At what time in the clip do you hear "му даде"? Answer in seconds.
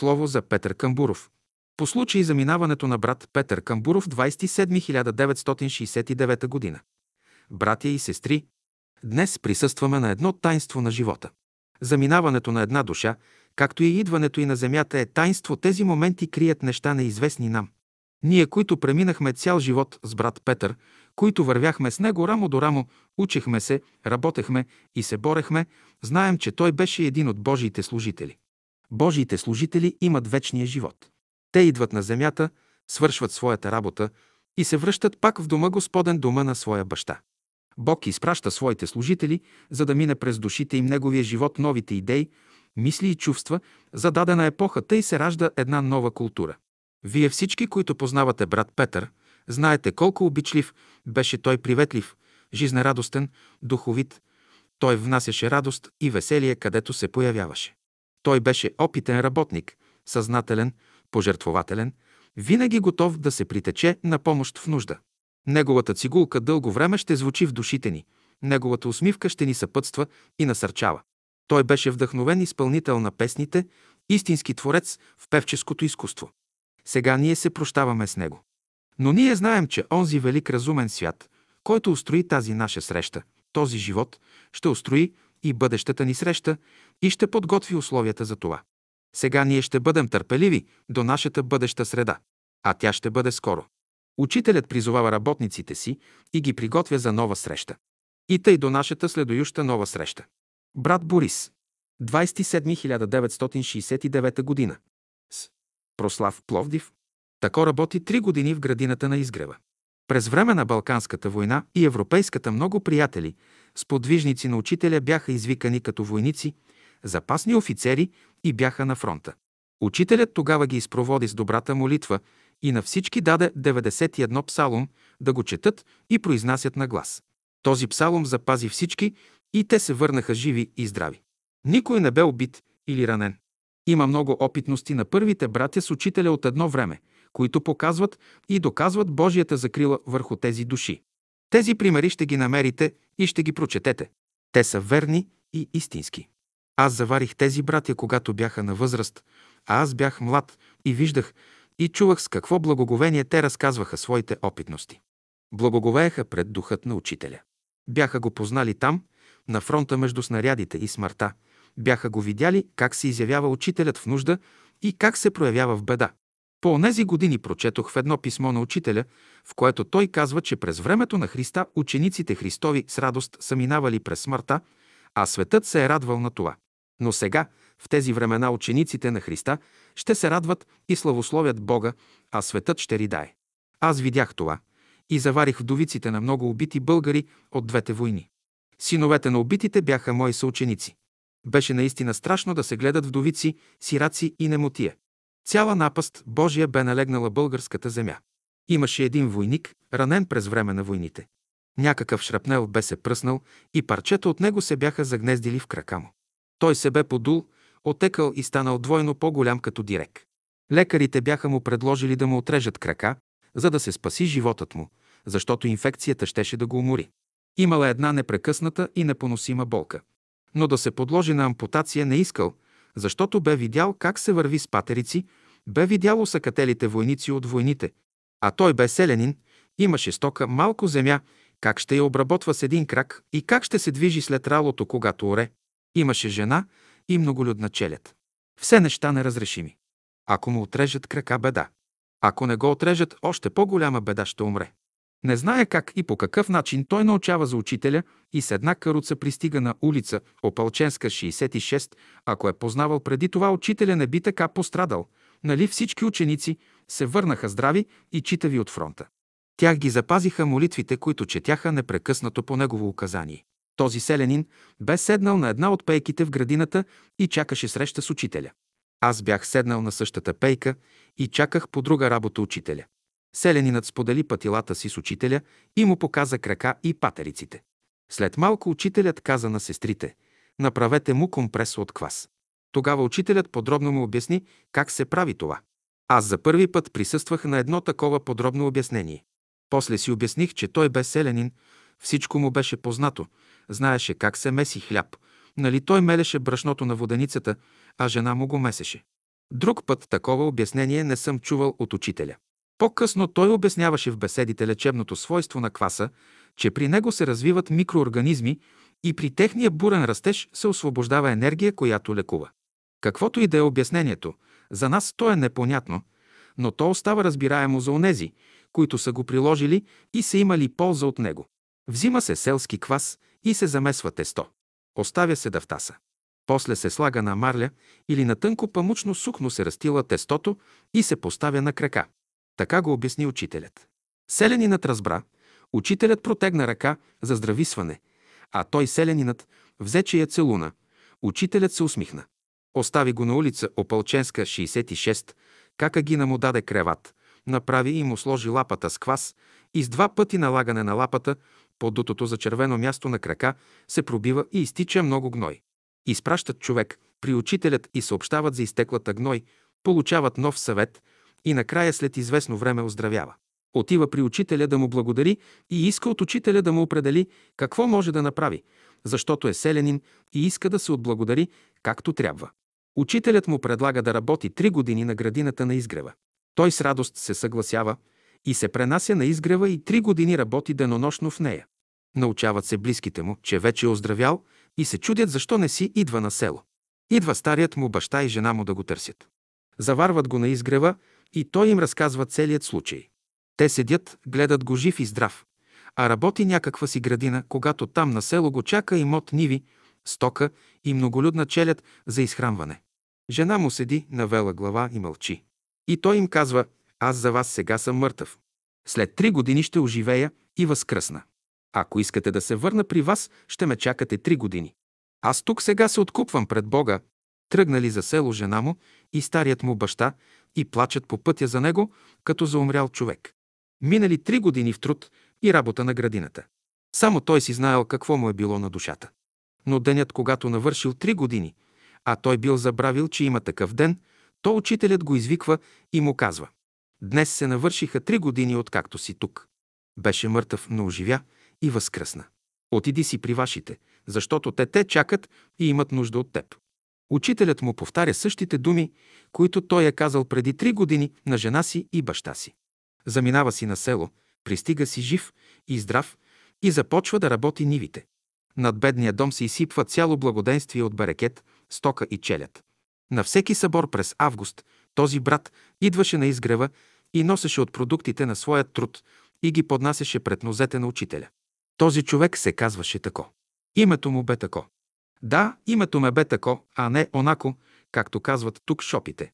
346.26-346.62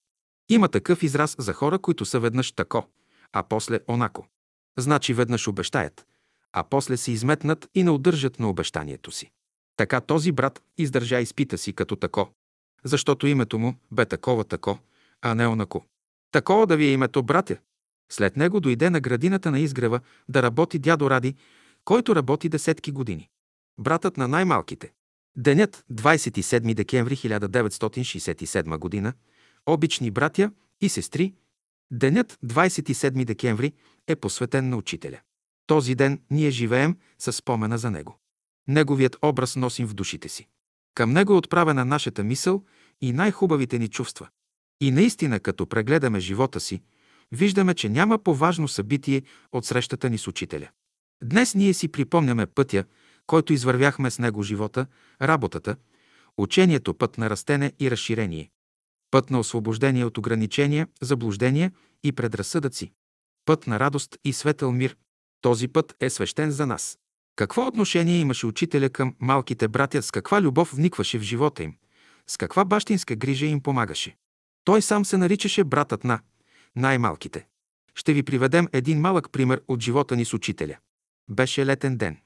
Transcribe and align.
Има 0.49 0.69
такъв 0.69 1.03
израз 1.03 1.37
за 1.39 1.53
хора, 1.53 1.79
които 1.79 2.05
са 2.05 2.21
веднъж 2.21 2.53
тако, 2.53 2.87
а 3.33 3.43
после 3.43 3.81
онако. 3.89 4.27
Значи 4.79 5.15
веднъж 5.15 5.49
обещаят, 5.49 6.07
а 6.53 6.65
после 6.65 6.97
се 6.97 7.13
изметнат 7.13 7.69
и 7.75 7.83
не 7.83 7.91
удържат 7.91 8.39
на 8.39 8.51
обещанието 8.51 9.11
си. 9.11 9.31
Така 9.77 10.01
този 10.01 10.33
брат 10.33 10.63
издържа 10.79 11.21
изпита 11.21 11.59
си 11.59 11.73
като 11.73 11.97
тако, 11.97 12.29
защото 12.87 13.27
името 13.27 13.59
му 13.59 13.75
бе 13.93 14.05
такова 14.05 14.45
тако, 14.45 14.79
а 15.23 15.35
не 15.35 15.47
онако. 15.47 15.85
Такова 16.33 16.67
да 16.67 16.77
ви 16.77 16.85
е 16.85 16.93
името, 16.93 17.23
братя. 17.23 17.57
След 18.13 18.37
него 18.37 18.61
дойде 18.61 18.91
на 18.91 19.01
градината 19.01 19.51
на 19.51 19.59
изгрева 19.61 20.01
да 20.29 20.43
работи 20.43 20.79
дядо 20.79 21.11
Ради, 21.11 21.35
който 21.85 22.17
работи 22.17 22.49
десетки 22.49 22.93
години. 22.93 23.29
Братът 23.79 24.17
на 24.17 24.29
най-малките. 24.29 24.93
Денят 25.37 25.85
27 25.93 26.75
декември 26.75 27.17
1967 27.17 28.79
година. 28.79 29.13
Обични 29.67 30.11
братя 30.11 30.51
и 30.81 30.89
сестри. 30.89 31.35
Денят 31.91 32.39
27 32.45 33.25
декември 33.25 33.73
е 34.09 34.17
посветен 34.17 34.69
на 34.69 34.77
учителя. 34.77 35.21
Този 35.67 35.95
ден 35.95 36.21
ние 36.31 36.51
живеем 36.51 36.97
със 37.19 37.37
спомена 37.37 37.79
за 37.79 37.91
него. 37.91 38.19
Неговият 38.69 39.17
образ 39.23 39.57
носим 39.57 39.87
в 39.87 39.95
душите 39.95 40.29
си. 40.29 40.47
Към 40.95 41.13
него 41.13 41.33
е 41.33 41.37
отправена 41.37 41.85
нашата 41.85 42.25
мисъл 42.25 42.65
и 43.01 43.13
най-хубавите 43.13 43.79
ни 43.79 43.89
чувства. 43.89 44.29
И 44.81 44.91
наистина, 44.91 45.41
като 45.41 45.67
прегледаме 45.67 46.21
живота 46.21 46.61
си, 46.61 46.83
виждаме, 47.33 47.75
че 47.75 47.89
няма 47.89 48.19
по-важно 48.19 48.69
събитие 48.69 49.23
от 49.53 49.65
срещата 49.65 50.11
ни 50.11 50.19
с 50.19 50.29
учителя. 50.29 50.69
Днес 51.23 51.55
ние 51.55 51.75
си 51.75 51.89
припомняме 51.89 52.47
пътя, 52.47 52.85
който 53.27 53.53
извървяхме 53.53 54.11
с 54.11 54.19
него 54.19 54.43
живота, 54.43 54.87
работата, 55.23 55.77
учението 56.39 56.95
път 56.95 57.19
на 57.19 57.31
растене 57.31 57.73
и 57.81 57.91
разширение, 57.91 58.51
път 59.11 59.31
на 59.31 59.39
освобождение 59.39 60.05
от 60.05 60.19
ограничения, 60.19 60.89
заблуждения 61.01 61.73
и 62.05 62.13
предразсъдъци, 62.13 62.93
път 63.45 63.67
на 63.67 63.81
радост 63.81 64.17
и 64.25 64.33
светъл 64.33 64.73
мир. 64.73 64.97
Този 65.41 65.69
път 65.69 65.97
е 66.01 66.11
свещен 66.11 66.51
за 66.51 66.67
нас. 66.67 66.99
Какво 67.37 67.67
отношение 67.67 68.19
имаше 68.19 68.47
учителя 68.47 68.91
към 68.91 69.15
малките 69.21 69.69
братя, 69.69 70.03
с 70.03 70.11
каква 70.11 70.43
любов 70.43 70.73
вникваше 70.75 71.19
в 71.19 71.23
живота 71.23 71.63
им, 71.63 71.75
с 72.31 72.37
каква 72.37 72.65
бащинска 72.65 73.17
грижа 73.17 73.47
им 73.47 73.63
помагаше. 73.63 74.17
Той 74.65 74.83
сам 74.83 75.05
се 75.05 75.17
наричаше 75.17 75.65
братът 75.65 76.05
на 76.05 76.21
най-малките. 76.77 77.47
Ще 77.95 78.13
ви 78.13 78.23
приведем 78.23 78.69
един 78.73 79.01
малък 79.01 79.33
пример 79.33 79.63
от 79.69 79.83
живота 79.83 80.17
ни 80.17 80.25
с 80.25 80.35
учителя. 80.35 80.77
Беше 81.31 81.67
летен 81.67 81.97
ден. 81.97 82.19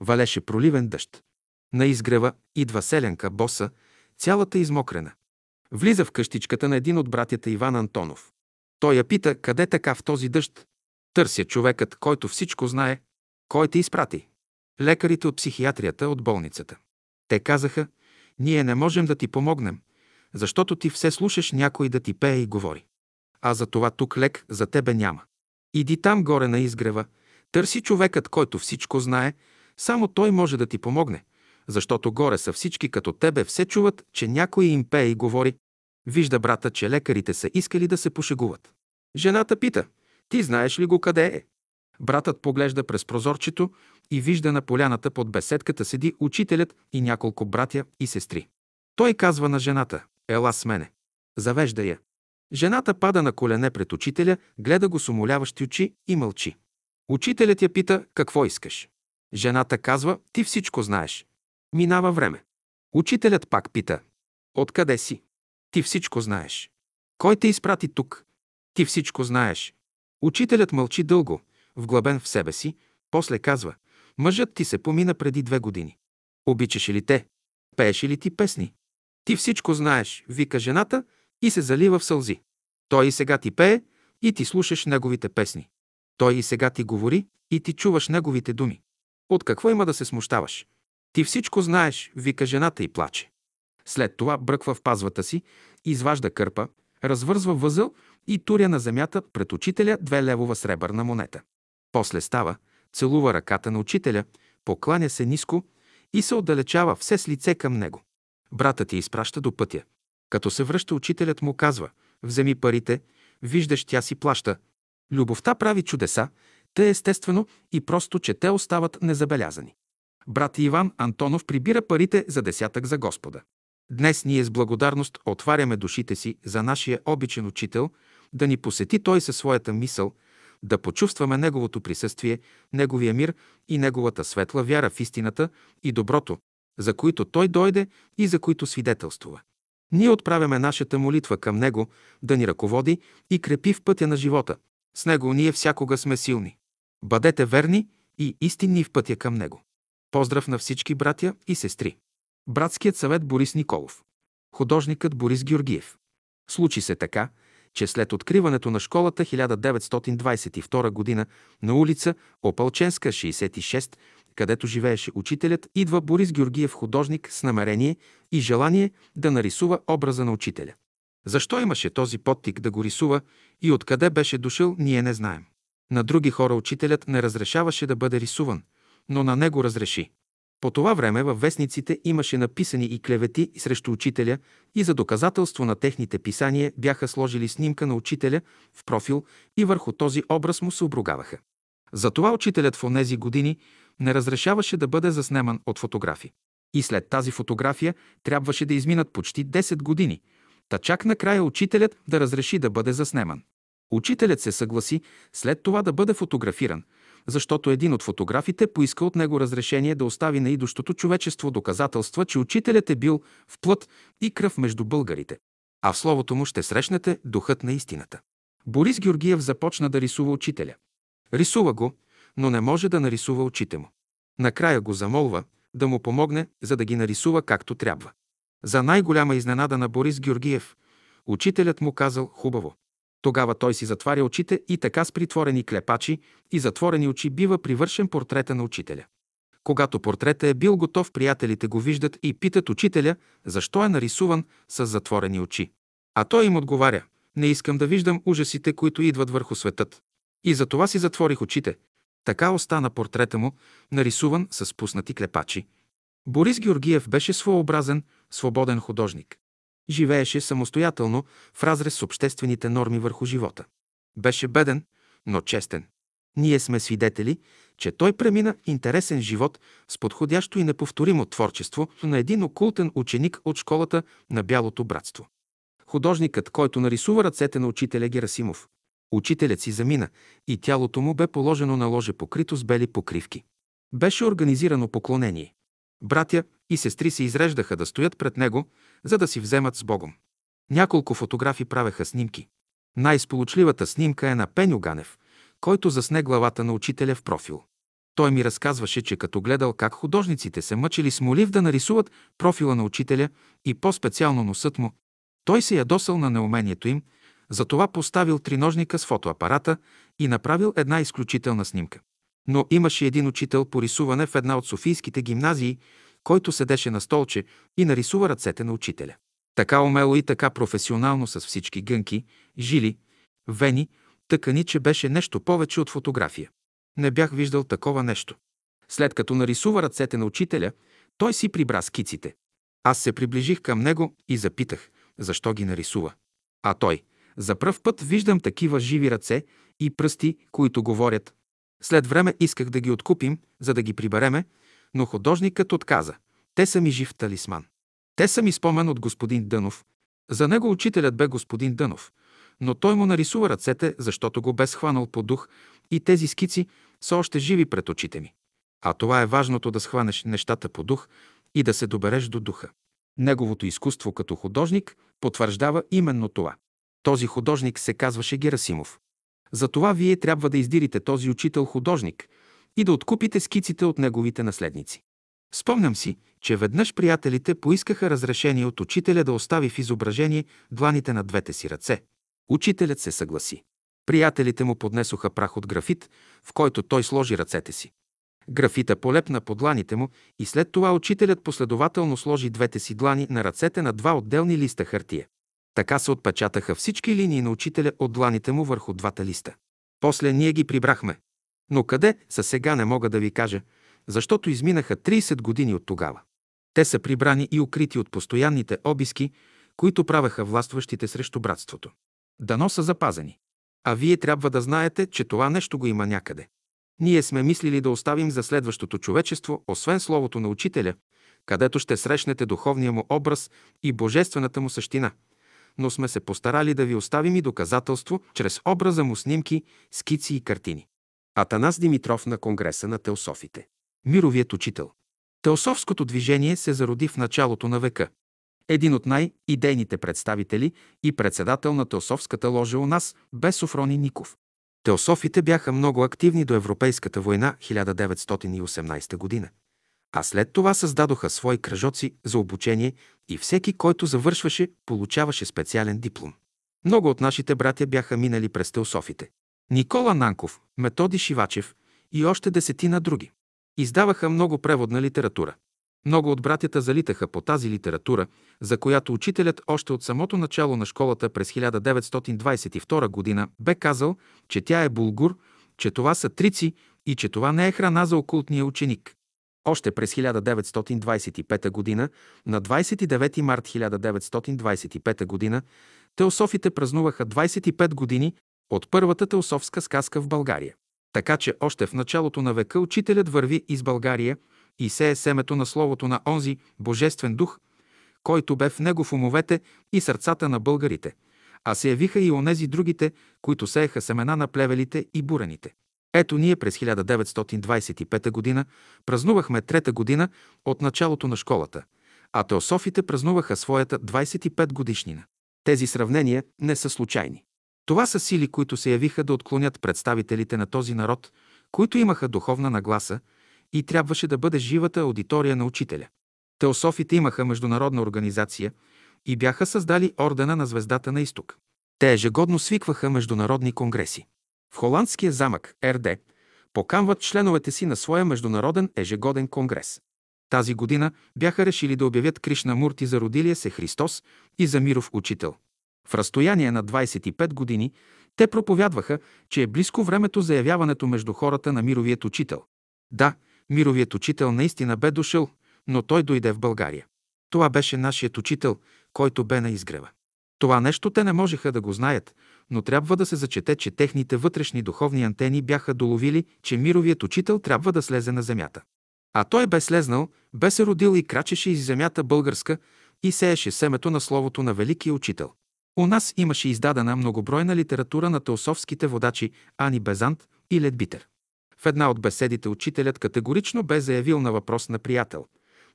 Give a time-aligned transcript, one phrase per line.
[0.00, 1.22] Валеше проливен дъжд.
[1.72, 3.70] На изгрева идва селенка, боса,
[4.18, 5.12] цялата измокрена.
[5.72, 8.32] Влиза в къщичката на един от братята Иван Антонов.
[8.80, 10.66] Той я пита, къде така в този дъжд?
[11.14, 13.00] Търся човекът, който всичко знае.
[13.48, 14.26] Кой те изпрати?
[14.80, 16.76] Лекарите от психиатрията, от болницата.
[17.28, 17.86] Те казаха,
[18.40, 19.80] ние не можем да ти помогнем,
[20.34, 22.84] защото ти все слушаш някой да ти пее и говори.
[23.42, 25.22] А за това тук лек за тебе няма.
[25.74, 27.04] Иди там горе на изгрева,
[27.52, 29.32] търси човекът, който всичко знае,
[29.76, 31.24] само той може да ти помогне,
[31.68, 35.54] защото горе са всички като тебе, все чуват, че някой им пее и говори.
[36.06, 38.72] Вижда брата, че лекарите са искали да се пошегуват.
[39.16, 39.86] Жената пита,
[40.28, 41.42] ти знаеш ли го къде е?
[42.00, 43.70] Братът поглежда през прозорчето
[44.10, 48.48] и вижда на поляната под беседката седи учителят и няколко братя и сестри.
[48.96, 50.90] Той казва на жената, ела с мене.
[51.38, 51.98] Завежда я.
[52.52, 56.56] Жената пада на колене пред учителя, гледа го с умоляващи очи и мълчи.
[57.08, 58.88] Учителят я пита, какво искаш?
[59.34, 61.26] Жената казва, ти всичко знаеш.
[61.72, 62.44] Минава време.
[62.94, 64.00] Учителят пак пита,
[64.54, 65.22] откъде си?
[65.70, 66.70] Ти всичко знаеш.
[67.18, 68.24] Кой те изпрати тук?
[68.74, 69.74] Ти всичко знаеш.
[70.22, 71.40] Учителят мълчи дълго,
[71.76, 72.76] вглъбен в себе си,
[73.10, 73.74] после казва,
[74.18, 75.96] мъжът ти се помина преди две години.
[76.46, 77.26] Обичаше ли те?
[77.76, 78.72] Пееше ли ти песни?
[79.24, 81.04] Ти всичко знаеш, вика жената
[81.42, 82.40] и се залива в сълзи.
[82.88, 83.82] Той и сега ти пее
[84.22, 85.68] и ти слушаш неговите песни.
[86.16, 88.80] Той и сега ти говори и ти чуваш неговите думи.
[89.28, 90.66] От какво има да се смущаваш?
[91.12, 93.30] Ти всичко знаеш, вика жената и плаче.
[93.84, 95.42] След това бръква в пазвата си,
[95.84, 96.68] изважда кърпа,
[97.04, 97.94] развързва възъл
[98.26, 101.42] и туря на земята пред учителя две левова сребърна монета.
[101.92, 102.56] После става,
[102.92, 104.24] целува ръката на учителя,
[104.64, 105.64] покланя се ниско
[106.12, 108.02] и се отдалечава все с лице към него.
[108.52, 109.82] Братът ти изпраща до пътя.
[110.30, 111.90] Като се връща, учителят му казва,
[112.22, 113.00] вземи парите,
[113.42, 114.56] виждаш, тя си плаща.
[115.12, 116.28] Любовта прави чудеса,
[116.74, 119.74] те естествено и просто, че те остават незабелязани.
[120.28, 123.40] Брат Иван Антонов прибира парите за десятък за Господа.
[123.90, 127.90] Днес ние с благодарност отваряме душите си за нашия обичен учител,
[128.32, 130.12] да ни посети той със своята мисъл,
[130.62, 132.38] да почувстваме Неговото присъствие,
[132.72, 133.34] Неговия мир
[133.68, 135.48] и Неговата светла вяра в истината
[135.82, 136.38] и доброто,
[136.78, 137.86] за които Той дойде
[138.18, 139.40] и за които свидетелствува.
[139.92, 141.88] Ние отправяме нашата молитва към Него
[142.22, 143.00] да ни ръководи
[143.30, 144.56] и крепи в пътя на живота.
[144.96, 146.56] С Него ние всякога сме силни.
[147.04, 147.88] Бъдете верни
[148.18, 149.62] и истинни в пътя към Него.
[150.10, 151.96] Поздрав на всички братя и сестри.
[152.48, 154.02] Братският съвет Борис Николов.
[154.54, 155.96] Художникът Борис Георгиев.
[156.50, 157.28] Случи се така,
[157.74, 161.26] че след откриването на школата 1922 г.
[161.62, 163.96] на улица Опалченска, 66,
[164.34, 167.96] където живееше учителят, идва Борис Георгиев художник с намерение
[168.32, 170.72] и желание да нарисува образа на учителя.
[171.26, 173.20] Защо имаше този подтик да го рисува
[173.62, 175.44] и откъде беше дошъл, ние не знаем.
[175.90, 178.62] На други хора учителят не разрешаваше да бъде рисуван,
[179.08, 180.10] но на него разреши.
[180.60, 184.38] По това време във вестниците имаше написани и клевети срещу учителя
[184.74, 188.40] и за доказателство на техните писания бяха сложили снимка на учителя
[188.74, 189.24] в профил
[189.56, 191.38] и върху този образ му се обругаваха.
[191.92, 193.56] Затова учителят в онези години
[194.00, 196.30] не разрешаваше да бъде заснеман от фотографи.
[196.74, 200.20] И след тази фотография трябваше да изминат почти 10 години,
[200.68, 203.42] та чак накрая учителят да разреши да бъде заснеман.
[203.90, 205.00] Учителят се съгласи
[205.32, 206.84] след това да бъде фотографиран,
[207.26, 212.38] защото един от фотографите поиска от него разрешение да остави на идущото човечество доказателства, че
[212.38, 213.88] учителят е бил в плът
[214.20, 215.38] и кръв между българите.
[215.82, 218.20] А в словото му ще срещнете духът на истината.
[218.66, 220.74] Борис Георгиев започна да рисува учителя.
[221.34, 221.92] Рисува го,
[222.36, 223.88] но не може да нарисува очите му.
[224.38, 228.10] Накрая го замолва да му помогне, за да ги нарисува както трябва.
[228.64, 230.76] За най-голяма изненада на Борис Георгиев,
[231.26, 232.74] учителят му казал хубаво.
[233.22, 236.18] Тогава той си затваря очите и така с притворени клепачи
[236.52, 239.04] и затворени очи бива привършен портрета на учителя.
[239.64, 244.86] Когато портрета е бил готов, приятелите го виждат и питат учителя, защо е нарисуван с
[244.86, 245.72] затворени очи.
[246.14, 247.04] А той им отговаря,
[247.36, 250.02] не искам да виждам ужасите, които идват върху светът.
[250.44, 251.76] И за това си затворих очите.
[252.24, 253.52] Така остана портрета му,
[253.92, 255.66] нарисуван с пуснати клепачи.
[256.26, 259.36] Борис Георгиев беше своеобразен, свободен художник.
[259.90, 263.64] Живееше самостоятелно, в разрез с обществените норми върху живота.
[264.16, 264.84] Беше беден,
[265.26, 265.86] но честен.
[266.36, 267.38] Ние сме свидетели,
[267.78, 273.58] че той премина интересен живот с подходящо и неповторимо творчество на един окултен ученик от
[273.58, 275.28] школата на Бялото братство.
[275.86, 278.68] Художникът, който нарисува ръцете на учителя Герасимов.
[279.12, 280.08] Учителят си замина
[280.48, 283.44] и тялото му бе положено на ложе покрито с бели покривки.
[283.92, 285.54] Беше организирано поклонение.
[286.02, 288.64] Братя и сестри се изреждаха да стоят пред него,
[289.04, 290.12] за да си вземат с Богом.
[290.70, 292.48] Няколко фотографи правеха снимки.
[292.96, 295.18] Най-сполучливата снимка е на Пеню Ганев,
[295.60, 297.62] който засне главата на учителя в профил.
[298.14, 302.74] Той ми разказваше, че като гледал как художниците се мъчили с молив да нарисуват профила
[302.74, 303.28] на учителя
[303.64, 304.92] и по-специално носът му,
[305.44, 307.02] той се ядосал на неумението им,
[307.50, 309.76] затова поставил триножника с фотоапарата
[310.18, 312.00] и направил една изключителна снимка.
[312.48, 315.78] Но имаше един учител по рисуване в една от софийските гимназии,
[316.24, 317.44] който седеше на столче
[317.76, 319.14] и нарисува ръцете на учителя.
[319.54, 322.24] Така умело и така професионално с всички гънки,
[322.58, 322.96] жили,
[323.48, 323.88] вени,
[324.28, 326.50] тъкани, че беше нещо повече от фотография.
[326.96, 328.36] Не бях виждал такова нещо.
[328.88, 330.72] След като нарисува ръцете на учителя,
[331.18, 332.34] той си прибра скиците.
[332.84, 336.12] Аз се приближих към него и запитах, защо ги нарисува.
[336.62, 337.02] А той,
[337.36, 339.44] за пръв път виждам такива живи ръце
[339.80, 341.34] и пръсти, които говорят.
[341.82, 344.44] След време исках да ги откупим, за да ги прибереме,
[344.94, 346.14] но художникът отказа.
[346.54, 347.64] Те са ми жив талисман.
[348.16, 349.84] Те са ми спомен от господин Дънов.
[350.30, 352.12] За него учителят бе господин Дънов,
[352.60, 355.48] но той му нарисува ръцете, защото го бе схванал по дух
[355.90, 356.66] и тези скици
[357.00, 358.32] са още живи пред очите ми.
[358.82, 361.08] А това е важното да схванеш нещата по дух
[361.54, 362.68] и да се добереш до духа.
[363.18, 366.54] Неговото изкуство като художник потвърждава именно това.
[367.02, 368.98] Този художник се казваше Герасимов.
[369.52, 372.28] Затова вие трябва да издирите този учител-художник
[372.76, 375.02] и да откупите скиците от неговите наследници.
[375.54, 381.24] Спомням си, че веднъж приятелите поискаха разрешение от учителя да остави в изображение дланите на
[381.24, 382.02] двете си ръце.
[382.48, 383.62] Учителят се съгласи.
[384.06, 386.10] Приятелите му поднесоха прах от графит,
[386.44, 387.92] в който той сложи ръцете си.
[388.50, 390.08] Графита полепна по дланите му
[390.38, 394.84] и след това учителят последователно сложи двете си длани на ръцете на два отделни листа
[394.84, 395.26] хартия.
[395.74, 399.54] Така се отпечатаха всички линии на учителя от дланите му върху двата листа.
[400.00, 401.16] После ние ги прибрахме.
[401.70, 403.60] Но къде са сега не мога да ви кажа,
[404.06, 406.20] защото изминаха 30 години от тогава.
[406.74, 409.30] Те са прибрани и укрити от постоянните обиски,
[409.76, 411.90] които правеха властващите срещу братството.
[412.40, 413.38] Дано са запазени.
[413.84, 416.48] А вие трябва да знаете, че това нещо го има някъде.
[417.00, 420.94] Ние сме мислили да оставим за следващото човечество, освен Словото на Учителя,
[421.46, 423.50] където ще срещнете духовния му образ
[423.82, 425.10] и божествената му същина.
[425.78, 430.40] Но сме се постарали да ви оставим и доказателство чрез образа му снимки, скици и
[430.40, 430.86] картини.
[431.34, 433.66] Атанас Димитров на Конгреса на теософите.
[434.06, 434.90] Мировият учител.
[435.42, 438.08] Теософското движение се зароди в началото на века.
[438.68, 440.72] Един от най-идейните представители
[441.02, 444.36] и председател на теософската ложа у нас бе Софрони Ников.
[444.82, 449.48] Теософите бяха много активни до Европейската война 1918 година.
[450.12, 452.92] А след това създадоха свои кръжоци за обучение
[453.28, 456.34] и всеки, който завършваше, получаваше специален диплом.
[456.84, 459.30] Много от нашите братя бяха минали през теософите.
[459.72, 461.74] Никола Нанков, Методи Шивачев
[462.12, 463.30] и още десетина други.
[463.78, 465.54] Издаваха много преводна литература.
[466.06, 468.26] Много от братята залитаха по тази литература,
[468.60, 474.16] за която учителят още от самото начало на школата през 1922 година бе казал,
[474.48, 475.36] че тя е булгур,
[475.76, 476.74] че това са трици
[477.06, 479.14] и че това не е храна за окултния ученик.
[479.64, 482.08] Още през 1925 година,
[482.46, 485.62] на 29 март 1925 година,
[486.16, 488.34] теософите празнуваха 25 години
[488.70, 490.74] от първата теософска сказка в България.
[491.12, 494.36] Така че още в началото на века учителят върви из България
[494.78, 497.58] и сее семето на словото на онзи Божествен дух,
[498.22, 499.60] който бе в него в умовете
[499.92, 501.14] и сърцата на българите,
[501.64, 505.74] а се явиха и онези другите, които сееха семена на плевелите и бурените.
[506.14, 508.64] Ето ние през 1925 година
[509.06, 510.28] празнувахме трета година
[510.64, 511.84] от началото на школата,
[512.32, 515.24] а теософите празнуваха своята 25 годишнина.
[515.64, 517.44] Тези сравнения не са случайни.
[517.90, 521.32] Това са сили, които се явиха да отклонят представителите на този народ,
[521.72, 523.20] които имаха духовна нагласа
[523.72, 526.06] и трябваше да бъде живата аудитория на учителя.
[526.58, 528.72] Теософите имаха международна организация
[529.26, 531.56] и бяха създали Ордена на звездата на изток.
[531.98, 534.26] Те ежегодно свикваха международни конгреси.
[534.74, 536.08] В холандския замък РД
[536.72, 540.00] поканват членовете си на своя международен ежегоден конгрес.
[540.50, 544.22] Тази година бяха решили да обявят Кришна Мурти за родилия се Христос
[544.58, 545.54] и за миров учител.
[546.10, 547.92] В разстояние на 25 години
[548.36, 549.18] те проповядваха,
[549.48, 552.62] че е близко времето за явяването между хората на мировият учител.
[553.12, 553.34] Да,
[553.70, 555.50] мировият учител наистина бе дошъл,
[555.86, 557.06] но той дойде в България.
[557.50, 558.76] Това беше нашият учител,
[559.12, 560.08] който бе на изгрева.
[560.58, 562.34] Това нещо те не можеха да го знаят,
[562.70, 567.58] но трябва да се зачете, че техните вътрешни духовни антени бяха доловили, че мировият учител
[567.58, 568.82] трябва да слезе на земята.
[569.34, 572.78] А той бе слезнал, бе се родил и крачеше из земята българска
[573.22, 575.52] и сееше семето на словото на великия учител.
[575.98, 581.28] У нас имаше издадена многобройна литература на теософските водачи Ани Безант и Ледбитер.
[581.76, 585.46] В една от беседите учителят категорично бе заявил на въпрос на приятел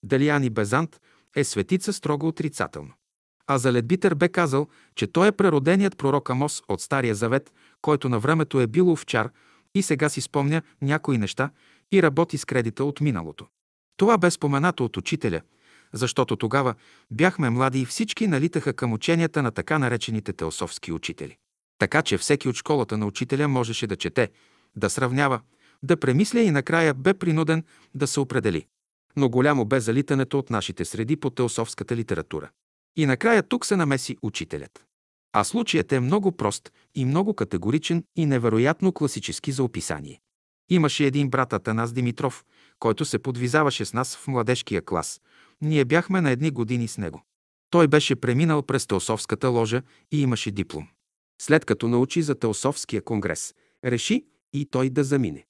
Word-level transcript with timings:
дали 0.06 0.30
Ани 0.30 0.50
Безант 0.50 1.02
е 1.36 1.44
светица 1.44 1.94
строго 1.94 2.28
отрицателно. 2.28 2.94
А 3.48 3.58
за 3.58 3.74
Ледбитер 3.74 4.16
бе 4.16 4.30
казал, 4.30 4.68
че 4.96 5.08
той 5.08 5.28
е 5.28 5.32
прероденият 5.32 5.98
пророк 5.98 6.30
Амос 6.30 6.64
от 6.68 6.82
Стария 6.82 7.16
Завет, 7.16 7.54
който 7.82 8.10
на 8.10 8.20
времето 8.20 8.60
е 8.60 8.68
бил 8.68 8.92
овчар 8.92 9.30
и 9.76 9.82
сега 9.82 10.10
си 10.10 10.22
спомня 10.22 10.62
някои 10.82 11.18
неща 11.18 11.50
и 11.92 12.04
работи 12.04 12.38
с 12.38 12.46
кредита 12.46 12.84
от 12.84 13.02
миналото. 13.02 13.48
Това 13.98 14.18
бе 14.18 14.32
споменато 14.32 14.86
от 14.86 14.98
учителя, 14.98 15.42
защото 15.96 16.36
тогава 16.36 16.76
бяхме 17.12 17.50
млади 17.50 17.82
и 17.82 17.86
всички 17.86 18.28
налитаха 18.28 18.74
към 18.74 18.94
ученията 18.94 19.44
на 19.44 19.52
така 19.52 19.80
наречените 19.80 20.34
теософски 20.34 20.92
учители. 20.92 21.38
Така 21.80 22.02
че 22.02 22.18
всеки 22.18 22.50
от 22.50 22.56
школата 22.56 22.98
на 22.98 23.06
учителя 23.06 23.48
можеше 23.48 23.88
да 23.88 23.96
чете, 23.96 24.30
да 24.76 24.90
сравнява, 24.90 25.40
да 25.84 25.98
премисля 25.98 26.40
и 26.40 26.52
накрая 26.52 26.94
бе 26.94 27.14
принуден 27.14 27.64
да 27.96 28.08
се 28.08 28.20
определи. 28.20 28.66
Но 29.16 29.30
голямо 29.30 29.66
бе 29.66 29.80
залитането 29.80 30.40
от 30.40 30.50
нашите 30.50 30.86
среди 30.86 31.16
по 31.16 31.30
теософската 31.30 31.96
литература. 31.96 32.50
И 32.98 33.06
накрая 33.06 33.44
тук 33.44 33.66
се 33.66 33.76
намеси 33.76 34.18
учителят. 34.22 34.86
А 35.34 35.44
случаят 35.44 35.92
е 35.92 36.00
много 36.00 36.32
прост 36.32 36.72
и 36.96 37.06
много 37.06 37.34
категоричен 37.34 38.04
и 38.16 38.26
невероятно 38.26 38.92
класически 38.92 39.52
за 39.52 39.64
описание. 39.64 40.22
Имаше 40.70 41.06
един 41.06 41.30
брат 41.30 41.54
Атанас 41.54 41.94
Димитров, 41.94 42.46
който 42.80 43.06
се 43.06 43.20
подвизаваше 43.20 43.86
с 43.86 43.94
нас 43.94 44.16
в 44.16 44.28
младежкия 44.28 44.86
клас. 44.86 45.22
Ние 45.62 45.86
бяхме 45.86 46.22
на 46.22 46.32
едни 46.32 46.52
години 46.52 46.88
с 46.88 46.98
него. 46.98 47.24
Той 47.70 47.88
беше 47.88 48.16
преминал 48.16 48.64
през 48.64 48.88
Теософската 48.88 49.50
ложа 49.50 49.82
и 50.12 50.22
имаше 50.22 50.52
диплом. 50.52 50.88
След 51.42 51.66
като 51.66 51.88
научи 51.88 52.22
за 52.22 52.36
Теософския 52.36 53.02
конгрес, 53.02 53.54
реши 53.86 54.26
и 54.54 54.66
той 54.66 54.90
да 54.90 55.04
замине. 55.04 55.46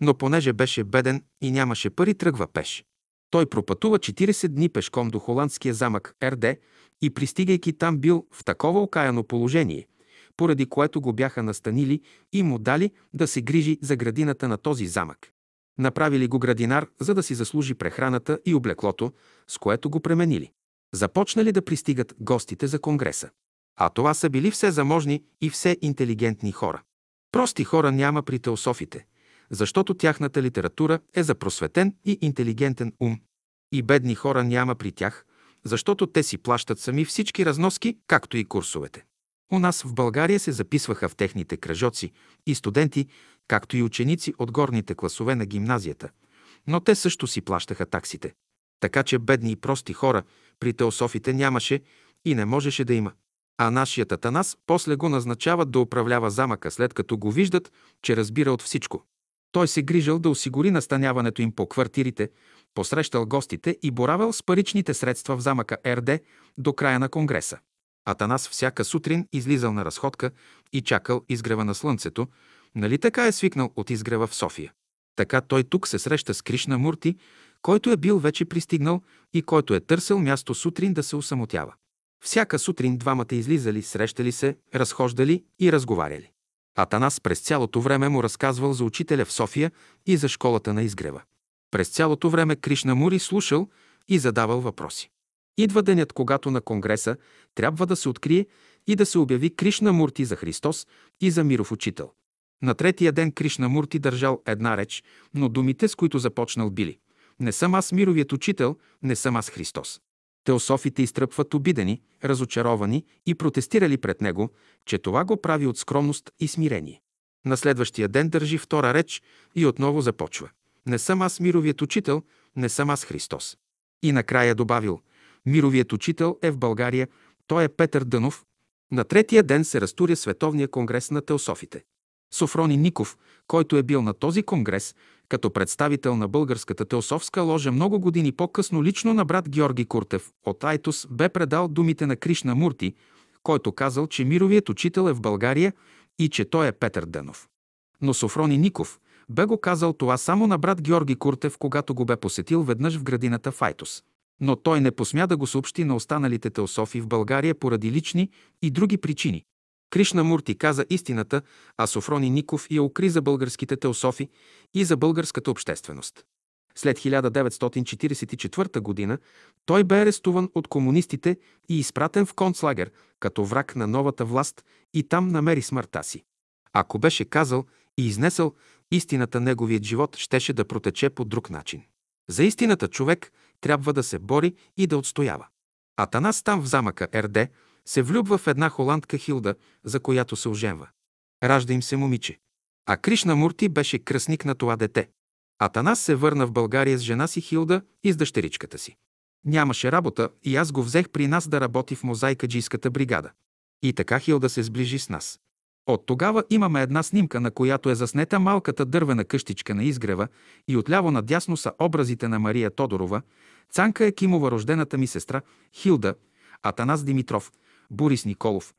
Но 0.00 0.14
понеже 0.14 0.52
беше 0.52 0.84
беден 0.84 1.24
и 1.40 1.50
нямаше 1.50 1.90
пари, 1.90 2.14
тръгва 2.14 2.46
пеш. 2.46 2.84
Той 3.30 3.46
пропътува 3.46 3.98
40 3.98 4.48
дни 4.48 4.68
пешком 4.68 5.08
до 5.08 5.18
холандския 5.18 5.74
замък 5.74 6.14
РД 6.24 6.44
и 7.02 7.10
пристигайки 7.10 7.72
там 7.72 7.98
бил 7.98 8.26
в 8.32 8.44
такова 8.44 8.80
окаяно 8.80 9.24
положение, 9.24 9.86
поради 10.36 10.66
което 10.66 11.00
го 11.00 11.12
бяха 11.12 11.42
настанили 11.42 12.00
и 12.32 12.42
му 12.42 12.58
дали 12.58 12.90
да 13.14 13.26
се 13.26 13.42
грижи 13.42 13.78
за 13.82 13.96
градината 13.96 14.48
на 14.48 14.58
този 14.58 14.86
замък. 14.86 15.32
Направили 15.78 16.28
го 16.28 16.38
градинар, 16.38 16.86
за 17.00 17.14
да 17.14 17.22
си 17.22 17.34
заслужи 17.34 17.74
прехраната 17.74 18.38
и 18.46 18.54
облеклото, 18.54 19.12
с 19.48 19.58
което 19.58 19.90
го 19.90 20.00
пременили. 20.00 20.52
Започнали 20.94 21.52
да 21.52 21.64
пристигат 21.64 22.14
гостите 22.20 22.66
за 22.66 22.78
конгреса. 22.78 23.30
А 23.76 23.88
това 23.88 24.14
са 24.14 24.30
били 24.30 24.50
все 24.50 24.70
заможни 24.70 25.24
и 25.40 25.50
все 25.50 25.76
интелигентни 25.82 26.52
хора. 26.52 26.82
Прости 27.32 27.64
хора 27.64 27.92
няма 27.92 28.22
при 28.22 28.38
теософите, 28.38 29.06
защото 29.50 29.94
тяхната 29.94 30.42
литература 30.42 30.98
е 31.14 31.22
за 31.22 31.34
просветен 31.34 31.94
и 32.04 32.18
интелигентен 32.20 32.92
ум. 33.00 33.20
И 33.72 33.82
бедни 33.82 34.14
хора 34.14 34.44
няма 34.44 34.74
при 34.74 34.92
тях, 34.92 35.24
защото 35.64 36.06
те 36.06 36.22
си 36.22 36.38
плащат 36.38 36.78
сами 36.78 37.04
всички 37.04 37.46
разноски, 37.46 37.98
както 38.06 38.36
и 38.36 38.44
курсовете. 38.44 39.04
У 39.52 39.58
нас 39.58 39.82
в 39.82 39.94
България 39.94 40.40
се 40.40 40.52
записваха 40.52 41.08
в 41.08 41.16
техните 41.16 41.56
кръжоци 41.56 42.12
и 42.46 42.54
студенти, 42.54 43.06
както 43.48 43.76
и 43.76 43.82
ученици 43.82 44.34
от 44.38 44.52
горните 44.52 44.94
класове 44.94 45.34
на 45.34 45.46
гимназията, 45.46 46.08
но 46.66 46.80
те 46.80 46.94
също 46.94 47.26
си 47.26 47.40
плащаха 47.40 47.86
таксите. 47.86 48.34
Така 48.80 49.02
че 49.02 49.18
бедни 49.18 49.50
и 49.50 49.56
прости 49.56 49.92
хора 49.92 50.22
при 50.60 50.72
теософите 50.72 51.32
нямаше 51.32 51.80
и 52.24 52.34
не 52.34 52.44
можеше 52.44 52.84
да 52.84 52.94
има. 52.94 53.12
А 53.58 53.70
нашият 53.70 54.12
Атанас 54.12 54.56
после 54.66 54.96
го 54.96 55.08
назначават 55.08 55.70
да 55.70 55.80
управлява 55.80 56.30
замъка, 56.30 56.70
след 56.70 56.94
като 56.94 57.16
го 57.16 57.30
виждат, 57.30 57.72
че 58.02 58.16
разбира 58.16 58.52
от 58.52 58.62
всичко. 58.62 59.04
Той 59.52 59.68
се 59.68 59.82
грижал 59.82 60.18
да 60.18 60.30
осигури 60.30 60.70
настаняването 60.70 61.42
им 61.42 61.52
по 61.52 61.68
квартирите, 61.68 62.30
посрещал 62.74 63.26
гостите 63.26 63.78
и 63.82 63.90
боравел 63.90 64.32
с 64.32 64.42
паричните 64.42 64.94
средства 64.94 65.36
в 65.36 65.40
замъка 65.40 65.76
РД 65.86 66.20
до 66.58 66.72
края 66.72 66.98
на 66.98 67.08
конгреса. 67.08 67.58
Атанас 68.04 68.48
всяка 68.48 68.84
сутрин 68.84 69.28
излизал 69.32 69.72
на 69.72 69.84
разходка 69.84 70.30
и 70.72 70.82
чакал 70.82 71.24
изгрева 71.28 71.64
на 71.64 71.74
слънцето, 71.74 72.26
нали 72.76 72.98
така 72.98 73.26
е 73.26 73.32
свикнал 73.32 73.72
от 73.76 73.90
изгрева 73.90 74.26
в 74.26 74.34
София. 74.34 74.72
Така 75.16 75.40
той 75.40 75.64
тук 75.64 75.88
се 75.88 75.98
среща 75.98 76.34
с 76.34 76.42
Кришна 76.42 76.78
Мурти, 76.78 77.16
който 77.62 77.90
е 77.90 77.96
бил 77.96 78.18
вече 78.18 78.44
пристигнал 78.44 79.02
и 79.34 79.42
който 79.42 79.74
е 79.74 79.80
търсил 79.80 80.18
място 80.18 80.54
сутрин 80.54 80.94
да 80.94 81.02
се 81.02 81.16
усамотява. 81.16 81.74
Всяка 82.24 82.58
сутрин 82.58 82.96
двамата 82.96 83.26
излизали, 83.32 83.82
срещали 83.82 84.32
се, 84.32 84.56
разхождали 84.74 85.44
и 85.60 85.72
разговаряли. 85.72 86.30
Атанас 86.78 87.20
през 87.20 87.40
цялото 87.40 87.80
време 87.80 88.08
му 88.08 88.22
разказвал 88.22 88.72
за 88.72 88.84
учителя 88.84 89.24
в 89.24 89.32
София 89.32 89.72
и 90.06 90.16
за 90.16 90.28
школата 90.28 90.74
на 90.74 90.82
изгрева. 90.82 91.22
През 91.70 91.88
цялото 91.88 92.30
време 92.30 92.56
Кришна 92.56 92.94
Мури 92.94 93.18
слушал 93.18 93.68
и 94.08 94.18
задавал 94.18 94.60
въпроси. 94.60 95.10
Идва 95.58 95.82
денят, 95.82 96.12
когато 96.12 96.50
на 96.50 96.60
Конгреса 96.60 97.16
трябва 97.54 97.86
да 97.86 97.96
се 97.96 98.08
открие 98.08 98.46
и 98.86 98.96
да 98.96 99.06
се 99.06 99.18
обяви 99.18 99.56
Кришна 99.56 99.92
Мурти 99.92 100.24
за 100.24 100.36
Христос 100.36 100.86
и 101.20 101.30
за 101.30 101.44
миров 101.44 101.72
учител. 101.72 102.12
На 102.62 102.74
третия 102.74 103.12
ден 103.12 103.32
Кришна 103.32 103.68
Мурти 103.68 103.98
държал 103.98 104.42
една 104.46 104.76
реч, 104.76 105.04
но 105.34 105.48
думите, 105.48 105.88
с 105.88 105.94
които 105.94 106.18
започнал 106.18 106.70
били 106.70 106.98
«Не 107.40 107.52
съм 107.52 107.74
аз 107.74 107.92
мировият 107.92 108.32
учител, 108.32 108.76
не 109.02 109.16
съм 109.16 109.36
аз 109.36 109.50
Христос». 109.50 110.00
Теософите 110.44 111.02
изтръпват 111.02 111.54
обидени, 111.54 112.02
разочаровани 112.24 113.04
и 113.26 113.34
протестирали 113.34 113.96
пред 113.96 114.20
него, 114.20 114.50
че 114.86 114.98
това 114.98 115.24
го 115.24 115.36
прави 115.36 115.66
от 115.66 115.78
скромност 115.78 116.30
и 116.40 116.48
смирение. 116.48 117.00
На 117.44 117.56
следващия 117.56 118.08
ден 118.08 118.28
държи 118.28 118.58
втора 118.58 118.94
реч 118.94 119.22
и 119.54 119.66
отново 119.66 120.00
започва. 120.00 120.50
Не 120.86 120.98
съм 120.98 121.22
аз 121.22 121.40
мировият 121.40 121.82
учител, 121.82 122.22
не 122.56 122.68
съм 122.68 122.90
аз 122.90 123.04
Христос. 123.04 123.56
И 124.02 124.12
накрая 124.12 124.54
добавил, 124.54 125.00
мировият 125.46 125.92
учител 125.92 126.38
е 126.42 126.50
в 126.50 126.58
България, 126.58 127.08
той 127.46 127.64
е 127.64 127.68
Петър 127.68 128.04
Дънов. 128.04 128.44
На 128.92 129.04
третия 129.04 129.42
ден 129.42 129.64
се 129.64 129.80
разтуря 129.80 130.16
Световния 130.16 130.68
конгрес 130.68 131.10
на 131.10 131.22
теософите. 131.22 131.84
Софрони 132.34 132.76
Ников, 132.76 133.16
който 133.46 133.76
е 133.76 133.82
бил 133.82 134.02
на 134.02 134.14
този 134.14 134.42
конгрес, 134.42 134.94
като 135.28 135.52
представител 135.52 136.16
на 136.16 136.28
Българската 136.28 136.84
теософска 136.84 137.42
ложа 137.42 137.72
много 137.72 138.00
години 138.00 138.32
по-късно 138.32 138.84
лично 138.84 139.14
на 139.14 139.24
брат 139.24 139.48
Георги 139.48 139.84
Куртев 139.84 140.30
от 140.46 140.64
Айтос 140.64 141.06
бе 141.10 141.28
предал 141.28 141.68
думите 141.68 142.06
на 142.06 142.16
Кришна 142.16 142.54
Мурти, 142.54 142.94
който 143.42 143.72
казал, 143.72 144.06
че 144.06 144.24
мировият 144.24 144.68
учител 144.68 145.08
е 145.08 145.12
в 145.12 145.20
България 145.20 145.72
и 146.18 146.28
че 146.28 146.44
той 146.44 146.66
е 146.66 146.72
Петър 146.72 147.06
Денов. 147.06 147.48
Но 148.02 148.14
Софрони 148.14 148.58
Ников 148.58 149.00
бе 149.28 149.44
го 149.44 149.60
казал 149.60 149.92
това 149.92 150.16
само 150.16 150.46
на 150.46 150.58
брат 150.58 150.82
Георги 150.82 151.16
Куртев, 151.16 151.58
когато 151.58 151.94
го 151.94 152.04
бе 152.04 152.16
посетил 152.16 152.62
веднъж 152.62 152.96
в 152.96 153.02
градината 153.02 153.52
в 153.52 153.62
Айтос. 153.62 154.02
Но 154.40 154.56
той 154.56 154.80
не 154.80 154.90
посмя 154.90 155.26
да 155.26 155.36
го 155.36 155.46
съобщи 155.46 155.84
на 155.84 155.96
останалите 155.96 156.50
теософи 156.50 157.00
в 157.00 157.06
България 157.06 157.54
поради 157.54 157.92
лични 157.92 158.30
и 158.62 158.70
други 158.70 158.96
причини. 158.96 159.44
Кришна 159.90 160.24
Мурти 160.24 160.58
каза 160.58 160.86
истината, 160.90 161.42
а 161.76 161.86
Софрони 161.86 162.30
Ников 162.30 162.66
я 162.70 162.82
укри 162.82 163.10
за 163.10 163.22
българските 163.22 163.76
теософи 163.76 164.28
и 164.74 164.84
за 164.84 164.96
българската 164.96 165.50
общественост. 165.50 166.24
След 166.78 166.98
1944 166.98 169.08
г. 169.08 169.18
той 169.66 169.84
бе 169.84 170.00
арестуван 170.00 170.50
от 170.54 170.68
комунистите 170.68 171.36
и 171.68 171.78
изпратен 171.78 172.26
в 172.26 172.34
концлагер 172.34 172.90
като 173.20 173.44
враг 173.44 173.76
на 173.76 173.86
новата 173.86 174.24
власт 174.24 174.64
и 174.94 175.02
там 175.02 175.28
намери 175.28 175.62
смъртта 175.62 176.04
си. 176.04 176.24
Ако 176.72 176.98
беше 176.98 177.24
казал 177.24 177.64
и 177.98 178.06
изнесъл 178.06 178.54
истината, 178.90 179.40
неговият 179.40 179.84
живот 179.84 180.16
щеше 180.16 180.52
да 180.52 180.64
протече 180.64 181.10
по 181.10 181.24
друг 181.24 181.50
начин. 181.50 181.82
За 182.28 182.44
истината 182.44 182.88
човек 182.88 183.32
трябва 183.60 183.92
да 183.92 184.02
се 184.02 184.18
бори 184.18 184.54
и 184.76 184.86
да 184.86 184.98
отстоява. 184.98 185.46
Атанас 185.96 186.42
там 186.42 186.62
в 186.62 186.66
замъка 186.66 187.08
РД 187.14 187.48
се 187.86 188.02
влюбва 188.02 188.38
в 188.38 188.46
една 188.46 188.68
холандка 188.68 189.18
Хилда, 189.18 189.54
за 189.84 190.00
която 190.00 190.36
се 190.36 190.48
оженва. 190.48 190.88
Ражда 191.44 191.72
им 191.72 191.82
се 191.82 191.96
момиче. 191.96 192.38
А 192.86 192.96
Кришна 192.96 193.36
Мурти 193.36 193.68
беше 193.68 193.98
кръсник 193.98 194.44
на 194.44 194.54
това 194.54 194.76
дете. 194.76 195.08
Атанас 195.58 196.00
се 196.00 196.14
върна 196.14 196.46
в 196.46 196.52
България 196.52 196.98
с 196.98 197.02
жена 197.02 197.26
си 197.26 197.40
Хилда 197.40 197.82
и 198.04 198.12
с 198.12 198.16
дъщеричката 198.16 198.78
си. 198.78 198.96
Нямаше 199.44 199.92
работа 199.92 200.28
и 200.44 200.56
аз 200.56 200.72
го 200.72 200.82
взех 200.82 201.08
при 201.08 201.26
нас 201.26 201.48
да 201.48 201.60
работи 201.60 201.94
в 201.94 202.04
мозайкаджийската 202.04 202.90
бригада. 202.90 203.30
И 203.82 203.92
така 203.92 204.18
Хилда 204.18 204.48
се 204.48 204.62
сближи 204.62 204.98
с 204.98 205.08
нас. 205.08 205.40
От 205.86 206.06
тогава 206.06 206.44
имаме 206.50 206.82
една 206.82 207.02
снимка, 207.02 207.40
на 207.40 207.50
която 207.50 207.90
е 207.90 207.94
заснета 207.94 208.40
малката 208.40 208.84
дървена 208.84 209.24
къщичка 209.24 209.74
на 209.74 209.84
изгрева 209.84 210.28
и 210.68 210.76
отляво 210.76 211.10
надясно 211.10 211.56
са 211.56 211.72
образите 211.78 212.28
на 212.28 212.38
Мария 212.38 212.70
Тодорова, 212.70 213.22
Цанка 213.72 214.04
Екимова, 214.04 214.50
рождената 214.50 214.98
ми 214.98 215.06
сестра, 215.06 215.42
Хилда, 215.74 216.14
Атанас 216.62 217.04
Димитров, 217.04 217.52
Борис 217.90 218.24
Николов, 218.24 218.74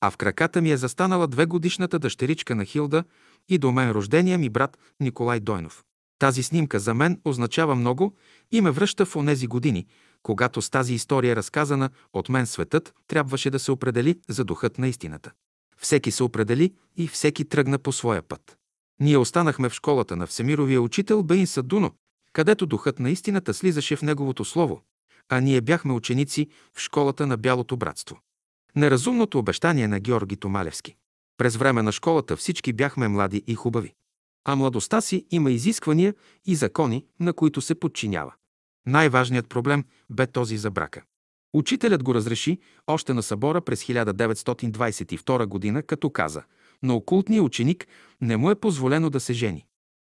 а 0.00 0.10
в 0.10 0.16
краката 0.16 0.62
ми 0.62 0.70
е 0.70 0.76
застанала 0.76 1.26
две 1.26 1.46
годишната 1.46 1.98
дъщеричка 1.98 2.54
на 2.54 2.64
Хилда 2.64 3.04
и 3.48 3.58
до 3.58 3.72
мен 3.72 3.90
рождения 3.90 4.38
ми 4.38 4.48
брат 4.48 4.78
Николай 5.00 5.40
Дойнов. 5.40 5.84
Тази 6.18 6.42
снимка 6.42 6.80
за 6.80 6.94
мен 6.94 7.20
означава 7.24 7.74
много 7.74 8.14
и 8.52 8.60
ме 8.60 8.70
връща 8.70 9.06
в 9.06 9.16
онези 9.16 9.46
години, 9.46 9.86
когато 10.22 10.62
с 10.62 10.70
тази 10.70 10.94
история, 10.94 11.36
разказана 11.36 11.90
от 12.12 12.28
мен 12.28 12.46
светът, 12.46 12.94
трябваше 13.08 13.50
да 13.50 13.58
се 13.58 13.72
определи 13.72 14.20
за 14.28 14.44
духът 14.44 14.78
на 14.78 14.88
истината. 14.88 15.32
Всеки 15.78 16.10
се 16.10 16.22
определи 16.22 16.74
и 16.96 17.08
всеки 17.08 17.44
тръгна 17.44 17.78
по 17.78 17.92
своя 17.92 18.22
път. 18.22 18.56
Ние 19.00 19.18
останахме 19.18 19.68
в 19.68 19.74
школата 19.74 20.16
на 20.16 20.26
Всемировия 20.26 20.82
учител 20.82 21.22
Бейн 21.22 21.46
Садуно, 21.46 21.90
където 22.32 22.66
духът 22.66 22.98
на 22.98 23.10
истината 23.10 23.54
слизаше 23.54 23.96
в 23.96 24.02
неговото 24.02 24.44
слово, 24.44 24.80
а 25.28 25.40
ние 25.40 25.60
бяхме 25.60 25.92
ученици 25.92 26.48
в 26.74 26.80
школата 26.80 27.26
на 27.26 27.36
Бялото 27.36 27.76
братство. 27.76 28.20
Неразумното 28.76 29.38
обещание 29.38 29.88
на 29.88 30.00
Георги 30.00 30.36
Томалевски. 30.36 30.96
През 31.38 31.56
време 31.56 31.82
на 31.82 31.92
школата 31.92 32.36
всички 32.36 32.72
бяхме 32.72 33.08
млади 33.08 33.44
и 33.46 33.54
хубави. 33.54 33.92
А 34.44 34.56
младостта 34.56 35.00
си 35.00 35.26
има 35.30 35.50
изисквания 35.50 36.14
и 36.44 36.54
закони, 36.54 37.04
на 37.20 37.32
които 37.32 37.60
се 37.60 37.74
подчинява. 37.74 38.34
Най-важният 38.86 39.48
проблем 39.48 39.84
бе 40.10 40.26
този 40.26 40.56
за 40.56 40.70
брака. 40.70 41.02
Учителят 41.54 42.02
го 42.02 42.14
разреши 42.14 42.58
още 42.86 43.14
на 43.14 43.22
събора 43.22 43.60
през 43.60 43.84
1922 43.84 45.46
година, 45.46 45.82
като 45.82 46.10
каза 46.10 46.42
на 46.82 46.94
окултния 46.94 47.42
ученик 47.42 47.86
не 48.20 48.36
му 48.36 48.50
е 48.50 48.54
позволено 48.60 49.10
да 49.10 49.20
се 49.20 49.32
жени. 49.32 49.66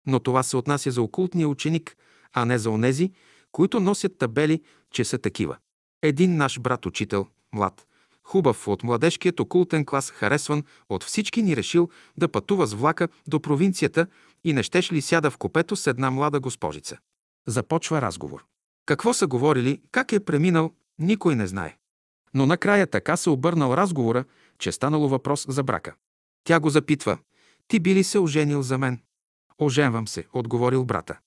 Но 0.07 0.21
това 0.21 0.43
се 0.43 0.57
отнася 0.57 0.91
за 0.91 1.03
окултния 1.03 1.49
ученик, 1.49 1.97
а 2.33 2.45
не 2.45 2.59
за 2.59 2.71
онези, 2.71 3.13
които 3.53 3.81
носят 3.81 4.19
табели, 4.19 4.63
че 4.91 5.05
са 5.05 5.19
такива. 5.19 5.57
Един 6.03 6.37
наш 6.37 6.61
брат-учител, 6.61 7.27
млад, 7.53 7.87
хубав 8.27 8.69
от 8.69 8.83
младежкият 8.83 9.41
окултен 9.41 9.85
клас, 9.85 10.11
харесван 10.11 10.65
от 10.89 11.05
всички 11.05 11.43
ни 11.43 11.57
решил 11.57 11.89
да 12.17 12.29
пътува 12.29 12.67
с 12.67 12.75
влака 12.75 13.09
до 13.29 13.41
провинцията 13.41 14.07
и 14.45 14.53
не 14.53 14.63
щеш 14.63 14.93
ли 14.93 15.03
сяда 15.03 15.31
в 15.31 15.39
купето 15.39 15.77
с 15.77 15.87
една 15.87 16.11
млада 16.11 16.41
госпожица. 16.41 16.99
Започва 17.47 18.03
разговор. 18.03 18.45
Какво 18.87 19.15
са 19.15 19.27
говорили, 19.27 19.81
как 19.93 20.13
е 20.13 20.25
преминал, 20.25 20.73
никой 20.99 21.37
не 21.37 21.47
знае. 21.47 21.77
Но 22.35 22.47
накрая 22.47 22.87
така 22.87 23.17
се 23.17 23.31
обърнал 23.31 23.75
разговора, 23.75 24.25
че 24.59 24.73
станало 24.73 25.09
въпрос 25.09 25.47
за 25.49 25.63
брака. 25.63 25.95
Тя 26.45 26.61
го 26.61 26.71
запитва. 26.71 27.19
Ти 27.69 27.81
би 27.81 27.95
ли 27.95 28.05
се 28.05 28.19
оженил 28.19 28.63
за 28.63 28.79
мен? 28.79 29.01
Оженвам 29.59 30.09
се, 30.09 30.27
отговорил 30.33 30.85
брата. 30.85 31.19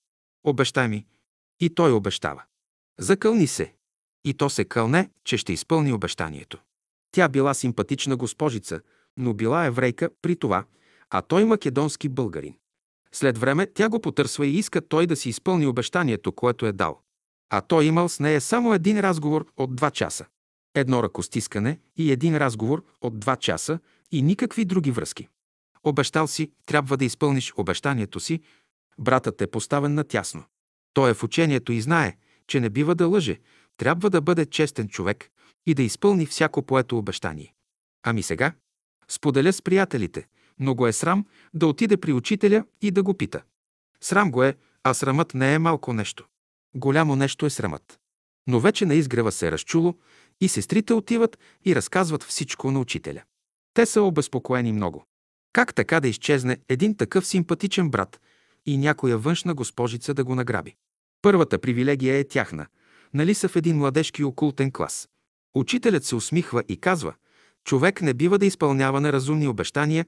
Обещай 0.44 0.88
ми. 0.88 1.06
И 1.60 1.74
той 1.74 1.92
обещава. 1.92 2.42
Закълни 2.98 3.46
се. 3.46 3.74
И 4.24 4.34
то 4.34 4.50
се 4.50 4.64
кълне, 4.64 5.10
че 5.24 5.36
ще 5.36 5.52
изпълни 5.52 5.92
обещанието. 5.92 6.58
Тя 7.12 7.28
била 7.28 7.54
симпатична 7.54 8.16
госпожица, 8.16 8.80
но 9.16 9.34
била 9.34 9.64
еврейка 9.64 10.10
при 10.22 10.36
това, 10.36 10.64
а 11.10 11.22
той 11.22 11.44
македонски 11.44 12.08
българин. 12.08 12.54
След 13.12 13.38
време 13.38 13.66
тя 13.66 13.88
го 13.88 14.00
потърсва 14.00 14.46
и 14.46 14.58
иска 14.58 14.88
той 14.88 15.06
да 15.06 15.16
си 15.16 15.28
изпълни 15.28 15.66
обещанието, 15.66 16.32
което 16.32 16.66
е 16.66 16.72
дал. 16.72 17.00
А 17.50 17.60
той 17.60 17.84
имал 17.84 18.08
с 18.08 18.20
нея 18.20 18.40
само 18.40 18.74
един 18.74 19.00
разговор 19.00 19.46
от 19.56 19.76
два 19.76 19.90
часа. 19.90 20.26
Едно 20.74 21.02
ръкостискане 21.02 21.80
и 21.96 22.12
един 22.12 22.36
разговор 22.36 22.84
от 23.00 23.20
два 23.20 23.36
часа 23.36 23.78
и 24.12 24.22
никакви 24.22 24.64
други 24.64 24.90
връзки. 24.90 25.28
Обещал 25.84 26.26
си, 26.26 26.52
трябва 26.66 26.96
да 26.96 27.04
изпълниш 27.04 27.52
обещанието 27.56 28.20
си, 28.20 28.40
братът 28.98 29.42
е 29.42 29.46
поставен 29.46 29.94
на 29.94 30.04
тясно. 30.04 30.44
Той 30.94 31.10
е 31.10 31.14
в 31.14 31.22
учението 31.22 31.72
и 31.72 31.80
знае, 31.80 32.16
че 32.46 32.60
не 32.60 32.70
бива 32.70 32.94
да 32.94 33.08
лъже, 33.08 33.38
трябва 33.76 34.10
да 34.10 34.20
бъде 34.20 34.46
честен 34.46 34.88
човек 34.88 35.30
и 35.66 35.74
да 35.74 35.82
изпълни 35.82 36.26
всяко 36.26 36.62
поето 36.62 36.98
обещание. 36.98 37.54
Ами 38.02 38.22
сега? 38.22 38.52
Споделя 39.08 39.52
с 39.52 39.62
приятелите, 39.62 40.26
но 40.58 40.74
го 40.74 40.86
е 40.86 40.92
срам 40.92 41.26
да 41.54 41.66
отиде 41.66 41.96
при 41.96 42.12
учителя 42.12 42.64
и 42.82 42.90
да 42.90 43.02
го 43.02 43.14
пита. 43.14 43.42
Срам 44.00 44.30
го 44.30 44.42
е, 44.42 44.56
а 44.84 44.94
срамът 44.94 45.34
не 45.34 45.54
е 45.54 45.58
малко 45.58 45.92
нещо. 45.92 46.26
Голямо 46.74 47.16
нещо 47.16 47.46
е 47.46 47.50
срамът. 47.50 48.00
Но 48.46 48.60
вече 48.60 48.86
на 48.86 48.94
изгрева 48.94 49.32
се 49.32 49.48
е 49.48 49.52
разчуло 49.52 49.94
и 50.40 50.48
сестрите 50.48 50.94
отиват 50.94 51.38
и 51.64 51.76
разказват 51.76 52.22
всичко 52.22 52.70
на 52.70 52.80
учителя. 52.80 53.22
Те 53.74 53.86
са 53.86 54.02
обезпокоени 54.02 54.72
много. 54.72 55.04
Как 55.52 55.74
така 55.74 56.00
да 56.00 56.08
изчезне 56.08 56.58
един 56.68 56.96
такъв 56.96 57.26
симпатичен 57.26 57.90
брат 57.90 58.20
и 58.66 58.78
някоя 58.78 59.18
външна 59.18 59.54
госпожица 59.54 60.14
да 60.14 60.24
го 60.24 60.34
награби? 60.34 60.74
Първата 61.22 61.58
привилегия 61.58 62.16
е 62.16 62.28
тяхна. 62.28 62.66
Нали 63.14 63.34
са 63.34 63.48
в 63.48 63.56
един 63.56 63.76
младежки 63.76 64.24
окултен 64.24 64.72
клас? 64.72 65.08
Учителят 65.54 66.04
се 66.04 66.14
усмихва 66.14 66.62
и 66.68 66.76
казва, 66.76 67.14
човек 67.64 68.02
не 68.02 68.14
бива 68.14 68.38
да 68.38 68.46
изпълнява 68.46 69.00
неразумни 69.00 69.48
обещания, 69.48 70.06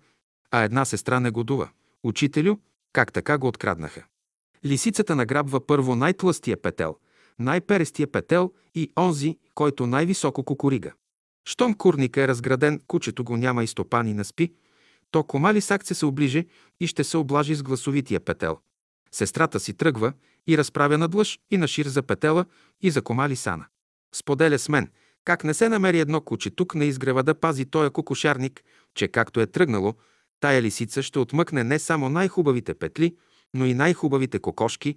а 0.50 0.62
една 0.62 0.84
сестра 0.84 1.20
негодува. 1.20 1.68
Учителю, 2.02 2.56
как 2.92 3.12
така 3.12 3.38
го 3.38 3.46
откраднаха? 3.46 4.04
Лисицата 4.64 5.16
награбва 5.16 5.66
първо 5.66 5.96
най-тлъстия 5.96 6.62
петел, 6.62 6.96
най-перестия 7.38 8.12
петел 8.12 8.52
и 8.74 8.90
онзи, 8.98 9.38
който 9.54 9.86
най-високо 9.86 10.44
кукурига. 10.44 10.92
Щом 11.44 11.74
курника 11.74 12.22
е 12.22 12.28
разграден, 12.28 12.80
кучето 12.86 13.24
го 13.24 13.36
няма 13.36 13.64
и 13.64 13.66
стопани 13.66 14.14
на 14.14 14.24
спи, 14.24 14.52
то 15.10 15.24
комали 15.24 15.60
сакце 15.60 15.94
се 15.94 16.06
оближе 16.06 16.46
и 16.80 16.86
ще 16.86 17.04
се 17.04 17.16
облажи 17.16 17.54
с 17.54 17.62
гласовития 17.62 18.20
петел. 18.20 18.58
Сестрата 19.12 19.60
си 19.60 19.74
тръгва 19.74 20.12
и 20.46 20.58
разправя 20.58 20.98
надлъж 20.98 21.38
и 21.50 21.56
на 21.56 21.68
шир 21.68 21.86
за 21.86 22.02
петела 22.02 22.44
и 22.80 22.90
за 22.90 23.02
комали 23.02 23.36
сана. 23.36 23.66
Споделя 24.14 24.58
с 24.58 24.68
мен, 24.68 24.90
как 25.24 25.44
не 25.44 25.54
се 25.54 25.68
намери 25.68 26.00
едно 26.00 26.20
куче 26.20 26.50
тук 26.50 26.74
на 26.74 26.84
изгрева 26.84 27.22
да 27.22 27.34
пази 27.34 27.64
тоя 27.64 27.90
кукушарник, 27.90 28.62
че 28.94 29.08
както 29.08 29.40
е 29.40 29.46
тръгнало, 29.46 29.94
тая 30.40 30.62
лисица 30.62 31.02
ще 31.02 31.18
отмъкне 31.18 31.64
не 31.64 31.78
само 31.78 32.08
най-хубавите 32.08 32.74
петли, 32.74 33.16
но 33.54 33.66
и 33.66 33.74
най-хубавите 33.74 34.38
кокошки. 34.38 34.96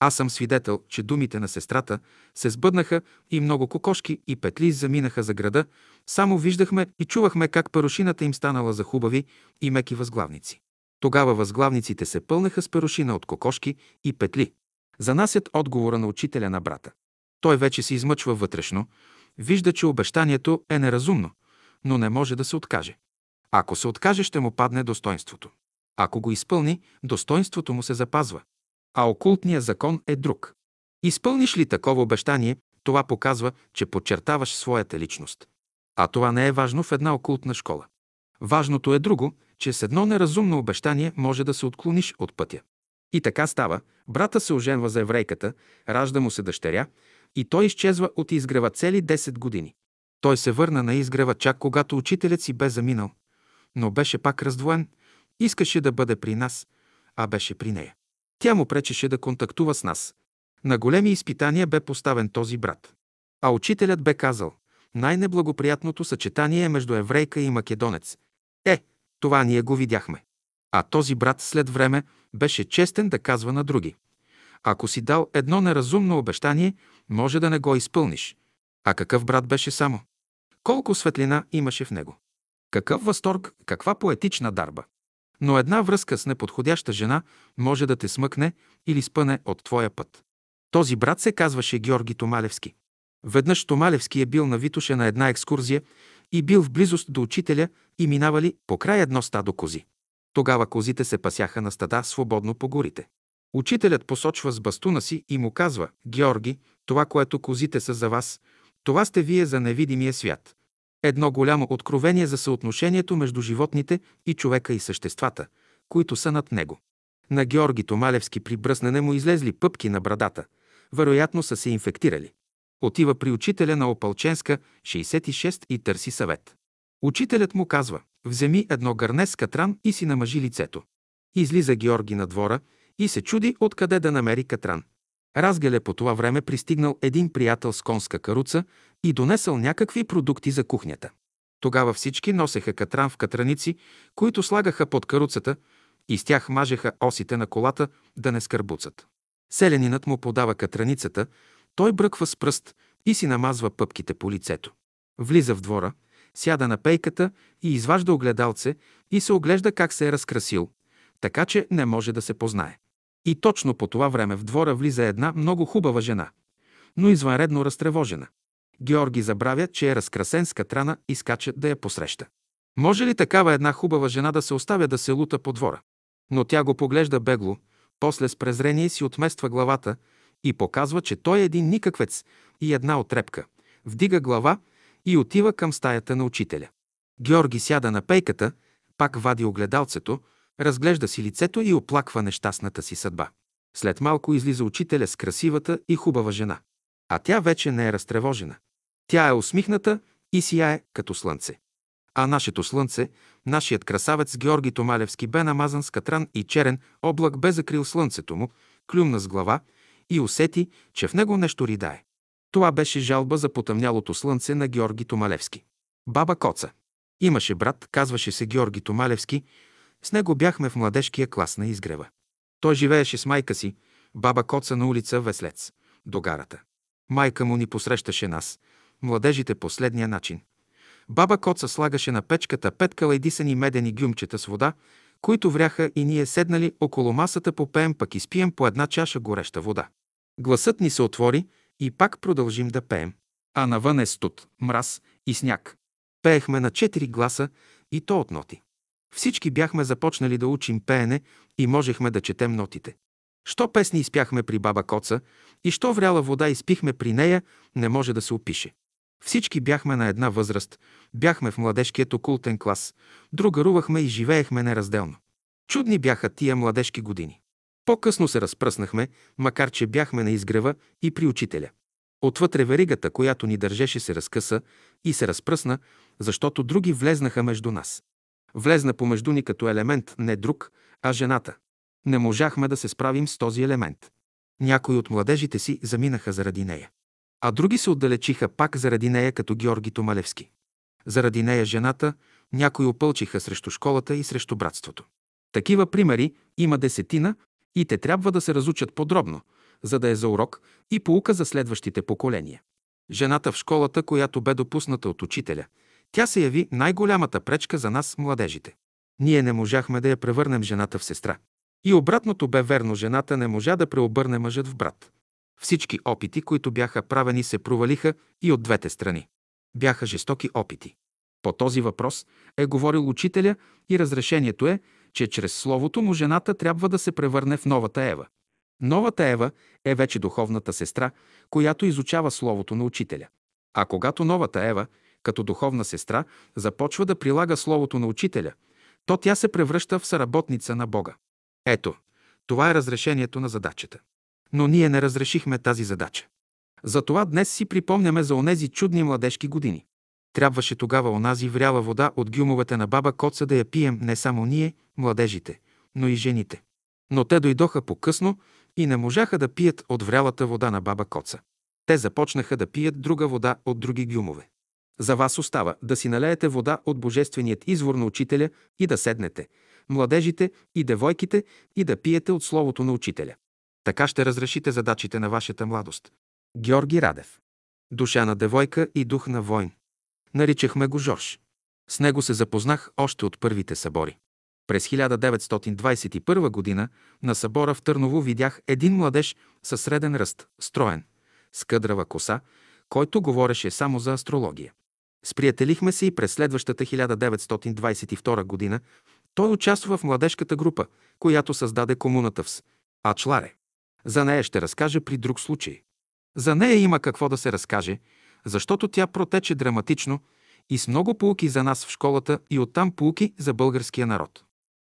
Аз 0.00 0.14
съм 0.14 0.30
свидетел, 0.30 0.80
че 0.88 1.02
думите 1.02 1.40
на 1.40 1.48
сестрата 1.48 1.98
се 2.34 2.50
сбъднаха 2.50 3.00
и 3.30 3.40
много 3.40 3.66
кокошки 3.66 4.18
и 4.26 4.36
петли 4.36 4.72
заминаха 4.72 5.22
за 5.22 5.34
града. 5.34 5.64
Само 6.06 6.38
виждахме 6.38 6.86
и 6.98 7.04
чувахме 7.04 7.48
как 7.48 7.72
парушината 7.72 8.24
им 8.24 8.34
станала 8.34 8.72
за 8.72 8.82
хубави 8.82 9.24
и 9.60 9.70
меки 9.70 9.94
възглавници. 9.94 10.60
Тогава 11.00 11.34
възглавниците 11.34 12.06
се 12.06 12.20
пълнаха 12.20 12.62
с 12.62 12.68
перушина 12.68 13.14
от 13.14 13.26
кокошки 13.26 13.74
и 14.04 14.12
петли. 14.12 14.52
Занасят 14.98 15.48
отговора 15.52 15.98
на 15.98 16.06
учителя 16.06 16.50
на 16.50 16.60
брата. 16.60 16.92
Той 17.40 17.56
вече 17.56 17.82
се 17.82 17.94
измъчва 17.94 18.34
вътрешно, 18.34 18.86
вижда, 19.40 19.72
че 19.72 19.86
обещанието 19.86 20.64
е 20.70 20.78
неразумно, 20.78 21.30
но 21.84 21.98
не 21.98 22.08
може 22.08 22.36
да 22.36 22.44
се 22.44 22.56
откаже. 22.56 22.98
Ако 23.50 23.76
се 23.76 23.88
откаже, 23.88 24.22
ще 24.22 24.40
му 24.40 24.50
падне 24.50 24.82
достоинството. 24.82 25.50
Ако 25.96 26.20
го 26.20 26.30
изпълни, 26.30 26.80
достоинството 27.02 27.74
му 27.74 27.82
се 27.82 27.94
запазва. 27.94 28.42
А 28.94 29.08
окултният 29.08 29.64
закон 29.64 30.02
е 30.06 30.16
друг. 30.16 30.54
Изпълниш 31.02 31.56
ли 31.56 31.66
такова 31.66 32.02
обещание, 32.02 32.56
това 32.84 33.04
показва, 33.04 33.52
че 33.74 33.86
подчертаваш 33.86 34.54
своята 34.54 34.98
личност. 34.98 35.48
А 35.96 36.06
това 36.06 36.32
не 36.32 36.46
е 36.46 36.52
важно 36.52 36.82
в 36.82 36.92
една 36.92 37.14
окултна 37.14 37.54
школа. 37.54 37.86
Важното 38.40 38.94
е 38.94 38.98
друго, 38.98 39.32
че 39.58 39.72
с 39.72 39.82
едно 39.82 40.06
неразумно 40.06 40.58
обещание 40.58 41.12
може 41.16 41.44
да 41.44 41.54
се 41.54 41.66
отклониш 41.66 42.14
от 42.18 42.36
пътя. 42.36 42.60
И 43.12 43.20
така 43.20 43.46
става, 43.46 43.80
брата 44.08 44.40
се 44.40 44.52
оженва 44.52 44.88
за 44.88 45.00
еврейката, 45.00 45.52
ражда 45.88 46.20
му 46.20 46.30
се 46.30 46.42
дъщеря 46.42 46.86
и 47.36 47.44
той 47.44 47.66
изчезва 47.66 48.10
от 48.16 48.32
изгрева 48.32 48.70
цели 48.70 49.02
10 49.02 49.38
години. 49.38 49.74
Той 50.20 50.36
се 50.36 50.52
върна 50.52 50.82
на 50.82 50.94
изгрева 50.94 51.34
чак 51.34 51.58
когато 51.58 51.96
учителят 51.96 52.40
си 52.40 52.52
бе 52.52 52.68
заминал, 52.68 53.10
но 53.76 53.90
беше 53.90 54.18
пак 54.18 54.42
раздвоен, 54.42 54.88
искаше 55.40 55.80
да 55.80 55.92
бъде 55.92 56.16
при 56.16 56.34
нас, 56.34 56.66
а 57.16 57.26
беше 57.26 57.54
при 57.54 57.72
нея. 57.72 57.94
Тя 58.38 58.54
му 58.54 58.66
пречеше 58.66 59.08
да 59.08 59.18
контактува 59.18 59.74
с 59.74 59.84
нас. 59.84 60.14
На 60.64 60.78
големи 60.78 61.10
изпитания 61.10 61.66
бе 61.66 61.80
поставен 61.80 62.28
този 62.28 62.56
брат. 62.56 62.94
А 63.42 63.50
учителят 63.50 64.02
бе 64.02 64.14
казал, 64.14 64.52
най-неблагоприятното 64.94 66.04
съчетание 66.04 66.64
е 66.64 66.68
между 66.68 66.94
еврейка 66.94 67.40
и 67.40 67.50
македонец. 67.50 68.16
Е, 68.64 68.82
това 69.20 69.44
ние 69.44 69.62
го 69.62 69.76
видяхме. 69.76 70.24
А 70.72 70.82
този 70.82 71.14
брат 71.14 71.40
след 71.40 71.70
време 71.70 72.02
беше 72.34 72.64
честен 72.64 73.08
да 73.08 73.18
казва 73.18 73.52
на 73.52 73.64
други. 73.64 73.94
Ако 74.62 74.88
си 74.88 75.00
дал 75.00 75.28
едно 75.34 75.60
неразумно 75.60 76.18
обещание, 76.18 76.74
може 77.10 77.40
да 77.40 77.50
не 77.50 77.58
го 77.58 77.76
изпълниш. 77.76 78.36
А 78.84 78.94
какъв 78.94 79.24
брат 79.24 79.46
беше 79.46 79.70
само? 79.70 80.00
Колко 80.62 80.94
светлина 80.94 81.44
имаше 81.52 81.84
в 81.84 81.90
него? 81.90 82.16
Какъв 82.70 83.04
възторг, 83.04 83.52
каква 83.66 83.94
поетична 83.94 84.52
дарба! 84.52 84.84
Но 85.40 85.58
една 85.58 85.82
връзка 85.82 86.18
с 86.18 86.26
неподходяща 86.26 86.92
жена 86.92 87.22
може 87.58 87.86
да 87.86 87.96
те 87.96 88.08
смъкне 88.08 88.52
или 88.86 89.02
спъне 89.02 89.38
от 89.44 89.64
твоя 89.64 89.90
път. 89.90 90.24
Този 90.70 90.96
брат 90.96 91.20
се 91.20 91.32
казваше 91.32 91.78
Георги 91.78 92.14
Томалевски. 92.14 92.74
Веднъж 93.24 93.64
Томалевски 93.64 94.20
е 94.20 94.26
бил 94.26 94.46
на 94.46 94.58
Витоша 94.58 94.96
на 94.96 95.06
една 95.06 95.28
екскурзия 95.28 95.82
и 96.32 96.42
бил 96.42 96.62
в 96.62 96.70
близост 96.70 97.12
до 97.12 97.22
учителя 97.22 97.68
и 97.98 98.06
минавали 98.06 98.56
по 98.66 98.78
край 98.78 99.00
едно 99.00 99.22
стадо 99.22 99.52
кози. 99.52 99.84
Тогава 100.32 100.66
козите 100.66 101.04
се 101.04 101.18
пасяха 101.18 101.62
на 101.62 101.70
стада 101.70 102.04
свободно 102.04 102.54
по 102.54 102.68
горите. 102.68 103.08
Учителят 103.52 104.06
посочва 104.06 104.52
с 104.52 104.60
бастуна 104.60 105.00
си 105.00 105.24
и 105.28 105.38
му 105.38 105.50
казва, 105.50 105.88
Георги, 106.06 106.58
това, 106.86 107.04
което 107.06 107.38
козите 107.38 107.80
са 107.80 107.94
за 107.94 108.08
вас, 108.08 108.40
това 108.84 109.04
сте 109.04 109.22
вие 109.22 109.46
за 109.46 109.60
невидимия 109.60 110.12
свят. 110.12 110.56
Едно 111.02 111.30
голямо 111.30 111.66
откровение 111.70 112.26
за 112.26 112.38
съотношението 112.38 113.16
между 113.16 113.40
животните 113.40 114.00
и 114.26 114.34
човека 114.34 114.72
и 114.72 114.78
съществата, 114.78 115.46
които 115.88 116.16
са 116.16 116.32
над 116.32 116.52
него. 116.52 116.80
На 117.30 117.44
Георги 117.44 117.84
Томалевски 117.84 118.40
при 118.40 118.56
бръснене 118.56 119.00
му 119.00 119.14
излезли 119.14 119.52
пъпки 119.52 119.88
на 119.88 120.00
брадата. 120.00 120.44
Вероятно 120.92 121.42
са 121.42 121.56
се 121.56 121.70
инфектирали. 121.70 122.32
Отива 122.82 123.14
при 123.14 123.30
учителя 123.30 123.76
на 123.76 123.90
Опалченска, 123.90 124.58
66 124.82 125.64
и 125.68 125.78
търси 125.78 126.10
съвет. 126.10 126.56
Учителят 127.02 127.54
му 127.54 127.66
казва, 127.66 128.00
вземи 128.24 128.66
едно 128.70 128.94
гърне 128.94 129.26
с 129.26 129.36
катран 129.36 129.78
и 129.84 129.92
си 129.92 130.06
намажи 130.06 130.40
лицето. 130.40 130.82
Излиза 131.34 131.74
Георги 131.74 132.14
на 132.14 132.26
двора 132.26 132.60
и 132.98 133.08
се 133.08 133.22
чуди 133.22 133.56
откъде 133.60 134.00
да 134.00 134.12
намери 134.12 134.44
катран. 134.44 134.82
Разгеле 135.36 135.80
по 135.80 135.94
това 135.94 136.14
време 136.14 136.40
пристигнал 136.40 136.98
един 137.02 137.32
приятел 137.32 137.72
с 137.72 137.82
конска 137.82 138.18
каруца 138.18 138.64
и 139.04 139.12
донесъл 139.12 139.58
някакви 139.58 140.04
продукти 140.04 140.50
за 140.50 140.64
кухнята. 140.64 141.10
Тогава 141.60 141.94
всички 141.94 142.32
носеха 142.32 142.72
катран 142.72 143.10
в 143.10 143.16
катраници, 143.16 143.76
които 144.14 144.42
слагаха 144.42 144.86
под 144.86 145.06
каруцата 145.06 145.56
и 146.08 146.18
с 146.18 146.24
тях 146.24 146.48
мажеха 146.48 146.92
осите 147.00 147.36
на 147.36 147.46
колата 147.46 147.88
да 148.16 148.32
не 148.32 148.40
скърбуцат. 148.40 149.06
Селянинът 149.52 150.06
му 150.06 150.18
подава 150.18 150.54
катраницата, 150.54 151.26
той 151.74 151.92
бръква 151.92 152.26
с 152.26 152.36
пръст 152.36 152.74
и 153.06 153.14
си 153.14 153.26
намазва 153.26 153.70
пъпките 153.70 154.14
по 154.14 154.30
лицето. 154.30 154.72
Влиза 155.18 155.54
в 155.54 155.60
двора, 155.60 155.92
сяда 156.34 156.68
на 156.68 156.76
пейката 156.76 157.30
и 157.62 157.74
изважда 157.74 158.12
огледалце 158.12 158.74
и 159.10 159.20
се 159.20 159.32
оглежда 159.32 159.72
как 159.72 159.92
се 159.92 160.08
е 160.08 160.12
разкрасил, 160.12 160.70
така 161.20 161.46
че 161.46 161.66
не 161.70 161.84
може 161.84 162.12
да 162.12 162.22
се 162.22 162.34
познае. 162.34 162.79
И 163.24 163.40
точно 163.40 163.74
по 163.74 163.86
това 163.86 164.08
време 164.08 164.36
в 164.36 164.44
двора 164.44 164.74
влиза 164.74 165.04
една 165.04 165.32
много 165.36 165.64
хубава 165.64 166.00
жена, 166.00 166.30
но 166.96 167.08
извънредно 167.08 167.64
разтревожена. 167.64 168.26
Георги 168.82 169.22
забравя, 169.22 169.66
че 169.66 169.90
е 169.90 169.96
разкрасен 169.96 170.46
с 170.46 170.52
катрана 170.52 170.96
и 171.08 171.14
скача 171.14 171.52
да 171.56 171.68
я 171.68 171.76
посреща. 171.76 172.26
Може 172.78 173.06
ли 173.06 173.14
такава 173.14 173.52
една 173.52 173.72
хубава 173.72 174.08
жена 174.08 174.32
да 174.32 174.42
се 174.42 174.54
оставя 174.54 174.88
да 174.88 174.98
се 174.98 175.12
лута 175.12 175.38
по 175.38 175.52
двора? 175.52 175.80
Но 176.30 176.44
тя 176.44 176.64
го 176.64 176.74
поглежда 176.74 177.20
бегло, 177.20 177.56
после 178.00 178.28
с 178.28 178.36
презрение 178.36 178.88
си 178.88 179.04
отмества 179.04 179.48
главата 179.48 179.96
и 180.44 180.52
показва, 180.52 181.00
че 181.00 181.16
той 181.16 181.38
е 181.38 181.44
един 181.44 181.68
никаквец 181.68 182.24
и 182.60 182.74
една 182.74 183.00
отрепка. 183.00 183.44
Вдига 183.84 184.20
глава 184.20 184.58
и 185.06 185.16
отива 185.16 185.52
към 185.52 185.72
стаята 185.72 186.16
на 186.16 186.24
учителя. 186.24 186.68
Георги 187.20 187.60
сяда 187.60 187.90
на 187.90 188.02
пейката, 188.02 188.52
пак 188.98 189.16
вади 189.16 189.44
огледалцето, 189.44 190.20
разглежда 190.60 191.08
си 191.08 191.22
лицето 191.22 191.60
и 191.60 191.74
оплаква 191.74 192.22
нещастната 192.22 192.82
си 192.82 192.96
съдба. 192.96 193.30
След 193.76 194.00
малко 194.00 194.34
излиза 194.34 194.64
учителя 194.64 195.06
с 195.06 195.16
красивата 195.16 195.78
и 195.88 195.96
хубава 195.96 196.32
жена. 196.32 196.58
А 197.08 197.18
тя 197.18 197.40
вече 197.40 197.72
не 197.72 197.88
е 197.88 197.92
разтревожена. 197.92 198.56
Тя 199.06 199.28
е 199.28 199.32
усмихната 199.32 200.00
и 200.32 200.42
сияе 200.42 200.82
като 200.92 201.14
слънце. 201.14 201.58
А 202.14 202.26
нашето 202.26 202.62
слънце, 202.62 203.08
нашият 203.46 203.84
красавец 203.84 204.36
Георги 204.36 204.72
Томалевски 204.72 205.26
бе 205.26 205.44
намазан 205.44 205.82
с 205.82 205.90
катран 205.90 206.28
и 206.34 206.44
черен 206.44 206.78
облак 207.02 207.38
бе 207.38 207.52
закрил 207.52 207.84
слънцето 207.84 208.36
му, 208.36 208.50
клюмна 208.92 209.18
с 209.18 209.28
глава 209.28 209.60
и 210.10 210.20
усети, 210.20 210.68
че 210.92 211.08
в 211.08 211.14
него 211.14 211.36
нещо 211.36 211.68
ридае. 211.68 212.04
Това 212.50 212.72
беше 212.72 213.00
жалба 213.00 213.36
за 213.36 213.52
потъмнялото 213.52 214.14
слънце 214.14 214.54
на 214.54 214.68
Георги 214.68 215.04
Томалевски. 215.04 215.64
Баба 216.08 216.36
Коца. 216.36 216.70
Имаше 217.20 217.54
брат, 217.54 217.88
казваше 217.92 218.32
се 218.32 218.46
Георги 218.46 218.80
Томалевски. 218.80 219.44
С 220.04 220.12
него 220.12 220.34
бяхме 220.34 220.68
в 220.68 220.76
младежкия 220.76 221.26
клас 221.26 221.58
на 221.58 221.66
изгрева. 221.66 222.08
Той 222.60 222.74
живееше 222.74 223.18
с 223.18 223.26
майка 223.26 223.54
си, 223.54 223.76
баба 224.14 224.44
Коца 224.44 224.76
на 224.76 224.86
улица 224.88 225.20
Веслец, 225.20 225.72
до 226.06 226.20
гарата. 226.20 226.60
Майка 227.10 227.44
му 227.44 227.56
ни 227.56 227.66
посрещаше 227.66 228.28
нас, 228.28 228.58
младежите 229.02 229.54
последния 229.54 230.08
начин. 230.08 230.40
Баба 231.08 231.38
Коца 231.38 231.68
слагаше 231.68 232.12
на 232.12 232.22
печката 232.22 232.70
пет 232.70 232.94
калайдисани 232.94 233.54
медени 233.54 233.92
гюмчета 233.92 234.38
с 234.38 234.46
вода, 234.46 234.72
които 235.20 235.50
вряха 235.50 235.90
и 235.96 236.04
ние 236.04 236.26
седнали 236.26 236.72
около 236.80 237.12
масата 237.12 237.52
попеем 237.52 237.94
пък 237.94 238.14
изпием 238.14 238.52
по 238.52 238.66
една 238.66 238.86
чаша 238.86 239.20
гореща 239.20 239.60
вода. 239.60 239.88
Гласът 240.40 240.80
ни 240.80 240.90
се 240.90 241.02
отвори 241.02 241.46
и 241.80 241.90
пак 241.90 242.20
продължим 242.20 242.68
да 242.68 242.82
пеем. 242.82 243.14
А 243.54 243.66
навън 243.66 244.00
е 244.00 244.06
студ, 244.06 244.46
мраз 244.60 245.02
и 245.26 245.34
сняг. 245.34 245.76
Пеехме 246.22 246.60
на 246.60 246.70
четири 246.70 247.08
гласа 247.08 247.48
и 247.92 248.00
то 248.00 248.20
от 248.20 248.30
ноти. 248.30 248.62
Всички 249.14 249.50
бяхме 249.50 249.84
започнали 249.84 250.38
да 250.38 250.46
учим 250.46 250.80
пеене 250.80 251.20
и 251.58 251.66
можехме 251.66 252.10
да 252.10 252.20
четем 252.20 252.56
нотите. 252.56 252.96
Що 253.44 253.72
песни 253.72 254.00
изпяхме 254.00 254.42
при 254.42 254.58
баба 254.58 254.82
Коца 254.82 255.20
и 255.64 255.70
що 255.70 255.92
вряла 255.92 256.22
вода 256.22 256.48
изпихме 256.48 256.92
при 256.92 257.12
нея, 257.12 257.42
не 257.76 257.88
може 257.88 258.12
да 258.12 258.22
се 258.22 258.34
опише. 258.34 258.72
Всички 259.24 259.60
бяхме 259.60 259.96
на 259.96 260.06
една 260.06 260.28
възраст, 260.28 260.78
бяхме 261.14 261.50
в 261.50 261.58
младежкият 261.58 262.14
окултен 262.14 262.58
клас, 262.58 262.94
другарувахме 263.32 264.00
и 264.00 264.08
живеехме 264.08 264.62
неразделно. 264.62 265.16
Чудни 265.68 265.98
бяха 265.98 266.28
тия 266.28 266.56
младежки 266.56 267.00
години. 267.00 267.40
По-късно 267.84 268.28
се 268.28 268.40
разпръснахме, 268.40 269.08
макар 269.38 269.70
че 269.70 269.86
бяхме 269.86 270.22
на 270.24 270.30
изгрева 270.30 270.74
и 271.02 271.10
при 271.10 271.26
учителя. 271.26 271.70
Отвътре 272.22 272.64
веригата, 272.64 273.10
която 273.10 273.46
ни 273.46 273.56
държеше, 273.56 274.00
се 274.00 274.14
разкъса 274.14 274.60
и 275.04 275.12
се 275.12 275.28
разпръсна, 275.28 275.78
защото 276.18 276.62
други 276.62 276.92
влезнаха 276.92 277.42
между 277.42 277.72
нас. 277.72 278.02
Влезна 278.54 278.94
помежду 278.94 279.32
ни 279.32 279.42
като 279.42 279.68
елемент 279.68 280.14
не 280.18 280.36
друг, 280.36 280.72
а 281.02 281.12
жената. 281.12 281.56
Не 282.06 282.18
можахме 282.18 282.68
да 282.68 282.76
се 282.76 282.88
справим 282.88 283.28
с 283.28 283.38
този 283.38 283.62
елемент. 283.62 284.10
Някои 284.60 284.96
от 284.96 285.10
младежите 285.10 285.58
си 285.58 285.78
заминаха 285.82 286.32
заради 286.32 286.64
нея. 286.64 286.90
А 287.40 287.50
други 287.50 287.78
се 287.78 287.90
отдалечиха 287.90 288.48
пак 288.48 288.76
заради 288.76 289.08
нея, 289.08 289.32
като 289.32 289.54
Георги 289.54 289.90
Томалевски. 289.90 290.50
Заради 291.06 291.42
нея 291.42 291.64
жената 291.64 292.14
някои 292.52 292.86
опълчиха 292.86 293.40
срещу 293.40 293.70
школата 293.70 294.14
и 294.14 294.24
срещу 294.24 294.56
братството. 294.56 295.04
Такива 295.52 295.86
примери 295.86 296.34
има 296.58 296.78
десетина 296.78 297.34
и 297.74 297.84
те 297.84 297.98
трябва 297.98 298.32
да 298.32 298.40
се 298.40 298.54
разучат 298.54 298.94
подробно, 298.94 299.40
за 299.82 299.98
да 299.98 300.08
е 300.08 300.14
за 300.14 300.28
урок 300.28 300.60
и 300.90 301.00
поука 301.00 301.34
за 301.34 301.44
следващите 301.44 302.02
поколения. 302.02 302.62
Жената 303.10 303.52
в 303.52 303.56
школата, 303.56 304.02
която 304.02 304.40
бе 304.40 304.54
допусната 304.54 305.08
от 305.08 305.22
учителя, 305.22 305.64
тя 306.12 306.26
се 306.26 306.40
яви 306.40 306.68
най-голямата 306.72 307.40
пречка 307.40 307.78
за 307.78 307.90
нас, 307.90 308.18
младежите. 308.18 308.74
Ние 309.20 309.42
не 309.42 309.52
можахме 309.52 310.00
да 310.00 310.08
я 310.08 310.16
превърнем 310.16 310.62
жената 310.62 310.98
в 310.98 311.04
сестра. 311.04 311.38
И 311.84 311.94
обратното 311.94 312.48
бе 312.48 312.62
верно, 312.62 312.94
жената 312.94 313.36
не 313.36 313.48
можа 313.48 313.76
да 313.76 313.86
преобърне 313.86 314.38
мъжът 314.38 314.68
в 314.68 314.76
брат. 314.76 315.12
Всички 315.60 315.98
опити, 316.04 316.42
които 316.42 316.70
бяха 316.70 317.02
правени, 317.02 317.42
се 317.42 317.58
провалиха 317.58 318.14
и 318.42 318.52
от 318.52 318.62
двете 318.62 318.88
страни. 318.88 319.28
Бяха 319.76 320.06
жестоки 320.06 320.50
опити. 320.54 320.94
По 321.42 321.52
този 321.52 321.80
въпрос 321.80 322.26
е 322.56 322.66
говорил 322.66 323.08
учителя 323.08 323.56
и 323.90 323.98
разрешението 323.98 324.66
е, 324.66 324.80
че 325.12 325.26
чрез 325.26 325.52
словото 325.52 326.02
му 326.02 326.14
жената 326.14 326.54
трябва 326.54 326.88
да 326.88 326.98
се 326.98 327.12
превърне 327.12 327.56
в 327.56 327.66
новата 327.66 328.02
Ева. 328.02 328.26
Новата 328.80 329.24
Ева 329.24 329.50
е 329.84 329.94
вече 329.94 330.18
духовната 330.18 330.72
сестра, 330.72 331.10
която 331.50 331.86
изучава 331.86 332.30
словото 332.30 332.74
на 332.74 332.84
учителя. 332.84 333.28
А 333.74 333.84
когато 333.84 334.24
новата 334.24 334.64
Ева, 334.64 334.86
като 335.22 335.42
духовна 335.42 335.84
сестра, 335.84 336.24
започва 336.56 337.06
да 337.06 337.14
прилага 337.14 337.56
словото 337.56 337.98
на 337.98 338.06
учителя, 338.06 338.52
то 339.06 339.16
тя 339.16 339.34
се 339.34 339.52
превръща 339.52 339.98
в 339.98 340.06
съработница 340.06 340.76
на 340.76 340.86
Бога. 340.86 341.14
Ето, 341.66 341.94
това 342.46 342.70
е 342.70 342.74
разрешението 342.74 343.40
на 343.40 343.48
задачата. 343.48 343.98
Но 344.52 344.68
ние 344.68 344.88
не 344.88 345.02
разрешихме 345.02 345.58
тази 345.58 345.84
задача. 345.84 346.26
Затова 346.84 347.24
днес 347.24 347.50
си 347.50 347.64
припомняме 347.64 348.22
за 348.22 348.34
онези 348.34 348.68
чудни 348.68 349.02
младежки 349.02 349.48
години. 349.48 349.84
Трябваше 350.32 350.74
тогава 350.74 351.10
онази 351.10 351.48
вряла 351.48 351.82
вода 351.82 352.10
от 352.16 352.36
гюмовете 352.36 352.76
на 352.76 352.86
баба 352.86 353.12
Коца 353.12 353.46
да 353.46 353.54
я 353.54 353.64
пием 353.64 353.98
не 354.02 354.16
само 354.16 354.46
ние, 354.46 354.74
младежите, 354.96 355.60
но 355.94 356.08
и 356.08 356.14
жените. 356.14 356.62
Но 357.10 357.24
те 357.24 357.40
дойдоха 357.40 357.82
по-късно 357.82 358.38
и 358.76 358.86
не 358.86 358.96
можаха 358.96 359.38
да 359.38 359.48
пият 359.48 359.84
от 359.88 360.02
врялата 360.02 360.46
вода 360.46 360.70
на 360.70 360.80
баба 360.80 361.04
Коца. 361.04 361.40
Те 361.86 361.96
започнаха 361.96 362.56
да 362.56 362.66
пият 362.66 363.00
друга 363.00 363.28
вода 363.28 363.56
от 363.64 363.80
други 363.80 364.06
гюмове. 364.06 364.48
За 365.00 365.16
вас 365.16 365.38
остава 365.38 365.74
да 365.82 365.96
си 365.96 366.08
налеете 366.08 366.48
вода 366.48 366.78
от 366.86 367.00
божественият 367.00 367.64
извор 367.66 367.94
на 367.94 368.04
учителя 368.04 368.50
и 368.78 368.86
да 368.86 368.98
седнете, 368.98 369.48
младежите 369.88 370.50
и 370.74 370.84
девойките, 370.84 371.44
и 371.76 371.84
да 371.84 371.96
пиете 371.96 372.32
от 372.32 372.44
словото 372.44 372.84
на 372.84 372.92
учителя. 372.92 373.34
Така 373.84 374.08
ще 374.08 374.24
разрешите 374.24 374.72
задачите 374.72 375.18
на 375.18 375.30
вашата 375.30 375.66
младост. 375.66 376.12
Георги 376.58 377.02
Радев. 377.02 377.40
Душа 377.92 378.24
на 378.24 378.36
девойка 378.36 378.88
и 378.94 379.04
дух 379.04 379.26
на 379.26 379.42
войн. 379.42 379.72
Наричахме 380.34 380.86
го 380.86 380.98
Жорж. 380.98 381.40
С 381.90 382.00
него 382.00 382.22
се 382.22 382.34
запознах 382.34 382.90
още 382.96 383.24
от 383.24 383.40
първите 383.40 383.74
събори. 383.74 384.18
През 384.66 384.88
1921 384.88 386.76
г. 386.76 386.88
на 387.22 387.34
събора 387.34 387.74
в 387.74 387.82
Търново 387.82 388.20
видях 388.20 388.60
един 388.66 388.96
младеж 388.96 389.36
със 389.62 389.80
среден 389.80 390.16
ръст, 390.16 390.48
строен, 390.60 391.04
с 391.52 391.64
къдрава 391.64 392.04
коса, 392.04 392.40
който 392.88 393.22
говореше 393.22 393.70
само 393.70 393.98
за 393.98 394.12
астрология. 394.12 394.72
Сприятелихме 395.24 395.92
се 395.92 396.06
и 396.06 396.14
през 396.14 396.32
следващата 396.32 396.84
1922 396.84 398.70
г. 398.70 398.80
той 399.34 399.50
участва 399.50 399.96
в 399.96 400.04
младежката 400.04 400.56
група, 400.56 400.86
която 401.18 401.54
създаде 401.54 401.94
комуната 401.94 402.42
в. 402.42 402.48
Ачларе. 403.04 403.54
За 404.04 404.24
нея 404.24 404.42
ще 404.42 404.60
разкажа 404.60 405.00
при 405.00 405.16
друг 405.16 405.40
случай. 405.40 405.82
За 406.36 406.54
нея 406.54 406.76
има 406.76 407.00
какво 407.00 407.28
да 407.28 407.36
се 407.36 407.52
разкаже, 407.52 407.98
защото 408.44 408.88
тя 408.88 409.06
протече 409.06 409.54
драматично 409.54 410.20
и 410.70 410.78
с 410.78 410.88
много 410.88 411.18
полуки 411.18 411.48
за 411.48 411.64
нас 411.64 411.84
в 411.84 411.90
школата 411.90 412.38
и 412.50 412.58
оттам 412.58 412.92
полуки 412.92 413.34
за 413.38 413.54
българския 413.54 414.06
народ. 414.06 414.44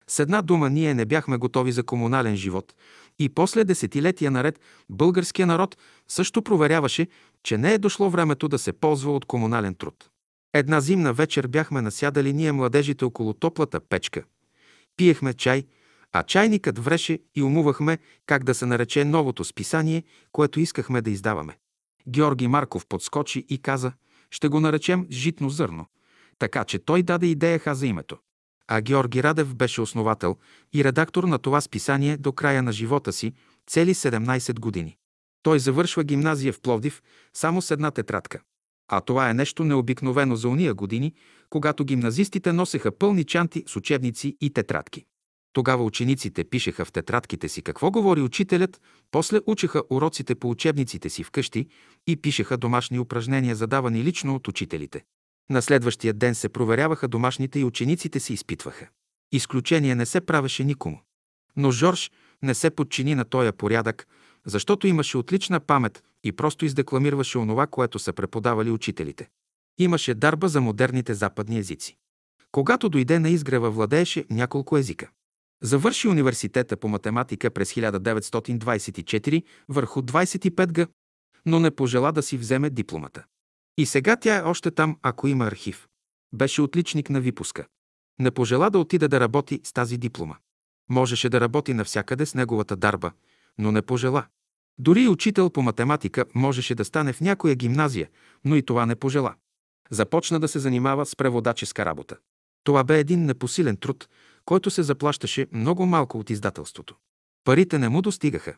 С 0.07 0.19
една 0.19 0.43
дума 0.43 0.71
ние 0.71 0.95
не 0.95 1.05
бяхме 1.05 1.37
готови 1.37 1.73
за 1.73 1.83
комунален 1.83 2.37
живот 2.37 2.75
и 3.19 3.29
после 3.29 3.65
десетилетия 3.65 4.31
наред 4.31 4.61
българския 4.91 5.47
народ 5.47 5.77
също 6.09 6.43
проверяваше, 6.43 7.07
че 7.43 7.59
не 7.59 7.75
е 7.75 7.79
дошло 7.79 8.11
времето 8.11 8.49
да 8.49 8.59
се 8.59 8.73
ползва 8.73 9.13
от 9.13 9.25
комунален 9.25 9.75
труд. 9.75 10.10
Една 10.55 10.81
зимна 10.81 11.13
вечер 11.13 11.47
бяхме 11.47 11.83
насядали 11.83 12.33
ние 12.33 12.53
младежите 12.53 13.05
около 13.05 13.35
топлата 13.35 13.81
печка. 13.81 14.25
Пиехме 14.97 15.35
чай– 15.35 15.65
а 16.13 16.23
чайникът 16.23 16.79
вреше 16.79 17.19
и 17.35 17.43
умувахме 17.43 17.99
как 18.27 18.45
да 18.45 18.55
се 18.55 18.67
нарече 18.67 19.05
новото 19.05 19.45
списание, 19.45 20.05
което 20.33 20.61
искахме 20.61 21.03
да 21.03 21.11
издаваме. 21.11 21.59
Георги 22.09 22.49
Марков 22.49 22.87
подскочи 22.87 23.47
и 23.49 23.59
каза, 23.59 23.93
ще 24.31 24.49
го 24.49 24.61
наречем 24.61 25.07
«Житно 25.11 25.51
зърно», 25.51 25.87
така 26.39 26.65
че 26.65 26.79
той 26.79 27.03
даде 27.03 27.27
идея 27.27 27.61
за 27.67 27.87
името. 27.87 28.19
А 28.69 28.81
Георги 28.81 29.23
Радев 29.23 29.55
беше 29.55 29.81
основател 29.81 30.37
и 30.73 30.85
редактор 30.85 31.25
на 31.25 31.39
това 31.39 31.61
списание 31.61 32.17
до 32.17 32.33
края 32.33 32.63
на 32.63 32.73
живота 32.73 33.13
си, 33.13 33.33
цели 33.67 33.95
17 33.95 34.61
години. 34.61 34.97
Той 35.43 35.59
завършва 35.59 36.05
гимназия 36.05 36.53
в 36.53 36.61
Пловдив 36.61 37.03
само 37.35 37.63
с 37.63 37.71
една 37.71 37.91
тетрадка. 37.91 38.41
А 38.93 39.01
това 39.01 39.31
е 39.31 39.35
нещо 39.35 39.65
необикновено 39.65 40.37
за 40.37 40.49
уния 40.49 40.75
години, 40.75 41.15
когато 41.51 41.85
гимназистите 41.85 42.53
носеха 42.53 42.93
пълни 42.93 43.25
чанти 43.25 43.65
с 43.67 43.77
учебници 43.77 44.37
и 44.41 44.51
тетрадки. 44.51 45.05
Тогава 45.53 45.85
учениците 45.85 46.45
пишеха 46.45 46.85
в 46.85 46.93
тетрадките 46.93 47.49
си 47.49 47.63
какво 47.63 47.91
говори 47.91 48.23
учителят, 48.23 48.81
после 49.11 49.41
учеха 49.47 49.83
уроците 49.91 50.35
по 50.35 50.51
учебниците 50.51 51.11
си 51.11 51.25
вкъщи 51.25 51.67
и 52.07 52.17
пишеха 52.17 52.57
домашни 52.57 52.99
упражнения, 52.99 53.57
задавани 53.57 54.05
лично 54.05 54.35
от 54.35 54.49
учителите. 54.49 55.05
На 55.51 55.63
следващия 55.63 56.13
ден 56.13 56.35
се 56.35 56.49
проверяваха 56.49 57.09
домашните 57.09 57.61
и 57.61 57.65
учениците 57.65 58.21
се 58.21 58.33
изпитваха. 58.33 58.89
Изключение 59.33 59.95
не 59.95 60.07
се 60.07 60.21
правеше 60.21 60.65
никому. 60.65 61.01
Но 61.57 61.71
Жорж 61.71 62.11
не 62.43 62.55
се 62.55 62.71
подчини 62.71 63.15
на 63.15 63.25
този 63.25 63.53
порядък, 63.53 64.07
защото 64.47 64.87
имаше 64.87 65.19
отлична 65.19 65.61
памет 65.61 66.03
и 66.25 66.33
просто 66.33 66.65
издекламираше 66.65 67.39
онова, 67.39 67.67
което 67.67 67.99
са 67.99 68.13
преподавали 68.13 68.71
учителите. 68.71 69.29
Имаше 69.79 70.15
дарба 70.15 70.49
за 70.49 70.61
модерните 70.61 71.15
западни 71.15 71.59
езици. 71.59 71.97
Когато 72.53 72.89
дойде 72.89 73.19
на 73.19 73.29
изгрева, 73.29 73.71
владееше 73.71 74.25
няколко 74.31 74.77
езика. 74.77 75.11
Завърши 75.63 76.09
университета 76.09 76.77
по 76.77 76.89
математика 76.89 77.51
през 77.51 77.73
1924 77.73 79.43
върху 79.69 80.03
25 80.03 80.73
г, 80.73 80.87
но 81.47 81.61
не 81.61 81.71
пожела 81.71 82.13
да 82.13 82.23
си 82.23 82.37
вземе 82.39 82.71
дипломата. 82.71 83.25
И 83.79 83.87
сега 83.87 84.17
тя 84.17 84.37
е 84.37 84.43
още 84.43 84.71
там, 84.71 84.99
ако 85.03 85.29
има 85.29 85.47
архив. 85.47 85.89
Беше 86.33 86.63
отличник 86.63 87.11
на 87.11 87.21
випуска. 87.21 87.67
Не 88.19 88.31
пожела 88.31 88.71
да 88.71 88.79
отиде 88.79 89.09
да 89.09 89.21
работи 89.21 89.61
с 89.65 89.73
тази 89.73 89.99
диплома. 89.99 90.37
Можеше 90.91 91.29
да 91.29 91.41
работи 91.41 91.75
навсякъде 91.75 92.27
с 92.27 92.35
неговата 92.35 92.77
дарба, 92.77 93.13
но 93.59 93.73
не 93.73 93.83
пожела. 93.83 94.27
Дори 94.79 95.03
и 95.03 95.09
учител 95.09 95.51
по 95.51 95.63
математика 95.63 96.25
можеше 96.35 96.75
да 96.75 96.85
стане 96.85 97.13
в 97.13 97.21
някоя 97.21 97.55
гимназия, 97.55 98.09
но 98.45 98.57
и 98.57 98.63
това 98.63 98.87
не 98.87 98.97
пожела. 98.97 99.35
Започна 99.91 100.41
да 100.41 100.49
се 100.49 100.59
занимава 100.59 101.07
с 101.07 101.17
преводаческа 101.17 101.85
работа. 101.85 102.17
Това 102.65 102.85
бе 102.85 102.99
един 102.99 103.25
непосилен 103.25 103.77
труд, 103.77 104.09
който 104.45 104.71
се 104.71 104.83
заплащаше 104.83 105.47
много 105.53 105.87
малко 105.87 106.19
от 106.19 106.31
издателството. 106.31 106.97
Парите 107.45 107.79
не 107.79 107.89
му 107.89 108.03
достигаха. 108.03 108.57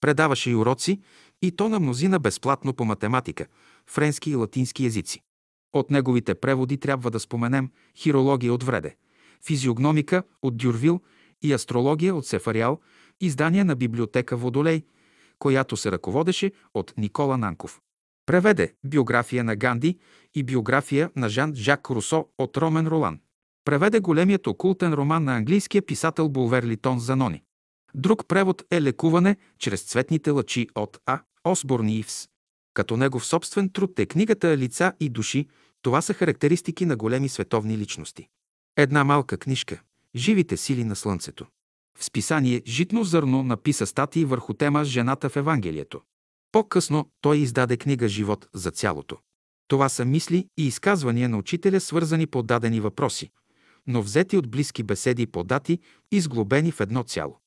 Предаваше 0.00 0.50
и 0.50 0.54
уроци, 0.54 1.00
и 1.42 1.56
то 1.56 1.68
на 1.68 1.80
мнозина 1.80 2.18
безплатно 2.18 2.74
по 2.74 2.84
математика, 2.84 3.46
френски 3.86 4.30
и 4.30 4.34
латински 4.34 4.84
езици. 4.84 5.20
От 5.72 5.90
неговите 5.90 6.34
преводи 6.34 6.76
трябва 6.76 7.10
да 7.10 7.20
споменем 7.20 7.70
хирология 7.96 8.54
от 8.54 8.62
Вреде, 8.62 8.96
физиогномика 9.46 10.22
от 10.42 10.56
Дюрвил 10.56 11.00
и 11.42 11.52
астрология 11.52 12.14
от 12.14 12.26
Сефариал, 12.26 12.80
издание 13.20 13.64
на 13.64 13.76
библиотека 13.76 14.36
Водолей, 14.36 14.82
която 15.38 15.76
се 15.76 15.92
ръководеше 15.92 16.52
от 16.74 16.94
Никола 16.96 17.36
Нанков. 17.36 17.80
Преведе 18.26 18.74
биография 18.84 19.44
на 19.44 19.56
Ганди 19.56 19.98
и 20.34 20.42
биография 20.42 21.10
на 21.16 21.28
Жан 21.28 21.54
Жак 21.54 21.90
Русо 21.90 22.26
от 22.38 22.56
Ромен 22.56 22.86
Ролан. 22.86 23.20
Преведе 23.64 24.00
големият 24.00 24.46
окултен 24.46 24.94
роман 24.94 25.24
на 25.24 25.36
английския 25.36 25.82
писател 25.82 26.28
Булвер 26.28 26.62
Литон 26.62 26.98
Занони. 26.98 27.42
Друг 27.94 28.26
превод 28.28 28.62
е 28.70 28.82
Лекуване 28.82 29.36
чрез 29.58 29.82
цветните 29.82 30.30
лъчи 30.30 30.68
от 30.74 30.98
А. 31.06 31.20
Осборн 31.44 31.88
Ивс. 31.88 32.28
Като 32.74 32.96
негов 32.96 33.26
собствен 33.26 33.70
труд 33.72 33.98
е 33.98 34.06
книгата 34.06 34.56
Лица 34.56 34.92
и 35.00 35.08
души. 35.08 35.48
Това 35.82 36.02
са 36.02 36.14
характеристики 36.14 36.86
на 36.86 36.96
големи 36.96 37.28
световни 37.28 37.78
личности. 37.78 38.28
Една 38.76 39.04
малка 39.04 39.38
книжка 39.38 39.80
Живите 40.16 40.56
сили 40.56 40.84
на 40.84 40.96
Слънцето. 40.96 41.46
В 41.98 42.04
списание 42.04 42.62
Житно 42.66 43.04
зърно 43.04 43.42
написа 43.42 43.86
статии 43.86 44.24
върху 44.24 44.54
тема 44.54 44.84
Жената 44.84 45.28
в 45.28 45.36
Евангелието. 45.36 46.00
По-късно 46.52 47.10
той 47.20 47.38
издаде 47.38 47.76
книга 47.76 48.08
Живот 48.08 48.48
за 48.54 48.70
цялото. 48.70 49.18
Това 49.68 49.88
са 49.88 50.04
мисли 50.04 50.46
и 50.58 50.66
изказвания 50.66 51.28
на 51.28 51.38
учителя, 51.38 51.80
свързани 51.80 52.26
по 52.26 52.42
дадени 52.42 52.80
въпроси, 52.80 53.30
но 53.86 54.02
взети 54.02 54.36
от 54.36 54.50
близки 54.50 54.82
беседи 54.82 55.26
по 55.26 55.44
дати 55.44 55.78
и 56.12 56.20
сглобени 56.20 56.72
в 56.72 56.80
едно 56.80 57.02
цяло. 57.02 57.40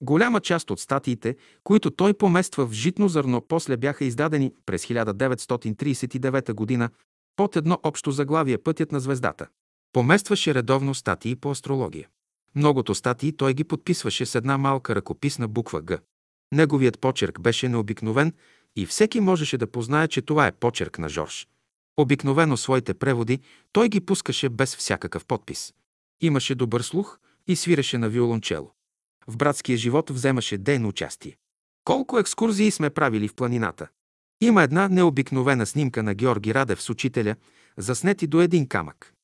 Голяма 0.00 0.40
част 0.40 0.70
от 0.70 0.80
статиите, 0.80 1.36
които 1.64 1.90
той 1.90 2.14
помества 2.14 2.66
в 2.66 2.72
житно 2.72 3.08
зърно, 3.08 3.42
после 3.48 3.76
бяха 3.76 4.04
издадени 4.04 4.52
през 4.66 4.86
1939 4.86 6.78
г. 6.78 6.90
под 7.36 7.56
едно 7.56 7.78
общо 7.82 8.10
заглавие 8.10 8.58
Пътят 8.58 8.92
на 8.92 9.00
звездата. 9.00 9.46
Поместваше 9.92 10.54
редовно 10.54 10.94
статии 10.94 11.36
по 11.36 11.50
астрология. 11.50 12.08
Многото 12.54 12.94
статии 12.94 13.36
той 13.36 13.54
ги 13.54 13.64
подписваше 13.64 14.26
с 14.26 14.34
една 14.34 14.58
малка 14.58 14.94
ръкописна 14.94 15.48
буква 15.48 15.82
Г. 15.82 15.98
Неговият 16.52 17.00
почерк 17.00 17.40
беше 17.40 17.68
необикновен 17.68 18.32
и 18.76 18.86
всеки 18.86 19.20
можеше 19.20 19.58
да 19.58 19.66
познае, 19.66 20.08
че 20.08 20.22
това 20.22 20.46
е 20.46 20.52
почерк 20.52 20.98
на 20.98 21.08
Жорж. 21.08 21.48
Обикновено 21.96 22.56
своите 22.56 22.94
преводи 22.94 23.40
той 23.72 23.88
ги 23.88 24.00
пускаше 24.00 24.48
без 24.48 24.76
всякакъв 24.76 25.24
подпис. 25.24 25.74
Имаше 26.20 26.54
добър 26.54 26.80
слух 26.80 27.18
и 27.46 27.56
свиреше 27.56 27.98
на 27.98 28.08
виолончело. 28.08 28.72
В 29.26 29.36
братския 29.36 29.76
живот 29.76 30.10
вземаше 30.10 30.58
дейно 30.58 30.88
участие. 30.88 31.36
Колко 31.84 32.18
екскурзии 32.18 32.70
сме 32.70 32.90
правили 32.90 33.28
в 33.28 33.34
планината. 33.34 33.88
Има 34.40 34.62
една 34.62 34.88
необикновена 34.88 35.66
снимка 35.66 36.02
на 36.02 36.14
Георги 36.14 36.54
Радев 36.54 36.82
с 36.82 36.90
учителя, 36.90 37.36
заснети 37.76 38.26
до 38.26 38.40
един 38.40 38.68
камък. 38.68 39.14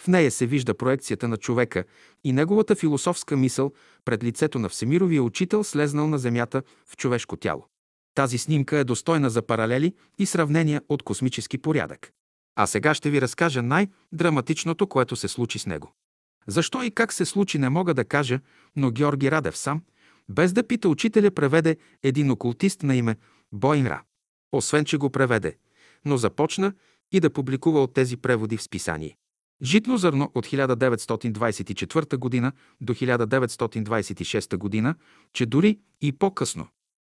В 0.00 0.08
нея 0.08 0.30
се 0.30 0.46
вижда 0.46 0.74
проекцията 0.74 1.28
на 1.28 1.36
човека 1.36 1.84
и 2.24 2.32
неговата 2.32 2.74
философска 2.74 3.36
мисъл 3.36 3.72
пред 4.04 4.24
лицето 4.24 4.58
на 4.58 4.68
Всемировия 4.68 5.22
учител, 5.22 5.64
слезнал 5.64 6.08
на 6.08 6.18
земята 6.18 6.62
в 6.86 6.96
човешко 6.96 7.36
тяло. 7.36 7.66
Тази 8.14 8.38
снимка 8.38 8.78
е 8.78 8.84
достойна 8.84 9.30
за 9.30 9.42
паралели 9.42 9.94
и 10.18 10.26
сравнения 10.26 10.82
от 10.88 11.02
космически 11.02 11.58
порядък. 11.58 12.12
А 12.56 12.66
сега 12.66 12.94
ще 12.94 13.10
ви 13.10 13.20
разкажа 13.20 13.62
най-драматичното, 13.62 14.86
което 14.86 15.16
се 15.16 15.28
случи 15.28 15.58
с 15.58 15.66
него. 15.66 15.92
Защо 16.46 16.82
и 16.82 16.90
как 16.90 17.12
се 17.12 17.24
случи, 17.24 17.58
не 17.58 17.68
мога 17.68 17.94
да 17.94 18.04
кажа, 18.04 18.40
но 18.76 18.90
Георги 18.90 19.30
Радев 19.30 19.56
сам, 19.56 19.82
без 20.28 20.52
да 20.52 20.66
пита 20.66 20.88
учителя, 20.88 21.30
преведе 21.30 21.76
един 22.02 22.30
окултист 22.30 22.82
на 22.82 22.96
име 22.96 23.16
Бойнра. 23.52 24.02
Освен, 24.52 24.84
че 24.84 24.96
го 24.96 25.10
преведе, 25.10 25.56
но 26.04 26.16
започна 26.16 26.72
и 27.12 27.20
да 27.20 27.30
публикува 27.30 27.82
от 27.82 27.94
тези 27.94 28.16
преводи 28.16 28.56
в 28.56 28.62
списание. 28.62 29.16
Житно 29.62 29.96
зърно 29.96 30.30
от 30.34 30.46
1924 30.46 32.40
г. 32.40 32.52
до 32.80 32.94
1926 32.94 34.82
г., 34.82 34.94
че 35.32 35.46
дори 35.46 35.78
и 36.00 36.12
по-късно, 36.12 36.66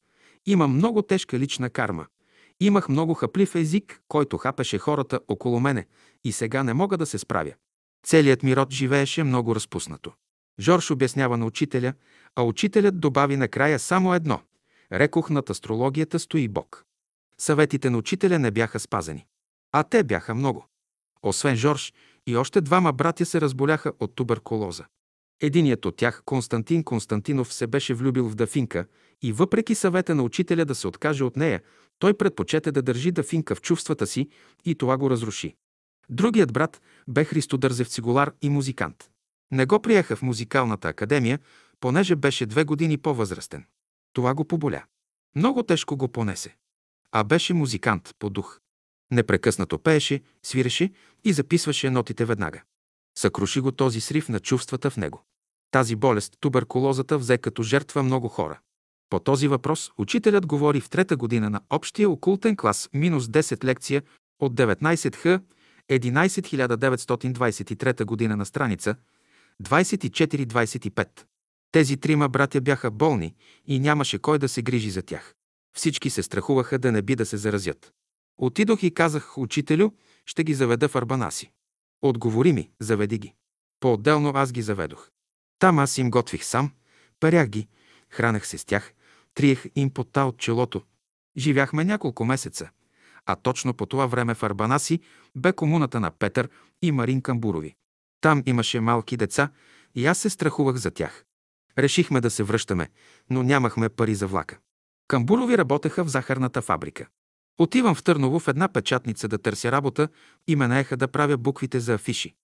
Имам 0.46 0.74
много 0.74 1.02
тежка 1.02 1.38
лична 1.38 1.70
карма. 1.70 2.06
Имах 2.60 2.88
много 2.88 3.14
хаплив 3.14 3.54
език, 3.54 4.02
който 4.08 4.38
хапеше 4.38 4.78
хората 4.78 5.20
около 5.28 5.60
мене 5.60 5.86
и 6.24 6.32
сега 6.32 6.62
не 6.62 6.74
мога 6.74 6.98
да 6.98 7.06
се 7.06 7.18
справя. 7.18 7.52
Целият 8.06 8.42
ми 8.42 8.56
род 8.56 8.72
живееше 8.72 9.24
много 9.24 9.54
разпуснато. 9.54 10.12
Жорж 10.60 10.90
обяснява 10.90 11.36
на 11.36 11.46
учителя, 11.46 11.94
а 12.36 12.42
учителят 12.42 13.00
добави 13.00 13.36
накрая 13.36 13.78
само 13.78 14.14
едно. 14.14 14.40
Рекох 14.92 15.30
над 15.30 15.50
астрологията 15.50 16.18
стои 16.18 16.48
Бог. 16.48 16.84
Съветите 17.38 17.90
на 17.90 17.98
учителя 17.98 18.38
не 18.38 18.50
бяха 18.50 18.80
спазени. 18.80 19.26
А 19.72 19.82
те 19.82 20.04
бяха 20.04 20.34
много. 20.34 20.66
Освен 21.22 21.56
Жорж, 21.56 21.92
и 22.26 22.36
още 22.36 22.60
двама 22.60 22.92
братя 22.92 23.26
се 23.26 23.40
разболяха 23.40 23.92
от 24.00 24.14
туберкулоза. 24.14 24.84
Единият 25.40 25.84
от 25.84 25.96
тях, 25.96 26.22
Константин 26.24 26.84
Константинов, 26.84 27.54
се 27.54 27.66
беше 27.66 27.94
влюбил 27.94 28.28
в 28.28 28.34
Дафинка 28.34 28.86
и 29.22 29.32
въпреки 29.32 29.74
съвета 29.74 30.14
на 30.14 30.22
учителя 30.22 30.64
да 30.64 30.74
се 30.74 30.88
откаже 30.88 31.24
от 31.24 31.36
нея, 31.36 31.62
той 31.98 32.14
предпочете 32.14 32.72
да 32.72 32.82
държи 32.82 33.12
Дафинка 33.12 33.54
в 33.54 33.60
чувствата 33.60 34.06
си 34.06 34.28
и 34.64 34.74
това 34.74 34.96
го 34.96 35.10
разруши. 35.10 35.54
Другият 36.10 36.52
брат 36.52 36.80
бе 37.08 37.24
Христо 37.24 37.58
Дързев 37.58 37.88
цигулар 37.88 38.32
и 38.42 38.48
музикант. 38.48 39.10
Не 39.50 39.66
го 39.66 39.82
приеха 39.82 40.16
в 40.16 40.22
музикалната 40.22 40.88
академия, 40.88 41.38
понеже 41.80 42.16
беше 42.16 42.46
две 42.46 42.64
години 42.64 42.98
по-възрастен. 42.98 43.64
Това 44.12 44.34
го 44.34 44.44
поболя. 44.44 44.84
Много 45.36 45.62
тежко 45.62 45.96
го 45.96 46.08
понесе. 46.08 46.56
А 47.12 47.24
беше 47.24 47.54
музикант 47.54 48.14
по 48.18 48.30
дух. 48.30 48.60
Непрекъснато 49.10 49.78
пееше, 49.78 50.22
свиреше 50.42 50.90
и 51.24 51.32
записваше 51.32 51.90
нотите 51.90 52.24
веднага. 52.24 52.62
Съкруши 53.18 53.60
го 53.60 53.72
този 53.72 54.00
срив 54.00 54.28
на 54.28 54.40
чувствата 54.40 54.90
в 54.90 54.96
него. 54.96 55.22
Тази 55.70 55.96
болест, 55.96 56.36
туберкулозата, 56.40 57.18
взе 57.18 57.38
като 57.38 57.62
жертва 57.62 58.02
много 58.02 58.28
хора. 58.28 58.60
По 59.10 59.20
този 59.20 59.48
въпрос 59.48 59.90
учителят 59.98 60.46
говори 60.46 60.80
в 60.80 60.88
трета 60.88 61.16
година 61.16 61.50
на 61.50 61.60
общия 61.70 62.10
окултен 62.10 62.56
клас 62.56 62.88
минус 62.92 63.24
10 63.24 63.64
лекция 63.64 64.02
от 64.40 64.54
19х 64.54 65.40
11 65.90 68.04
година 68.04 68.36
на 68.36 68.46
страница 68.46 68.96
24-25. 69.62 71.08
Тези 71.72 71.96
трима 71.96 72.28
братя 72.28 72.60
бяха 72.60 72.90
болни 72.90 73.34
и 73.66 73.80
нямаше 73.80 74.18
кой 74.18 74.38
да 74.38 74.48
се 74.48 74.62
грижи 74.62 74.90
за 74.90 75.02
тях. 75.02 75.34
Всички 75.76 76.10
се 76.10 76.22
страхуваха 76.22 76.78
да 76.78 76.92
не 76.92 77.02
би 77.02 77.16
да 77.16 77.26
се 77.26 77.36
заразят. 77.36 77.92
Отидох 78.38 78.82
и 78.82 78.94
казах, 78.94 79.38
учителю, 79.38 79.90
ще 80.26 80.44
ги 80.44 80.54
заведа 80.54 80.88
в 80.88 80.96
Арбанаси. 80.96 81.50
Отговори 82.02 82.52
ми, 82.52 82.70
заведи 82.80 83.18
ги. 83.18 83.34
По-отделно 83.80 84.32
аз 84.34 84.52
ги 84.52 84.62
заведох. 84.62 85.10
Там 85.58 85.78
аз 85.78 85.98
им 85.98 86.10
готвих 86.10 86.44
сам, 86.44 86.72
парях 87.20 87.48
ги, 87.48 87.68
хранех 88.10 88.46
се 88.46 88.58
с 88.58 88.64
тях, 88.64 88.92
триех 89.34 89.64
им 89.74 89.90
пота 89.90 90.24
от 90.24 90.38
челото. 90.38 90.82
Живяхме 91.36 91.84
няколко 91.84 92.24
месеца, 92.24 92.70
а 93.26 93.36
точно 93.36 93.74
по 93.74 93.86
това 93.86 94.06
време 94.06 94.34
в 94.34 94.42
Арбанаси 94.42 95.00
бе 95.36 95.52
комуната 95.52 96.00
на 96.00 96.10
Петър 96.10 96.48
и 96.82 96.92
Марин 96.92 97.22
Камбурови. 97.22 97.74
Там 98.20 98.42
имаше 98.46 98.80
малки 98.80 99.16
деца 99.16 99.50
и 99.94 100.06
аз 100.06 100.18
се 100.18 100.30
страхувах 100.30 100.76
за 100.76 100.90
тях. 100.90 101.24
Решихме 101.78 102.20
да 102.20 102.30
се 102.30 102.42
връщаме, 102.42 102.88
но 103.30 103.42
нямахме 103.42 103.88
пари 103.88 104.14
за 104.14 104.26
влака. 104.26 104.58
Камбурови 105.08 105.58
работеха 105.58 106.04
в 106.04 106.08
захарната 106.08 106.62
фабрика. 106.62 107.06
Отивам 107.58 107.94
в 107.94 108.02
Търново 108.02 108.40
в 108.40 108.48
една 108.48 108.68
печатница 108.68 109.28
да 109.28 109.38
търся 109.38 109.72
работа 109.72 110.08
и 110.46 110.56
ме 110.56 110.68
наеха 110.68 110.96
да 110.96 111.08
правя 111.08 111.36
буквите 111.36 111.80
за 111.80 111.94
афиши. 111.94 112.34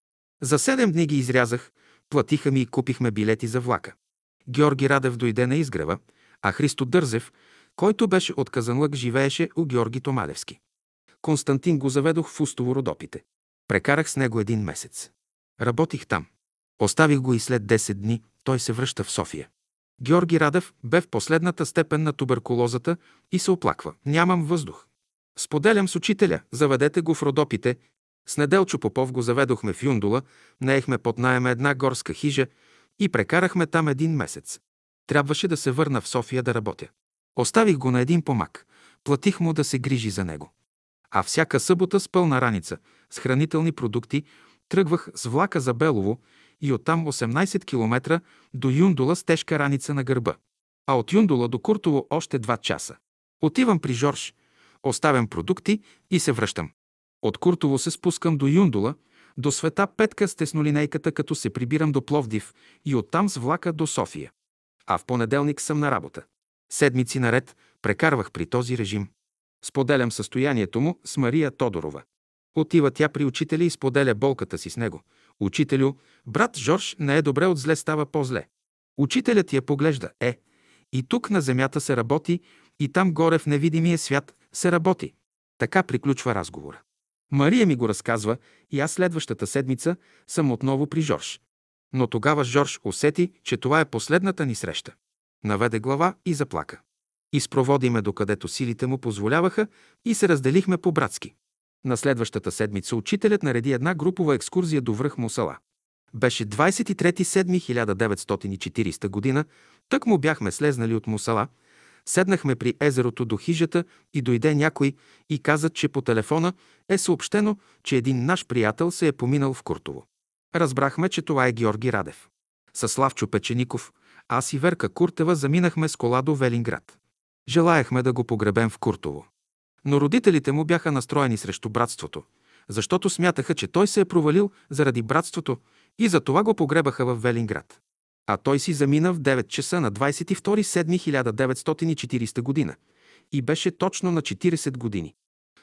За 0.42 0.58
седем 0.58 0.92
дни 0.92 1.06
ги 1.06 1.18
изрязах, 1.18 1.70
платиха 2.10 2.50
ми 2.50 2.60
и 2.60 2.66
купихме 2.66 3.10
билети 3.10 3.46
за 3.46 3.60
влака. 3.60 3.94
Георги 4.48 4.88
Радев 4.88 5.16
дойде 5.16 5.46
на 5.46 5.56
изгрева, 5.56 5.98
а 6.42 6.52
Христо 6.52 6.84
Дързев, 6.84 7.32
който 7.76 8.08
беше 8.08 8.32
от 8.36 8.50
Казанлък, 8.50 8.94
живееше 8.94 9.50
у 9.56 9.64
Георги 9.64 10.00
Томалевски. 10.00 10.60
Константин 11.22 11.78
го 11.78 11.88
заведох 11.88 12.28
в 12.28 12.40
Устово 12.40 12.74
Родопите. 12.74 13.24
Прекарах 13.68 14.10
с 14.10 14.16
него 14.16 14.40
един 14.40 14.62
месец. 14.62 15.10
Работих 15.60 16.06
там. 16.06 16.26
Оставих 16.78 17.18
го 17.18 17.34
и 17.34 17.40
след 17.40 17.62
10 17.62 17.94
дни 17.94 18.22
той 18.44 18.58
се 18.58 18.72
връща 18.72 19.04
в 19.04 19.10
София. 19.10 19.48
Георги 20.02 20.40
Радев 20.40 20.74
бе 20.84 21.00
в 21.00 21.08
последната 21.08 21.66
степен 21.66 22.02
на 22.02 22.12
туберкулозата 22.12 22.96
и 23.32 23.38
се 23.38 23.50
оплаква. 23.50 23.94
Нямам 24.06 24.44
въздух. 24.44 24.86
Споделям 25.38 25.88
с 25.88 25.96
учителя, 25.96 26.40
заведете 26.52 27.00
го 27.00 27.14
в 27.14 27.22
Родопите. 27.22 27.76
С 28.28 28.36
Неделчо 28.36 28.78
Попов 28.78 29.12
го 29.12 29.22
заведохме 29.22 29.72
в 29.72 29.82
Юндула, 29.82 30.22
наехме 30.60 30.98
под 30.98 31.18
найема 31.18 31.50
една 31.50 31.74
горска 31.74 32.14
хижа 32.14 32.46
и 32.98 33.08
прекарахме 33.08 33.66
там 33.66 33.88
един 33.88 34.16
месец. 34.16 34.60
Трябваше 35.06 35.48
да 35.48 35.56
се 35.56 35.70
върна 35.70 36.00
в 36.00 36.08
София 36.08 36.42
да 36.42 36.54
работя. 36.54 36.88
Оставих 37.36 37.76
го 37.76 37.90
на 37.90 38.00
един 38.00 38.22
помак. 38.22 38.66
Платих 39.04 39.40
му 39.40 39.52
да 39.52 39.64
се 39.64 39.78
грижи 39.78 40.10
за 40.10 40.24
него. 40.24 40.52
А 41.10 41.22
всяка 41.22 41.60
събота 41.60 42.00
с 42.00 42.08
пълна 42.08 42.40
раница, 42.40 42.78
с 43.10 43.18
хранителни 43.18 43.72
продукти, 43.72 44.22
тръгвах 44.68 45.08
с 45.14 45.24
влака 45.24 45.60
за 45.60 45.74
Белово 45.74 46.18
и 46.60 46.72
оттам 46.72 47.06
18 47.06 47.64
км 47.64 48.20
до 48.54 48.70
Юндула 48.70 49.16
с 49.16 49.24
тежка 49.24 49.58
раница 49.58 49.94
на 49.94 50.04
гърба. 50.04 50.36
А 50.86 50.98
от 50.98 51.12
Юндула 51.12 51.48
до 51.48 51.58
Куртово 51.58 52.06
още 52.10 52.40
2 52.40 52.60
часа. 52.60 52.96
Отивам 53.42 53.78
при 53.78 53.92
Жорж, 53.92 54.34
оставям 54.82 55.28
продукти 55.28 55.80
и 56.10 56.20
се 56.20 56.32
връщам. 56.32 56.70
От 57.22 57.38
Куртово 57.38 57.78
се 57.78 57.90
спускам 57.90 58.38
до 58.38 58.46
Юндула, 58.46 58.94
до 59.38 59.52
света 59.52 59.86
Петка 59.86 60.28
с 60.28 60.34
теснолинейката, 60.34 61.12
като 61.12 61.34
се 61.34 61.50
прибирам 61.50 61.92
до 61.92 62.06
Пловдив 62.06 62.54
и 62.84 62.94
оттам 62.94 63.28
с 63.28 63.36
влака 63.36 63.72
до 63.72 63.86
София. 63.86 64.30
А 64.86 64.98
в 64.98 65.04
понеделник 65.04 65.60
съм 65.60 65.78
на 65.78 65.90
работа. 65.90 66.22
Седмици 66.72 67.18
наред 67.18 67.56
прекарвах 67.82 68.32
при 68.32 68.46
този 68.46 68.78
режим. 68.78 69.08
Споделям 69.64 70.12
състоянието 70.12 70.80
му 70.80 70.98
с 71.04 71.16
Мария 71.16 71.50
Тодорова. 71.50 72.02
Отива 72.54 72.90
тя 72.90 73.08
при 73.08 73.24
учителя 73.24 73.64
и 73.64 73.70
споделя 73.70 74.14
болката 74.14 74.58
си 74.58 74.70
с 74.70 74.76
него. 74.76 75.02
Учителю, 75.40 75.92
брат 76.26 76.56
Жорж 76.56 76.96
не 76.98 77.16
е 77.16 77.22
добре, 77.22 77.46
от 77.46 77.58
зле 77.58 77.76
става 77.76 78.06
по-зле. 78.06 78.46
Учителят 78.98 79.52
я 79.52 79.62
поглежда. 79.62 80.10
Е, 80.20 80.38
и 80.92 81.02
тук 81.02 81.30
на 81.30 81.40
земята 81.40 81.80
се 81.80 81.96
работи, 81.96 82.40
и 82.80 82.92
там 82.92 83.14
горе 83.14 83.38
в 83.38 83.46
невидимия 83.46 83.98
свят 83.98 84.34
се 84.52 84.72
работи. 84.72 85.14
Така 85.58 85.82
приключва 85.82 86.34
разговора. 86.34 86.80
Мария 87.32 87.66
ми 87.66 87.76
го 87.76 87.88
разказва 87.88 88.36
и 88.70 88.80
аз 88.80 88.92
следващата 88.92 89.46
седмица 89.46 89.96
съм 90.26 90.52
отново 90.52 90.86
при 90.86 91.00
Жорж. 91.00 91.40
Но 91.92 92.06
тогава 92.06 92.44
Жорж 92.44 92.80
усети, 92.84 93.32
че 93.44 93.56
това 93.56 93.80
е 93.80 93.90
последната 93.90 94.46
ни 94.46 94.54
среща. 94.54 94.94
Наведе 95.44 95.80
глава 95.80 96.14
и 96.26 96.34
заплака. 96.34 96.80
Изпроводи 97.32 97.90
ме 97.90 98.02
докъдето 98.02 98.48
силите 98.48 98.86
му 98.86 98.98
позволяваха 98.98 99.66
и 100.04 100.14
се 100.14 100.28
разделихме 100.28 100.78
по-братски. 100.78 101.34
На 101.84 101.96
следващата 101.96 102.52
седмица 102.52 102.96
учителят 102.96 103.42
нареди 103.42 103.72
една 103.72 103.94
групова 103.94 104.34
екскурзия 104.34 104.82
до 104.82 104.94
връх 104.94 105.18
Мусала. 105.18 105.56
Беше 106.14 106.46
23.7.1940 106.46 109.08
година, 109.08 109.44
тък 109.88 110.06
му 110.06 110.18
бяхме 110.18 110.52
слезнали 110.52 110.94
от 110.94 111.06
Мусала, 111.06 111.48
седнахме 112.06 112.56
при 112.56 112.74
езерото 112.80 113.24
до 113.24 113.36
хижата 113.36 113.84
и 114.14 114.22
дойде 114.22 114.54
някой 114.54 114.92
и 115.30 115.38
каза, 115.38 115.70
че 115.70 115.88
по 115.88 116.02
телефона 116.02 116.52
е 116.88 116.98
съобщено, 116.98 117.56
че 117.84 117.96
един 117.96 118.24
наш 118.24 118.46
приятел 118.46 118.90
се 118.90 119.08
е 119.08 119.12
поминал 119.12 119.54
в 119.54 119.62
Куртово. 119.62 120.06
Разбрахме, 120.54 121.08
че 121.08 121.22
това 121.22 121.46
е 121.46 121.52
Георги 121.52 121.92
Радев. 121.92 122.28
Със 122.74 122.92
Славчо 122.92 123.28
Печеников, 123.28 123.92
аз 124.28 124.52
и 124.52 124.58
Верка 124.58 124.88
Куртева 124.88 125.34
заминахме 125.34 125.88
с 125.88 125.96
кола 125.96 126.22
до 126.22 126.34
Велинград. 126.34 126.98
Желаяхме 127.48 128.02
да 128.02 128.12
го 128.12 128.24
погребем 128.24 128.70
в 128.70 128.78
Куртово. 128.78 129.26
Но 129.84 130.00
родителите 130.00 130.52
му 130.52 130.64
бяха 130.64 130.92
настроени 130.92 131.36
срещу 131.36 131.68
братството, 131.68 132.22
защото 132.68 133.10
смятаха, 133.10 133.54
че 133.54 133.68
той 133.68 133.86
се 133.86 134.00
е 134.00 134.04
провалил 134.04 134.50
заради 134.70 135.02
братството 135.02 135.56
и 135.98 136.08
за 136.08 136.20
това 136.20 136.42
го 136.42 136.54
погребаха 136.54 137.06
в 137.06 137.14
Велинград. 137.14 137.80
А 138.26 138.36
той 138.36 138.58
си 138.58 138.72
замина 138.72 139.12
в 139.12 139.20
9 139.20 139.48
часа 139.48 139.80
на 139.80 139.92
22.7.1940 139.92 142.40
година 142.40 142.76
и 143.32 143.42
беше 143.42 143.78
точно 143.78 144.12
на 144.12 144.22
40 144.22 144.76
години. 144.76 145.14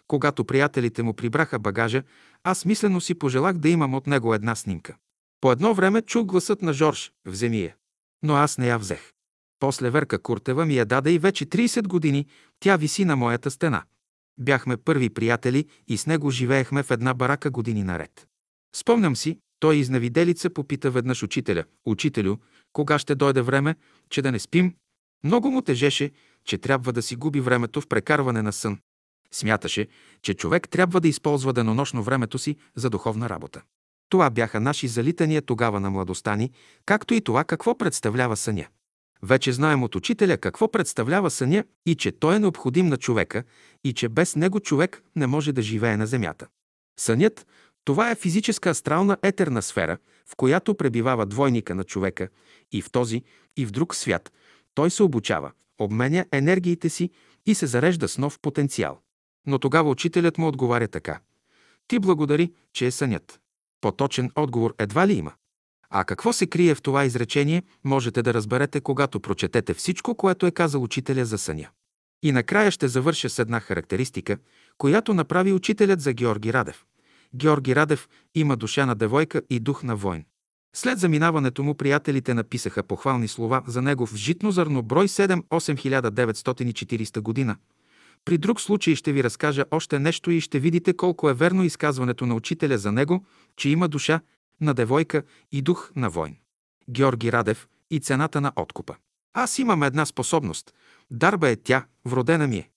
Когато 0.07 0.45
приятелите 0.45 1.03
му 1.03 1.13
прибраха 1.13 1.59
багажа, 1.59 2.03
аз 2.43 2.65
мислено 2.65 3.01
си 3.01 3.15
пожелах 3.15 3.57
да 3.57 3.69
имам 3.69 3.93
от 3.93 4.07
него 4.07 4.33
една 4.33 4.55
снимка. 4.55 4.95
По 5.41 5.51
едно 5.51 5.73
време 5.73 6.01
чух 6.01 6.25
гласът 6.25 6.61
на 6.61 6.73
Жорж 6.73 7.11
«Вземи 7.25 7.61
я». 7.61 7.75
Но 8.23 8.35
аз 8.35 8.57
не 8.57 8.67
я 8.67 8.79
взех. 8.79 9.14
После 9.65 9.89
Верка 9.89 10.19
Куртева 10.19 10.65
ми 10.65 10.75
я 10.75 10.85
даде 10.85 11.11
и 11.11 11.19
вече 11.19 11.45
30 11.45 11.87
години 11.87 12.25
тя 12.59 12.77
виси 12.77 13.05
на 13.05 13.15
моята 13.15 13.51
стена. 13.51 13.83
Бяхме 14.39 14.77
първи 14.77 15.09
приятели 15.09 15.65
и 15.87 15.97
с 15.97 16.05
него 16.05 16.29
живеехме 16.29 16.83
в 16.83 16.91
една 16.91 17.13
барака 17.13 17.49
години 17.49 17.83
наред. 17.83 18.27
Спомням 18.75 19.15
си, 19.15 19.39
той 19.59 19.75
изнавиделица 19.75 20.49
попита 20.49 20.91
веднъж 20.91 21.23
учителя. 21.23 21.63
Учителю, 21.85 22.35
кога 22.73 22.99
ще 22.99 23.15
дойде 23.15 23.41
време, 23.41 23.75
че 24.09 24.21
да 24.21 24.31
не 24.31 24.39
спим? 24.39 24.75
Много 25.23 25.51
му 25.51 25.61
тежеше, 25.61 26.11
че 26.43 26.57
трябва 26.57 26.93
да 26.93 27.01
си 27.01 27.15
губи 27.15 27.39
времето 27.39 27.81
в 27.81 27.87
прекарване 27.87 28.41
на 28.41 28.53
сън. 28.53 28.79
Смяташе, 29.31 29.87
че 30.21 30.33
човек 30.33 30.69
трябва 30.69 31.01
да 31.01 31.07
използва 31.07 31.53
денонощно 31.53 32.03
времето 32.03 32.37
си 32.37 32.55
за 32.75 32.89
духовна 32.89 33.29
работа. 33.29 33.61
Това 34.09 34.29
бяха 34.29 34.59
наши 34.59 34.87
залитания 34.87 35.41
тогава 35.41 35.79
на 35.79 35.89
младостта 35.89 36.35
ни, 36.35 36.51
както 36.85 37.13
и 37.13 37.21
това 37.21 37.43
какво 37.43 37.77
представлява 37.77 38.37
съня. 38.37 38.67
Вече 39.25 39.51
знаем 39.51 39.83
от 39.83 39.95
учителя 39.95 40.37
какво 40.37 40.71
представлява 40.71 41.29
съня 41.29 41.63
и 41.85 41.95
че 41.95 42.11
той 42.11 42.35
е 42.35 42.39
необходим 42.39 42.87
на 42.87 42.97
човека 42.97 43.43
и 43.83 43.93
че 43.93 44.09
без 44.09 44.35
него 44.35 44.59
човек 44.59 45.03
не 45.15 45.27
може 45.27 45.53
да 45.53 45.61
живее 45.61 45.97
на 45.97 46.07
земята. 46.07 46.47
Сънят– 46.99 47.47
това 47.85 48.11
е 48.11 48.15
физическа 48.15 48.69
астрална 48.69 49.17
етерна 49.23 49.61
сфера, 49.61 49.97
в 50.25 50.35
която 50.35 50.75
пребивава 50.75 51.25
двойника 51.25 51.75
на 51.75 51.83
човека 51.83 52.29
и 52.71 52.81
в 52.81 52.91
този, 52.91 53.23
и 53.57 53.65
в 53.65 53.71
друг 53.71 53.95
свят. 53.95 54.31
Той 54.73 54.89
се 54.89 55.03
обучава, 55.03 55.51
обменя 55.79 56.25
енергиите 56.31 56.89
си 56.89 57.09
и 57.45 57.55
се 57.55 57.67
зарежда 57.67 58.07
с 58.07 58.17
нов 58.17 58.39
потенциал. 58.39 58.99
Но 59.47 59.59
тогава 59.59 59.89
учителят 59.89 60.37
му 60.37 60.47
отговаря 60.47 60.87
така. 60.87 61.19
Ти 61.87 61.99
благодари, 61.99 62.53
че 62.73 62.85
е 62.85 62.91
сънят. 62.91 63.39
Поточен 63.81 64.31
отговор 64.35 64.75
едва 64.79 65.07
ли 65.07 65.13
има. 65.13 65.33
А 65.89 66.03
какво 66.03 66.33
се 66.33 66.47
крие 66.47 66.75
в 66.75 66.81
това 66.81 67.05
изречение, 67.05 67.63
можете 67.83 68.21
да 68.21 68.33
разберете, 68.33 68.81
когато 68.81 69.19
прочетете 69.19 69.73
всичко, 69.73 70.15
което 70.15 70.45
е 70.45 70.51
казал 70.51 70.83
учителя 70.83 71.25
за 71.25 71.37
съня. 71.37 71.67
И 72.23 72.31
накрая 72.31 72.71
ще 72.71 72.87
завърша 72.87 73.29
с 73.29 73.39
една 73.39 73.59
характеристика, 73.59 74.37
която 74.77 75.13
направи 75.13 75.53
учителят 75.53 76.01
за 76.01 76.13
Георги 76.13 76.53
Радев. 76.53 76.85
Георги 77.35 77.75
Радев 77.75 78.09
има 78.35 78.57
душа 78.57 78.85
на 78.85 78.95
девойка 78.95 79.41
и 79.49 79.59
дух 79.59 79.83
на 79.83 79.95
войн. 79.95 80.23
След 80.75 80.99
заминаването 80.99 81.63
му 81.63 81.75
приятелите 81.75 82.33
написаха 82.33 82.83
похвални 82.83 83.27
слова 83.27 83.63
за 83.67 83.81
него 83.81 84.05
в 84.05 84.15
Житно 84.15 84.51
зърно 84.51 84.83
брой 84.83 85.07
7 85.07 85.41
8940 85.41 87.21
година. 87.21 87.55
При 88.25 88.37
друг 88.37 88.61
случай 88.61 88.95
ще 88.95 89.13
ви 89.13 89.23
разкажа 89.23 89.65
още 89.71 89.99
нещо 89.99 90.31
и 90.31 90.41
ще 90.41 90.59
видите 90.59 90.93
колко 90.93 91.29
е 91.29 91.33
верно 91.33 91.63
изказването 91.63 92.25
на 92.25 92.35
учителя 92.35 92.77
за 92.77 92.91
него, 92.91 93.25
че 93.57 93.69
има 93.69 93.87
душа 93.87 94.19
на 94.61 94.73
девойка 94.73 95.23
и 95.51 95.61
дух 95.61 95.91
на 95.95 96.09
войн. 96.09 96.35
Георги 96.89 97.31
Радев 97.31 97.67
и 97.91 97.99
цената 97.99 98.41
на 98.41 98.51
откупа. 98.55 98.95
Аз 99.33 99.59
имам 99.59 99.83
една 99.83 100.05
способност. 100.05 100.73
Дарба 101.11 101.49
е 101.49 101.55
тя, 101.55 101.85
вродена 102.05 102.47
ми 102.47 102.57
е. 102.57 102.69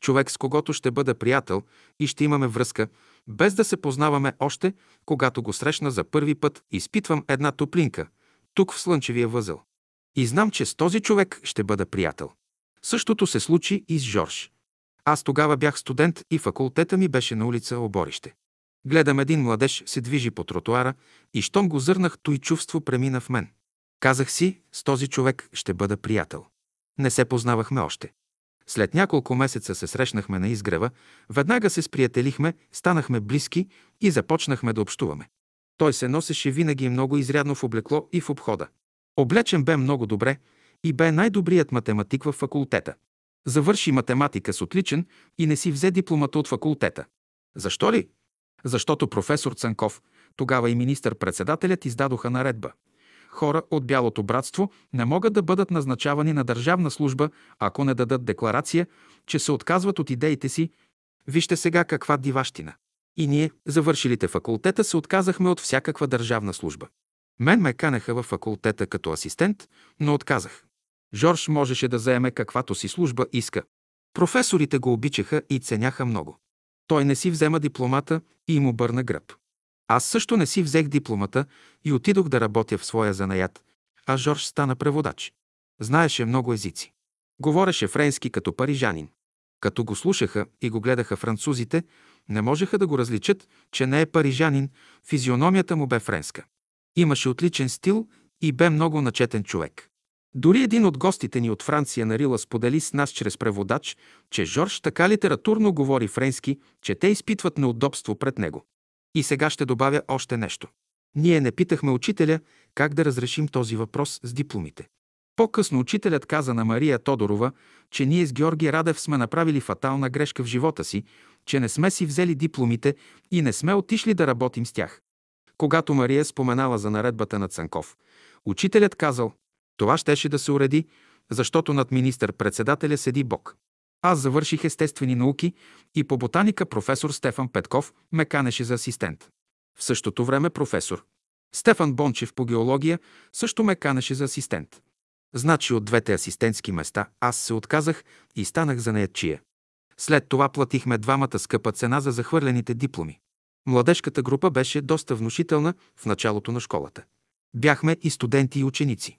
Човек, 0.00 0.30
с 0.30 0.36
когото 0.36 0.72
ще 0.72 0.90
бъда 0.90 1.14
приятел 1.14 1.62
и 2.00 2.06
ще 2.06 2.24
имаме 2.24 2.46
връзка, 2.46 2.88
без 3.28 3.54
да 3.54 3.64
се 3.64 3.76
познаваме 3.76 4.32
още, 4.38 4.74
когато 5.06 5.42
го 5.42 5.52
срещна 5.52 5.90
за 5.90 6.04
първи 6.04 6.34
път, 6.34 6.64
изпитвам 6.70 7.24
една 7.28 7.52
топлинка, 7.52 8.08
тук 8.54 8.72
в 8.72 8.80
слънчевия 8.80 9.28
възел. 9.28 9.60
И 10.16 10.26
знам, 10.26 10.50
че 10.50 10.64
с 10.66 10.74
този 10.74 11.00
човек 11.00 11.40
ще 11.42 11.64
бъда 11.64 11.86
приятел. 11.86 12.30
Същото 12.82 13.26
се 13.26 13.40
случи 13.40 13.84
и 13.88 13.98
с 13.98 14.02
Жорж. 14.02 14.50
Аз 15.04 15.22
тогава 15.22 15.56
бях 15.56 15.78
студент 15.78 16.20
и 16.30 16.38
факултета 16.38 16.96
ми 16.96 17.08
беше 17.08 17.34
на 17.34 17.46
улица 17.46 17.78
Оборище. 17.78 18.34
Гледам 18.86 19.20
един 19.20 19.42
младеж 19.42 19.82
се 19.86 20.00
движи 20.00 20.30
по 20.30 20.44
тротуара 20.44 20.94
и 21.34 21.42
щом 21.42 21.68
го 21.68 21.78
зърнах, 21.78 22.18
той 22.22 22.38
чувство 22.38 22.80
премина 22.80 23.20
в 23.20 23.28
мен. 23.28 23.48
Казах 24.00 24.30
си, 24.30 24.60
с 24.72 24.84
този 24.84 25.08
човек 25.08 25.48
ще 25.52 25.74
бъда 25.74 25.96
приятел. 25.96 26.44
Не 26.98 27.10
се 27.10 27.24
познавахме 27.24 27.80
още. 27.80 28.12
След 28.66 28.94
няколко 28.94 29.34
месеца 29.34 29.74
се 29.74 29.86
срещнахме 29.86 30.38
на 30.38 30.48
изгрева, 30.48 30.90
веднага 31.30 31.70
се 31.70 31.82
сприятелихме, 31.82 32.54
станахме 32.72 33.20
близки 33.20 33.68
и 34.00 34.10
започнахме 34.10 34.72
да 34.72 34.80
общуваме. 34.80 35.28
Той 35.78 35.92
се 35.92 36.08
носеше 36.08 36.50
винаги 36.50 36.88
много 36.88 37.16
изрядно 37.16 37.54
в 37.54 37.64
облекло 37.64 38.08
и 38.12 38.20
в 38.20 38.30
обхода. 38.30 38.68
Облечен 39.16 39.64
бе 39.64 39.76
много 39.76 40.06
добре 40.06 40.38
и 40.84 40.92
бе 40.92 41.12
най-добрият 41.12 41.72
математик 41.72 42.24
в 42.24 42.32
факултета. 42.32 42.94
Завърши 43.46 43.92
математика 43.92 44.52
с 44.52 44.62
отличен 44.62 45.06
и 45.38 45.46
не 45.46 45.56
си 45.56 45.72
взе 45.72 45.90
дипломата 45.90 46.38
от 46.38 46.48
факултета. 46.48 47.04
Защо 47.56 47.92
ли? 47.92 48.08
Защото 48.66 49.08
професор 49.08 49.52
Цанков, 49.52 50.02
тогава 50.36 50.70
и 50.70 50.74
министър-председателят 50.74 51.84
издадоха 51.84 52.30
наредба. 52.30 52.72
Хора 53.28 53.62
от 53.70 53.86
Бялото 53.86 54.22
братство 54.22 54.70
не 54.92 55.04
могат 55.04 55.32
да 55.32 55.42
бъдат 55.42 55.70
назначавани 55.70 56.32
на 56.32 56.44
държавна 56.44 56.90
служба, 56.90 57.30
ако 57.58 57.84
не 57.84 57.94
дадат 57.94 58.24
декларация, 58.24 58.86
че 59.26 59.38
се 59.38 59.52
отказват 59.52 59.98
от 59.98 60.10
идеите 60.10 60.48
си. 60.48 60.70
Вижте 61.26 61.56
сега 61.56 61.84
каква 61.84 62.16
диващина. 62.16 62.74
И 63.16 63.26
ние, 63.26 63.50
завършилите 63.66 64.28
факултета, 64.28 64.84
се 64.84 64.96
отказахме 64.96 65.48
от 65.50 65.60
всякаква 65.60 66.06
държавна 66.06 66.54
служба. 66.54 66.86
Мен 67.40 67.60
ме 67.60 67.72
канеха 67.72 68.14
във 68.14 68.26
факултета 68.26 68.86
като 68.86 69.10
асистент, 69.10 69.68
но 70.00 70.14
отказах. 70.14 70.64
Жорж 71.14 71.48
можеше 71.48 71.88
да 71.88 71.98
заеме 71.98 72.30
каквато 72.30 72.74
си 72.74 72.88
служба 72.88 73.26
иска. 73.32 73.62
Професорите 74.14 74.78
го 74.78 74.92
обичаха 74.92 75.42
и 75.50 75.60
ценяха 75.60 76.06
много. 76.06 76.38
Той 76.86 77.04
не 77.04 77.14
си 77.14 77.30
взема 77.30 77.60
дипломата 77.60 78.20
и 78.48 78.56
им 78.56 78.66
обърна 78.66 79.02
гръб. 79.02 79.32
Аз 79.88 80.04
също 80.04 80.36
не 80.36 80.46
си 80.46 80.62
взех 80.62 80.88
дипломата 80.88 81.44
и 81.84 81.92
отидох 81.92 82.28
да 82.28 82.40
работя 82.40 82.78
в 82.78 82.84
своя 82.84 83.14
занаят, 83.14 83.64
а 84.06 84.16
Жорж 84.16 84.44
стана 84.44 84.76
преводач. 84.76 85.32
Знаеше 85.80 86.24
много 86.24 86.52
езици. 86.52 86.92
Говореше 87.40 87.88
френски 87.88 88.30
като 88.30 88.56
парижанин. 88.56 89.08
Като 89.60 89.84
го 89.84 89.96
слушаха 89.96 90.46
и 90.62 90.70
го 90.70 90.80
гледаха 90.80 91.16
французите, 91.16 91.82
не 92.28 92.42
можеха 92.42 92.78
да 92.78 92.86
го 92.86 92.98
различат, 92.98 93.48
че 93.72 93.86
не 93.86 94.00
е 94.00 94.06
парижанин, 94.06 94.70
физиономията 95.08 95.76
му 95.76 95.86
бе 95.86 95.98
френска. 95.98 96.44
Имаше 96.96 97.28
отличен 97.28 97.68
стил 97.68 98.08
и 98.40 98.52
бе 98.52 98.70
много 98.70 99.00
начетен 99.00 99.44
човек. 99.44 99.90
Дори 100.38 100.62
един 100.62 100.84
от 100.84 100.98
гостите 100.98 101.40
ни 101.40 101.50
от 101.50 101.62
Франция 101.62 102.06
на 102.06 102.18
Рила 102.18 102.38
сподели 102.38 102.80
с 102.80 102.92
нас 102.92 103.10
чрез 103.10 103.38
преводач, 103.38 103.96
че 104.30 104.44
Жорж 104.44 104.80
така 104.80 105.08
литературно 105.08 105.72
говори 105.72 106.08
френски, 106.08 106.58
че 106.82 106.94
те 106.94 107.08
изпитват 107.08 107.58
неудобство 107.58 108.18
пред 108.18 108.38
него. 108.38 108.64
И 109.14 109.22
сега 109.22 109.50
ще 109.50 109.64
добавя 109.64 110.02
още 110.08 110.36
нещо. 110.36 110.68
Ние 111.14 111.40
не 111.40 111.52
питахме 111.52 111.90
учителя 111.90 112.40
как 112.74 112.94
да 112.94 113.04
разрешим 113.04 113.48
този 113.48 113.76
въпрос 113.76 114.20
с 114.22 114.32
дипломите. 114.32 114.88
По-късно 115.36 115.78
учителят 115.78 116.26
каза 116.26 116.54
на 116.54 116.64
Мария 116.64 116.98
Тодорова, 116.98 117.52
че 117.90 118.06
ние 118.06 118.26
с 118.26 118.32
Георги 118.32 118.72
Радев 118.72 119.00
сме 119.00 119.18
направили 119.18 119.60
фатална 119.60 120.10
грешка 120.10 120.42
в 120.44 120.46
живота 120.46 120.84
си, 120.84 121.04
че 121.46 121.60
не 121.60 121.68
сме 121.68 121.90
си 121.90 122.06
взели 122.06 122.34
дипломите 122.34 122.94
и 123.30 123.42
не 123.42 123.52
сме 123.52 123.74
отишли 123.74 124.14
да 124.14 124.26
работим 124.26 124.66
с 124.66 124.72
тях. 124.72 125.00
Когато 125.58 125.94
Мария 125.94 126.24
споменала 126.24 126.78
за 126.78 126.90
наредбата 126.90 127.38
на 127.38 127.48
Цанков, 127.48 127.96
учителят 128.44 128.94
казал, 128.94 129.32
това 129.76 129.98
щеше 129.98 130.28
да 130.28 130.38
се 130.38 130.52
уреди, 130.52 130.86
защото 131.30 131.74
над 131.74 131.90
министър-председателя 131.90 132.98
седи 132.98 133.24
Бог. 133.24 133.56
Аз 134.02 134.18
завърших 134.18 134.64
естествени 134.64 135.14
науки 135.14 135.54
и 135.94 136.04
по 136.04 136.18
ботаника 136.18 136.66
професор 136.66 137.10
Стефан 137.10 137.48
Петков 137.48 137.92
ме 138.12 138.24
канеше 138.24 138.64
за 138.64 138.74
асистент. 138.74 139.28
В 139.78 139.84
същото 139.84 140.24
време 140.24 140.50
професор 140.50 141.04
Стефан 141.54 141.94
Бончев 141.94 142.34
по 142.34 142.44
геология 142.44 142.98
също 143.32 143.64
ме 143.64 143.76
канеше 143.76 144.14
за 144.14 144.24
асистент. 144.24 144.82
Значи 145.34 145.74
от 145.74 145.84
двете 145.84 146.12
асистентски 146.12 146.72
места 146.72 147.08
аз 147.20 147.36
се 147.36 147.54
отказах 147.54 148.04
и 148.36 148.44
станах 148.44 148.78
за 148.78 148.92
неячия. 148.92 149.40
След 149.96 150.28
това 150.28 150.48
платихме 150.48 150.98
двамата 150.98 151.38
скъпа 151.38 151.72
цена 151.72 152.00
за 152.00 152.10
захвърлените 152.10 152.74
дипломи. 152.74 153.20
Младежката 153.66 154.22
група 154.22 154.50
беше 154.50 154.80
доста 154.80 155.14
внушителна 155.14 155.74
в 155.96 156.06
началото 156.06 156.52
на 156.52 156.60
школата. 156.60 157.04
Бяхме 157.56 157.96
и 158.02 158.10
студенти 158.10 158.60
и 158.60 158.64
ученици. 158.64 159.18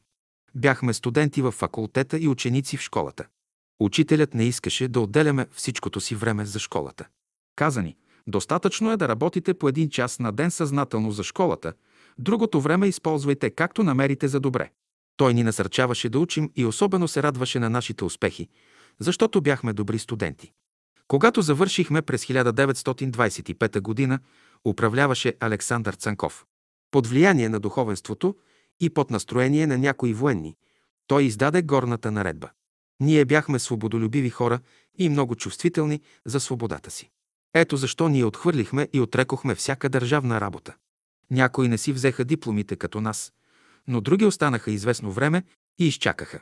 Бяхме 0.58 0.94
студенти 0.94 1.42
в 1.42 1.52
факултета 1.52 2.18
и 2.18 2.28
ученици 2.28 2.78
в 2.78 2.82
школата. 2.82 3.26
Учителят 3.80 4.34
не 4.34 4.44
искаше 4.44 4.88
да 4.88 5.00
отделяме 5.00 5.48
всичкото 5.52 6.02
си 6.02 6.16
време 6.16 6.46
за 6.46 6.60
школата. 6.60 7.08
Каза 7.56 7.82
ни, 7.82 7.96
достатъчно 8.28 8.92
е 8.92 8.98
да 8.98 9.08
работите 9.08 9.54
по 9.54 9.70
един 9.70 9.90
час 9.90 10.20
на 10.20 10.32
ден 10.32 10.52
съзнателно 10.52 11.12
за 11.12 11.24
школата, 11.24 11.74
другото 12.18 12.62
време 12.62 12.88
използвайте 12.88 13.50
както 13.50 13.84
намерите 13.84 14.28
за 14.28 14.40
добре. 14.40 14.72
Той 15.18 15.34
ни 15.34 15.44
насърчаваше 15.44 16.10
да 16.10 16.20
учим 16.20 16.52
и 16.56 16.66
особено 16.66 17.08
се 17.08 17.24
радваше 17.24 17.60
на 17.60 17.70
нашите 17.70 18.04
успехи, 18.04 18.50
защото 19.00 19.42
бяхме 19.42 19.74
добри 19.74 20.00
студенти. 20.00 20.52
Когато 21.08 21.42
завършихме 21.42 22.02
през 22.02 22.26
1925 22.26 24.10
г., 24.10 24.20
управляваше 24.66 25.34
Александър 25.40 25.94
Цанков. 25.94 26.46
Под 26.92 27.08
влияние 27.08 27.50
на 27.50 27.60
духовенството 27.60 28.36
и 28.80 28.90
под 28.90 29.12
настроение 29.12 29.68
на 29.68 29.78
някои 29.78 30.14
военни, 30.14 30.56
той 31.08 31.24
издаде 31.24 31.62
горната 31.62 32.12
наредба. 32.12 32.50
Ние 33.00 33.26
бяхме 33.26 33.60
свободолюбиви 33.60 34.30
хора 34.30 34.60
и 34.98 35.10
много 35.10 35.36
чувствителни 35.36 36.02
за 36.26 36.40
свободата 36.40 36.92
си. 36.92 37.10
Ето 37.54 37.78
защо 37.78 38.10
ние 38.10 38.26
отхвърлихме 38.26 38.88
и 38.94 39.00
отрекохме 39.00 39.56
всяка 39.56 39.90
държавна 39.90 40.42
работа. 40.42 40.76
Някои 41.32 41.68
не 41.68 41.78
си 41.78 41.94
взеха 41.94 42.26
дипломите 42.26 42.76
като 42.76 43.02
нас, 43.02 43.34
но 43.88 44.02
други 44.02 44.26
останаха 44.26 44.72
известно 44.72 45.12
време 45.12 45.44
и 45.80 45.88
изчакаха. 45.88 46.40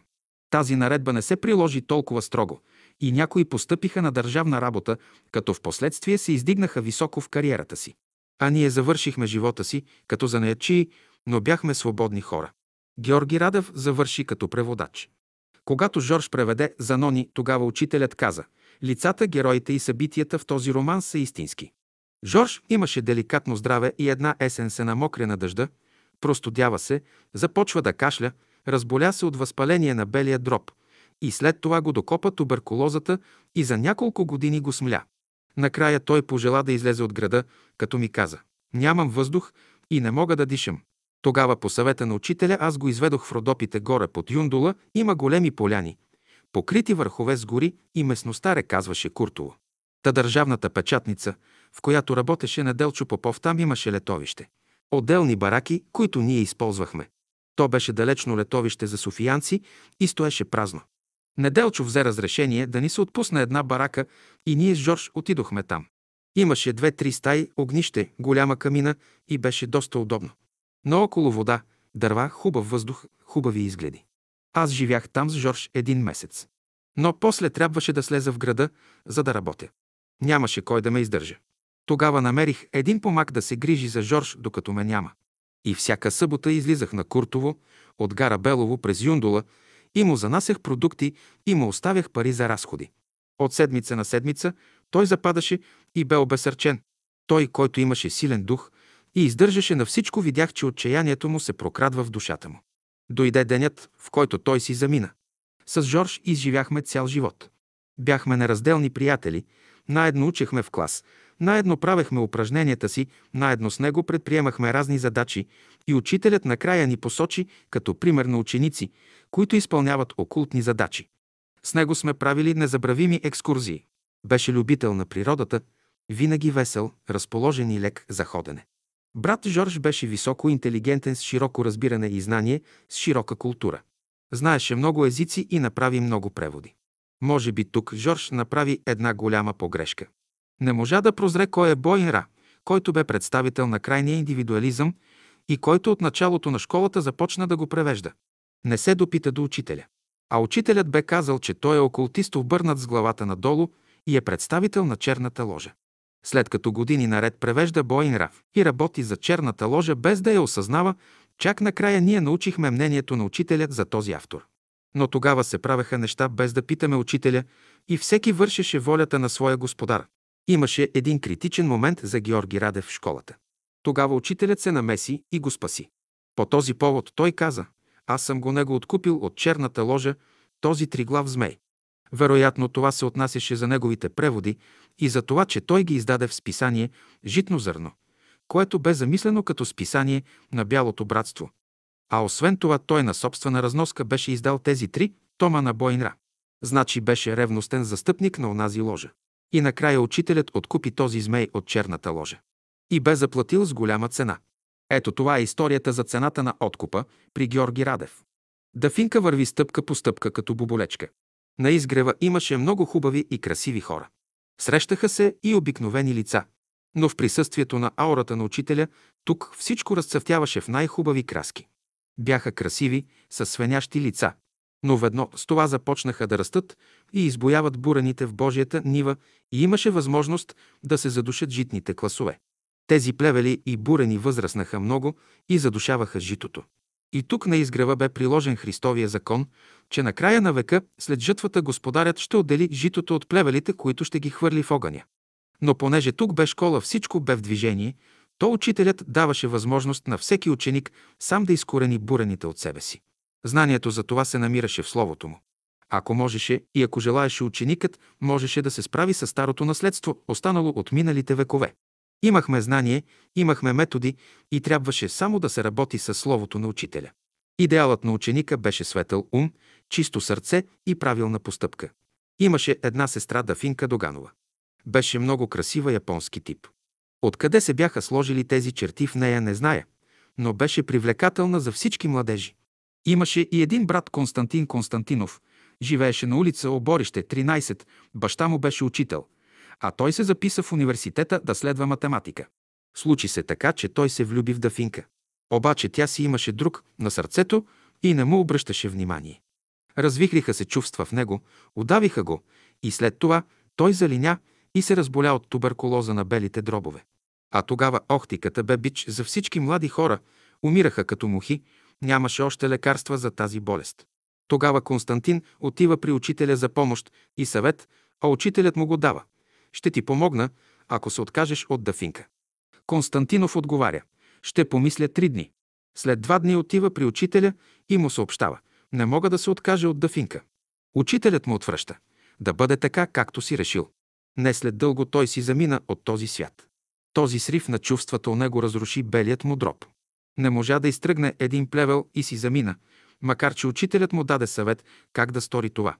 Тази 0.49 0.75
наредба 0.75 1.13
не 1.13 1.21
се 1.21 1.35
приложи 1.35 1.81
толкова 1.81 2.21
строго 2.21 2.61
и 2.99 3.11
някои 3.11 3.45
постъпиха 3.45 4.01
на 4.01 4.11
държавна 4.11 4.61
работа, 4.61 4.97
като 5.31 5.53
в 5.53 5.61
последствие 5.61 6.17
се 6.17 6.31
издигнаха 6.31 6.81
високо 6.81 7.21
в 7.21 7.29
кариерата 7.29 7.75
си. 7.75 7.95
А 8.39 8.49
ние 8.49 8.69
завършихме 8.69 9.25
живота 9.25 9.63
си 9.63 9.83
като 10.07 10.27
занаячии, 10.27 10.89
но 11.27 11.41
бяхме 11.41 11.73
свободни 11.73 12.21
хора. 12.21 12.51
Георги 12.99 13.39
Радев 13.39 13.71
завърши 13.73 14.25
като 14.25 14.47
преводач. 14.47 15.09
Когато 15.65 15.99
Жорж 15.99 16.29
преведе 16.29 16.75
Занони, 16.79 17.29
тогава 17.33 17.65
учителят 17.65 18.15
каза 18.15 18.43
«Лицата, 18.83 19.27
героите 19.27 19.73
и 19.73 19.79
събитията 19.79 20.39
в 20.39 20.45
този 20.45 20.73
роман 20.73 21.01
са 21.01 21.19
истински». 21.19 21.71
Жорж 22.25 22.61
имаше 22.69 23.01
деликатно 23.01 23.55
здраве 23.55 23.93
и 23.97 24.09
една 24.09 24.35
есен 24.39 24.69
се 24.69 24.83
намокря 24.83 25.27
на 25.27 25.37
дъжда, 25.37 25.67
простудява 26.21 26.79
се, 26.79 27.01
започва 27.33 27.81
да 27.81 27.93
кашля, 27.93 28.31
разболя 28.67 29.11
се 29.11 29.25
от 29.25 29.35
възпаление 29.35 29.93
на 29.93 30.05
белия 30.05 30.39
дроб 30.39 30.71
и 31.21 31.31
след 31.31 31.61
това 31.61 31.81
го 31.81 31.91
докопа 31.91 32.31
туберкулозата 32.31 33.17
и 33.55 33.63
за 33.63 33.77
няколко 33.77 34.25
години 34.25 34.59
го 34.59 34.71
смля. 34.71 35.03
Накрая 35.57 35.99
той 35.99 36.21
пожела 36.21 36.63
да 36.63 36.71
излезе 36.71 37.03
от 37.03 37.13
града, 37.13 37.43
като 37.77 37.97
ми 37.97 38.09
каза 38.09 38.39
«Нямам 38.73 39.09
въздух 39.09 39.53
и 39.91 40.01
не 40.01 40.11
мога 40.11 40.35
да 40.35 40.45
дишам». 40.45 40.81
Тогава 41.25 41.55
по 41.55 41.69
съвета 41.69 42.05
на 42.05 42.15
учителя 42.15 42.57
аз 42.59 42.77
го 42.77 42.89
изведох 42.89 43.25
в 43.25 43.31
Родопите 43.31 43.79
горе 43.79 44.07
под 44.07 44.31
Юндула, 44.31 44.75
има 44.95 45.15
големи 45.15 45.51
поляни, 45.51 45.97
покрити 46.51 46.93
върхове 46.93 47.37
с 47.37 47.45
гори 47.45 47.75
и 47.95 48.03
местността 48.03 48.63
казваше 48.63 49.09
Куртово. 49.09 49.55
Та 50.03 50.11
държавната 50.11 50.69
печатница, 50.69 51.33
в 51.73 51.81
която 51.81 52.17
работеше 52.17 52.63
Неделчо 52.63 53.05
Попов, 53.05 53.41
там 53.41 53.59
имаше 53.59 53.91
летовище. 53.91 54.49
Отделни 54.91 55.35
бараки, 55.35 55.83
които 55.91 56.21
ние 56.21 56.39
използвахме. 56.39 57.09
То 57.55 57.67
беше 57.67 57.93
далечно 57.93 58.37
летовище 58.37 58.87
за 58.87 58.97
софиянци 58.97 59.61
и 59.99 60.07
стоеше 60.07 60.45
празно. 60.45 60.81
Неделчо 61.37 61.83
взе 61.83 62.05
разрешение 62.05 62.67
да 62.67 62.81
ни 62.81 62.89
се 62.89 63.01
отпусне 63.01 63.41
една 63.41 63.63
барака 63.63 64.05
и 64.45 64.55
ние 64.55 64.75
с 64.75 64.77
Жорж 64.77 65.11
отидохме 65.13 65.63
там. 65.63 65.85
Имаше 66.35 66.73
две-три 66.73 67.11
стаи, 67.11 67.49
огнище, 67.57 68.09
голяма 68.19 68.57
камина 68.57 68.95
и 69.27 69.37
беше 69.37 69.67
доста 69.67 69.99
удобно. 69.99 70.29
Но 70.85 71.03
около 71.03 71.31
вода, 71.31 71.61
дърва, 71.95 72.29
хубав 72.29 72.69
въздух, 72.69 73.05
хубави 73.23 73.61
изгледи. 73.61 74.05
Аз 74.53 74.71
живях 74.71 75.09
там 75.09 75.29
с 75.29 75.33
Жорж 75.33 75.69
един 75.73 76.03
месец. 76.03 76.47
Но 76.97 77.19
после 77.19 77.49
трябваше 77.49 77.93
да 77.93 78.03
слеза 78.03 78.31
в 78.31 78.37
града, 78.37 78.69
за 79.05 79.23
да 79.23 79.33
работя. 79.33 79.67
Нямаше 80.21 80.61
кой 80.61 80.81
да 80.81 80.91
ме 80.91 80.99
издържа. 80.99 81.37
Тогава 81.85 82.21
намерих 82.21 82.65
един 82.73 83.01
помак 83.01 83.31
да 83.31 83.41
се 83.41 83.55
грижи 83.55 83.87
за 83.87 84.01
Жорж, 84.01 84.37
докато 84.39 84.73
ме 84.73 84.83
няма. 84.83 85.11
И 85.65 85.75
всяка 85.75 86.11
събота 86.11 86.51
излизах 86.51 86.93
на 86.93 87.03
Куртово, 87.03 87.55
от 87.97 88.13
гара 88.13 88.37
Белово 88.37 88.77
през 88.77 89.01
Юндула 89.01 89.43
и 89.95 90.03
му 90.03 90.15
занасях 90.15 90.59
продукти 90.59 91.13
и 91.45 91.55
му 91.55 91.67
оставях 91.67 92.09
пари 92.09 92.33
за 92.33 92.49
разходи. 92.49 92.91
От 93.39 93.53
седмица 93.53 93.95
на 93.95 94.05
седмица 94.05 94.53
той 94.91 95.05
западаше 95.05 95.59
и 95.95 96.03
бе 96.03 96.15
обесърчен. 96.15 96.81
Той, 97.27 97.47
който 97.47 97.79
имаше 97.79 98.09
силен 98.09 98.43
дух 98.43 98.71
и 99.15 99.25
издържаше 99.25 99.75
на 99.75 99.85
всичко, 99.85 100.21
видях, 100.21 100.53
че 100.53 100.65
отчаянието 100.65 101.29
му 101.29 101.39
се 101.39 101.53
прокрадва 101.53 102.03
в 102.03 102.09
душата 102.09 102.49
му. 102.49 102.59
Дойде 103.09 103.45
денят, 103.45 103.89
в 103.99 104.11
който 104.11 104.37
той 104.37 104.59
си 104.59 104.73
замина. 104.73 105.09
С 105.65 105.81
Жорж 105.81 106.21
изживяхме 106.23 106.81
цял 106.81 107.07
живот. 107.07 107.49
Бяхме 107.99 108.37
неразделни 108.37 108.89
приятели, 108.89 109.45
наедно 109.89 110.27
учехме 110.27 110.63
в 110.63 110.71
клас, 110.71 111.03
наедно 111.39 111.77
правехме 111.77 112.19
упражненията 112.19 112.89
си, 112.89 113.07
наедно 113.33 113.71
с 113.71 113.79
него 113.79 114.03
предприемахме 114.03 114.73
разни 114.73 114.97
задачи 114.97 115.47
и 115.87 115.93
учителят 115.93 116.45
накрая 116.45 116.87
ни 116.87 116.97
посочи 116.97 117.45
като 117.69 117.99
пример 117.99 118.25
на 118.25 118.37
ученици, 118.37 118.91
които 119.31 119.55
изпълняват 119.55 120.13
окултни 120.17 120.61
задачи. 120.61 121.09
С 121.63 121.73
него 121.73 121.95
сме 121.95 122.13
правили 122.13 122.53
незабравими 122.53 123.21
екскурзии. 123.23 123.85
Беше 124.27 124.53
любител 124.53 124.93
на 124.93 125.05
природата, 125.05 125.61
винаги 126.09 126.51
весел, 126.51 126.91
разположен 127.09 127.71
и 127.71 127.81
лек 127.81 128.05
за 128.09 128.25
ходене. 128.25 128.65
Брат 129.15 129.47
Жорж 129.47 129.79
беше 129.79 130.07
високо 130.07 130.49
интелигентен 130.49 131.15
с 131.15 131.21
широко 131.21 131.65
разбиране 131.65 132.07
и 132.07 132.21
знание, 132.21 132.61
с 132.89 132.97
широка 132.97 133.35
култура. 133.35 133.81
Знаеше 134.33 134.75
много 134.75 135.05
езици 135.05 135.47
и 135.49 135.59
направи 135.59 135.99
много 135.99 136.29
преводи. 136.29 136.73
Може 137.21 137.51
би 137.51 137.65
тук 137.65 137.93
Жорж 137.93 138.31
направи 138.31 138.79
една 138.85 139.13
голяма 139.13 139.53
погрешка. 139.53 140.05
Не 140.61 140.73
можа 140.73 141.01
да 141.01 141.11
прозре 141.11 141.47
кой 141.47 141.71
е 141.71 141.75
Бойн 141.75 142.09
Ра, 142.09 142.25
който 142.63 142.93
бе 142.93 143.03
представител 143.03 143.67
на 143.67 143.79
крайния 143.79 144.17
индивидуализъм 144.17 144.93
и 145.49 145.57
който 145.57 145.91
от 145.91 146.01
началото 146.01 146.51
на 146.51 146.59
школата 146.59 147.01
започна 147.01 147.47
да 147.47 147.57
го 147.57 147.67
превежда. 147.67 148.11
Не 148.65 148.77
се 148.77 148.95
допита 148.95 149.31
до 149.31 149.43
учителя. 149.43 149.85
А 150.29 150.39
учителят 150.39 150.89
бе 150.89 151.01
казал, 151.01 151.39
че 151.39 151.53
той 151.53 151.77
е 151.77 151.79
окултист 151.79 152.35
обърнат 152.35 152.79
с 152.79 152.87
главата 152.87 153.25
надолу 153.25 153.67
и 154.07 154.17
е 154.17 154.21
представител 154.21 154.85
на 154.85 154.95
черната 154.95 155.43
ложа. 155.43 155.73
След 156.25 156.49
като 156.49 156.71
години 156.71 157.07
наред 157.07 157.35
превежда 157.39 157.83
Бойнрав 157.83 158.43
и 158.55 158.65
работи 158.65 159.03
за 159.03 159.17
черната 159.17 159.65
ложа 159.65 159.95
без 159.95 160.21
да 160.21 160.31
я 160.31 160.41
осъзнава, 160.41 160.95
чак 161.37 161.61
накрая 161.61 162.01
ние 162.01 162.21
научихме 162.21 162.71
мнението 162.71 163.15
на 163.15 163.25
учителят 163.25 163.73
за 163.73 163.85
този 163.85 164.11
автор. 164.11 164.45
Но 164.95 165.07
тогава 165.07 165.43
се 165.43 165.57
правеха 165.57 165.97
неща 165.97 166.29
без 166.29 166.53
да 166.53 166.61
питаме 166.61 166.95
учителя 166.95 167.43
и 167.87 167.97
всеки 167.97 168.31
вършеше 168.31 168.79
волята 168.79 169.19
на 169.19 169.29
своя 169.29 169.57
господар. 169.57 170.05
Имаше 170.47 170.89
един 170.93 171.19
критичен 171.19 171.67
момент 171.67 171.99
за 172.03 172.19
Георги 172.19 172.61
Радев 172.61 172.85
в 172.85 172.91
школата. 172.91 173.35
Тогава 173.83 174.15
учителят 174.15 174.59
се 174.59 174.71
намеси 174.71 175.23
и 175.31 175.39
го 175.39 175.51
спаси. 175.51 175.89
По 176.35 176.45
този 176.45 176.73
повод 176.73 177.11
той 177.15 177.31
каза, 177.31 177.65
аз 178.07 178.21
съм 178.21 178.41
го 178.41 178.51
него 178.51 178.75
откупил 178.75 179.17
от 179.17 179.35
черната 179.35 179.83
ложа, 179.83 180.15
този 180.61 180.87
триглав 180.87 181.27
змей. 181.27 181.57
Вероятно 182.13 182.67
това 182.67 182.91
се 182.91 183.05
отнасяше 183.05 183.55
за 183.55 183.67
неговите 183.67 184.09
преводи 184.09 184.57
и 184.99 185.09
за 185.09 185.21
това, 185.21 185.45
че 185.45 185.61
той 185.61 185.83
ги 185.83 185.95
издаде 185.95 186.27
в 186.27 186.33
списание 186.33 186.89
«Житно 187.25 187.59
зърно», 187.59 187.91
което 188.47 188.79
бе 188.79 188.93
замислено 188.93 189.43
като 189.43 189.65
списание 189.65 190.23
на 190.53 190.65
Бялото 190.65 191.05
братство. 191.05 191.49
А 192.09 192.23
освен 192.23 192.57
това 192.57 192.77
той 192.77 193.03
на 193.03 193.13
собствена 193.13 193.63
разноска 193.63 194.05
беше 194.05 194.31
издал 194.31 194.59
тези 194.59 194.87
три 194.87 195.13
тома 195.37 195.61
на 195.61 195.73
Бойнра. 195.73 196.13
Значи 196.63 197.01
беше 197.01 197.37
ревностен 197.37 197.83
застъпник 197.83 198.39
на 198.39 198.49
онази 198.51 198.81
ложа. 198.81 199.11
И 199.53 199.61
накрая 199.61 200.01
учителят 200.01 200.51
откупи 200.53 200.91
този 200.91 201.21
змей 201.21 201.47
от 201.53 201.65
черната 201.65 202.11
ложа. 202.11 202.39
И 202.91 202.99
бе 202.99 203.15
заплатил 203.15 203.65
с 203.65 203.73
голяма 203.73 204.09
цена. 204.09 204.37
Ето 204.89 205.11
това 205.11 205.37
е 205.37 205.43
историята 205.43 205.93
за 205.93 206.03
цената 206.03 206.43
на 206.43 206.53
откупа 206.59 207.03
при 207.33 207.47
Георги 207.47 207.85
Радев. 207.85 208.23
Дафинка 208.75 209.21
върви 209.21 209.45
стъпка 209.45 209.85
по 209.85 209.95
стъпка 209.95 210.31
като 210.31 210.55
боболечка. 210.55 211.07
На 211.59 211.69
изгрева 211.69 212.13
имаше 212.21 212.57
много 212.57 212.85
хубави 212.85 213.25
и 213.31 213.37
красиви 213.37 213.79
хора. 213.79 214.09
Срещаха 214.61 215.09
се 215.09 215.35
и 215.43 215.55
обикновени 215.55 216.13
лица. 216.13 216.45
Но 216.95 217.09
в 217.09 217.15
присъствието 217.15 217.79
на 217.79 217.91
аурата 217.97 218.35
на 218.35 218.43
учителя, 218.43 218.87
тук 219.25 219.51
всичко 219.57 219.97
разцъфтяваше 219.97 220.61
в 220.61 220.67
най-хубави 220.67 221.23
краски. 221.23 221.67
Бяха 222.17 222.51
красиви, 222.51 223.05
с 223.29 223.45
свенящи 223.45 224.01
лица. 224.01 224.33
Но 224.83 224.97
ведно 224.97 225.29
с 225.35 225.45
това 225.45 225.67
започнаха 225.67 226.27
да 226.27 226.37
растат 226.37 226.77
и 227.13 227.25
избояват 227.25 227.77
бурените 227.77 228.25
в 228.25 228.33
Божията 228.33 228.81
нива 228.85 229.15
и 229.51 229.63
имаше 229.63 229.89
възможност 229.89 230.55
да 230.83 230.97
се 230.97 231.09
задушат 231.09 231.49
житните 231.49 231.93
класове. 231.93 232.39
Тези 232.87 233.13
плевели 233.13 233.61
и 233.65 233.77
бурени 233.77 234.17
възрастнаха 234.17 234.79
много 234.79 235.15
и 235.49 235.57
задушаваха 235.57 236.19
житото. 236.19 236.63
И 237.13 237.23
тук 237.23 237.47
на 237.47 237.57
изгрева 237.57 237.95
бе 237.95 238.09
приложен 238.09 238.55
Христовия 238.55 239.07
закон, 239.07 239.45
че 239.89 240.03
на 240.03 240.13
края 240.13 240.41
на 240.41 240.53
века, 240.53 240.81
след 240.99 241.19
жътвата, 241.19 241.61
господарят 241.61 242.19
ще 242.19 242.37
отдели 242.37 242.69
житото 242.71 243.15
от 243.15 243.27
плевелите, 243.27 243.73
които 243.73 244.05
ще 244.05 244.19
ги 244.19 244.29
хвърли 244.29 244.63
в 244.63 244.71
огъня. 244.71 245.03
Но 245.61 245.75
понеже 245.75 246.11
тук 246.11 246.33
бе 246.33 246.45
школа, 246.45 246.81
всичко 246.81 247.19
бе 247.19 247.35
в 247.35 247.41
движение, 247.41 247.95
то 248.37 248.51
учителят 248.51 249.03
даваше 249.07 249.47
възможност 249.47 250.07
на 250.07 250.17
всеки 250.17 250.49
ученик 250.49 250.91
сам 251.19 251.45
да 251.45 251.53
изкорени 251.53 251.97
бурените 251.97 252.47
от 252.47 252.59
себе 252.59 252.81
си. 252.81 253.01
Знанието 253.45 253.89
за 253.89 254.03
това 254.03 254.25
се 254.25 254.37
намираше 254.37 254.83
в 254.83 254.89
Словото 254.89 255.27
му. 255.27 255.39
Ако 255.89 256.13
можеше 256.13 256.61
и 256.75 256.83
ако 256.83 256.99
желаеше 256.99 257.43
ученикът, 257.43 257.99
можеше 258.21 258.61
да 258.61 258.71
се 258.71 258.81
справи 258.81 259.13
с 259.13 259.27
старото 259.27 259.65
наследство, 259.65 260.17
останало 260.27 260.69
от 260.75 260.91
миналите 260.91 261.35
векове. 261.35 261.73
Имахме 262.23 262.61
знание, 262.61 263.03
имахме 263.35 263.73
методи 263.73 264.15
и 264.51 264.61
трябваше 264.61 265.09
само 265.09 265.39
да 265.39 265.49
се 265.49 265.63
работи 265.63 265.97
с 265.97 266.13
Словото 266.13 266.59
на 266.59 266.67
учителя. 266.67 267.11
Идеалът 267.59 268.03
на 268.03 268.13
ученика 268.13 268.57
беше 268.57 268.83
светъл 268.83 269.27
ум, 269.31 269.51
чисто 269.89 270.21
сърце 270.21 270.63
и 270.85 270.95
правилна 270.95 271.39
постъпка. 271.39 271.89
Имаше 272.39 272.79
една 272.83 273.07
сестра 273.07 273.43
Дафинка 273.43 273.87
Доганова. 273.87 274.31
Беше 274.85 275.19
много 275.19 275.47
красива 275.47 275.91
японски 275.91 276.41
тип. 276.41 276.67
Откъде 277.21 277.61
се 277.61 277.73
бяха 277.73 278.01
сложили 278.01 278.43
тези 278.43 278.71
черти 278.71 279.07
в 279.07 279.15
нея, 279.15 279.41
не 279.41 279.55
зная, 279.55 279.85
но 280.37 280.53
беше 280.53 280.83
привлекателна 280.83 281.59
за 281.59 281.71
всички 281.71 282.07
младежи. 282.07 282.55
Имаше 283.05 283.47
и 283.51 283.61
един 283.61 283.85
брат 283.85 284.09
Константин 284.09 284.67
Константинов. 284.67 285.41
Живееше 285.81 286.25
на 286.25 286.37
улица 286.37 286.69
Оборище, 286.69 287.23
13. 287.23 287.83
Баща 288.15 288.47
му 288.47 288.59
беше 288.59 288.83
учител, 288.83 289.25
а 289.79 289.91
той 289.91 290.11
се 290.11 290.23
записа 290.23 290.63
в 290.63 290.71
университета 290.71 291.41
да 291.43 291.55
следва 291.55 291.87
математика. 291.87 292.47
Случи 292.97 293.27
се 293.27 293.43
така, 293.43 293.73
че 293.73 293.89
той 293.89 294.09
се 294.09 294.23
влюби 294.23 294.53
в 294.53 294.59
Дафинка. 294.59 295.05
Обаче 295.49 295.89
тя 295.89 296.07
си 296.07 296.23
имаше 296.23 296.51
друг 296.51 296.83
на 296.99 297.11
сърцето 297.11 297.65
и 298.03 298.13
не 298.13 298.23
му 298.23 298.39
обръщаше 298.39 298.89
внимание. 298.89 299.41
Развихриха 299.97 300.53
се 300.53 300.65
чувства 300.65 301.05
в 301.05 301.11
него, 301.11 301.41
удавиха 301.75 302.23
го 302.23 302.43
и 302.83 302.91
след 302.91 303.19
това 303.19 303.43
той 303.75 303.93
залиня 303.93 304.37
и 304.75 304.81
се 304.81 304.95
разболя 304.95 305.33
от 305.33 305.49
туберкулоза 305.49 306.13
на 306.13 306.25
белите 306.25 306.61
дробове. 306.61 307.03
А 307.51 307.61
тогава 307.61 307.99
охтиката 308.09 308.63
бе 308.63 308.77
бич 308.77 309.05
за 309.07 309.23
всички 309.23 309.59
млади 309.59 309.87
хора, 309.87 310.19
умираха 310.63 311.03
като 311.03 311.27
мухи, 311.27 311.61
нямаше 312.01 312.41
още 312.41 312.69
лекарства 312.69 313.17
за 313.17 313.31
тази 313.31 313.59
болест. 313.59 314.07
Тогава 314.47 314.81
Константин 314.81 315.41
отива 315.59 315.97
при 315.97 316.11
учителя 316.11 316.55
за 316.55 316.69
помощ 316.69 317.11
и 317.37 317.45
съвет, 317.45 317.89
а 318.21 318.27
учителят 318.27 318.75
му 318.75 318.85
го 318.85 318.97
дава. 318.97 319.23
Ще 319.75 319.91
ти 319.91 320.01
помогна, 320.01 320.49
ако 320.87 321.09
се 321.09 321.21
откажеш 321.21 321.65
от 321.69 321.83
Дафинка. 321.83 322.27
Константинов 322.87 323.55
отговаря. 323.55 324.01
Ще 324.41 324.69
помисля 324.69 325.07
три 325.07 325.29
дни. 325.29 325.51
След 325.97 326.21
два 326.21 326.39
дни 326.39 326.55
отива 326.55 326.93
при 326.93 327.05
учителя 327.05 327.53
и 327.89 327.97
му 327.97 328.09
съобщава. 328.09 328.59
Не 328.93 329.05
мога 329.05 329.29
да 329.29 329.37
се 329.37 329.49
откаже 329.49 329.87
от 329.87 329.99
Дафинка. 329.99 330.41
Учителят 330.95 331.47
му 331.47 331.55
отвръща. 331.55 331.97
Да 332.39 332.53
бъде 332.53 332.77
така, 332.77 333.07
както 333.07 333.41
си 333.41 333.57
решил. 333.57 333.89
Не 334.37 334.53
след 334.53 334.77
дълго 334.77 335.05
той 335.05 335.27
си 335.27 335.41
замина 335.41 335.79
от 335.87 336.03
този 336.03 336.27
свят. 336.27 336.67
Този 337.13 337.39
срив 337.39 337.67
на 337.67 337.79
чувствата 337.79 338.31
у 338.31 338.35
него 338.35 338.63
разруши 338.63 339.03
белият 339.03 339.43
му 339.43 339.55
дроб. 339.55 339.85
Не 340.37 340.49
можа 340.49 340.79
да 340.79 340.87
изтръгне 340.87 341.33
един 341.39 341.69
плевел 341.69 342.05
и 342.13 342.23
си 342.23 342.37
замина, 342.37 342.75
макар 343.21 343.53
че 343.53 343.67
учителят 343.67 344.13
му 344.13 344.23
даде 344.23 344.47
съвет 344.47 344.83
как 345.13 345.31
да 345.31 345.41
стори 345.41 345.69
това. 345.69 345.95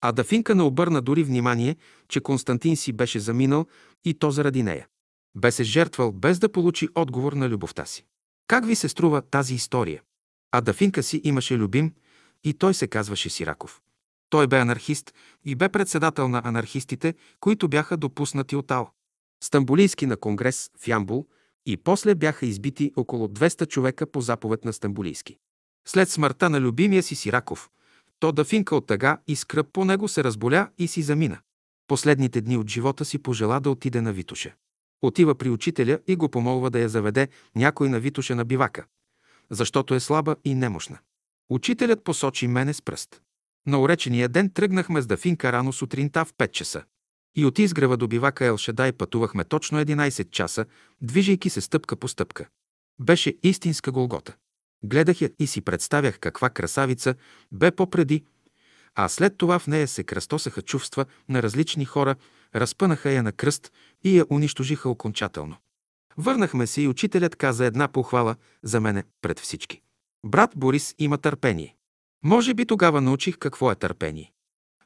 А 0.00 0.12
Дафинка 0.12 0.54
не 0.54 0.62
обърна 0.62 1.02
дори 1.02 1.22
внимание, 1.22 1.76
че 2.08 2.20
Константин 2.20 2.76
си 2.76 2.92
беше 2.92 3.20
заминал 3.20 3.66
и 4.04 4.14
то 4.14 4.30
заради 4.30 4.62
нея. 4.62 4.86
Бе 5.36 5.52
се 5.52 5.64
жертвал 5.64 6.12
без 6.12 6.38
да 6.38 6.52
получи 6.52 6.88
отговор 6.94 7.32
на 7.32 7.48
любовта 7.48 7.84
си. 7.84 8.04
Как 8.46 8.66
ви 8.66 8.74
се 8.74 8.88
струва 8.88 9.22
тази 9.22 9.54
история? 9.54 10.02
А 10.52 10.60
Дафинка 10.60 11.02
си 11.02 11.20
имаше 11.24 11.58
любим 11.58 11.92
и 12.44 12.54
той 12.54 12.74
се 12.74 12.86
казваше 12.86 13.30
Сираков. 13.30 13.80
Той 14.30 14.46
бе 14.46 14.58
анархист 14.58 15.14
и 15.44 15.54
бе 15.54 15.68
председател 15.68 16.28
на 16.28 16.42
анархистите, 16.44 17.14
които 17.40 17.68
бяха 17.68 17.96
допуснати 17.96 18.56
от 18.56 18.70
Ал. 18.70 18.90
Стамбулийски 19.44 20.06
на 20.06 20.16
конгрес 20.16 20.70
в 20.78 20.88
Ямбул 20.88 21.26
и 21.66 21.76
после 21.76 22.14
бяха 22.14 22.46
избити 22.46 22.92
около 22.96 23.28
200 23.28 23.68
човека 23.68 24.06
по 24.06 24.20
заповед 24.20 24.64
на 24.64 24.72
Стамбулийски. 24.72 25.36
След 25.86 26.08
смъртта 26.10 26.50
на 26.50 26.60
любимия 26.60 27.02
си 27.02 27.14
Сираков, 27.14 27.70
то 28.20 28.32
да 28.32 28.44
финка 28.44 28.76
от 28.76 28.86
тъга 28.86 29.18
и 29.26 29.36
скръп 29.36 29.66
по 29.72 29.84
него 29.84 30.08
се 30.08 30.24
разболя 30.24 30.68
и 30.78 30.88
си 30.88 31.02
замина. 31.02 31.38
Последните 31.86 32.40
дни 32.40 32.56
от 32.56 32.70
живота 32.70 33.04
си 33.04 33.18
пожела 33.18 33.60
да 33.60 33.70
отиде 33.70 34.00
на 34.00 34.12
Витуша. 34.12 34.54
Отива 35.02 35.34
при 35.34 35.50
учителя 35.50 35.98
и 36.06 36.16
го 36.16 36.28
помолва 36.28 36.70
да 36.70 36.78
я 36.78 36.88
заведе 36.88 37.28
някой 37.56 37.88
на 37.88 38.00
Витуша 38.00 38.34
на 38.34 38.44
бивака, 38.44 38.84
защото 39.50 39.94
е 39.94 40.00
слаба 40.00 40.36
и 40.44 40.54
немощна. 40.54 40.98
Учителят 41.50 42.04
посочи 42.04 42.46
мене 42.46 42.74
с 42.74 42.82
пръст. 42.82 43.22
На 43.66 43.80
уречения 43.80 44.28
ден 44.28 44.50
тръгнахме 44.50 45.02
с 45.02 45.06
Дафинка 45.06 45.52
рано 45.52 45.72
сутринта 45.72 46.24
в 46.24 46.32
5 46.32 46.50
часа. 46.50 46.84
И 47.36 47.44
от 47.44 47.58
изгрева 47.58 47.96
до 47.96 48.08
бивака 48.08 48.46
Елшадай 48.46 48.92
пътувахме 48.92 49.44
точно 49.44 49.78
11 49.78 50.30
часа, 50.30 50.66
движейки 51.00 51.50
се 51.50 51.60
стъпка 51.60 51.96
по 51.96 52.08
стъпка. 52.08 52.48
Беше 53.00 53.38
истинска 53.42 53.92
голгота. 53.92 54.36
Гледах 54.84 55.20
я 55.20 55.30
и 55.38 55.46
си 55.46 55.60
представях 55.60 56.18
каква 56.18 56.50
красавица 56.50 57.14
бе 57.52 57.70
попреди, 57.70 58.24
а 58.94 59.08
след 59.08 59.38
това 59.38 59.58
в 59.58 59.66
нея 59.66 59.88
се 59.88 60.04
кръстосаха 60.04 60.62
чувства 60.62 61.04
на 61.28 61.42
различни 61.42 61.84
хора, 61.84 62.16
разпънаха 62.54 63.10
я 63.10 63.22
на 63.22 63.32
кръст 63.32 63.72
и 64.04 64.18
я 64.18 64.24
унищожиха 64.30 64.88
окончателно. 64.88 65.56
Върнахме 66.16 66.66
се 66.66 66.82
и 66.82 66.88
учителят 66.88 67.36
каза 67.36 67.64
една 67.64 67.88
похвала 67.88 68.36
за 68.62 68.80
мене 68.80 69.04
пред 69.22 69.40
всички. 69.40 69.80
Брат 70.24 70.50
Борис 70.56 70.94
има 70.98 71.18
търпение. 71.18 71.76
Може 72.24 72.54
би 72.54 72.66
тогава 72.66 73.00
научих 73.00 73.38
какво 73.38 73.70
е 73.70 73.74
търпение. 73.74 74.32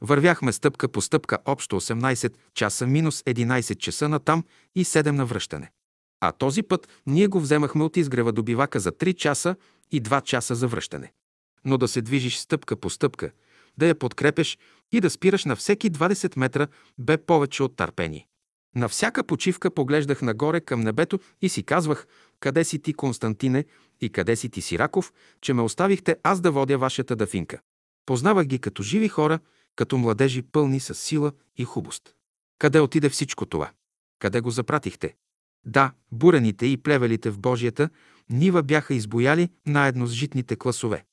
Вървяхме 0.00 0.52
стъпка 0.52 0.88
по 0.88 1.00
стъпка 1.00 1.38
общо 1.44 1.80
18 1.80 2.34
часа 2.54 2.86
минус 2.86 3.22
11 3.22 3.76
часа 3.76 4.08
на 4.08 4.18
там 4.18 4.44
и 4.74 4.84
7 4.84 5.10
на 5.10 5.26
връщане. 5.26 5.70
А 6.20 6.32
този 6.32 6.62
път 6.62 6.88
ние 7.06 7.26
го 7.26 7.40
вземахме 7.40 7.84
от 7.84 7.96
изгрева 7.96 8.32
до 8.32 8.42
бивака 8.42 8.80
за 8.80 8.92
3 8.92 9.14
часа 9.14 9.56
и 9.96 10.02
2 10.02 10.22
часа 10.22 10.54
за 10.54 10.68
връщане. 10.68 11.12
Но 11.64 11.78
да 11.78 11.88
се 11.88 12.02
движиш 12.02 12.38
стъпка 12.38 12.76
по 12.76 12.90
стъпка, 12.90 13.30
да 13.78 13.86
я 13.86 13.94
подкрепеш 13.94 14.58
и 14.92 15.00
да 15.00 15.10
спираш 15.10 15.44
на 15.44 15.56
всеки 15.56 15.90
20 15.90 16.38
метра 16.38 16.66
бе 16.98 17.16
повече 17.16 17.62
от 17.62 17.76
търпение. 17.76 18.26
На 18.76 18.88
всяка 18.88 19.24
почивка 19.24 19.70
поглеждах 19.70 20.22
нагоре 20.22 20.60
към 20.60 20.80
небето 20.80 21.18
и 21.42 21.48
си 21.48 21.62
казвах, 21.62 22.06
къде 22.40 22.64
си 22.64 22.78
ти, 22.78 22.94
Константине, 22.94 23.64
и 24.00 24.10
къде 24.10 24.36
си 24.36 24.48
ти, 24.48 24.60
Сираков, 24.60 25.12
че 25.40 25.52
ме 25.52 25.62
оставихте 25.62 26.16
аз 26.22 26.40
да 26.40 26.50
водя 26.50 26.78
вашата 26.78 27.16
дафинка. 27.16 27.60
Познавах 28.06 28.46
ги 28.46 28.58
като 28.58 28.82
живи 28.82 29.08
хора, 29.08 29.38
като 29.76 29.98
младежи 29.98 30.42
пълни 30.42 30.80
с 30.80 30.94
сила 30.94 31.32
и 31.56 31.64
хубост. 31.64 32.14
Къде 32.58 32.80
отиде 32.80 33.08
всичко 33.08 33.46
това? 33.46 33.70
Къде 34.18 34.40
го 34.40 34.50
запратихте? 34.50 35.14
Да, 35.66 35.92
бурените 36.12 36.66
и 36.66 36.76
плевелите 36.76 37.30
в 37.30 37.38
Божията 37.38 37.88
нива 38.30 38.62
бяха 38.62 38.94
избояли 38.94 39.48
наедно 39.66 40.06
с 40.06 40.12
житните 40.12 40.56
класове. 40.56 41.04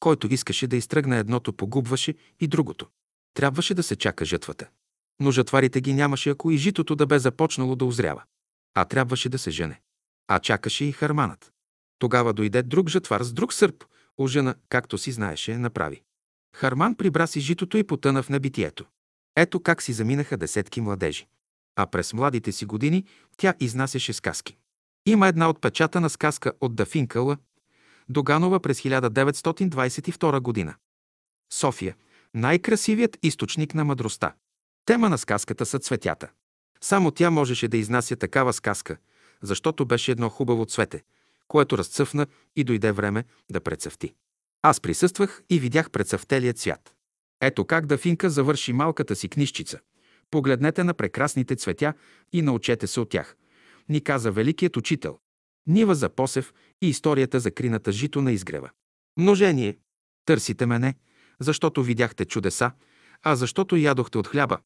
Който 0.00 0.34
искаше 0.34 0.66
да 0.66 0.76
изтръгне 0.76 1.18
едното, 1.18 1.52
погубваше 1.52 2.14
и 2.40 2.46
другото. 2.46 2.86
Трябваше 3.34 3.74
да 3.74 3.82
се 3.82 3.96
чака 3.96 4.24
жътвата. 4.24 4.68
Но 5.20 5.30
жатварите 5.30 5.80
ги 5.80 5.94
нямаше, 5.94 6.30
ако 6.30 6.50
и 6.50 6.56
житото 6.56 6.96
да 6.96 7.06
бе 7.06 7.18
започнало 7.18 7.76
да 7.76 7.84
озрява. 7.84 8.22
А 8.74 8.84
трябваше 8.84 9.28
да 9.28 9.38
се 9.38 9.50
жене. 9.50 9.80
А 10.28 10.38
чакаше 10.38 10.84
и 10.84 10.92
харманът. 10.92 11.52
Тогава 11.98 12.32
дойде 12.32 12.62
друг 12.62 12.88
жатвар 12.88 13.22
с 13.22 13.32
друг 13.32 13.52
сърп, 13.52 13.84
ожена, 14.18 14.54
както 14.68 14.98
си 14.98 15.12
знаеше, 15.12 15.58
направи. 15.58 16.02
Харман 16.56 16.94
прибра 16.94 17.26
си 17.26 17.40
житото 17.40 17.76
и 17.76 17.84
потъна 17.84 18.22
в 18.22 18.28
небитието. 18.28 18.84
Ето 19.36 19.60
как 19.60 19.82
си 19.82 19.92
заминаха 19.92 20.36
десетки 20.36 20.80
младежи. 20.80 21.26
А 21.76 21.86
през 21.86 22.12
младите 22.12 22.52
си 22.52 22.64
години 22.64 23.04
тя 23.36 23.54
изнасяше 23.60 24.12
сказки. 24.12 24.56
Има 25.08 25.28
една 25.28 25.48
отпечатана 25.48 26.10
сказка 26.10 26.52
от 26.60 26.74
Дафинкъла, 26.74 27.36
Доганова 28.08 28.60
през 28.60 28.80
1922 28.80 30.40
година. 30.40 30.74
София– 31.52 31.96
най-красивият 32.34 33.18
източник 33.22 33.74
на 33.74 33.84
мъдростта. 33.84 34.34
Тема 34.84 35.08
на 35.08 35.18
сказката 35.18 35.66
са 35.66 35.78
цветята. 35.78 36.28
Само 36.80 37.10
тя 37.10 37.30
можеше 37.30 37.68
да 37.68 37.76
изнася 37.76 38.16
такава 38.16 38.52
сказка, 38.52 38.96
защото 39.42 39.86
беше 39.86 40.12
едно 40.12 40.28
хубаво 40.28 40.66
цвете, 40.66 41.02
което 41.46 41.78
разцъфна 41.78 42.26
и 42.56 42.64
дойде 42.64 42.92
време 42.92 43.24
да 43.50 43.60
прецъфти. 43.60 44.14
Аз 44.62 44.80
присъствах 44.80 45.42
и 45.50 45.60
видях 45.60 45.90
прецъфтелия 45.90 46.52
цвят. 46.52 46.94
Ето 47.40 47.64
как 47.64 47.86
Дафинка 47.86 48.30
завърши 48.30 48.72
малката 48.72 49.16
си 49.16 49.28
книжчица. 49.28 49.78
Погледнете 50.30 50.84
на 50.84 50.94
прекрасните 50.94 51.56
цветя 51.56 51.94
и 52.32 52.42
научете 52.42 52.86
се 52.86 53.00
от 53.00 53.08
тях, 53.08 53.36
ни 53.88 54.00
каза 54.00 54.32
великият 54.32 54.76
учител. 54.76 55.18
Нива 55.66 55.94
за 55.94 56.08
посев 56.08 56.52
и 56.82 56.88
историята 56.88 57.40
за 57.40 57.50
крината 57.50 57.92
жито 57.92 58.22
на 58.22 58.32
изгрева. 58.32 58.70
Множение. 59.16 59.78
Търсите 60.24 60.66
мене, 60.66 60.94
защото 61.40 61.82
видяхте 61.82 62.24
чудеса, 62.24 62.70
а 63.22 63.36
защото 63.36 63.76
ядохте 63.76 64.18
от 64.18 64.26
хляба. 64.26 64.58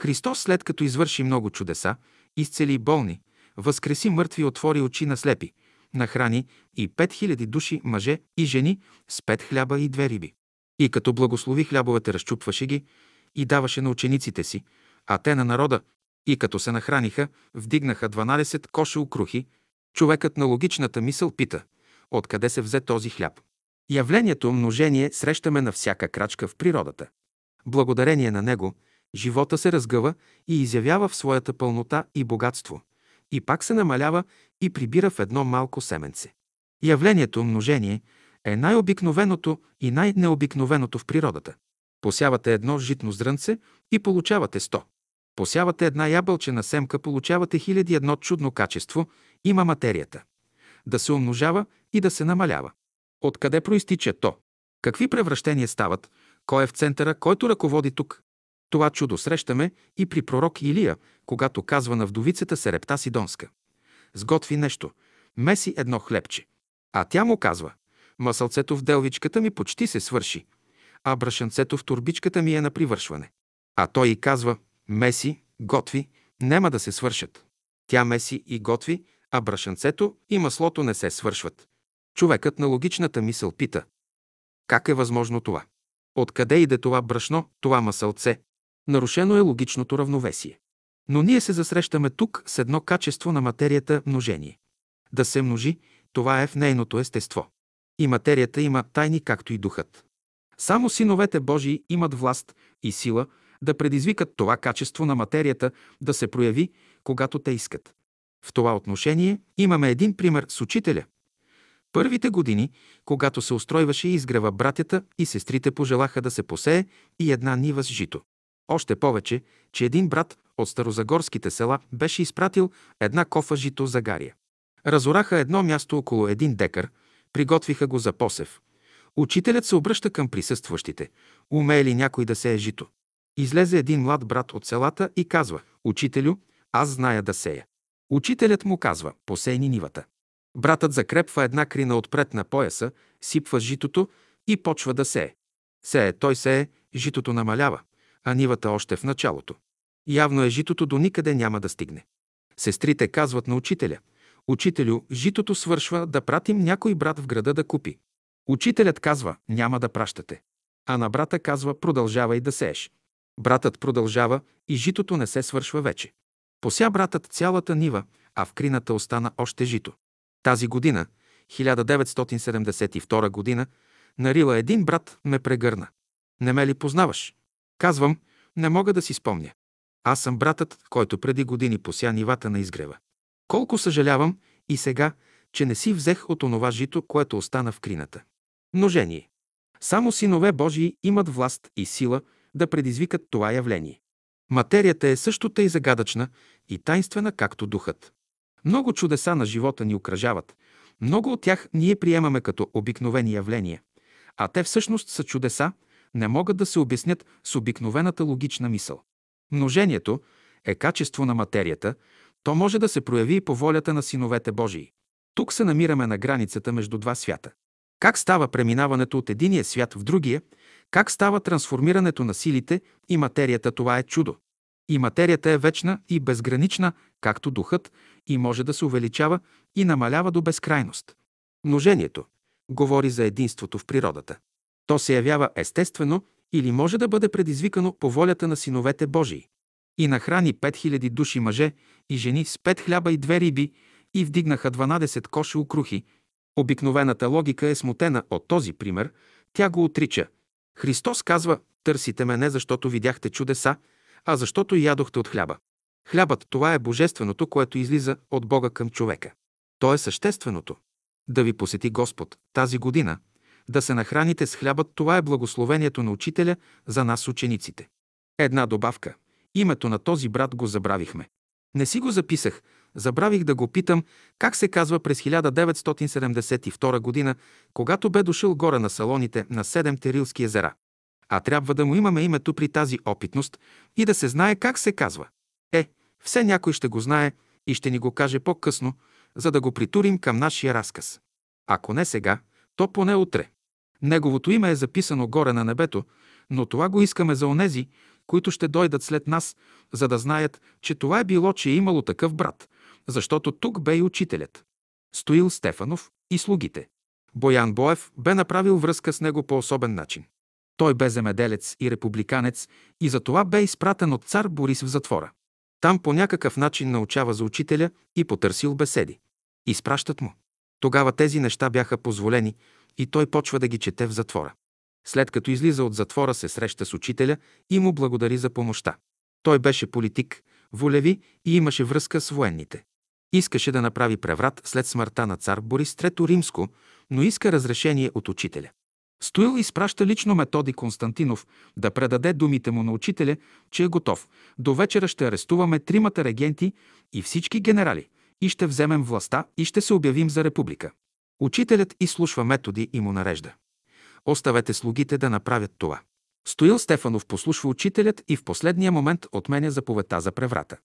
Христос, 0.00 0.38
след 0.38 0.64
като 0.64 0.84
извърши 0.84 1.22
много 1.22 1.50
чудеса, 1.50 1.96
изцели 2.36 2.78
болни, 2.78 3.20
възкреси 3.56 4.10
мъртви, 4.10 4.44
отвори 4.44 4.80
очи 4.80 5.06
на 5.06 5.16
слепи, 5.16 5.52
нахрани 5.94 6.46
и 6.76 6.88
пет 6.88 7.12
хиляди 7.12 7.46
души, 7.46 7.80
мъже 7.84 8.18
и 8.36 8.44
жени, 8.44 8.80
с 9.08 9.22
пет 9.22 9.42
хляба 9.42 9.80
и 9.80 9.88
две 9.88 10.08
риби. 10.08 10.32
И 10.78 10.88
като 10.88 11.12
благослови 11.12 11.64
хлябовете, 11.64 12.12
разчупваше 12.12 12.66
ги 12.66 12.84
и 13.34 13.44
даваше 13.44 13.80
на 13.80 13.90
учениците 13.90 14.44
си, 14.44 14.64
а 15.06 15.18
те 15.18 15.34
на 15.34 15.44
народа, 15.44 15.80
и 16.26 16.36
като 16.36 16.58
се 16.58 16.72
нахраниха, 16.72 17.28
вдигнаха 17.54 18.08
12 18.08 18.70
коша 18.70 19.00
укрухи, 19.00 19.46
човекът 19.94 20.36
на 20.36 20.44
логичната 20.44 21.00
мисъл 21.00 21.30
пита, 21.30 21.62
откъде 22.10 22.48
се 22.48 22.60
взе 22.60 22.80
този 22.80 23.10
хляб. 23.10 23.40
Явлението 23.90 24.52
множение 24.52 25.10
срещаме 25.12 25.60
на 25.60 25.72
всяка 25.72 26.08
крачка 26.08 26.48
в 26.48 26.56
природата. 26.56 27.06
Благодарение 27.66 28.30
на 28.30 28.42
него, 28.42 28.74
живота 29.14 29.58
се 29.58 29.72
разгъва 29.72 30.14
и 30.48 30.62
изявява 30.62 31.08
в 31.08 31.16
своята 31.16 31.52
пълнота 31.52 32.04
и 32.14 32.24
богатство, 32.24 32.80
и 33.32 33.40
пак 33.40 33.64
се 33.64 33.74
намалява 33.74 34.24
и 34.60 34.70
прибира 34.70 35.10
в 35.10 35.18
едно 35.20 35.44
малко 35.44 35.80
семенце. 35.80 36.34
Явлението 36.82 37.44
множение 37.44 38.02
е 38.44 38.56
най-обикновеното 38.56 39.58
и 39.80 39.90
най-необикновеното 39.90 40.98
в 40.98 41.04
природата. 41.04 41.54
Посявате 42.00 42.52
едно 42.52 42.78
житно 42.78 43.12
зрънце 43.12 43.58
и 43.92 43.98
получавате 43.98 44.60
100. 44.60 44.82
Посявате 45.36 45.86
една 45.86 46.08
ябълчена 46.08 46.62
семка, 46.62 46.98
получавате 46.98 47.58
хиляди 47.58 47.94
едно 47.94 48.16
чудно 48.16 48.50
качество, 48.50 49.08
има 49.44 49.64
материята. 49.64 50.22
Да 50.86 50.98
се 50.98 51.12
умножава 51.12 51.66
и 51.92 52.00
да 52.00 52.10
се 52.10 52.24
намалява. 52.24 52.72
Откъде 53.20 53.60
проистича 53.60 54.12
то? 54.12 54.36
Какви 54.82 55.08
превращения 55.08 55.68
стават? 55.68 56.10
Кой 56.46 56.64
е 56.64 56.66
в 56.66 56.70
центъра, 56.70 57.14
който 57.14 57.48
ръководи 57.48 57.90
тук? 57.90 58.22
Това 58.70 58.90
чудо 58.90 59.18
срещаме 59.18 59.70
и 59.96 60.06
при 60.06 60.22
пророк 60.22 60.62
Илия, 60.62 60.96
когато 61.26 61.62
казва 61.62 61.96
на 61.96 62.06
вдовицата 62.06 62.56
Серепта 62.56 62.98
Сидонска. 62.98 63.48
Сготви 64.14 64.56
нещо, 64.56 64.90
меси 65.36 65.74
едно 65.76 65.98
хлебче. 65.98 66.46
А 66.92 67.04
тя 67.04 67.24
му 67.24 67.36
казва, 67.36 67.72
масълцето 68.18 68.76
в 68.76 68.82
делвичката 68.82 69.40
ми 69.40 69.50
почти 69.50 69.86
се 69.86 70.00
свърши, 70.00 70.46
а 71.04 71.16
брашанцето 71.16 71.76
в 71.76 71.84
турбичката 71.84 72.42
ми 72.42 72.54
е 72.54 72.60
на 72.60 72.70
привършване. 72.70 73.30
А 73.76 73.86
той 73.86 74.08
и 74.08 74.20
казва, 74.20 74.56
меси, 74.88 75.42
готви, 75.60 76.08
няма 76.42 76.70
да 76.70 76.78
се 76.78 76.92
свършат. 76.92 77.46
Тя 77.86 78.04
меси 78.04 78.42
и 78.46 78.58
готви, 78.58 79.04
а 79.30 79.40
брашанцето 79.40 80.16
и 80.30 80.38
маслото 80.38 80.82
не 80.82 80.94
се 80.94 81.10
свършват. 81.10 81.68
Човекът 82.14 82.58
на 82.58 82.66
логичната 82.66 83.22
мисъл 83.22 83.52
пита. 83.52 83.84
Как 84.66 84.88
е 84.88 84.94
възможно 84.94 85.40
това? 85.40 85.64
Откъде 86.14 86.58
иде 86.58 86.78
това 86.78 87.02
брашно, 87.02 87.48
това 87.60 87.80
масълце? 87.80 88.40
Нарушено 88.88 89.36
е 89.36 89.40
логичното 89.40 89.98
равновесие. 89.98 90.58
Но 91.08 91.22
ние 91.22 91.40
се 91.40 91.52
засрещаме 91.52 92.10
тук 92.10 92.42
с 92.46 92.58
едно 92.58 92.80
качество 92.80 93.32
на 93.32 93.40
материята– 93.40 94.02
множение. 94.06 94.58
Да 95.12 95.24
се 95.24 95.42
множи, 95.42 95.78
това 96.12 96.42
е 96.42 96.46
в 96.46 96.54
нейното 96.54 96.98
естество. 96.98 97.46
И 97.98 98.06
материята 98.06 98.60
има 98.60 98.82
тайни, 98.82 99.20
както 99.20 99.52
и 99.52 99.58
духът. 99.58 100.04
Само 100.58 100.90
синовете 100.90 101.40
Божии 101.40 101.84
имат 101.88 102.14
власт 102.14 102.54
и 102.82 102.92
сила 102.92 103.26
да 103.64 103.74
предизвикат 103.74 104.32
това 104.36 104.56
качество 104.56 105.06
на 105.06 105.14
материята 105.14 105.70
да 106.00 106.14
се 106.14 106.26
прояви, 106.26 106.70
когато 107.04 107.38
те 107.38 107.50
искат. 107.50 107.94
В 108.44 108.52
това 108.52 108.76
отношение 108.76 109.38
имаме 109.58 109.90
един 109.90 110.16
пример 110.16 110.46
с 110.48 110.60
учителя. 110.60 111.04
Първите 111.92 112.30
години, 112.30 112.70
когато 113.04 113.42
се 113.42 113.54
устройваше 113.54 114.08
изгрева, 114.08 114.52
братята 114.52 115.02
и 115.18 115.26
сестрите 115.26 115.70
пожелаха 115.70 116.22
да 116.22 116.30
се 116.30 116.42
посее 116.42 116.84
и 117.18 117.32
една 117.32 117.56
нива 117.56 117.84
с 117.84 117.86
жито. 117.86 118.20
Още 118.68 118.96
повече, 118.96 119.42
че 119.72 119.84
един 119.84 120.08
брат 120.08 120.38
от 120.58 120.68
старозагорските 120.68 121.50
села 121.50 121.78
беше 121.92 122.22
изпратил 122.22 122.70
една 123.00 123.24
кофа 123.24 123.56
жито 123.56 123.86
за 123.86 124.02
гария. 124.02 124.34
Разораха 124.86 125.38
едно 125.38 125.62
място 125.62 125.98
около 125.98 126.28
един 126.28 126.56
декар, 126.56 126.88
приготвиха 127.32 127.86
го 127.86 127.98
за 127.98 128.12
посев. 128.12 128.60
Учителят 129.16 129.64
се 129.64 129.76
обръща 129.76 130.10
към 130.10 130.28
присъстващите. 130.28 131.10
Умее 131.50 131.84
ли 131.84 131.94
някой 131.94 132.24
да 132.24 132.34
сее 132.34 132.56
жито? 132.56 132.86
Излезе 133.36 133.78
един 133.78 134.02
млад 134.02 134.26
брат 134.26 134.54
от 134.54 134.64
селата 134.64 135.10
и 135.16 135.24
казва, 135.24 135.60
«Учителю, 135.84 136.36
аз 136.72 136.88
зная 136.88 137.22
да 137.22 137.34
сея». 137.34 137.66
Учителят 138.10 138.64
му 138.64 138.78
казва, 138.78 139.12
посей 139.26 139.58
ни 139.58 139.68
нивата. 139.68 140.04
Братът 140.56 140.92
закрепва 140.92 141.44
една 141.44 141.66
крина 141.66 141.96
отпред 141.96 142.34
на 142.34 142.44
пояса, 142.44 142.90
сипва 143.20 143.60
житото 143.60 144.08
и 144.46 144.56
почва 144.56 144.94
да 144.94 145.04
сее. 145.04 145.34
Сее, 145.84 146.12
той 146.12 146.36
сее, 146.36 146.68
житото 146.94 147.32
намалява, 147.32 147.80
а 148.24 148.34
нивата 148.34 148.70
още 148.70 148.96
в 148.96 149.04
началото. 149.04 149.54
Явно 150.06 150.42
е 150.42 150.48
житото 150.48 150.86
до 150.86 150.98
никъде 150.98 151.34
няма 151.34 151.60
да 151.60 151.68
стигне. 151.68 152.04
Сестрите 152.56 153.08
казват 153.08 153.46
на 153.46 153.56
учителя, 153.56 153.98
Учителю, 154.48 155.00
житото 155.12 155.54
свършва 155.54 156.06
да 156.06 156.20
пратим 156.20 156.58
някой 156.58 156.94
брат 156.94 157.18
в 157.18 157.26
града 157.26 157.54
да 157.54 157.64
купи. 157.64 157.98
Учителят 158.48 159.00
казва, 159.00 159.36
няма 159.48 159.80
да 159.80 159.88
пращате. 159.88 160.42
А 160.86 160.98
на 160.98 161.10
брата 161.10 161.38
казва, 161.38 161.80
продължавай 161.80 162.40
да 162.40 162.52
сееш. 162.52 162.90
Братът 163.40 163.80
продължава 163.80 164.40
и 164.68 164.76
житото 164.76 165.16
не 165.16 165.26
се 165.26 165.42
свършва 165.42 165.82
вече. 165.82 166.12
Пося 166.60 166.90
братът 166.90 167.26
цялата 167.26 167.76
нива, 167.76 168.04
а 168.34 168.44
в 168.44 168.52
крината 168.52 168.94
остана 168.94 169.32
още 169.38 169.64
жито. 169.64 169.92
Тази 170.42 170.66
година, 170.66 171.06
1972 171.52 173.30
година, 173.30 173.66
на 174.18 174.34
Рила 174.34 174.56
един 174.58 174.84
брат 174.84 175.18
ме 175.24 175.38
прегърна. 175.38 175.88
Не 176.40 176.52
ме 176.52 176.66
ли 176.66 176.74
познаваш? 176.74 177.34
Казвам, 177.78 178.18
не 178.56 178.68
мога 178.68 178.92
да 178.92 179.02
си 179.02 179.14
спомня. 179.14 179.52
Аз 180.04 180.20
съм 180.20 180.38
братът, 180.38 180.78
който 180.90 181.18
преди 181.18 181.44
години 181.44 181.78
пося 181.78 182.12
нивата 182.12 182.50
на 182.50 182.58
изгрева. 182.58 182.96
Колко 183.48 183.78
съжалявам 183.78 184.38
и 184.68 184.76
сега, 184.76 185.12
че 185.52 185.66
не 185.66 185.74
си 185.74 185.92
взех 185.92 186.30
от 186.30 186.42
онова 186.42 186.70
жито, 186.70 187.02
което 187.02 187.38
остана 187.38 187.72
в 187.72 187.80
крината. 187.80 188.22
Множение. 188.74 189.28
Само 189.80 190.12
синове 190.12 190.52
Божии 190.52 190.96
имат 191.02 191.28
власт 191.28 191.68
и 191.76 191.86
сила 191.86 192.20
да 192.54 192.66
предизвикат 192.66 193.22
това 193.30 193.52
явление. 193.52 194.00
Материята 194.50 195.08
е 195.08 195.16
също 195.16 195.48
тъй 195.48 195.68
загадъчна 195.68 196.28
и 196.68 196.78
тайнствена, 196.78 197.32
както 197.32 197.66
духът. 197.66 198.12
Много 198.64 198.92
чудеса 198.92 199.34
на 199.34 199.46
живота 199.46 199.84
ни 199.84 199.94
окръжават. 199.94 200.56
Много 201.00 201.32
от 201.32 201.40
тях 201.40 201.68
ние 201.74 201.96
приемаме 201.96 202.40
като 202.40 202.70
обикновени 202.74 203.32
явления, 203.32 203.82
а 204.36 204.48
те 204.48 204.62
всъщност 204.62 205.08
са 205.08 205.24
чудеса, 205.24 205.72
не 206.14 206.28
могат 206.28 206.56
да 206.56 206.66
се 206.66 206.78
обяснят 206.78 207.26
с 207.44 207.56
обикновената 207.56 208.24
логична 208.24 208.68
мисъл. 208.68 209.02
Множението 209.52 210.20
е 210.64 210.74
качество 210.74 211.24
на 211.24 211.34
материята, 211.34 211.94
то 212.42 212.54
може 212.54 212.78
да 212.78 212.88
се 212.88 213.00
прояви 213.00 213.34
и 213.34 213.40
по 213.40 213.54
волята 213.54 213.94
на 213.94 214.02
синовете 214.02 214.52
Божии. 214.52 214.92
Тук 215.34 215.52
се 215.52 215.64
намираме 215.64 216.06
на 216.06 216.18
границата 216.18 216.72
между 216.72 216.98
два 216.98 217.14
свята. 217.14 217.50
Как 218.00 218.18
става 218.18 218.48
преминаването 218.48 219.18
от 219.18 219.30
единия 219.30 219.64
свят 219.64 219.94
в 219.94 220.04
другия, 220.04 220.42
как 220.94 221.10
става 221.10 221.40
трансформирането 221.40 222.24
на 222.24 222.34
силите 222.34 222.80
и 223.08 223.16
материята, 223.16 223.72
това 223.72 223.98
е 223.98 224.02
чудо. 224.02 224.36
И 224.88 224.98
материята 224.98 225.50
е 225.50 225.58
вечна 225.58 225.98
и 226.08 226.20
безгранична, 226.20 226.92
както 227.20 227.50
духът, 227.50 227.92
и 228.26 228.38
може 228.38 228.64
да 228.64 228.74
се 228.74 228.84
увеличава 228.84 229.40
и 229.76 229.84
намалява 229.84 230.30
до 230.30 230.42
безкрайност. 230.42 231.16
Множението 231.64 232.24
говори 232.70 233.10
за 233.10 233.24
единството 233.24 233.78
в 233.78 233.86
природата. 233.86 234.36
То 234.86 234.98
се 234.98 235.14
явява 235.14 235.48
естествено 235.56 236.24
или 236.52 236.72
може 236.72 236.98
да 236.98 237.08
бъде 237.08 237.28
предизвикано 237.28 237.92
по 237.92 238.10
волята 238.10 238.48
на 238.48 238.56
синовете 238.56 239.06
Божии. 239.06 239.48
И 239.98 240.08
нахрани 240.08 240.54
5000 240.54 241.10
души 241.10 241.40
мъже 241.40 241.72
и 242.10 242.16
жени 242.16 242.44
с 242.44 242.58
пет 242.58 242.80
хляба 242.80 243.12
и 243.12 243.16
две 243.16 243.40
риби 243.40 243.72
и 244.14 244.24
вдигнаха 244.24 244.70
12 244.70 245.28
коши 245.28 245.58
укрухи. 245.58 246.04
Обикновената 246.56 247.28
логика 247.28 247.66
е 247.66 247.74
смутена 247.74 248.22
от 248.30 248.48
този 248.48 248.72
пример, 248.72 249.12
тя 249.52 249.70
го 249.70 249.84
отрича. 249.84 250.26
Христос 250.78 251.22
казва, 251.22 251.58
търсите 251.84 252.24
ме 252.24 252.36
не 252.36 252.50
защото 252.50 252.90
видяхте 252.90 253.30
чудеса, 253.30 253.76
а 254.24 254.36
защото 254.36 254.76
ядохте 254.76 255.18
от 255.18 255.28
хляба. 255.28 255.56
Хлябът– 256.08 256.46
това 256.50 256.74
е 256.74 256.78
божественото, 256.78 257.46
което 257.46 257.78
излиза 257.78 258.16
от 258.30 258.46
Бога 258.46 258.70
към 258.70 258.90
човека. 258.90 259.32
То 259.78 259.94
е 259.94 259.98
същественото. 259.98 260.76
Да 261.28 261.44
ви 261.44 261.52
посети 261.52 261.90
Господ 261.90 262.36
тази 262.52 262.78
година, 262.78 263.18
да 263.68 263.82
се 263.82 263.94
нахраните 263.94 264.46
с 264.46 264.56
хлябът, 264.56 264.90
това 264.94 265.16
е 265.16 265.22
благословението 265.22 266.02
на 266.02 266.10
учителя 266.10 266.56
за 266.86 267.04
нас 267.04 267.28
учениците. 267.28 267.88
Една 268.38 268.66
добавка. 268.66 269.14
Името 269.54 269.88
на 269.88 269.98
този 269.98 270.28
брат 270.28 270.54
го 270.54 270.66
забравихме. 270.66 271.28
Не 271.74 271.86
си 271.86 272.00
го 272.00 272.10
записах, 272.10 272.62
забравих 272.94 273.44
да 273.44 273.54
го 273.54 273.68
питам 273.68 274.04
как 274.38 274.56
се 274.56 274.68
казва 274.68 275.00
през 275.00 275.22
1972 275.22 277.00
година, 277.00 277.34
когато 277.74 278.10
бе 278.10 278.22
дошъл 278.22 278.54
горе 278.54 278.78
на 278.78 278.90
салоните 278.90 279.46
на 279.50 279.64
Седем 279.64 279.98
Терилски 279.98 280.44
езера. 280.44 280.74
А 281.28 281.40
трябва 281.40 281.74
да 281.74 281.86
му 281.86 281.94
имаме 281.94 282.22
името 282.22 282.54
при 282.54 282.68
тази 282.68 282.98
опитност 283.04 283.58
и 283.96 284.04
да 284.04 284.14
се 284.14 284.28
знае 284.28 284.56
как 284.56 284.78
се 284.78 284.92
казва. 284.92 285.28
Е, 285.72 285.88
все 286.24 286.44
някой 286.44 286.72
ще 286.72 286.88
го 286.88 287.00
знае 287.00 287.32
и 287.66 287.74
ще 287.74 287.90
ни 287.90 287.98
го 287.98 288.10
каже 288.10 288.38
по-късно, 288.40 288.92
за 289.36 289.50
да 289.50 289.60
го 289.60 289.72
притурим 289.72 290.18
към 290.18 290.38
нашия 290.38 290.74
разказ. 290.74 291.20
Ако 291.66 291.94
не 291.94 292.04
сега, 292.04 292.38
то 292.76 292.92
поне 292.92 293.14
утре. 293.14 293.48
Неговото 294.02 294.50
име 294.50 294.70
е 294.70 294.74
записано 294.74 295.26
горе 295.26 295.52
на 295.52 295.64
небето, 295.64 296.04
но 296.50 296.66
това 296.66 296.88
го 296.88 297.02
искаме 297.02 297.34
за 297.34 297.46
онези, 297.46 297.88
които 298.26 298.50
ще 298.50 298.68
дойдат 298.68 299.02
след 299.02 299.26
нас, 299.26 299.56
за 299.92 300.08
да 300.08 300.18
знаят, 300.18 300.60
че 300.80 300.94
това 300.94 301.20
е 301.20 301.24
било, 301.24 301.52
че 301.52 301.70
е 301.70 301.74
имало 301.74 302.02
такъв 302.02 302.34
брат, 302.34 302.68
защото 303.08 303.52
тук 303.52 303.80
бе 303.80 303.96
и 303.96 304.02
учителят. 304.02 304.64
Стоил 305.14 305.50
Стефанов 305.50 306.10
и 306.30 306.38
слугите. 306.38 306.88
Боян 307.34 307.74
Боев 307.74 308.12
бе 308.18 308.34
направил 308.34 308.78
връзка 308.78 309.12
с 309.12 309.20
него 309.20 309.42
по 309.42 309.58
особен 309.58 309.94
начин. 309.94 310.24
Той 310.76 310.94
бе 310.94 311.10
земеделец 311.10 311.76
и 311.80 311.90
републиканец 311.90 312.68
и 313.00 313.08
затова 313.08 313.44
бе 313.44 313.62
изпратен 313.62 314.12
от 314.12 314.24
цар 314.24 314.48
Борис 314.48 314.80
в 314.80 314.86
затвора. 314.86 315.32
Там 315.80 315.98
по 315.98 316.12
някакъв 316.12 316.56
начин 316.56 316.90
научава 316.90 317.34
за 317.34 317.44
учителя 317.44 317.90
и 318.16 318.24
потърсил 318.24 318.74
беседи. 318.74 319.18
Изпращат 319.66 320.20
му. 320.20 320.32
Тогава 320.80 321.12
тези 321.12 321.40
неща 321.40 321.70
бяха 321.70 321.98
позволени 321.98 322.56
и 322.98 323.06
той 323.06 323.26
почва 323.26 323.58
да 323.58 323.68
ги 323.68 323.78
чете 323.78 324.06
в 324.06 324.12
затвора. 324.12 324.54
След 325.06 325.30
като 325.30 325.50
излиза 325.50 325.84
от 325.84 325.94
затвора, 325.94 326.34
се 326.34 326.48
среща 326.48 326.84
с 326.84 326.94
учителя 326.94 327.36
и 327.70 327.78
му 327.78 327.92
благодари 327.92 328.38
за 328.38 328.50
помощта. 328.50 328.96
Той 329.42 329.58
беше 329.58 329.90
политик, 329.90 330.42
волеви 330.72 331.20
и 331.44 331.56
имаше 331.56 331.84
връзка 331.84 332.20
с 332.20 332.30
военните. 332.30 332.84
Искаше 333.34 333.72
да 333.72 333.82
направи 333.82 334.16
преврат 334.16 334.60
след 334.64 334.86
смъртта 334.86 335.26
на 335.26 335.36
цар 335.36 335.60
Борис 335.60 335.94
III 335.94 336.28
Римско, 336.28 336.68
но 337.10 337.22
иска 337.22 337.52
разрешение 337.52 338.10
от 338.14 338.28
учителя. 338.28 338.70
Стоил 339.22 339.58
изпраща 339.58 340.06
лично 340.06 340.34
Методи 340.34 340.72
Константинов 340.72 341.46
да 341.76 341.90
предаде 341.90 342.32
думите 342.32 342.70
му 342.70 342.82
на 342.82 342.92
учителя, 342.92 343.36
че 343.70 343.82
е 343.82 343.88
готов. 343.88 344.28
До 344.58 344.74
вечера 344.74 345.08
ще 345.08 345.26
арестуваме 345.26 345.78
тримата 345.78 346.24
регенти 346.24 346.72
и 347.12 347.22
всички 347.22 347.60
генерали 347.60 348.08
и 348.40 348.48
ще 348.48 348.66
вземем 348.66 349.02
властта 349.02 349.44
и 349.56 349.64
ще 349.64 349.80
се 349.80 349.94
обявим 349.94 350.30
за 350.30 350.44
република. 350.44 350.90
Учителят 351.40 351.94
изслушва 352.00 352.44
Методи 352.44 352.88
и 352.92 353.00
му 353.00 353.12
нарежда. 353.12 353.54
Оставете 354.26 354.74
слугите 354.74 355.18
да 355.18 355.30
направят 355.30 355.72
това. 355.78 356.00
Стоил 356.48 356.78
Стефанов 356.78 357.26
послушва 357.26 357.70
учителят 357.70 358.22
и 358.28 358.36
в 358.36 358.44
последния 358.44 358.92
момент 358.92 359.26
отменя 359.32 359.70
заповедта 359.70 360.20
за 360.20 360.32
преврата. 360.32 360.76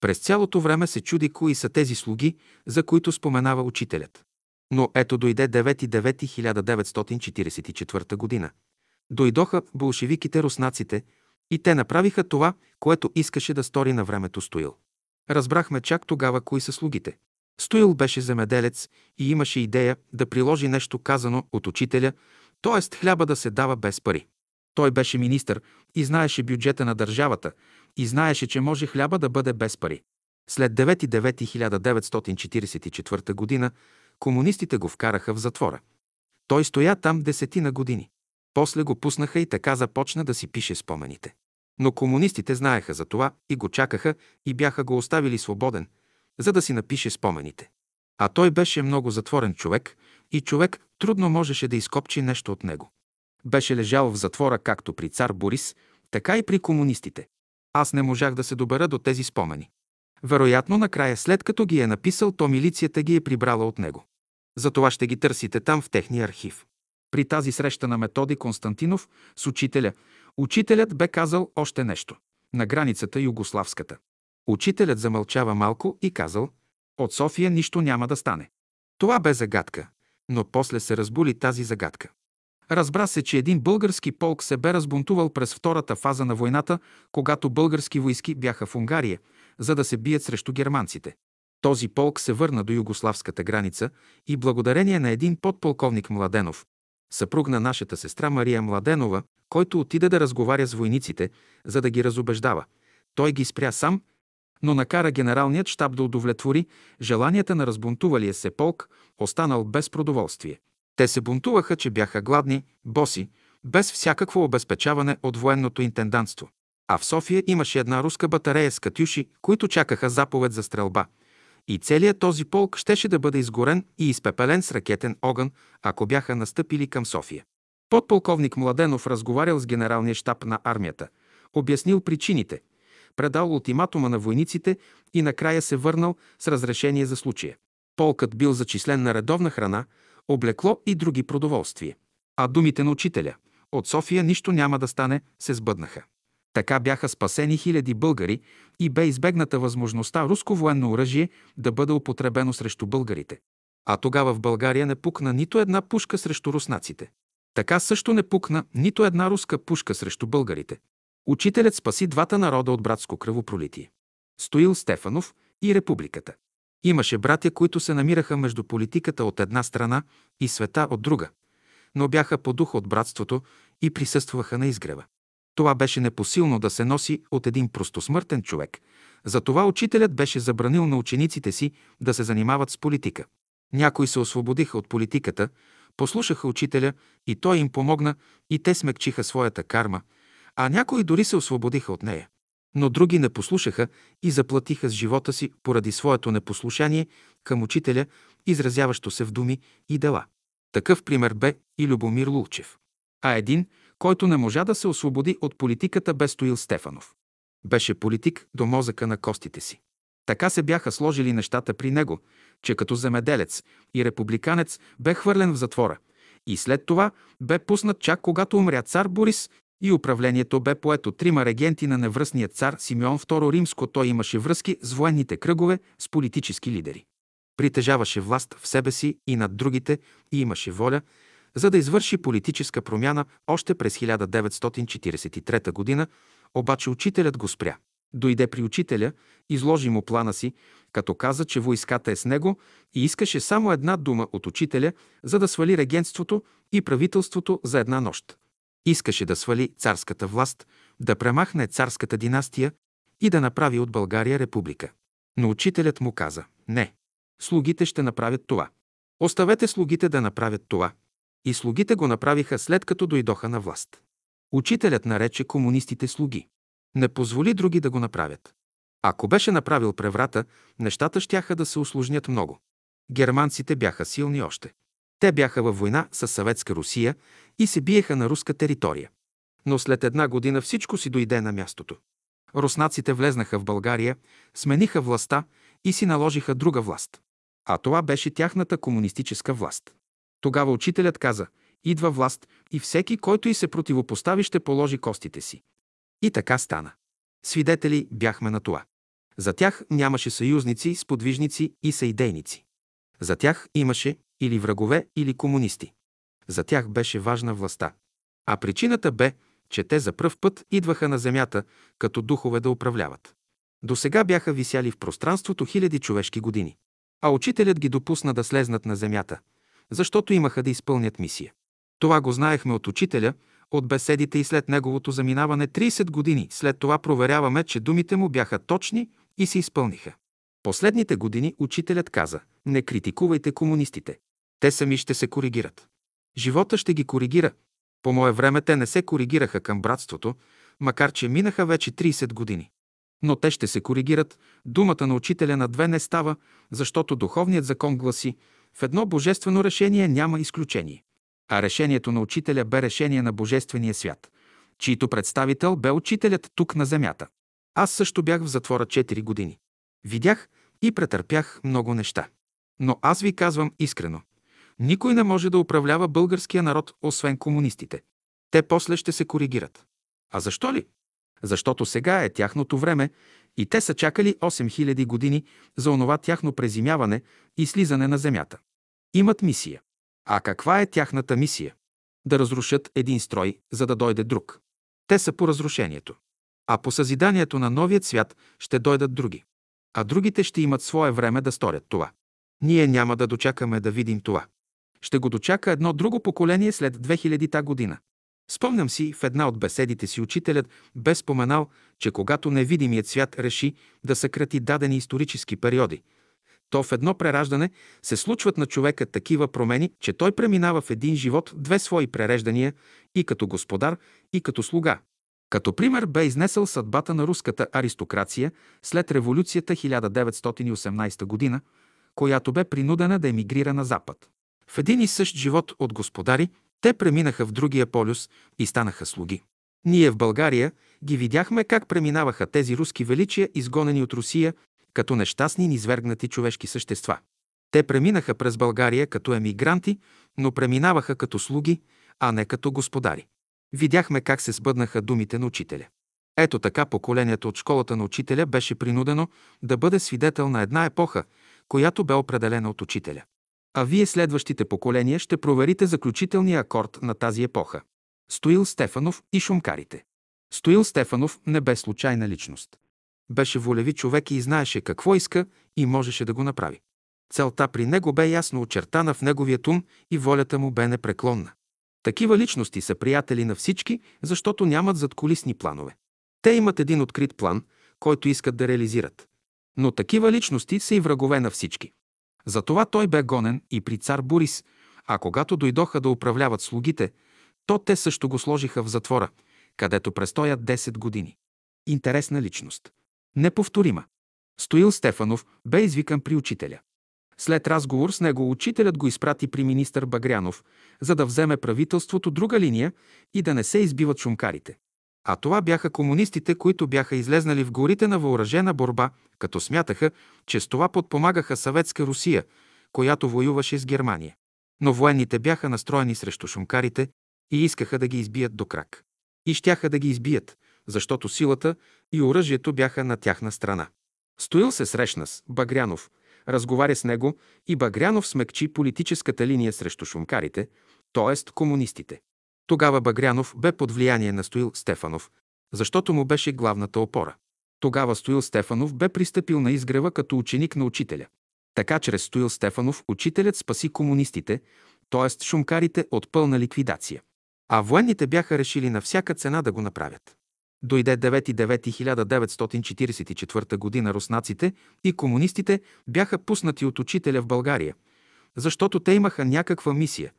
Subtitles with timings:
[0.00, 2.36] През цялото време се чуди кои са тези слуги,
[2.66, 4.24] за които споменава учителят.
[4.72, 8.50] Но ето дойде 9.9.1944 година.
[9.10, 11.02] Дойдоха болшевиките руснаците
[11.50, 14.74] и те направиха това, което искаше да стори на времето Стоил.
[15.30, 17.16] Разбрахме чак тогава кои са слугите.
[17.60, 18.88] Стоил беше земеделец
[19.18, 22.12] и имаше идея да приложи нещо казано от учителя,
[22.62, 22.96] т.е.
[22.96, 24.26] хляба да се дава без пари.
[24.74, 25.60] Той беше министър
[25.94, 27.52] и знаеше бюджета на държавата
[27.96, 30.02] и знаеше, че може хляба да бъде без пари.
[30.50, 33.70] След 9.9.1944 година
[34.18, 35.80] комунистите го вкараха в затвора.
[36.48, 38.10] Той стоя там десетина години.
[38.54, 41.34] После го пуснаха и така започна да си пише спомените.
[41.78, 44.14] Но комунистите знаеха за това и го чакаха
[44.46, 45.88] и бяха го оставили свободен,
[46.38, 47.70] за да си напише спомените.
[48.18, 49.96] А той беше много затворен човек
[50.32, 52.92] и човек трудно можеше да изкопчи нещо от него.
[53.44, 55.76] Беше лежал в затвора както при цар Борис,
[56.10, 57.28] така и при комунистите.
[57.80, 59.70] Аз не можах да се добера до тези спомени.
[60.22, 64.04] Вероятно, накрая, след като ги е написал, то милицията ги е прибрала от него.
[64.56, 66.66] Затова ще ги търсите там в техния архив.
[67.10, 69.92] При тази среща на Методи Константинов с учителя,
[70.36, 72.16] учителят бе казал още нещо.
[72.54, 73.96] На границата югославската.
[74.46, 76.48] Учителят замълчава малко и казал,
[76.98, 78.50] от София нищо няма да стане.
[78.98, 79.88] Това бе загадка,
[80.28, 82.08] но после се разбули тази загадка.
[82.70, 86.78] Разбра се, че един български полк се бе разбунтувал през втората фаза на войната,
[87.12, 89.18] когато български войски бяха в Унгария,
[89.58, 91.14] за да се бият срещу германците.
[91.60, 93.90] Този полк се върна до югославската граница
[94.26, 96.66] и благодарение на един подполковник Младенов,
[97.12, 101.30] съпруг на нашата сестра Мария Младенова, който отиде да разговаря с войниците,
[101.64, 102.64] за да ги разобеждава.
[103.14, 104.02] Той ги спря сам,
[104.62, 106.66] но накара генералният щаб да удовлетвори
[107.00, 108.88] желанията на разбунтувалия се полк,
[109.18, 110.60] останал без продоволствие.
[110.98, 113.28] Те се бунтуваха, че бяха гладни, боси,
[113.64, 116.48] без всякакво обезпечаване от военното интендантство.
[116.88, 121.06] А в София имаше една руска батарея с катюши, които чакаха заповед за стрелба.
[121.68, 125.50] И целият този полк щеше да бъде изгорен и изпепелен с ракетен огън,
[125.82, 127.44] ако бяха настъпили към София.
[127.90, 131.08] Подполковник Младенов разговарял с генералния щаб на армията,
[131.54, 132.60] обяснил причините,
[133.16, 134.76] предал ултиматума на войниците
[135.14, 137.56] и накрая се върнал с разрешение за случая.
[137.96, 139.84] Полкът бил зачислен на редовна храна,
[140.28, 141.96] облекло и други продоволствия.
[142.36, 143.34] А думите на учителя
[143.72, 146.04] «От София нищо няма да стане» се сбъднаха.
[146.52, 148.40] Така бяха спасени хиляди българи
[148.80, 153.40] и бе избегната възможността руско военно оръжие да бъде употребено срещу българите.
[153.86, 157.10] А тогава в България не пукна нито една пушка срещу руснаците.
[157.54, 160.78] Така също не пукна нито една руска пушка срещу българите.
[161.26, 163.90] Учителят спаси двата народа от братско кръвопролитие.
[164.40, 166.34] Стоил Стефанов и републиката.
[166.84, 170.02] Имаше братя, които се намираха между политиката от една страна
[170.40, 171.28] и света от друга,
[171.94, 173.42] но бяха по дух от братството
[173.82, 175.04] и присъстваха на изгрева.
[175.54, 178.78] Това беше непосилно да се носи от един простосмъртен човек.
[179.24, 183.24] Затова учителят беше забранил на учениците си да се занимават с политика.
[183.72, 185.48] Някои се освободиха от политиката,
[185.96, 186.92] послушаха учителя
[187.26, 188.14] и той им помогна
[188.50, 190.00] и те смекчиха своята карма,
[190.56, 192.28] а някои дори се освободиха от нея.
[192.74, 193.88] Но други не послушаха
[194.22, 197.06] и заплатиха с живота си поради своето непослушание
[197.44, 198.06] към учителя,
[198.46, 199.58] изразяващо се в думи
[199.88, 200.24] и дела.
[200.72, 202.78] Такъв пример бе и Любомир Лулчев.
[203.22, 203.66] А един,
[203.98, 207.14] който не можа да се освободи от политиката, бе Стоил Стефанов.
[207.64, 209.80] Беше политик до мозъка на костите си.
[210.26, 212.20] Така се бяха сложили нещата при него,
[212.62, 213.62] че като земеделец
[213.94, 215.98] и републиканец бе хвърлен в затвора
[216.48, 221.44] и след това бе пуснат чак когато умря цар Борис и управлението бе поето трима
[221.44, 223.86] регенти на невръстния цар Симеон II Римско.
[223.86, 227.04] Той имаше връзки с военните кръгове, с политически лидери.
[227.56, 229.98] Притежаваше власт в себе си и над другите
[230.32, 231.00] и имаше воля,
[231.54, 236.06] за да извърши политическа промяна още през 1943 г.,
[236.54, 237.76] обаче учителят го спря.
[238.14, 239.12] Дойде при учителя,
[239.50, 240.52] изложи му плана си,
[240.92, 242.58] като каза, че войската е с него
[242.94, 244.92] и искаше само една дума от учителя,
[245.22, 246.42] за да свали регенството
[246.72, 248.38] и правителството за една нощ.
[248.88, 250.66] Искаше да свали царската власт,
[251.00, 252.72] да премахне царската династия
[253.20, 254.92] и да направи от България република.
[255.36, 256.94] Но учителят му каза– не,
[257.40, 258.70] слугите ще направят това.
[259.20, 260.92] Оставете слугите да направят това.
[261.44, 263.88] И слугите го направиха след като дойдоха на власт.
[264.52, 266.48] Учителят нарече комунистите слуги.
[266.94, 268.54] Не позволи други да го направят.
[269.02, 270.44] Ако беше направил преврата,
[270.78, 272.58] нещата щяха да се усложнят много.
[273.12, 274.72] Германците бяха силни още.
[275.20, 277.14] Те бяха във война с Съветска Русия
[277.58, 279.10] и се биеха на руска територия.
[279.66, 281.96] Но след една година всичко си дойде на мястото.
[282.54, 284.16] Руснаците влезнаха в България,
[284.54, 285.44] смениха властта
[285.84, 287.20] и си наложиха друга власт.
[287.64, 289.94] А това беше тяхната комунистическа власт.
[290.40, 291.46] Тогава учителят каза,
[291.84, 295.62] идва власт и всеки, който и се противопостави, ще положи костите си.
[296.22, 296.92] И така стана.
[297.44, 298.84] Свидетели бяхме на това.
[299.36, 302.64] За тях нямаше съюзници, сподвижници и съидейници.
[303.20, 305.92] За тях имаше или врагове, или комунисти.
[306.48, 307.92] За тях беше важна властта.
[308.46, 309.32] А причината бе,
[309.70, 311.62] че те за пръв път идваха на земята,
[311.98, 313.34] като духове да управляват.
[313.82, 316.76] До сега бяха висяли в пространството хиляди човешки години.
[317.22, 319.38] А учителят ги допусна да слезнат на земята,
[319.90, 321.52] защото имаха да изпълнят мисия.
[321.98, 323.34] Това го знаехме от учителя,
[323.70, 326.48] от беседите и след неговото заминаване 30 години.
[326.50, 330.12] След това проверяваме, че думите му бяха точни и се изпълниха.
[330.62, 334.18] Последните години учителят каза, не критикувайте комунистите.
[334.60, 335.88] Те сами ще се коригират.
[336.36, 337.52] Живота ще ги коригира.
[338.02, 340.34] По мое време те не се коригираха към братството,
[340.80, 342.70] макар че минаха вече 30 години.
[343.22, 344.38] Но те ще се коригират.
[344.64, 346.36] Думата на учителя на две не става,
[346.70, 348.36] защото духовният закон гласи,
[348.74, 351.02] в едно божествено решение няма изключение.
[351.50, 354.30] А решението на учителя бе решение на Божествения свят,
[354.78, 357.26] чийто представител бе учителят тук на земята.
[357.74, 359.58] Аз също бях в затвора 4 години.
[360.04, 360.48] Видях
[360.82, 362.28] и претърпях много неща.
[362.80, 364.20] Но аз ви казвам искрено.
[364.78, 368.02] Никой не може да управлява българския народ, освен комунистите.
[368.50, 369.86] Те после ще се коригират.
[370.30, 370.86] А защо ли?
[371.42, 373.10] Защото сега е тяхното време
[373.56, 375.44] и те са чакали 8000 години
[375.76, 377.22] за онова тяхно презимяване
[377.56, 378.58] и слизане на земята.
[379.14, 379.80] Имат мисия.
[380.26, 381.74] А каква е тяхната мисия?
[382.26, 384.60] Да разрушат един строй, за да дойде друг.
[385.06, 386.14] Те са по разрушението.
[386.66, 389.44] А по съзиданието на новият свят ще дойдат други.
[389.94, 392.10] А другите ще имат свое време да сторят това.
[392.62, 394.46] Ние няма да дочакаме да видим това.
[395.02, 397.98] Ще го дочака едно друго поколение след 2000-та година.
[398.50, 401.68] Спомням си, в една от беседите си учителят бе споменал,
[401.98, 406.02] че когато невидимият свят реши да съкрати дадени исторически периоди–
[406.70, 407.70] то в едно прераждане
[408.02, 412.72] се случват на човека такива промени, че той преминава в един живот две свои пререждания
[413.14, 413.96] и като господар,
[414.32, 414.98] и като слуга.
[415.50, 418.52] Като пример бе изнесъл съдбата на руската аристокрация
[418.82, 421.60] след революцията 1918 година,
[422.14, 424.28] която бе принудена да емигрира на Запад.
[424.70, 426.48] В един и същ живот от господари,
[426.80, 428.28] те преминаха в другия полюс
[428.58, 429.42] и станаха слуги.
[429.84, 430.72] Ние в България
[431.04, 434.54] ги видяхме как преминаваха тези руски величия, изгонени от Русия
[434.94, 437.18] като нещастни низвергнати човешки същества.
[437.70, 439.98] Те преминаха през България като емигранти,
[440.38, 441.80] но преминаваха като слуги,
[442.20, 443.26] а не като господари.
[443.72, 445.86] Видяхме как се сбъднаха думите на учителя.
[446.36, 449.28] Ето така поколението от школата на учителя беше принудено
[449.62, 451.24] да бъде свидетел на една епоха,
[451.68, 453.22] която бе определена от учителя.
[453.80, 457.80] А вие следващите поколения ще проверите заключителния акорд на тази епоха.
[458.30, 460.04] Стоил Стефанов и шумкарите.
[460.54, 462.70] Стоил Стефанов не бе случайна личност.
[463.30, 465.46] Беше волеви човек и знаеше какво иска
[465.76, 466.80] и можеше да го направи.
[467.32, 471.52] Целта при него бе ясно очертана в неговия ум и волята му бе непреклонна.
[472.02, 475.96] Такива личности са приятели на всички, защото нямат задколисни планове.
[476.42, 477.64] Те имат един открит план,
[478.00, 479.28] който искат да реализират.
[479.76, 481.92] Но такива личности са и врагове на всички.
[482.48, 484.64] Затова той бе гонен и при цар Борис,
[485.06, 487.12] а когато дойдоха да управляват слугите,
[487.66, 489.28] то те също го сложиха в затвора,
[489.76, 491.36] където престоят 10 години.
[491.86, 492.92] Интересна личност.
[493.36, 494.04] Неповторима.
[494.60, 496.78] Стоил Стефанов бе извикан при учителя.
[497.38, 500.64] След разговор с него учителят го изпрати при министър Багрянов,
[501.00, 502.92] за да вземе правителството друга линия
[503.34, 504.78] и да не се избиват шумкарите.
[505.24, 510.10] А това бяха комунистите, които бяха излезнали в горите на въоръжена борба, като смятаха,
[510.46, 512.44] че с това подпомагаха съветска Русия,
[512.92, 514.36] която воюваше с Германия.
[514.80, 517.08] Но военните бяха настроени срещу шумкарите
[517.52, 519.04] и искаха да ги избият до крак.
[519.46, 521.74] И щяха да ги избият, защото силата
[522.12, 523.88] и оръжието бяха на тяхна страна.
[524.40, 526.10] Стоил се срещна с Багрянов,
[526.48, 530.68] разговаря с него и Багрянов смекчи политическата линия срещу шумкарите,
[531.12, 531.52] т.е.
[531.54, 532.20] комунистите.
[532.68, 535.30] Тогава Багрянов бе под влияние на Стоил Стефанов,
[535.72, 537.36] защото му беше главната опора.
[537.80, 541.26] Тогава Стоил Стефанов бе пристъпил на изгрева като ученик на учителя.
[541.74, 544.60] Така чрез Стоил Стефанов учителят спаси комунистите,
[545.10, 545.28] т.е.
[545.44, 547.22] шумкарите от пълна ликвидация.
[547.68, 550.36] А военните бяха решили на всяка цена да го направят.
[550.82, 554.14] Дойде 9.9.1944 г.
[554.14, 554.72] руснаците
[555.04, 557.94] и комунистите бяха пуснати от учителя в България,
[558.56, 560.32] защото те имаха някаква мисия,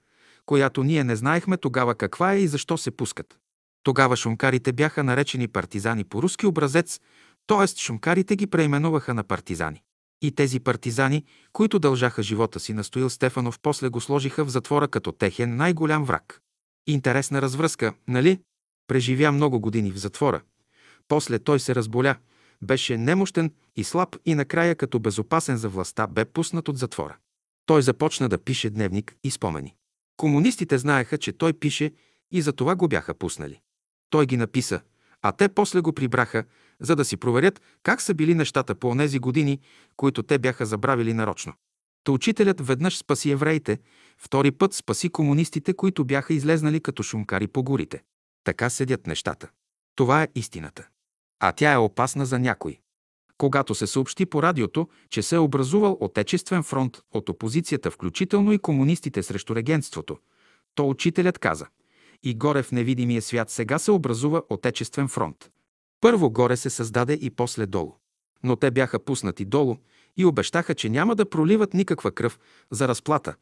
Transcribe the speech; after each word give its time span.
която 0.50 0.84
ние 0.84 1.04
не 1.04 1.16
знаехме 1.16 1.58
тогава 1.58 1.96
каква 1.96 2.34
е 2.34 2.40
и 2.40 2.48
защо 2.48 2.78
се 2.78 2.92
пускат. 2.92 3.40
Тогава 3.84 4.16
шумкарите 4.16 4.74
бяха 4.74 5.04
наречени 5.04 5.48
партизани 5.48 6.04
по 6.04 6.22
руски 6.22 6.46
образец, 6.46 7.00
т.е. 7.48 7.68
шумкарите 7.68 8.36
ги 8.36 8.48
преименуваха 8.48 9.14
на 9.14 9.24
партизани. 9.24 9.82
И 10.22 10.32
тези 10.32 10.60
партизани, 10.60 11.26
които 11.54 11.80
дължаха 11.80 12.24
живота 12.24 12.60
си 12.60 12.74
на 12.74 12.84
Стоил 12.84 13.10
Стефанов, 13.10 13.60
после 13.62 13.90
го 13.90 14.02
сложиха 14.02 14.46
в 14.46 14.50
затвора 14.50 14.88
като 14.88 15.12
техен 15.12 15.56
най-голям 15.56 16.04
враг. 16.04 16.42
Интересна 16.88 17.42
развръзка, 17.42 17.94
нали? 18.08 18.40
Преживя 18.88 19.32
много 19.32 19.60
години 19.60 19.92
в 19.92 19.98
затвора. 19.98 20.42
После 21.08 21.40
той 21.40 21.60
се 21.60 21.76
разболя, 21.76 22.16
беше 22.62 22.98
немощен 22.98 23.54
и 23.76 23.84
слаб 23.84 24.16
и 24.26 24.36
накрая 24.36 24.76
като 24.76 25.00
безопасен 25.00 25.58
за 25.58 25.70
властта 25.70 26.08
бе 26.08 26.26
пуснат 26.26 26.70
от 26.70 26.78
затвора. 26.78 27.18
Той 27.66 27.82
започна 27.82 28.30
да 28.30 28.38
пише 28.38 28.70
дневник 28.70 29.16
и 29.24 29.32
спомени. 29.32 29.76
Комунистите 30.20 30.78
знаеха, 30.78 31.18
че 31.18 31.32
той 31.32 31.54
пише 31.54 31.92
и 32.32 32.42
за 32.42 32.54
това 32.54 32.76
го 32.76 32.88
бяха 32.88 33.14
пуснали. 33.14 33.62
Той 34.10 34.26
ги 34.26 34.38
написа, 34.38 34.82
а 35.22 35.32
те 35.32 35.50
после 35.50 35.82
го 35.82 35.94
прибраха, 35.94 36.44
за 36.80 36.96
да 36.96 37.06
си 37.06 37.18
проверят 37.18 37.62
как 37.84 38.02
са 38.02 38.14
били 38.14 38.36
нещата 38.36 38.76
по 38.76 38.88
онези 38.88 39.20
години, 39.20 39.60
които 39.96 40.24
те 40.24 40.40
бяха 40.40 40.66
забравили 40.66 41.14
нарочно. 41.14 41.54
Та 42.04 42.12
учителят 42.12 42.68
веднъж 42.68 42.98
спаси 42.98 43.32
евреите, 43.32 43.80
втори 44.18 44.52
път 44.52 44.74
спаси 44.74 45.10
комунистите, 45.10 45.74
които 45.74 46.06
бяха 46.06 46.34
излезнали 46.34 46.80
като 46.80 47.04
шумкари 47.04 47.48
по 47.48 47.64
горите. 47.64 48.04
Така 48.44 48.70
седят 48.70 49.08
нещата. 49.08 49.50
Това 49.96 50.24
е 50.24 50.28
истината. 50.36 50.88
А 51.40 51.52
тя 51.52 51.74
е 51.74 51.78
опасна 51.78 52.26
за 52.26 52.40
някой. 52.40 52.80
Когато 53.40 53.76
се 53.76 53.88
съобщи 53.88 54.26
по 54.26 54.44
радиото, 54.44 54.90
че 55.10 55.22
се 55.22 55.36
е 55.36 55.40
образувал 55.40 55.98
Отечествен 56.00 56.64
фронт 56.64 57.02
от 57.12 57.30
опозицията, 57.30 57.92
включително 57.92 58.54
и 58.54 58.60
комунистите 58.60 59.24
срещу 59.24 59.56
регенството, 59.56 60.18
то 60.76 60.90
учителят 60.90 61.40
каза 61.40 61.68
и 62.24 62.36
горе 62.36 62.64
в 62.64 62.72
невидимия 62.72 63.22
свят 63.22 63.50
сега 63.50 63.80
се 63.80 63.92
образува 63.92 64.42
Отечествен 64.50 65.08
фронт. 65.08 65.50
Първо 66.02 66.32
горе 66.32 66.58
се 66.58 66.70
създаде 66.70 67.14
и 67.14 67.30
после 67.30 67.66
долу. 67.66 67.96
Но 68.44 68.56
те 68.56 68.72
бяха 68.72 69.00
пуснати 69.00 69.46
долу 69.46 69.78
и 70.18 70.26
обещаха, 70.26 70.76
че 70.76 70.90
няма 70.90 71.16
да 71.16 71.30
проливат 71.30 71.74
никаква 71.74 72.12
кръв 72.12 72.40
за 72.72 72.88
разплата, 72.88 73.36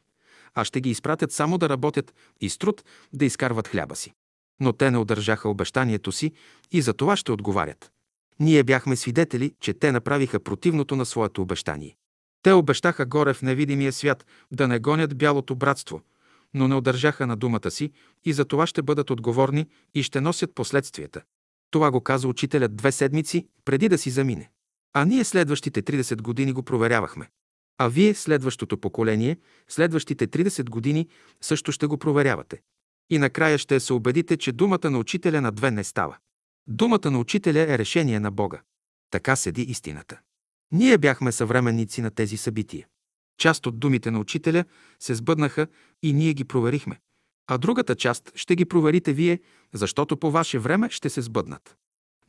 а 0.55 0.63
ще 0.65 0.81
ги 0.81 0.89
изпратят 0.89 1.31
само 1.31 1.57
да 1.57 1.69
работят 1.69 2.13
и 2.41 2.49
с 2.49 2.57
труд 2.57 2.83
да 3.13 3.25
изкарват 3.25 3.67
хляба 3.67 3.95
си. 3.95 4.13
Но 4.59 4.73
те 4.73 4.91
не 4.91 4.97
удържаха 4.97 5.49
обещанието 5.49 6.11
си 6.11 6.31
и 6.71 6.81
за 6.81 6.93
това 6.93 7.15
ще 7.15 7.31
отговарят. 7.31 7.91
Ние 8.39 8.63
бяхме 8.63 8.95
свидетели, 8.95 9.53
че 9.59 9.73
те 9.73 9.91
направиха 9.91 10.39
противното 10.39 10.95
на 10.95 11.05
своето 11.05 11.41
обещание. 11.41 11.95
Те 12.41 12.51
обещаха 12.51 13.05
горе 13.05 13.33
в 13.33 13.41
невидимия 13.41 13.93
свят 13.93 14.25
да 14.51 14.67
не 14.67 14.79
гонят 14.79 15.17
бялото 15.17 15.55
братство, 15.55 16.01
но 16.53 16.67
не 16.67 16.75
удържаха 16.75 17.27
на 17.27 17.35
думата 17.35 17.71
си 17.71 17.91
и 18.25 18.33
за 18.33 18.45
това 18.45 18.67
ще 18.67 18.81
бъдат 18.81 19.09
отговорни 19.09 19.65
и 19.93 20.03
ще 20.03 20.21
носят 20.21 20.55
последствията. 20.55 21.21
Това 21.71 21.91
го 21.91 22.01
каза 22.01 22.27
учителят 22.27 22.75
две 22.75 22.91
седмици 22.91 23.47
преди 23.65 23.89
да 23.89 23.97
си 23.97 24.09
замине. 24.09 24.49
А 24.93 25.05
ние 25.05 25.23
следващите 25.23 25.81
30 25.81 26.21
години 26.21 26.53
го 26.53 26.63
проверявахме. 26.63 27.29
А 27.77 27.87
вие, 27.87 28.13
следващото 28.13 28.77
поколение, 28.77 29.37
следващите 29.67 30.27
30 30.27 30.69
години 30.69 31.07
също 31.41 31.71
ще 31.71 31.85
го 31.85 31.97
проверявате. 31.97 32.61
И 33.09 33.17
накрая 33.17 33.57
ще 33.57 33.79
се 33.79 33.93
убедите, 33.93 34.37
че 34.37 34.51
думата 34.51 34.89
на 34.89 34.99
учителя 34.99 35.41
на 35.41 35.51
две 35.51 35.71
не 35.71 35.83
става. 35.83 36.17
Думата 36.67 37.11
на 37.11 37.19
учителя 37.19 37.59
е 37.59 37.77
решение 37.77 38.19
на 38.19 38.31
Бога. 38.31 38.61
Така 39.11 39.35
седи 39.35 39.61
истината. 39.61 40.19
Ние 40.71 40.97
бяхме 40.97 41.31
съвременници 41.31 42.01
на 42.01 42.11
тези 42.11 42.37
събития. 42.37 42.87
Част 43.37 43.65
от 43.65 43.79
думите 43.79 44.11
на 44.11 44.19
учителя 44.19 44.65
се 44.99 45.15
сбъднаха 45.15 45.67
и 46.03 46.13
ние 46.13 46.33
ги 46.33 46.43
проверихме. 46.43 46.99
А 47.47 47.57
другата 47.57 47.95
част 47.95 48.31
ще 48.35 48.55
ги 48.55 48.65
проверите 48.65 49.13
вие, 49.13 49.39
защото 49.73 50.17
по 50.17 50.31
ваше 50.31 50.59
време 50.59 50.89
ще 50.89 51.09
се 51.09 51.21
сбъднат. 51.21 51.75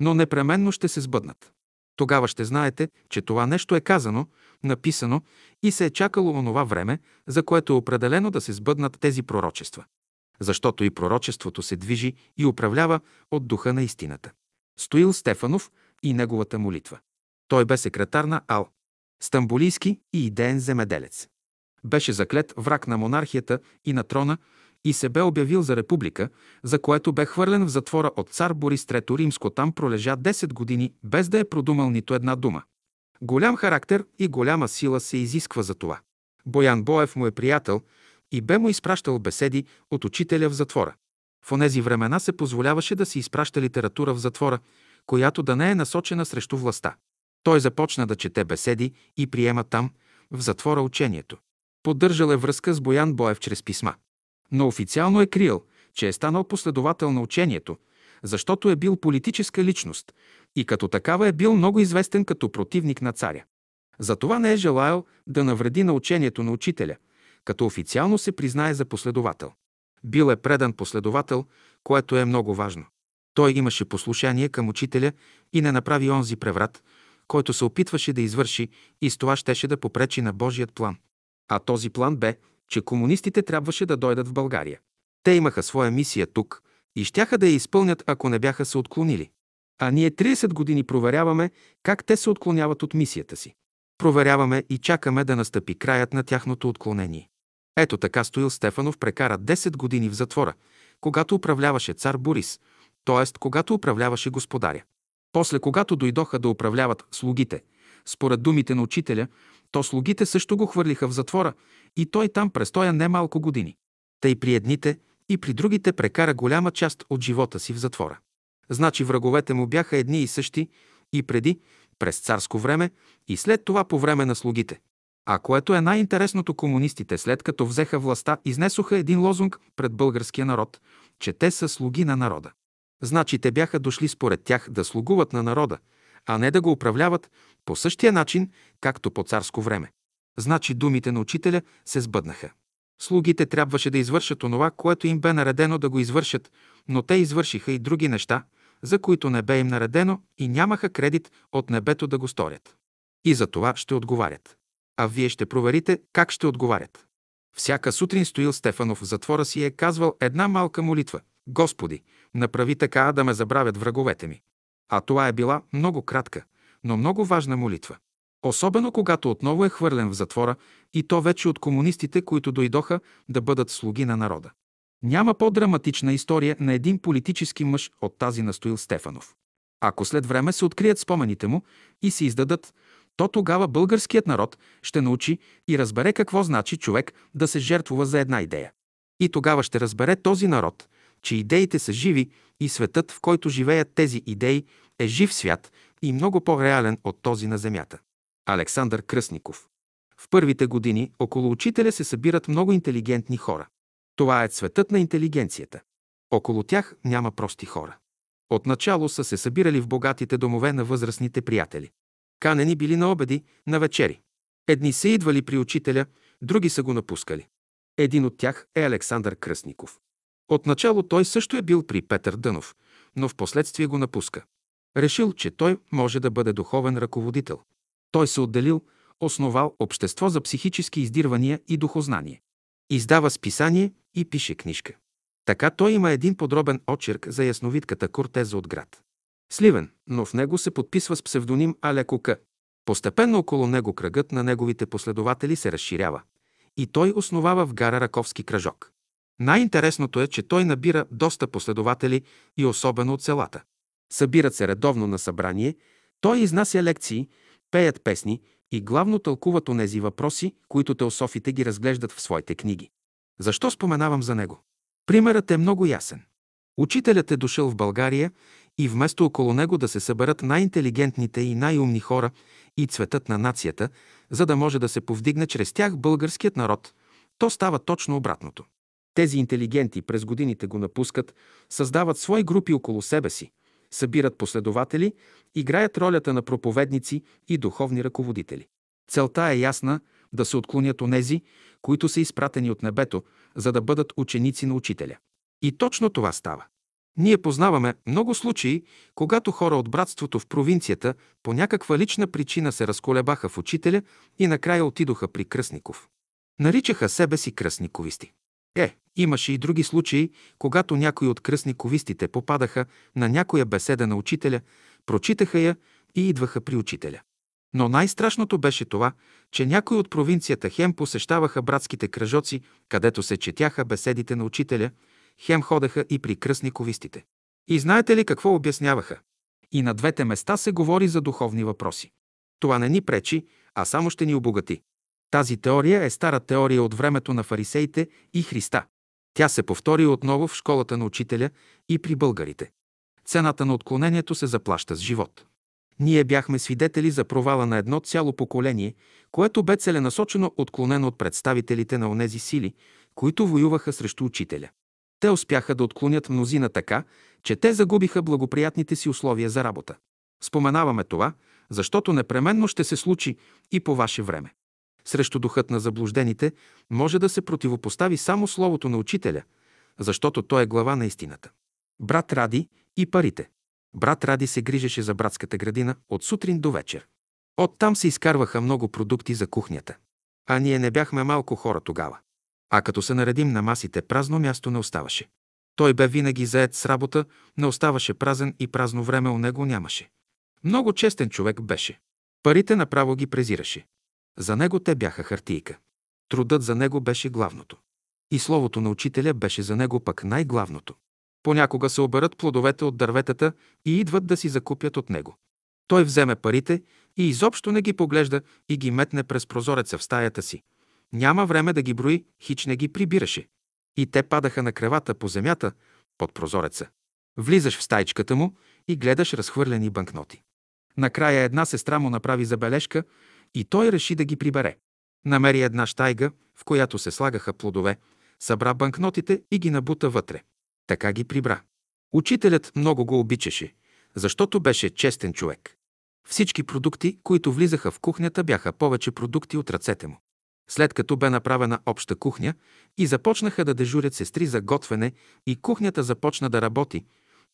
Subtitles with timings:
[0.01, 1.53] Но непременно ще се сбъднат.
[1.97, 4.27] Тогава ще знаете, че това нещо е казано,
[4.65, 5.23] написано
[5.63, 9.85] и се е чакало онова време, за което е определено да се сбъднат тези пророчества.
[10.41, 13.01] Защото и пророчеството се движи и управлява
[13.31, 14.31] от духа на истината.
[14.79, 15.71] Стоил Стефанов
[16.03, 16.99] и неговата молитва.
[17.49, 18.69] Той бе секретар на Ал.
[19.23, 21.29] Стамбулийски и идеен земеделец.
[21.85, 24.39] Беше заклет враг на монархията и на трона
[24.85, 26.29] и се бе обявил за република,
[26.63, 29.51] за което бе хвърлен в затвора от цар Борис III Римско.
[29.51, 32.63] Там пролежа 10 години, без да е продумал нито една дума.
[33.23, 36.01] Голям характер и голяма сила се изисква за това.
[36.47, 37.83] Боян Боев му е приятел
[38.33, 40.95] и бе му изпращал беседи от учителя в затвора.
[41.45, 44.59] В онези времена се позволяваше да се изпраща литература в затвора,
[45.07, 46.97] която да не е насочена срещу властта.
[47.43, 49.91] Той започна да чете беседи и приема там,
[50.31, 51.37] в затвора учението.
[51.83, 53.95] Поддържал е връзка с Боян Боев чрез писма.
[54.53, 55.63] Но официално е криел,
[55.95, 57.77] че е станал последовател на учението,
[58.23, 60.13] защото е бил политическа личност
[60.57, 63.45] и като такава е бил много известен като противник на царя.
[63.99, 66.97] Затова не е желаял да навреди на учението на учителя,
[67.49, 69.53] като официално се признае за последовател.
[70.05, 71.45] Бил е предан последовател,
[71.85, 72.85] което е много важно.
[73.35, 75.13] Той имаше послушание към учителя
[75.53, 76.83] и не направи онзи преврат,
[77.29, 78.69] който се опитваше да извърши
[79.03, 80.97] и с това щеше да попречи на Божият план.
[81.49, 82.37] А този план бе,
[82.71, 84.81] че комунистите трябваше да дойдат в България.
[85.23, 86.63] Те имаха своя мисия тук
[86.97, 89.31] и щяха да я изпълнят, ако не бяха се отклонили.
[89.81, 91.51] А ние 30 години проверяваме
[91.83, 93.55] как те се отклоняват от мисията си.
[93.99, 97.29] Проверяваме и чакаме да настъпи краят на тяхното отклонение.
[97.81, 100.55] Ето така Стоил Стефанов прекара 10 години в затвора,
[101.01, 102.61] когато управляваше цар Борис,
[103.05, 103.39] т.е.
[103.41, 104.83] когато управляваше господаря.
[105.33, 107.63] После, когато дойдоха да управляват слугите,
[108.07, 109.27] според думите на учителя,
[109.71, 111.53] то слугите също го хвърлиха в затвора
[111.97, 113.77] и той там престоя немалко години.
[114.21, 114.99] Тъй при едните
[115.29, 118.19] и при другите прекара голяма част от живота си в затвора.
[118.71, 120.69] Значи враговете му бяха едни и същи
[121.13, 121.61] и преди,
[121.99, 122.91] през царско време
[123.29, 124.81] и след това по време на слугите.
[125.31, 130.81] А което е най-интересното, комунистите след като взеха властта, изнесоха един лозунг пред българския народ,
[131.19, 132.53] че те са слуги на народа.
[133.03, 135.79] Значи те бяха дошли според тях да слугуват на народа,
[136.27, 137.31] а не да го управляват
[137.65, 138.51] по същия начин,
[138.81, 139.91] както по царско време.
[140.39, 142.53] Значи думите на учителя се сбъднаха.
[143.01, 146.53] Слугите трябваше да извършат онова, което им бе наредено да го извършат,
[146.89, 148.45] но те извършиха и други неща,
[148.83, 152.77] за които не бе им наредено и нямаха кредит от небето да го сторят.
[153.25, 154.58] И за това ще отговарят.
[155.01, 157.07] А вие ще проверите как ще отговарят.
[157.57, 161.21] Всяка сутрин стоил Стефанов в затвора си е казвал една малка молитва.
[161.47, 162.03] Господи,
[162.35, 164.41] направи така да ме забравят враговете ми.
[164.89, 166.45] А това е била много кратка,
[166.85, 167.97] но много важна молитва.
[168.43, 170.57] Особено когато отново е хвърлен в затвора
[170.95, 174.51] и то вече от комунистите, които дойдоха да бъдат слуги на народа.
[175.03, 179.35] Няма по-драматична история на един политически мъж от тази на Стоил Стефанов.
[179.81, 181.63] Ако след време се открият спомените му
[182.03, 182.75] и се издадат,
[183.19, 185.39] то тогава българският народ ще научи
[185.69, 188.73] и разбере какво значи човек да се жертвува за една идея.
[189.21, 190.89] И тогава ще разбере този народ,
[191.23, 192.31] че идеите са живи
[192.61, 194.65] и светът, в който живеят тези идеи,
[194.99, 195.73] е жив свят
[196.03, 197.99] и много по-реален от този на Земята.
[198.47, 199.69] Александър Кръсников
[200.21, 203.67] В първите години около учителя се събират много интелигентни хора.
[204.17, 205.81] Това е цветът на интелигенцията.
[206.31, 207.97] Около тях няма прости хора.
[208.51, 211.91] Отначало са се събирали в богатите домове на възрастните приятели.
[212.41, 214.21] Канени били на обеди, на вечери.
[214.69, 216.07] Едни са идвали при учителя,
[216.43, 217.47] други са го напускали.
[217.97, 219.99] Един от тях е Александър Кръсников.
[220.49, 222.75] Отначало той също е бил при Петър Дънов,
[223.17, 224.45] но в последствие го напуска.
[224.97, 227.61] Решил, че той може да бъде духовен ръководител.
[228.11, 228.83] Той се отделил,
[229.21, 232.41] основал Общество за психически издирвания и духознание.
[232.91, 234.97] Издава списание и пише книжка.
[235.45, 239.03] Така той има един подробен очерк за ясновидката Кортеза от град.
[239.53, 242.31] Сливен, но в него се подписва с псевдоним Алеко К.
[242.85, 246.23] Постепенно около него кръгът на неговите последователи се разширява
[246.77, 248.93] и той основава в гара Раковски кръжок.
[249.41, 252.23] Най-интересното е, че той набира доста последователи
[252.57, 253.63] и особено от селата.
[254.13, 255.77] Събират се редовно на събрание,
[256.21, 257.29] той изнася лекции,
[257.71, 258.41] пеят песни
[258.73, 262.91] и главно тълкуват онези въпроси, които теософите ги разглеждат в своите книги.
[263.39, 264.61] Защо споменавам за него?
[265.07, 266.23] Примерът е много ясен.
[266.79, 268.33] Учителят е дошъл в България
[268.79, 272.31] и вместо около него да се съберат най-интелигентните и най-умни хора
[272.77, 273.89] и цветът на нацията,
[274.31, 276.93] за да може да се повдигне чрез тях българският народ,
[277.39, 278.65] то става точно обратното.
[279.15, 281.35] Тези интелигенти през годините го напускат,
[281.71, 283.51] създават свои групи около себе си,
[283.91, 285.13] събират последователи,
[285.55, 288.67] играят ролята на проповедници и духовни ръководители.
[289.11, 290.01] Целта е ясна
[290.33, 291.43] да се отклонят онези,
[291.83, 293.23] които са изпратени от небето,
[293.57, 295.17] за да бъдат ученици на учителя.
[295.63, 296.65] И точно това става.
[297.19, 298.83] Ние познаваме много случаи,
[299.15, 304.03] когато хора от братството в провинцията по някаква лична причина се разколебаха в учителя
[304.39, 306.09] и накрая отидоха при Кръсников.
[306.61, 308.33] Наричаха себе си кръсниковисти.
[308.77, 312.85] Е, имаше и други случаи, когато някои от кръсниковистите попадаха
[313.17, 314.61] на някоя беседа на учителя,
[315.07, 315.77] прочитаха я
[316.15, 317.21] и идваха при учителя.
[317.75, 319.13] Но най-страшното беше това,
[319.53, 324.91] че някои от провинцията хем посещаваха братските кръжоци, където се четяха беседите на учителя,
[325.41, 327.25] хем ходеха и при кръсниковистите.
[327.69, 329.21] И знаете ли какво обясняваха?
[329.73, 332.11] И на двете места се говори за духовни въпроси.
[332.61, 334.81] Това не ни пречи, а само ще ни обогати.
[335.31, 338.87] Тази теория е стара теория от времето на фарисеите и Христа.
[339.35, 341.51] Тя се повтори отново в школата на учителя
[341.89, 342.71] и при българите.
[343.25, 345.45] Цената на отклонението се заплаща с живот.
[346.01, 348.95] Ние бяхме свидетели за провала на едно цяло поколение,
[349.31, 352.75] което бе целенасочено отклонено от представителите на онези сили,
[353.15, 354.69] които воюваха срещу учителя.
[355.21, 357.05] Те успяха да отклонят мнозина така,
[357.43, 359.95] че те загубиха благоприятните си условия за работа.
[360.43, 361.33] Споменаваме това,
[361.71, 363.37] защото непременно ще се случи
[363.73, 364.55] и по ваше време.
[365.05, 366.53] Срещу духът на заблуждените
[366.91, 369.43] може да се противопостави само словото на учителя,
[369.99, 371.51] защото той е глава на истината.
[372.01, 373.49] Брат Ради и парите.
[373.95, 377.07] Брат Ради се грижеше за братската градина от сутрин до вечер.
[377.57, 379.97] Оттам се изкарваха много продукти за кухнята.
[380.47, 382.19] А ние не бяхме малко хора тогава.
[382.71, 385.29] А като се наредим на масите, празно място не оставаше.
[385.77, 387.25] Той бе винаги заед с работа,
[387.57, 390.11] не оставаше празен и празно време у него нямаше.
[390.65, 392.01] Много честен човек беше.
[392.43, 393.87] Парите направо ги презираше.
[394.39, 395.79] За него те бяха хартийка.
[396.29, 397.77] Трудът за него беше главното.
[398.31, 400.95] И словото на учителя беше за него пък най-главното.
[401.43, 403.53] Понякога се оберат плодовете от дърветата
[403.85, 405.37] и идват да си закупят от него.
[405.89, 406.83] Той вземе парите
[407.17, 410.63] и изобщо не ги поглежда и ги метне през прозореца в стаята си.
[411.13, 413.49] Няма време да ги брои, хич не ги прибираше.
[413.97, 415.73] И те падаха на кревата по земята,
[416.19, 416.89] под прозореца.
[417.37, 418.57] Влизаш в стайчката му
[418.89, 420.43] и гледаш разхвърлени банкноти.
[420.97, 423.05] Накрая една сестра му направи забележка
[423.55, 424.77] и той реши да ги прибере.
[425.25, 427.97] Намери една штайга, в която се слагаха плодове,
[428.41, 430.43] събра банкнотите и ги набута вътре.
[430.87, 431.63] Така ги прибра.
[432.13, 433.75] Учителят много го обичаше,
[434.15, 435.77] защото беше честен човек.
[436.29, 440.17] Всички продукти, които влизаха в кухнята, бяха повече продукти от ръцете му.
[440.71, 442.55] След като бе направена обща кухня
[442.99, 445.13] и започнаха да дежурят сестри за готвене
[445.47, 447.05] и кухнята започна да работи,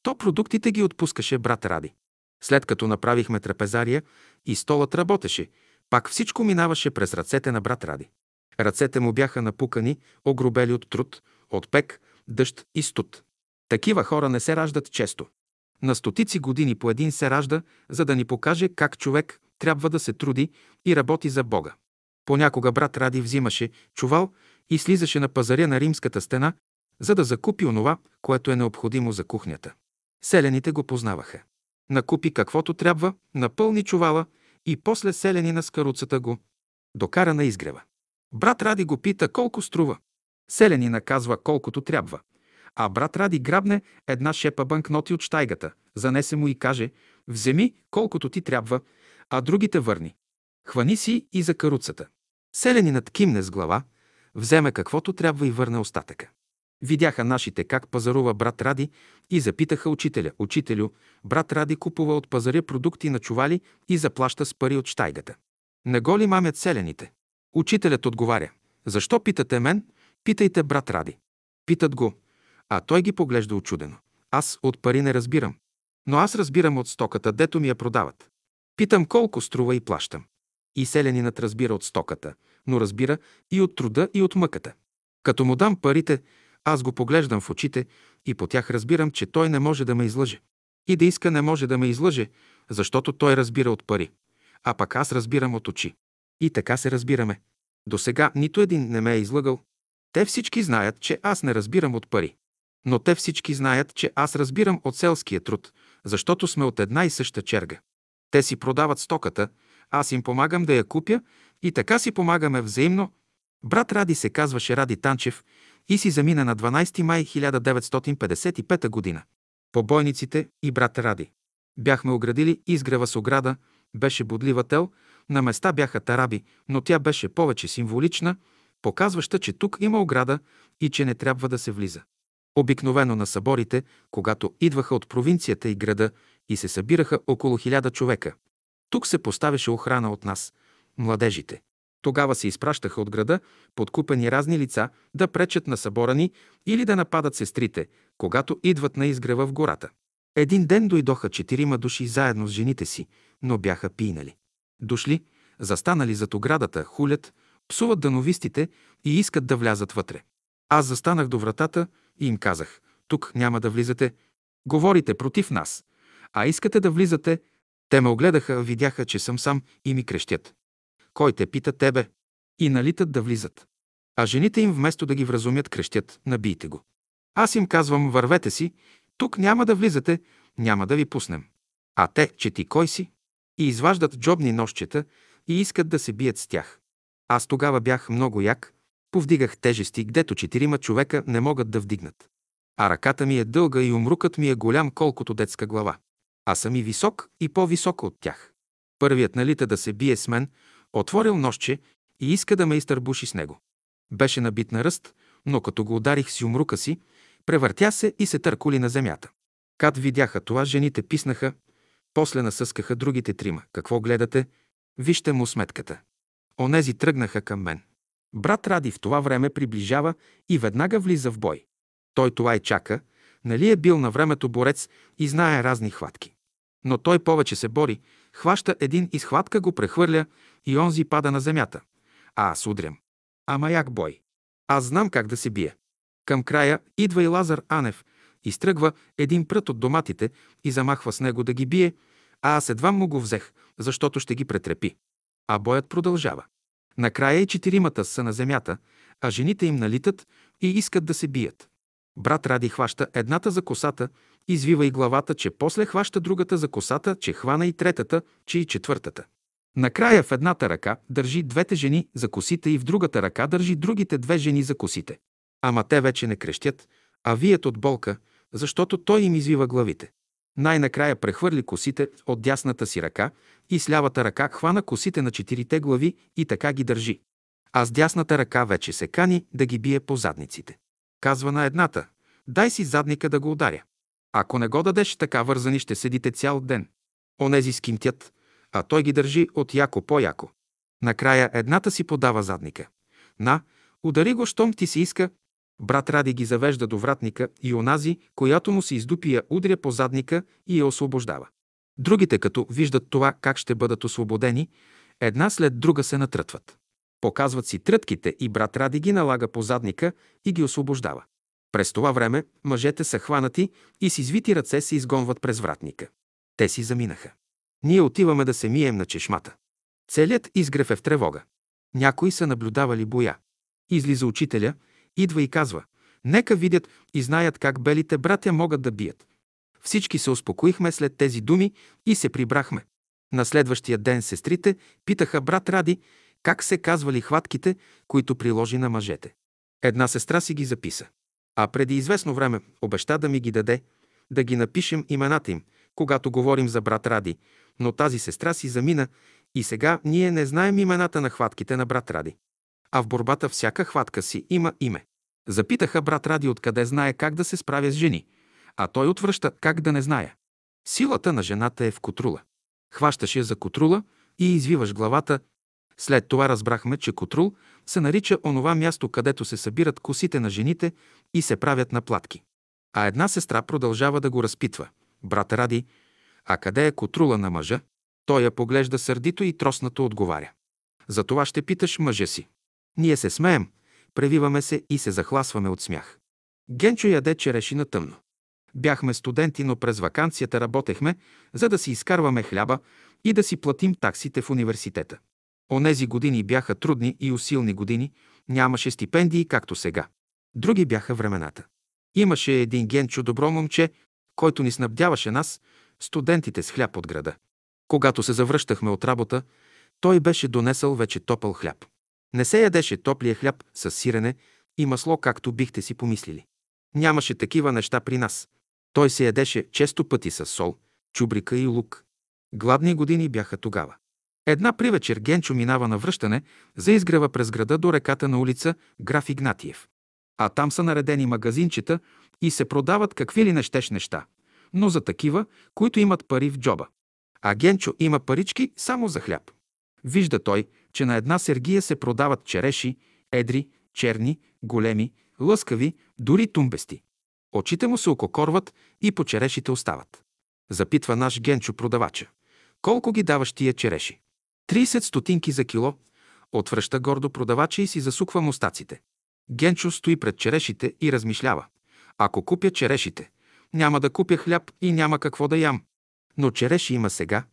[0.02, 1.94] то продуктите ги отпускаше брат Ради.
[2.42, 4.02] След като направихме трапезария
[4.46, 5.50] и столът работеше,
[5.90, 8.08] пак всичко минаваше през ръцете на брат Ради.
[8.60, 13.22] Ръцете му бяха напукани, огробели от труд, от пек, дъжд и студ.
[13.68, 15.26] Такива хора не се раждат често.
[15.82, 19.98] На стотици години по един се ражда, за да ни покаже как човек трябва да
[19.98, 20.50] се труди
[20.86, 21.74] и работи за Бога.
[22.24, 24.32] Понякога брат Ради взимаше чувал
[24.70, 26.52] и слизаше на пазаря на римската стена,
[27.00, 29.74] за да закупи онова, което е необходимо за кухнята.
[30.24, 31.42] Селените го познаваха.
[31.90, 34.26] Накупи каквото трябва, напълни чувала
[34.66, 36.38] и после селени на скаруцата го
[36.94, 37.82] докара на изгрева.
[38.32, 39.98] Брат Ради го пита колко струва.
[40.50, 42.20] Селени наказва колкото трябва.
[42.76, 46.90] А брат Ради грабне една шепа банкноти от штайгата, занесе му и каже
[47.28, 48.80] «Вземи колкото ти трябва,
[49.30, 50.14] а другите върни.
[50.66, 52.06] Хвани си и за каруцата».
[52.56, 53.82] Селенинът кимне с глава,
[54.34, 56.30] вземе каквото трябва и върне остатъка.
[56.82, 58.90] Видяха нашите как пазарува брат Ради
[59.30, 60.30] и запитаха учителя.
[60.38, 60.88] Учителю,
[61.24, 65.34] брат Ради купува от пазаря продукти на чували и заплаща с пари от штайгата.
[65.84, 67.12] Не го ли мамят селените?
[67.54, 68.50] Учителят отговаря.
[68.86, 69.84] Защо питате мен?
[70.24, 71.16] Питайте брат Ради.
[71.66, 72.14] Питат го.
[72.68, 73.96] А той ги поглежда очудено.
[74.30, 75.54] Аз от пари не разбирам.
[76.06, 78.30] Но аз разбирам от стоката, дето ми я продават.
[78.76, 80.24] Питам колко струва и плащам.
[80.76, 82.34] И селянинът разбира от стоката,
[82.66, 83.18] но разбира
[83.50, 84.72] и от труда и от мъката.
[85.22, 86.22] Като му дам парите,
[86.64, 87.86] аз го поглеждам в очите
[88.26, 90.40] и по тях разбирам, че той не може да ме излъже.
[90.88, 92.30] И да иска не може да ме излъже,
[92.70, 94.10] защото той разбира от пари.
[94.64, 95.94] А пък аз разбирам от очи.
[96.40, 97.40] И така се разбираме.
[97.86, 99.60] До сега нито един не ме е излъгал.
[100.12, 102.36] Те всички знаят, че аз не разбирам от пари.
[102.86, 105.72] Но те всички знаят, че аз разбирам от селския труд,
[106.04, 107.80] защото сме от една и съща черга.
[108.30, 109.48] Те си продават стоката,
[109.94, 111.20] аз им помагам да я купя
[111.62, 113.12] и така си помагаме взаимно.
[113.64, 115.44] Брат Ради се казваше Ради Танчев
[115.88, 119.22] и си замина на 12 май 1955 година.
[119.72, 121.30] По бойниците и брат Ради.
[121.78, 123.56] Бяхме оградили изгрева с ограда,
[123.96, 124.90] беше бодлива тел,
[125.30, 128.36] на места бяха тараби, но тя беше повече символична,
[128.82, 130.38] показваща, че тук има ограда
[130.80, 132.02] и че не трябва да се влиза.
[132.56, 136.10] Обикновено на съборите, когато идваха от провинцията и града
[136.48, 138.34] и се събираха около хиляда човека.
[138.90, 140.52] Тук се поставяше охрана от нас,
[140.98, 141.62] младежите.
[142.02, 143.40] Тогава се изпращаха от града
[143.74, 146.32] подкупени разни лица да пречат на събора ни
[146.66, 147.86] или да нападат сестрите,
[148.18, 149.88] когато идват на изгрева в гората.
[150.36, 153.06] Един ден дойдоха четирима души заедно с жените си,
[153.42, 154.36] но бяха пинали.
[154.80, 155.24] Дошли,
[155.58, 157.34] застанали зад оградата, хулят,
[157.68, 158.68] псуват дановистите
[159.04, 160.22] и искат да влязат вътре.
[160.68, 161.86] Аз застанах до вратата
[162.20, 164.12] и им казах, тук няма да влизате,
[164.66, 165.84] говорите против нас,
[166.32, 167.38] а искате да влизате.
[167.88, 170.54] Те ме огледаха, видяха, че съм сам и ми крещят.
[171.14, 172.08] Кой те пита тебе?
[172.58, 173.66] И налитат да влизат.
[174.16, 176.82] А жените им вместо да ги вразумят, крещят, набийте го.
[177.34, 178.72] Аз им казвам, вървете си,
[179.16, 180.20] тук няма да влизате,
[180.58, 181.44] няма да ви пуснем.
[181.96, 183.10] А те, че ти кой си?
[183.58, 185.04] И изваждат джобни нощчета
[185.48, 186.80] и искат да се бият с тях.
[187.28, 188.74] Аз тогава бях много як,
[189.10, 192.28] повдигах тежести, гдето четирима човека не могат да вдигнат.
[192.76, 195.96] А ръката ми е дълга и умрукът ми е голям, колкото детска глава.
[196.46, 198.52] А съм и висок и по-висок от тях.
[198.98, 200.50] Първият налита да се бие с мен,
[200.92, 201.78] отворил нощче
[202.20, 203.60] и иска да ме изтърбуши с него.
[204.12, 205.14] Беше набит на ръст,
[205.46, 207.00] но като го ударих с умрука си,
[207.46, 209.30] превъртя се и се търкули на земята.
[209.78, 211.52] Кат видяха това, жените писнаха,
[212.14, 213.62] после насъскаха другите трима.
[213.72, 214.46] Какво гледате?
[214.98, 216.00] Вижте му сметката.
[216.60, 217.82] Онези тръгнаха към мен.
[218.34, 220.14] Брат Ради в това време приближава
[220.48, 221.64] и веднага влиза в бой.
[222.14, 223.00] Той това и чака,
[223.44, 224.88] нали е бил на времето борец
[225.18, 226.33] и знае разни хватки.
[226.84, 228.00] Но той повече се бори,
[228.32, 230.26] хваща един и схватка го прехвърля
[230.66, 231.80] и онзи пада на земята.
[232.36, 232.98] А аз удрям.
[233.46, 234.20] Ама як бой.
[234.68, 235.76] Аз знам как да се бие.
[236.26, 238.04] Към края идва и Лазар Анев,
[238.44, 240.30] изтръгва един прът от доматите
[240.64, 241.94] и замахва с него да ги бие,
[242.42, 244.96] а аз едва му го взех, защото ще ги претрепи.
[245.48, 246.44] А боят продължава.
[246.98, 248.76] Накрая и четиримата са на земята,
[249.20, 250.26] а жените им налитат
[250.60, 251.68] и искат да се бият.
[252.16, 254.08] Брат Ради хваща едната за косата,
[254.48, 258.64] извива и главата, че после хваща другата за косата, че хвана и третата, че и
[258.64, 259.24] четвъртата.
[259.76, 264.18] Накрая в едната ръка държи двете жени за косите и в другата ръка държи другите
[264.18, 265.18] две жени за косите.
[265.62, 266.88] Ама те вече не крещят,
[267.24, 268.16] а вият от болка,
[268.52, 270.10] защото той им извива главите.
[270.56, 273.30] Най-накрая прехвърли косите от дясната си ръка
[273.70, 277.20] и с лявата ръка хвана косите на четирите глави и така ги държи.
[277.72, 280.76] А с дясната ръка вече се кани да ги бие по задниците.
[281.20, 282.06] Казва на едната,
[282.48, 283.82] дай си задника да го ударя.
[284.36, 286.88] Ако не го дадеш, така вързани ще седите цял ден.
[287.40, 288.32] Онези скимтят,
[288.72, 290.50] а той ги държи от яко по-яко.
[291.02, 292.88] Накрая едната си подава задника.
[293.40, 293.60] На,
[294.02, 295.30] удари го, щом ти си иска,
[295.80, 299.90] Брат Ради ги завежда до вратника и онази, която му се издупи, я удря по
[299.90, 301.48] задника и я освобождава.
[301.98, 304.68] Другите, като виждат това как ще бъдат освободени,
[305.20, 306.78] една след друга се натрътват.
[307.20, 310.12] Показват си трътките и брат Ради ги налага по задника
[310.44, 311.24] и ги освобождава.
[311.74, 313.70] През това време мъжете са хванати
[314.00, 316.08] и с извити ръце се изгонват през вратника.
[316.56, 317.32] Те си заминаха.
[317.84, 319.54] Ние отиваме да се мием на чешмата.
[320.08, 321.42] Целият изгрев е в тревога.
[321.94, 323.36] Някои са наблюдавали боя.
[323.90, 324.74] Излиза учителя,
[325.16, 325.84] идва и казва,
[326.24, 329.26] нека видят и знаят как белите братя могат да бият.
[329.82, 331.72] Всички се успокоихме след тези думи
[332.06, 332.84] и се прибрахме.
[333.32, 336.00] На следващия ден сестрите питаха брат Ради
[336.42, 337.76] как се казвали хватките,
[338.08, 339.34] които приложи на мъжете.
[339.82, 341.08] Една сестра си ги записа.
[341.56, 343.82] А преди известно време обеща да ми ги даде,
[344.30, 345.62] да ги напишем имената им,
[345.94, 347.38] когато говорим за брат Ради,
[347.80, 349.08] но тази сестра си замина
[349.54, 352.36] и сега ние не знаем имената на хватките на брат Ради.
[352.92, 355.06] А в борбата всяка хватка си има име.
[355.48, 358.26] Запитаха брат Ради откъде знае как да се справя с жени,
[358.76, 360.34] а той отвръща как да не зная.
[360.88, 362.42] Силата на жената е в котрула.
[362.92, 364.02] Хващаш я за котрула
[364.38, 365.38] и извиваш главата.
[366.00, 367.54] След това разбрахме, че котрул
[367.86, 370.92] се нарича онова място, където се събират косите на жените
[371.34, 372.42] и се правят на платки.
[372.92, 374.88] А една сестра продължава да го разпитва.
[375.22, 375.84] Брат Ради,
[376.44, 377.80] а къде е котрула на мъжа?
[378.26, 380.50] Той я поглежда сърдито и троснато отговаря.
[381.08, 382.48] За това ще питаш мъжа си.
[382.96, 383.68] Ние се смеем,
[384.14, 386.18] превиваме се и се захласваме от смях.
[386.70, 388.16] Генчо яде череши на тъмно.
[388.74, 391.16] Бяхме студенти, но през вакансията работехме,
[391.54, 392.78] за да си изкарваме хляба
[393.24, 395.18] и да си платим таксите в университета.
[395.72, 398.12] Онези години бяха трудни и усилни години,
[398.48, 400.06] нямаше стипендии, както сега.
[400.54, 401.66] Други бяха времената.
[402.14, 403.90] Имаше един генчо добро момче,
[404.36, 405.60] който ни снабдяваше нас,
[406.00, 407.34] студентите с хляб от града.
[407.88, 409.42] Когато се завръщахме от работа,
[410.00, 411.84] той беше донесъл вече топъл хляб.
[412.34, 414.34] Не се ядеше топлия хляб с сирене
[414.78, 416.46] и масло, както бихте си помислили.
[416.94, 418.48] Нямаше такива неща при нас.
[418.92, 420.76] Той се ядеше често пъти с сол,
[421.12, 422.04] чубрика и лук.
[422.54, 423.94] Гладни години бяха тогава.
[424.46, 426.42] Една привечер Генчо минава на връщане
[426.76, 429.88] за изгрева през града до реката на улица Граф Игнатиев.
[430.38, 431.98] А там са наредени магазинчета
[432.42, 434.26] и се продават какви ли нещеш неща,
[434.72, 436.86] но за такива, които имат пари в джоба.
[437.42, 439.50] А Генчо има парички само за хляб.
[440.04, 442.96] Вижда той, че на една сергия се продават череши,
[443.32, 447.02] едри, черни, големи, лъскави, дори тумбести.
[447.52, 450.24] Очите му се ококорват и по черешите остават.
[450.70, 452.30] Запитва наш Генчо продавача.
[452.82, 454.20] Колко ги даваш тия череши?
[454.68, 455.94] 30 стотинки за кило.
[456.52, 459.00] Отвръща гордо продавача и си засуква мустаците.
[459.50, 461.66] Генчо стои пред черешите и размишлява.
[462.18, 463.30] Ако купя черешите,
[463.74, 465.82] няма да купя хляб и няма какво да ям.
[466.36, 467.44] Но череши има сега,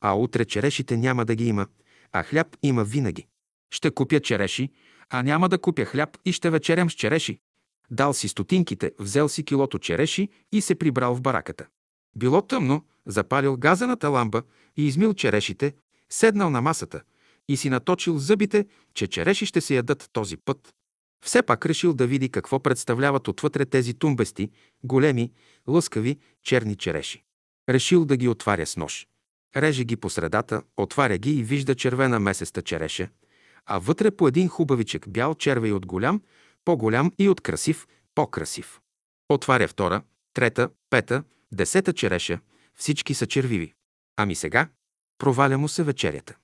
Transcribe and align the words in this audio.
а 0.00 0.14
утре 0.14 0.44
черешите 0.44 0.96
няма 0.96 1.24
да 1.24 1.34
ги 1.34 1.46
има, 1.46 1.66
а 2.12 2.22
хляб 2.22 2.56
има 2.62 2.84
винаги. 2.84 3.26
Ще 3.70 3.90
купя 3.90 4.20
череши, 4.20 4.70
а 5.10 5.22
няма 5.22 5.48
да 5.48 5.58
купя 5.58 5.84
хляб 5.84 6.18
и 6.24 6.32
ще 6.32 6.50
вечерям 6.50 6.90
с 6.90 6.94
череши. 6.94 7.40
Дал 7.90 8.14
си 8.14 8.28
стотинките, 8.28 8.92
взел 8.98 9.28
си 9.28 9.44
килото 9.44 9.78
череши 9.78 10.28
и 10.52 10.60
се 10.60 10.74
прибрал 10.74 11.14
в 11.14 11.20
бараката. 11.20 11.66
Било 12.16 12.42
тъмно, 12.42 12.84
запалил 13.06 13.56
газената 13.56 14.08
ламба 14.08 14.42
и 14.76 14.86
измил 14.86 15.14
черешите, 15.14 15.74
седнал 16.12 16.50
на 16.50 16.60
масата 16.60 17.02
и 17.48 17.56
си 17.56 17.70
наточил 17.70 18.18
зъбите, 18.18 18.66
че 18.94 19.06
череши 19.06 19.46
ще 19.46 19.60
се 19.60 19.74
ядат 19.74 20.08
този 20.12 20.36
път. 20.36 20.74
Все 21.24 21.42
пак 21.42 21.66
решил 21.66 21.94
да 21.94 22.06
види 22.06 22.28
какво 22.28 22.60
представляват 22.60 23.28
отвътре 23.28 23.66
тези 23.66 23.94
тумбести, 23.94 24.50
големи, 24.84 25.32
лъскави, 25.68 26.18
черни 26.42 26.76
череши. 26.76 27.24
Решил 27.68 28.04
да 28.04 28.16
ги 28.16 28.28
отваря 28.28 28.66
с 28.66 28.76
нож. 28.76 29.06
Реже 29.56 29.84
ги 29.84 29.96
по 29.96 30.10
средата, 30.10 30.62
отваря 30.76 31.18
ги 31.18 31.30
и 31.30 31.42
вижда 31.42 31.74
червена 31.74 32.20
месеста 32.20 32.62
череша, 32.62 33.08
а 33.66 33.78
вътре 33.78 34.10
по 34.10 34.28
един 34.28 34.48
хубавичък 34.48 35.10
бял 35.10 35.34
червей 35.34 35.72
от 35.72 35.86
голям, 35.86 36.22
по-голям 36.64 37.12
и 37.18 37.28
от 37.28 37.40
красив, 37.40 37.86
по-красив. 38.14 38.80
Отваря 39.28 39.68
втора, 39.68 40.02
трета, 40.34 40.70
пета, 40.90 41.24
десета 41.52 41.92
череша, 41.92 42.40
всички 42.74 43.14
са 43.14 43.26
червиви. 43.26 43.74
Ами 44.16 44.34
сега? 44.34 44.68
Проваля 45.20 45.58
му 45.58 45.68
се 45.68 45.82
вечерята. 45.82 46.36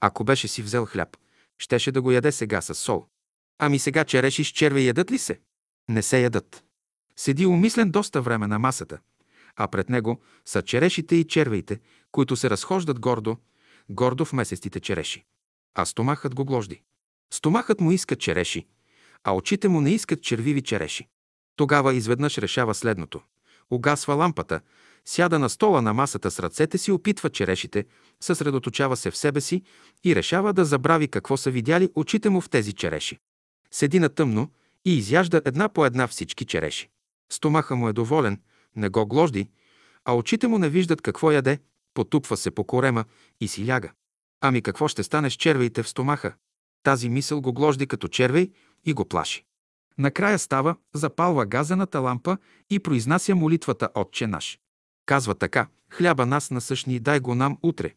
Ако 0.00 0.24
беше 0.24 0.48
си 0.48 0.62
взел 0.62 0.86
хляб, 0.86 1.16
щеше 1.58 1.92
да 1.92 2.02
го 2.02 2.10
яде 2.10 2.32
сега 2.32 2.60
с 2.60 2.74
сол. 2.74 3.06
Ами 3.58 3.78
сега 3.78 4.04
череши 4.04 4.44
с 4.44 4.48
черве 4.48 4.80
ядат 4.80 5.10
ли 5.10 5.18
се? 5.18 5.40
Не 5.88 6.02
се 6.02 6.20
ядат. 6.20 6.64
Седи 7.16 7.46
умислен 7.46 7.90
доста 7.90 8.22
време 8.22 8.46
на 8.46 8.58
масата, 8.58 8.98
а 9.56 9.68
пред 9.68 9.90
него 9.90 10.20
са 10.44 10.62
черешите 10.62 11.16
и 11.16 11.24
червеите, 11.24 11.80
които 12.12 12.36
се 12.36 12.50
разхождат 12.50 13.00
гордо, 13.00 13.36
гордо 13.90 14.24
в 14.24 14.32
месеците 14.32 14.80
череши. 14.80 15.24
А 15.74 15.84
стомахът 15.84 16.34
го 16.34 16.44
гложди. 16.44 16.82
Стомахът 17.32 17.80
му 17.80 17.92
иска 17.92 18.16
череши, 18.16 18.66
а 19.24 19.34
очите 19.34 19.68
му 19.68 19.80
не 19.80 19.90
искат 19.90 20.22
червиви 20.22 20.62
череши. 20.62 21.08
Тогава 21.56 21.94
изведнъж 21.94 22.38
решава 22.38 22.74
следното. 22.74 23.20
Угасва 23.70 24.14
лампата, 24.14 24.60
сяда 25.08 25.38
на 25.38 25.48
стола 25.50 25.82
на 25.82 25.94
масата 25.94 26.30
с 26.30 26.40
ръцете 26.40 26.78
си, 26.78 26.92
опитва 26.92 27.30
черешите, 27.30 27.84
съсредоточава 28.20 28.96
се 28.96 29.10
в 29.10 29.16
себе 29.16 29.40
си 29.40 29.62
и 30.04 30.16
решава 30.16 30.52
да 30.52 30.64
забрави 30.64 31.08
какво 31.08 31.36
са 31.36 31.50
видяли 31.50 31.90
очите 31.94 32.28
му 32.28 32.40
в 32.40 32.50
тези 32.50 32.72
череши. 32.72 33.18
Седи 33.70 33.98
на 33.98 34.08
тъмно 34.08 34.50
и 34.84 34.98
изяжда 34.98 35.42
една 35.44 35.68
по 35.68 35.86
една 35.86 36.06
всички 36.06 36.44
череши. 36.44 36.90
Стомаха 37.32 37.76
му 37.76 37.88
е 37.88 37.92
доволен, 37.92 38.40
не 38.76 38.88
го 38.88 39.06
гложди, 39.06 39.48
а 40.04 40.16
очите 40.16 40.48
му 40.48 40.58
не 40.58 40.68
виждат 40.68 41.02
какво 41.02 41.30
яде, 41.30 41.58
потупва 41.94 42.36
се 42.36 42.50
по 42.50 42.64
корема 42.64 43.04
и 43.40 43.48
си 43.48 43.66
ляга. 43.66 43.92
Ами 44.40 44.62
какво 44.62 44.88
ще 44.88 45.02
стане 45.02 45.30
с 45.30 45.34
червеите 45.34 45.82
в 45.82 45.88
стомаха? 45.88 46.34
Тази 46.82 47.08
мисъл 47.08 47.40
го 47.40 47.52
гложди 47.52 47.86
като 47.86 48.08
червей 48.08 48.50
и 48.84 48.92
го 48.92 49.04
плаши. 49.04 49.44
Накрая 49.98 50.38
става, 50.38 50.76
запалва 50.94 51.46
газената 51.46 52.00
лампа 52.00 52.38
и 52.70 52.80
произнася 52.80 53.34
молитвата 53.34 53.88
Отче 53.94 54.26
наш. 54.26 54.58
Казва 55.06 55.34
така, 55.34 55.66
хляба 55.90 56.26
нас 56.26 56.50
насъщни 56.50 57.00
дай 57.00 57.20
го 57.20 57.34
нам 57.34 57.58
утре, 57.62 57.94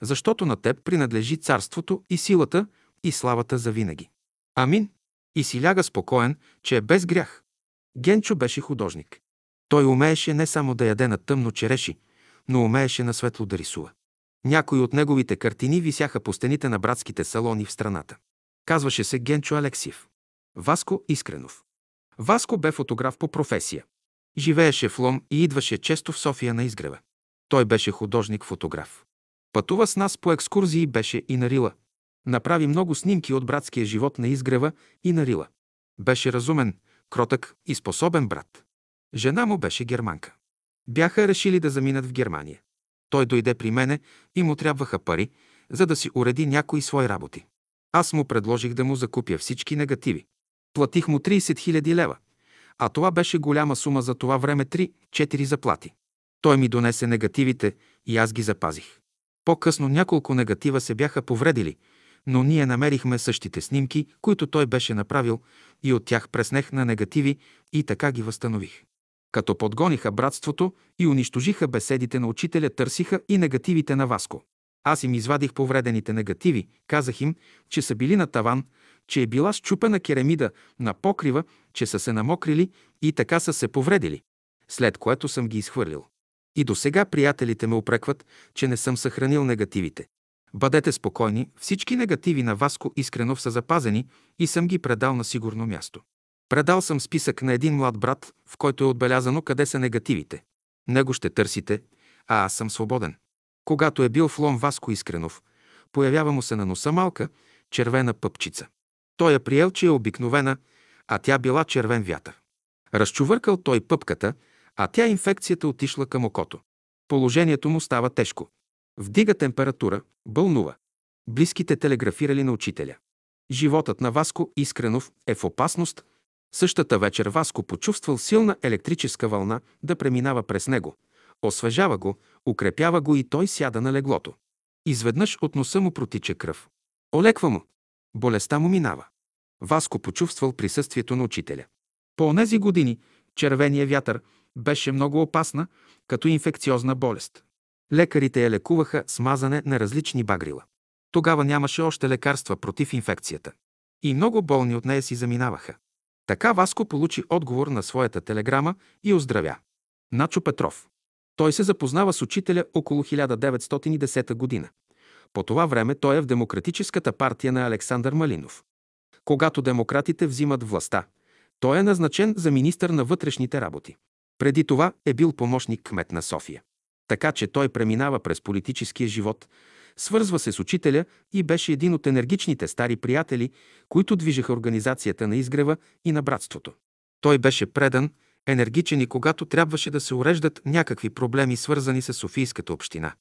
защото 0.00 0.46
на 0.46 0.56
теб 0.56 0.84
принадлежи 0.84 1.36
царството 1.36 2.02
и 2.10 2.16
силата 2.16 2.66
и 3.04 3.12
славата 3.12 3.58
за 3.58 3.72
винаги. 3.72 4.10
Амин. 4.54 4.90
И 5.34 5.44
си 5.44 5.62
ляга 5.62 5.82
спокоен, 5.82 6.36
че 6.62 6.76
е 6.76 6.80
без 6.80 7.06
грях. 7.06 7.42
Генчо 7.98 8.36
беше 8.36 8.60
художник. 8.60 9.20
Той 9.68 9.84
умееше 9.84 10.34
не 10.34 10.46
само 10.46 10.74
да 10.74 10.84
яде 10.84 11.08
на 11.08 11.18
тъмно 11.18 11.50
череши, 11.50 11.98
но 12.48 12.64
умееше 12.64 13.04
на 13.04 13.14
светло 13.14 13.46
да 13.46 13.58
рисува. 13.58 13.90
Някои 14.44 14.80
от 14.80 14.92
неговите 14.92 15.36
картини 15.36 15.80
висяха 15.80 16.20
по 16.20 16.32
стените 16.32 16.68
на 16.68 16.78
братските 16.78 17.24
салони 17.24 17.64
в 17.64 17.72
страната. 17.72 18.16
Казваше 18.66 19.04
се 19.04 19.18
Генчо 19.18 19.54
Алексиев. 19.54 20.08
Васко 20.56 21.02
Искренов. 21.08 21.62
Васко 22.18 22.58
бе 22.58 22.72
фотограф 22.72 23.18
по 23.18 23.28
професия. 23.28 23.84
Живееше 24.38 24.88
в 24.88 24.98
Лом 24.98 25.22
и 25.30 25.44
идваше 25.44 25.78
често 25.78 26.12
в 26.12 26.18
София 26.18 26.54
на 26.54 26.64
изгрева. 26.64 26.98
Той 27.48 27.64
беше 27.64 27.90
художник-фотограф. 27.90 29.04
Пътува 29.52 29.86
с 29.86 29.96
нас 29.96 30.18
по 30.18 30.32
екскурзии 30.32 30.86
беше 30.86 31.22
и 31.28 31.36
на 31.36 31.50
Рила. 31.50 31.72
Направи 32.26 32.66
много 32.66 32.94
снимки 32.94 33.34
от 33.34 33.46
братския 33.46 33.86
живот 33.86 34.18
на 34.18 34.28
изгрева 34.28 34.72
и 35.04 35.12
на 35.12 35.26
Рила. 35.26 35.48
Беше 36.00 36.32
разумен, 36.32 36.76
кротък 37.10 37.54
и 37.66 37.74
способен 37.74 38.28
брат. 38.28 38.64
Жена 39.14 39.46
му 39.46 39.58
беше 39.58 39.84
германка. 39.84 40.34
Бяха 40.88 41.28
решили 41.28 41.60
да 41.60 41.70
заминат 41.70 42.06
в 42.06 42.12
Германия. 42.12 42.60
Той 43.10 43.26
дойде 43.26 43.54
при 43.54 43.70
мене 43.70 44.00
и 44.34 44.42
му 44.42 44.56
трябваха 44.56 44.98
пари, 44.98 45.30
за 45.70 45.86
да 45.86 45.96
си 45.96 46.10
уреди 46.14 46.46
някои 46.46 46.82
свои 46.82 47.08
работи. 47.08 47.46
Аз 47.92 48.12
му 48.12 48.24
предложих 48.24 48.74
да 48.74 48.84
му 48.84 48.96
закупя 48.96 49.38
всички 49.38 49.76
негативи. 49.76 50.26
Платих 50.72 51.08
му 51.08 51.18
30 51.18 51.38
000 51.38 51.94
лева, 51.94 52.16
а 52.82 52.88
това 52.88 53.10
беше 53.10 53.38
голяма 53.38 53.76
сума 53.76 54.02
за 54.02 54.14
това 54.14 54.36
време 54.36 54.64
3-4 54.64 55.42
заплати. 55.42 55.92
Той 56.40 56.56
ми 56.56 56.68
донесе 56.68 57.06
негативите 57.06 57.74
и 58.06 58.16
аз 58.16 58.32
ги 58.32 58.42
запазих. 58.42 58.98
По-късно 59.44 59.88
няколко 59.88 60.34
негатива 60.34 60.80
се 60.80 60.94
бяха 60.94 61.22
повредили, 61.22 61.76
но 62.26 62.42
ние 62.42 62.66
намерихме 62.66 63.18
същите 63.18 63.60
снимки, 63.60 64.06
които 64.20 64.46
той 64.46 64.66
беше 64.66 64.94
направил 64.94 65.40
и 65.82 65.92
от 65.92 66.04
тях 66.04 66.28
преснех 66.28 66.72
на 66.72 66.84
негативи 66.84 67.38
и 67.72 67.82
така 67.82 68.12
ги 68.12 68.22
възстанових. 68.22 68.82
Като 69.32 69.58
подгониха 69.58 70.12
братството 70.12 70.74
и 70.98 71.06
унищожиха 71.06 71.68
беседите 71.68 72.18
на 72.18 72.26
учителя, 72.26 72.70
търсиха 72.70 73.20
и 73.28 73.38
негативите 73.38 73.96
на 73.96 74.06
Васко. 74.06 74.42
Аз 74.84 75.02
им 75.02 75.14
извадих 75.14 75.52
повредените 75.52 76.12
негативи, 76.12 76.68
казах 76.86 77.20
им, 77.20 77.34
че 77.68 77.82
са 77.82 77.94
били 77.94 78.16
на 78.16 78.26
таван, 78.26 78.64
че 79.08 79.22
е 79.22 79.26
била 79.26 79.52
щупена 79.52 80.00
керамида 80.00 80.50
на 80.78 80.94
покрива, 80.94 81.44
че 81.72 81.86
са 81.86 81.98
се 81.98 82.12
намокрили 82.12 82.70
и 83.02 83.12
така 83.12 83.40
са 83.40 83.52
се 83.52 83.68
повредили, 83.68 84.22
след 84.68 84.98
което 84.98 85.28
съм 85.28 85.48
ги 85.48 85.58
изхвърлил. 85.58 86.04
И 86.56 86.64
до 86.64 86.74
сега 86.74 87.04
приятелите 87.04 87.66
ме 87.66 87.74
упрекват, 87.74 88.26
че 88.54 88.68
не 88.68 88.76
съм 88.76 88.96
съхранил 88.96 89.44
негативите. 89.44 90.06
Бъдете 90.54 90.92
спокойни, 90.92 91.48
всички 91.60 91.96
негативи 91.96 92.42
на 92.42 92.56
Васко 92.56 92.92
Искренов 92.96 93.40
са 93.40 93.50
запазени 93.50 94.06
и 94.38 94.46
съм 94.46 94.66
ги 94.66 94.78
предал 94.78 95.14
на 95.14 95.24
сигурно 95.24 95.66
място. 95.66 96.00
Предал 96.48 96.80
съм 96.80 97.00
списък 97.00 97.42
на 97.42 97.52
един 97.52 97.76
млад 97.76 97.98
брат, 97.98 98.32
в 98.46 98.56
който 98.56 98.84
е 98.84 98.86
отбелязано 98.86 99.42
къде 99.42 99.66
са 99.66 99.78
негативите. 99.78 100.42
Него 100.88 101.12
ще 101.12 101.30
търсите, 101.30 101.82
а 102.26 102.44
аз 102.44 102.52
съм 102.54 102.70
свободен. 102.70 103.16
Когато 103.64 104.02
е 104.02 104.08
бил 104.08 104.28
в 104.28 104.38
лом 104.38 104.58
Васко 104.58 104.90
Искренов, 104.90 105.42
появява 105.92 106.32
му 106.32 106.42
се 106.42 106.56
на 106.56 106.66
носа 106.66 106.92
малка, 106.92 107.28
червена 107.70 108.14
пъпчица. 108.14 108.66
Той 109.20 109.34
е 109.34 109.38
приел, 109.38 109.70
че 109.70 109.86
е 109.86 109.90
обикновена, 109.90 110.56
а 111.08 111.18
тя 111.18 111.38
била 111.38 111.64
червен 111.64 112.02
вятър. 112.02 112.40
Разчувъркал 112.94 113.56
той 113.56 113.80
пъпката, 113.80 114.34
а 114.76 114.86
тя 114.86 115.06
инфекцията 115.06 115.68
отишла 115.68 116.06
към 116.06 116.24
окото. 116.24 116.60
Положението 117.08 117.68
му 117.68 117.80
става 117.80 118.10
тежко. 118.10 118.50
Вдига 118.96 119.34
температура, 119.34 120.02
бълнува. 120.26 120.74
Близките 121.28 121.76
телеграфирали 121.76 122.42
на 122.42 122.52
учителя. 122.52 122.96
Животът 123.50 124.00
на 124.00 124.12
Васко 124.12 124.52
Искренов 124.56 125.12
е 125.26 125.34
в 125.34 125.44
опасност. 125.44 126.04
Същата 126.54 126.98
вечер 126.98 127.26
Васко 127.26 127.62
почувствал 127.62 128.18
силна 128.18 128.56
електрическа 128.62 129.28
вълна 129.28 129.60
да 129.82 129.96
преминава 129.96 130.42
през 130.42 130.68
него. 130.68 130.96
Освежава 131.42 131.98
го, 131.98 132.18
укрепява 132.46 133.00
го 133.00 133.16
и 133.16 133.24
той 133.24 133.46
сяда 133.46 133.80
на 133.80 133.92
леглото. 133.92 134.34
Изведнъж 134.86 135.38
от 135.42 135.54
носа 135.54 135.80
му 135.80 135.90
протича 135.90 136.34
кръв. 136.34 136.68
Олеква 137.14 137.50
му. 137.50 137.62
Болестта 138.14 138.58
му 138.58 138.68
минава. 138.68 139.06
Васко 139.60 139.98
почувствал 139.98 140.52
присъствието 140.52 141.16
на 141.16 141.24
учителя. 141.24 141.64
По 142.16 142.26
онези 142.26 142.58
години 142.58 142.98
червения 143.34 143.86
вятър 143.86 144.20
беше 144.56 144.92
много 144.92 145.22
опасна, 145.22 145.66
като 146.06 146.28
инфекциозна 146.28 146.94
болест. 146.94 147.44
Лекарите 147.92 148.42
я 148.42 148.50
лекуваха 148.50 149.04
с 149.06 149.18
мазане 149.18 149.62
на 149.66 149.80
различни 149.80 150.24
багрила. 150.24 150.64
Тогава 151.12 151.44
нямаше 151.44 151.82
още 151.82 152.08
лекарства 152.08 152.56
против 152.56 152.92
инфекцията. 152.92 153.52
И 154.02 154.14
много 154.14 154.42
болни 154.42 154.74
от 154.74 154.84
нея 154.84 155.02
си 155.02 155.14
заминаваха. 155.14 155.76
Така 156.26 156.52
Васко 156.52 156.84
получи 156.84 157.22
отговор 157.28 157.66
на 157.66 157.82
своята 157.82 158.20
телеграма 158.20 158.74
и 159.04 159.14
оздравя. 159.14 159.56
Начо 160.12 160.40
Петров. 160.40 160.88
Той 161.36 161.52
се 161.52 161.62
запознава 161.62 162.12
с 162.12 162.22
учителя 162.22 162.64
около 162.74 163.02
1910 163.02 164.34
година. 164.34 164.68
По 165.32 165.42
това 165.42 165.66
време 165.66 165.94
той 165.94 166.16
е 166.16 166.20
в 166.20 166.26
Демократическата 166.26 167.12
партия 167.12 167.52
на 167.52 167.66
Александър 167.66 168.12
Малинов. 168.12 168.62
Когато 169.24 169.62
демократите 169.62 170.26
взимат 170.26 170.62
властта, 170.62 171.04
той 171.60 171.78
е 171.78 171.82
назначен 171.82 172.34
за 172.36 172.50
министър 172.50 172.90
на 172.90 173.04
вътрешните 173.04 173.60
работи. 173.60 173.96
Преди 174.38 174.64
това 174.64 174.92
е 175.06 175.14
бил 175.14 175.32
помощник 175.32 175.80
кмет 175.84 176.12
на 176.12 176.22
София. 176.22 176.62
Така 177.08 177.32
че 177.32 177.46
той 177.46 177.68
преминава 177.68 178.20
през 178.20 178.40
политическия 178.40 179.08
живот, 179.08 179.48
свързва 179.96 180.38
се 180.38 180.52
с 180.52 180.60
учителя 180.60 181.04
и 181.32 181.42
беше 181.42 181.72
един 181.72 181.94
от 181.94 182.06
енергичните 182.06 182.68
стари 182.68 182.96
приятели, 182.96 183.50
които 183.88 184.16
движеха 184.16 184.52
организацията 184.52 185.28
на 185.28 185.36
изгрева 185.36 185.76
и 186.04 186.12
на 186.12 186.22
братството. 186.22 186.72
Той 187.20 187.38
беше 187.38 187.66
предан, 187.66 188.10
енергичен 188.46 189.00
и 189.00 189.06
когато 189.06 189.44
трябваше 189.44 189.90
да 189.90 190.00
се 190.00 190.14
уреждат 190.14 190.62
някакви 190.66 191.10
проблеми, 191.10 191.56
свързани 191.56 192.02
с 192.02 192.14
Софийската 192.14 192.72
община. 192.72 193.12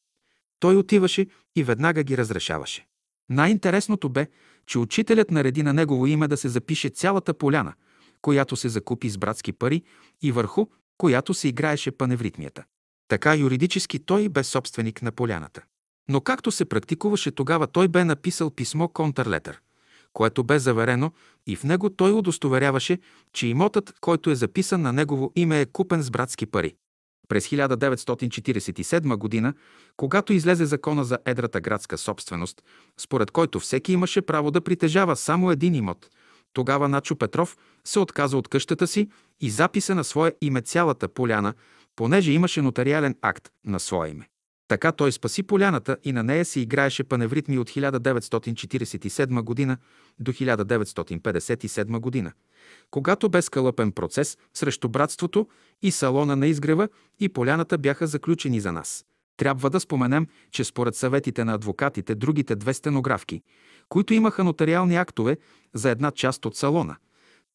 Той 0.59 0.75
отиваше 0.75 1.27
и 1.55 1.63
веднага 1.63 2.03
ги 2.03 2.17
разрешаваше. 2.17 2.85
Най-интересното 3.29 4.09
бе, 4.09 4.27
че 4.65 4.79
учителят 4.79 5.31
нареди 5.31 5.63
на 5.63 5.73
негово 5.73 6.07
име 6.07 6.27
да 6.27 6.37
се 6.37 6.49
запише 6.49 6.89
цялата 6.89 7.33
поляна, 7.33 7.73
която 8.21 8.55
се 8.55 8.69
закупи 8.69 9.09
с 9.09 9.17
братски 9.17 9.51
пари 9.51 9.83
и 10.21 10.31
върху 10.31 10.65
която 10.97 11.33
се 11.33 11.47
играеше 11.47 11.91
паневритмията. 11.91 12.63
Така 13.07 13.35
юридически 13.35 13.99
той 13.99 14.29
бе 14.29 14.43
собственик 14.43 15.01
на 15.01 15.11
поляната. 15.11 15.61
Но 16.09 16.21
както 16.21 16.51
се 16.51 16.65
практикуваше 16.65 17.31
тогава, 17.31 17.67
той 17.67 17.87
бе 17.87 18.05
написал 18.05 18.49
писмо 18.49 18.87
контрлетър, 18.87 19.61
което 20.13 20.43
бе 20.43 20.59
заверено 20.59 21.11
и 21.47 21.55
в 21.55 21.63
него 21.63 21.89
той 21.89 22.11
удостоверяваше, 22.11 22.99
че 23.33 23.47
имотът, 23.47 23.93
който 24.01 24.29
е 24.29 24.35
записан 24.35 24.81
на 24.81 24.93
негово 24.93 25.31
име 25.35 25.61
е 25.61 25.65
купен 25.65 26.01
с 26.01 26.11
братски 26.11 26.45
пари. 26.45 26.75
През 27.29 27.47
1947 27.47 29.43
г., 29.43 29.53
когато 29.97 30.33
излезе 30.33 30.65
закона 30.65 31.03
за 31.03 31.17
едрата 31.25 31.61
градска 31.61 31.97
собственост, 31.97 32.63
според 32.97 33.31
който 33.31 33.59
всеки 33.59 33.93
имаше 33.93 34.21
право 34.21 34.51
да 34.51 34.61
притежава 34.61 35.15
само 35.15 35.51
един 35.51 35.75
имот, 35.75 36.09
тогава 36.53 36.89
Начо 36.89 37.15
Петров 37.15 37.57
се 37.85 37.99
отказа 37.99 38.37
от 38.37 38.47
къщата 38.47 38.87
си 38.87 39.09
и 39.41 39.49
записа 39.49 39.95
на 39.95 40.03
свое 40.03 40.33
име 40.41 40.61
цялата 40.61 41.07
поляна, 41.07 41.53
понеже 41.95 42.31
имаше 42.31 42.61
нотариален 42.61 43.15
акт 43.21 43.49
на 43.65 43.79
свое 43.79 44.09
име. 44.09 44.27
Така 44.69 44.91
той 44.91 45.11
спаси 45.11 45.43
поляната 45.43 45.97
и 46.03 46.11
на 46.11 46.23
нея 46.23 46.45
се 46.45 46.59
играеше 46.59 47.03
паневритми 47.03 47.57
от 47.57 47.69
1947 47.69 49.41
година 49.41 49.77
до 50.19 50.33
1957 50.33 51.99
година, 51.99 52.31
когато 52.91 53.29
бе 53.29 53.41
скълъпен 53.41 53.91
процес 53.91 54.37
срещу 54.53 54.89
братството 54.89 55.47
и 55.81 55.91
салона 55.91 56.35
на 56.35 56.47
изгрева 56.47 56.89
и 57.19 57.29
поляната 57.29 57.77
бяха 57.77 58.07
заключени 58.07 58.59
за 58.59 58.71
нас. 58.71 59.05
Трябва 59.37 59.69
да 59.69 59.79
споменем, 59.79 60.27
че 60.51 60.63
според 60.63 60.95
съветите 60.95 61.43
на 61.43 61.53
адвокатите, 61.53 62.15
другите 62.15 62.55
две 62.55 62.73
стенографки, 62.73 63.41
които 63.89 64.13
имаха 64.13 64.43
нотариални 64.43 64.95
актове 64.95 65.37
за 65.73 65.89
една 65.89 66.11
част 66.11 66.45
от 66.45 66.55
салона, 66.55 66.95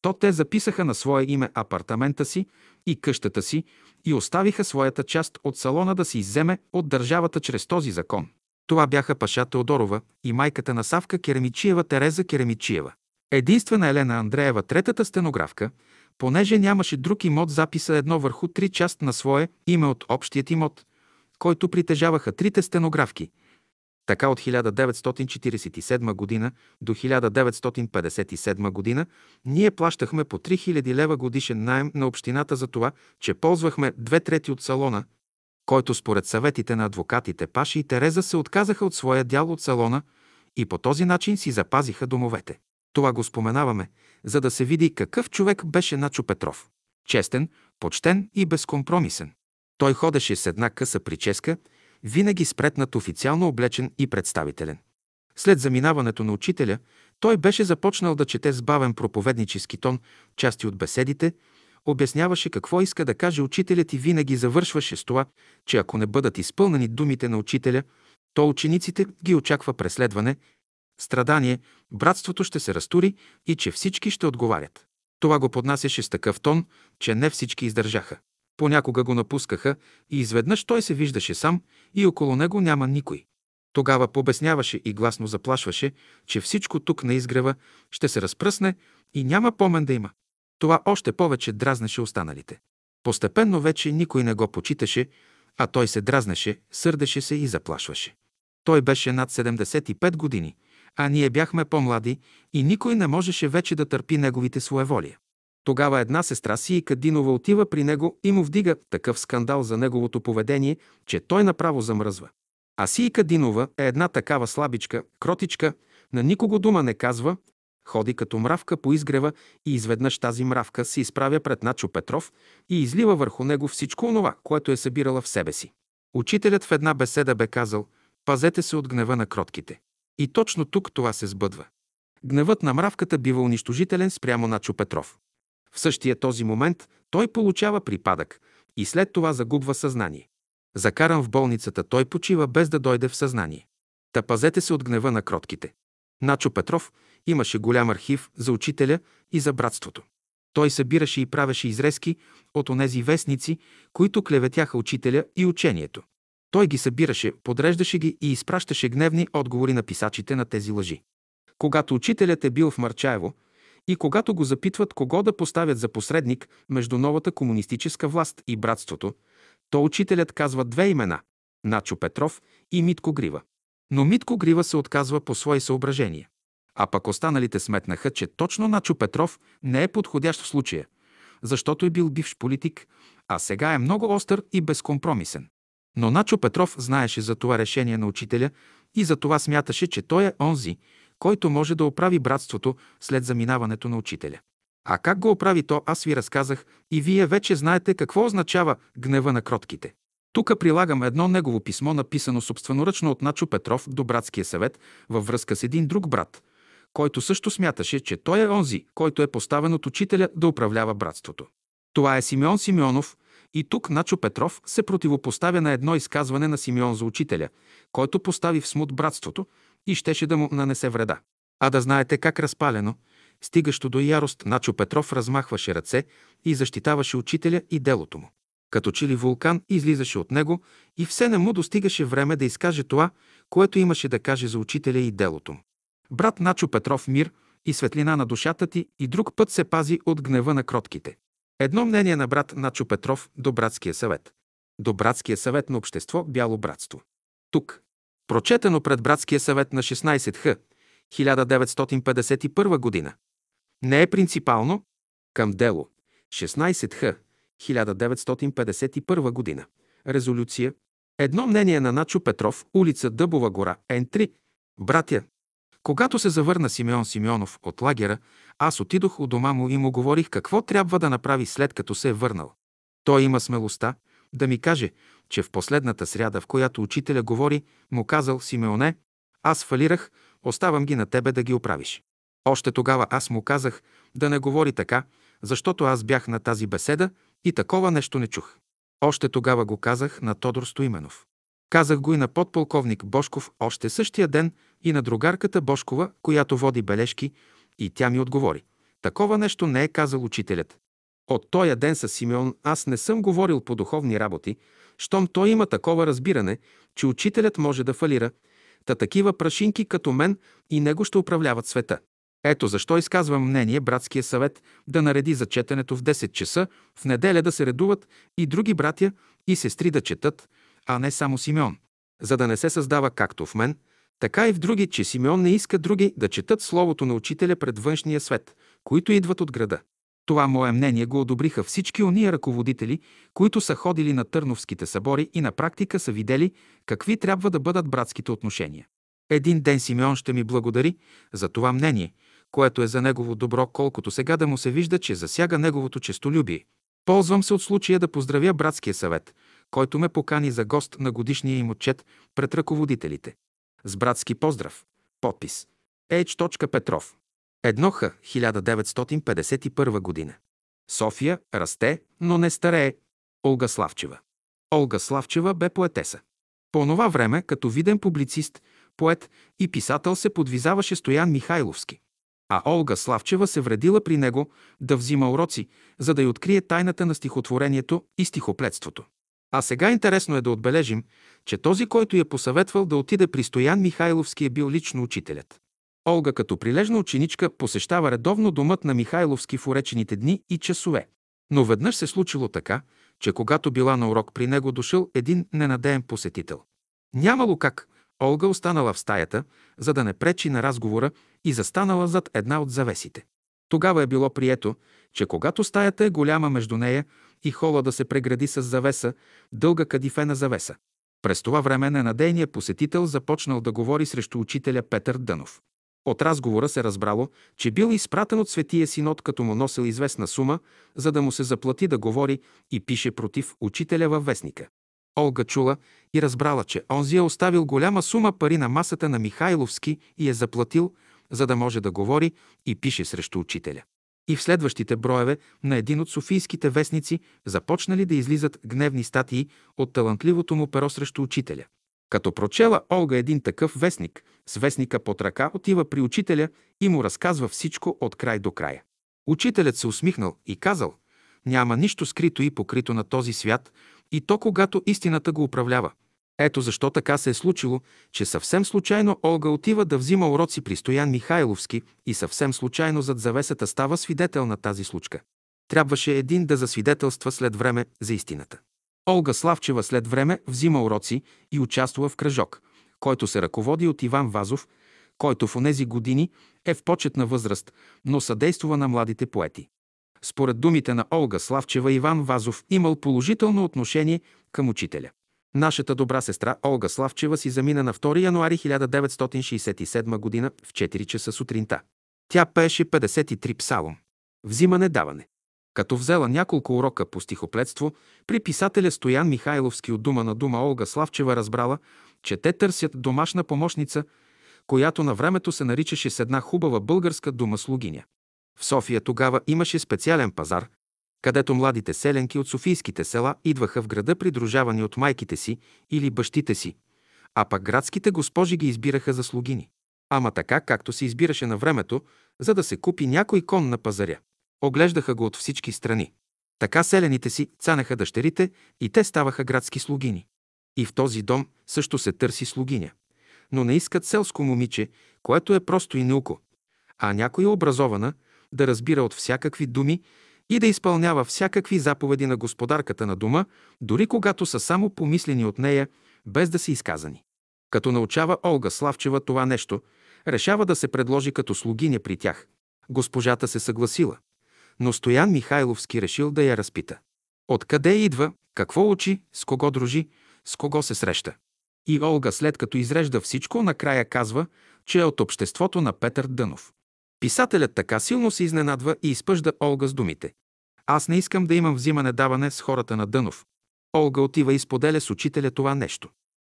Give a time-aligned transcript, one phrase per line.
[0.05, 2.45] то те записаха на свое име апартамента си
[2.85, 3.63] и къщата си
[4.05, 8.27] и оставиха своята част от салона да се изземе от държавата чрез този закон.
[8.67, 12.93] Това бяха Паша Теодорова и майката на Савка Керемичиева Тереза Керемичиева.
[13.31, 15.69] Единствена Елена Андреева, третата стенографка,
[16.17, 20.85] понеже нямаше друг имот, записа едно върху три част на свое име от общият имот,
[21.39, 23.29] който притежаваха трите стенографки.
[24.05, 26.51] Така от 1947 година
[26.81, 29.05] до 1957 година
[29.45, 34.51] ние плащахме по 3000 лева годишен найем на общината за това, че ползвахме две трети
[34.51, 35.03] от салона,
[35.65, 40.01] който според съветите на адвокатите Паши и Тереза се отказаха от своя дял от салона
[40.57, 42.59] и по този начин си запазиха домовете.
[42.93, 43.89] Това го споменаваме,
[44.23, 46.69] за да се види какъв човек беше Начо Петров.
[47.07, 47.49] Честен,
[47.79, 49.31] почтен и безкомпромисен.
[49.77, 51.57] Той ходеше с една къса прическа,
[52.05, 54.77] винаги спретнат официално облечен и представителен.
[55.35, 56.77] След заминаването на учителя,
[57.19, 59.99] той беше започнал да чете с бавен проповеднически тон
[60.35, 61.33] части от беседите,
[61.85, 65.25] обясняваше какво иска да каже учителят и винаги завършваше с това,
[65.65, 67.83] че ако не бъдат изпълнени думите на учителя,
[68.33, 70.35] то учениците ги очаква преследване,
[71.01, 71.59] страдание,
[71.91, 73.15] братството ще се разтури
[73.47, 74.85] и че всички ще отговарят.
[75.19, 76.65] Това го поднасяше с такъв тон,
[76.99, 78.19] че не всички издържаха.
[78.57, 79.75] Понякога го напускаха
[80.09, 81.61] и изведнъж той се виждаше сам
[81.93, 83.25] и около него няма никой.
[83.73, 85.91] Тогава побесняваше и гласно заплашваше,
[86.27, 87.55] че всичко тук на изгрева
[87.91, 88.75] ще се разпръсне
[89.13, 90.09] и няма помен да има.
[90.59, 92.59] Това още повече дразнеше останалите.
[93.03, 95.07] Постепенно вече никой не го почиташе,
[95.57, 98.15] а той се дразнеше, сърдеше се и заплашваше.
[98.63, 100.55] Той беше над 75 години,
[100.95, 102.19] а ние бяхме по-млади
[102.53, 105.17] и никой не можеше вече да търпи неговите своеволия.
[105.65, 109.77] Тогава една сестра си и Кадинова отива при него и му вдига такъв скандал за
[109.77, 112.29] неговото поведение, че той направо замръзва.
[112.77, 115.73] А си и Кадинова е една такава слабичка, кротичка,
[116.13, 117.37] на никого дума не казва,
[117.87, 119.31] ходи като мравка по изгрева
[119.65, 122.33] и изведнъж тази мравка се изправя пред Начо Петров
[122.69, 125.71] и излива върху него всичко онова, което е събирала в себе си.
[126.15, 127.87] Учителят в една беседа бе казал
[128.25, 129.79] «Пазете се от гнева на кротките».
[130.17, 131.65] И точно тук това се сбъдва.
[132.25, 135.17] Гневът на мравката бива унищожителен спрямо Начо Петров.
[135.75, 138.39] В същия този момент той получава припадък
[138.77, 140.27] и след това загубва съзнание.
[140.75, 143.67] Закаран в болницата, той почива без да дойде в съзнание.
[144.11, 145.73] Та пазете се от гнева на кротките.
[146.21, 146.91] Начо Петров
[147.27, 148.99] имаше голям архив за учителя
[149.31, 150.01] и за братството.
[150.53, 152.15] Той събираше и правеше изрезки
[152.53, 153.57] от онези вестници,
[153.93, 156.03] които клеветяха учителя и учението.
[156.51, 161.01] Той ги събираше, подреждаше ги и изпращаше гневни отговори на писачите на тези лъжи.
[161.57, 163.33] Когато учителят е бил в Марчаево
[163.87, 169.13] и когато го запитват кого да поставят за посредник между новата комунистическа власт и братството,
[169.69, 171.19] то учителят казва две имена–
[171.63, 172.41] Начо Петров
[172.71, 173.41] и Митко Грива.
[173.91, 176.27] Но Митко Грива се отказва по свои съображения.
[176.75, 180.87] А пък останалите сметнаха, че точно Начо Петров не е подходящ в случая,
[181.43, 182.87] защото е бил бивш политик,
[183.27, 185.47] а сега е много остър и безкомпромисен.
[185.97, 188.49] Но Начо Петров знаеше за това решение на учителя
[188.95, 190.77] и за това смяташе, че той е онзи,
[191.19, 194.39] който може да оправи братството след заминаването на учителя.
[194.87, 199.33] А как го оправи то, аз ви разказах и вие вече знаете какво означава гнева
[199.33, 199.93] на кротките.
[200.33, 204.79] Тук прилагам едно негово писмо, написано собственоръчно от Начо Петров до братския съвет
[205.09, 206.43] във връзка с един друг брат,
[206.93, 211.45] който също смяташе, че той е онзи, който е поставен от учителя да управлява братството.
[211.93, 213.17] Това е Симеон Симеонов
[213.53, 217.49] и тук Начо Петров се противопоставя на едно изказване на Симеон за учителя,
[217.91, 219.45] който постави в смут братството
[219.87, 221.19] и щеше да му нанесе вреда.
[221.59, 222.95] А да знаете как разпалено,
[223.41, 226.03] стигащо до ярост, Начо Петров размахваше ръце
[226.45, 228.29] и защитаваше учителя и делото му.
[228.69, 230.61] Като че ли вулкан излизаше от него
[230.97, 233.09] и все не му достигаше време да изкаже това,
[233.49, 235.59] което имаше да каже за учителя и делото му.
[236.11, 237.31] Брат Начо Петров мир
[237.65, 241.17] и светлина на душата ти и друг път се пази от гнева на кротките.
[241.59, 244.33] Едно мнение на брат Начо Петров до братския съвет.
[244.79, 247.01] До братския съвет на общество Бяло братство.
[247.51, 247.81] Тук.
[248.27, 250.55] Прочетено пред братския съвет на 16 х.
[251.13, 253.13] 1951 година.
[253.83, 254.83] Не е принципално
[255.33, 255.89] към дело.
[256.33, 257.19] 16 х.
[257.61, 259.65] 1951 година.
[260.07, 260.73] Резолюция.
[261.17, 264.31] Едно мнение на Начо Петров, улица Дъбова гора, Н3.
[264.79, 265.21] Братя,
[265.83, 268.17] когато се завърна Симеон Симеонов от лагера,
[268.59, 272.09] аз отидох у дома му и му говорих какво трябва да направи след като се
[272.09, 272.53] е върнал.
[273.03, 273.95] Той има смелостта
[274.33, 274.91] да ми каже,
[275.29, 278.95] че в последната сряда, в която учителя говори, му казал Симеоне,
[279.43, 280.11] аз фалирах,
[280.43, 282.03] оставам ги на тебе да ги оправиш.
[282.45, 283.83] Още тогава аз му казах
[284.15, 285.03] да не говори така,
[285.41, 287.09] защото аз бях на тази беседа
[287.43, 288.57] и такова нещо не чух.
[289.01, 291.25] Още тогава го казах на Тодор Стоименов.
[291.69, 294.51] Казах го и на подполковник Бошков още същия ден
[294.83, 297.31] и на другарката Бошкова, която води бележки,
[297.79, 298.63] и тя ми отговори.
[299.01, 300.77] Такова нещо не е казал учителят.
[301.27, 304.55] От тоя ден с Симеон аз не съм говорил по духовни работи,
[304.97, 306.57] щом той има такова разбиране,
[306.95, 308.31] че учителят може да фалира,
[308.85, 310.37] та такива прашинки като мен
[310.69, 311.99] и него ще управляват света.
[312.43, 316.67] Ето защо изказвам мнение братския съвет да нареди за четенето в 10 часа,
[316.99, 318.07] в неделя да се редуват
[318.37, 319.11] и други братя
[319.47, 320.49] и сестри да четат,
[320.85, 321.77] а не само Симеон.
[322.21, 323.77] За да не се създава както в мен,
[324.19, 327.79] така и в други, че Симеон не иска други да четат словото на учителя пред
[327.79, 329.79] външния свет, които идват от града.
[330.25, 332.99] Това мое мнение го одобриха всички ония ръководители,
[333.33, 336.51] които са ходили на Търновските събори и на практика са видели
[336.85, 338.87] какви трябва да бъдат братските отношения.
[339.29, 340.97] Един ден Симеон ще ми благодари
[341.33, 342.13] за това мнение,
[342.51, 346.65] което е за негово добро, колкото сега да му се вижда, че засяга неговото честолюбие.
[347.05, 349.35] Ползвам се от случая да поздравя братския съвет,
[349.71, 353.35] който ме покани за гост на годишния им отчет пред ръководителите.
[353.83, 354.85] С братски поздрав!
[355.21, 355.67] Подпис.
[356.11, 356.67] H.
[356.67, 357.15] Петров.
[357.65, 358.11] 1 Х.
[358.23, 360.33] 1951 година.
[360.91, 362.95] София расте, но не старее.
[363.47, 364.19] Олга Славчева.
[364.73, 366.19] Олга Славчева бе поетеса.
[366.71, 368.61] По онова време, като виден публицист,
[368.97, 369.29] поет
[369.59, 371.99] и писател се подвизаваше Стоян Михайловски.
[372.49, 374.49] А Олга Славчева се вредила при него
[374.81, 375.67] да взима уроци,
[375.99, 379.03] за да й открие тайната на стихотворението и стихоплетството.
[379.51, 381.03] А сега интересно е да отбележим,
[381.45, 385.61] че този, който я посъветвал да отиде при Стоян Михайловски е бил лично учителят.
[386.07, 391.07] Олга като прилежна ученичка посещава редовно домът на Михайловски в уречените дни и часове.
[391.51, 392.81] Но веднъж се случило така,
[393.19, 396.61] че когато била на урок при него дошъл един ненадеен посетител.
[397.13, 397.87] Нямало как,
[398.23, 399.43] Олга останала в стаята,
[399.77, 401.11] за да не пречи на разговора
[401.45, 403.25] и застанала зад една от завесите.
[403.69, 404.75] Тогава е било прието,
[405.13, 407.05] че когато стаята е голяма между нея
[407.43, 409.13] и хола да се прегради с завеса,
[409.51, 410.75] дълга кадифена завеса.
[411.21, 415.61] През това време ненадейният посетител започнал да говори срещу учителя Петър Дънов.
[416.05, 420.59] От разговора се разбрало, че бил изпратен от Светия Синод, като му носил известна сума,
[420.95, 422.39] за да му се заплати да говори
[422.71, 424.67] и пише против учителя във вестника.
[425.17, 425.77] Олга чула
[426.13, 430.33] и разбрала, че онзи е оставил голяма сума пари на масата на Михайловски и е
[430.33, 430.93] заплатил,
[431.31, 432.31] за да може да говори
[432.65, 433.81] и пише срещу учителя.
[434.27, 439.93] И в следващите броеве на един от софийските вестници започнали да излизат гневни статии от
[439.93, 441.63] талантливото му перо срещу учителя.
[442.15, 446.49] Като прочела Олга един такъв вестник, с вестника под ръка отива при учителя
[446.81, 448.83] и му разказва всичко от край до края.
[449.27, 450.93] Учителят се усмихнал и казал,
[451.45, 453.71] няма нищо скрито и покрито на този свят,
[454.11, 455.91] и то когато истината го управлява.
[456.39, 457.81] Ето защо така се е случило,
[458.11, 463.19] че съвсем случайно Олга отива да взима уроци при Стоян Михайловски и съвсем случайно зад
[463.19, 465.21] завесата става свидетел на тази случка.
[465.67, 468.59] Трябваше един да засвидетелства след време за истината.
[469.09, 471.21] Олга Славчева след време взима уроци
[471.51, 472.61] и участва в кръжок,
[472.99, 474.67] който се ръководи от Иван Вазов,
[475.17, 476.29] който в онези години
[476.65, 477.73] е в почетна възраст,
[478.05, 479.67] но съдействува на младите поети.
[480.21, 484.21] Според думите на Олга Славчева, Иван Вазов имал положително отношение
[484.51, 485.09] към учителя.
[485.55, 490.51] Нашата добра сестра Олга Славчева си замина на 2 януари 1967 г.
[490.63, 491.81] в 4 часа сутринта.
[492.29, 493.97] Тя пееше 53 псалом.
[494.47, 495.27] Взимане-даване.
[495.75, 497.93] Като взела няколко урока по стихоплетство,
[498.27, 501.77] при писателя Стоян Михайловски от дума на дума Олга Славчева разбрала,
[502.23, 504.03] че те търсят домашна помощница,
[504.67, 508.03] която на времето се наричаше с една хубава българска дума слугиня.
[508.59, 510.67] В София тогава имаше специален пазар,
[511.21, 515.57] където младите селенки от софийските села идваха в града придружавани от майките си
[515.91, 516.75] или бащите си,
[517.35, 519.69] а пък градските госпожи ги избираха за слугини.
[520.09, 522.01] Ама така, както се избираше на времето,
[522.39, 524.17] за да се купи някой кон на пазаря.
[524.65, 526.13] Оглеждаха го от всички страни.
[526.59, 528.51] Така селените си цанеха дъщерите
[528.81, 530.25] и те ставаха градски слугини.
[530.77, 532.91] И в този дом също се търси слугиня.
[533.51, 534.89] Но не искат селско момиче,
[535.23, 536.39] което е просто и науко,
[536.97, 538.13] а някоя образована,
[538.53, 540.01] да разбира от всякакви думи
[540.49, 543.45] и да изпълнява всякакви заповеди на господарката на дома,
[543.81, 545.87] дори когато са само помислени от нея,
[546.25, 547.23] без да са изказани.
[547.69, 549.81] Като научава Олга Славчева това нещо,
[550.27, 552.47] решава да се предложи като слугиня при тях.
[552.89, 554.17] Госпожата се съгласила,
[554.79, 556.99] но Стоян Михайловски решил да я разпита.
[557.47, 560.07] Откъде идва, какво учи, с кого дружи,
[560.45, 561.35] с кого се среща.
[561.87, 564.45] И Олга, след като изрежда всичко, накрая казва,
[564.85, 566.73] че е от обществото на Петър Дънов.
[567.19, 570.33] Писателят така силно се изненадва и изпъжда Олга с думите.
[570.87, 573.45] Аз не искам да имам взимане-даване с хората на Дънов.
[573.97, 576.09] Олга отива и споделя с учителя това нещо.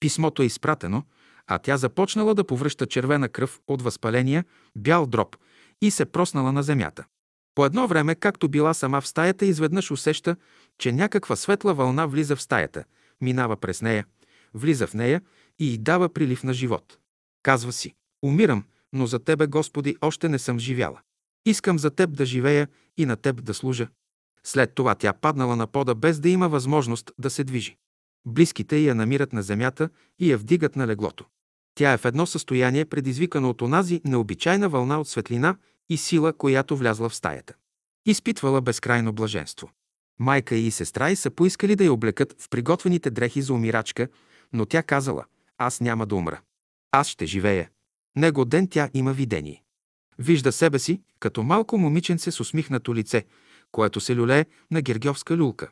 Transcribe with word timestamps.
Писмото 0.00 0.42
е 0.42 0.46
изпратено, 0.46 1.02
а 1.46 1.58
тя 1.58 1.76
започнала 1.76 2.34
да 2.34 2.44
повръща 2.44 2.86
червена 2.86 3.28
кръв 3.28 3.60
от 3.66 3.82
възпаления, 3.82 4.44
бял 4.76 5.06
дроб 5.06 5.36
и 5.82 5.90
се 5.90 6.04
проснала 6.04 6.52
на 6.52 6.62
земята. 6.62 7.04
По 7.54 7.66
едно 7.66 7.86
време, 7.86 8.14
както 8.14 8.48
била 8.48 8.74
сама 8.74 9.00
в 9.00 9.08
стаята, 9.08 9.46
изведнъж 9.46 9.90
усеща, 9.90 10.36
че 10.78 10.92
някаква 10.92 11.36
светла 11.36 11.74
вълна 11.74 12.06
влиза 12.06 12.36
в 12.36 12.42
стаята, 12.42 12.84
минава 13.20 13.56
през 13.56 13.82
нея, 13.82 14.06
влиза 14.54 14.86
в 14.86 14.94
нея 14.94 15.22
и 15.58 15.72
й 15.72 15.78
дава 15.78 16.08
прилив 16.08 16.44
на 16.44 16.52
живот. 16.52 16.98
Казва 17.42 17.72
си, 17.72 17.94
умирам, 18.22 18.64
но 18.92 19.06
за 19.06 19.18
Тебе, 19.18 19.46
Господи, 19.46 19.96
още 20.00 20.28
не 20.28 20.38
съм 20.38 20.58
живяла. 20.58 21.00
Искам 21.46 21.78
за 21.78 21.90
Теб 21.90 22.16
да 22.16 22.26
живея 22.26 22.68
и 22.96 23.06
на 23.06 23.16
Теб 23.16 23.44
да 23.44 23.54
служа. 23.54 23.88
След 24.46 24.74
това 24.74 24.94
тя 24.94 25.12
паднала 25.12 25.56
на 25.56 25.66
пода, 25.66 25.94
без 25.94 26.20
да 26.20 26.28
има 26.28 26.48
възможност 26.48 27.12
да 27.18 27.30
се 27.30 27.44
движи. 27.44 27.76
Близките 28.26 28.78
я 28.78 28.94
намират 28.94 29.32
на 29.32 29.42
земята 29.42 29.88
и 30.18 30.30
я 30.30 30.38
вдигат 30.38 30.76
на 30.76 30.86
леглото. 30.86 31.24
Тя 31.74 31.92
е 31.92 31.96
в 31.96 32.04
едно 32.04 32.26
състояние, 32.26 32.84
предизвикано 32.84 33.50
от 33.50 33.62
онази 33.62 34.00
необичайна 34.04 34.68
вълна 34.68 35.00
от 35.00 35.08
светлина 35.08 35.56
и 35.88 35.96
сила, 35.96 36.32
която 36.32 36.76
влязла 36.76 37.08
в 37.08 37.14
стаята. 37.14 37.54
Изпитвала 38.06 38.60
безкрайно 38.60 39.12
блаженство. 39.12 39.70
Майка 40.18 40.54
и 40.54 40.70
сестра 40.70 41.10
й 41.10 41.16
са 41.16 41.30
поискали 41.30 41.76
да 41.76 41.84
я 41.84 41.92
облекат 41.92 42.36
в 42.38 42.48
приготвените 42.48 43.10
дрехи 43.10 43.42
за 43.42 43.54
умирачка, 43.54 44.08
но 44.52 44.66
тя 44.66 44.82
казала, 44.82 45.24
аз 45.58 45.80
няма 45.80 46.06
да 46.06 46.14
умра. 46.14 46.40
Аз 46.92 47.08
ще 47.08 47.26
живея. 47.26 47.70
Него 48.16 48.44
ден 48.44 48.68
тя 48.68 48.90
има 48.94 49.12
видение. 49.12 49.62
Вижда 50.18 50.52
себе 50.52 50.78
си, 50.78 51.00
като 51.18 51.42
малко 51.42 51.78
момиченце 51.78 52.30
с 52.30 52.40
усмихнато 52.40 52.94
лице, 52.94 53.24
което 53.74 54.00
се 54.00 54.16
люлее 54.16 54.46
на 54.70 54.82
гергьовска 54.82 55.36
люлка. 55.36 55.70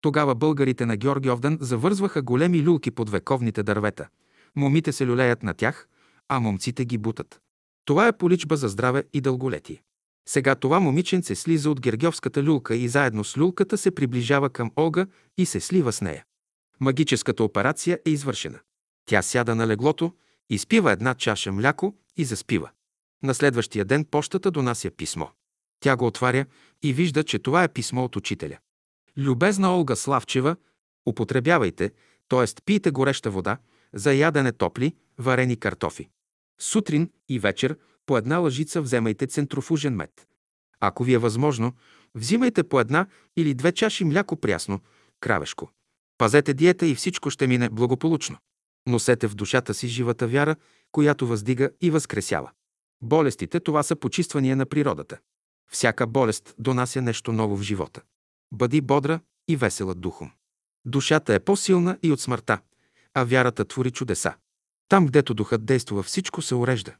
Тогава 0.00 0.34
българите 0.34 0.86
на 0.86 0.96
Георгиовден 0.96 1.58
завързваха 1.60 2.22
големи 2.22 2.62
люлки 2.62 2.90
под 2.90 3.10
вековните 3.10 3.62
дървета. 3.62 4.08
Момите 4.56 4.92
се 4.92 5.06
люлеят 5.06 5.42
на 5.42 5.54
тях, 5.54 5.88
а 6.28 6.40
момците 6.40 6.84
ги 6.84 6.98
бутат. 6.98 7.40
Това 7.84 8.08
е 8.08 8.16
поличба 8.16 8.56
за 8.56 8.68
здраве 8.68 9.04
и 9.12 9.20
дълголетие. 9.20 9.82
Сега 10.28 10.54
това 10.54 10.80
момиченце 10.80 11.34
слиза 11.34 11.70
от 11.70 11.80
гергьовската 11.80 12.42
люлка 12.42 12.76
и 12.76 12.88
заедно 12.88 13.24
с 13.24 13.38
люлката 13.38 13.78
се 13.78 13.90
приближава 13.90 14.50
към 14.50 14.70
Олга 14.76 15.06
и 15.38 15.46
се 15.46 15.60
слива 15.60 15.92
с 15.92 16.00
нея. 16.00 16.24
Магическата 16.80 17.44
операция 17.44 17.98
е 18.06 18.10
извършена. 18.10 18.58
Тя 19.06 19.22
сяда 19.22 19.54
на 19.54 19.66
леглото, 19.66 20.12
изпива 20.50 20.92
една 20.92 21.14
чаша 21.14 21.52
мляко 21.52 21.94
и 22.16 22.24
заспива. 22.24 22.70
На 23.22 23.34
следващия 23.34 23.84
ден 23.84 24.04
почтата 24.04 24.50
донася 24.50 24.90
писмо. 24.90 25.26
Тя 25.84 25.96
го 25.96 26.06
отваря 26.06 26.46
и 26.82 26.92
вижда, 26.92 27.24
че 27.24 27.38
това 27.38 27.64
е 27.64 27.68
писмо 27.68 28.04
от 28.04 28.16
учителя. 28.16 28.58
Любезна 29.16 29.76
Олга 29.76 29.96
Славчева, 29.96 30.56
употребявайте, 31.06 31.92
т.е. 32.28 32.44
пийте 32.64 32.90
гореща 32.90 33.30
вода, 33.30 33.58
за 33.92 34.12
ядене 34.12 34.52
топли, 34.52 34.94
варени 35.18 35.56
картофи. 35.56 36.08
Сутрин 36.60 37.10
и 37.28 37.38
вечер 37.38 37.78
по 38.06 38.18
една 38.18 38.38
лъжица 38.38 38.82
вземайте 38.82 39.26
центрофужен 39.26 39.94
мед. 39.94 40.26
Ако 40.80 41.04
ви 41.04 41.12
е 41.12 41.18
възможно, 41.18 41.72
взимайте 42.14 42.62
по 42.62 42.80
една 42.80 43.06
или 43.36 43.54
две 43.54 43.72
чаши 43.72 44.04
мляко 44.04 44.36
прясно, 44.36 44.80
кравешко. 45.20 45.70
Пазете 46.18 46.54
диета 46.54 46.86
и 46.86 46.94
всичко 46.94 47.30
ще 47.30 47.46
мине 47.46 47.68
благополучно. 47.68 48.38
Носете 48.86 49.26
в 49.26 49.34
душата 49.34 49.74
си 49.74 49.88
живата 49.88 50.28
вяра, 50.28 50.56
която 50.92 51.26
въздига 51.26 51.70
и 51.80 51.90
възкресява. 51.90 52.50
Болестите– 53.02 53.60
това 53.60 53.82
са 53.82 53.96
почиствания 53.96 54.56
на 54.56 54.66
природата. 54.66 55.18
Всяка 55.72 56.06
болест 56.06 56.54
донася 56.58 57.02
нещо 57.02 57.32
ново 57.32 57.56
в 57.56 57.62
живота. 57.62 58.02
Бъди 58.52 58.80
бодра 58.80 59.20
и 59.48 59.56
весела 59.56 59.94
духом. 59.94 60.30
Душата 60.84 61.34
е 61.34 61.40
по-силна 61.40 61.98
и 62.02 62.12
от 62.12 62.20
смъртта, 62.20 62.58
а 63.14 63.24
вярата 63.24 63.64
твори 63.64 63.90
чудеса. 63.90 64.34
Там, 64.88 65.06
гдето 65.06 65.34
духът 65.34 65.64
действа, 65.64 66.02
всичко 66.02 66.42
се 66.42 66.54
урежда. 66.54 66.94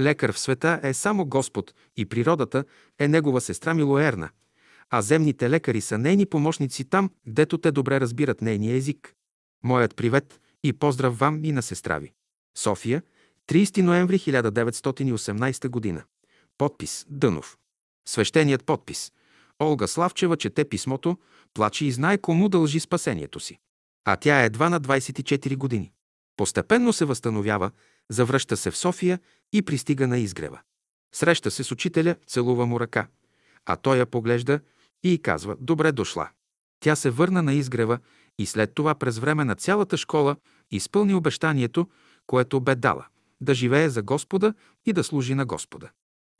Лекар 0.00 0.32
в 0.32 0.38
света 0.38 0.80
е 0.82 0.94
само 0.94 1.26
Господ 1.26 1.74
и 1.96 2.06
природата 2.06 2.64
е 2.98 3.08
негова 3.08 3.40
сестра 3.40 3.74
Милоерна, 3.74 4.30
а 4.90 5.02
земните 5.02 5.50
лекари 5.50 5.80
са 5.80 5.98
нейни 5.98 6.26
помощници 6.26 6.84
там, 6.84 7.10
гдето 7.28 7.58
те 7.58 7.72
добре 7.72 8.00
разбират 8.00 8.42
нейния 8.42 8.76
език. 8.76 9.14
Моят 9.64 9.96
привет 9.96 10.40
и 10.64 10.72
поздрав 10.72 11.18
вам 11.18 11.44
и 11.44 11.52
на 11.52 11.62
сестра 11.62 11.98
ви. 11.98 12.12
София, 12.56 13.02
30 13.48 13.82
ноември 13.82 14.18
1918 14.18 15.68
година. 15.68 16.04
Подпис 16.58 17.06
Дънов. 17.08 17.58
Свещеният 18.08 18.64
подпис. 18.64 19.12
Олга 19.62 19.86
Славчева 19.86 20.36
чете 20.36 20.64
писмото, 20.64 21.18
плаче 21.54 21.84
и 21.84 21.92
знае 21.92 22.18
кому 22.18 22.48
дължи 22.48 22.80
спасението 22.80 23.40
си. 23.40 23.58
А 24.04 24.16
тя 24.16 24.42
е 24.42 24.46
едва 24.46 24.70
на 24.70 24.80
24 24.80 25.56
години. 25.56 25.92
Постепенно 26.36 26.92
се 26.92 27.04
възстановява, 27.04 27.70
завръща 28.10 28.56
се 28.56 28.70
в 28.70 28.76
София 28.76 29.20
и 29.52 29.62
пристига 29.62 30.08
на 30.08 30.18
изгрева. 30.18 30.60
Среща 31.14 31.50
се 31.50 31.64
с 31.64 31.72
учителя, 31.72 32.16
целува 32.26 32.66
му 32.66 32.80
ръка, 32.80 33.06
а 33.66 33.76
той 33.76 33.98
я 33.98 34.06
поглежда 34.06 34.60
и 35.02 35.22
казва 35.22 35.56
«Добре 35.60 35.92
дошла». 35.92 36.30
Тя 36.80 36.96
се 36.96 37.10
върна 37.10 37.42
на 37.42 37.54
изгрева 37.54 37.98
и 38.38 38.46
след 38.46 38.74
това 38.74 38.94
през 38.94 39.18
време 39.18 39.44
на 39.44 39.54
цялата 39.54 39.96
школа 39.96 40.36
изпълни 40.70 41.14
обещанието, 41.14 41.88
което 42.26 42.60
бе 42.60 42.74
дала– 42.74 43.06
да 43.40 43.54
живее 43.54 43.88
за 43.88 44.02
Господа 44.02 44.54
и 44.86 44.92
да 44.92 45.04
служи 45.04 45.34
на 45.34 45.46
Господа. 45.46 45.90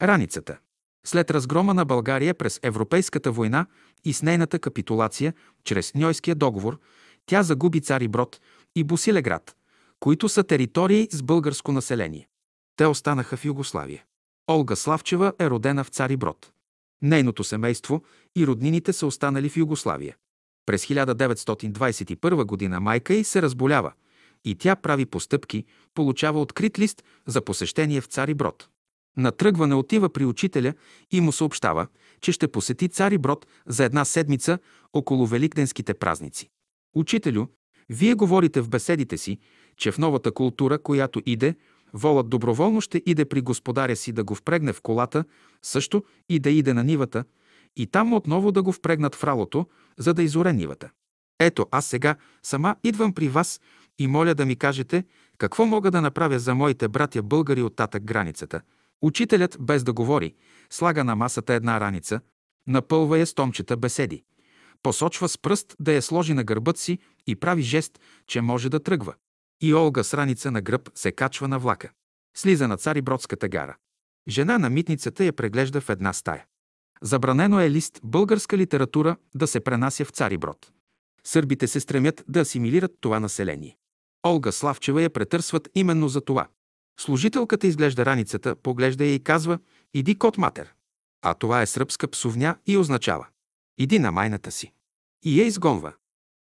Раницата. 0.02 0.58
След 1.06 1.30
разгрома 1.30 1.74
на 1.74 1.84
България 1.84 2.34
през 2.34 2.60
Европейската 2.62 3.32
война 3.32 3.66
и 4.04 4.12
с 4.12 4.22
нейната 4.22 4.58
капитулация 4.58 5.34
чрез 5.64 5.94
Ньойския 5.94 6.34
договор, 6.34 6.78
тя 7.26 7.42
загуби 7.42 7.80
Цари 7.80 8.08
Брод 8.08 8.40
и 8.76 8.84
Босилеград, 8.84 9.56
които 10.00 10.28
са 10.28 10.44
територии 10.44 11.08
с 11.10 11.22
българско 11.22 11.72
население. 11.72 12.28
Те 12.76 12.86
останаха 12.86 13.36
в 13.36 13.44
Югославия. 13.44 14.04
Олга 14.50 14.76
Славчева 14.76 15.32
е 15.38 15.50
родена 15.50 15.84
в 15.84 15.88
Цари 15.88 16.16
Брод. 16.16 16.50
Нейното 17.02 17.44
семейство 17.44 18.02
и 18.36 18.46
роднините 18.46 18.92
са 18.92 19.06
останали 19.06 19.48
в 19.48 19.56
Югославия. 19.56 20.16
През 20.66 20.86
1921 20.86 22.44
година 22.44 22.80
майка 22.80 23.14
й 23.14 23.24
се 23.24 23.42
разболява 23.42 23.92
и 24.44 24.54
тя 24.54 24.76
прави 24.76 25.06
постъпки, 25.06 25.64
получава 25.94 26.40
открит 26.40 26.78
лист 26.78 27.04
за 27.26 27.44
посещение 27.44 28.00
в 28.00 28.06
Цари 28.06 28.34
Брод. 28.34 28.68
На 29.16 29.32
тръгване 29.32 29.74
отива 29.74 30.08
при 30.08 30.24
учителя 30.24 30.74
и 31.10 31.20
му 31.20 31.32
съобщава, 31.32 31.86
че 32.20 32.32
ще 32.32 32.48
посети 32.48 32.88
Цари 32.88 33.18
Брод 33.18 33.46
за 33.66 33.84
една 33.84 34.04
седмица 34.04 34.58
около 34.92 35.26
великденските 35.26 35.94
празници. 35.94 36.50
Учителю, 36.96 37.46
вие 37.88 38.14
говорите 38.14 38.60
в 38.60 38.68
беседите 38.68 39.18
си, 39.18 39.38
че 39.76 39.92
в 39.92 39.98
новата 39.98 40.32
култура, 40.32 40.78
която 40.78 41.22
иде, 41.26 41.54
волът 41.92 42.28
доброволно 42.28 42.80
ще 42.80 43.02
иде 43.06 43.24
при 43.24 43.40
господаря 43.40 43.96
си 43.96 44.12
да 44.12 44.24
го 44.24 44.34
впрегне 44.34 44.72
в 44.72 44.80
колата, 44.80 45.24
също 45.62 46.04
и 46.28 46.38
да 46.38 46.50
иде 46.50 46.74
на 46.74 46.84
нивата, 46.84 47.24
и 47.76 47.86
там 47.86 48.12
отново 48.12 48.52
да 48.52 48.62
го 48.62 48.72
впрегнат 48.72 49.14
в 49.14 49.24
ралото, 49.24 49.66
за 49.98 50.14
да 50.14 50.22
изоре 50.22 50.52
нивата. 50.52 50.90
Ето, 51.40 51.66
аз 51.70 51.86
сега 51.86 52.16
сама 52.42 52.76
идвам 52.84 53.12
при 53.12 53.28
вас 53.28 53.60
и 53.98 54.06
моля 54.06 54.34
да 54.34 54.46
ми 54.46 54.56
кажете 54.56 55.04
какво 55.38 55.66
мога 55.66 55.90
да 55.90 56.00
направя 56.00 56.38
за 56.38 56.54
моите 56.54 56.88
братя 56.88 57.22
българи 57.22 57.62
от 57.62 57.76
татък 57.76 58.04
границата. 58.04 58.60
Учителят, 59.02 59.56
без 59.60 59.84
да 59.84 59.92
говори, 59.92 60.34
слага 60.70 61.04
на 61.04 61.16
масата 61.16 61.54
една 61.54 61.80
раница, 61.80 62.20
напълва 62.66 63.18
я 63.18 63.26
с 63.26 63.34
томчета 63.34 63.76
беседи. 63.76 64.22
Посочва 64.82 65.28
с 65.28 65.38
пръст 65.38 65.76
да 65.80 65.92
я 65.92 66.02
сложи 66.02 66.34
на 66.34 66.44
гърбът 66.44 66.78
си 66.78 66.98
и 67.26 67.36
прави 67.36 67.62
жест, 67.62 68.00
че 68.26 68.40
може 68.40 68.68
да 68.68 68.80
тръгва. 68.80 69.14
И 69.60 69.74
Олга 69.74 70.02
с 70.02 70.14
раница 70.14 70.50
на 70.50 70.60
гръб 70.60 70.90
се 70.94 71.12
качва 71.12 71.48
на 71.48 71.58
влака. 71.58 71.90
Слиза 72.36 72.68
на 72.68 72.76
цари 72.76 73.02
Бродската 73.02 73.48
гара. 73.48 73.76
Жена 74.28 74.58
на 74.58 74.70
митницата 74.70 75.24
я 75.24 75.32
преглежда 75.32 75.80
в 75.80 75.88
една 75.88 76.12
стая. 76.12 76.44
Забранено 77.02 77.60
е 77.60 77.70
лист 77.70 78.00
българска 78.04 78.58
литература 78.58 79.16
да 79.34 79.46
се 79.46 79.60
пренася 79.60 80.04
в 80.04 80.10
Цари 80.10 80.38
Брод. 80.38 80.72
Сърбите 81.24 81.66
се 81.66 81.80
стремят 81.80 82.24
да 82.28 82.40
асимилират 82.40 82.92
това 83.00 83.20
население. 83.20 83.76
Олга 84.26 84.52
Славчева 84.52 85.02
я 85.02 85.10
претърсват 85.10 85.68
именно 85.74 86.08
за 86.08 86.20
това. 86.20 86.48
Служителката 87.00 87.66
изглежда 87.66 88.06
раницата, 88.06 88.56
поглежда 88.56 89.04
я 89.04 89.14
и 89.14 89.24
казва 89.24 89.58
«Иди 89.94 90.18
кот 90.18 90.38
матер». 90.38 90.74
А 91.22 91.34
това 91.34 91.62
е 91.62 91.66
сръбска 91.66 92.08
псовня 92.08 92.56
и 92.66 92.76
означава 92.76 93.26
«Иди 93.78 93.98
на 93.98 94.12
майната 94.12 94.50
си». 94.50 94.72
И 95.24 95.40
я 95.40 95.46
изгонва. 95.46 95.92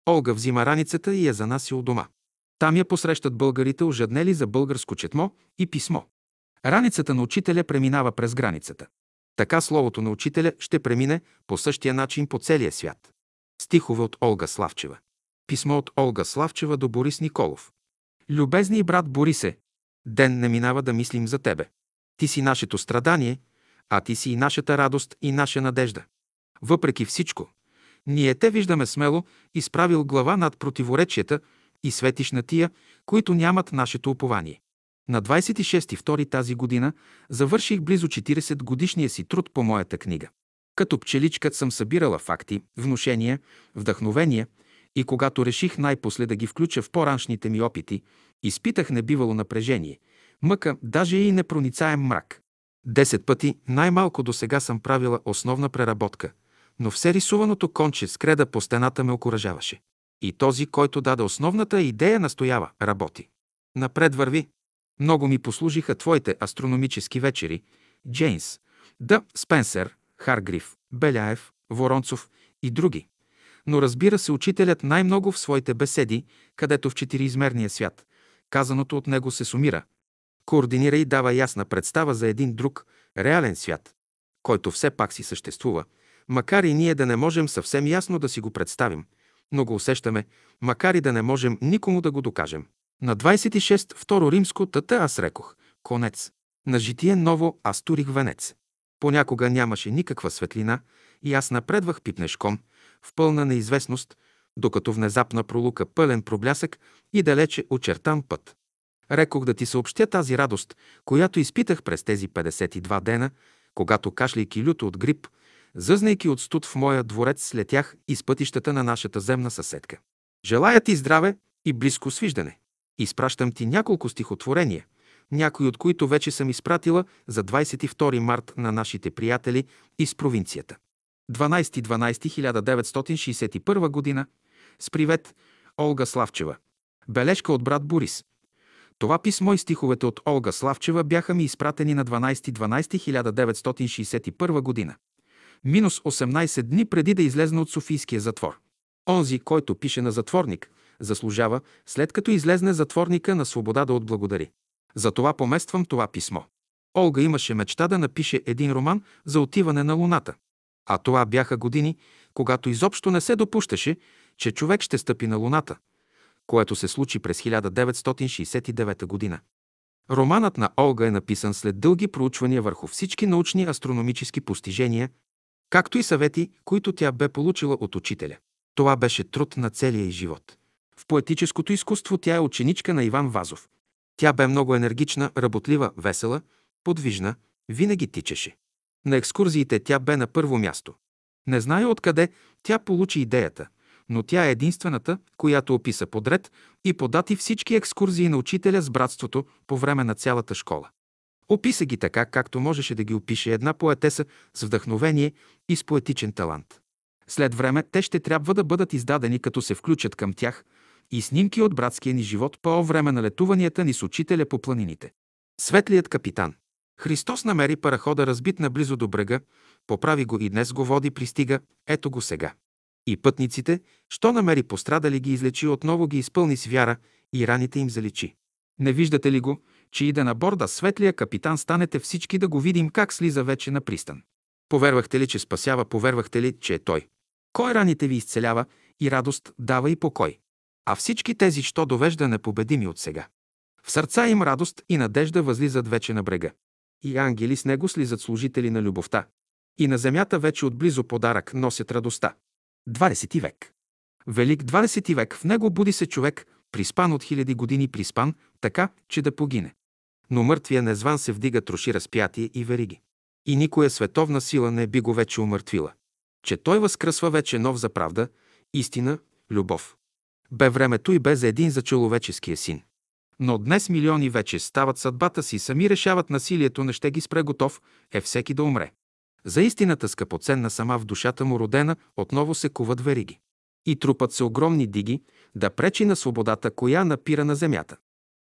Олга 0.09 0.33
взима 0.33 0.65
раницата 0.65 1.15
и 1.15 1.27
я 1.27 1.33
занаси 1.33 1.73
у 1.73 1.81
дома. 1.81 2.07
Там 2.59 2.77
я 2.77 2.85
посрещат 2.85 3.37
българите, 3.37 3.83
ожеднели 3.83 4.33
за 4.33 4.47
българско 4.47 4.95
четмо 4.95 5.29
и 5.57 5.67
писмо. 5.67 6.01
Раницата 6.65 7.13
на 7.13 7.23
учителя 7.23 7.63
преминава 7.63 8.11
през 8.11 8.35
границата. 8.35 8.87
Така 9.35 9.61
словото 9.61 10.01
на 10.01 10.09
учителя 10.09 10.53
ще 10.59 10.79
премине 10.79 11.21
по 11.47 11.57
същия 11.57 11.93
начин 11.93 12.27
по 12.27 12.39
целия 12.39 12.71
свят. 12.71 13.13
Стихове 13.61 14.03
от 14.03 14.17
Олга 14.21 14.47
Славчева. 14.47 14.97
Писмо 15.47 15.77
от 15.77 15.91
Олга 15.99 16.23
Славчева 16.23 16.77
до 16.77 16.89
Борис 16.89 17.21
Николов. 17.21 17.71
Любезни 18.29 18.83
брат 18.83 19.09
Борисе, 19.09 19.57
ден 20.05 20.39
не 20.39 20.49
минава 20.49 20.81
да 20.81 20.93
мислим 20.93 21.27
за 21.27 21.39
тебе. 21.39 21.65
Ти 22.17 22.27
си 22.27 22.41
нашето 22.41 22.77
страдание, 22.77 23.39
а 23.89 24.01
ти 24.01 24.15
си 24.15 24.31
и 24.31 24.35
нашата 24.35 24.77
радост 24.77 25.15
и 25.21 25.31
наша 25.31 25.61
надежда. 25.61 26.03
Въпреки 26.61 27.05
всичко, 27.05 27.49
ние 28.07 28.35
те 28.35 28.49
виждаме 28.49 28.85
смело, 28.85 29.23
изправил 29.55 30.05
глава 30.05 30.37
над 30.37 30.59
противоречията 30.59 31.39
и 31.83 31.91
светиш 31.91 32.31
на 32.31 32.43
тия, 32.43 32.69
които 33.05 33.33
нямат 33.33 33.71
нашето 33.71 34.11
упование. 34.11 34.61
На 35.09 35.21
26 35.21 35.97
февруари 35.97 36.25
тази 36.25 36.55
година 36.55 36.93
завърших 37.29 37.81
близо 37.81 38.07
40 38.07 38.63
годишния 38.63 39.09
си 39.09 39.23
труд 39.23 39.49
по 39.53 39.63
моята 39.63 39.97
книга. 39.97 40.29
Като 40.75 40.99
пчеличка 40.99 41.53
съм 41.53 41.71
събирала 41.71 42.19
факти, 42.19 42.61
внушения, 42.77 43.39
вдъхновения 43.75 44.47
и 44.95 45.03
когато 45.03 45.45
реших 45.45 45.77
най-после 45.77 46.25
да 46.25 46.35
ги 46.35 46.47
включа 46.47 46.81
в 46.81 46.89
по-раншните 46.89 47.49
ми 47.49 47.61
опити, 47.61 48.01
изпитах 48.43 48.89
небивало 48.89 49.33
напрежение, 49.33 49.99
мъка, 50.41 50.77
даже 50.83 51.17
и 51.17 51.31
непроницаем 51.31 52.01
мрак. 52.01 52.41
Десет 52.85 53.25
пъти 53.25 53.55
най-малко 53.67 54.23
до 54.23 54.33
сега 54.33 54.59
съм 54.59 54.79
правила 54.79 55.19
основна 55.25 55.69
преработка, 55.69 56.31
но 56.79 56.91
все 56.91 57.13
рисуваното 57.13 57.69
конче 57.69 58.07
с 58.07 58.17
креда 58.17 58.45
по 58.45 58.61
стената 58.61 59.03
ме 59.03 59.11
окоръжаваше. 59.11 59.81
И 60.21 60.31
този, 60.31 60.65
който 60.65 61.01
даде 61.01 61.23
основната 61.23 61.81
идея, 61.81 62.19
настоява, 62.19 62.69
работи. 62.81 63.27
Напред 63.75 64.15
върви. 64.15 64.47
Много 64.99 65.27
ми 65.27 65.37
послужиха 65.37 65.95
твоите 65.95 66.35
астрономически 66.43 67.19
вечери, 67.19 67.63
Джейнс, 68.11 68.59
Д. 68.99 69.21
Спенсер, 69.35 69.95
Харгриф, 70.17 70.75
Беляев, 70.91 71.51
Воронцов 71.69 72.29
и 72.63 72.71
други. 72.71 73.07
Но 73.67 73.81
разбира 73.81 74.19
се, 74.19 74.31
учителят 74.31 74.83
най-много 74.83 75.31
в 75.31 75.39
своите 75.39 75.73
беседи, 75.73 76.25
където 76.55 76.89
в 76.89 76.95
четириизмерния 76.95 77.69
свят, 77.69 78.05
казаното 78.51 78.97
от 78.97 79.07
него 79.07 79.31
се 79.31 79.45
сумира, 79.45 79.83
координира 80.45 80.97
и 80.97 81.05
дава 81.05 81.33
ясна 81.33 81.65
представа 81.65 82.13
за 82.13 82.27
един 82.27 82.53
друг, 82.53 82.85
реален 83.17 83.55
свят, 83.55 83.95
който 84.43 84.71
все 84.71 84.89
пак 84.89 85.13
си 85.13 85.23
съществува, 85.23 85.83
макар 86.27 86.63
и 86.63 86.73
ние 86.73 86.95
да 86.95 87.05
не 87.05 87.15
можем 87.15 87.49
съвсем 87.49 87.87
ясно 87.87 88.19
да 88.19 88.29
си 88.29 88.41
го 88.41 88.51
представим, 88.51 89.05
но 89.51 89.65
го 89.65 89.75
усещаме, 89.75 90.25
макар 90.61 90.95
и 90.95 91.01
да 91.01 91.13
не 91.13 91.21
можем 91.21 91.57
никому 91.61 92.01
да 92.01 92.11
го 92.11 92.21
докажем. 92.21 92.67
На 93.01 93.15
26 93.15 93.95
второ 93.95 94.31
римско 94.31 94.65
тата 94.65 94.95
аз 94.95 95.19
рекох. 95.19 95.55
Конец. 95.83 96.31
На 96.67 96.79
житие 96.79 97.15
ново 97.15 97.59
аз 97.63 97.81
турих 97.81 98.07
венец. 98.07 98.55
Понякога 98.99 99.49
нямаше 99.49 99.91
никаква 99.91 100.31
светлина 100.31 100.79
и 101.23 101.33
аз 101.33 101.51
напредвах 101.51 102.01
пипнешком, 102.01 102.59
в 103.01 103.13
пълна 103.15 103.45
неизвестност, 103.45 104.17
докато 104.57 104.93
внезапна 104.93 105.43
пролука 105.43 105.85
пълен 105.85 106.21
проблясък 106.21 106.79
и 107.13 107.23
далече 107.23 107.65
очертан 107.69 108.23
път. 108.23 108.55
Рекох 109.11 109.45
да 109.45 109.53
ти 109.53 109.65
съобщя 109.65 110.07
тази 110.07 110.37
радост, 110.37 110.75
която 111.05 111.39
изпитах 111.39 111.83
през 111.83 112.03
тези 112.03 112.27
52 112.27 113.01
дена, 113.01 113.29
когато 113.75 114.11
кашляйки 114.11 114.63
люто 114.63 114.87
от 114.87 114.97
грип, 114.97 115.27
зъзнайки 115.75 116.29
от 116.29 116.41
студ 116.41 116.65
в 116.65 116.75
моя 116.75 117.03
дворец, 117.03 117.43
слетях 117.43 117.95
из 118.07 118.23
пътищата 118.23 118.73
на 118.73 118.83
нашата 118.83 119.19
земна 119.19 119.51
съседка. 119.51 119.97
Желая 120.45 120.81
ти 120.81 120.95
здраве 120.95 121.37
и 121.65 121.73
близко 121.73 122.11
свиждане. 122.11 122.57
Изпращам 122.99 123.51
ти 123.51 123.65
няколко 123.65 124.09
стихотворения, 124.09 124.85
някои 125.31 125.67
от 125.67 125.77
които 125.77 126.07
вече 126.07 126.31
съм 126.31 126.49
изпратила 126.49 127.05
за 127.27 127.43
22 127.43 128.19
март 128.19 128.53
на 128.57 128.71
нашите 128.71 129.11
приятели 129.11 129.65
из 129.99 130.15
провинцията. 130.15 130.77
12.12.1961 131.31 133.89
година. 133.89 134.25
С 134.81 134.89
привет, 134.89 135.35
Олга 135.81 136.05
Славчева. 136.05 136.55
Бележка 137.09 137.53
от 137.53 137.63
брат 137.63 137.85
Борис. 137.85 138.25
Това 138.97 139.19
писмо 139.19 139.53
и 139.53 139.57
стиховете 139.57 140.05
от 140.05 140.19
Олга 140.27 140.51
Славчева 140.51 141.03
бяха 141.03 141.33
ми 141.33 141.43
изпратени 141.43 141.93
на 141.93 142.05
12.12.1961 142.05 144.61
година. 144.61 144.95
Минус 145.63 145.99
18 145.99 146.61
дни 146.61 146.85
преди 146.85 147.13
да 147.13 147.21
излезна 147.21 147.61
от 147.61 147.69
Софийския 147.69 148.21
затвор. 148.21 148.59
Онзи, 149.09 149.39
който 149.39 149.75
пише 149.75 150.01
на 150.01 150.11
затворник, 150.11 150.71
заслужава, 150.99 151.61
след 151.85 152.13
като 152.13 152.31
излезне 152.31 152.73
затворника 152.73 153.35
на 153.35 153.45
свобода 153.45 153.85
да 153.85 153.93
отблагодари. 153.93 154.51
Затова 154.95 155.33
помествам 155.33 155.85
това 155.85 156.07
писмо. 156.07 156.41
Олга 156.97 157.21
имаше 157.21 157.53
мечта 157.53 157.87
да 157.87 157.97
напише 157.97 158.41
един 158.45 158.71
роман 158.71 159.01
за 159.25 159.39
отиване 159.39 159.83
на 159.83 159.93
Луната. 159.93 160.33
А 160.85 160.97
това 160.97 161.25
бяха 161.25 161.57
години, 161.57 161.97
когато 162.33 162.69
изобщо 162.69 163.11
не 163.11 163.21
се 163.21 163.35
допущаше, 163.35 163.97
че 164.41 164.51
човек 164.51 164.81
ще 164.81 164.97
стъпи 164.97 165.27
на 165.27 165.37
Луната, 165.37 165.75
което 166.47 166.75
се 166.75 166.87
случи 166.87 167.19
през 167.19 167.41
1969 167.41 169.05
година. 169.05 169.39
Романът 170.11 170.57
на 170.57 170.69
Олга 170.79 171.07
е 171.07 171.11
написан 171.11 171.53
след 171.53 171.79
дълги 171.79 172.07
проучвания 172.07 172.61
върху 172.61 172.87
всички 172.87 173.27
научни 173.27 173.63
астрономически 173.63 174.41
постижения, 174.41 175.09
както 175.69 175.97
и 175.97 176.03
съвети, 176.03 176.49
които 176.65 176.91
тя 176.91 177.11
бе 177.11 177.29
получила 177.29 177.77
от 177.79 177.95
учителя. 177.95 178.37
Това 178.75 178.95
беше 178.95 179.23
труд 179.23 179.57
на 179.57 179.69
целия 179.69 180.05
й 180.05 180.11
живот. 180.11 180.57
В 180.97 181.07
поетическото 181.07 181.73
изкуство 181.73 182.17
тя 182.17 182.35
е 182.35 182.39
ученичка 182.39 182.93
на 182.93 183.03
Иван 183.03 183.29
Вазов. 183.29 183.69
Тя 184.17 184.33
бе 184.33 184.47
много 184.47 184.75
енергична, 184.75 185.31
работлива, 185.37 185.91
весела, 185.97 186.41
подвижна, 186.83 187.35
винаги 187.69 188.07
тичаше. 188.07 188.55
На 189.05 189.15
екскурзиите 189.15 189.79
тя 189.79 189.99
бе 189.99 190.17
на 190.17 190.27
първо 190.27 190.57
място. 190.57 190.93
Не 191.47 191.61
знае 191.61 191.85
откъде 191.85 192.29
тя 192.63 192.79
получи 192.79 193.19
идеята, 193.19 193.67
но 194.11 194.23
тя 194.23 194.45
е 194.45 194.51
единствената, 194.51 195.17
която 195.37 195.75
описа 195.75 196.05
подред 196.05 196.51
и 196.85 196.93
подати 196.93 197.35
всички 197.35 197.75
екскурзии 197.75 198.29
на 198.29 198.37
учителя 198.37 198.81
с 198.81 198.89
братството 198.89 199.45
по 199.67 199.77
време 199.77 200.03
на 200.03 200.15
цялата 200.15 200.55
школа. 200.55 200.89
Описа 201.49 201.85
ги 201.85 201.97
така, 201.97 202.25
както 202.25 202.59
можеше 202.59 202.95
да 202.95 203.03
ги 203.03 203.13
опише 203.13 203.53
една 203.53 203.73
поетеса 203.73 204.25
с 204.53 204.63
вдъхновение 204.63 205.31
и 205.69 205.75
с 205.75 205.83
поетичен 205.83 206.33
талант. 206.33 206.81
След 207.27 207.55
време 207.55 207.83
те 207.91 208.01
ще 208.01 208.19
трябва 208.19 208.53
да 208.53 208.63
бъдат 208.63 208.93
издадени, 208.93 209.39
като 209.39 209.61
се 209.61 209.75
включат 209.75 210.15
към 210.15 210.33
тях 210.33 210.65
и 211.11 211.21
снимки 211.21 211.61
от 211.61 211.75
братския 211.75 212.13
ни 212.13 212.23
живот 212.23 212.57
по 212.61 212.83
време 212.83 213.11
на 213.11 213.23
летуванията 213.23 213.85
ни 213.85 213.93
с 213.93 214.03
учителя 214.03 214.45
по 214.45 214.59
планините. 214.59 215.11
Светлият 215.61 216.09
капитан. 216.09 216.53
Христос 216.99 217.45
намери 217.45 217.75
парахода 217.75 218.27
разбит 218.27 218.59
наблизо 218.59 218.97
до 218.97 219.07
брега, 219.07 219.39
поправи 219.87 220.25
го 220.25 220.37
и 220.39 220.49
днес 220.49 220.73
го 220.73 220.85
води, 220.85 221.11
пристига, 221.11 221.59
ето 221.87 222.11
го 222.11 222.21
сега. 222.21 222.53
И 223.07 223.17
пътниците, 223.17 223.79
що 224.09 224.31
намери 224.31 224.63
пострадали, 224.63 225.19
ги 225.19 225.33
излечи, 225.33 225.67
отново 225.67 226.07
ги 226.07 226.17
изпълни 226.17 226.57
с 226.57 226.65
вяра 226.65 226.97
и 227.33 227.47
раните 227.47 227.79
им 227.79 227.89
заличи. 227.89 228.35
Не 228.79 228.93
виждате 228.93 229.31
ли 229.31 229.39
го, 229.39 229.61
че 229.91 230.05
иде 230.05 230.23
на 230.23 230.35
борда 230.35 230.67
светлия 230.67 231.13
капитан, 231.13 231.57
станете 231.57 231.99
всички 231.99 232.37
да 232.37 232.47
го 232.47 232.59
видим 232.59 232.89
как 232.89 233.13
слиза 233.13 233.43
вече 233.43 233.71
на 233.71 233.81
пристан. 233.81 234.21
Повярвахте 234.69 235.19
ли, 235.19 235.27
че 235.27 235.39
спасява, 235.39 235.85
повярвахте 235.85 236.41
ли, 236.41 236.57
че 236.59 236.73
е 236.73 236.79
той? 236.79 237.07
Кой 237.53 237.73
раните 237.73 238.07
ви 238.07 238.15
изцелява 238.15 238.65
и 239.01 239.11
радост 239.11 239.53
дава 239.59 239.91
и 239.91 239.95
покой? 239.95 240.39
А 240.85 240.95
всички 240.95 241.35
тези, 241.35 241.63
що 241.63 241.85
довежда 241.85 242.27
непобедими 242.27 242.87
от 242.87 242.99
сега. 242.99 243.27
В 243.83 243.91
сърца 243.91 244.27
им 244.27 244.41
радост 244.41 244.81
и 244.89 244.97
надежда 244.97 245.43
възлизат 245.43 245.87
вече 245.87 246.13
на 246.13 246.23
брега. 246.23 246.51
И 247.03 247.17
ангели 247.17 247.55
с 247.55 247.65
него 247.65 247.87
слизат 247.87 248.21
служители 248.21 248.69
на 248.69 248.81
любовта. 248.81 249.25
И 249.77 249.87
на 249.87 249.97
земята 249.97 250.39
вече 250.39 250.65
отблизо 250.65 251.03
подарък 251.03 251.53
носят 251.53 251.91
радостта. 251.91 252.33
20 252.89 253.41
век. 253.41 253.73
Велик 254.27 254.63
20 254.63 255.15
век, 255.15 255.35
в 255.35 255.43
него 255.43 255.69
буди 255.69 255.91
се 255.91 256.05
човек, 256.05 256.45
приспан 256.71 257.13
от 257.13 257.23
хиляди 257.23 257.53
години 257.53 257.87
приспан, 257.87 258.33
така, 258.61 258.89
че 259.09 259.21
да 259.21 259.35
погине. 259.35 259.73
Но 260.29 260.43
мъртвия 260.43 260.81
незван 260.81 261.19
се 261.19 261.31
вдига, 261.31 261.61
троши 261.61 261.93
разпятие 261.93 262.49
и 262.53 262.63
вериги. 262.63 262.99
И 263.45 263.55
никоя 263.55 263.89
световна 263.89 264.41
сила 264.41 264.71
не 264.71 264.87
би 264.87 265.01
го 265.01 265.13
вече 265.13 265.41
умъртвила. 265.41 265.93
Че 266.43 266.57
той 266.57 266.79
възкръсва 266.79 267.29
вече 267.29 267.59
нов 267.59 267.77
за 267.77 267.89
правда, 267.89 268.27
истина, 268.73 269.17
любов. 269.51 269.95
Бе 270.51 270.69
времето 270.69 271.11
и 271.11 271.19
бе 271.19 271.35
за 271.35 271.47
един 271.47 271.69
за 271.69 271.81
човеческия 271.81 272.57
син. 272.57 272.81
Но 273.39 273.57
днес 273.57 273.89
милиони 273.89 274.29
вече 274.29 274.59
стават 274.59 274.97
съдбата 274.97 275.43
си, 275.43 275.59
сами 275.59 275.89
решават 275.89 276.29
насилието, 276.29 276.83
не 276.83 276.93
ще 276.93 277.11
ги 277.11 277.21
спре 277.21 277.41
готов, 277.41 277.81
е 278.11 278.21
всеки 278.21 278.53
да 278.53 278.63
умре. 278.63 278.91
За 279.45 279.61
истината 279.61 280.09
скъпоценна 280.09 280.69
сама 280.69 280.99
в 280.99 281.05
душата 281.05 281.45
му 281.45 281.59
родена, 281.59 281.95
отново 282.17 282.55
се 282.55 282.69
куват 282.69 283.01
вериги. 283.01 283.39
И 283.85 283.95
трупат 283.95 284.33
се 284.33 284.43
огромни 284.43 284.87
диги, 284.87 285.21
да 285.55 285.69
пречи 285.69 286.05
на 286.05 286.15
свободата, 286.15 286.71
коя 286.71 287.05
напира 287.05 287.45
на 287.45 287.55
земята. 287.55 287.97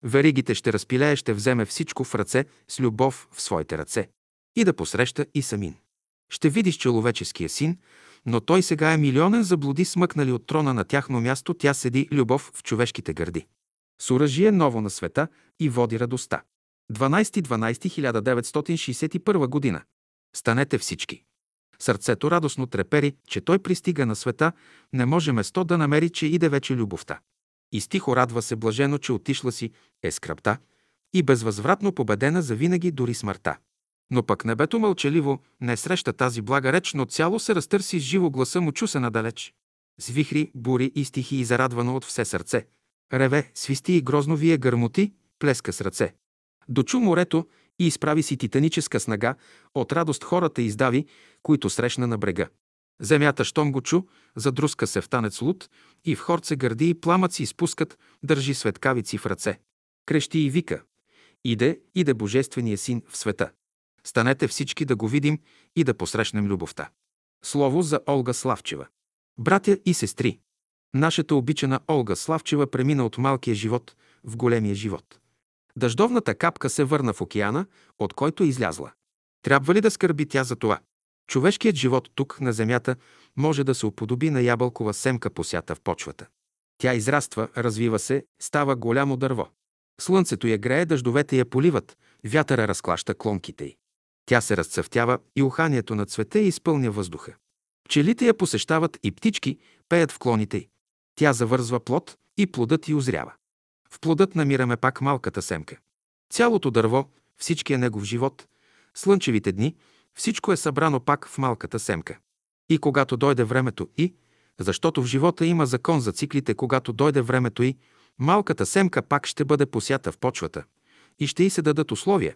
Веригите 0.03 0.55
ще 0.55 0.73
разпилее, 0.73 1.15
ще 1.15 1.33
вземе 1.33 1.65
всичко 1.65 2.03
в 2.03 2.15
ръце, 2.15 2.45
с 2.67 2.79
любов 2.79 3.27
в 3.31 3.41
своите 3.41 3.77
ръце. 3.77 4.09
И 4.55 4.63
да 4.63 4.73
посреща 4.73 5.25
и 5.33 5.41
самин. 5.41 5.75
Ще 6.29 6.49
видиш 6.49 6.77
човеческия 6.77 7.49
син, 7.49 7.77
но 8.25 8.41
той 8.41 8.63
сега 8.63 8.93
е 8.93 8.97
милионен 8.97 9.43
заблуди 9.43 9.85
смъкнали 9.85 10.31
от 10.31 10.47
трона 10.47 10.73
на 10.73 10.83
тяхно 10.83 11.21
място, 11.21 11.53
тя 11.53 11.73
седи 11.73 12.07
любов 12.11 12.51
в 12.55 12.63
човешките 12.63 13.13
гърди. 13.13 13.45
С 14.01 14.11
оръжие 14.11 14.51
ново 14.51 14.81
на 14.81 14.89
света 14.89 15.27
и 15.59 15.69
води 15.69 15.99
радостта. 15.99 16.41
12.12.1961 16.93 19.47
година. 19.47 19.81
Станете 20.35 20.77
всички. 20.77 21.23
Сърцето 21.79 22.31
радостно 22.31 22.67
трепери, 22.67 23.15
че 23.27 23.41
той 23.41 23.59
пристига 23.59 24.05
на 24.05 24.15
света, 24.15 24.51
не 24.93 25.05
може 25.05 25.31
место 25.31 25.63
да 25.63 25.77
намери, 25.77 26.09
че 26.09 26.25
иде 26.25 26.49
вече 26.49 26.75
любовта. 26.75 27.19
И 27.71 27.81
стихо 27.81 28.15
радва 28.15 28.41
се 28.41 28.55
блажено, 28.55 28.97
че 28.97 29.11
отишла 29.11 29.51
си 29.51 29.71
е 30.03 30.11
скръпта 30.11 30.57
и 31.13 31.23
безвъзвратно 31.23 31.91
победена 31.91 32.41
за 32.41 32.55
винаги 32.55 32.91
дори 32.91 33.13
смъртта. 33.13 33.57
Но 34.11 34.23
пък 34.23 34.45
небето 34.45 34.79
мълчаливо 34.79 35.39
не 35.61 35.77
среща 35.77 36.13
тази 36.13 36.41
блага 36.41 36.73
реч, 36.73 36.93
но 36.93 37.05
цяло 37.05 37.39
се 37.39 37.55
разтърси 37.55 37.99
с 37.99 38.03
живо 38.03 38.29
гласа 38.29 38.61
му 38.61 38.71
чу 38.71 38.87
се 38.87 38.99
надалеч. 38.99 39.53
С 39.99 40.09
вихри, 40.09 40.51
бури 40.55 40.91
и 40.95 41.05
стихи 41.05 41.35
и 41.35 41.45
зарадвано 41.45 41.95
от 41.95 42.05
все 42.05 42.25
сърце. 42.25 42.67
Реве, 43.13 43.51
свисти 43.53 43.93
и 43.93 44.01
грозно 44.01 44.35
вие 44.35 44.57
гърмоти, 44.57 45.13
плеска 45.39 45.73
с 45.73 45.81
ръце. 45.81 46.13
Дочу 46.69 46.99
морето 46.99 47.47
и 47.79 47.87
изправи 47.87 48.23
си 48.23 48.37
титаническа 48.37 48.99
снага, 48.99 49.35
от 49.75 49.91
радост 49.91 50.23
хората 50.23 50.61
издави, 50.61 51.05
които 51.43 51.69
срещна 51.69 52.07
на 52.07 52.17
брега. 52.17 52.47
Земята, 53.01 53.45
щом 53.45 53.71
го 53.71 53.81
чу, 53.81 54.01
задруска 54.35 54.87
се 54.87 55.01
в 55.01 55.09
танец 55.09 55.41
луд 55.41 55.69
и 56.05 56.15
в 56.15 56.19
хорце 56.19 56.55
гърди 56.55 56.89
и 56.89 56.93
пламъци 56.93 57.43
изпускат, 57.43 57.99
държи 58.23 58.53
светкавици 58.53 59.17
в 59.17 59.25
ръце. 59.25 59.59
Крещи 60.05 60.39
и 60.39 60.49
вика. 60.49 60.83
Иде, 61.43 61.79
иде 61.95 62.13
Божествения 62.13 62.77
син 62.77 63.01
в 63.09 63.17
света. 63.17 63.51
Станете 64.03 64.47
всички 64.47 64.85
да 64.85 64.95
го 64.95 65.07
видим 65.07 65.39
и 65.75 65.83
да 65.83 65.93
посрещнем 65.93 66.47
любовта. 66.47 66.89
Слово 67.43 67.81
за 67.81 67.99
Олга 68.09 68.33
Славчева. 68.33 68.87
Братя 69.39 69.77
и 69.85 69.93
сестри, 69.93 70.39
нашата 70.93 71.35
обичана 71.35 71.79
Олга 71.87 72.15
Славчева 72.15 72.67
премина 72.67 73.05
от 73.05 73.17
малкия 73.17 73.55
живот 73.55 73.95
в 74.23 74.37
големия 74.37 74.75
живот. 74.75 75.19
Дъждовната 75.77 76.35
капка 76.35 76.69
се 76.69 76.83
върна 76.83 77.13
в 77.13 77.21
океана, 77.21 77.65
от 77.99 78.13
който 78.13 78.43
е 78.43 78.47
излязла. 78.47 78.91
Трябва 79.41 79.73
ли 79.73 79.81
да 79.81 79.91
скърби 79.91 80.25
тя 80.25 80.43
за 80.43 80.55
това? 80.55 80.79
Човешкият 81.27 81.75
живот 81.75 82.09
тук, 82.15 82.41
на 82.41 82.53
земята, 82.53 82.95
може 83.35 83.63
да 83.63 83.75
се 83.75 83.85
уподоби 83.85 84.29
на 84.29 84.41
ябълкова 84.41 84.93
семка 84.93 85.29
посята 85.29 85.75
в 85.75 85.81
почвата. 85.81 86.27
Тя 86.77 86.93
израства, 86.93 87.47
развива 87.57 87.99
се, 87.99 88.25
става 88.41 88.75
голямо 88.75 89.17
дърво. 89.17 89.47
Слънцето 90.01 90.47
я 90.47 90.57
грее, 90.57 90.85
дъждовете 90.85 91.37
я 91.37 91.45
поливат, 91.45 91.97
вятъра 92.25 92.67
разклаща 92.67 93.15
клонките 93.15 93.65
й. 93.65 93.75
Тя 94.25 94.41
се 94.41 94.57
разцъфтява 94.57 95.19
и 95.35 95.43
уханието 95.43 95.95
на 95.95 96.05
цвета 96.05 96.39
изпълня 96.39 96.91
въздуха. 96.91 97.35
Пчелите 97.85 98.25
я 98.25 98.33
посещават 98.33 98.99
и 99.03 99.11
птички 99.11 99.57
пеят 99.89 100.11
в 100.11 100.19
клоните 100.19 100.57
й. 100.57 100.69
Тя 101.15 101.33
завързва 101.33 101.79
плод 101.79 102.17
и 102.37 102.47
плодът 102.47 102.87
й 102.87 102.93
озрява. 102.93 103.33
В 103.89 103.99
плодът 103.99 104.35
намираме 104.35 104.77
пак 104.77 105.01
малката 105.01 105.41
семка. 105.41 105.77
Цялото 106.29 106.71
дърво, 106.71 107.09
всичкия 107.37 107.79
негов 107.79 108.03
живот, 108.03 108.47
слънчевите 108.93 109.51
дни, 109.51 109.75
всичко 110.13 110.51
е 110.51 110.57
събрано 110.57 110.99
пак 110.99 111.27
в 111.27 111.37
малката 111.37 111.79
семка. 111.79 112.17
И 112.69 112.77
когато 112.77 113.17
дойде 113.17 113.43
времето 113.43 113.89
и, 113.97 114.13
защото 114.59 115.03
в 115.03 115.05
живота 115.05 115.45
има 115.45 115.65
закон 115.65 115.99
за 115.99 116.11
циклите, 116.11 116.53
когато 116.53 116.93
дойде 116.93 117.21
времето 117.21 117.63
и, 117.63 117.77
малката 118.19 118.65
семка 118.65 119.01
пак 119.01 119.27
ще 119.27 119.45
бъде 119.45 119.65
посята 119.65 120.11
в 120.11 120.17
почвата 120.17 120.63
и 121.19 121.27
ще 121.27 121.43
й 121.43 121.49
се 121.49 121.61
дадат 121.61 121.91
условия 121.91 122.35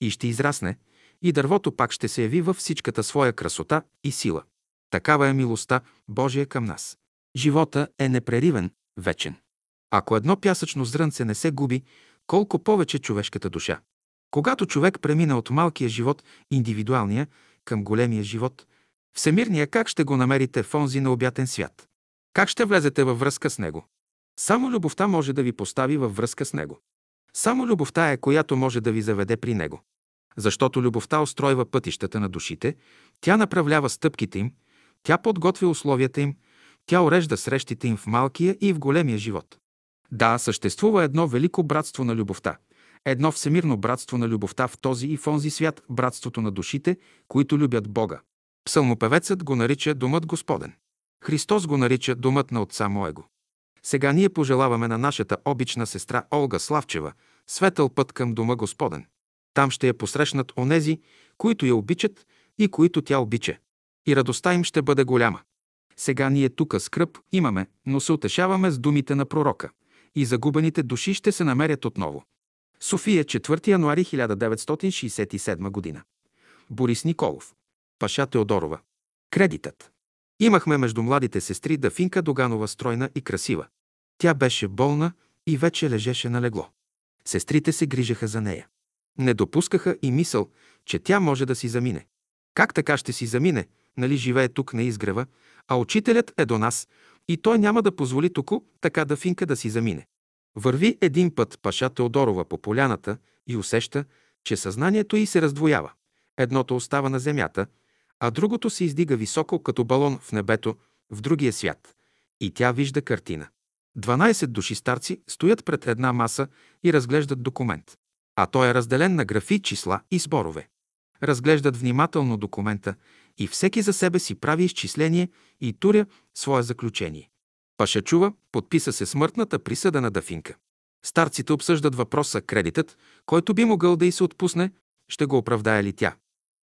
и 0.00 0.10
ще 0.10 0.28
израсне 0.28 0.78
и 1.22 1.32
дървото 1.32 1.72
пак 1.72 1.92
ще 1.92 2.08
се 2.08 2.22
яви 2.22 2.40
във 2.40 2.56
всичката 2.56 3.02
своя 3.02 3.32
красота 3.32 3.82
и 4.04 4.12
сила. 4.12 4.42
Такава 4.90 5.28
е 5.28 5.32
милостта 5.32 5.80
Божия 6.08 6.46
към 6.46 6.64
нас. 6.64 6.98
Живота 7.36 7.88
е 7.98 8.08
непреривен, 8.08 8.70
вечен. 8.96 9.36
Ако 9.96 10.16
едно 10.16 10.36
пясъчно 10.36 10.84
зрънце 10.84 11.24
не 11.24 11.34
се 11.34 11.50
губи, 11.50 11.82
колко 12.26 12.58
повече 12.58 12.98
човешката 12.98 13.50
душа. 13.50 13.80
Когато 14.30 14.66
човек 14.66 15.00
премина 15.00 15.38
от 15.38 15.50
малкия 15.50 15.88
живот, 15.88 16.22
индивидуалния, 16.50 17.26
към 17.64 17.84
големия 17.84 18.22
живот, 18.22 18.66
всемирния, 19.16 19.66
как 19.66 19.88
ще 19.88 20.04
го 20.04 20.16
намерите 20.16 20.62
в 20.62 20.74
онзи 20.74 21.00
необятен 21.00 21.46
свят? 21.46 21.88
Как 22.32 22.48
ще 22.48 22.64
влезете 22.64 23.04
във 23.04 23.20
връзка 23.20 23.50
с 23.50 23.58
него? 23.58 23.86
Само 24.38 24.70
любовта 24.70 25.06
може 25.06 25.32
да 25.32 25.42
ви 25.42 25.52
постави 25.52 25.96
във 25.96 26.16
връзка 26.16 26.44
с 26.44 26.52
него. 26.52 26.78
Само 27.34 27.66
любовта 27.66 28.10
е, 28.10 28.16
която 28.16 28.56
може 28.56 28.80
да 28.80 28.92
ви 28.92 29.02
заведе 29.02 29.36
при 29.36 29.54
него. 29.54 29.80
Защото 30.36 30.82
любовта 30.82 31.20
устройва 31.20 31.70
пътищата 31.70 32.20
на 32.20 32.28
душите, 32.28 32.76
тя 33.20 33.36
направлява 33.36 33.90
стъпките 33.90 34.38
им, 34.38 34.52
тя 35.02 35.18
подготвя 35.18 35.68
условията 35.68 36.20
им, 36.20 36.36
тя 36.86 37.00
урежда 37.00 37.36
срещите 37.36 37.88
им 37.88 37.96
в 37.96 38.06
малкия 38.06 38.56
и 38.60 38.72
в 38.72 38.78
големия 38.78 39.18
живот. 39.18 39.58
Да, 40.12 40.38
съществува 40.38 41.04
едно 41.04 41.28
велико 41.28 41.62
братство 41.62 42.04
на 42.04 42.14
любовта, 42.14 42.56
едно 43.04 43.32
всемирно 43.32 43.76
братство 43.76 44.18
на 44.18 44.28
любовта 44.28 44.68
в 44.68 44.78
този 44.78 45.06
и 45.06 45.16
в 45.16 45.26
онзи 45.26 45.50
свят, 45.50 45.82
братството 45.90 46.40
на 46.40 46.50
душите, 46.50 46.96
които 47.28 47.58
любят 47.58 47.88
Бога. 47.88 48.20
Псалмопевецът 48.64 49.44
го 49.44 49.56
нарича 49.56 49.94
Думът 49.94 50.26
Господен. 50.26 50.72
Христос 51.24 51.66
го 51.66 51.76
нарича 51.76 52.14
Думът 52.14 52.50
на 52.50 52.62
Отца 52.62 52.88
Моего. 52.88 53.24
Сега 53.82 54.12
ние 54.12 54.28
пожелаваме 54.28 54.88
на 54.88 54.98
нашата 54.98 55.36
обична 55.44 55.86
сестра 55.86 56.24
Олга 56.34 56.58
Славчева 56.58 57.12
светъл 57.46 57.88
път 57.88 58.12
към 58.12 58.34
Дома 58.34 58.56
Господен. 58.56 59.06
Там 59.54 59.70
ще 59.70 59.86
я 59.86 59.94
посрещнат 59.94 60.52
онези, 60.58 61.00
които 61.38 61.66
я 61.66 61.76
обичат 61.76 62.26
и 62.58 62.68
които 62.68 63.02
тя 63.02 63.18
обича. 63.18 63.56
И 64.06 64.16
радостта 64.16 64.54
им 64.54 64.64
ще 64.64 64.82
бъде 64.82 65.04
голяма. 65.04 65.40
Сега 65.96 66.30
ние 66.30 66.48
тука 66.48 66.80
скръп 66.80 67.18
имаме, 67.32 67.66
но 67.86 68.00
се 68.00 68.12
утешаваме 68.12 68.70
с 68.70 68.78
думите 68.78 69.14
на 69.14 69.26
пророка– 69.26 69.70
и 70.14 70.24
загубените 70.24 70.82
души 70.82 71.14
ще 71.14 71.32
се 71.32 71.44
намерят 71.44 71.84
отново. 71.84 72.24
София, 72.80 73.24
4 73.24 73.68
януари 73.68 74.04
1967 74.04 75.70
година. 75.70 76.02
Борис 76.70 77.04
Николов. 77.04 77.54
Паша 77.98 78.26
Теодорова. 78.26 78.78
Кредитът. 79.30 79.90
Имахме 80.40 80.76
между 80.78 81.02
младите 81.02 81.40
сестри 81.40 81.76
Дафинка 81.76 82.22
Доганова 82.22 82.68
стройна 82.68 83.10
и 83.14 83.20
красива. 83.20 83.66
Тя 84.18 84.34
беше 84.34 84.68
болна 84.68 85.12
и 85.46 85.56
вече 85.56 85.90
лежеше 85.90 86.28
на 86.28 86.40
легло. 86.40 86.68
Сестрите 87.24 87.72
се 87.72 87.86
грижаха 87.86 88.28
за 88.28 88.40
нея. 88.40 88.68
Не 89.18 89.34
допускаха 89.34 89.96
и 90.02 90.10
мисъл, 90.10 90.50
че 90.84 90.98
тя 90.98 91.20
може 91.20 91.46
да 91.46 91.54
си 91.54 91.68
замине. 91.68 92.06
Как 92.54 92.74
така 92.74 92.96
ще 92.96 93.12
си 93.12 93.26
замине? 93.26 93.66
Нали 93.96 94.16
живее 94.16 94.48
тук 94.48 94.74
на 94.74 94.82
изгрева, 94.82 95.26
а 95.68 95.76
учителят 95.76 96.32
е 96.36 96.46
до 96.46 96.58
нас 96.58 96.88
и 97.28 97.36
той 97.36 97.58
няма 97.58 97.82
да 97.82 97.96
позволи 97.96 98.32
току 98.32 98.60
така 98.80 99.04
да 99.04 99.16
финка 99.16 99.46
да 99.46 99.56
си 99.56 99.70
замине. 99.70 100.06
Върви 100.56 100.98
един 101.00 101.34
път 101.34 101.58
паша 101.62 101.90
Теодорова 101.90 102.44
по 102.44 102.58
поляната 102.58 103.16
и 103.46 103.56
усеща, 103.56 104.04
че 104.44 104.56
съзнанието 104.56 105.16
й 105.16 105.26
се 105.26 105.42
раздвоява. 105.42 105.92
Едното 106.38 106.76
остава 106.76 107.08
на 107.08 107.18
земята, 107.18 107.66
а 108.20 108.30
другото 108.30 108.70
се 108.70 108.84
издига 108.84 109.16
високо 109.16 109.62
като 109.62 109.84
балон 109.84 110.18
в 110.18 110.32
небето, 110.32 110.76
в 111.10 111.20
другия 111.20 111.52
свят. 111.52 111.94
И 112.40 112.50
тя 112.50 112.72
вижда 112.72 113.02
картина. 113.02 113.48
12 113.98 114.46
души 114.46 114.74
старци 114.74 115.22
стоят 115.28 115.64
пред 115.64 115.86
една 115.86 116.12
маса 116.12 116.48
и 116.84 116.92
разглеждат 116.92 117.42
документ. 117.42 117.98
А 118.36 118.46
той 118.46 118.68
е 118.68 118.74
разделен 118.74 119.14
на 119.14 119.24
графи, 119.24 119.62
числа 119.62 120.00
и 120.10 120.18
сборове. 120.18 120.68
Разглеждат 121.22 121.76
внимателно 121.76 122.36
документа 122.36 122.94
и 123.38 123.46
всеки 123.46 123.82
за 123.82 123.92
себе 123.92 124.18
си 124.18 124.34
прави 124.34 124.64
изчисление 124.64 125.28
и 125.60 125.72
туря 125.72 126.06
свое 126.34 126.62
заключение. 126.62 127.30
Паша 127.76 128.02
чува, 128.02 128.32
подписа 128.52 128.92
се 128.92 129.06
смъртната 129.06 129.58
присъда 129.58 130.00
на 130.00 130.10
Дафинка. 130.10 130.54
Старците 131.04 131.52
обсъждат 131.52 131.94
въпроса 131.94 132.40
кредитът, 132.40 132.98
който 133.26 133.54
би 133.54 133.64
могъл 133.64 133.96
да 133.96 134.06
й 134.06 134.12
се 134.12 134.24
отпусне, 134.24 134.70
ще 135.08 135.26
го 135.26 135.38
оправдае 135.38 135.84
ли 135.84 135.92
тя. 135.92 136.16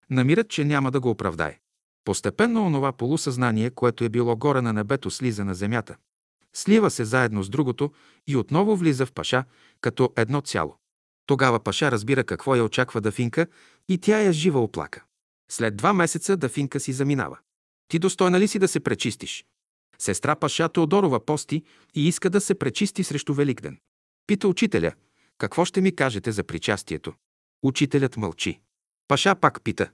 Намират, 0.09 0.49
че 0.49 0.65
няма 0.65 0.91
да 0.91 0.99
го 0.99 1.09
оправдае. 1.09 1.59
Постепенно 2.05 2.65
онова 2.65 2.91
полусъзнание, 2.91 3.69
което 3.69 4.03
е 4.03 4.09
било 4.09 4.35
горе 4.35 4.61
на 4.61 4.73
небето, 4.73 5.11
слиза 5.11 5.45
на 5.45 5.55
земята. 5.55 5.95
Слива 6.53 6.91
се 6.91 7.05
заедно 7.05 7.43
с 7.43 7.49
другото 7.49 7.91
и 8.27 8.35
отново 8.35 8.75
влиза 8.75 9.05
в 9.05 9.13
Паша 9.13 9.43
като 9.81 10.13
едно 10.15 10.41
цяло. 10.41 10.77
Тогава 11.25 11.59
Паша 11.59 11.91
разбира 11.91 12.23
какво 12.23 12.55
я 12.55 12.63
очаква 12.63 13.01
Дафинка 13.01 13.47
и 13.89 13.97
тя 13.97 14.21
я 14.21 14.33
жива 14.33 14.63
оплака. 14.63 15.03
След 15.51 15.75
два 15.75 15.93
месеца 15.93 16.37
Дафинка 16.37 16.79
си 16.79 16.93
заминава. 16.93 17.37
Ти 17.87 17.99
достойна 17.99 18.39
ли 18.39 18.47
си 18.47 18.59
да 18.59 18.67
се 18.67 18.79
пречистиш? 18.79 19.45
Сестра 19.97 20.35
Паша 20.35 20.69
Теодорова 20.69 21.25
пости 21.25 21.63
и 21.95 22.07
иска 22.07 22.29
да 22.29 22.41
се 22.41 22.55
пречисти 22.55 23.03
срещу 23.03 23.33
Великден. 23.33 23.77
Пита 24.27 24.47
учителя, 24.47 24.93
какво 25.37 25.65
ще 25.65 25.81
ми 25.81 25.95
кажете 25.95 26.31
за 26.31 26.43
причастието? 26.43 27.13
Учителят 27.63 28.17
мълчи. 28.17 28.59
Паша 29.07 29.35
пак 29.35 29.63
пита. 29.63 29.91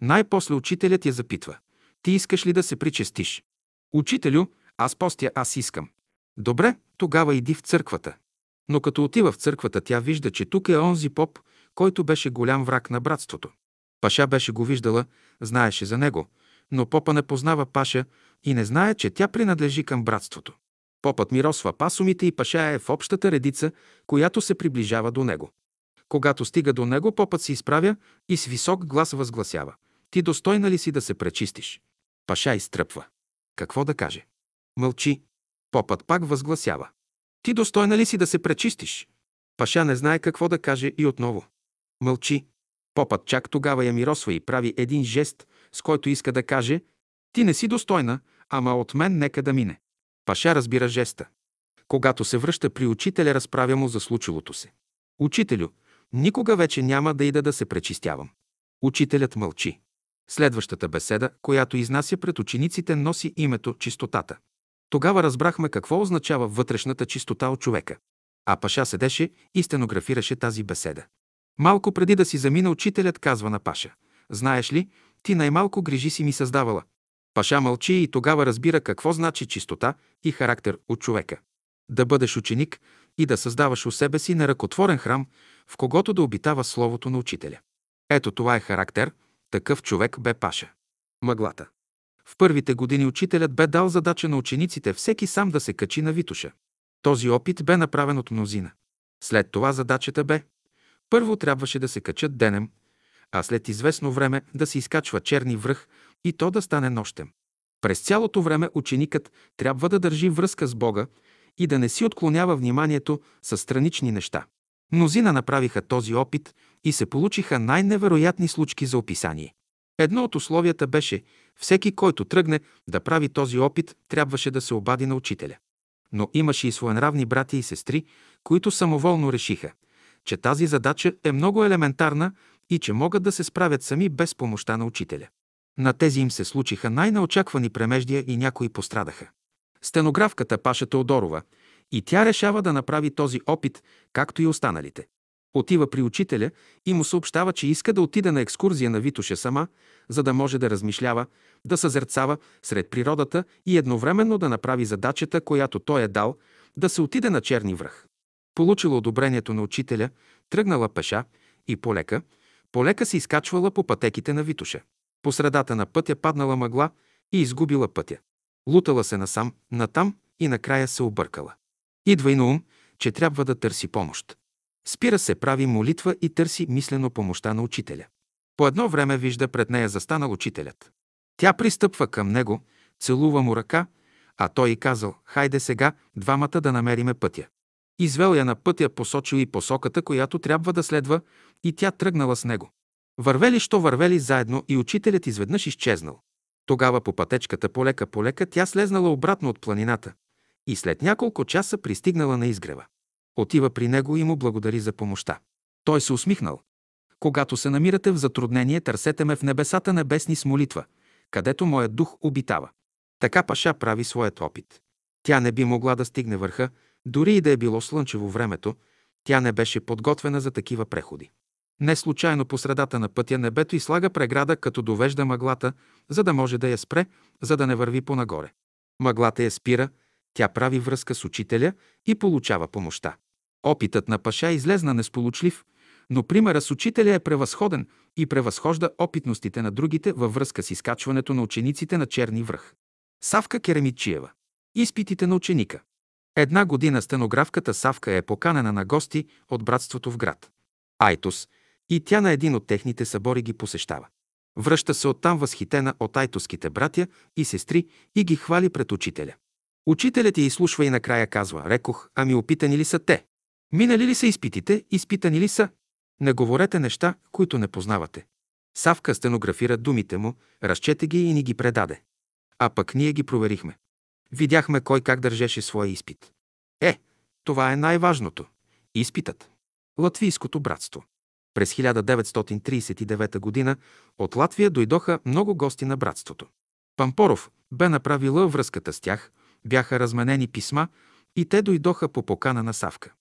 Най-после 0.00 0.54
учителят 0.54 1.06
я 1.06 1.12
запитва. 1.12 1.58
Ти 2.02 2.10
искаш 2.10 2.46
ли 2.46 2.52
да 2.52 2.62
се 2.62 2.76
причастиш? 2.76 3.42
Учителю, 3.92 4.46
аз 4.76 4.96
постя, 4.96 5.30
аз 5.34 5.56
искам. 5.56 5.88
Добре, 6.36 6.76
тогава 6.96 7.34
иди 7.34 7.54
в 7.54 7.60
църквата. 7.60 8.16
Но 8.68 8.80
като 8.80 9.04
отива 9.04 9.32
в 9.32 9.36
църквата, 9.36 9.80
тя 9.80 10.00
вижда, 10.00 10.30
че 10.30 10.44
тук 10.44 10.68
е 10.68 10.76
онзи 10.76 11.08
поп, 11.08 11.38
който 11.74 12.04
беше 12.04 12.30
голям 12.30 12.64
враг 12.64 12.90
на 12.90 13.00
братството. 13.00 13.50
Паша 14.00 14.26
беше 14.26 14.52
го 14.52 14.64
виждала, 14.64 15.04
знаеше 15.40 15.84
за 15.84 15.98
него, 15.98 16.26
но 16.70 16.86
попа 16.86 17.12
не 17.12 17.22
познава 17.22 17.66
Паша 17.66 18.04
и 18.44 18.54
не 18.54 18.64
знае, 18.64 18.94
че 18.94 19.10
тя 19.10 19.28
принадлежи 19.28 19.84
към 19.84 20.04
братството. 20.04 20.54
Попът 21.02 21.32
миросва 21.32 21.72
пасомите 21.72 22.26
и 22.26 22.32
Паша 22.32 22.62
е 22.62 22.78
в 22.78 22.90
общата 22.90 23.32
редица, 23.32 23.72
която 24.06 24.40
се 24.40 24.54
приближава 24.54 25.12
до 25.12 25.24
него. 25.24 25.50
Когато 26.08 26.44
стига 26.44 26.72
до 26.72 26.86
него, 26.86 27.14
попът 27.14 27.42
се 27.42 27.52
изправя 27.52 27.96
и 28.28 28.36
с 28.36 28.46
висок 28.46 28.86
глас 28.86 29.12
възгласява. 29.12 29.74
Ти 30.10 30.22
достойна 30.22 30.70
ли 30.70 30.78
си 30.78 30.92
да 30.92 31.00
се 31.00 31.14
пречистиш? 31.14 31.80
Паша 32.26 32.54
изтръпва. 32.54 33.04
Какво 33.56 33.84
да 33.84 33.94
каже? 33.94 34.26
Мълчи. 34.76 35.22
Попът 35.70 36.04
пак 36.06 36.24
възгласява. 36.28 36.88
Ти 37.42 37.54
достойна 37.54 37.98
ли 37.98 38.06
си 38.06 38.18
да 38.18 38.26
се 38.26 38.38
пречистиш? 38.38 39.08
Паша 39.56 39.84
не 39.84 39.96
знае 39.96 40.18
какво 40.18 40.48
да 40.48 40.58
каже 40.58 40.92
и 40.98 41.06
отново. 41.06 41.46
Мълчи. 42.00 42.46
Попът 42.98 43.26
чак 43.26 43.50
тогава 43.50 43.84
я 43.84 43.92
миросва 43.92 44.32
и 44.32 44.40
прави 44.40 44.74
един 44.76 45.04
жест, 45.04 45.46
с 45.72 45.82
който 45.82 46.08
иска 46.08 46.32
да 46.32 46.42
каже 46.42 46.80
«Ти 47.32 47.44
не 47.44 47.54
си 47.54 47.68
достойна, 47.68 48.20
ама 48.50 48.74
от 48.74 48.94
мен 48.94 49.18
нека 49.18 49.42
да 49.42 49.52
мине». 49.52 49.80
Паша 50.24 50.54
разбира 50.54 50.88
жеста. 50.88 51.26
Когато 51.88 52.24
се 52.24 52.38
връща 52.38 52.70
при 52.70 52.86
учителя, 52.86 53.34
разправя 53.34 53.76
му 53.76 53.88
за 53.88 54.00
случилото 54.00 54.52
се. 54.52 54.72
Учителю, 55.18 55.68
никога 56.12 56.56
вече 56.56 56.82
няма 56.82 57.14
да 57.14 57.24
ида 57.24 57.42
да 57.42 57.52
се 57.52 57.64
пречистявам. 57.64 58.30
Учителят 58.82 59.36
мълчи. 59.36 59.80
Следващата 60.30 60.88
беседа, 60.88 61.30
която 61.42 61.76
изнася 61.76 62.16
пред 62.16 62.38
учениците, 62.38 62.96
носи 62.96 63.34
името 63.36 63.74
чистотата. 63.74 64.36
Тогава 64.90 65.22
разбрахме 65.22 65.68
какво 65.68 66.00
означава 66.00 66.48
вътрешната 66.48 67.06
чистота 67.06 67.48
от 67.48 67.60
човека. 67.60 67.96
А 68.46 68.56
Паша 68.56 68.86
седеше 68.86 69.30
и 69.54 69.62
стенографираше 69.62 70.36
тази 70.36 70.62
беседа. 70.62 71.06
Малко 71.58 71.92
преди 71.92 72.14
да 72.14 72.24
си 72.24 72.38
замина, 72.38 72.70
учителят 72.70 73.18
казва 73.18 73.50
на 73.50 73.58
Паша. 73.58 73.94
Знаеш 74.30 74.72
ли, 74.72 74.88
ти 75.22 75.34
най-малко 75.34 75.82
грижи 75.82 76.10
си 76.10 76.24
ми 76.24 76.32
създавала. 76.32 76.82
Паша 77.34 77.60
мълчи 77.60 77.94
и 77.94 78.10
тогава 78.10 78.46
разбира 78.46 78.80
какво 78.80 79.12
значи 79.12 79.46
чистота 79.46 79.94
и 80.24 80.32
характер 80.32 80.78
от 80.88 81.00
човека. 81.00 81.40
Да 81.90 82.06
бъдеш 82.06 82.36
ученик 82.36 82.80
и 83.18 83.26
да 83.26 83.36
създаваш 83.36 83.86
у 83.86 83.90
себе 83.90 84.18
си 84.18 84.34
неръкотворен 84.34 84.98
храм, 84.98 85.26
в 85.66 85.76
когото 85.76 86.12
да 86.12 86.22
обитава 86.22 86.64
Словото 86.64 87.10
на 87.10 87.18
учителя. 87.18 87.58
Ето 88.10 88.30
това 88.30 88.56
е 88.56 88.60
характер, 88.60 89.12
такъв 89.50 89.82
човек 89.82 90.20
бе 90.20 90.34
Паша. 90.34 90.72
Мъглата. 91.22 91.66
В 92.24 92.36
първите 92.38 92.74
години 92.74 93.06
учителят 93.06 93.54
бе 93.54 93.66
дал 93.66 93.88
задача 93.88 94.28
на 94.28 94.36
учениците 94.36 94.92
всеки 94.92 95.26
сам 95.26 95.50
да 95.50 95.60
се 95.60 95.72
качи 95.72 96.02
на 96.02 96.12
Витуша. 96.12 96.52
Този 97.02 97.30
опит 97.30 97.64
бе 97.64 97.76
направен 97.76 98.18
от 98.18 98.30
мнозина. 98.30 98.70
След 99.24 99.50
това 99.50 99.72
задачата 99.72 100.24
бе 100.24 100.42
първо 101.10 101.36
трябваше 101.36 101.78
да 101.78 101.88
се 101.88 102.00
качат 102.00 102.38
денем, 102.38 102.70
а 103.32 103.42
след 103.42 103.68
известно 103.68 104.12
време 104.12 104.42
да 104.54 104.66
се 104.66 104.78
изкачва 104.78 105.20
черни 105.20 105.56
връх 105.56 105.88
и 106.24 106.32
то 106.32 106.50
да 106.50 106.62
стане 106.62 106.90
нощем. 106.90 107.28
През 107.80 108.00
цялото 108.00 108.42
време 108.42 108.68
ученикът 108.74 109.32
трябва 109.56 109.88
да 109.88 109.98
държи 109.98 110.28
връзка 110.28 110.66
с 110.66 110.74
Бога 110.74 111.06
и 111.58 111.66
да 111.66 111.78
не 111.78 111.88
си 111.88 112.04
отклонява 112.04 112.56
вниманието 112.56 113.20
с 113.42 113.56
странични 113.56 114.12
неща. 114.12 114.46
Мнозина 114.92 115.32
направиха 115.32 115.82
този 115.82 116.14
опит 116.14 116.54
и 116.84 116.92
се 116.92 117.06
получиха 117.06 117.58
най-невероятни 117.58 118.48
случки 118.48 118.86
за 118.86 118.98
описание. 118.98 119.54
Едно 119.98 120.24
от 120.24 120.34
условията 120.34 120.86
беше 120.86 121.22
всеки, 121.56 121.94
който 121.94 122.24
тръгне 122.24 122.60
да 122.88 123.00
прави 123.00 123.28
този 123.28 123.58
опит, 123.58 123.96
трябваше 124.08 124.50
да 124.50 124.60
се 124.60 124.74
обади 124.74 125.06
на 125.06 125.14
учителя. 125.14 125.56
Но 126.12 126.28
имаше 126.34 126.68
и 126.68 126.72
своенравни 126.72 127.24
брати 127.24 127.56
и 127.56 127.62
сестри, 127.62 128.04
които 128.44 128.70
самоволно 128.70 129.32
решиха, 129.32 129.72
че 130.28 130.36
тази 130.36 130.66
задача 130.66 131.12
е 131.24 131.32
много 131.32 131.64
елементарна 131.64 132.32
и 132.70 132.78
че 132.78 132.92
могат 132.92 133.22
да 133.22 133.32
се 133.32 133.44
справят 133.44 133.82
сами 133.82 134.08
без 134.08 134.34
помощта 134.34 134.76
на 134.76 134.84
учителя. 134.84 135.28
На 135.78 135.92
тези 135.92 136.20
им 136.20 136.30
се 136.30 136.44
случиха 136.44 136.90
най-неочаквани 136.90 137.70
премеждия 137.70 138.24
и 138.26 138.36
някои 138.36 138.68
пострадаха. 138.68 139.28
Стенографката 139.82 140.58
Паша 140.58 140.86
Теодорова 140.86 141.42
и 141.92 142.02
тя 142.02 142.24
решава 142.24 142.62
да 142.62 142.72
направи 142.72 143.14
този 143.14 143.40
опит, 143.46 143.82
както 144.12 144.42
и 144.42 144.46
останалите. 144.46 145.06
Отива 145.54 145.90
при 145.90 146.02
учителя 146.02 146.50
и 146.86 146.94
му 146.94 147.04
съобщава, 147.04 147.52
че 147.52 147.66
иска 147.66 147.92
да 147.92 148.02
отида 148.02 148.32
на 148.32 148.40
екскурзия 148.40 148.90
на 148.90 149.00
Витоша 149.00 149.36
сама, 149.36 149.66
за 150.08 150.22
да 150.22 150.32
може 150.32 150.58
да 150.58 150.70
размишлява, 150.70 151.26
да 151.64 151.76
съзерцава 151.76 152.36
сред 152.62 152.90
природата 152.90 153.44
и 153.66 153.78
едновременно 153.78 154.38
да 154.38 154.48
направи 154.48 154.84
задачата, 154.84 155.40
която 155.40 155.78
той 155.78 156.02
е 156.02 156.08
дал, 156.08 156.36
да 156.76 156.88
се 156.88 157.02
отиде 157.02 157.30
на 157.30 157.40
Черни 157.40 157.74
връх. 157.74 158.08
Получила 158.58 158.96
одобрението 158.96 159.54
на 159.54 159.62
учителя, 159.62 160.10
тръгнала 160.50 160.88
пеша 160.88 161.24
и 161.68 161.76
полека, 161.76 162.22
полека 162.72 163.06
се 163.06 163.16
изкачвала 163.16 163.70
по 163.70 163.84
пътеките 163.84 164.32
на 164.32 164.42
Витоша. 164.42 164.80
По 165.22 165.32
средата 165.32 165.76
на 165.76 165.86
пътя 165.86 166.16
паднала 166.16 166.56
мъгла 166.56 166.90
и 167.32 167.40
изгубила 167.40 167.88
пътя. 167.88 168.16
Лутала 168.68 169.04
се 169.04 169.16
насам, 169.16 169.52
натам 169.72 170.16
и 170.40 170.48
накрая 170.48 170.88
се 170.88 171.02
объркала. 171.02 171.54
Идва 172.06 172.32
и 172.32 172.34
на 172.34 172.44
ум, 172.44 172.62
че 172.98 173.12
трябва 173.12 173.44
да 173.44 173.54
търси 173.54 173.88
помощ. 173.88 174.36
Спира 174.88 175.18
се, 175.18 175.34
прави 175.34 175.66
молитва 175.66 176.16
и 176.22 176.28
търси 176.28 176.66
мислено 176.68 177.10
помощта 177.10 177.54
на 177.54 177.62
учителя. 177.62 178.06
По 178.56 178.66
едно 178.66 178.88
време 178.88 179.16
вижда 179.16 179.48
пред 179.48 179.70
нея 179.70 179.88
застанал 179.88 180.32
учителят. 180.32 180.92
Тя 181.36 181.52
пристъпва 181.52 182.06
към 182.06 182.28
него, 182.28 182.60
целува 183.00 183.42
му 183.42 183.56
ръка, 183.56 183.86
а 184.36 184.48
той 184.48 184.70
и 184.70 184.76
казал, 184.76 185.14
хайде 185.24 185.60
сега 185.60 185.92
двамата 186.16 186.60
да 186.60 186.72
намериме 186.72 187.14
пътя. 187.14 187.46
Извел 187.98 188.34
я 188.34 188.44
на 188.44 188.54
пътя, 188.54 188.88
посочил 188.88 189.36
и 189.36 189.46
посоката, 189.46 190.02
която 190.02 190.38
трябва 190.38 190.72
да 190.72 190.82
следва, 190.82 191.20
и 191.64 191.72
тя 191.72 191.90
тръгнала 191.90 192.36
с 192.36 192.44
него. 192.44 192.70
Вървели, 193.18 193.60
що 193.60 193.80
вървели 193.80 194.18
заедно 194.18 194.64
и 194.68 194.76
учителят 194.76 195.26
изведнъж 195.26 195.66
изчезнал. 195.66 196.20
Тогава 196.66 197.00
по 197.00 197.12
пътечката 197.12 197.68
полека-полека 197.68 198.46
тя 198.46 198.66
слезнала 198.66 199.10
обратно 199.12 199.48
от 199.48 199.60
планината 199.60 200.12
и 200.66 200.76
след 200.76 201.02
няколко 201.02 201.44
часа 201.44 201.78
пристигнала 201.78 202.36
на 202.36 202.46
изгрева. 202.46 202.86
Отива 203.36 203.70
при 203.70 203.88
него 203.88 204.16
и 204.16 204.24
му 204.24 204.36
благодари 204.36 204.80
за 204.80 204.92
помощта. 204.92 205.38
Той 205.84 206.00
се 206.00 206.12
усмихнал. 206.12 206.60
Когато 207.20 207.56
се 207.56 207.70
намирате 207.70 208.10
в 208.10 208.16
затруднение, 208.16 208.80
търсете 208.80 209.24
ме 209.24 209.36
в 209.36 209.42
небесата 209.42 209.92
небесни 209.92 210.36
с 210.36 210.44
молитва, 210.44 210.84
където 211.30 211.66
моят 211.66 211.96
дух 211.96 212.16
обитава. 212.20 212.70
Така 213.18 213.42
Паша 213.42 213.74
прави 213.74 214.04
своят 214.04 214.40
опит. 214.40 214.80
Тя 215.22 215.40
не 215.40 215.52
би 215.52 215.64
могла 215.64 215.94
да 215.94 216.04
стигне 216.04 216.36
върха, 216.36 216.70
дори 217.06 217.36
и 217.36 217.40
да 217.40 217.50
е 217.50 217.56
било 217.56 217.80
слънчево 217.80 218.28
времето, 218.28 218.74
тя 219.24 219.40
не 219.40 219.52
беше 219.52 219.80
подготвена 219.80 220.40
за 220.40 220.50
такива 220.50 220.86
преходи. 220.86 221.30
Не 221.80 221.96
случайно 221.96 222.44
по 222.44 222.58
средата 222.58 222.98
на 222.98 223.08
пътя 223.08 223.38
небето 223.38 223.76
и 223.76 223.80
слага 223.80 224.10
преграда, 224.10 224.56
като 224.56 224.82
довежда 224.82 225.24
мъглата, 225.24 225.72
за 226.08 226.24
да 226.24 226.32
може 226.32 226.58
да 226.58 226.68
я 226.68 226.78
спре, 226.78 227.06
за 227.42 227.56
да 227.56 227.66
не 227.66 227.74
върви 227.74 228.00
понагоре. 228.00 228.52
Мъглата 229.00 229.42
я 229.42 229.50
спира, 229.50 229.88
тя 230.34 230.48
прави 230.48 230.78
връзка 230.78 231.14
с 231.14 231.24
учителя 231.24 231.72
и 232.06 232.14
получава 232.14 232.68
помощта. 232.68 233.16
Опитът 233.62 234.08
на 234.08 234.18
Паша 234.18 234.50
излезна 234.50 234.94
несполучлив, 234.94 235.64
но 236.10 236.22
примерът 236.22 236.64
с 236.64 236.70
учителя 236.70 237.14
е 237.14 237.18
превъзходен 237.18 237.88
и 238.16 238.26
превъзхожда 238.26 238.90
опитностите 238.98 239.62
на 239.62 239.70
другите 239.70 240.12
във 240.12 240.34
връзка 240.34 240.62
с 240.62 240.70
изкачването 240.70 241.34
на 241.34 241.42
учениците 241.42 241.98
на 241.98 242.06
Черни 242.06 242.42
връх. 242.42 242.74
Савка 243.24 243.60
Керемичиева. 243.60 244.30
Изпитите 244.74 245.26
на 245.26 245.34
ученика. 245.34 245.80
Една 246.36 246.64
година 246.64 247.02
стенографката 247.02 247.74
Савка 247.74 248.12
е 248.12 248.22
поканена 248.22 248.72
на 248.72 248.84
гости 248.84 249.26
от 249.50 249.64
братството 249.64 250.10
в 250.10 250.16
град. 250.16 250.50
Айтос, 250.98 251.48
и 251.90 252.00
тя 252.00 252.20
на 252.20 252.30
един 252.30 252.54
от 252.54 252.66
техните 252.66 253.04
събори 253.04 253.42
ги 253.42 253.52
посещава. 253.52 254.06
Връща 254.56 254.94
се 254.94 255.08
оттам 255.08 255.38
възхитена 255.38 255.94
от 256.00 256.16
айтоските 256.16 256.70
братя 256.70 257.06
и 257.36 257.44
сестри 257.44 257.86
и 258.16 258.24
ги 258.24 258.36
хвали 258.36 258.68
пред 258.68 258.92
учителя. 258.92 259.34
Учителят 259.86 260.38
я 260.38 260.44
изслушва 260.44 260.84
и 260.84 260.90
накрая 260.90 261.26
казва, 261.26 261.70
рекох, 261.70 262.08
ами 262.14 262.34
опитани 262.34 262.78
ли 262.78 262.84
са 262.84 262.98
те? 262.98 263.24
Минали 263.72 264.06
ли 264.06 264.14
са 264.14 264.26
изпитите, 264.26 264.84
изпитани 264.90 265.40
ли 265.40 265.48
са? 265.48 265.68
Не 266.20 266.32
говорете 266.32 266.78
неща, 266.78 267.14
които 267.32 267.58
не 267.58 267.68
познавате. 267.68 268.26
Савка 268.76 269.14
стенографира 269.14 269.76
думите 269.76 270.16
му, 270.16 270.34
разчете 270.62 271.06
ги 271.06 271.22
и 271.22 271.34
ни 271.34 271.42
ги 271.42 271.54
предаде. 271.54 272.02
А 272.58 272.70
пък 272.70 272.94
ние 272.94 273.12
ги 273.12 273.22
проверихме. 273.22 273.78
Видяхме 274.32 274.80
кой 274.80 275.00
как 275.00 275.20
държеше 275.20 275.62
своя 275.62 275.90
изпит. 275.90 276.32
Е, 276.80 276.98
това 277.44 277.72
е 277.72 277.76
най-важното. 277.76 278.46
Изпитът. 278.94 279.50
Латвийското 279.98 280.60
братство. 280.60 281.04
През 281.54 281.74
1939 281.74 283.64
г. 283.64 283.76
от 284.18 284.36
Латвия 284.36 284.70
дойдоха 284.70 285.18
много 285.24 285.54
гости 285.54 285.84
на 285.84 285.96
братството. 285.96 286.46
Пампоров 286.96 287.50
бе 287.72 287.88
направила 287.88 288.48
връзката 288.48 288.92
с 288.92 289.00
тях, 289.00 289.32
бяха 289.64 290.00
разменени 290.00 290.46
писма 290.46 290.88
и 291.36 291.44
те 291.44 291.62
дойдоха 291.62 292.08
по 292.08 292.22
покана 292.22 292.62
на 292.62 292.74
Савка. 292.74 293.12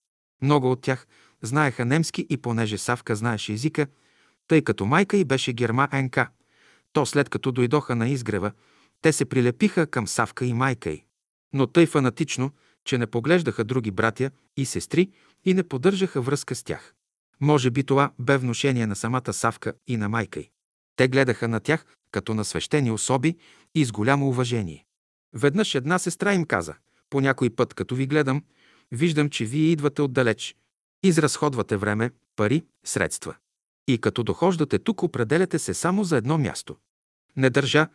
Много 0.42 0.72
от 0.72 0.82
тях 0.82 1.08
знаеха 1.42 1.86
немски 1.86 2.28
и 2.30 2.38
понеже 2.38 2.78
Савка 2.78 3.16
знаеше 3.16 3.54
езика, 3.54 3.88
тъй 4.48 4.62
като 4.62 4.86
майка 4.86 5.18
й 5.18 5.26
беше 5.26 5.54
герма 5.54 5.90
НК, 5.94 6.20
то 6.94 7.06
след 7.06 7.30
като 7.30 7.52
дойдоха 7.52 7.96
на 7.96 8.10
изгрева, 8.10 8.52
те 9.08 9.14
се 9.14 9.26
прилепиха 9.26 9.88
към 9.88 10.08
Савка 10.08 10.46
и 10.46 10.54
майка 10.54 10.90
й. 10.90 11.04
Но 11.54 11.68
тъй 11.68 11.86
фанатично, 11.86 12.52
че 12.86 12.98
не 12.98 13.08
поглеждаха 13.08 13.64
други 13.64 13.92
братя 13.92 14.32
и 14.58 14.66
сестри 14.66 15.12
и 15.46 15.54
не 15.54 15.64
поддържаха 15.64 16.22
връзка 16.22 16.56
с 16.56 16.64
тях. 16.64 16.94
Може 17.40 17.72
би 17.72 17.84
това 17.84 18.12
бе 18.20 18.38
внушение 18.38 18.88
на 18.88 18.96
самата 18.96 19.34
Савка 19.34 19.74
и 19.88 19.98
на 19.98 20.10
майка 20.10 20.40
й. 20.40 20.50
Те 20.96 21.08
гледаха 21.08 21.48
на 21.48 21.60
тях 21.60 21.86
като 22.12 22.34
на 22.34 22.46
свещени 22.46 22.92
особи 22.92 23.38
и 23.76 23.86
с 23.86 23.92
голямо 23.92 24.28
уважение. 24.28 24.86
Веднъж 25.34 25.76
една 25.76 26.00
сестра 26.00 26.34
им 26.34 26.46
каза, 26.46 26.76
по 27.10 27.22
някой 27.22 27.50
път, 27.50 27.74
като 27.74 27.96
ви 27.96 28.08
гледам, 28.08 28.44
виждам, 28.92 29.30
че 29.30 29.46
вие 29.46 29.72
идвате 29.72 30.02
отдалеч. 30.02 30.56
Изразходвате 31.04 31.78
време, 31.78 32.12
пари, 32.36 32.64
средства. 32.86 33.36
И 33.88 33.98
като 33.98 34.24
дохождате 34.24 34.80
тук, 34.80 35.04
определяте 35.04 35.60
се 35.60 35.74
само 35.74 36.04
за 36.04 36.18
едно 36.18 36.38
място. 36.38 36.76
Не 37.36 37.50
държа 37.50 37.88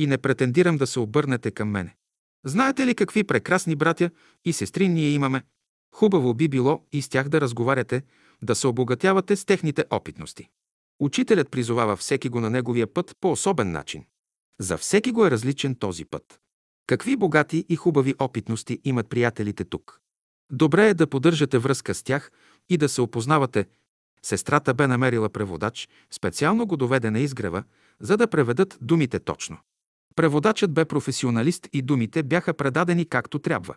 и 0.00 0.06
не 0.06 0.18
претендирам 0.18 0.76
да 0.76 0.86
се 0.86 1.00
обърнете 1.00 1.50
към 1.50 1.70
мене. 1.70 1.96
Знаете 2.44 2.86
ли 2.86 2.94
какви 2.94 3.24
прекрасни 3.24 3.76
братя 3.76 4.10
и 4.44 4.52
сестри 4.52 4.88
ние 4.88 5.10
имаме? 5.10 5.42
Хубаво 5.94 6.34
би 6.34 6.48
било 6.48 6.86
и 6.92 7.02
с 7.02 7.08
тях 7.08 7.28
да 7.28 7.40
разговаряте, 7.40 8.02
да 8.42 8.54
се 8.54 8.66
обогатявате 8.66 9.36
с 9.36 9.44
техните 9.44 9.84
опитности. 9.90 10.48
Учителят 11.00 11.50
призовава 11.50 11.96
всеки 11.96 12.28
го 12.28 12.40
на 12.40 12.50
неговия 12.50 12.86
път 12.86 13.16
по 13.20 13.32
особен 13.32 13.72
начин. 13.72 14.04
За 14.60 14.78
всеки 14.78 15.12
го 15.12 15.26
е 15.26 15.30
различен 15.30 15.74
този 15.74 16.04
път. 16.04 16.40
Какви 16.86 17.16
богати 17.16 17.64
и 17.68 17.76
хубави 17.76 18.14
опитности 18.18 18.80
имат 18.84 19.08
приятелите 19.08 19.64
тук? 19.64 20.00
Добре 20.52 20.88
е 20.88 20.94
да 20.94 21.06
поддържате 21.06 21.58
връзка 21.58 21.94
с 21.94 22.02
тях 22.02 22.30
и 22.68 22.76
да 22.76 22.88
се 22.88 23.00
опознавате. 23.00 23.66
Сестрата 24.22 24.74
бе 24.74 24.86
намерила 24.86 25.28
преводач, 25.28 25.88
специално 26.10 26.66
го 26.66 26.76
доведе 26.76 27.10
на 27.10 27.20
изгрева, 27.20 27.64
за 28.00 28.16
да 28.16 28.26
преведат 28.26 28.78
думите 28.80 29.20
точно. 29.20 29.58
Преводачът 30.16 30.74
бе 30.74 30.84
професионалист 30.84 31.68
и 31.72 31.82
думите 31.82 32.22
бяха 32.22 32.54
предадени 32.54 33.08
както 33.08 33.38
трябва. 33.38 33.74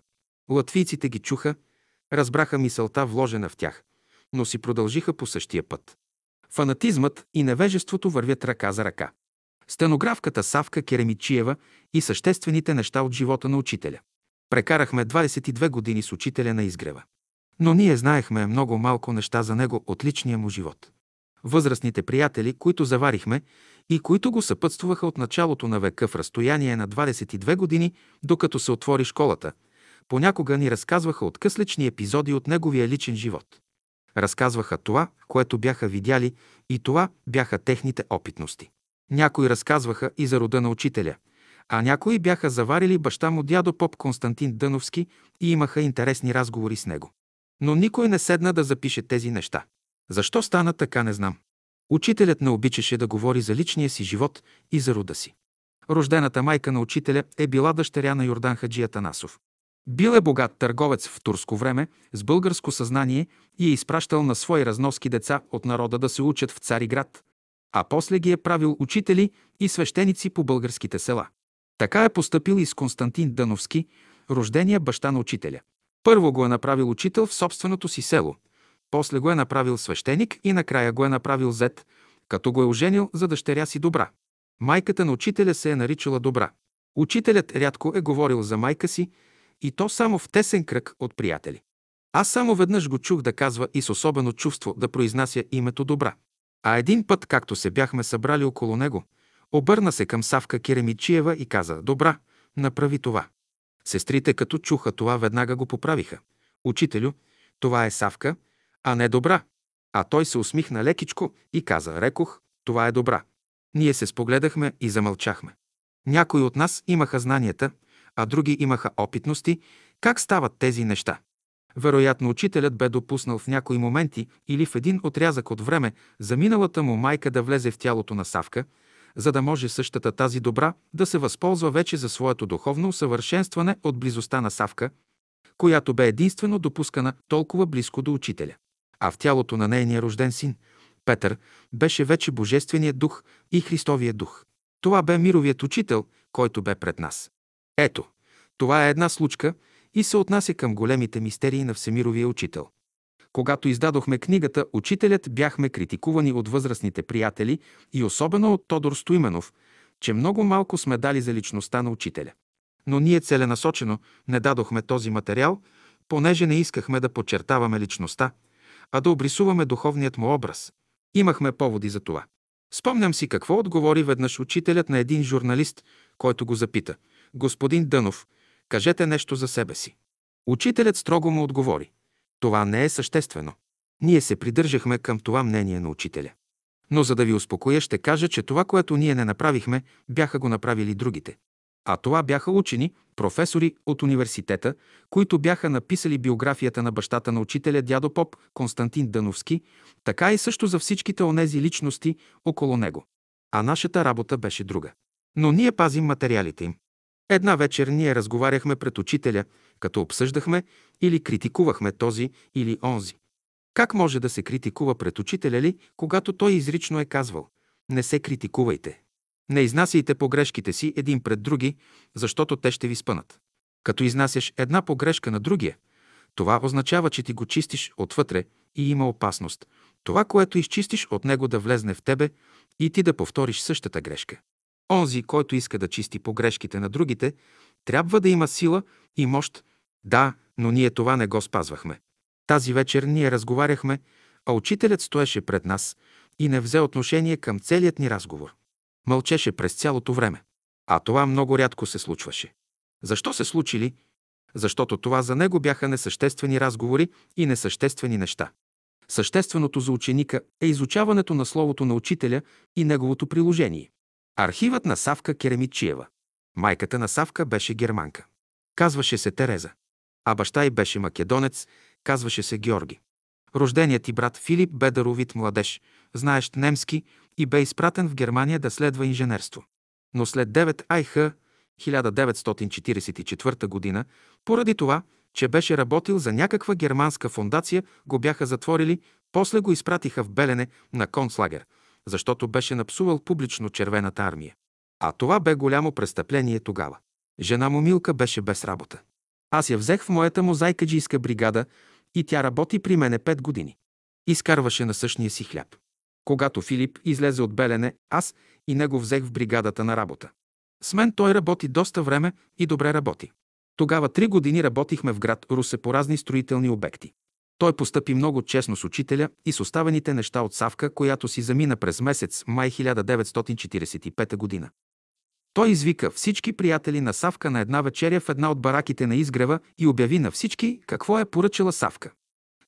Латвийците 0.49 1.09
ги 1.09 1.19
чуха, 1.19 1.55
разбраха 2.13 2.57
мисълта 2.57 3.05
вложена 3.05 3.49
в 3.49 3.57
тях, 3.57 3.83
но 4.33 4.45
си 4.45 4.57
продължиха 4.57 5.13
по 5.13 5.25
същия 5.25 5.63
път. 5.63 5.97
Фанатизмът 6.49 7.25
и 7.33 7.43
невежеството 7.43 8.09
вървят 8.09 8.45
ръка 8.45 8.71
за 8.71 8.85
ръка. 8.85 9.11
Стенографката 9.67 10.43
Савка 10.43 10.81
Керемичиева 10.81 11.55
и 11.93 12.01
съществените 12.01 12.73
неща 12.73 13.01
от 13.01 13.13
живота 13.13 13.49
на 13.49 13.57
учителя. 13.57 13.99
Прекарахме 14.49 15.05
22 15.05 15.69
години 15.69 16.01
с 16.01 16.11
учителя 16.11 16.53
на 16.53 16.63
изгрева. 16.63 17.03
Но 17.59 17.73
ние 17.73 17.97
знаехме 17.97 18.47
много 18.47 18.77
малко 18.77 19.13
неща 19.13 19.43
за 19.43 19.55
него 19.55 19.83
от 19.87 20.05
личния 20.05 20.37
му 20.37 20.49
живот. 20.49 20.91
Възрастните 21.43 22.03
приятели, 22.03 22.53
които 22.53 22.85
заварихме 22.85 23.41
и 23.89 23.99
които 23.99 24.31
го 24.31 24.41
съпътстваха 24.41 25.07
от 25.07 25.17
началото 25.17 25.67
на 25.67 25.79
века 25.79 26.07
в 26.07 26.15
разстояние 26.15 26.75
на 26.75 26.87
22 26.87 27.55
години, 27.55 27.93
докато 28.23 28.59
се 28.59 28.71
отвори 28.71 29.05
школата, 29.05 29.51
понякога 30.07 30.57
ни 30.57 30.71
разказваха 30.71 31.25
откъслечни 31.25 31.87
епизоди 31.87 32.33
от 32.33 32.47
неговия 32.47 32.87
личен 32.87 33.15
живот. 33.15 33.45
Разказваха 34.17 34.77
това, 34.77 35.07
което 35.27 35.57
бяха 35.57 35.87
видяли 35.87 36.33
и 36.69 36.79
това 36.79 37.09
бяха 37.27 37.57
техните 37.57 38.03
опитности. 38.09 38.69
Някои 39.11 39.49
разказваха 39.49 40.11
и 40.17 40.27
за 40.27 40.39
рода 40.39 40.61
на 40.61 40.69
учителя, 40.69 41.15
а 41.69 41.81
някои 41.81 42.19
бяха 42.19 42.49
заварили 42.49 42.97
баща 42.97 43.31
му 43.31 43.43
дядо 43.43 43.77
поп 43.77 43.95
Константин 43.95 44.57
Дъновски 44.57 45.07
и 45.41 45.51
имаха 45.51 45.81
интересни 45.81 46.33
разговори 46.33 46.75
с 46.75 46.85
него. 46.85 47.11
Но 47.61 47.75
никой 47.75 48.09
не 48.09 48.19
седна 48.19 48.53
да 48.53 48.63
запише 48.63 49.01
тези 49.01 49.31
неща. 49.31 49.65
Защо 50.09 50.41
стана 50.41 50.73
така, 50.73 51.03
не 51.03 51.13
знам. 51.13 51.37
Учителят 51.93 52.41
не 52.41 52.49
обичаше 52.49 52.97
да 52.97 53.07
говори 53.07 53.41
за 53.41 53.55
личния 53.55 53.89
си 53.89 54.03
живот 54.03 54.43
и 54.71 54.79
за 54.79 54.95
рода 54.95 55.15
си. 55.15 55.33
Рождената 55.89 56.43
майка 56.43 56.71
на 56.71 56.79
учителя 56.79 57.23
е 57.37 57.47
била 57.47 57.73
дъщеря 57.73 58.15
на 58.15 58.25
Йордан 58.25 58.55
Хаджия 58.55 58.87
Танасов. 58.87 59.39
Бил 59.89 60.09
е 60.11 60.21
богат 60.21 60.57
търговец 60.59 61.07
в 61.07 61.21
турско 61.23 61.57
време, 61.57 61.87
с 62.13 62.23
българско 62.23 62.71
съзнание 62.71 63.27
и 63.59 63.67
е 63.67 63.71
изпращал 63.71 64.23
на 64.23 64.35
свои 64.35 64.65
разноски 64.65 65.09
деца 65.09 65.41
от 65.51 65.65
народа 65.65 65.99
да 65.99 66.09
се 66.09 66.21
учат 66.21 66.51
в 66.51 66.57
Цариград, 66.57 67.23
а 67.71 67.83
после 67.83 68.19
ги 68.19 68.31
е 68.31 68.37
правил 68.37 68.77
учители 68.79 69.31
и 69.59 69.69
свещеници 69.69 70.29
по 70.29 70.43
българските 70.43 70.99
села. 70.99 71.27
Така 71.77 72.03
е 72.03 72.13
поступил 72.13 72.53
и 72.53 72.65
с 72.65 72.73
Константин 72.73 73.33
Дъновски, 73.33 73.87
рождения 74.29 74.79
баща 74.79 75.11
на 75.11 75.19
учителя. 75.19 75.59
Първо 76.03 76.31
го 76.31 76.45
е 76.45 76.49
направил 76.49 76.89
учител 76.89 77.25
в 77.25 77.33
собственото 77.33 77.87
си 77.87 78.01
село, 78.01 78.35
после 78.93 79.19
го 79.19 79.31
е 79.31 79.35
направил 79.35 79.77
свещеник 79.77 80.39
и 80.43 80.53
накрая 80.53 80.93
го 80.93 81.05
е 81.05 81.09
направил 81.09 81.51
зет, 81.51 81.85
като 82.27 82.51
го 82.51 82.61
е 82.61 82.65
оженил 82.65 83.09
за 83.13 83.27
дъщеря 83.27 83.65
си 83.65 83.79
Добра. 83.79 84.09
Майката 84.59 85.05
на 85.05 85.11
учителя 85.11 85.53
се 85.53 85.71
е 85.71 85.75
наричала 85.75 86.19
Добра. 86.19 86.51
Учителят 86.95 87.55
рядко 87.55 87.91
е 87.95 88.01
говорил 88.01 88.41
за 88.41 88.57
майка 88.57 88.87
си 88.87 89.11
и 89.61 89.71
то 89.71 89.89
само 89.89 90.19
в 90.19 90.29
тесен 90.29 90.63
кръг 90.63 90.95
от 90.99 91.15
приятели. 91.15 91.61
Аз 92.11 92.27
само 92.27 92.55
веднъж 92.55 92.89
го 92.89 92.99
чух 92.99 93.21
да 93.21 93.33
казва 93.33 93.67
и 93.73 93.81
с 93.81 93.89
особено 93.89 94.33
чувство 94.33 94.73
да 94.77 94.87
произнася 94.87 95.43
името 95.51 95.83
Добра. 95.83 96.15
А 96.63 96.77
един 96.77 97.07
път, 97.07 97.25
както 97.25 97.55
се 97.55 97.71
бяхме 97.71 98.03
събрали 98.03 98.43
около 98.43 98.77
него, 98.77 99.03
обърна 99.51 99.91
се 99.91 100.05
към 100.05 100.23
Савка 100.23 100.59
Керемичиева 100.59 101.35
и 101.35 101.45
каза 101.45 101.81
«Добра, 101.81 102.17
направи 102.57 102.99
това». 102.99 103.27
Сестрите, 103.85 104.33
като 104.33 104.57
чуха 104.57 104.91
това, 104.91 105.17
веднага 105.17 105.55
го 105.55 105.65
поправиха. 105.65 106.19
«Учителю, 106.63 107.11
това 107.59 107.85
е 107.85 107.91
Савка, 107.91 108.35
а 108.83 108.95
не 108.95 109.09
добра». 109.09 109.43
А 109.93 110.03
той 110.03 110.25
се 110.25 110.37
усмихна 110.37 110.83
лекичко 110.83 111.33
и 111.53 111.65
каза 111.65 112.01
«Рекох, 112.01 112.39
това 112.63 112.87
е 112.87 112.91
добра». 112.91 113.23
Ние 113.73 113.93
се 113.93 114.05
спогледахме 114.05 114.73
и 114.81 114.89
замълчахме. 114.89 115.55
Някои 116.07 116.41
от 116.41 116.55
нас 116.55 116.83
имаха 116.87 117.19
знанията, 117.19 117.71
а 118.15 118.25
други 118.25 118.57
имаха 118.59 118.89
опитности, 118.97 119.59
как 120.01 120.19
стават 120.19 120.53
тези 120.59 120.85
неща. 120.85 121.19
Вероятно, 121.75 122.29
учителят 122.29 122.77
бе 122.77 122.89
допуснал 122.89 123.37
в 123.39 123.47
някои 123.47 123.77
моменти 123.77 124.27
или 124.47 124.65
в 124.65 124.75
един 124.75 124.99
отрязък 125.03 125.51
от 125.51 125.61
време 125.61 125.93
за 126.19 126.37
миналата 126.37 126.83
му 126.83 126.95
майка 126.95 127.31
да 127.31 127.43
влезе 127.43 127.71
в 127.71 127.77
тялото 127.77 128.15
на 128.15 128.25
Савка, 128.25 128.65
за 129.15 129.31
да 129.31 129.41
може 129.41 129.69
същата 129.69 130.11
тази 130.11 130.39
добра 130.39 130.73
да 130.93 131.05
се 131.05 131.17
възползва 131.17 131.71
вече 131.71 131.97
за 131.97 132.09
своето 132.09 132.45
духовно 132.45 132.87
усъвършенстване 132.87 133.75
от 133.83 133.99
близостта 133.99 134.41
на 134.41 134.51
Савка, 134.51 134.89
която 135.57 135.93
бе 135.93 136.07
единствено 136.07 136.59
допускана 136.59 137.13
толкова 137.27 137.65
близко 137.65 138.01
до 138.01 138.13
учителя. 138.13 138.55
А 139.03 139.11
в 139.11 139.17
тялото 139.17 139.57
на 139.57 139.67
нейния 139.67 140.01
рожден 140.01 140.31
син, 140.31 140.55
Петър, 141.05 141.37
беше 141.73 142.05
вече 142.05 142.31
Божественият 142.31 142.99
дух 142.99 143.23
и 143.51 143.61
Христовия 143.61 144.13
дух. 144.13 144.45
Това 144.81 145.01
бе 145.01 145.17
мировият 145.17 145.63
учител, 145.63 146.05
който 146.31 146.61
бе 146.61 146.75
пред 146.75 146.99
нас. 146.99 147.31
Ето, 147.77 148.03
това 148.57 148.87
е 148.87 148.89
една 148.89 149.09
случка 149.09 149.53
и 149.93 150.03
се 150.03 150.17
отнася 150.17 150.53
към 150.53 150.75
големите 150.75 151.19
мистерии 151.19 151.63
на 151.63 151.73
Всемировия 151.73 152.27
учител. 152.27 152.67
Когато 153.33 153.67
издадохме 153.67 154.17
книгата, 154.17 154.65
учителят 154.73 155.27
бяхме 155.31 155.69
критикувани 155.69 156.31
от 156.31 156.47
възрастните 156.47 157.03
приятели 157.03 157.59
и 157.93 158.03
особено 158.03 158.53
от 158.53 158.67
Тодор 158.67 158.93
Стоименов, 158.93 159.53
че 159.99 160.13
много 160.13 160.43
малко 160.43 160.77
сме 160.77 160.97
дали 160.97 161.21
за 161.21 161.33
личността 161.33 161.83
на 161.83 161.89
учителя. 161.89 162.31
Но 162.87 162.99
ние 162.99 163.19
целенасочено 163.19 163.99
не 164.27 164.39
дадохме 164.39 164.81
този 164.81 165.09
материал, 165.09 165.61
понеже 166.07 166.47
не 166.47 166.55
искахме 166.55 166.99
да 166.99 167.09
подчертаваме 167.09 167.79
личността, 167.79 168.31
а 168.93 169.01
да 169.01 169.09
обрисуваме 169.09 169.65
духовният 169.65 170.17
му 170.17 170.33
образ. 170.33 170.73
Имахме 171.15 171.51
поводи 171.51 171.89
за 171.89 171.99
това. 171.99 172.25
Спомням 172.73 173.13
си 173.13 173.27
какво 173.27 173.57
отговори 173.57 174.03
веднъж 174.03 174.39
учителят 174.39 174.89
на 174.89 174.97
един 174.97 175.23
журналист, 175.23 175.83
който 176.17 176.45
го 176.45 176.55
запита. 176.55 176.95
Господин 177.33 177.85
Дънов, 177.85 178.27
кажете 178.69 179.07
нещо 179.07 179.35
за 179.35 179.47
себе 179.47 179.75
си. 179.75 179.95
Учителят 180.47 180.97
строго 180.97 181.31
му 181.31 181.43
отговори. 181.43 181.91
Това 182.39 182.65
не 182.65 182.83
е 182.83 182.89
съществено. 182.89 183.53
Ние 184.01 184.21
се 184.21 184.35
придържахме 184.35 184.97
към 184.97 185.19
това 185.19 185.43
мнение 185.43 185.79
на 185.79 185.89
учителя. 185.89 186.31
Но 186.91 187.03
за 187.03 187.15
да 187.15 187.25
ви 187.25 187.33
успокоя, 187.33 187.81
ще 187.81 187.97
кажа, 187.97 188.27
че 188.27 188.43
това, 188.43 188.65
което 188.65 188.97
ние 188.97 189.15
не 189.15 189.25
направихме, 189.25 189.83
бяха 190.09 190.39
го 190.39 190.49
направили 190.49 190.95
другите. 190.95 191.37
А 191.85 191.97
това 191.97 192.23
бяха 192.23 192.51
учени, 192.51 192.93
професори 193.15 193.75
от 193.85 194.03
университета, 194.03 194.73
които 195.09 195.39
бяха 195.39 195.69
написали 195.69 196.17
биографията 196.17 196.83
на 196.83 196.91
бащата 196.91 197.31
на 197.31 197.41
учителя 197.41 197.81
дядо 197.81 198.13
Поп 198.13 198.35
Константин 198.53 199.11
Дъновски, 199.11 199.61
така 200.03 200.33
и 200.33 200.37
също 200.37 200.67
за 200.67 200.79
всичките 200.79 201.23
онези 201.23 201.61
личности 201.61 202.15
около 202.45 202.77
него. 202.77 203.05
А 203.51 203.63
нашата 203.63 204.05
работа 204.05 204.37
беше 204.37 204.63
друга. 204.63 204.91
Но 205.35 205.51
ние 205.51 205.71
пазим 205.71 206.05
материалите 206.05 206.65
им. 206.65 206.75
Една 207.29 207.55
вечер 207.55 207.87
ние 207.87 208.15
разговаряхме 208.15 208.75
пред 208.75 208.97
учителя, 208.97 209.43
като 209.79 210.01
обсъждахме 210.01 210.63
или 211.01 211.23
критикувахме 211.23 211.91
този 211.91 212.29
или 212.55 212.77
онзи. 212.83 213.15
Как 213.73 213.93
може 213.93 214.19
да 214.19 214.29
се 214.29 214.43
критикува 214.43 214.95
пред 214.95 215.19
учителя 215.19 215.61
ли, 215.61 215.77
когато 215.97 216.33
той 216.33 216.51
изрично 216.51 216.99
е 216.99 217.05
казвал 217.05 217.47
«Не 217.89 218.03
се 218.03 218.19
критикувайте». 218.19 219.02
Не 219.49 219.61
изнасяйте 219.61 220.15
погрешките 220.15 220.73
си 220.73 220.93
един 220.95 221.23
пред 221.23 221.43
други, 221.43 221.75
защото 222.15 222.55
те 222.55 222.71
ще 222.71 222.87
ви 222.87 222.95
спънат. 222.95 223.39
Като 223.83 224.03
изнасяш 224.03 224.53
една 224.57 224.81
погрешка 224.81 225.31
на 225.31 225.39
другия, 225.39 225.77
това 226.35 226.59
означава, 226.63 227.09
че 227.09 227.23
ти 227.23 227.33
го 227.33 227.45
чистиш 227.45 227.91
отвътре 227.97 228.43
и 228.75 228.89
има 228.89 229.09
опасност. 229.09 229.65
Това, 230.03 230.25
което 230.25 230.57
изчистиш 230.57 231.07
от 231.11 231.25
него 231.25 231.47
да 231.47 231.59
влезне 231.59 231.93
в 231.93 232.01
тебе 232.01 232.29
и 232.79 232.89
ти 232.89 233.03
да 233.03 233.13
повториш 233.13 233.59
същата 233.59 234.01
грешка. 234.01 234.39
Онзи, 234.91 235.23
който 235.23 235.55
иска 235.55 235.79
да 235.79 235.87
чисти 235.87 236.19
погрешките 236.19 236.79
на 236.79 236.89
другите, 236.89 237.33
трябва 237.85 238.19
да 238.19 238.29
има 238.29 238.47
сила 238.47 238.83
и 239.17 239.25
мощ. 239.25 239.63
Да, 240.03 240.33
но 240.57 240.71
ние 240.71 240.89
това 240.89 241.17
не 241.17 241.27
го 241.27 241.41
спазвахме. 241.41 241.99
Тази 242.47 242.73
вечер 242.73 243.03
ние 243.03 243.31
разговаряхме, 243.31 243.99
а 244.45 244.53
учителят 244.53 245.01
стоеше 245.01 245.41
пред 245.41 245.65
нас 245.65 245.97
и 246.39 246.49
не 246.49 246.59
взе 246.59 246.79
отношение 246.79 247.37
към 247.37 247.59
целият 247.59 247.99
ни 247.99 248.09
разговор. 248.09 248.55
Мълчеше 249.07 249.51
през 249.51 249.73
цялото 249.73 250.13
време. 250.13 250.43
А 250.87 250.99
това 250.99 251.25
много 251.25 251.57
рядко 251.57 251.85
се 251.85 251.99
случваше. 251.99 252.53
Защо 253.03 253.33
се 253.33 253.45
случили? 253.45 253.93
Защото 254.55 254.97
това 254.97 255.21
за 255.21 255.35
него 255.35 255.59
бяха 255.59 255.87
несъществени 255.87 256.59
разговори 256.59 257.09
и 257.37 257.45
несъществени 257.45 258.17
неща. 258.17 258.51
Същественото 259.07 259.79
за 259.79 259.91
ученика 259.91 260.41
е 260.61 260.67
изучаването 260.67 261.33
на 261.33 261.45
Словото 261.45 261.85
на 261.85 261.93
учителя 261.93 262.41
и 262.75 262.83
неговото 262.83 263.27
приложение. 263.27 263.91
Архивът 264.35 264.85
на 264.85 264.97
Савка 264.97 265.37
Керемичиева. 265.37 266.07
Майката 266.55 266.99
на 266.99 267.07
Савка 267.07 267.45
беше 267.45 267.73
германка. 267.73 268.25
Казваше 268.75 269.17
се 269.17 269.31
Тереза. 269.31 269.71
А 270.25 270.35
баща 270.35 270.65
й 270.65 270.69
беше 270.69 270.99
македонец, 270.99 271.67
казваше 272.03 272.43
се 272.43 272.57
Георги. 272.57 272.99
Рожденият 273.55 274.03
ти 274.03 274.13
брат 274.13 274.37
Филип 274.37 274.69
бе 274.73 274.91
даровит 274.91 275.35
младеж, 275.35 275.81
знаещ 276.13 276.55
немски 276.55 277.03
и 277.37 277.45
бе 277.45 277.61
изпратен 277.61 278.09
в 278.09 278.15
Германия 278.15 278.59
да 278.59 278.71
следва 278.71 279.05
инженерство. 279.05 279.63
Но 280.13 280.25
след 280.25 280.49
9 280.49 280.83
Айх 280.89 281.15
1944 281.81 283.93
г., 283.93 284.05
поради 284.45 284.75
това, 284.75 285.01
че 285.33 285.47
беше 285.47 285.77
работил 285.77 286.19
за 286.19 286.33
някаква 286.33 286.75
германска 286.75 287.29
фундация, 287.29 287.83
го 288.05 288.19
бяха 288.19 288.45
затворили, 288.45 288.99
после 289.31 289.59
го 289.59 289.71
изпратиха 289.71 290.23
в 290.23 290.29
Белене 290.29 290.67
на 290.93 291.07
концлагер, 291.07 291.65
защото 292.07 292.47
беше 292.47 292.75
напсувал 292.75 293.19
публично 293.19 293.69
червената 293.69 294.23
армия. 294.23 294.55
А 294.99 295.11
това 295.11 295.39
бе 295.39 295.55
голямо 295.55 295.91
престъпление 295.91 296.59
тогава. 296.59 296.97
Жена 297.39 297.69
му 297.69 297.81
Милка 297.81 298.13
беше 298.13 298.41
без 298.41 298.65
работа. 298.65 299.01
Аз 299.51 299.69
я 299.69 299.77
взех 299.77 300.03
в 300.03 300.09
моята 300.09 300.43
мозайкаджийска 300.43 301.19
бригада 301.19 301.65
и 302.15 302.23
тя 302.23 302.43
работи 302.43 302.79
при 302.79 302.97
мене 302.97 303.19
пет 303.19 303.41
години. 303.41 303.77
Изкарваше 304.27 304.85
на 304.85 304.93
същия 304.93 305.29
си 305.29 305.43
хляб. 305.43 305.67
Когато 306.25 306.61
Филип 306.61 306.99
излезе 307.05 307.41
от 307.41 307.55
Белене, 307.55 307.95
аз 308.09 308.33
и 308.67 308.75
него 308.75 308.99
взех 308.99 309.23
в 309.23 309.31
бригадата 309.31 309.83
на 309.83 309.97
работа. 309.97 310.29
С 310.83 310.93
мен 310.93 311.11
той 311.11 311.33
работи 311.33 311.67
доста 311.67 312.03
време 312.03 312.33
и 312.57 312.65
добре 312.65 312.93
работи. 312.93 313.31
Тогава 313.75 314.09
три 314.09 314.27
години 314.27 314.63
работихме 314.63 315.11
в 315.11 315.19
град 315.19 315.45
Русе 315.51 315.77
по 315.77 315.93
разни 315.93 316.17
строителни 316.17 316.69
обекти. 316.69 317.11
Той 317.57 317.73
постъпи 317.75 318.13
много 318.13 318.41
честно 318.41 318.75
с 318.75 318.83
учителя 318.83 319.29
и 319.45 319.51
с 319.51 319.59
оставените 319.59 320.13
неща 320.13 320.41
от 320.41 320.53
Савка, 320.53 320.93
която 320.93 321.27
си 321.27 321.41
замина 321.41 321.75
през 321.75 322.01
месец 322.01 322.43
май 322.47 322.71
1945 322.71 324.35
година. 324.35 324.69
Той 325.53 325.69
извика 325.69 326.11
всички 326.11 326.53
приятели 326.53 327.01
на 327.01 327.13
Савка 327.13 327.51
на 327.51 327.59
една 327.59 327.81
вечеря 327.81 328.19
в 328.19 328.29
една 328.29 328.51
от 328.51 328.61
бараките 328.61 329.07
на 329.07 329.15
изгрева 329.15 329.59
и 329.77 329.87
обяви 329.87 330.19
на 330.19 330.31
всички 330.31 330.79
какво 330.87 331.19
е 331.19 331.25
поръчала 331.25 331.73
Савка. 331.73 332.11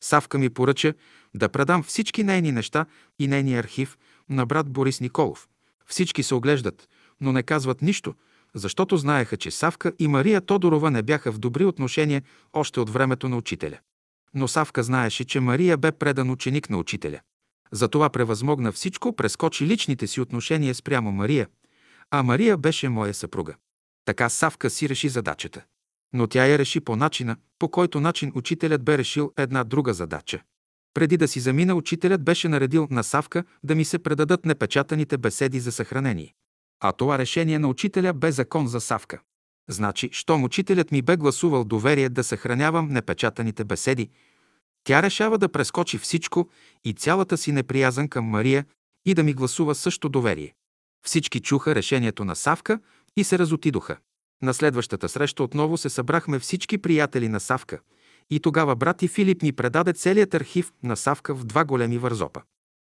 Савка 0.02 0.38
ми 0.38 0.50
поръча 0.50 0.94
да 1.36 1.50
предам 1.50 1.84
всички 1.84 2.24
нейни 2.24 2.52
неща 2.52 2.86
и 3.20 3.28
нейния 3.28 3.60
архив 3.60 3.98
на 4.30 4.46
брат 4.46 4.70
Борис 4.70 5.02
Николов. 5.02 5.48
Всички 5.86 6.24
се 6.24 6.36
оглеждат, 6.36 6.90
но 7.22 7.32
не 7.32 7.44
казват 7.44 7.82
нищо, 7.82 8.14
защото 8.56 8.98
знаеха, 8.98 9.38
че 9.38 9.52
Савка 9.52 9.94
и 10.00 10.08
Мария 10.08 10.42
Тодорова 10.42 10.92
не 10.92 11.04
бяха 11.04 11.32
в 11.32 11.40
добри 11.40 11.66
отношения 11.66 12.24
още 12.54 12.80
от 12.80 12.90
времето 12.90 13.30
на 13.30 13.38
учителя. 13.38 13.80
Но 14.34 14.48
Савка 14.48 14.84
знаеше, 14.84 15.26
че 15.26 15.40
Мария 15.40 15.78
бе 15.78 15.92
предан 15.92 16.32
ученик 16.32 16.70
на 16.70 16.78
учителя. 16.78 17.20
Затова 17.72 18.10
превъзмогна 18.10 18.72
всичко, 18.72 19.16
прескочи 19.16 19.68
личните 19.68 20.08
си 20.08 20.22
отношения 20.22 20.76
спрямо 20.76 21.12
Мария, 21.12 21.48
а 22.12 22.24
Мария 22.24 22.58
беше 22.58 22.90
моя 22.90 23.14
съпруга. 23.14 23.56
Така 24.06 24.30
Савка 24.30 24.70
си 24.70 24.90
реши 24.90 25.10
задачата. 25.10 25.64
Но 26.14 26.28
тя 26.28 26.46
я 26.46 26.58
реши 26.58 26.80
по 26.80 26.96
начина, 26.96 27.38
по 27.60 27.70
който 27.70 28.00
начин 28.00 28.32
учителят 28.36 28.84
бе 28.84 28.98
решил 28.98 29.34
една 29.38 29.64
друга 29.64 29.94
задача. 29.94 30.42
Преди 30.94 31.18
да 31.18 31.28
си 31.28 31.40
замина, 31.40 31.76
учителят 31.76 32.24
беше 32.24 32.50
наредил 32.50 32.88
на 32.92 33.04
Савка 33.04 33.44
да 33.64 33.76
ми 33.76 33.86
се 33.86 34.00
предадат 34.00 34.46
непечатаните 34.46 35.18
беседи 35.18 35.60
за 35.60 35.72
съхранение. 35.72 36.34
А 36.80 36.92
това 36.92 37.18
решение 37.18 37.60
на 37.60 37.68
учителя 37.68 38.14
бе 38.14 38.32
закон 38.32 38.68
за 38.68 38.82
Савка. 38.82 39.22
Значи, 39.70 40.10
щом 40.12 40.44
учителят 40.44 40.92
ми 40.92 41.02
бе 41.02 41.18
гласувал 41.18 41.64
доверие 41.64 42.10
да 42.10 42.24
съхранявам 42.24 42.88
непечатаните 42.88 43.64
беседи, 43.64 44.10
тя 44.84 45.04
решава 45.04 45.38
да 45.38 45.50
прескочи 45.50 45.98
всичко 45.98 46.50
и 46.84 46.94
цялата 46.94 47.38
си 47.38 47.52
неприязан 47.52 48.08
към 48.08 48.26
Мария 48.26 48.66
и 49.06 49.14
да 49.14 49.24
ми 49.24 49.34
гласува 49.34 49.76
също 49.76 50.10
доверие. 50.10 50.54
Всички 51.06 51.40
чуха 51.40 51.76
решението 51.76 52.26
на 52.26 52.36
Савка 52.36 52.80
и 53.18 53.24
се 53.24 53.40
разотидоха. 53.40 53.98
На 54.42 54.54
следващата 54.54 55.10
среща 55.10 55.44
отново 55.44 55.78
се 55.78 55.90
събрахме 55.90 56.40
всички 56.40 56.78
приятели 56.78 57.28
на 57.28 57.40
Савка 57.40 57.80
и 58.30 58.40
тогава 58.40 58.76
брат 58.76 59.02
и 59.02 59.08
Филип 59.08 59.42
ни 59.42 59.52
предаде 59.52 59.94
целият 59.94 60.34
архив 60.34 60.72
на 60.84 60.98
Савка 60.98 61.36
в 61.36 61.44
два 61.44 61.66
големи 61.66 61.98
вързопа. 61.98 62.42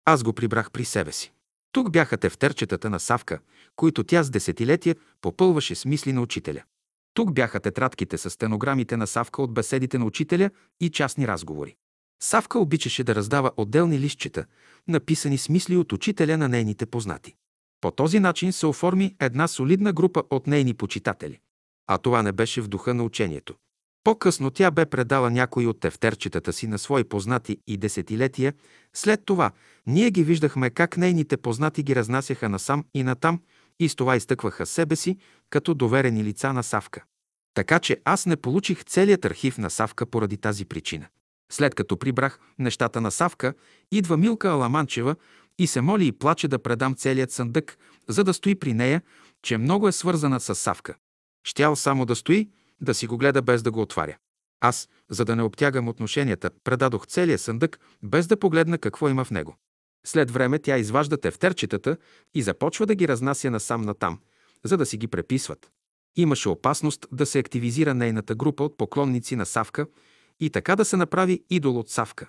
Аз 0.05 0.22
го 0.22 0.32
прибрах 0.32 0.70
при 0.70 0.84
себе 0.84 1.12
си. 1.12 1.32
Тук 1.72 1.90
бяха 1.90 2.16
тефтерчетата 2.16 2.90
на 2.90 3.00
Савка, 3.00 3.38
които 3.76 4.05
тя 4.05 4.22
с 4.22 4.30
десетилетия 4.30 4.97
попълваше 5.20 5.74
с 5.74 5.84
мисли 5.84 6.12
на 6.12 6.20
учителя. 6.20 6.62
Тук 7.14 7.32
бяха 7.32 7.60
тетрадките 7.60 8.18
с 8.18 8.30
стенограмите 8.30 8.97
на 8.97 9.06
Савка 9.06 9.42
от 9.42 9.55
беседите 9.55 9.98
на 9.98 10.05
учителя 10.05 10.50
и 10.80 10.90
частни 10.90 11.28
разговори. 11.28 11.76
Савка 12.22 12.58
обичаше 12.58 13.05
да 13.05 13.14
раздава 13.14 13.50
отделни 13.56 14.00
листчета, 14.00 14.44
написани 14.88 15.38
с 15.38 15.48
мисли 15.48 15.76
от 15.76 15.92
учителя 15.92 16.36
на 16.36 16.48
нейните 16.48 16.86
познати. 16.86 17.34
По 17.81 17.90
този 17.90 18.20
начин 18.20 18.52
се 18.52 18.66
оформи 18.66 19.16
една 19.20 19.48
солидна 19.48 19.92
група 19.92 20.23
от 20.31 20.47
нейни 20.47 20.74
почитатели. 20.74 21.39
А 21.86 21.98
това 21.98 22.23
не 22.23 22.32
беше 22.32 22.60
в 22.60 22.68
духа 22.68 22.94
на 22.94 23.05
учението. 23.05 23.55
По-късно 24.05 24.50
тя 24.50 24.70
бе 24.70 24.86
предала 24.86 25.31
някои 25.31 25.66
от 25.66 25.81
тефтерчетата 25.81 26.52
си 26.52 26.66
на 26.66 26.78
свои 26.78 27.05
познати 27.05 27.58
и 27.66 27.76
десетилетия. 27.76 28.55
След 28.94 29.24
това 29.24 29.50
ние 29.86 30.10
ги 30.10 30.24
виждахме 30.24 30.70
как 30.70 30.97
нейните 30.97 31.36
познати 31.36 31.82
ги 31.82 31.97
разнасяха 31.97 32.48
насам 32.48 32.84
и 32.94 33.02
натам 33.02 33.40
и 33.81 33.89
с 33.89 33.97
това 33.97 34.16
изтъкваха 34.16 34.66
себе 34.66 34.97
си 34.97 35.16
като 35.50 35.74
доверени 35.74 36.24
лица 36.24 36.52
на 36.52 36.62
Савка. 36.62 37.05
Така 37.55 37.78
че 37.78 38.00
аз 38.05 38.26
не 38.26 38.36
получих 38.36 38.84
целият 38.84 39.24
архив 39.24 39.58
на 39.58 39.70
Савка 39.70 40.07
поради 40.07 40.36
тази 40.36 40.65
причина. 40.65 41.07
След 41.52 41.74
като 41.74 41.97
прибрах 41.97 42.40
нещата 42.58 43.00
на 43.00 43.10
Савка, 43.10 43.55
идва 43.92 44.16
Милка 44.16 44.48
Аламанчева 44.48 45.16
и 45.58 45.66
се 45.66 45.80
моли 45.80 46.06
и 46.06 46.12
плаче 46.12 46.48
да 46.48 46.58
предам 46.58 46.94
целият 46.94 47.30
съндък, 47.30 47.78
за 48.08 48.24
да 48.24 48.34
стои 48.34 48.54
при 48.54 48.74
нея, 48.74 49.02
че 49.42 49.58
много 49.58 49.88
е 49.88 49.92
свързана 49.92 50.40
с 50.40 50.54
Савка. 50.54 50.94
Щял 51.44 51.76
само 51.76 52.06
да 52.06 52.16
стои, 52.16 52.50
да 52.80 52.94
си 52.94 53.06
го 53.06 53.18
гледа 53.18 53.42
без 53.42 53.62
да 53.62 53.70
го 53.70 53.80
отваря. 53.80 54.16
Аз, 54.60 54.88
за 55.10 55.24
да 55.24 55.36
не 55.36 55.42
обтягам 55.42 55.88
отношенията, 55.88 56.50
предадох 56.64 57.06
целия 57.06 57.38
съндък, 57.38 57.80
без 58.02 58.26
да 58.26 58.36
погледна 58.36 58.78
какво 58.78 59.08
има 59.08 59.24
в 59.24 59.30
него. 59.30 59.56
След 60.06 60.30
време 60.30 60.58
тя 60.58 60.78
изважда 60.78 61.16
тефтерчетата 61.16 61.96
и 62.34 62.42
започва 62.42 62.86
да 62.86 62.94
ги 62.94 63.08
разнася 63.08 63.50
насам 63.50 63.82
натам, 63.82 64.18
за 64.64 64.76
да 64.76 64.86
си 64.86 64.96
ги 64.96 65.08
преписват. 65.08 65.70
Имаше 66.16 66.48
опасност 66.48 67.06
да 67.12 67.26
се 67.26 67.38
активизира 67.38 67.94
нейната 67.94 68.34
група 68.34 68.64
от 68.64 68.76
поклонници 68.76 69.36
на 69.36 69.46
Савка 69.46 69.86
и 70.40 70.50
така 70.50 70.76
да 70.76 70.84
се 70.84 70.96
направи 70.96 71.44
идол 71.50 71.78
от 71.78 71.90
Савка. 71.90 72.28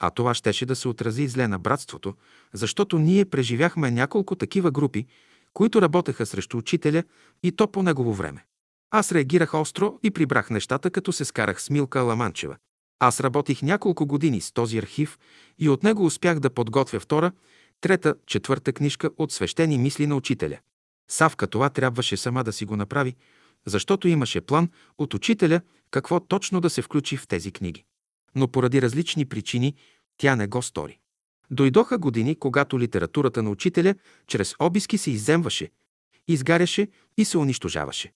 А 0.00 0.10
това 0.10 0.34
щеше 0.34 0.66
да 0.66 0.76
се 0.76 0.88
отрази 0.88 1.28
зле 1.28 1.48
на 1.48 1.58
братството, 1.58 2.14
защото 2.52 2.98
ние 2.98 3.24
преживяхме 3.24 3.90
няколко 3.90 4.36
такива 4.36 4.70
групи, 4.70 5.06
които 5.52 5.82
работеха 5.82 6.26
срещу 6.26 6.58
учителя 6.58 7.02
и 7.42 7.52
то 7.52 7.66
по 7.72 7.82
негово 7.82 8.14
време. 8.14 8.44
Аз 8.90 9.12
реагирах 9.12 9.54
остро 9.54 9.98
и 10.02 10.10
прибрах 10.10 10.50
нещата, 10.50 10.90
като 10.90 11.12
се 11.12 11.24
скарах 11.24 11.62
с 11.62 11.70
Милка 11.70 12.00
Ламанчева. 12.00 12.56
Аз 12.98 13.20
работих 13.20 13.62
няколко 13.62 14.06
години 14.06 14.40
с 14.40 14.52
този 14.52 14.78
архив 14.78 15.18
и 15.58 15.68
от 15.68 15.82
него 15.82 16.04
успях 16.04 16.40
да 16.40 16.50
подготвя 16.50 17.00
втора, 17.00 17.32
трета, 17.80 18.14
четвърта 18.26 18.72
книжка 18.72 19.10
от 19.18 19.32
свещени 19.32 19.78
мисли 19.78 20.06
на 20.06 20.16
учителя. 20.16 20.58
Савка 21.10 21.46
това 21.46 21.70
трябваше 21.70 22.16
сама 22.16 22.44
да 22.44 22.52
си 22.52 22.64
го 22.64 22.76
направи, 22.76 23.16
защото 23.66 24.08
имаше 24.08 24.40
план 24.40 24.68
от 24.98 25.14
учителя 25.14 25.60
какво 25.90 26.20
точно 26.20 26.60
да 26.60 26.70
се 26.70 26.82
включи 26.82 27.16
в 27.16 27.28
тези 27.28 27.52
книги. 27.52 27.84
Но 28.34 28.48
поради 28.48 28.82
различни 28.82 29.26
причини 29.26 29.74
тя 30.18 30.36
не 30.36 30.46
го 30.46 30.62
стори. 30.62 30.98
Дойдоха 31.50 31.98
години, 31.98 32.36
когато 32.36 32.80
литературата 32.80 33.42
на 33.42 33.50
учителя 33.50 33.94
чрез 34.26 34.54
обиски 34.58 34.98
се 34.98 35.10
изземваше, 35.10 35.70
изгаряше 36.28 36.88
и 37.16 37.24
се 37.24 37.38
унищожаваше. 37.38 38.12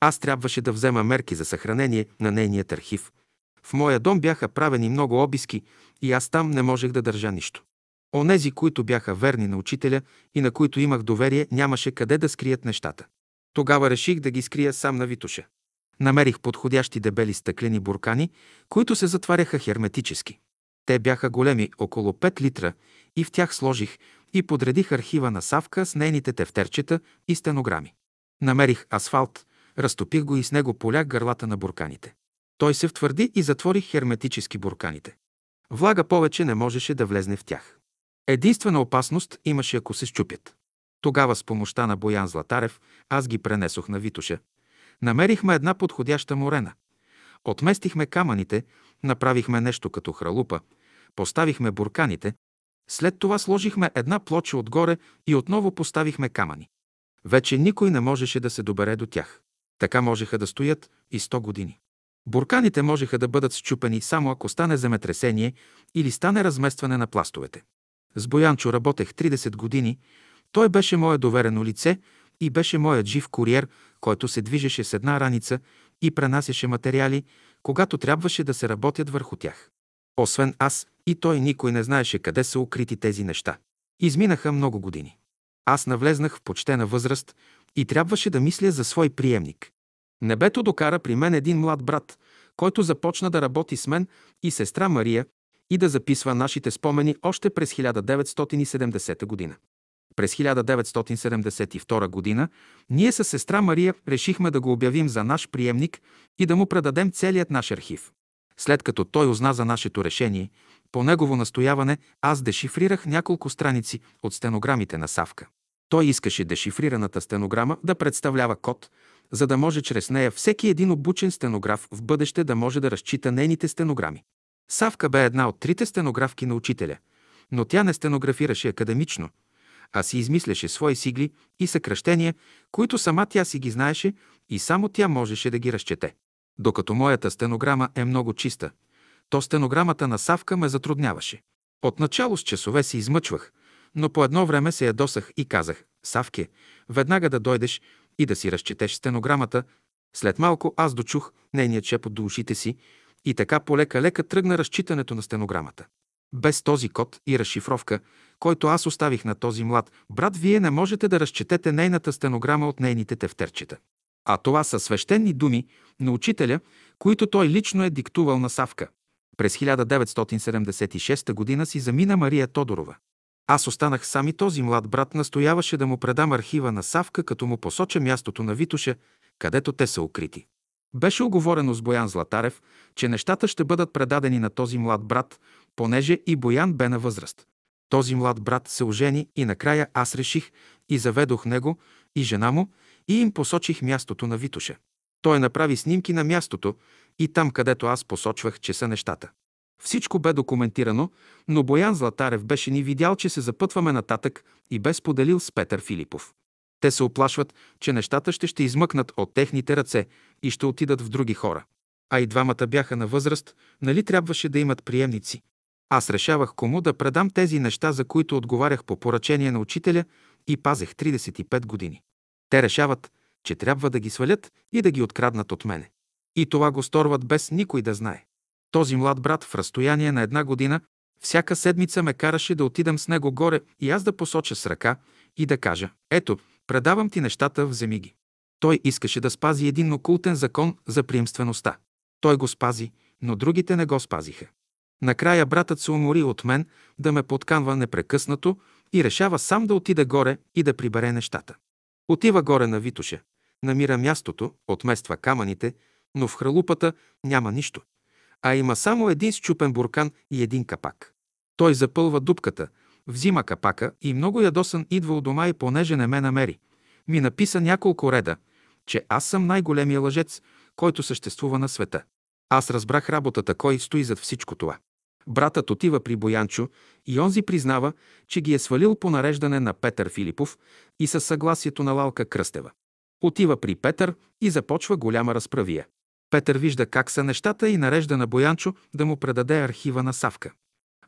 Аз 0.00 0.18
трябваше 0.18 0.60
да 0.60 0.72
взема 0.72 1.04
мерки 1.04 1.34
за 1.34 1.44
съхранение 1.44 2.06
на 2.20 2.32
нейният 2.32 2.72
архив. 2.72 3.12
В 3.62 3.72
моя 3.72 4.00
дом 4.00 4.20
бяха 4.20 4.48
правени 4.48 4.88
много 4.88 5.22
обиски 5.22 5.62
и 6.02 6.12
аз 6.12 6.28
там 6.28 6.50
не 6.50 6.62
можех 6.62 6.92
да 6.92 7.02
държа 7.02 7.32
нищо. 7.32 7.64
Онези, 8.14 8.50
които 8.50 8.84
бяха 8.84 9.14
верни 9.14 9.48
на 9.48 9.56
учителя 9.56 10.02
и 10.34 10.40
на 10.40 10.50
които 10.50 10.80
имах 10.80 11.02
доверие, 11.02 11.46
нямаше 11.52 11.90
къде 11.90 12.18
да 12.18 12.28
скрият 12.28 12.64
нещата. 12.64 13.06
Тогава 13.52 13.90
реших 13.90 14.20
да 14.20 14.30
ги 14.30 14.42
скрия 14.42 14.72
сам 14.72 14.96
на 14.96 15.06
Витуша. 15.06 15.46
Намерих 16.00 16.40
подходящи 16.40 17.00
дебели 17.00 17.34
стъклени 17.34 17.80
буркани, 17.80 18.30
които 18.68 18.96
се 18.96 19.06
затваряха 19.06 19.58
херметически. 19.58 20.38
Те 20.86 20.98
бяха 20.98 21.30
големи, 21.30 21.70
около 21.78 22.12
5 22.12 22.40
литра, 22.40 22.72
и 23.16 23.24
в 23.24 23.30
тях 23.30 23.54
сложих 23.54 23.98
и 24.32 24.42
подредих 24.42 24.92
архива 24.92 25.30
на 25.30 25.42
Савка 25.42 25.86
с 25.86 25.94
нейните 25.94 26.32
тефтерчета 26.32 27.00
и 27.28 27.34
стенограми. 27.34 27.94
Намерих 28.42 28.86
асфалт, 28.90 29.46
разтопих 29.78 30.24
го 30.24 30.36
и 30.36 30.42
с 30.42 30.52
него 30.52 30.74
полях 30.74 31.06
гърлата 31.06 31.46
на 31.46 31.56
бурканите. 31.56 32.14
Той 32.58 32.74
се 32.74 32.88
втвърди 32.88 33.32
и 33.34 33.42
затворих 33.42 33.90
херметически 33.90 34.58
бурканите. 34.58 35.16
Влага 35.70 36.04
повече 36.04 36.44
не 36.44 36.54
можеше 36.54 36.94
да 36.94 37.06
влезне 37.06 37.36
в 37.36 37.44
тях. 37.44 37.78
Единствена 38.26 38.80
опасност 38.80 39.38
имаше, 39.44 39.76
ако 39.76 39.94
се 39.94 40.06
щупят. 40.06 40.56
Тогава 41.00 41.36
с 41.36 41.44
помощта 41.44 41.86
на 41.86 41.96
Боян 41.96 42.28
Златарев 42.28 42.80
аз 43.08 43.28
ги 43.28 43.38
пренесох 43.38 43.88
на 43.88 43.98
Витуша. 43.98 44.38
Намерихме 45.02 45.54
една 45.54 45.74
подходяща 45.74 46.36
морена. 46.36 46.72
Отместихме 47.44 48.06
камъните, 48.06 48.64
направихме 49.02 49.60
нещо 49.60 49.90
като 49.90 50.12
хралупа, 50.12 50.60
поставихме 51.16 51.70
бурканите, 51.70 52.34
след 52.88 53.18
това 53.18 53.38
сложихме 53.38 53.90
една 53.94 54.18
плоча 54.18 54.56
отгоре 54.56 54.96
и 55.26 55.34
отново 55.34 55.74
поставихме 55.74 56.28
камъни. 56.28 56.68
Вече 57.24 57.58
никой 57.58 57.90
не 57.90 58.00
можеше 58.00 58.40
да 58.40 58.50
се 58.50 58.62
добере 58.62 58.96
до 58.96 59.06
тях. 59.06 59.40
Така 59.78 60.00
можеха 60.00 60.38
да 60.38 60.46
стоят 60.46 60.90
и 61.10 61.20
100 61.20 61.40
години. 61.40 61.78
Бурканите 62.26 62.82
можеха 62.82 63.18
да 63.18 63.28
бъдат 63.28 63.52
счупени 63.52 64.00
само 64.00 64.30
ако 64.30 64.48
стане 64.48 64.76
земетресение 64.76 65.52
или 65.94 66.10
стане 66.10 66.44
разместване 66.44 66.96
на 66.96 67.06
пластовете. 67.06 67.62
С 68.14 68.28
Боянчо 68.28 68.72
работех 68.72 69.10
30 69.10 69.56
години. 69.56 69.98
Той 70.52 70.68
беше 70.68 70.96
мое 70.96 71.18
доверено 71.18 71.64
лице 71.64 71.98
и 72.40 72.50
беше 72.50 72.78
моят 72.78 73.06
жив 73.06 73.28
куриер, 73.28 73.68
който 74.00 74.28
се 74.28 74.42
движеше 74.42 74.84
с 74.84 74.92
една 74.92 75.20
раница 75.20 75.58
и 76.02 76.10
пренасяше 76.10 76.66
материали, 76.66 77.24
когато 77.62 77.98
трябваше 77.98 78.44
да 78.44 78.54
се 78.54 78.68
работят 78.68 79.10
върху 79.10 79.36
тях. 79.36 79.70
Освен 80.16 80.54
аз 80.58 80.86
и 81.06 81.14
той 81.14 81.40
никой 81.40 81.72
не 81.72 81.82
знаеше 81.82 82.18
къде 82.18 82.44
са 82.44 82.60
укрити 82.60 82.96
тези 82.96 83.24
неща. 83.24 83.56
Изминаха 84.00 84.52
много 84.52 84.80
години. 84.80 85.18
Аз 85.64 85.86
навлезнах 85.86 86.36
в 86.36 86.42
почтена 86.42 86.86
възраст 86.86 87.36
и 87.76 87.84
трябваше 87.84 88.30
да 88.30 88.40
мисля 88.40 88.70
за 88.70 88.84
свой 88.84 89.10
приемник. 89.10 89.70
Небето 90.22 90.62
докара 90.62 90.98
при 90.98 91.14
мен 91.14 91.34
един 91.34 91.58
млад 91.58 91.84
брат, 91.84 92.18
който 92.56 92.82
започна 92.82 93.30
да 93.30 93.42
работи 93.42 93.76
с 93.76 93.86
мен 93.86 94.06
и 94.42 94.50
сестра 94.50 94.88
Мария 94.88 95.26
и 95.70 95.78
да 95.78 95.88
записва 95.88 96.34
нашите 96.34 96.70
спомени 96.70 97.16
още 97.22 97.50
през 97.50 97.74
1970 97.74 99.26
година. 99.26 99.56
През 100.18 100.34
1972 100.34 102.08
година 102.08 102.48
ние 102.90 103.12
с 103.12 103.24
сестра 103.24 103.62
Мария 103.62 103.94
решихме 104.08 104.50
да 104.50 104.60
го 104.60 104.72
обявим 104.72 105.08
за 105.08 105.24
наш 105.24 105.48
приемник 105.48 106.00
и 106.38 106.46
да 106.46 106.56
му 106.56 106.66
предадем 106.66 107.10
целият 107.10 107.50
наш 107.50 107.70
архив. 107.70 108.12
След 108.56 108.82
като 108.82 109.04
той 109.04 109.28
узна 109.30 109.54
за 109.54 109.64
нашето 109.64 110.04
решение, 110.04 110.50
по 110.92 111.02
негово 111.02 111.36
настояване 111.36 111.98
аз 112.22 112.42
дешифрирах 112.42 113.06
няколко 113.06 113.50
страници 113.50 114.00
от 114.22 114.34
стенограмите 114.34 114.98
на 114.98 115.08
Савка. 115.08 115.46
Той 115.88 116.06
искаше 116.06 116.44
дешифрираната 116.44 117.20
стенограма 117.20 117.76
да 117.84 117.94
представлява 117.94 118.56
код, 118.56 118.90
за 119.32 119.46
да 119.46 119.56
може 119.56 119.82
чрез 119.82 120.10
нея 120.10 120.30
всеки 120.30 120.68
един 120.68 120.90
обучен 120.90 121.30
стенограф 121.30 121.88
в 121.92 122.02
бъдеще 122.02 122.44
да 122.44 122.56
може 122.56 122.80
да 122.80 122.90
разчита 122.90 123.32
нейните 123.32 123.68
стенограми. 123.68 124.22
Савка 124.70 125.08
бе 125.08 125.24
една 125.24 125.48
от 125.48 125.60
трите 125.60 125.86
стенографки 125.86 126.46
на 126.46 126.54
учителя, 126.54 126.96
но 127.52 127.64
тя 127.64 127.84
не 127.84 127.92
стенографираше 127.92 128.68
академично, 128.68 129.28
а 129.92 130.02
си 130.02 130.18
измисляше 130.18 130.68
свои 130.68 130.96
сигли 130.96 131.32
и 131.60 131.66
съкръщения, 131.66 132.34
които 132.70 132.98
сама 132.98 133.26
тя 133.26 133.44
си 133.44 133.58
ги 133.58 133.70
знаеше 133.70 134.12
и 134.48 134.58
само 134.58 134.88
тя 134.88 135.08
можеше 135.08 135.50
да 135.50 135.58
ги 135.58 135.72
разчете. 135.72 136.14
Докато 136.58 136.94
моята 136.94 137.30
стенограма 137.30 137.88
е 137.94 138.04
много 138.04 138.34
чиста, 138.34 138.70
то 139.30 139.42
стенограмата 139.42 140.08
на 140.08 140.18
Савка 140.18 140.56
ме 140.56 140.68
затрудняваше. 140.68 141.42
Отначало 141.82 142.36
с 142.36 142.42
часове 142.42 142.82
се 142.82 142.98
измъчвах, 142.98 143.52
но 143.94 144.10
по 144.10 144.24
едно 144.24 144.46
време 144.46 144.72
се 144.72 144.86
ядосах 144.86 145.32
и 145.36 145.44
казах, 145.44 145.84
Савке, 146.04 146.48
веднага 146.88 147.30
да 147.30 147.40
дойдеш 147.40 147.80
и 148.18 148.26
да 148.26 148.36
си 148.36 148.52
разчетеш 148.52 148.94
стенограмата. 148.94 149.62
След 150.16 150.38
малко 150.38 150.74
аз 150.76 150.94
дочух 150.94 151.32
нейният 151.54 151.84
шепот 151.84 152.14
до 152.14 152.24
ушите 152.24 152.54
си 152.54 152.76
и 153.24 153.34
така 153.34 153.60
полека-лека 153.60 154.22
тръгна 154.22 154.58
разчитането 154.58 155.14
на 155.14 155.22
стенограмата. 155.22 155.86
Без 156.32 156.62
този 156.62 156.88
код 156.88 157.20
и 157.26 157.38
разшифровка, 157.38 158.00
който 158.38 158.66
аз 158.66 158.86
оставих 158.86 159.24
на 159.24 159.34
този 159.34 159.64
млад 159.64 159.92
брат, 160.10 160.36
вие 160.36 160.60
не 160.60 160.70
можете 160.70 161.08
да 161.08 161.20
разчетете 161.20 161.72
нейната 161.72 162.12
стенограма 162.12 162.68
от 162.68 162.80
нейните 162.80 163.16
тефтерчета. 163.16 163.76
А 164.24 164.36
това 164.36 164.64
са 164.64 164.80
свещени 164.80 165.32
думи 165.32 165.66
на 166.00 166.12
учителя, 166.12 166.60
които 166.98 167.26
той 167.26 167.48
лично 167.48 167.84
е 167.84 167.90
диктувал 167.90 168.38
на 168.38 168.50
Савка. 168.50 168.88
През 169.36 169.56
1976 169.56 171.58
г. 171.58 171.66
си 171.66 171.80
замина 171.80 172.16
Мария 172.16 172.46
Тодорова. 172.46 172.96
Аз 173.46 173.66
останах 173.66 174.06
сам 174.06 174.28
и 174.28 174.32
този 174.32 174.62
млад 174.62 174.88
брат 174.88 175.14
настояваше 175.14 175.76
да 175.76 175.86
му 175.86 175.98
предам 175.98 176.32
архива 176.32 176.72
на 176.72 176.82
Савка, 176.82 177.24
като 177.24 177.46
му 177.46 177.56
посоча 177.56 178.00
мястото 178.00 178.42
на 178.42 178.54
Витуша, 178.54 178.94
където 179.38 179.72
те 179.72 179.86
са 179.86 180.02
укрити. 180.02 180.46
Беше 180.94 181.22
оговорено 181.22 181.74
с 181.74 181.82
Боян 181.82 182.08
Златарев, 182.08 182.62
че 182.94 183.08
нещата 183.08 183.48
ще 183.48 183.64
бъдат 183.64 183.92
предадени 183.92 184.38
на 184.38 184.50
този 184.50 184.78
млад 184.78 185.04
брат, 185.04 185.40
понеже 185.78 186.18
и 186.26 186.36
Боян 186.36 186.72
бе 186.72 186.88
на 186.88 186.98
възраст. 186.98 187.46
Този 187.88 188.14
млад 188.14 188.42
брат 188.42 188.68
се 188.68 188.84
ожени 188.84 189.28
и 189.36 189.44
накрая 189.44 189.86
аз 189.94 190.14
реших 190.14 190.50
и 190.88 190.98
заведох 190.98 191.44
него 191.44 191.78
и 192.16 192.22
жена 192.22 192.52
му 192.52 192.68
и 193.08 193.20
им 193.20 193.32
посочих 193.32 193.82
мястото 193.82 194.26
на 194.26 194.36
Витуша. 194.36 194.76
Той 195.22 195.40
направи 195.40 195.76
снимки 195.76 196.12
на 196.12 196.24
мястото 196.24 196.74
и 197.18 197.28
там, 197.28 197.50
където 197.50 197.86
аз 197.86 198.04
посочвах, 198.04 198.60
че 198.60 198.72
са 198.72 198.88
нещата. 198.88 199.30
Всичко 199.82 200.18
бе 200.18 200.32
документирано, 200.32 201.10
но 201.48 201.62
Боян 201.62 201.94
Златарев 201.94 202.44
беше 202.44 202.70
ни 202.70 202.82
видял, 202.82 203.16
че 203.16 203.28
се 203.28 203.40
запътваме 203.40 203.92
нататък 203.92 204.44
и 204.70 204.78
бе 204.78 204.94
споделил 204.94 205.40
с 205.40 205.52
Петър 205.52 205.80
Филипов. 205.80 206.34
Те 206.80 206.90
се 206.90 207.02
оплашват, 207.02 207.54
че 207.80 207.92
нещата 207.92 208.32
ще 208.32 208.46
ще 208.46 208.62
измъкнат 208.62 209.12
от 209.16 209.34
техните 209.34 209.76
ръце 209.76 210.06
и 210.42 210.50
ще 210.50 210.66
отидат 210.66 211.00
в 211.00 211.08
други 211.08 211.34
хора. 211.34 211.64
А 212.10 212.20
и 212.20 212.26
двамата 212.26 212.66
бяха 212.68 212.96
на 212.96 213.06
възраст, 213.06 213.54
нали 213.82 214.02
трябваше 214.02 214.48
да 214.48 214.58
имат 214.58 214.84
приемници. 214.84 215.42
Аз 215.90 216.10
решавах 216.10 216.54
кому 216.54 216.80
да 216.80 216.94
предам 216.94 217.30
тези 217.30 217.58
неща, 217.58 217.92
за 217.92 218.04
които 218.04 218.36
отговарях 218.36 218.84
по 218.84 218.96
поръчение 218.96 219.50
на 219.50 219.58
учителя 219.58 220.04
и 220.46 220.56
пазех 220.56 220.92
35 220.92 221.66
години. 221.66 222.02
Те 222.50 222.62
решават, 222.62 223.12
че 223.44 223.54
трябва 223.54 223.90
да 223.90 224.00
ги 224.00 224.10
свалят 224.10 224.52
и 224.72 224.82
да 224.82 224.90
ги 224.90 225.02
откраднат 225.02 225.52
от 225.52 225.64
мене. 225.64 225.90
И 226.36 226.46
това 226.46 226.70
го 226.70 226.82
сторват 226.82 227.26
без 227.26 227.50
никой 227.50 227.82
да 227.82 227.94
знае. 227.94 228.24
Този 228.70 228.96
млад 228.96 229.22
брат 229.22 229.44
в 229.44 229.54
разстояние 229.54 230.12
на 230.12 230.22
една 230.22 230.44
година 230.44 230.80
всяка 231.20 231.56
седмица 231.56 232.02
ме 232.02 232.14
караше 232.14 232.54
да 232.54 232.64
отидам 232.64 232.98
с 232.98 233.08
него 233.08 233.32
горе 233.32 233.60
и 233.80 233.90
аз 233.90 234.02
да 234.02 234.16
посоча 234.16 234.56
с 234.56 234.66
ръка 234.66 234.96
и 235.36 235.46
да 235.46 235.58
кажа 235.58 235.90
«Ето, 236.10 236.38
предавам 236.66 237.10
ти 237.10 237.20
нещата, 237.20 237.66
вземи 237.66 238.00
ги». 238.00 238.14
Той 238.60 238.80
искаше 238.84 239.20
да 239.20 239.30
спази 239.30 239.66
един 239.66 239.92
окултен 239.92 240.34
закон 240.34 240.76
за 240.86 241.02
приемствеността. 241.02 241.76
Той 242.20 242.36
го 242.36 242.48
спази, 242.48 242.92
но 243.22 243.36
другите 243.36 243.76
не 243.76 243.86
го 243.86 244.00
спазиха. 244.00 244.46
Накрая 245.02 245.46
братът 245.46 245.80
се 245.80 245.90
умори 245.90 246.22
от 246.22 246.44
мен 246.44 246.66
да 246.98 247.12
ме 247.12 247.22
подканва 247.22 247.76
непрекъснато 247.76 248.56
и 248.92 249.04
решава 249.04 249.38
сам 249.38 249.66
да 249.66 249.74
отиде 249.74 250.04
горе 250.04 250.38
и 250.54 250.62
да 250.62 250.74
прибере 250.74 251.12
нещата. 251.12 251.54
Отива 252.08 252.42
горе 252.42 252.66
на 252.66 252.80
Витоша, 252.80 253.20
намира 253.62 253.98
мястото, 253.98 254.52
отмества 254.68 255.16
камъните, 255.16 255.74
но 256.14 256.28
в 256.28 256.34
хралупата 256.34 256.92
няма 257.24 257.52
нищо, 257.52 257.80
а 258.42 258.54
има 258.54 258.76
само 258.76 259.10
един 259.10 259.32
счупен 259.32 259.72
буркан 259.72 260.10
и 260.30 260.42
един 260.42 260.64
капак. 260.64 261.14
Той 261.56 261.74
запълва 261.74 262.20
дупката, 262.20 262.68
взима 263.06 263.44
капака 263.44 263.92
и 264.00 264.14
много 264.14 264.40
ядосан 264.40 264.86
идва 264.90 265.16
у 265.16 265.20
дома 265.20 265.48
и 265.48 265.52
понеже 265.52 265.96
не 265.96 266.06
ме 266.06 266.20
намери. 266.20 266.58
Ми 267.08 267.20
написа 267.20 267.60
няколко 267.60 268.12
реда, 268.12 268.36
че 268.86 269.04
аз 269.08 269.24
съм 269.24 269.46
най-големия 269.46 270.00
лъжец, 270.00 270.40
който 270.76 271.02
съществува 271.02 271.58
на 271.58 271.68
света. 271.68 272.02
Аз 272.48 272.70
разбрах 272.70 273.10
работата, 273.10 273.54
кой 273.54 273.78
стои 273.78 274.04
зад 274.04 274.18
всичко 274.18 274.54
това. 274.54 274.78
Братът 275.28 275.70
отива 275.70 276.00
при 276.00 276.16
Боянчо 276.16 276.68
и 277.06 277.20
онзи 277.20 277.42
признава, 277.42 277.92
че 278.28 278.40
ги 278.40 278.54
е 278.54 278.58
свалил 278.58 278.94
по 278.94 279.10
нареждане 279.10 279.60
на 279.60 279.72
Петър 279.72 280.08
Филипов 280.08 280.58
и 281.00 281.06
със 281.06 281.24
съгласието 281.24 281.82
на 281.82 281.92
Лалка 281.92 282.24
Кръстева. 282.24 282.70
Отива 283.22 283.60
при 283.60 283.74
Петър 283.74 284.14
и 284.40 284.50
започва 284.50 284.96
голяма 284.96 285.34
разправия. 285.34 285.86
Петър 286.30 286.58
вижда 286.58 286.86
как 286.86 287.10
са 287.10 287.24
нещата 287.24 287.68
и 287.68 287.76
нарежда 287.76 288.16
на 288.16 288.26
Боянчо 288.26 288.74
да 288.94 289.06
му 289.06 289.16
предаде 289.16 289.60
архива 289.60 290.02
на 290.02 290.12
Савка. 290.12 290.52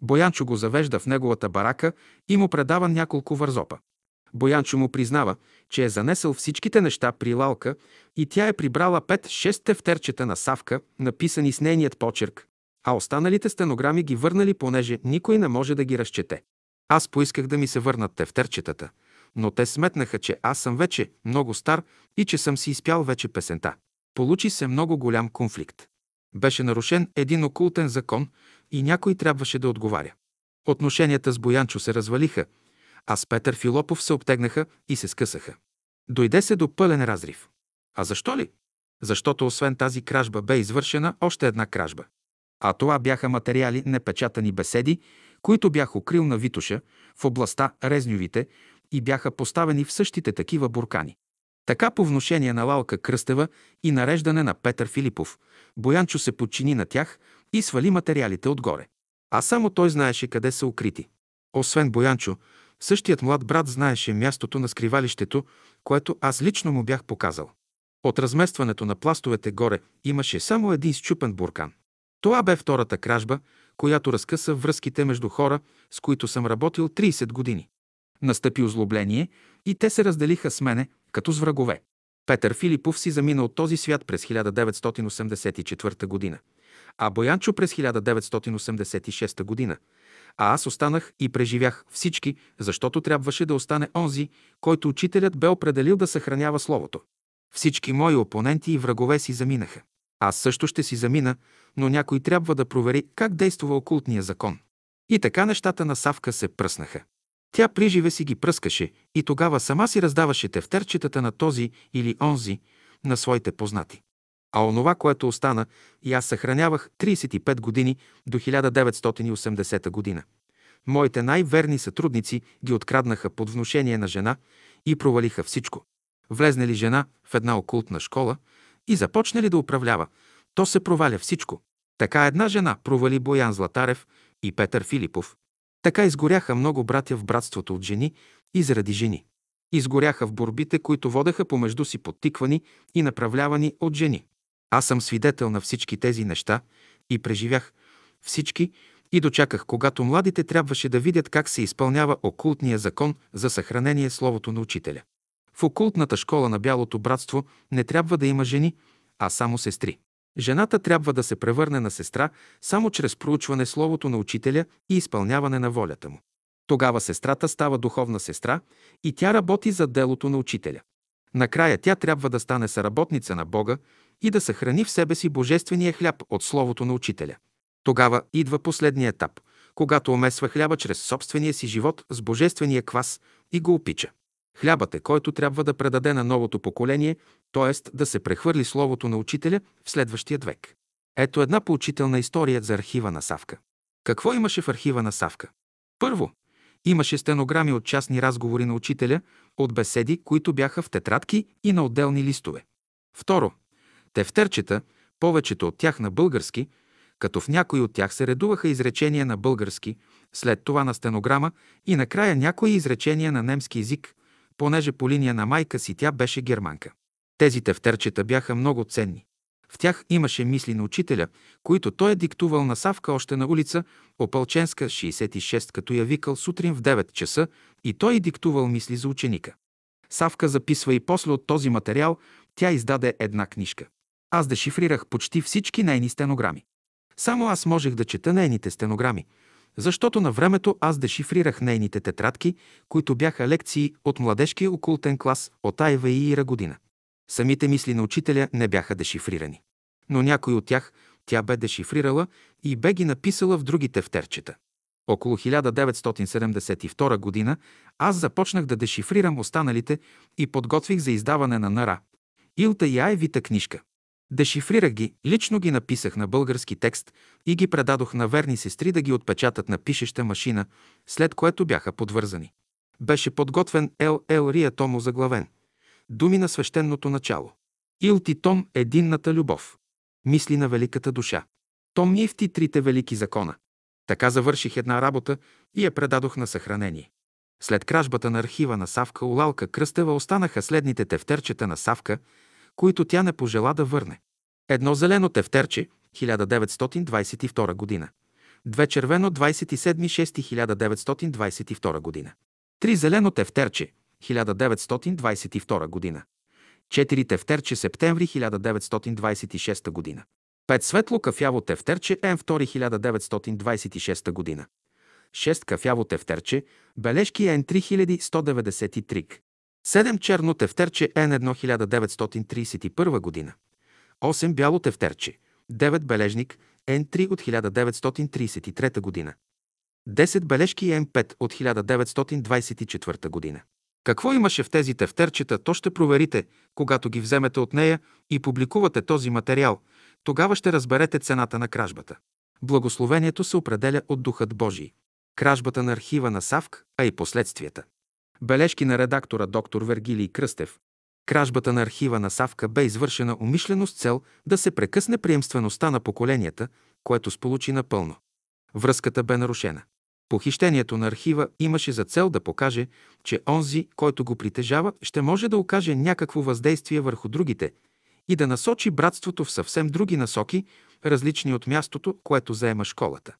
Боянчо 0.03 0.45
го 0.45 0.57
завежда 0.57 0.99
в 0.99 1.07
неговата 1.07 1.49
барака 1.49 1.93
и 2.29 2.37
му 2.37 2.49
предава 2.49 2.89
няколко 2.89 3.37
вързопа. 3.37 3.79
Боянчо 4.35 4.79
му 4.79 4.89
признава, 4.89 5.37
че 5.71 5.85
е 5.85 5.89
занесъл 5.89 6.35
всичките 6.35 6.81
неща 6.81 7.13
при 7.13 7.35
Лалка 7.35 7.75
и 8.17 8.27
тя 8.27 8.49
е 8.49 8.53
прибрала 8.53 9.01
5-6 9.01 9.65
тефтерчета 9.65 10.27
на 10.27 10.37
Савка, 10.37 10.81
написани 10.99 11.53
с 11.53 11.61
нейният 11.61 11.99
почерк, 11.99 12.47
а 12.85 12.93
останалите 12.93 13.49
стенограми 13.49 14.03
ги 14.03 14.17
върнали, 14.17 14.55
понеже 14.55 14.99
никой 15.05 15.39
не 15.39 15.49
може 15.49 15.75
да 15.75 15.85
ги 15.85 15.99
разчете. 15.99 16.43
Аз 16.89 17.09
поисках 17.09 17.47
да 17.47 17.59
ми 17.59 17.67
се 17.67 17.81
върнат 17.81 18.15
тефтерчетата, 18.15 18.91
но 19.37 19.51
те 19.51 19.67
сметнаха, 19.67 20.19
че 20.19 20.37
аз 20.43 20.59
съм 20.59 20.77
вече 20.77 21.11
много 21.25 21.55
стар 21.55 21.83
и 22.17 22.25
че 22.25 22.39
съм 22.39 22.57
си 22.57 22.71
изпял 22.71 23.05
вече 23.05 23.29
песента. 23.29 23.75
Получи 24.15 24.51
се 24.51 24.67
много 24.67 24.99
голям 24.99 25.29
конфликт. 25.29 25.87
Беше 26.35 26.63
нарушен 26.63 27.11
един 27.17 27.45
окултен 27.45 27.89
закон 27.89 28.29
и 28.71 28.83
някой 28.83 29.15
трябваше 29.15 29.59
да 29.59 29.69
отговаря. 29.69 30.15
Отношенията 30.69 31.33
с 31.33 31.39
Боянчо 31.39 31.79
се 31.79 31.95
развалиха, 31.95 32.45
а 33.07 33.17
с 33.17 33.27
Петър 33.27 33.57
Филопов 33.57 34.03
се 34.03 34.13
обтегнаха 34.13 34.67
и 34.89 34.97
се 34.97 35.09
скъсаха. 35.09 35.57
Дойде 36.09 36.43
се 36.43 36.57
до 36.57 36.75
пълен 36.75 37.05
разрив. 37.05 37.49
А 37.95 38.05
защо 38.05 38.37
ли? 38.37 38.51
Защото 39.03 39.47
освен 39.47 39.77
тази 39.77 40.03
кражба 40.03 40.43
бе 40.43 40.59
извършена 40.59 41.15
още 41.21 41.47
една 41.47 41.67
кражба. 41.67 42.05
А 42.61 42.73
това 42.73 42.99
бяха 42.99 43.29
материали, 43.29 43.83
непечатани 43.87 44.53
беседи, 44.53 45.01
които 45.43 45.71
бях 45.71 45.97
укрил 45.97 46.25
на 46.25 46.39
Витоша 46.39 46.81
в 47.17 47.25
областта 47.25 47.73
Резнювите 47.85 48.47
и 48.93 49.01
бяха 49.01 49.31
поставени 49.31 49.85
в 49.85 49.93
същите 49.93 50.33
такива 50.33 50.69
буркани. 50.69 51.17
Така 51.67 51.91
по 51.91 52.05
вношение 52.05 52.53
на 52.53 52.65
Лалка 52.65 52.99
Кръстева 52.99 53.49
и 53.83 53.93
нареждане 53.93 54.43
на 54.43 54.55
Петър 54.55 54.89
Филипов, 54.89 55.39
Боянчо 55.77 56.19
се 56.19 56.33
подчини 56.33 56.75
на 56.75 56.87
тях 56.87 57.19
и 57.53 57.63
свали 57.63 57.91
материалите 57.91 58.49
отгоре. 58.49 58.87
А 59.31 59.43
само 59.43 59.71
той 59.71 59.91
знаеше 59.91 60.27
къде 60.27 60.53
са 60.53 60.67
укрити. 60.67 61.09
Освен 61.53 61.91
Боянчо, 61.91 62.37
същият 62.81 63.23
млад 63.23 63.47
брат 63.47 63.69
знаеше 63.69 64.13
мястото 64.13 64.59
на 64.59 64.69
скривалището, 64.69 65.45
което 65.85 66.17
аз 66.21 66.43
лично 66.43 66.73
му 66.73 66.85
бях 66.85 67.05
показал. 67.05 67.51
От 68.05 68.19
разместването 68.19 68.85
на 68.85 68.97
пластовете 68.97 69.51
горе 69.51 69.79
имаше 70.05 70.41
само 70.41 70.73
един 70.73 70.95
счупен 70.95 71.33
буркан. 71.33 71.73
Това 72.21 72.43
бе 72.43 72.57
втората 72.57 72.99
кражба, 72.99 73.39
която 73.77 74.13
разкъса 74.13 74.55
връзките 74.55 75.05
между 75.05 75.29
хора, 75.29 75.61
с 75.91 76.01
които 76.01 76.29
съм 76.29 76.47
работил 76.47 76.89
30 76.89 77.33
години. 77.33 77.69
Настъпи 78.23 78.63
озлобление 78.63 79.29
и 79.67 79.75
те 79.75 79.91
се 79.91 80.05
разделиха 80.05 80.51
с 80.51 80.61
мене, 80.61 80.89
като 81.13 81.33
с 81.33 81.39
врагове. 81.39 81.83
Петър 82.27 82.55
Филипов 82.55 82.99
си 82.99 83.11
замина 83.11 83.45
от 83.45 83.55
този 83.55 83.77
свят 83.77 84.07
през 84.07 84.27
1984 84.27 86.07
година, 86.07 86.39
а 86.99 87.11
Боянчо 87.11 87.53
през 87.53 87.75
1986 87.75 89.43
година. 89.43 89.77
А 90.37 90.55
аз 90.55 90.67
останах 90.67 91.13
и 91.21 91.29
преживях 91.29 91.85
всички, 91.91 92.37
защото 92.59 93.01
трябваше 93.01 93.47
да 93.47 93.55
остане 93.55 93.89
онзи, 93.97 94.29
който 94.61 94.89
учителят 94.89 95.39
бе 95.39 95.49
определил 95.49 95.97
да 95.97 96.07
съхранява 96.07 96.59
Словото. 96.59 97.01
Всички 97.55 97.93
мои 97.93 98.15
опоненти 98.15 98.73
и 98.73 98.79
врагове 98.79 99.19
си 99.19 99.33
заминаха. 99.33 99.83
Аз 100.21 100.37
също 100.37 100.67
ще 100.67 100.83
си 100.83 100.97
замина, 100.97 101.37
но 101.77 101.89
някой 101.89 102.21
трябва 102.21 102.55
да 102.55 102.65
провери 102.65 103.07
как 103.15 103.35
действува 103.35 103.77
окултния 103.77 104.23
закон. 104.23 104.59
И 105.09 105.19
така 105.19 105.47
нещата 105.47 105.85
на 105.85 105.97
Савка 105.97 106.33
се 106.33 106.49
пръснаха. 106.49 107.05
Тя 107.53 107.69
приживе 107.69 108.11
си 108.11 108.25
ги 108.25 108.35
пръскаше 108.35 108.93
и 109.15 109.23
тогава 109.23 109.61
сама 109.61 109.89
си 109.89 110.03
раздаваше 110.03 110.49
тефтерчетата 110.49 111.23
на 111.23 111.33
този 111.33 111.71
или 111.95 112.17
онзи, 112.23 112.61
на 113.05 113.17
своите 113.17 113.53
познати. 113.53 114.03
А 114.53 114.67
онова, 114.67 114.95
което 114.95 115.29
остана, 115.29 115.67
и 116.03 116.13
аз 116.13 116.27
съхранявах 116.27 116.91
35 116.99 117.61
години 117.61 117.97
до 118.27 118.39
1980 118.39 119.91
година. 119.91 120.23
Моите 120.87 121.23
най-верни 121.23 121.79
сътрудници 121.79 122.43
ги 122.65 122.73
откраднаха 122.73 123.31
под 123.31 123.51
внушение 123.51 123.99
на 123.99 124.09
жена 124.09 124.37
и 124.87 124.97
провалиха 124.97 125.43
всичко. 125.45 125.85
Влезне 126.31 126.67
ли 126.67 126.75
жена 126.75 127.05
в 127.25 127.35
една 127.35 127.59
окултна 127.59 128.01
школа 128.01 128.37
и 128.91 128.97
започне 128.97 129.43
ли 129.43 129.49
да 129.49 129.59
управлява, 129.59 130.07
то 130.55 130.67
се 130.67 130.81
проваля 130.81 131.19
всичко. 131.19 131.63
Така 131.99 132.27
една 132.27 132.49
жена 132.49 132.77
провали 132.85 133.19
Боян 133.19 133.53
Златарев 133.53 134.07
и 134.43 134.53
Петър 134.53 134.85
Филипов. 134.85 135.37
Така 135.83 136.05
изгоряха 136.05 136.55
много 136.55 136.85
братя 136.85 137.17
в 137.17 137.25
братството 137.25 137.75
от 137.75 137.83
жени 137.83 138.15
и 138.55 138.63
заради 138.63 138.93
жени. 138.93 139.25
Изгоряха 139.73 140.27
в 140.27 140.33
борбите, 140.33 140.79
които 140.79 141.11
водеха 141.11 141.45
помежду 141.45 141.85
си 141.85 141.99
подтиквани 141.99 142.63
и 142.95 143.03
направлявани 143.03 143.75
от 143.81 143.97
жени. 143.97 144.25
Аз 144.71 144.85
съм 144.85 145.01
свидетел 145.01 145.51
на 145.51 145.61
всички 145.61 145.97
тези 145.97 146.25
неща 146.25 146.61
и 147.11 147.19
преживях 147.19 147.73
всички 148.23 148.73
и 149.13 149.21
дочаках, 149.21 149.67
когато 149.67 150.05
младите 150.05 150.45
трябваше 150.45 150.89
да 150.89 151.01
видят 151.01 151.29
как 151.29 151.49
се 151.49 151.63
изпълнява 151.63 152.17
окултния 152.23 152.79
закон 152.79 153.15
за 153.33 153.51
съхранение 153.51 154.11
Словото 154.11 154.53
на 154.53 154.61
Учителя. 154.61 155.03
В 155.61 155.65
окултната 155.65 156.17
школа 156.17 156.49
на 156.49 156.59
Бялото 156.59 156.99
братство 156.99 157.45
не 157.73 157.85
трябва 157.85 158.17
да 158.17 158.27
има 158.27 158.45
жени, 158.45 158.77
а 159.19 159.31
само 159.31 159.59
сестри. 159.59 159.99
Жената 160.39 160.79
трябва 160.79 161.13
да 161.13 161.23
се 161.23 161.37
превърне 161.37 161.81
на 161.81 161.91
сестра 161.91 162.29
само 162.61 162.91
чрез 162.91 163.17
проучване 163.17 163.67
Словото 163.67 164.09
на 164.09 164.17
Учителя 164.17 164.65
и 164.91 164.97
изпълняване 164.97 165.59
на 165.59 165.71
волята 165.71 166.11
му. 166.11 166.21
Тогава 166.67 167.01
сестрата 167.01 167.49
става 167.49 167.79
духовна 167.79 168.21
сестра 168.21 168.61
и 169.05 169.13
тя 169.13 169.35
работи 169.35 169.73
за 169.73 169.87
делото 169.87 170.29
на 170.29 170.39
Учителя. 170.39 170.81
Накрая 171.35 171.79
тя 171.79 171.97
трябва 171.97 172.31
да 172.31 172.41
стане 172.41 172.69
съработница 172.69 173.35
на 173.37 173.45
Бога 173.45 173.77
и 174.23 174.31
да 174.31 174.41
съхрани 174.41 174.85
в 174.85 174.91
себе 174.91 175.15
си 175.15 175.29
божествения 175.29 175.93
хляб 175.93 176.23
от 176.31 176.43
Словото 176.43 176.85
на 176.85 176.95
Учителя. 176.95 177.37
Тогава 177.85 178.23
идва 178.33 178.59
последния 178.59 179.09
етап, 179.09 179.41
когато 179.75 180.13
омесва 180.13 180.49
хляба 180.49 180.77
чрез 180.77 180.99
собствения 181.03 181.55
си 181.55 181.67
живот 181.67 182.05
с 182.11 182.23
божествения 182.23 182.83
квас 182.83 183.21
и 183.53 183.61
го 183.61 183.75
опича. 183.75 184.11
Хлябът 184.61 184.95
е, 184.95 185.01
който 185.01 185.33
трябва 185.33 185.65
да 185.65 185.75
предаде 185.75 186.13
на 186.13 186.25
новото 186.25 186.59
поколение, 186.59 187.17
т.е. 187.53 187.97
да 187.97 188.07
се 188.07 188.21
прехвърли 188.21 188.65
словото 188.65 189.09
на 189.09 189.17
учителя 189.17 189.61
в 189.85 189.91
следващия 189.91 190.39
век. 190.39 190.75
Ето 191.17 191.43
една 191.43 191.61
поучителна 191.61 192.19
история 192.19 192.63
за 192.63 192.75
архива 192.75 193.11
на 193.11 193.23
Савка. 193.23 193.59
Какво 194.05 194.33
имаше 194.33 194.63
в 194.63 194.69
архива 194.69 195.03
на 195.03 195.13
Савка? 195.13 195.49
Първо, 195.99 196.31
имаше 196.85 197.19
стенограми 197.19 197.73
от 197.73 197.85
частни 197.85 198.23
разговори 198.23 198.65
на 198.65 198.75
учителя, 198.75 199.21
от 199.57 199.75
беседи, 199.75 200.23
които 200.25 200.53
бяха 200.53 200.83
в 200.83 200.91
тетрадки 200.91 201.47
и 201.65 201.73
на 201.73 201.85
отделни 201.85 202.25
листове. 202.25 202.65
Второ, 203.17 203.53
тефтерчета, 204.13 204.81
повечето 205.21 205.69
от 205.69 205.79
тях 205.79 206.01
на 206.01 206.11
български, 206.11 206.69
като 207.19 207.41
в 207.41 207.49
някои 207.49 207.81
от 207.81 207.93
тях 207.93 208.15
се 208.15 208.27
редуваха 208.27 208.69
изречения 208.69 209.27
на 209.27 209.37
български, 209.37 209.97
след 210.33 210.65
това 210.65 210.85
на 210.85 210.95
стенограма 210.95 211.53
и 211.87 211.97
накрая 211.97 212.37
някои 212.37 212.71
изречения 212.71 213.33
на 213.33 213.43
немски 213.43 213.79
език, 213.79 214.15
понеже 214.61 214.93
по 214.93 215.11
линия 215.11 215.35
на 215.35 215.47
майка 215.47 215.79
си 215.79 215.95
тя 215.95 216.13
беше 216.13 216.43
германка. 216.43 216.93
Тези 217.39 217.61
тефтерчета 217.61 218.25
бяха 218.25 218.55
много 218.55 218.85
ценни. 218.85 219.25
В 219.73 219.79
тях 219.79 220.05
имаше 220.11 220.45
мисли 220.45 220.75
на 220.75 220.83
учителя, 220.83 221.27
които 221.63 221.91
той 221.91 222.13
е 222.13 222.15
диктувал 222.15 222.65
на 222.65 222.77
Савка 222.77 223.13
още 223.13 223.37
на 223.37 223.47
улица 223.47 223.85
Опълченска, 224.19 224.85
66, 224.85 225.73
като 225.73 225.93
я 225.93 226.05
викал 226.05 226.37
сутрин 226.37 226.75
в 226.75 226.83
9 226.83 227.13
часа 227.13 227.49
и 227.85 227.95
той 227.95 228.15
е 228.15 228.21
диктувал 228.21 228.69
мисли 228.69 228.97
за 228.97 229.09
ученика. 229.09 229.55
Савка 230.11 230.49
записва 230.49 230.95
и 230.95 231.01
после 231.01 231.33
от 231.33 231.47
този 231.47 231.71
материал 231.71 232.19
тя 232.55 232.71
издаде 232.71 233.15
една 233.19 233.47
книжка. 233.47 233.87
Аз 234.31 234.47
дешифрирах 234.47 235.07
почти 235.07 235.41
всички 235.41 235.83
нейни 235.83 236.09
стенограми. 236.09 236.65
Само 237.17 237.49
аз 237.49 237.67
можех 237.67 237.95
да 237.95 238.05
чета 238.05 238.33
нейните 238.33 238.71
стенограми, 238.71 239.27
защото 239.77 240.21
на 240.21 240.33
времето 240.33 240.77
аз 240.81 240.99
дешифрирах 240.99 241.61
нейните 241.61 242.01
тетрадки, 242.01 242.55
които 242.89 243.15
бяха 243.15 243.49
лекции 243.49 243.95
от 244.05 244.19
младежкия 244.19 244.71
окултен 244.71 245.19
клас 245.19 245.51
от 245.63 245.81
Айва 245.81 246.11
и 246.11 246.31
Ира 246.31 246.45
година. 246.45 246.77
Самите 247.31 247.69
мисли 247.69 247.95
на 247.95 248.03
учителя 248.03 248.49
не 248.53 248.69
бяха 248.69 248.95
дешифрирани. 248.95 249.61
Но 250.09 250.23
някои 250.23 250.55
от 250.55 250.67
тях 250.67 250.93
тя 251.27 251.43
бе 251.43 251.57
дешифрирала 251.57 252.27
и 252.63 252.77
бе 252.77 252.93
ги 252.93 253.05
написала 253.05 253.59
в 253.59 253.63
други 253.63 253.89
тефтерчета. 253.89 254.55
Около 255.07 255.37
1972 255.37 257.17
година 257.17 257.57
аз 257.99 258.17
започнах 258.17 258.67
да 258.67 258.77
дешифрирам 258.77 259.39
останалите 259.39 259.99
и 260.39 260.47
подготвих 260.47 260.99
за 260.99 261.11
издаване 261.11 261.59
на 261.59 261.71
Нара. 261.71 262.01
Илта 262.57 262.87
и 262.87 262.99
Айвита 262.99 263.41
книжка. 263.41 263.81
Дешифрирах 264.31 264.93
ги, 264.93 265.15
лично 265.27 265.61
ги 265.61 265.71
написах 265.71 266.17
на 266.17 266.27
български 266.27 266.77
текст 266.77 267.13
и 267.47 267.57
ги 267.57 267.67
предадох 267.67 268.15
на 268.15 268.29
верни 268.29 268.57
сестри 268.57 268.93
да 268.93 269.03
ги 269.03 269.13
отпечатат 269.13 269.69
на 269.69 269.79
пишеща 269.79 270.25
машина, 270.25 270.67
след 271.07 271.35
което 271.35 271.67
бяха 271.67 271.93
подвързани. 271.93 272.53
Беше 273.01 273.31
подготвен 273.31 273.91
Ел 273.99 274.21
Ел 274.29 274.51
Рия 274.51 274.71
Томо 274.71 275.01
заглавен. 275.01 275.49
Думи 276.09 276.39
на 276.39 276.49
свещеното 276.49 277.11
начало. 277.11 277.53
Илти 278.01 278.41
Том– 278.41 278.69
единната 278.75 279.35
любов. 279.35 279.79
Мисли 280.25 280.57
на 280.57 280.69
великата 280.69 281.13
душа. 281.13 281.45
Том 281.95 282.17
Ивти 282.17 282.49
трите 282.49 282.81
велики 282.81 283.17
закона. 283.17 283.55
Така 284.07 284.31
завърших 284.31 284.77
една 284.77 285.03
работа 285.03 285.37
и 285.75 285.85
я 285.85 285.91
предадох 285.91 286.37
на 286.37 286.47
съхранение. 286.47 287.11
След 287.63 287.85
кражбата 287.85 288.31
на 288.31 288.39
архива 288.39 288.77
на 288.77 288.87
Савка 288.87 289.27
Улалка 289.27 289.67
Кръстева 289.67 290.15
останаха 290.15 290.63
следните 290.63 291.05
тефтерчета 291.05 291.67
на 291.67 291.77
Савка, 291.77 292.19
които 292.77 293.05
тя 293.05 293.23
не 293.23 293.33
пожела 293.33 293.75
да 293.75 293.85
върне. 293.85 294.21
Едно 294.69 294.95
зелено 294.95 295.29
тефтерче, 295.29 295.89
1922 296.17 297.75
година. 297.75 298.09
Две 298.67 298.87
червено, 298.87 299.31
27.6.1922 299.31 302.01
година. 302.01 302.33
Три 302.81 302.97
зелено 302.97 303.31
тефтерче, 303.31 303.93
1922 304.23 305.87
година. 305.87 306.23
Четири 306.91 307.25
тефтерче, 307.25 307.77
септември 307.77 308.27
1926 308.27 309.91
година. 309.91 310.25
Пет 310.67 310.85
светло 310.85 311.21
кафяво 311.21 311.61
тефтерче, 311.61 312.17
М2 312.17 312.45
1926 312.45 314.31
година. 314.31 314.67
6 315.33 315.65
кафяво 315.65 316.05
тефтерче, 316.05 316.65
бележки 316.97 317.43
Н3193. 317.43 319.39
7 319.87 320.19
черно 320.19 320.55
тефтерче 320.55 321.09
Н1 321.09 321.39
1931 321.39 323.21
година. 323.21 323.53
8 324.21 324.55
бяло 324.55 324.79
тефтерче, 324.79 325.39
9 325.73 325.99
бележник 325.99 326.59
Н3 326.89 327.31
от 327.31 327.41
1933 327.41 329.01
година. 329.01 329.35
10 330.09 330.45
бележки 330.45 330.87
М5 330.87 331.35
от 331.41 331.53
1924 331.53 333.29
година. 333.29 333.61
Какво 334.05 334.33
имаше 334.33 334.63
в 334.63 334.71
тези 334.71 334.95
тефтерчета, 334.95 335.59
то 335.59 335.75
ще 335.75 335.91
проверите, 335.91 336.45
когато 336.75 337.11
ги 337.11 337.21
вземете 337.21 337.61
от 337.61 337.73
нея 337.73 338.01
и 338.31 338.39
публикувате 338.39 339.03
този 339.03 339.31
материал, 339.31 339.81
тогава 340.25 340.57
ще 340.57 340.73
разберете 340.73 341.19
цената 341.19 341.59
на 341.59 341.69
кражбата. 341.69 342.17
Благословението 342.63 343.45
се 343.45 343.57
определя 343.57 344.03
от 344.09 344.23
Духът 344.23 344.55
Божий. 344.55 344.93
Кражбата 345.37 345.83
на 345.83 345.93
архива 345.93 346.31
на 346.31 346.43
Савк, 346.43 346.85
а 346.97 347.05
и 347.05 347.13
последствията. 347.13 347.83
Бележки 348.43 348.85
на 348.85 348.99
редактора 348.99 349.47
доктор 349.47 349.83
Вергилий 349.83 350.29
Кръстев. 350.29 350.79
Кражбата 351.27 351.73
на 351.73 351.83
архива 351.83 352.21
на 352.21 352.31
Савка 352.31 352.69
бе 352.69 352.85
извършена 352.85 353.37
умишлено 353.41 353.87
с 353.87 353.93
цел 353.93 354.23
да 354.47 354.59
се 354.59 354.71
прекъсне 354.71 355.19
приемствеността 355.19 355.91
на 355.91 356.01
поколенията, 356.01 356.69
което 357.05 357.31
сполучи 357.31 357.73
напълно. 357.73 358.17
Връзката 358.75 359.23
бе 359.23 359.37
нарушена. 359.37 359.83
Похищението 360.29 360.97
на 360.97 361.07
архива 361.07 361.49
имаше 361.59 361.93
за 361.93 362.05
цел 362.05 362.31
да 362.31 362.41
покаже, 362.41 362.87
че 363.25 363.41
онзи, 363.49 363.89
който 363.97 364.25
го 364.25 364.37
притежава, 364.37 364.93
ще 365.03 365.23
може 365.23 365.49
да 365.49 365.57
окаже 365.57 365.95
някакво 365.95 366.43
въздействие 366.43 367.01
върху 367.01 367.29
другите 367.29 367.73
и 368.29 368.37
да 368.37 368.47
насочи 368.47 368.91
братството 368.91 369.45
в 369.45 369.51
съвсем 369.51 369.87
други 369.87 370.17
насоки, 370.17 370.65
различни 371.07 371.55
от 371.55 371.67
мястото, 371.67 372.17
което 372.25 372.55
заема 372.55 372.85
школата. 372.85 373.35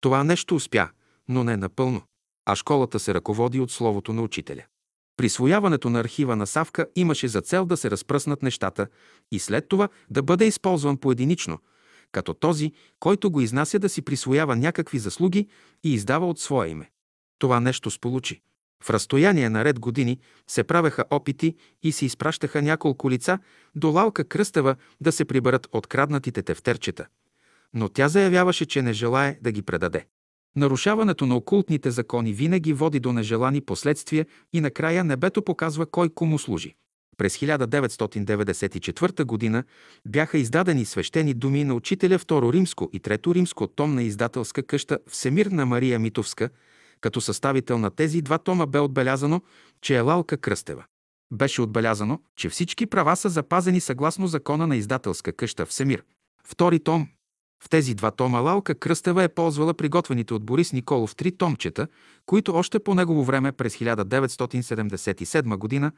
Това 0.00 0.24
нещо 0.24 0.54
успя, 0.54 0.88
но 1.28 1.44
не 1.44 1.56
напълно 1.56 2.02
а 2.46 2.56
школата 2.56 2.98
се 2.98 3.14
ръководи 3.14 3.60
от 3.60 3.70
словото 3.70 4.12
на 4.12 4.22
учителя. 4.22 4.62
Присвояването 5.16 5.90
на 5.90 6.00
архива 6.00 6.36
на 6.36 6.46
Савка 6.46 6.86
имаше 6.96 7.28
за 7.28 7.40
цел 7.40 7.66
да 7.66 7.76
се 7.76 7.90
разпръснат 7.90 8.42
нещата 8.42 8.86
и 9.32 9.38
след 9.38 9.68
това 9.68 9.88
да 10.10 10.22
бъде 10.22 10.46
използван 10.46 10.96
поединично, 10.96 11.58
като 12.12 12.34
този, 12.34 12.72
който 13.00 13.30
го 13.30 13.40
изнася 13.40 13.78
да 13.78 13.88
си 13.88 14.02
присвоява 14.02 14.56
някакви 14.56 14.98
заслуги 14.98 15.48
и 15.84 15.94
издава 15.94 16.28
от 16.28 16.38
своя 16.38 16.70
име. 16.70 16.90
Това 17.38 17.60
нещо 17.60 17.90
сполучи. 17.90 18.42
В 18.82 18.90
разстояние 18.90 19.50
на 19.50 19.64
ред 19.64 19.80
години 19.80 20.18
се 20.46 20.64
правеха 20.64 21.04
опити 21.10 21.56
и 21.82 21.92
се 21.92 22.04
изпращаха 22.04 22.62
няколко 22.62 23.10
лица 23.10 23.38
до 23.74 23.90
Лалка 23.90 24.24
Кръстева 24.24 24.76
да 25.00 25.12
се 25.12 25.24
приберат 25.24 25.68
от 25.72 25.86
краднатите 25.86 26.42
тефтерчета. 26.42 27.06
Но 27.74 27.88
тя 27.88 28.08
заявяваше, 28.08 28.66
че 28.66 28.82
не 28.82 28.92
желае 28.92 29.38
да 29.42 29.52
ги 29.52 29.62
предаде. 29.62 30.06
Нарушаването 30.56 31.26
на 31.26 31.36
окултните 31.36 31.90
закони 31.90 32.32
винаги 32.32 32.72
води 32.72 33.00
до 33.00 33.12
нежелани 33.12 33.60
последствия 33.60 34.26
и 34.52 34.60
накрая 34.60 35.04
небето 35.04 35.42
показва 35.42 35.86
кой 35.86 36.08
кому 36.14 36.38
служи. 36.38 36.74
През 37.16 37.38
1994 37.38 39.52
г. 39.52 39.64
бяха 40.08 40.38
издадени 40.38 40.84
свещени 40.84 41.34
думи 41.34 41.64
на 41.64 41.74
учителя 41.74 42.18
Второ 42.18 42.52
Римско 42.52 42.90
и 42.92 43.00
Трето 43.00 43.34
Римско 43.34 43.66
том 43.66 43.94
на 43.94 44.02
издателска 44.02 44.62
къща 44.62 44.98
Всемирна 45.08 45.66
Мария 45.66 45.98
Митовска, 45.98 46.50
като 47.00 47.20
съставител 47.20 47.78
на 47.78 47.90
тези 47.90 48.22
два 48.22 48.38
тома 48.38 48.66
бе 48.66 48.78
отбелязано, 48.78 49.42
че 49.80 49.96
е 49.96 50.00
Лалка 50.00 50.36
Кръстева. 50.36 50.84
Беше 51.32 51.62
отбелязано, 51.62 52.20
че 52.36 52.48
всички 52.48 52.86
права 52.86 53.16
са 53.16 53.28
запазени 53.28 53.80
съгласно 53.80 54.26
закона 54.26 54.66
на 54.66 54.76
издателска 54.76 55.32
къща 55.32 55.66
Всемир. 55.66 56.02
Втори 56.44 56.78
том 56.78 57.08
в 57.64 57.68
тези 57.68 57.94
два 57.94 58.10
тома 58.10 58.38
Лалка 58.38 58.74
Кръстева 58.74 59.22
е 59.22 59.28
ползвала 59.28 59.74
приготвените 59.74 60.34
от 60.34 60.44
Борис 60.44 60.72
Николов 60.72 61.16
три 61.16 61.36
томчета, 61.36 61.86
които 62.26 62.54
още 62.54 62.78
по 62.78 62.94
негово 62.94 63.24
време 63.24 63.52
през 63.52 63.76
1977 63.76 65.56
година 65.56 65.92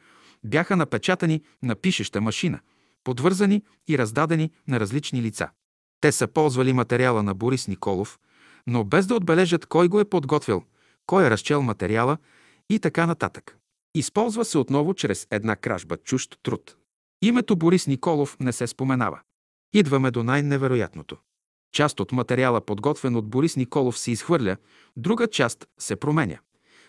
бяха 0.45 0.77
напечатани 0.77 1.43
на 1.63 1.75
пишеща 1.75 2.21
машина, 2.21 2.61
подвързани 3.05 3.63
и 3.89 3.99
раздадени 3.99 4.51
на 4.69 4.81
различни 4.81 5.23
лица. 5.23 5.49
Те 6.01 6.13
са 6.13 6.27
ползвали 6.27 6.73
материала 6.73 7.23
на 7.23 7.35
Борис 7.35 7.69
Николов, 7.69 8.19
но 8.67 8.85
без 8.85 9.07
да 9.07 9.15
отбележат 9.15 9.67
кой 9.67 9.89
го 9.89 10.01
е 10.01 10.05
подготвил, 10.05 10.63
кой 11.07 11.27
е 11.27 11.31
разчел 11.31 11.63
материала 11.63 12.19
и 12.71 12.79
така 12.79 13.07
нататък. 13.07 13.57
Използва 13.95 14.45
се 14.45 14.59
отново 14.59 14.95
чрез 14.95 15.27
една 15.31 15.57
кражба 15.57 15.97
чужд 15.97 16.39
труд. 16.43 16.77
Името 17.23 17.57
Борис 17.57 17.87
Николов 17.87 18.37
не 18.41 18.53
се 18.53 18.67
споменава. 18.67 19.21
Идваме 19.75 20.11
до 20.11 20.23
най-невероятното. 20.23 21.17
Част 21.73 22.01
от 22.01 22.13
материала, 22.13 22.61
подготвен 22.61 23.17
от 23.17 23.29
Борис 23.29 23.57
Николов, 23.57 23.99
се 23.99 24.11
изхвърля, 24.11 24.57
друга 24.97 25.27
част 25.27 25.67
се 25.79 25.97
променя. 25.97 26.39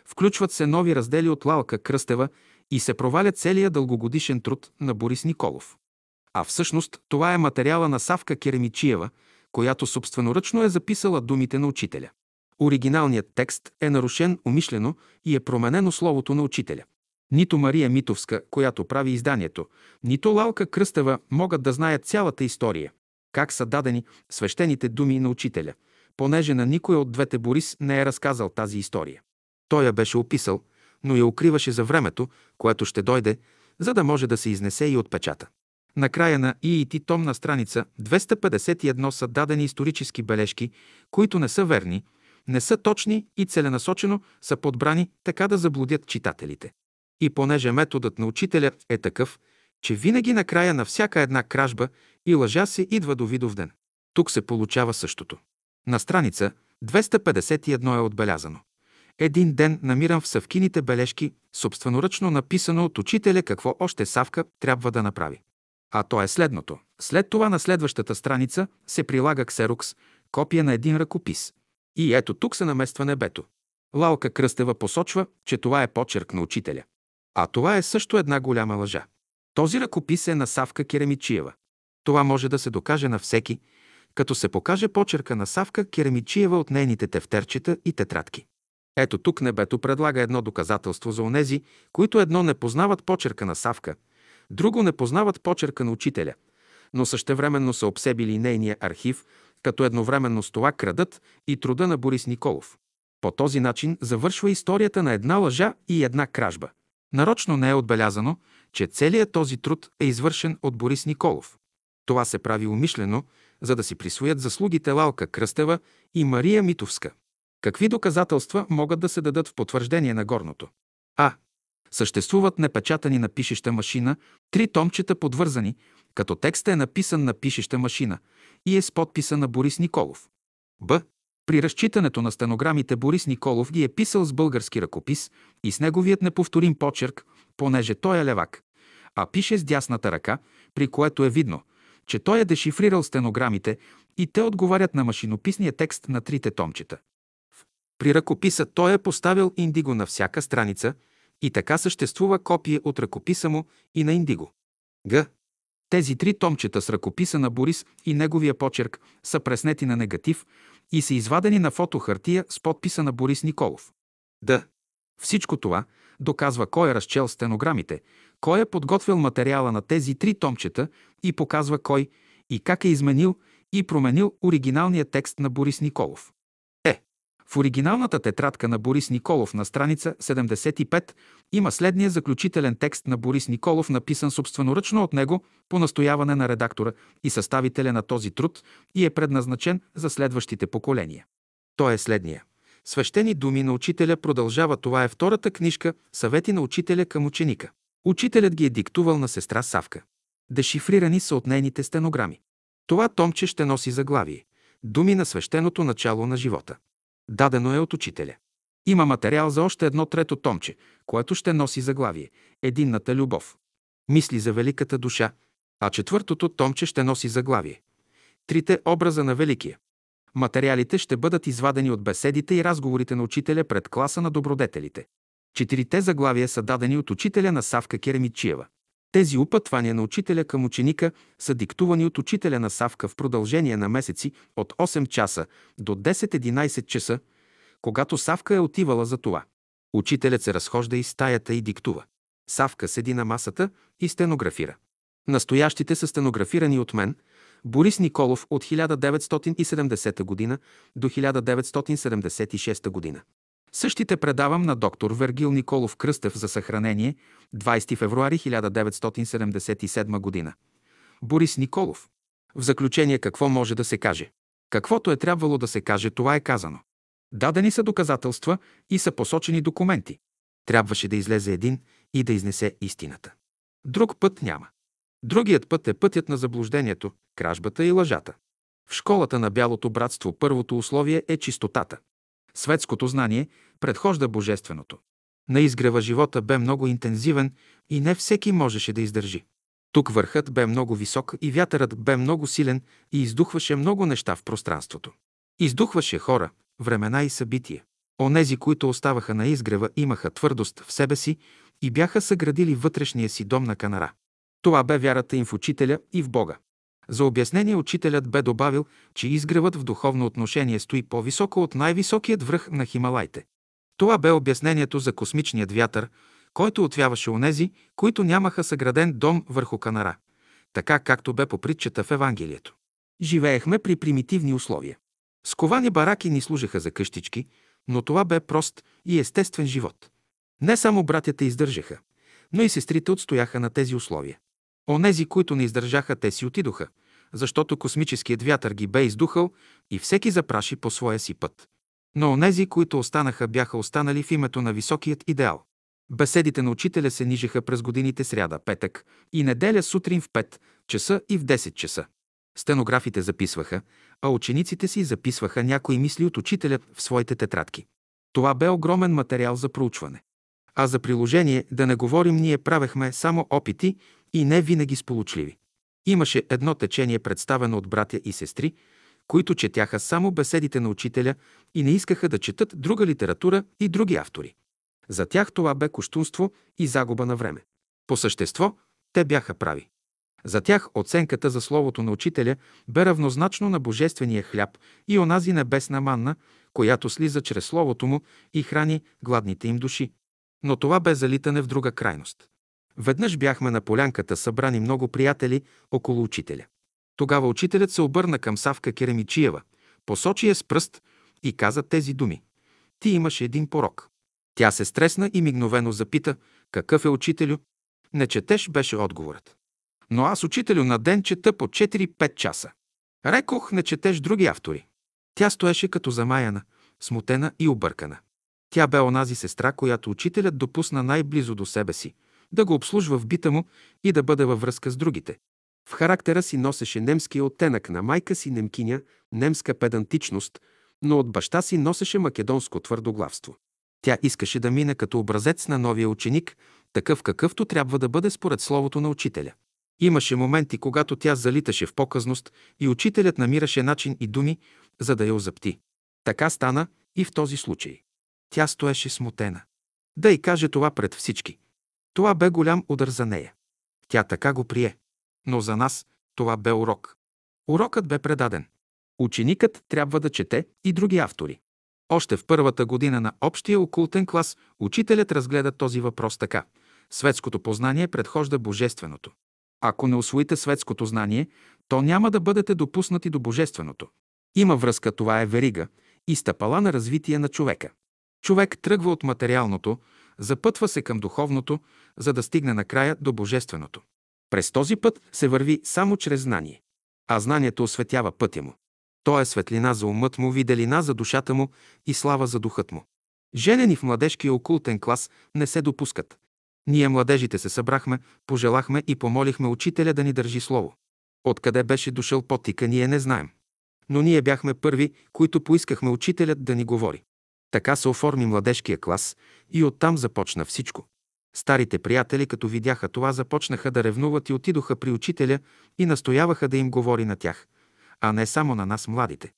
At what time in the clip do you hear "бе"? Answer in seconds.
286.42-286.58, 290.54-290.66, 292.00-292.18, 304.84-304.98, 308.30-308.42, 314.18-314.32, 321.34-321.46, 328.26-328.40, 338.88-339.04, 358.54-358.70, 375.76-375.90, 382.88-383.06, 391.00-391.16, 418.88-419.00, 452.36-452.50, 456.58-456.72, 458.08-458.20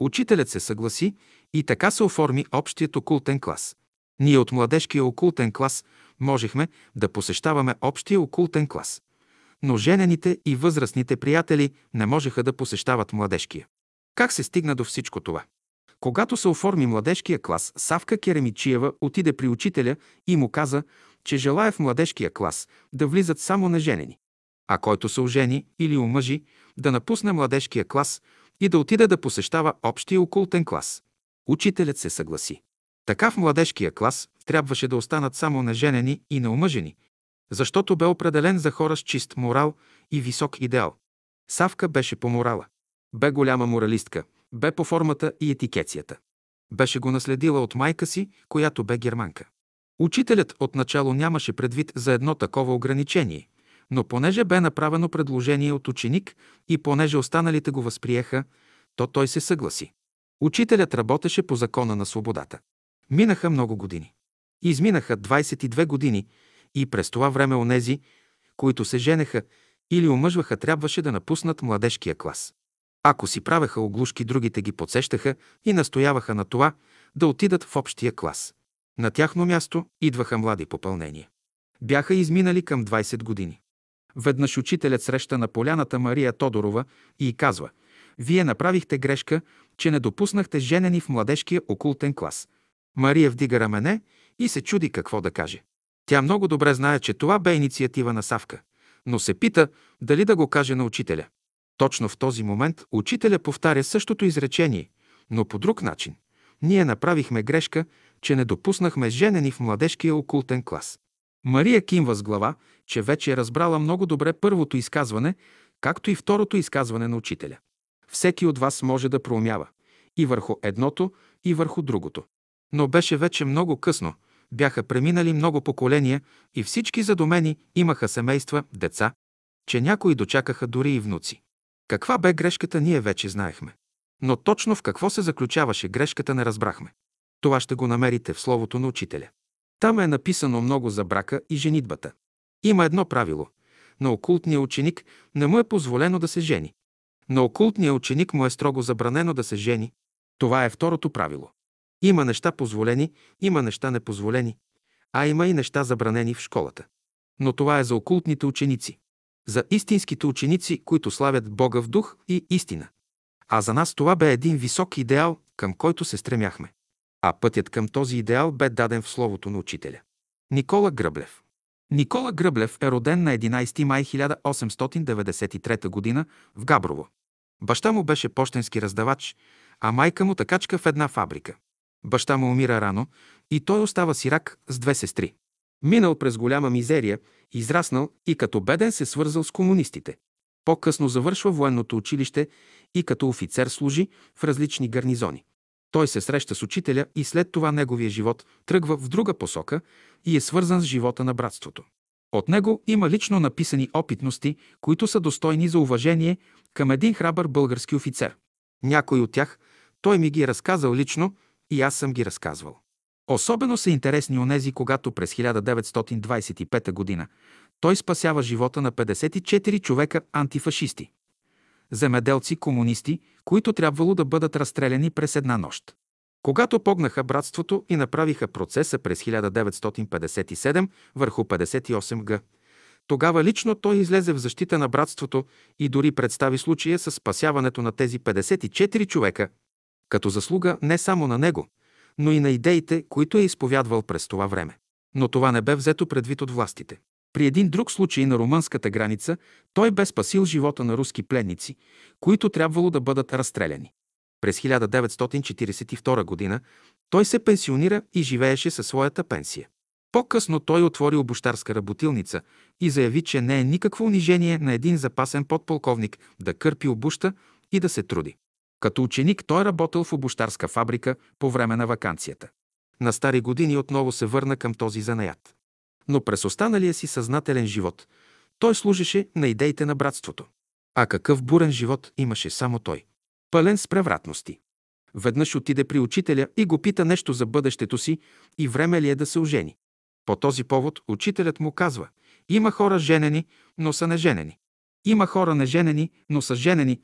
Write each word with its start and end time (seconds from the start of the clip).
Учителят 0.00 0.48
се 0.48 0.60
съгласи 0.60 1.14
и 1.54 1.62
така 1.62 1.90
се 1.90 2.02
оформи 2.02 2.46
общият 2.52 2.96
окултен 2.96 3.40
клас. 3.40 3.76
Ние 4.20 4.38
от 4.38 4.52
младежкия 4.52 5.04
окултен 5.04 5.52
клас 5.52 5.84
можехме 6.20 6.68
да 6.96 7.08
посещаваме 7.08 7.74
общия 7.80 8.20
окултен 8.20 8.68
клас. 8.68 9.02
Но 9.62 9.76
женените 9.76 10.38
и 10.46 10.56
възрастните 10.56 11.16
приятели 11.16 11.70
не 11.94 12.06
можеха 12.06 12.42
да 12.42 12.52
посещават 12.52 13.12
младежкия. 13.12 13.66
Как 14.14 14.32
се 14.32 14.42
стигна 14.42 14.74
до 14.74 14.84
всичко 14.84 15.20
това? 15.20 15.44
Когато 16.00 16.36
се 16.36 16.48
оформи 16.48 16.86
младежкия 16.86 17.42
клас, 17.42 17.72
Савка 17.76 18.18
Керемичиева 18.18 18.92
отиде 19.00 19.32
при 19.32 19.48
учителя 19.48 19.96
и 20.26 20.36
му 20.36 20.48
каза, 20.48 20.82
че 21.26 21.36
желая 21.36 21.72
в 21.72 21.78
младежкия 21.78 22.30
клас 22.34 22.68
да 22.92 23.06
влизат 23.06 23.38
само 23.38 23.68
неженени. 23.68 24.18
А 24.68 24.78
който 24.78 25.08
се 25.08 25.20
ожени 25.20 25.66
или 25.78 25.96
омъжи, 25.96 26.44
да 26.78 26.92
напусне 26.92 27.32
младежкия 27.32 27.84
клас 27.84 28.22
и 28.60 28.68
да 28.68 28.78
отиде 28.78 29.06
да 29.06 29.20
посещава 29.20 29.74
общия 29.82 30.20
окултен 30.20 30.64
клас. 30.64 31.02
Учителят 31.48 31.98
се 31.98 32.10
съгласи. 32.10 32.62
Така 33.06 33.30
в 33.30 33.36
младежкия 33.36 33.94
клас 33.94 34.28
трябваше 34.46 34.88
да 34.88 34.96
останат 34.96 35.34
само 35.34 35.62
неженени 35.62 36.20
и 36.30 36.40
неомъжени, 36.40 36.96
защото 37.50 37.96
бе 37.96 38.04
определен 38.04 38.58
за 38.58 38.70
хора 38.70 38.96
с 38.96 39.00
чист 39.00 39.36
морал 39.36 39.74
и 40.10 40.20
висок 40.20 40.60
идеал. 40.60 40.96
Савка 41.50 41.88
беше 41.88 42.16
по 42.16 42.28
морала. 42.28 42.66
Бе 43.14 43.30
голяма 43.30 43.66
моралистка, 43.66 44.24
бе 44.52 44.72
по 44.72 44.84
формата 44.84 45.32
и 45.40 45.50
етикецията. 45.50 46.16
Беше 46.72 46.98
го 46.98 47.10
наследила 47.10 47.60
от 47.60 47.74
майка 47.74 48.06
си, 48.06 48.30
която 48.48 48.84
бе 48.84 48.98
германка. 48.98 49.48
Учителят 49.98 50.54
отначало 50.60 51.14
нямаше 51.14 51.52
предвид 51.52 51.92
за 51.94 52.12
едно 52.12 52.34
такова 52.34 52.74
ограничение, 52.74 53.48
но 53.90 54.04
понеже 54.04 54.44
бе 54.44 54.60
направено 54.60 55.08
предложение 55.08 55.72
от 55.72 55.88
ученик 55.88 56.36
и 56.68 56.78
понеже 56.78 57.16
останалите 57.16 57.70
го 57.70 57.82
възприеха, 57.82 58.44
то 58.96 59.06
той 59.06 59.28
се 59.28 59.40
съгласи. 59.40 59.92
Учителят 60.40 60.94
работеше 60.94 61.42
по 61.42 61.56
закона 61.56 61.96
на 61.96 62.06
свободата. 62.06 62.58
Минаха 63.10 63.50
много 63.50 63.76
години. 63.76 64.12
Изминаха 64.62 65.16
22 65.16 65.86
години 65.86 66.26
и 66.74 66.86
през 66.86 67.10
това 67.10 67.28
време 67.28 67.54
онези, 67.54 68.00
които 68.56 68.84
се 68.84 68.98
женеха 68.98 69.42
или 69.90 70.08
омъжваха, 70.08 70.56
трябваше 70.56 71.02
да 71.02 71.12
напуснат 71.12 71.62
младежкия 71.62 72.14
клас. 72.14 72.54
Ако 73.02 73.26
си 73.26 73.40
правеха 73.40 73.80
оглушки, 73.80 74.24
другите 74.24 74.62
ги 74.62 74.72
подсещаха 74.72 75.34
и 75.64 75.72
настояваха 75.72 76.34
на 76.34 76.44
това 76.44 76.72
да 77.16 77.26
отидат 77.26 77.64
в 77.64 77.76
общия 77.76 78.12
клас. 78.16 78.54
На 78.98 79.10
тяхно 79.10 79.46
място 79.46 79.86
идваха 80.00 80.38
млади 80.38 80.66
попълнения. 80.66 81.28
Бяха 81.82 82.14
изминали 82.14 82.62
към 82.62 82.84
20 82.84 83.22
години. 83.22 83.60
Веднъж 84.16 84.58
учителят 84.58 85.02
среща 85.02 85.38
на 85.38 85.48
поляната 85.48 85.98
Мария 85.98 86.32
Тодорова 86.32 86.84
и 87.18 87.32
казва 87.32 87.70
«Вие 88.18 88.44
направихте 88.44 88.98
грешка, 88.98 89.40
че 89.76 89.90
не 89.90 90.00
допуснахте 90.00 90.58
женени 90.58 91.00
в 91.00 91.08
младежкия 91.08 91.60
окултен 91.68 92.14
клас». 92.14 92.48
Мария 92.96 93.30
вдига 93.30 93.60
рамене 93.60 94.00
и 94.38 94.48
се 94.48 94.60
чуди 94.60 94.90
какво 94.90 95.20
да 95.20 95.30
каже. 95.30 95.62
Тя 96.06 96.22
много 96.22 96.48
добре 96.48 96.74
знае, 96.74 97.00
че 97.00 97.14
това 97.14 97.38
бе 97.38 97.54
инициатива 97.54 98.12
на 98.12 98.22
Савка, 98.22 98.60
но 99.06 99.18
се 99.18 99.34
пита 99.34 99.68
дали 100.02 100.24
да 100.24 100.36
го 100.36 100.48
каже 100.48 100.74
на 100.74 100.84
учителя. 100.84 101.26
Точно 101.76 102.08
в 102.08 102.16
този 102.16 102.42
момент 102.42 102.84
учителя 102.92 103.38
повтаря 103.38 103.84
същото 103.84 104.24
изречение, 104.24 104.90
но 105.30 105.44
по 105.44 105.58
друг 105.58 105.82
начин. 105.82 106.14
Ние 106.62 106.84
направихме 106.84 107.42
грешка, 107.42 107.84
че 108.20 108.36
не 108.36 108.44
допуснахме 108.44 109.10
женени 109.10 109.50
в 109.50 109.60
младежкия 109.60 110.14
окултен 110.14 110.62
клас. 110.62 110.98
Мария 111.44 111.84
кимва 111.84 112.14
с 112.14 112.22
глава, 112.22 112.54
че 112.86 113.02
вече 113.02 113.32
е 113.32 113.36
разбрала 113.36 113.78
много 113.78 114.06
добре 114.06 114.32
първото 114.32 114.76
изказване, 114.76 115.34
както 115.80 116.10
и 116.10 116.14
второто 116.14 116.56
изказване 116.56 117.08
на 117.08 117.16
учителя. 117.16 117.58
Всеки 118.08 118.46
от 118.46 118.58
вас 118.58 118.82
може 118.82 119.08
да 119.08 119.22
проумява 119.22 119.68
и 120.16 120.26
върху 120.26 120.54
едното, 120.62 121.12
и 121.44 121.54
върху 121.54 121.82
другото. 121.82 122.24
Но 122.72 122.88
беше 122.88 123.16
вече 123.16 123.44
много 123.44 123.80
късно, 123.80 124.14
бяха 124.52 124.82
преминали 124.82 125.32
много 125.32 125.60
поколения 125.60 126.20
и 126.54 126.62
всички 126.62 127.02
задумени 127.02 127.56
имаха 127.74 128.08
семейства, 128.08 128.64
деца, 128.72 129.12
че 129.66 129.80
някои 129.80 130.14
дочакаха 130.14 130.66
дори 130.66 130.90
и 130.90 131.00
внуци. 131.00 131.42
Каква 131.88 132.18
бе 132.18 132.32
грешката, 132.32 132.80
ние 132.80 133.00
вече 133.00 133.28
знаехме. 133.28 133.74
Но 134.22 134.36
точно 134.36 134.74
в 134.74 134.82
какво 134.82 135.10
се 135.10 135.22
заключаваше 135.22 135.88
грешката 135.88 136.34
не 136.34 136.44
разбрахме. 136.44 136.92
Това 137.40 137.60
ще 137.60 137.74
го 137.74 137.86
намерите 137.86 138.32
в 138.32 138.40
Словото 138.40 138.78
на 138.78 138.88
Учителя. 138.88 139.28
Там 139.80 140.00
е 140.00 140.06
написано 140.06 140.60
много 140.60 140.90
за 140.90 141.04
брака 141.04 141.40
и 141.50 141.56
женитбата. 141.56 142.12
Има 142.64 142.84
едно 142.84 143.04
правило. 143.04 143.46
На 144.00 144.12
окултния 144.12 144.60
ученик 144.60 145.04
не 145.34 145.46
му 145.46 145.58
е 145.58 145.64
позволено 145.64 146.18
да 146.18 146.28
се 146.28 146.40
жени. 146.40 146.74
На 147.28 147.42
окултния 147.42 147.94
ученик 147.94 148.34
му 148.34 148.46
е 148.46 148.50
строго 148.50 148.82
забранено 148.82 149.34
да 149.34 149.44
се 149.44 149.56
жени. 149.56 149.92
Това 150.38 150.64
е 150.64 150.70
второто 150.70 151.10
правило. 151.10 151.50
Има 152.02 152.24
неща 152.24 152.52
позволени, 152.52 153.12
има 153.40 153.62
неща 153.62 153.90
непозволени, 153.90 154.56
а 155.12 155.26
има 155.26 155.46
и 155.46 155.52
неща 155.52 155.84
забранени 155.84 156.34
в 156.34 156.40
школата. 156.40 156.84
Но 157.40 157.52
това 157.52 157.78
е 157.78 157.84
за 157.84 157.94
окултните 157.94 158.46
ученици. 158.46 158.98
За 159.48 159.64
истинските 159.70 160.26
ученици, 160.26 160.82
които 160.84 161.10
славят 161.10 161.50
Бога 161.50 161.80
в 161.82 161.88
дух 161.88 162.16
и 162.28 162.46
истина. 162.50 162.88
А 163.48 163.60
за 163.60 163.74
нас 163.74 163.94
това 163.94 164.16
бе 164.16 164.32
един 164.32 164.56
висок 164.56 164.98
идеал, 164.98 165.38
към 165.56 165.74
който 165.74 166.04
се 166.04 166.16
стремяхме. 166.16 166.72
А 167.28 167.32
пътят 167.32 167.70
към 167.70 167.88
този 167.88 168.16
идеал 168.16 168.52
бе 168.52 168.70
даден 168.70 169.02
в 169.02 169.08
словото 169.08 169.50
на 169.50 169.58
учителя. 169.58 170.00
Никола 170.50 170.90
Гръблев 170.90 171.42
Никола 171.90 172.32
Гръблев 172.32 172.78
е 172.82 172.90
роден 172.90 173.22
на 173.22 173.38
11 173.38 173.84
май 173.84 174.04
1893 174.04 176.14
г. 176.14 176.24
в 176.56 176.64
Габрово. 176.64 177.08
Баща 177.62 177.92
му 177.92 178.04
беше 178.04 178.28
почтенски 178.28 178.82
раздавач, 178.82 179.36
а 179.80 179.92
майка 179.92 180.24
му 180.24 180.34
такачка 180.34 180.78
в 180.78 180.86
една 180.86 181.08
фабрика. 181.08 181.56
Баща 182.04 182.36
му 182.36 182.50
умира 182.50 182.80
рано 182.80 183.06
и 183.50 183.60
той 183.60 183.80
остава 183.80 184.14
сирак 184.14 184.58
с 184.68 184.78
две 184.78 184.94
сестри. 184.94 185.34
Минал 185.82 186.18
през 186.18 186.38
голяма 186.38 186.70
мизерия, 186.70 187.18
израснал 187.52 188.10
и 188.26 188.36
като 188.36 188.60
беден 188.60 188.92
се 188.92 189.06
свързал 189.06 189.44
с 189.44 189.50
комунистите. 189.50 190.16
По-късно 190.64 191.08
завършва 191.08 191.50
военното 191.50 191.96
училище 191.96 192.48
и 192.94 193.02
като 193.02 193.28
офицер 193.28 193.66
служи 193.66 194.08
в 194.36 194.44
различни 194.44 194.88
гарнизони. 194.88 195.44
Той 195.96 196.08
се 196.08 196.20
среща 196.20 196.54
с 196.54 196.62
учителя 196.62 197.06
и 197.14 197.24
след 197.24 197.52
това 197.52 197.72
неговия 197.72 198.10
живот 198.10 198.46
тръгва 198.66 198.96
в 198.96 199.08
друга 199.08 199.34
посока 199.34 199.80
и 200.24 200.36
е 200.36 200.40
свързан 200.40 200.80
с 200.80 200.84
живота 200.84 201.24
на 201.24 201.34
братството. 201.34 201.84
От 202.32 202.48
него 202.48 202.82
има 202.86 203.10
лично 203.10 203.40
написани 203.40 203.88
опитности, 203.94 204.56
които 204.80 205.06
са 205.06 205.20
достойни 205.20 205.68
за 205.68 205.78
уважение 205.78 206.36
към 206.74 206.90
един 206.90 207.14
храбър 207.14 207.46
български 207.46 207.96
офицер. 207.96 208.36
Някой 208.82 209.20
от 209.20 209.32
тях 209.32 209.58
той 210.00 210.18
ми 210.18 210.30
ги 210.30 210.42
е 210.42 210.48
разказал 210.48 210.94
лично 210.94 211.34
и 211.70 211.82
аз 211.82 211.94
съм 211.94 212.12
ги 212.12 212.24
разказвал. 212.24 212.78
Особено 213.28 213.76
са 213.76 213.90
интересни 213.90 214.38
онези, 214.38 214.72
когато 214.72 215.12
през 215.12 215.34
1925 215.34 217.16
г. 217.16 217.26
той 217.80 217.96
спасява 217.96 218.42
живота 218.42 218.82
на 218.82 218.92
54 218.92 219.80
човека 219.80 220.20
антифашисти. 220.32 221.10
Земеделци, 221.90 222.56
комунисти, 222.56 223.20
които 223.44 223.72
трябвало 223.72 224.14
да 224.14 224.24
бъдат 224.24 224.56
разстреляни 224.56 225.10
през 225.10 225.36
една 225.36 225.58
нощ. 225.58 225.94
Когато 226.42 226.80
погнаха 226.80 227.24
братството 227.24 227.84
и 227.88 227.96
направиха 227.96 228.48
процеса 228.48 228.98
през 228.98 229.24
1957 229.24 230.88
върху 231.14 231.44
58 231.44 232.24
г. 232.24 232.40
Тогава 233.06 233.44
лично 233.44 233.74
той 233.74 233.96
излезе 233.96 234.32
в 234.32 234.38
защита 234.38 234.78
на 234.78 234.88
братството 234.88 235.44
и 235.78 235.88
дори 235.88 236.12
представи 236.12 236.58
случая 236.58 236.98
с 236.98 237.10
спасяването 237.10 237.82
на 237.82 237.92
тези 237.92 238.18
54 238.18 239.06
човека, 239.06 239.48
като 240.08 240.28
заслуга 240.28 240.78
не 240.82 240.98
само 240.98 241.26
на 241.26 241.38
него, 241.38 241.66
но 242.18 242.32
и 242.32 242.40
на 242.40 242.50
идеите, 242.50 243.04
които 243.08 243.38
е 243.38 243.42
изповядвал 243.42 244.02
през 244.02 244.28
това 244.28 244.46
време. 244.46 244.78
Но 245.14 245.28
това 245.28 245.52
не 245.52 245.62
бе 245.62 245.74
взето 245.74 246.06
предвид 246.06 246.42
от 246.42 246.50
властите. 246.50 246.98
При 247.36 247.46
един 247.46 247.68
друг 247.68 247.90
случай 247.90 248.26
на 248.26 248.38
румънската 248.38 248.90
граница 248.90 249.36
той 249.74 249.90
бе 249.90 250.06
спасил 250.06 250.44
живота 250.44 250.84
на 250.84 250.96
руски 250.96 251.22
пленници, 251.22 251.76
които 252.20 252.48
трябвало 252.48 252.90
да 252.90 253.00
бъдат 253.00 253.32
разстреляни. 253.32 253.92
През 254.40 254.60
1942 254.60 256.50
г. 256.50 256.60
той 257.10 257.24
се 257.24 257.38
пенсионира 257.38 258.02
и 258.14 258.22
живееше 258.22 258.70
със 258.70 258.86
своята 258.86 259.24
пенсия. 259.24 259.68
По-късно 260.12 260.60
той 260.60 260.82
отвори 260.82 261.16
обощарска 261.16 261.74
работилница 261.74 262.40
и 262.80 262.90
заяви, 262.90 263.22
че 263.22 263.40
не 263.40 263.60
е 263.60 263.64
никакво 263.64 264.04
унижение 264.04 264.58
на 264.58 264.72
един 264.72 264.96
запасен 264.96 265.44
подполковник 265.44 266.18
да 266.40 266.54
кърпи 266.54 266.88
обуща 266.88 267.32
и 267.72 267.80
да 267.80 267.88
се 267.88 268.02
труди. 268.02 268.36
Като 268.80 269.02
ученик 269.02 269.44
той 269.46 269.64
работил 269.64 270.04
в 270.04 270.12
обощарска 270.12 270.68
фабрика 270.68 271.16
по 271.38 271.50
време 271.50 271.76
на 271.76 271.86
вакансията. 271.86 272.48
На 273.00 273.12
стари 273.12 273.40
години 273.40 273.76
отново 273.76 274.12
се 274.12 274.26
върна 274.26 274.56
към 274.56 274.74
този 274.74 275.00
занаят. 275.00 275.55
Но 276.08 276.20
през 276.20 276.44
останалия 276.44 276.94
си 276.94 277.06
съзнателен 277.06 277.66
живот 277.66 278.06
той 278.58 278.74
служеше 278.74 279.28
на 279.36 279.48
идеите 279.48 279.86
на 279.86 279.94
братството. 279.94 280.44
А 280.94 281.06
какъв 281.06 281.42
бурен 281.42 281.72
живот 281.72 282.12
имаше 282.18 282.50
само 282.50 282.78
той. 282.78 283.04
Пълен 283.50 283.78
с 283.78 283.88
превратности. 283.88 284.58
Веднъж 285.14 285.56
отиде 285.56 285.84
при 285.84 285.98
учителя 285.98 286.46
и 286.56 286.64
го 286.64 286.82
пита 286.82 287.04
нещо 287.04 287.32
за 287.32 287.46
бъдещето 287.46 287.98
си 287.98 288.18
и 288.58 288.68
време 288.68 289.02
ли 289.02 289.10
е 289.10 289.14
да 289.14 289.26
се 289.26 289.38
ожени. 289.38 289.76
По 290.26 290.36
този 290.36 290.64
повод 290.64 291.00
учителят 291.08 291.60
му 291.60 291.72
казва, 291.72 292.08
има 292.48 292.70
хора 292.70 292.98
женени, 292.98 293.46
но 293.78 293.92
са 293.92 294.06
неженени. 294.06 294.58
Има 295.04 295.26
хора 295.26 295.54
неженени, 295.54 296.10
но 296.30 296.42
са 296.42 296.54
женени. 296.54 297.00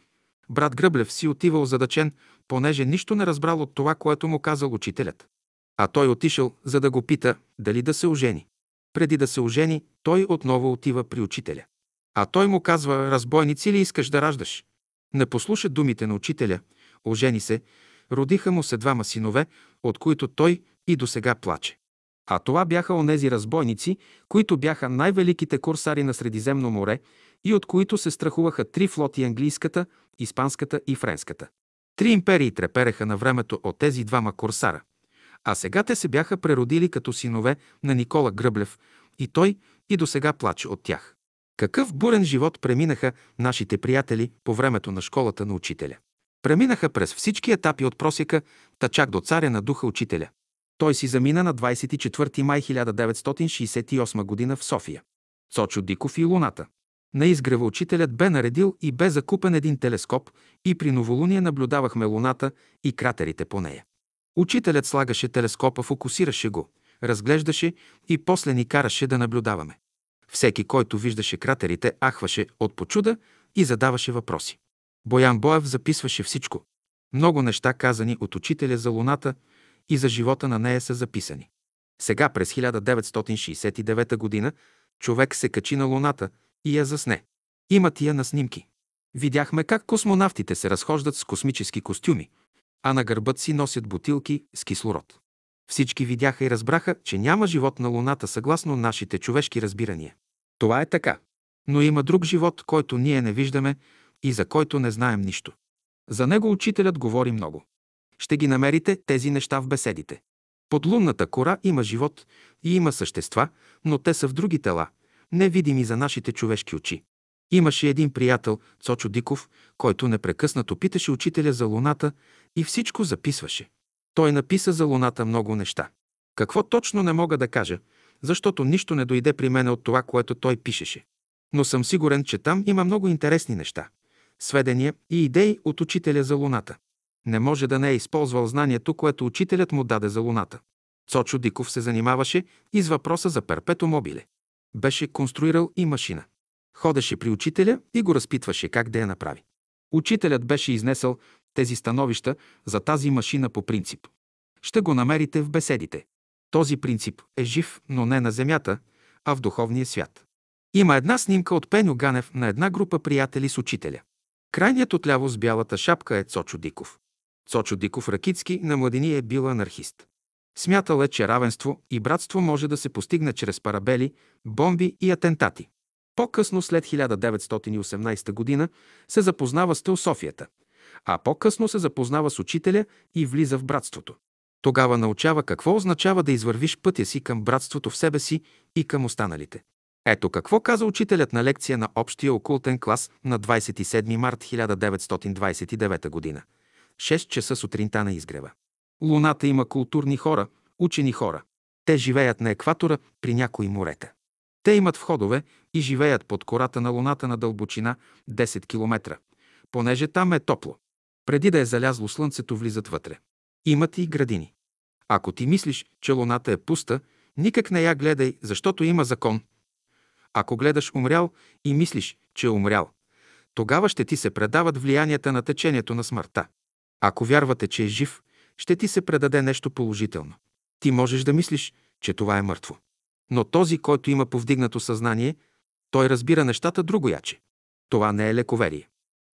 Брат 0.50 0.76
Гръблев 0.76 1.12
си 1.12 1.28
отивал 1.28 1.66
задачен, 1.66 2.12
понеже 2.48 2.84
нищо 2.84 3.14
не 3.14 3.26
разбрал 3.26 3.62
от 3.62 3.74
това, 3.74 3.94
което 3.94 4.28
му 4.28 4.38
казал 4.38 4.74
учителят. 4.74 5.28
А 5.76 5.86
той 5.86 6.08
отишъл, 6.08 6.52
за 6.64 6.80
да 6.80 6.90
го 6.90 7.02
пита 7.02 7.34
дали 7.58 7.82
да 7.82 7.94
се 7.94 8.06
ожени. 8.06 8.46
Преди 8.92 9.16
да 9.16 9.26
се 9.26 9.40
ожени, 9.40 9.84
той 10.02 10.26
отново 10.28 10.72
отива 10.72 11.04
при 11.04 11.20
учителя. 11.20 11.64
А 12.14 12.26
той 12.26 12.46
му 12.46 12.60
казва, 12.60 13.10
разбойници 13.10 13.72
ли 13.72 13.78
искаш 13.78 14.10
да 14.10 14.22
раждаш? 14.22 14.64
Не 15.14 15.26
послуша 15.26 15.68
думите 15.68 16.06
на 16.06 16.14
учителя, 16.14 16.60
ожени 17.04 17.40
се, 17.40 17.60
родиха 18.12 18.52
му 18.52 18.62
се 18.62 18.76
двама 18.76 19.04
синове, 19.04 19.46
от 19.82 19.98
които 19.98 20.28
той 20.28 20.62
и 20.86 20.96
до 20.96 21.06
сега 21.06 21.34
плаче. 21.34 21.78
А 22.26 22.38
това 22.38 22.64
бяха 22.64 22.94
онези 22.94 23.30
разбойници, 23.30 23.96
които 24.28 24.56
бяха 24.56 24.88
най-великите 24.88 25.58
курсари 25.58 26.02
на 26.02 26.14
Средиземно 26.14 26.70
море 26.70 26.98
и 27.44 27.54
от 27.54 27.66
които 27.66 27.98
се 27.98 28.10
страхуваха 28.10 28.70
три 28.70 28.88
флоти– 28.88 29.24
английската, 29.24 29.86
испанската 30.18 30.80
и 30.86 30.94
френската. 30.94 31.48
Три 31.96 32.10
империи 32.10 32.50
трепереха 32.50 33.06
на 33.06 33.16
времето 33.16 33.60
от 33.62 33.78
тези 33.78 34.04
двама 34.04 34.32
курсара. 34.32 34.82
А 35.44 35.54
сега 35.54 35.82
те 35.82 35.94
се 35.96 36.08
бяха 36.08 36.36
преродили 36.36 36.90
като 36.90 37.12
синове 37.12 37.56
на 37.84 37.94
Никола 37.94 38.32
Гръблев 38.32 38.78
и 39.18 39.28
той 39.28 39.58
и 39.90 39.96
до 39.96 40.06
сега 40.06 40.32
плаче 40.32 40.68
от 40.68 40.82
тях. 40.82 41.14
Какъв 41.56 41.94
бурен 41.94 42.24
живот 42.24 42.60
преминаха 42.60 43.12
нашите 43.38 43.78
приятели 43.78 44.30
по 44.44 44.54
времето 44.54 44.92
на 44.92 45.02
школата 45.02 45.46
на 45.46 45.54
учителя. 45.54 45.96
Преминаха 46.42 46.88
през 46.88 47.14
всички 47.14 47.52
етапи 47.52 47.84
от 47.84 47.98
просека, 47.98 48.42
та 48.78 48.88
чак 48.88 49.10
до 49.10 49.20
царя 49.20 49.50
на 49.50 49.62
духа 49.62 49.86
учителя. 49.86 50.28
Той 50.78 50.94
си 50.94 51.06
замина 51.06 51.42
на 51.42 51.54
24 51.54 52.42
май 52.42 52.62
1968 52.62 54.48
г. 54.48 54.56
в 54.56 54.64
София. 54.64 55.02
Цочо 55.52 55.82
Диков 55.82 56.18
и 56.18 56.24
Луната. 56.24 56.66
На 57.14 57.26
изгрева 57.26 57.64
учителят 57.64 58.16
бе 58.16 58.30
наредил 58.30 58.76
и 58.80 58.92
бе 58.92 59.10
закупен 59.10 59.54
един 59.54 59.78
телескоп 59.78 60.30
и 60.64 60.74
при 60.74 60.90
новолуние 60.90 61.40
наблюдавахме 61.40 62.04
Луната 62.04 62.50
и 62.84 62.92
кратерите 62.92 63.44
по 63.44 63.60
нея. 63.60 63.84
Учителят 64.36 64.86
слагаше 64.86 65.28
телескопа, 65.28 65.82
фокусираше 65.82 66.48
го, 66.48 66.70
разглеждаше 67.02 67.72
и 68.08 68.18
после 68.18 68.54
ни 68.54 68.64
караше 68.64 69.06
да 69.06 69.18
наблюдаваме. 69.18 69.78
Всеки, 70.28 70.64
който 70.64 70.98
виждаше 70.98 71.36
кратерите, 71.36 71.92
ахваше 72.04 72.46
от 72.60 72.76
почуда 72.76 73.16
и 73.54 73.64
задаваше 73.64 74.12
въпроси. 74.12 74.58
Боян 75.06 75.38
Боев 75.38 75.64
записваше 75.64 76.22
всичко. 76.22 76.64
Много 77.12 77.42
неща, 77.42 77.72
казани 77.72 78.16
от 78.20 78.34
учителя 78.34 78.78
за 78.78 78.90
Луната 78.90 79.34
и 79.88 79.96
за 79.96 80.08
живота 80.08 80.48
на 80.48 80.58
нея, 80.58 80.80
са 80.80 80.94
записани. 80.94 81.50
Сега, 82.02 82.28
през 82.28 82.54
1969 82.54 84.42
г., 84.42 84.52
човек 85.00 85.34
се 85.34 85.48
качи 85.48 85.76
на 85.76 85.84
Луната 85.84 86.30
и 86.64 86.78
я 86.78 86.84
засне. 86.84 87.24
Имат 87.70 88.00
я 88.00 88.14
на 88.14 88.24
снимки. 88.24 88.66
Видяхме 89.14 89.64
как 89.64 89.86
космонавтите 89.86 90.54
се 90.54 90.70
разхождат 90.70 91.16
с 91.16 91.24
космически 91.24 91.80
костюми, 91.80 92.30
а 92.82 92.92
на 92.92 93.04
гърбът 93.04 93.38
си 93.38 93.52
носят 93.52 93.88
бутилки 93.88 94.44
с 94.54 94.64
кислород. 94.64 95.18
Всички 95.70 96.04
видяха 96.04 96.44
и 96.44 96.50
разбраха, 96.50 96.94
че 97.04 97.18
няма 97.18 97.46
живот 97.46 97.78
на 97.78 97.88
Луната 97.88 98.26
съгласно 98.26 98.76
нашите 98.76 99.18
човешки 99.18 99.62
разбирания. 99.62 100.14
Това 100.58 100.80
е 100.80 100.86
така. 100.86 101.18
Но 101.68 101.82
има 101.82 102.02
друг 102.02 102.24
живот, 102.24 102.62
който 102.62 102.98
ние 102.98 103.22
не 103.22 103.32
виждаме 103.32 103.76
и 104.22 104.32
за 104.32 104.44
който 104.44 104.78
не 104.78 104.90
знаем 104.90 105.20
нищо. 105.20 105.52
За 106.10 106.26
него 106.26 106.50
учителят 106.50 106.98
говори 106.98 107.32
много. 107.32 107.64
Ще 108.18 108.36
ги 108.36 108.46
намерите 108.46 108.96
тези 109.06 109.30
неща 109.30 109.60
в 109.60 109.68
беседите. 109.68 110.20
Под 110.68 110.86
лунната 110.86 111.26
кора 111.26 111.56
има 111.64 111.82
живот 111.82 112.26
и 112.62 112.76
има 112.76 112.92
същества, 112.92 113.48
но 113.84 113.98
те 113.98 114.14
са 114.14 114.28
в 114.28 114.32
други 114.32 114.58
тела, 114.58 114.86
невидими 115.32 115.84
за 115.84 115.96
нашите 115.96 116.32
човешки 116.32 116.76
очи. 116.76 117.02
Имаше 117.50 117.88
един 117.88 118.12
приятел, 118.12 118.58
Цочо 118.80 119.08
Диков, 119.08 119.48
който 119.78 120.08
непрекъснато 120.08 120.76
питаше 120.76 121.10
учителя 121.10 121.52
за 121.52 121.66
луната 121.66 122.12
и 122.56 122.64
всичко 122.64 123.04
записваше. 123.04 123.70
Той 124.14 124.32
написа 124.32 124.72
за 124.72 124.84
луната 124.84 125.24
много 125.24 125.56
неща. 125.56 125.90
Какво 126.36 126.62
точно 126.62 127.02
не 127.02 127.12
мога 127.12 127.38
да 127.38 127.48
кажа, 127.48 127.78
защото 128.22 128.64
нищо 128.64 128.94
не 128.94 129.04
дойде 129.04 129.32
при 129.32 129.48
мене 129.48 129.70
от 129.70 129.84
това, 129.84 130.02
което 130.02 130.34
той 130.34 130.56
пишеше. 130.56 131.04
Но 131.52 131.64
съм 131.64 131.84
сигурен, 131.84 132.24
че 132.24 132.38
там 132.38 132.64
има 132.66 132.84
много 132.84 133.08
интересни 133.08 133.54
неща, 133.54 133.88
сведения 134.38 134.94
и 135.10 135.24
идеи 135.24 135.58
от 135.64 135.80
учителя 135.80 136.22
за 136.22 136.34
Луната. 136.36 136.76
Не 137.26 137.38
може 137.38 137.66
да 137.66 137.78
не 137.78 137.90
е 137.90 137.94
използвал 137.94 138.46
знанието, 138.46 138.94
което 138.94 139.26
учителят 139.26 139.72
му 139.72 139.84
даде 139.84 140.08
за 140.08 140.20
Луната. 140.20 140.58
Цочо 141.10 141.38
Диков 141.38 141.70
се 141.70 141.80
занимаваше 141.80 142.44
и 142.72 142.82
с 142.82 142.88
въпроса 142.88 143.28
за 143.28 143.42
перпето 143.42 143.86
мобиле. 143.86 144.26
Беше 144.74 145.06
конструирал 145.06 145.70
и 145.76 145.86
машина. 145.86 146.24
Ходеше 146.76 147.16
при 147.16 147.30
учителя 147.30 147.80
и 147.94 148.02
го 148.02 148.14
разпитваше 148.14 148.68
как 148.68 148.88
да 148.88 148.98
я 148.98 149.06
направи. 149.06 149.42
Учителят 149.92 150.46
беше 150.46 150.72
изнесъл 150.72 151.18
тези 151.54 151.76
становища 151.76 152.36
за 152.66 152.80
тази 152.80 153.10
машина 153.10 153.48
по 153.48 153.62
принцип. 153.62 154.08
Ще 154.62 154.80
го 154.80 154.94
намерите 154.94 155.42
в 155.42 155.50
беседите. 155.50 156.04
Този 156.50 156.76
принцип 156.76 157.22
е 157.36 157.44
жив, 157.44 157.80
но 157.88 158.06
не 158.06 158.20
на 158.20 158.30
земята, 158.30 158.78
а 159.24 159.36
в 159.36 159.40
духовния 159.40 159.86
свят. 159.86 160.24
Има 160.74 160.96
една 160.96 161.18
снимка 161.18 161.54
от 161.54 161.70
Пеню 161.70 161.94
Ганев 161.94 162.30
на 162.34 162.46
една 162.46 162.70
група 162.70 162.98
приятели 162.98 163.48
с 163.48 163.58
учителя. 163.58 164.00
Крайният 164.52 164.92
отляво 164.92 165.28
с 165.28 165.38
бялата 165.38 165.76
шапка 165.76 166.16
е 166.16 166.24
Цочо 166.24 166.58
Диков. 166.58 166.98
Цочо 167.48 167.76
Диков 167.76 168.08
Ракицки 168.08 168.60
на 168.62 168.76
младини 168.76 169.16
е 169.16 169.22
бил 169.22 169.48
анархист. 169.48 170.06
Смятал 170.58 171.02
е, 171.02 171.08
че 171.08 171.28
равенство 171.28 171.82
и 171.90 172.00
братство 172.00 172.40
може 172.40 172.68
да 172.68 172.76
се 172.76 172.88
постигне 172.88 173.32
чрез 173.32 173.60
парабели, 173.60 174.12
бомби 174.44 174.96
и 175.00 175.10
атентати. 175.10 175.68
По-късно, 176.16 176.62
след 176.62 176.84
1918 176.86 178.58
г., 178.58 178.68
се 179.08 179.20
запознава 179.22 179.74
с 179.74 179.82
теософията, 179.82 180.46
а 181.04 181.18
по-късно 181.18 181.68
се 181.68 181.78
запознава 181.78 182.30
с 182.30 182.38
учителя 182.38 182.84
и 183.14 183.26
влиза 183.26 183.58
в 183.58 183.64
братството. 183.64 184.14
Тогава 184.62 184.98
научава 184.98 185.42
какво 185.42 185.76
означава 185.76 186.22
да 186.22 186.32
извървиш 186.32 186.78
пътя 186.78 187.06
си 187.06 187.20
към 187.20 187.42
братството 187.42 187.90
в 187.90 187.96
себе 187.96 188.18
си 188.18 188.42
и 188.76 188.84
към 188.84 189.04
останалите. 189.04 189.62
Ето 190.06 190.30
какво 190.30 190.60
каза 190.60 190.86
учителят 190.86 191.32
на 191.32 191.44
лекция 191.44 191.78
на 191.78 191.88
общия 191.94 192.34
окултен 192.34 192.78
клас 192.78 193.10
на 193.24 193.40
27 193.40 194.16
март 194.16 194.44
1929 194.44 196.34
г. 196.34 196.42
6 196.96 197.28
часа 197.28 197.56
сутринта 197.56 198.04
на 198.04 198.12
изгрева. 198.12 198.50
Луната 199.02 199.46
има 199.46 199.64
културни 199.68 200.16
хора, 200.16 200.46
учени 200.78 201.12
хора. 201.12 201.42
Те 201.84 201.96
живеят 201.96 202.40
на 202.40 202.50
екватора 202.50 202.98
при 203.20 203.34
някои 203.34 203.68
морета. 203.68 204.12
Те 204.62 204.72
имат 204.72 204.96
входове 204.96 205.42
и 205.74 205.80
живеят 205.80 206.26
под 206.26 206.44
кората 206.44 206.80
на 206.80 206.90
Луната 206.90 207.28
на 207.28 207.36
дълбочина 207.36 207.96
10 208.30 208.66
км, 208.66 209.18
понеже 209.72 210.08
там 210.08 210.32
е 210.32 210.40
топло. 210.40 210.78
Преди 211.26 211.50
да 211.50 211.58
е 211.58 211.64
залязло 211.64 212.08
слънцето, 212.08 212.56
влизат 212.56 212.88
вътре. 212.88 213.18
Имат 213.66 213.98
и 213.98 214.06
градини. 214.06 214.54
Ако 215.08 215.32
ти 215.32 215.46
мислиш, 215.46 215.86
че 216.00 216.12
Луната 216.12 216.52
е 216.52 216.56
пуста, 216.56 217.00
никак 217.36 217.70
не 217.70 217.82
я 217.82 217.94
гледай, 217.94 218.38
защото 218.42 218.84
има 218.84 219.04
закон. 219.04 219.40
Ако 220.34 220.56
гледаш 220.56 220.94
умрял 220.94 221.32
и 221.64 221.74
мислиш, 221.74 222.16
че 222.34 222.46
е 222.46 222.50
умрял, 222.50 222.90
тогава 223.54 223.88
ще 223.88 224.04
ти 224.04 224.16
се 224.16 224.30
предават 224.30 224.78
влиянията 224.78 225.32
на 225.32 225.42
течението 225.42 225.94
на 225.94 226.04
смъртта. 226.04 226.46
Ако 227.00 227.24
вярвате, 227.24 227.68
че 227.68 227.84
е 227.84 227.88
жив, 227.88 228.22
ще 228.56 228.76
ти 228.76 228.88
се 228.88 229.02
предаде 229.02 229.42
нещо 229.42 229.70
положително. 229.70 230.34
Ти 230.80 230.90
можеш 230.90 231.24
да 231.24 231.32
мислиш, 231.32 231.72
че 232.00 232.14
това 232.14 232.38
е 232.38 232.42
мъртво. 232.42 232.78
Но 233.30 233.44
този, 233.44 233.78
който 233.78 234.10
има 234.10 234.26
повдигнато 234.26 234.80
съзнание, 234.80 235.36
той 235.90 236.08
разбира 236.08 236.44
нещата 236.44 236.82
другояче. 236.82 237.40
Това 237.88 238.12
не 238.12 238.30
е 238.30 238.34
лековерие. 238.34 238.88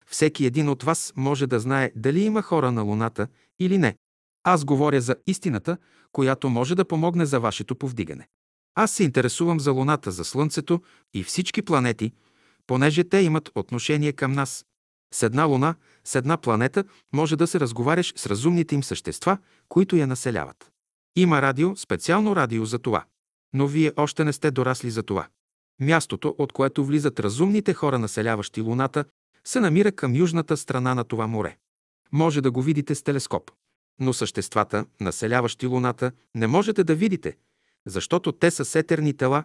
Всеки 0.09 0.45
един 0.45 0.69
от 0.69 0.83
вас 0.83 1.13
може 1.15 1.47
да 1.47 1.59
знае 1.59 1.91
дали 1.95 2.21
има 2.21 2.41
хора 2.41 2.71
на 2.71 2.81
Луната 2.81 3.27
или 3.59 3.77
не. 3.77 3.95
Аз 4.43 4.65
говоря 4.65 5.01
за 5.01 5.15
истината, 5.27 5.77
която 6.11 6.49
може 6.49 6.75
да 6.75 6.85
помогне 6.85 7.25
за 7.25 7.39
вашето 7.39 7.75
повдигане. 7.75 8.27
Аз 8.75 8.91
се 8.91 9.03
интересувам 9.03 9.59
за 9.59 9.71
Луната, 9.71 10.11
за 10.11 10.23
Слънцето 10.25 10.81
и 11.13 11.23
всички 11.23 11.61
планети, 11.61 12.11
понеже 12.67 13.03
те 13.03 13.17
имат 13.17 13.51
отношение 13.55 14.13
към 14.13 14.31
нас. 14.31 14.65
С 15.13 15.23
една 15.23 15.43
Луна, 15.43 15.75
с 16.03 16.15
една 16.15 16.37
планета 16.37 16.83
може 17.13 17.35
да 17.35 17.47
се 17.47 17.59
разговаряш 17.59 18.13
с 18.15 18.25
разумните 18.25 18.75
им 18.75 18.83
същества, 18.83 19.37
които 19.69 19.95
я 19.95 20.07
населяват. 20.07 20.71
Има 21.15 21.41
радио, 21.41 21.75
специално 21.75 22.35
радио 22.35 22.65
за 22.65 22.79
това. 22.79 23.05
Но 23.53 23.67
вие 23.67 23.91
още 23.97 24.23
не 24.23 24.33
сте 24.33 24.51
дорасли 24.51 24.91
за 24.91 25.03
това. 25.03 25.27
Мястото, 25.81 26.35
от 26.37 26.53
което 26.53 26.85
влизат 26.85 27.19
разумните 27.19 27.73
хора, 27.73 27.99
населяващи 27.99 28.61
Луната, 28.61 29.05
се 29.49 29.59
намира 29.59 29.91
към 29.91 30.15
южната 30.15 30.57
страна 30.57 30.95
на 30.95 31.03
това 31.03 31.27
море. 31.27 31.57
Може 32.11 32.41
да 32.41 32.51
го 32.51 32.61
видите 32.61 32.95
с 32.95 33.03
телескоп. 33.03 33.51
Но 33.99 34.13
съществата, 34.13 34.85
населяващи 35.01 35.65
Луната, 35.65 36.11
не 36.35 36.47
можете 36.47 36.83
да 36.83 36.95
видите, 36.95 37.37
защото 37.85 38.31
те 38.31 38.51
са 38.51 38.65
сетерни 38.65 39.13
тела, 39.17 39.43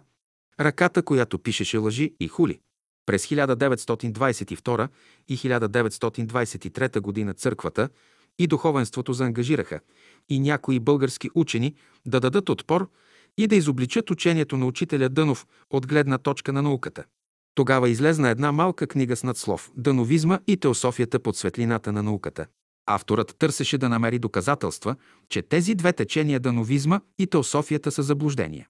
ръката, 0.59 1.03
която 1.03 1.39
пишеше 1.39 1.77
лъжи 1.77 2.15
и 2.19 2.27
хули. 2.27 2.59
През 3.05 3.27
1922 3.27 4.89
и 5.27 5.37
1923 5.37 7.25
г. 7.25 7.33
църквата 7.33 7.89
и 8.39 8.47
духовенството 8.47 9.13
заангажираха 9.13 9.79
и 10.29 10.39
някои 10.39 10.79
български 10.79 11.29
учени 11.35 11.75
да 12.05 12.19
дадат 12.19 12.49
отпор 12.49 12.89
и 13.37 13.47
да 13.47 13.55
изобличат 13.55 14.11
учението 14.11 14.57
на 14.57 14.65
учителя 14.65 15.09
Дънов 15.09 15.47
от 15.69 15.87
гледна 15.87 16.17
точка 16.17 16.53
на 16.53 16.61
науката. 16.61 17.03
Тогава 17.55 17.89
излезна 17.89 18.29
една 18.29 18.51
малка 18.51 18.87
книга 18.87 19.15
с 19.15 19.23
надслов 19.23 19.71
«Дановизма 19.77 20.39
и 20.47 20.57
теософията 20.57 21.19
под 21.19 21.37
светлината 21.37 21.91
на 21.91 22.03
науката». 22.03 22.45
Авторът 22.85 23.35
търсеше 23.39 23.77
да 23.77 23.89
намери 23.89 24.19
доказателства, 24.19 24.95
че 25.29 25.41
тези 25.41 25.75
две 25.75 25.93
течения 25.93 26.39
дановизма 26.39 27.01
и 27.19 27.27
теософията 27.27 27.91
са 27.91 28.03
заблуждения. 28.03 28.67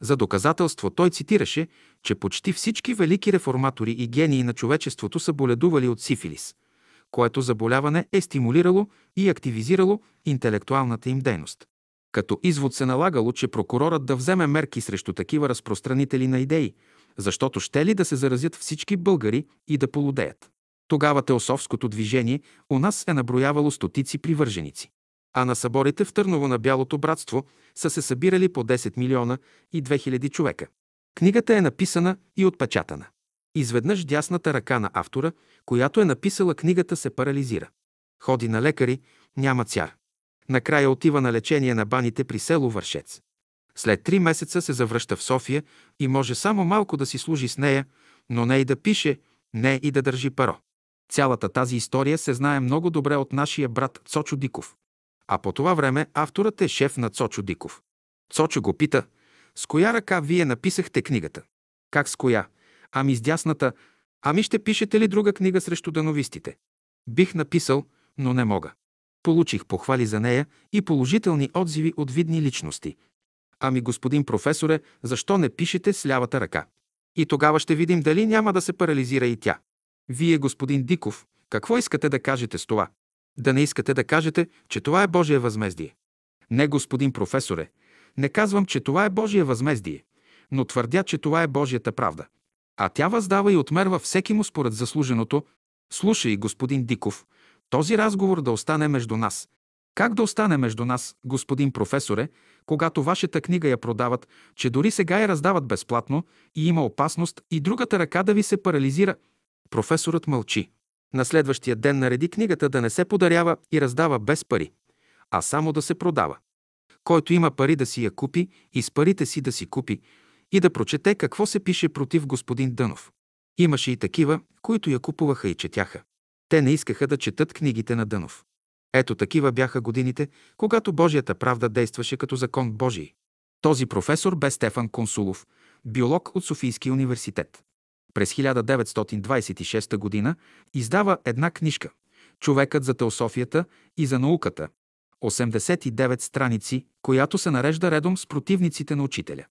За 0.00 0.16
доказателство 0.16 0.90
той 0.90 1.10
цитираше, 1.10 1.68
че 2.02 2.14
почти 2.14 2.52
всички 2.52 2.94
велики 2.94 3.32
реформатори 3.32 3.92
и 3.92 4.08
гении 4.08 4.42
на 4.42 4.52
човечеството 4.52 5.20
са 5.20 5.32
боледували 5.32 5.88
от 5.88 6.00
сифилис, 6.00 6.54
което 7.10 7.40
заболяване 7.40 8.06
е 8.12 8.20
стимулирало 8.20 8.86
и 9.16 9.28
активизирало 9.28 10.00
интелектуалната 10.24 11.10
им 11.10 11.18
дейност. 11.18 11.66
Като 12.12 12.40
извод 12.42 12.74
се 12.74 12.86
налагало, 12.86 13.32
че 13.32 13.48
прокурорът 13.48 14.06
да 14.06 14.16
вземе 14.16 14.46
мерки 14.46 14.80
срещу 14.80 15.12
такива 15.12 15.48
разпространители 15.48 16.28
на 16.28 16.38
идеи, 16.38 16.74
защото 17.18 17.60
ще 17.60 17.86
ли 17.86 17.94
да 17.94 18.04
се 18.04 18.16
заразят 18.16 18.54
всички 18.54 18.96
българи 18.96 19.46
и 19.68 19.78
да 19.78 19.90
полудеят. 19.90 20.50
Тогава 20.88 21.22
теософското 21.22 21.88
движение 21.88 22.40
у 22.70 22.78
нас 22.78 23.04
е 23.08 23.12
наброявало 23.12 23.70
стотици 23.70 24.18
привърженици. 24.18 24.90
А 25.32 25.44
на 25.44 25.56
съборите 25.56 26.04
в 26.04 26.12
Търново 26.12 26.48
на 26.48 26.58
Бялото 26.58 26.98
братство 26.98 27.46
са 27.74 27.90
се 27.90 28.02
събирали 28.02 28.52
по 28.52 28.64
10 28.64 28.96
милиона 28.96 29.38
и 29.72 29.82
2000 29.82 30.30
човека. 30.30 30.66
Книгата 31.14 31.56
е 31.56 31.60
написана 31.60 32.16
и 32.36 32.46
отпечатана. 32.46 33.06
Изведнъж 33.54 34.04
дясната 34.04 34.54
ръка 34.54 34.78
на 34.78 34.90
автора, 34.92 35.32
която 35.66 36.00
е 36.00 36.04
написала 36.04 36.54
книгата, 36.54 36.96
се 36.96 37.10
парализира. 37.10 37.68
Ходи 38.22 38.48
на 38.48 38.62
лекари, 38.62 39.00
няма 39.36 39.64
цяр. 39.64 39.94
Накрая 40.48 40.90
отива 40.90 41.20
на 41.20 41.32
лечение 41.32 41.74
на 41.74 41.86
баните 41.86 42.24
при 42.24 42.38
село 42.38 42.70
Вършец. 42.70 43.20
След 43.76 44.02
три 44.02 44.18
месеца 44.18 44.62
се 44.62 44.72
завръща 44.72 45.16
в 45.16 45.22
София 45.22 45.62
и 46.00 46.08
може 46.08 46.34
само 46.34 46.64
малко 46.64 46.96
да 46.96 47.06
си 47.06 47.18
служи 47.18 47.48
с 47.48 47.58
нея, 47.58 47.86
но 48.30 48.46
не 48.46 48.58
и 48.58 48.64
да 48.64 48.76
пише, 48.76 49.18
не 49.54 49.80
и 49.82 49.90
да 49.90 50.02
държи 50.02 50.30
паро. 50.30 50.58
Цялата 51.12 51.48
тази 51.48 51.76
история 51.76 52.18
се 52.18 52.34
знае 52.34 52.60
много 52.60 52.90
добре 52.90 53.16
от 53.16 53.32
нашия 53.32 53.68
брат 53.68 54.00
Цочо 54.04 54.36
Диков. 54.36 54.76
А 55.28 55.38
по 55.38 55.52
това 55.52 55.74
време 55.74 56.06
авторът 56.14 56.60
е 56.60 56.68
шеф 56.68 56.96
на 56.96 57.10
Цочо 57.10 57.42
Диков. 57.42 57.82
Цочо 58.32 58.62
го 58.62 58.72
пита, 58.72 59.06
с 59.54 59.66
коя 59.66 59.92
ръка 59.92 60.20
вие 60.20 60.44
написахте 60.44 61.02
книгата? 61.02 61.42
Как 61.90 62.08
с 62.08 62.16
коя? 62.16 62.46
Ами 62.92 63.14
с 63.14 63.20
дясната. 63.20 63.72
Ами 64.22 64.42
ще 64.42 64.58
пишете 64.58 65.00
ли 65.00 65.08
друга 65.08 65.32
книга 65.32 65.60
срещу 65.60 65.90
дановистите? 65.90 66.56
Бих 67.08 67.34
написал, 67.34 67.84
но 68.18 68.34
не 68.34 68.44
мога. 68.44 68.72
Получих 69.22 69.66
похвали 69.66 70.06
за 70.06 70.20
нея 70.20 70.46
и 70.72 70.82
положителни 70.82 71.50
отзиви 71.54 71.92
от 71.96 72.10
видни 72.10 72.42
личности. 72.42 72.96
Ами, 73.60 73.80
господин 73.80 74.24
професоре, 74.24 74.80
защо 75.02 75.38
не 75.38 75.48
пишете 75.48 75.92
с 75.92 76.06
лявата 76.06 76.40
ръка? 76.40 76.66
И 77.16 77.26
тогава 77.26 77.60
ще 77.60 77.74
видим 77.74 78.00
дали 78.00 78.26
няма 78.26 78.52
да 78.52 78.60
се 78.60 78.72
парализира 78.72 79.26
и 79.26 79.36
тя. 79.36 79.58
Вие, 80.08 80.38
господин 80.38 80.84
Диков, 80.84 81.26
какво 81.50 81.78
искате 81.78 82.08
да 82.08 82.20
кажете 82.20 82.58
с 82.58 82.66
това? 82.66 82.88
Да 83.38 83.52
не 83.52 83.62
искате 83.62 83.94
да 83.94 84.04
кажете, 84.04 84.46
че 84.68 84.80
това 84.80 85.02
е 85.02 85.06
Божие 85.06 85.38
възмездие. 85.38 85.94
Не, 86.50 86.66
господин 86.66 87.12
професоре, 87.12 87.68
не 88.16 88.28
казвам, 88.28 88.66
че 88.66 88.80
това 88.80 89.04
е 89.04 89.10
Божие 89.10 89.44
възмездие, 89.44 90.04
но 90.50 90.64
твърдя, 90.64 91.02
че 91.02 91.18
това 91.18 91.42
е 91.42 91.46
Божията 91.46 91.92
правда. 91.92 92.26
А 92.76 92.88
тя 92.88 93.08
въздава 93.08 93.52
и 93.52 93.56
отмерва 93.56 93.98
всеки 93.98 94.32
му 94.32 94.44
според 94.44 94.72
заслуженото. 94.72 95.44
Слушай, 95.92 96.36
господин 96.36 96.84
Диков, 96.84 97.26
този 97.70 97.98
разговор 97.98 98.42
да 98.42 98.52
остане 98.52 98.88
между 98.88 99.16
нас. 99.16 99.48
Как 99.96 100.14
да 100.14 100.22
остане 100.22 100.56
между 100.56 100.84
нас, 100.84 101.16
господин 101.24 101.72
професоре, 101.72 102.28
когато 102.66 103.02
вашата 103.02 103.40
книга 103.40 103.68
я 103.68 103.78
продават, 103.78 104.28
че 104.54 104.70
дори 104.70 104.90
сега 104.90 105.18
я 105.18 105.28
раздават 105.28 105.66
безплатно 105.66 106.24
и 106.54 106.68
има 106.68 106.84
опасност 106.84 107.40
и 107.50 107.60
другата 107.60 107.98
ръка 107.98 108.22
да 108.22 108.34
ви 108.34 108.42
се 108.42 108.62
парализира? 108.62 109.16
Професорът 109.70 110.26
мълчи. 110.26 110.70
На 111.14 111.24
следващия 111.24 111.76
ден 111.76 111.98
нареди 111.98 112.28
книгата 112.28 112.68
да 112.68 112.80
не 112.80 112.90
се 112.90 113.04
подарява 113.04 113.56
и 113.72 113.80
раздава 113.80 114.18
без 114.18 114.44
пари, 114.44 114.70
а 115.30 115.42
само 115.42 115.72
да 115.72 115.82
се 115.82 115.94
продава. 115.94 116.36
Който 117.04 117.32
има 117.32 117.50
пари 117.50 117.76
да 117.76 117.86
си 117.86 118.04
я 118.04 118.10
купи 118.10 118.48
и 118.72 118.82
с 118.82 118.90
парите 118.90 119.26
си 119.26 119.40
да 119.40 119.52
си 119.52 119.66
купи 119.66 120.00
и 120.52 120.60
да 120.60 120.70
прочете 120.70 121.14
какво 121.14 121.46
се 121.46 121.60
пише 121.60 121.88
против 121.88 122.26
господин 122.26 122.74
Дънов. 122.74 123.12
Имаше 123.58 123.90
и 123.90 123.96
такива, 123.96 124.40
които 124.62 124.90
я 124.90 124.98
купуваха 124.98 125.48
и 125.48 125.54
четяха. 125.54 126.02
Те 126.48 126.62
не 126.62 126.72
искаха 126.72 127.06
да 127.06 127.16
четат 127.16 127.52
книгите 127.52 127.94
на 127.94 128.06
Дънов. 128.06 128.44
Ето 128.92 129.14
такива 129.14 129.52
бяха 129.52 129.80
годините, 129.80 130.28
когато 130.56 130.92
Божията 130.92 131.34
правда 131.34 131.68
действаше 131.68 132.16
като 132.16 132.36
закон 132.36 132.72
Божий. 132.72 133.12
Този 133.60 133.86
професор 133.86 134.34
бе 134.34 134.50
Стефан 134.50 134.88
Консулов, 134.88 135.46
биолог 135.84 136.30
от 136.34 136.44
Софийския 136.44 136.92
университет. 136.92 137.64
През 138.14 138.34
1926 138.34 140.24
г. 140.24 140.34
издава 140.74 141.18
една 141.24 141.50
книжка 141.50 141.90
«Човекът 142.40 142.84
за 142.84 142.94
теософията 142.94 143.64
и 143.96 144.06
за 144.06 144.18
науката», 144.18 144.68
89 145.24 146.20
страници, 146.20 146.86
която 147.02 147.38
се 147.38 147.50
нарежда 147.50 147.90
редом 147.90 148.16
с 148.16 148.26
противниците 148.26 148.96
на 148.96 149.02
учителя. 149.02 149.44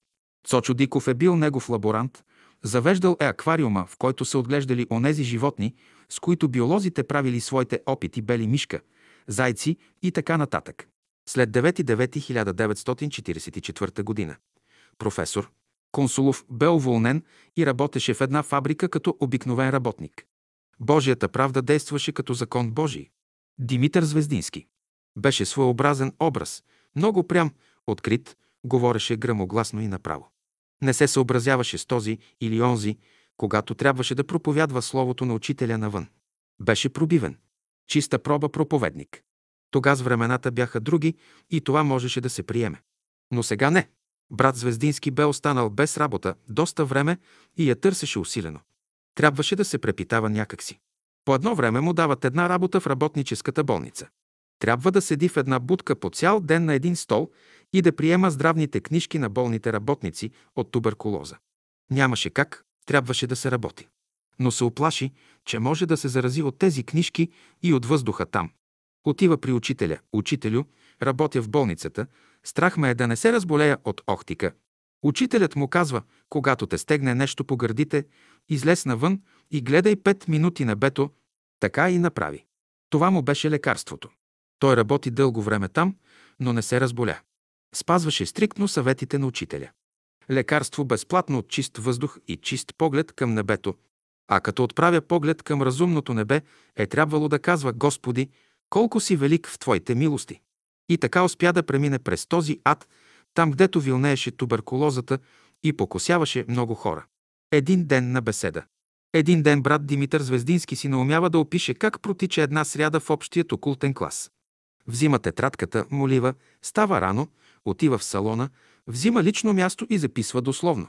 Цочо 0.47 0.73
Диков 0.73 1.07
е 1.07 1.13
бил 1.13 1.35
негов 1.35 1.69
лаборант, 1.69 2.23
Завеждал 2.65 3.17
е 3.19 3.25
аквариума, 3.25 3.85
в 3.85 3.97
който 3.97 4.25
са 4.25 4.39
отглеждали 4.39 4.87
онези 4.91 5.23
животни, 5.23 5.73
с 6.09 6.19
които 6.19 6.47
биолозите 6.47 7.03
правили 7.03 7.41
своите 7.41 7.79
опити 7.85 8.21
бели 8.21 8.47
мишка, 8.47 8.81
зайци 9.27 9.77
и 10.01 10.11
така 10.11 10.37
нататък. 10.37 10.89
След 11.29 11.49
9.9.1944 11.49 14.27
г. 14.27 14.37
професор 14.97 15.51
Консулов 15.91 16.45
бе 16.49 16.67
уволнен 16.67 17.23
и 17.57 17.65
работеше 17.65 18.13
в 18.13 18.21
една 18.21 18.43
фабрика 18.43 18.89
като 18.89 19.17
обикновен 19.19 19.69
работник. 19.69 20.25
Божията 20.79 21.29
правда 21.29 21.61
действаше 21.61 22.11
като 22.11 22.33
закон 22.33 22.71
Божий. 22.71 23.09
Димитър 23.59 24.03
Звездински. 24.03 24.67
Беше 25.17 25.45
своеобразен 25.45 26.13
образ, 26.19 26.63
много 26.95 27.27
прям, 27.27 27.51
открит, 27.87 28.37
говореше 28.63 29.17
грамогласно 29.17 29.81
и 29.81 29.87
направо. 29.87 30.31
Не 30.81 30.93
се 30.93 31.07
съобразяваше 31.07 31.77
с 31.77 31.85
този 31.85 32.17
или 32.41 32.61
онзи, 32.61 32.97
когато 33.37 33.75
трябваше 33.75 34.15
да 34.15 34.27
проповядва 34.27 34.81
словото 34.81 35.25
на 35.25 35.33
учителя 35.33 35.77
навън. 35.77 36.07
Беше 36.61 36.89
пробивен. 36.89 37.37
Чиста 37.87 38.19
проба 38.19 38.49
проповедник. 38.49 39.21
Тогава 39.71 40.03
времената 40.03 40.51
бяха 40.51 40.79
други 40.79 41.15
и 41.49 41.61
това 41.61 41.83
можеше 41.83 42.21
да 42.21 42.29
се 42.29 42.43
приеме. 42.43 42.81
Но 43.31 43.43
сега 43.43 43.71
не. 43.71 43.89
Брат 44.31 44.55
Звездински 44.55 45.11
бе 45.11 45.23
останал 45.23 45.69
без 45.69 45.97
работа 45.97 46.35
доста 46.49 46.85
време 46.85 47.17
и 47.57 47.69
я 47.69 47.75
търсеше 47.75 48.19
усилено. 48.19 48.59
Трябваше 49.15 49.55
да 49.55 49.65
се 49.65 49.77
препитава 49.77 50.29
някакси. 50.29 50.79
По 51.25 51.35
едно 51.35 51.55
време 51.55 51.81
му 51.81 51.93
дават 51.93 52.25
една 52.25 52.49
работа 52.49 52.79
в 52.79 52.87
работническата 52.87 53.63
болница. 53.63 54.07
Трябва 54.59 54.91
да 54.91 55.01
седи 55.01 55.29
в 55.29 55.37
една 55.37 55.59
будка 55.59 55.95
по 55.95 56.09
цял 56.09 56.39
ден 56.39 56.65
на 56.65 56.73
един 56.73 56.95
стол 56.95 57.31
и 57.73 57.81
да 57.81 57.95
приема 57.95 58.31
здравните 58.31 58.79
книжки 58.79 59.19
на 59.19 59.29
болните 59.29 59.73
работници 59.73 60.31
от 60.55 60.71
туберкулоза. 60.71 61.37
Нямаше 61.91 62.29
как, 62.29 62.65
трябваше 62.85 63.27
да 63.27 63.35
се 63.35 63.51
работи. 63.51 63.87
Но 64.39 64.51
се 64.51 64.63
оплаши, 64.63 65.11
че 65.45 65.59
може 65.59 65.85
да 65.85 65.97
се 65.97 66.07
зарази 66.07 66.43
от 66.43 66.57
тези 66.57 66.83
книжки 66.83 67.29
и 67.63 67.73
от 67.73 67.85
въздуха 67.85 68.25
там. 68.25 68.49
Отива 69.05 69.37
при 69.37 69.51
учителя. 69.51 69.97
Учителю, 70.13 70.63
работя 71.03 71.41
в 71.41 71.49
болницата. 71.49 72.07
Страх 72.43 72.77
ме 72.77 72.89
е 72.89 72.95
да 72.95 73.07
не 73.07 73.15
се 73.15 73.33
разболея 73.33 73.77
от 73.83 74.01
охтика. 74.07 74.51
Учителят 75.03 75.55
му 75.55 75.67
казва, 75.67 76.01
когато 76.29 76.67
те 76.67 76.77
стегне 76.77 77.15
нещо 77.15 77.45
по 77.45 77.57
гърдите, 77.57 78.05
излез 78.49 78.85
навън 78.85 79.21
и 79.51 79.61
гледай 79.61 79.95
пет 79.95 80.27
минути 80.27 80.65
на 80.65 80.75
бето, 80.75 81.09
така 81.59 81.89
и 81.89 81.97
направи. 81.97 82.45
Това 82.89 83.11
му 83.11 83.21
беше 83.21 83.49
лекарството. 83.49 84.09
Той 84.59 84.75
работи 84.75 85.11
дълго 85.11 85.41
време 85.41 85.69
там, 85.69 85.95
но 86.39 86.53
не 86.53 86.61
се 86.61 86.81
разболя. 86.81 87.19
Спазваше 87.75 88.25
стриктно 88.25 88.67
съветите 88.67 89.17
на 89.17 89.27
учителя. 89.27 89.69
Лекарство 90.31 90.85
безплатно 90.85 91.37
от 91.37 91.47
чист 91.47 91.77
въздух 91.77 92.17
и 92.27 92.37
чист 92.37 92.73
поглед 92.77 93.11
към 93.11 93.33
небето, 93.33 93.75
а 94.27 94.39
като 94.39 94.63
отправя 94.63 95.01
поглед 95.01 95.43
към 95.43 95.61
разумното 95.61 96.13
небе, 96.13 96.41
е 96.75 96.87
трябвало 96.87 97.27
да 97.27 97.39
казва 97.39 97.73
Господи, 97.73 98.29
колко 98.69 98.99
си 98.99 99.15
велик 99.15 99.47
в 99.47 99.59
Твоите 99.59 99.95
милости. 99.95 100.41
И 100.89 100.97
така 100.97 101.23
успя 101.23 101.53
да 101.53 101.63
премине 101.63 101.99
през 101.99 102.25
този 102.25 102.59
ад, 102.63 102.87
там 103.33 103.51
гдето 103.51 103.79
вилнееше 103.79 104.31
туберкулозата 104.31 105.19
и 105.63 105.73
покосяваше 105.73 106.45
много 106.47 106.75
хора. 106.75 107.05
Един 107.51 107.85
ден 107.85 108.11
на 108.11 108.21
беседа. 108.21 108.63
Един 109.13 109.43
ден 109.43 109.61
брат 109.61 109.85
Димитър 109.85 110.21
Звездински 110.21 110.75
си 110.75 110.87
наумява 110.87 111.29
да 111.29 111.39
опише 111.39 111.73
как 111.73 112.01
протича 112.01 112.41
една 112.41 112.65
сряда 112.65 112.99
в 112.99 113.09
общият 113.09 113.51
окултен 113.51 113.93
клас. 113.93 114.31
Взима 114.87 115.19
тетрадката, 115.19 115.85
молива, 115.91 116.33
става 116.61 117.01
рано, 117.01 117.27
отива 117.65 117.97
в 117.97 118.03
салона, 118.03 118.49
взима 118.87 119.23
лично 119.23 119.53
място 119.53 119.87
и 119.89 119.97
записва 119.97 120.41
дословно. 120.41 120.87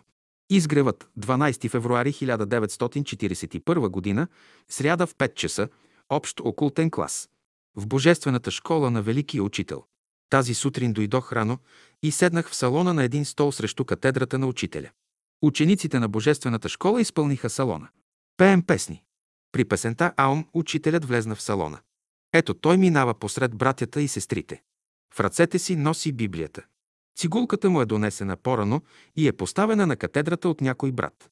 Изгревът 0.50 1.08
12 1.20 1.70
февруари 1.70 2.12
1941 2.12 4.16
г. 4.16 4.26
сряда 4.68 5.06
в 5.06 5.14
5 5.14 5.34
часа, 5.34 5.68
общ 6.08 6.40
окултен 6.40 6.90
клас. 6.90 7.28
В 7.76 7.86
Божествената 7.86 8.50
школа 8.50 8.90
на 8.90 9.02
Великия 9.02 9.42
учител. 9.42 9.84
Тази 10.30 10.54
сутрин 10.54 10.92
дойдох 10.92 11.32
рано 11.32 11.58
и 12.02 12.10
седнах 12.10 12.50
в 12.50 12.54
салона 12.54 12.94
на 12.94 13.04
един 13.04 13.24
стол 13.24 13.52
срещу 13.52 13.84
катедрата 13.84 14.38
на 14.38 14.46
учителя. 14.46 14.90
Учениците 15.42 15.98
на 15.98 16.08
Божествената 16.08 16.68
школа 16.68 17.00
изпълниха 17.00 17.50
салона. 17.50 17.88
Пеем 18.36 18.62
песни. 18.62 19.02
При 19.52 19.64
песента 19.64 20.12
Аум 20.16 20.46
учителят 20.54 21.04
влезна 21.04 21.34
в 21.34 21.42
салона. 21.42 21.78
Ето 22.32 22.54
той 22.54 22.76
минава 22.76 23.14
посред 23.14 23.54
братята 23.54 24.02
и 24.02 24.08
сестрите. 24.08 24.62
В 25.14 25.20
ръцете 25.20 25.58
си 25.58 25.76
носи 25.76 26.12
Библията. 26.12 26.62
Цигулката 27.16 27.70
му 27.70 27.80
е 27.80 27.86
донесена 27.86 28.36
порано 28.36 28.82
и 29.16 29.28
е 29.28 29.32
поставена 29.32 29.86
на 29.86 29.96
катедрата 29.96 30.48
от 30.48 30.60
някой 30.60 30.92
брат. 30.92 31.30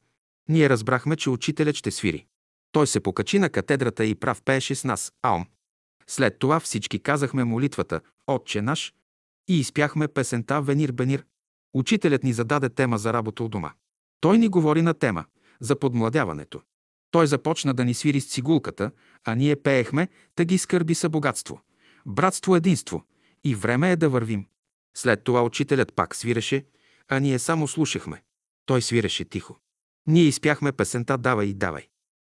Ние 0.49 0.69
разбрахме, 0.69 1.17
че 1.17 1.31
учителят 1.31 1.77
ще 1.77 1.91
свири. 1.91 2.27
Той 2.73 2.87
се 2.87 3.01
покачи 3.01 3.39
на 3.39 3.51
катедрата 3.51 4.05
и 4.05 4.15
прав 4.15 4.43
пееше 4.43 4.75
с 4.75 4.85
нас 4.85 5.13
Аум. 5.23 5.47
След 6.07 6.39
това 6.39 6.61
всички 6.61 6.99
казахме 6.99 7.45
молитвата 7.45 8.01
Отче 8.27 8.63
наш 8.63 8.95
и 9.49 9.61
изпяхме 9.61 10.09
песента 10.09 10.63
Венир 10.63 10.93
Бенир. 10.93 11.25
Учителят 11.75 12.25
ни 12.25 12.33
зададе 12.33 12.69
тема 12.69 12.99
за 12.99 13.13
работа 13.13 13.45
у 13.45 13.49
дома. 13.49 13.73
Той 14.21 14.39
ни 14.39 14.49
говори 14.49 14.83
на 14.83 14.95
тема 14.95 15.25
за 15.61 15.79
подмладяването. 15.79 16.63
Той 17.11 17.27
започна 17.27 17.75
да 17.75 17.85
ни 17.85 17.95
свири 17.95 18.21
с 18.21 18.29
цигулката, 18.29 18.91
а 19.25 19.35
ние 19.35 19.57
пеехме 19.57 20.09
«Тъги 20.35 20.59
скърби 20.59 20.95
са 20.95 21.09
богатство», 21.09 21.61
«Братство 22.07 22.57
единство» 22.57 23.05
и 23.45 23.55
«Време 23.55 23.93
е 23.93 23.97
да 23.97 24.09
вървим». 24.09 24.47
След 24.97 25.25
това 25.25 25.43
учителят 25.43 25.95
пак 25.95 26.17
свиреше, 26.17 26.65
а 27.09 27.19
ние 27.19 27.39
само 27.39 27.69
слушахме. 27.69 28.23
Той 28.67 28.83
свиреше 28.83 29.25
тихо. 29.25 29.57
Ние 30.07 30.23
изпяхме 30.23 30.73
песента 30.73 31.19
«Давай 31.19 31.47
и 31.47 31.55
давай». 31.55 31.89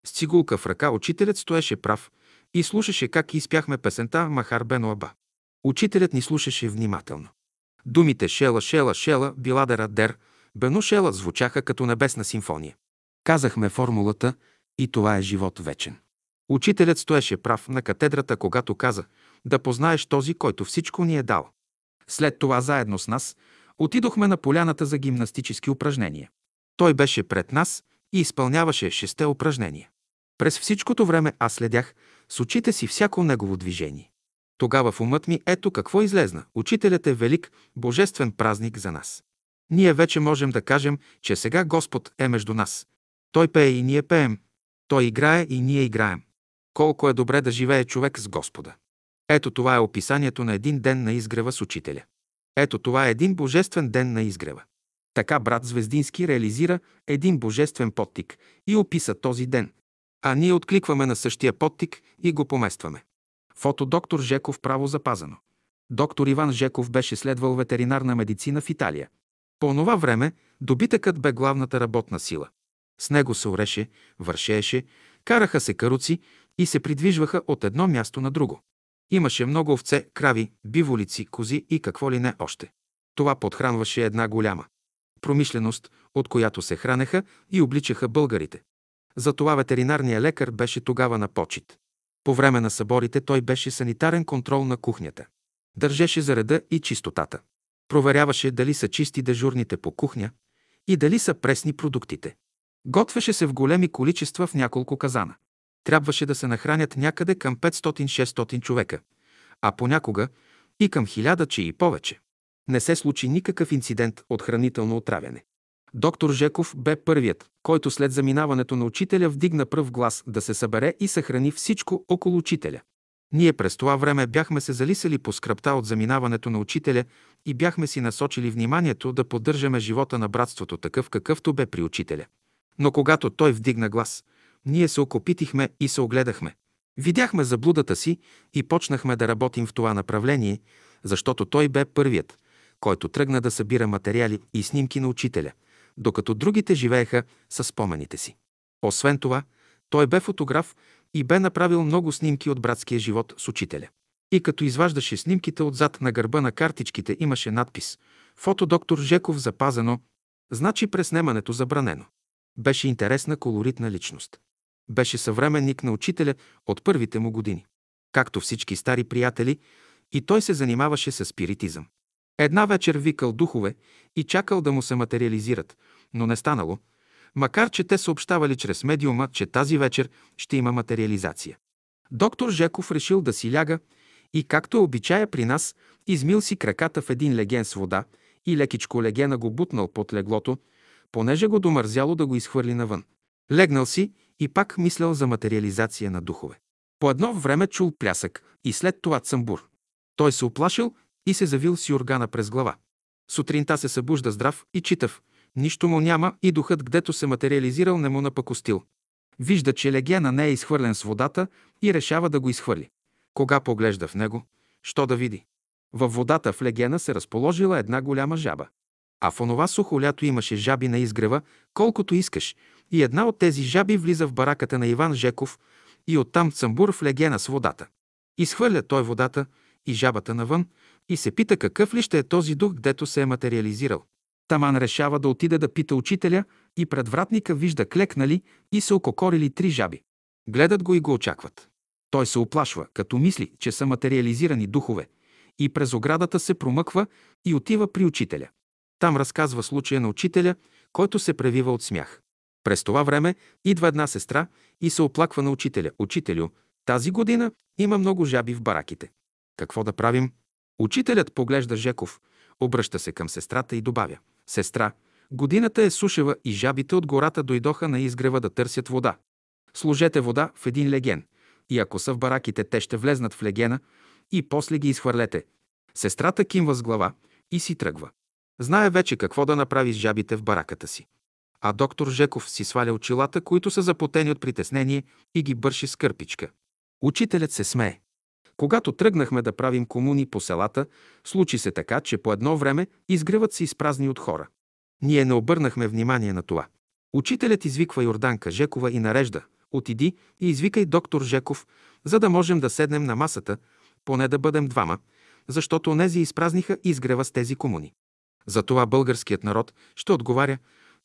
С 0.06 0.12
цигулка 0.12 0.58
в 0.58 0.66
ръка 0.66 0.92
учителят 0.92 1.38
стоеше 1.38 1.76
прав 1.76 2.12
и 2.54 2.64
слушаше 2.64 3.08
как 3.08 3.34
изпяхме 3.34 3.78
песента 3.78 4.30
«Махар 4.30 4.64
Бено 4.64 4.92
Аба». 4.92 5.12
Учителят 5.64 6.14
ни 6.14 6.22
слушаше 6.22 6.70
внимателно. 6.70 7.30
Думите 7.86 8.28
«Шела, 8.28 8.62
шела, 8.62 8.94
шела», 8.94 9.34
«Биладера, 9.38 9.88
дер», 9.88 10.18
«Бено 10.56 10.82
шела» 10.82 11.14
звучаха 11.14 11.62
като 11.62 11.86
небесна 11.86 12.24
симфония. 12.24 12.76
Казахме 13.24 13.70
формулата 13.70 14.34
и 14.78 14.88
това 14.88 15.18
е 15.18 15.22
живот 15.22 15.60
вечен. 15.60 15.98
Учителят 16.50 16.98
стоеше 16.98 17.38
прав 17.38 17.70
на 17.70 17.82
катедрата, 17.82 18.38
когато 18.38 18.76
каза 18.76 19.04
да 19.46 19.60
познаеш 19.60 20.06
този, 20.06 20.34
който 20.34 20.66
всичко 20.66 21.06
ни 21.06 21.18
е 21.18 21.24
дал. 21.24 21.50
След 22.10 22.40
това 22.40 22.62
заедно 22.62 23.00
с 23.00 23.08
нас 23.08 23.36
отидохме 23.78 24.28
на 24.28 24.38
поляната 24.38 24.86
за 24.86 24.98
гимнастически 24.98 25.70
упражнения. 25.70 26.30
Той 26.78 26.94
беше 26.94 27.24
пред 27.24 27.52
нас 27.52 27.84
и 28.14 28.20
изпълняваше 28.20 28.90
шесте 28.90 29.26
упражнения. 29.26 29.90
През 30.38 30.60
всичкото 30.60 31.06
време 31.06 31.34
аз 31.40 31.54
следях 31.54 31.96
с 32.30 32.40
очите 32.40 32.74
си 32.74 32.88
всяко 32.88 33.24
негово 33.24 33.58
движение. 33.58 34.12
Тогава 34.58 34.92
в 34.92 35.02
умът 35.02 35.28
ми 35.28 35.42
ето 35.46 35.72
какво 35.72 36.02
излезна. 36.02 36.46
Учителят 36.56 37.08
е 37.08 37.14
велик, 37.14 37.52
божествен 37.76 38.32
празник 38.32 38.78
за 38.78 38.92
нас. 38.92 39.24
Ние 39.70 39.94
вече 39.94 40.20
можем 40.20 40.50
да 40.50 40.62
кажем, 40.62 40.98
че 41.22 41.36
сега 41.36 41.66
Господ 41.66 42.12
е 42.18 42.28
между 42.28 42.54
нас. 42.54 42.88
Той 43.32 43.48
пее 43.48 43.70
и 43.70 43.84
ние 43.84 44.02
пеем. 44.02 44.40
Той 44.88 45.04
играе 45.04 45.48
и 45.50 45.62
ние 45.62 45.82
играем. 45.82 46.22
Колко 46.74 47.10
е 47.10 47.14
добре 47.14 47.42
да 47.42 47.52
живее 47.52 47.86
човек 47.86 48.20
с 48.20 48.28
Господа. 48.28 48.76
Ето 49.30 49.52
това 49.52 49.76
е 49.76 49.80
описанието 49.80 50.44
на 50.44 50.54
един 50.54 50.80
ден 50.80 51.04
на 51.04 51.14
изгрева 51.14 51.52
с 51.52 51.62
учителя. 51.62 52.04
Ето 52.56 52.80
това 52.80 53.08
е 53.08 53.12
един 53.12 53.36
божествен 53.36 53.90
ден 53.90 54.14
на 54.14 54.22
изгрева. 54.22 54.64
Така 55.14 55.40
брат 55.40 55.66
Звездински 55.66 56.28
реализира 56.28 56.80
един 57.08 57.40
божествен 57.40 57.92
подтик 57.92 58.38
и 58.68 58.76
описа 58.76 59.16
този 59.16 59.46
ден. 59.46 59.72
А 60.22 60.36
ние 60.36 60.54
откликваме 60.54 61.06
на 61.06 61.16
същия 61.16 61.54
подтик 61.54 62.02
и 62.24 62.32
го 62.32 62.46
поместваме. 62.46 63.04
Фото 63.56 63.86
доктор 63.86 64.20
Жеков 64.22 64.60
право 64.60 64.88
запазано. 64.88 65.36
Доктор 65.90 66.28
Иван 66.28 66.52
Жеков 66.52 66.92
беше 66.92 67.16
следвал 67.16 67.56
ветеринарна 67.56 68.16
медицина 68.16 68.62
в 68.62 68.70
Италия. 68.70 69.10
По 69.60 69.74
това 69.74 69.96
време 69.96 70.32
добитъкът 70.62 71.22
бе 71.22 71.32
главната 71.32 71.80
работна 71.80 72.20
сила. 72.20 72.50
С 73.00 73.10
него 73.10 73.34
се 73.34 73.48
ореше, 73.48 73.90
вършееше, 74.20 74.84
караха 75.26 75.60
се 75.60 75.74
каруци 75.74 76.20
и 76.58 76.66
се 76.66 76.80
придвижваха 76.80 77.42
от 77.48 77.64
едно 77.64 77.88
място 77.88 78.22
на 78.22 78.32
друго. 78.32 78.62
Имаше 79.12 79.46
много 79.46 79.74
овце, 79.74 80.10
крави, 80.14 80.52
биволици, 80.66 81.26
кози 81.26 81.66
и 81.70 81.80
какво 81.80 82.12
ли 82.12 82.20
не 82.20 82.34
още. 82.40 82.72
Това 83.16 83.36
подхранваше 83.36 84.06
една 84.06 84.28
голяма 84.28 84.66
промишленост, 85.22 85.92
от 86.16 86.28
която 86.28 86.62
се 86.62 86.76
хранеха 86.76 87.24
и 87.52 87.62
обличаха 87.62 88.08
българите. 88.08 88.62
Затова 89.16 89.56
ветеринарният 89.56 90.22
лекар 90.22 90.52
беше 90.52 90.82
тогава 90.82 91.18
на 91.18 91.28
почет. 91.28 91.78
По 92.24 92.34
време 92.34 92.60
на 92.60 92.70
съборите 92.70 93.22
той 93.22 93.42
беше 93.42 93.72
санитарен 93.72 94.26
контрол 94.26 94.66
на 94.66 94.78
кухнята. 94.78 95.26
Държеше 95.78 96.22
за 96.22 96.36
реда 96.36 96.62
и 96.72 96.80
чистотата. 96.80 97.40
Проверяваше 97.88 98.52
дали 98.52 98.74
са 98.74 98.88
чисти 98.88 99.22
дежурните 99.22 99.78
по 99.78 99.92
кухня 99.92 100.32
и 100.88 100.98
дали 100.98 101.20
са 101.20 101.34
пресни 101.34 101.74
продуктите. 101.74 102.36
Готвеше 102.86 103.34
се 103.34 103.46
в 103.46 103.54
големи 103.54 103.88
количества 103.88 104.48
в 104.48 104.54
няколко 104.54 104.98
казана. 104.98 105.36
Трябваше 105.88 106.26
да 106.26 106.36
се 106.36 106.48
нахранят 106.48 106.98
някъде 106.98 107.36
към 107.36 107.56
500-600 107.56 108.62
човека, 108.62 109.00
а 109.62 109.72
понякога 109.72 110.28
и 110.80 110.90
към 110.90 111.08
хиляда, 111.08 111.46
че 111.46 111.62
и 111.62 111.74
повече. 111.74 112.20
Не 112.68 112.80
се 112.80 112.96
случи 112.96 113.30
никакъв 113.30 113.72
инцидент 113.72 114.22
от 114.30 114.42
хранително 114.42 114.98
отравяне. 114.98 115.44
Доктор 115.94 116.32
Жеков 116.32 116.74
бе 116.78 116.96
първият, 116.96 117.46
който 117.64 117.92
след 117.92 118.12
заминаването 118.12 118.76
на 118.76 118.86
учителя 118.86 119.30
вдигна 119.30 119.66
пръв 119.66 119.92
глас 119.92 120.24
да 120.28 120.42
се 120.42 120.54
събере 120.54 120.94
и 121.00 121.08
съхрани 121.08 121.52
всичко 121.52 122.06
около 122.08 122.38
учителя. 122.38 122.82
Ние 123.34 123.54
през 123.54 123.78
това 123.78 123.96
време 123.96 124.28
бяхме 124.28 124.62
се 124.62 124.74
залисали 124.74 125.18
по 125.18 125.34
скръпта 125.34 125.74
от 125.74 125.86
заминаването 125.86 126.50
на 126.50 126.60
учителя 126.60 127.04
и 127.46 127.54
бяхме 127.54 127.88
си 127.88 128.02
насочили 128.02 128.52
вниманието 128.52 129.14
да 129.14 129.24
поддържаме 129.24 129.80
живота 129.80 130.20
на 130.20 130.30
братството 130.30 130.78
такъв 130.78 131.10
какъвто 131.10 131.54
бе 131.54 131.66
при 131.66 131.82
учителя. 131.82 132.26
Но 132.80 132.92
когато 132.92 133.30
той 133.30 133.52
вдигна 133.52 133.90
глас, 133.90 134.24
ние 134.68 134.88
се 134.88 135.02
окопитихме 135.02 135.70
и 135.80 135.88
се 135.88 136.02
огледахме. 136.02 136.56
Видяхме 136.98 137.44
заблудата 137.44 137.96
си 137.96 138.20
и 138.54 138.64
почнахме 138.64 139.16
да 139.16 139.28
работим 139.28 139.66
в 139.66 139.74
това 139.74 139.94
направление, 139.94 140.60
защото 141.04 141.46
той 141.46 141.70
бе 141.70 141.86
първият, 141.86 142.38
който 142.80 143.08
тръгна 143.08 143.42
да 143.42 143.52
събира 143.52 143.88
материали 143.88 144.40
и 144.54 144.64
снимки 144.64 145.00
на 145.00 145.08
учителя, 145.08 145.52
докато 145.98 146.34
другите 146.34 146.76
живееха 146.76 147.24
със 147.50 147.68
спомените 147.68 148.18
си. 148.18 148.36
Освен 148.82 149.18
това, 149.18 149.44
той 149.90 150.08
бе 150.08 150.20
фотограф 150.20 150.76
и 151.14 151.24
бе 151.24 151.40
направил 151.40 151.84
много 151.84 152.12
снимки 152.12 152.50
от 152.50 152.62
братския 152.62 153.00
живот 153.00 153.34
с 153.38 153.48
учителя. 153.48 153.88
И 154.32 154.44
като 154.44 154.64
изваждаше 154.64 155.18
снимките 155.18 155.64
отзад 155.64 156.02
на 156.02 156.12
гърба 156.12 156.42
на 156.42 156.52
картичките 156.52 157.18
имаше 157.20 157.52
надпис 157.52 158.00
«Фото 158.36 158.66
доктор 158.66 159.00
Жеков 159.00 159.38
запазено», 159.38 160.00
значи 160.52 160.88
преснемането 160.88 161.54
забранено. 161.54 162.06
Беше 162.58 162.88
интересна 162.88 163.38
колоритна 163.38 163.92
личност. 163.92 164.40
Беше 164.90 165.18
съвременник 165.18 165.84
на 165.84 165.92
учителя 165.92 166.36
от 166.68 166.84
първите 166.84 167.20
му 167.20 167.32
години. 167.32 167.66
Както 168.12 168.40
всички 168.40 168.76
стари 168.76 169.04
приятели, 169.04 169.60
и 170.12 170.22
той 170.22 170.42
се 170.42 170.54
занимаваше 170.54 171.12
с 171.12 171.26
спиритизъм. 171.26 171.86
Една 172.38 172.66
вечер 172.66 172.98
викал 172.98 173.34
духове 173.34 173.76
и 174.16 174.24
чакал 174.24 174.62
да 174.62 174.72
му 174.72 174.82
се 174.82 174.96
материализират, 174.96 175.78
но 176.14 176.28
не 176.28 176.36
станало, 176.36 176.78
макар 177.36 177.70
че 177.70 177.84
те 177.84 177.98
съобщавали 177.98 178.56
чрез 178.56 178.84
медиума, 178.84 179.28
че 179.32 179.46
тази 179.46 179.78
вечер 179.78 180.10
ще 180.38 180.58
има 180.58 180.72
материализация. 180.72 181.58
Доктор 182.12 182.52
Жеков 182.52 182.92
решил 182.92 183.22
да 183.22 183.34
си 183.34 183.52
ляга 183.52 183.80
и, 184.34 184.44
както 184.44 184.78
е 184.78 184.80
обичая 184.80 185.28
при 185.32 185.46
нас, 185.46 185.76
измил 186.08 186.42
си 186.42 186.56
краката 186.56 187.02
в 187.02 187.10
един 187.10 187.36
леген 187.36 187.66
с 187.66 187.74
вода 187.74 188.04
и 188.46 188.58
лекичко 188.58 189.04
легена 189.04 189.38
го 189.38 189.52
бутнал 189.52 189.88
под 189.88 190.14
леглото, 190.14 190.58
понеже 191.12 191.48
го 191.48 191.60
домързяло 191.60 192.16
да 192.16 192.26
го 192.26 192.36
изхвърли 192.36 192.74
навън. 192.74 193.04
Легнал 193.52 193.86
си 193.86 194.12
и 194.40 194.48
пак 194.48 194.78
мислял 194.78 195.14
за 195.14 195.28
материализация 195.28 196.12
на 196.12 196.22
духове. 196.22 196.60
По 197.00 197.12
едно 197.12 197.34
време 197.34 197.68
чул 197.68 197.94
плясък 198.00 198.44
и 198.64 198.74
след 198.74 199.02
това 199.02 199.20
цъмбур. 199.20 199.68
Той 200.16 200.32
се 200.32 200.46
оплашил 200.46 200.96
и 201.26 201.34
се 201.34 201.46
завил 201.46 201.78
си 201.78 201.94
органа 201.94 202.28
през 202.28 202.50
глава. 202.50 202.76
Сутринта 203.32 203.78
се 203.78 203.90
събужда 203.90 204.32
здрав 204.32 204.66
и 204.74 204.82
читав. 204.82 205.22
Нищо 205.56 205.88
му 205.88 206.00
няма 206.00 206.34
и 206.42 206.52
духът, 206.52 206.84
гдето 206.84 207.14
се 207.14 207.28
материализирал, 207.28 207.98
не 207.98 208.10
му 208.10 208.22
напакостил. 208.22 208.84
Вижда, 209.40 209.74
че 209.74 209.92
легена 209.92 210.32
не 210.32 210.46
е 210.46 210.52
изхвърлен 210.52 210.96
с 210.96 211.04
водата 211.04 211.48
и 211.82 211.94
решава 211.94 212.30
да 212.30 212.40
го 212.40 212.50
изхвърли. 212.50 212.90
Кога 213.34 213.60
поглежда 213.60 214.08
в 214.08 214.16
него, 214.16 214.44
що 214.82 215.06
да 215.06 215.16
види? 215.16 215.46
Във 215.94 216.14
водата 216.14 216.54
в 216.54 216.62
легена 216.62 217.00
се 217.00 217.16
разположила 217.16 217.80
една 217.80 218.02
голяма 218.02 218.38
жаба. 218.38 218.68
А 219.22 219.32
в 219.32 219.42
онова 219.42 219.68
сухо 219.68 220.02
лято 220.02 220.26
имаше 220.26 220.56
жаби 220.56 220.88
на 220.88 220.98
изгрева, 220.98 221.42
колкото 221.74 222.16
искаш, 222.16 222.56
и 222.92 223.04
една 223.04 223.26
от 223.26 223.40
тези 223.40 223.64
жаби 223.64 223.98
влиза 223.98 224.28
в 224.28 224.34
бараката 224.34 224.80
на 224.80 224.88
Иван 224.88 225.14
Жеков 225.14 225.60
и 226.08 226.18
оттам 226.18 226.52
цъмбур 226.52 226.92
в 226.92 227.04
легена 227.04 227.40
с 227.40 227.48
водата. 227.48 227.88
Изхвърля 228.38 228.82
той 228.82 229.04
водата 229.04 229.46
и 229.86 229.94
жабата 229.94 230.36
навън 230.36 230.66
и 231.10 231.18
се 231.18 231.32
пита 231.32 231.58
какъв 231.58 231.94
ли 231.94 232.02
ще 232.02 232.20
е 232.20 232.24
този 232.24 232.56
дух, 232.56 232.74
дето 232.74 233.06
се 233.06 233.22
е 233.22 233.26
материализирал. 233.26 234.04
Таман 234.48 234.78
решава 234.78 235.20
да 235.20 235.30
отиде 235.30 235.58
да 235.58 235.74
пита 235.74 235.96
учителя 235.96 236.44
и 236.78 236.86
пред 236.86 237.10
вратника 237.10 237.56
вижда 237.56 237.86
клекнали 237.86 238.42
и 238.72 238.82
се 238.82 238.94
ококорили 238.94 239.50
три 239.50 239.70
жаби. 239.70 240.02
Гледат 240.50 240.84
го 240.84 240.96
и 240.96 241.00
го 241.00 241.14
очакват. 241.14 241.70
Той 242.12 242.26
се 242.26 242.40
оплашва, 242.40 242.88
като 242.94 243.18
мисли, 243.18 243.52
че 243.60 243.72
са 243.72 243.86
материализирани 243.86 244.68
духове, 244.68 245.08
и 245.60 245.70
през 245.70 245.94
оградата 245.94 246.40
се 246.40 246.54
промъква 246.54 247.08
и 247.46 247.56
отива 247.56 247.94
при 247.94 248.06
учителя. 248.06 248.48
Там 249.00 249.18
разказва 249.18 249.64
случая 249.64 250.02
на 250.02 250.10
учителя, 250.10 250.56
който 250.94 251.20
се 251.20 251.34
превива 251.34 251.72
от 251.72 251.84
смях. 251.84 252.22
През 252.64 252.84
това 252.84 253.04
време 253.04 253.36
идва 253.66 253.88
една 253.88 254.08
сестра 254.08 254.48
и 254.82 254.90
се 254.90 255.02
оплаква 255.02 255.44
на 255.44 255.52
учителя. 255.52 255.92
Учителю, 256.00 256.48
тази 256.86 257.12
година 257.12 257.52
има 257.78 257.98
много 257.98 258.26
жаби 258.26 258.54
в 258.54 258.62
бараките. 258.62 259.12
Какво 259.58 259.84
да 259.84 259.94
правим? 259.94 260.32
Учителят 260.80 261.34
поглежда 261.34 261.76
Жеков, 261.76 262.20
обръща 262.60 263.00
се 263.00 263.12
към 263.12 263.30
сестрата 263.30 263.76
и 263.76 263.82
добавя. 263.82 264.18
Сестра, 264.50 264.92
годината 265.32 265.82
е 265.82 265.90
сушева 265.90 266.36
и 266.44 266.52
жабите 266.52 266.96
от 266.96 267.06
гората 267.06 267.44
дойдоха 267.44 267.88
на 267.88 268.00
изгрева 268.00 268.42
да 268.42 268.50
търсят 268.50 268.88
вода. 268.88 269.18
Сложете 269.74 270.22
вода 270.22 270.52
в 270.56 270.66
един 270.66 270.90
леген 270.90 271.24
и 271.70 271.80
ако 271.80 272.00
са 272.00 272.14
в 272.14 272.18
бараките, 272.18 272.64
те 272.64 272.80
ще 272.82 272.98
влезнат 272.98 273.34
в 273.34 273.44
легена 273.44 273.80
и 274.32 274.50
после 274.50 274.78
ги 274.78 274.90
изхвърлете. 274.90 275.46
Сестрата 275.96 276.46
кимва 276.46 276.76
с 276.76 276.84
глава 276.84 277.14
и 277.52 277.60
си 277.60 277.76
тръгва. 277.76 278.10
Знае 278.60 278.90
вече 278.90 279.18
какво 279.18 279.46
да 279.46 279.56
направи 279.56 279.94
с 279.94 279.98
жабите 279.98 280.36
в 280.36 280.44
бараката 280.44 280.88
си. 280.88 281.08
А 281.62 281.74
доктор 281.74 282.10
Жеков 282.10 282.50
си 282.50 282.64
сваля 282.64 282.94
очилата, 282.94 283.42
които 283.42 283.72
са 283.72 283.82
запотени 283.82 284.32
от 284.32 284.42
притеснение 284.42 285.04
и 285.36 285.44
ги 285.44 285.56
бърши 285.56 285.88
с 285.88 285.96
кърпичка. 285.96 286.48
Учителят 287.02 287.52
се 287.52 287.64
смее. 287.64 288.00
Когато 288.58 288.92
тръгнахме 288.92 289.42
да 289.42 289.56
правим 289.56 289.86
комуни 289.86 290.26
по 290.26 290.40
селата, 290.40 290.86
случи 291.24 291.58
се 291.58 291.72
така, 291.72 292.02
че 292.02 292.18
по 292.18 292.34
едно 292.34 292.58
време 292.58 292.88
изгревът 293.10 293.54
се 293.54 293.64
изпразни 293.64 294.10
от 294.10 294.20
хора. 294.20 294.48
Ние 295.02 295.26
не 295.26 295.34
обърнахме 295.34 295.88
внимание 295.88 296.34
на 296.34 296.44
това. 296.44 296.68
Учителят 297.14 297.66
извиква 297.66 298.04
Йорданка 298.04 298.52
Жекова 298.52 298.92
и 298.92 299.00
нарежда 299.00 299.44
«Отиди 299.72 300.16
и 300.40 300.50
извикай 300.50 300.86
доктор 300.86 301.24
Жеков, 301.24 301.68
за 302.06 302.20
да 302.20 302.30
можем 302.30 302.60
да 302.60 302.70
седнем 302.70 303.04
на 303.04 303.16
масата, 303.16 303.58
поне 304.06 304.28
да 304.28 304.40
бъдем 304.40 304.68
двама, 304.68 304.98
защото 305.48 305.92
онези 305.92 306.20
изпразниха 306.20 306.78
изгрева 306.84 307.26
с 307.26 307.32
тези 307.32 307.56
комуни». 307.56 307.94
Затова 308.48 308.86
българският 308.86 309.44
народ 309.44 309.74
ще 309.96 310.12
отговаря, 310.12 310.58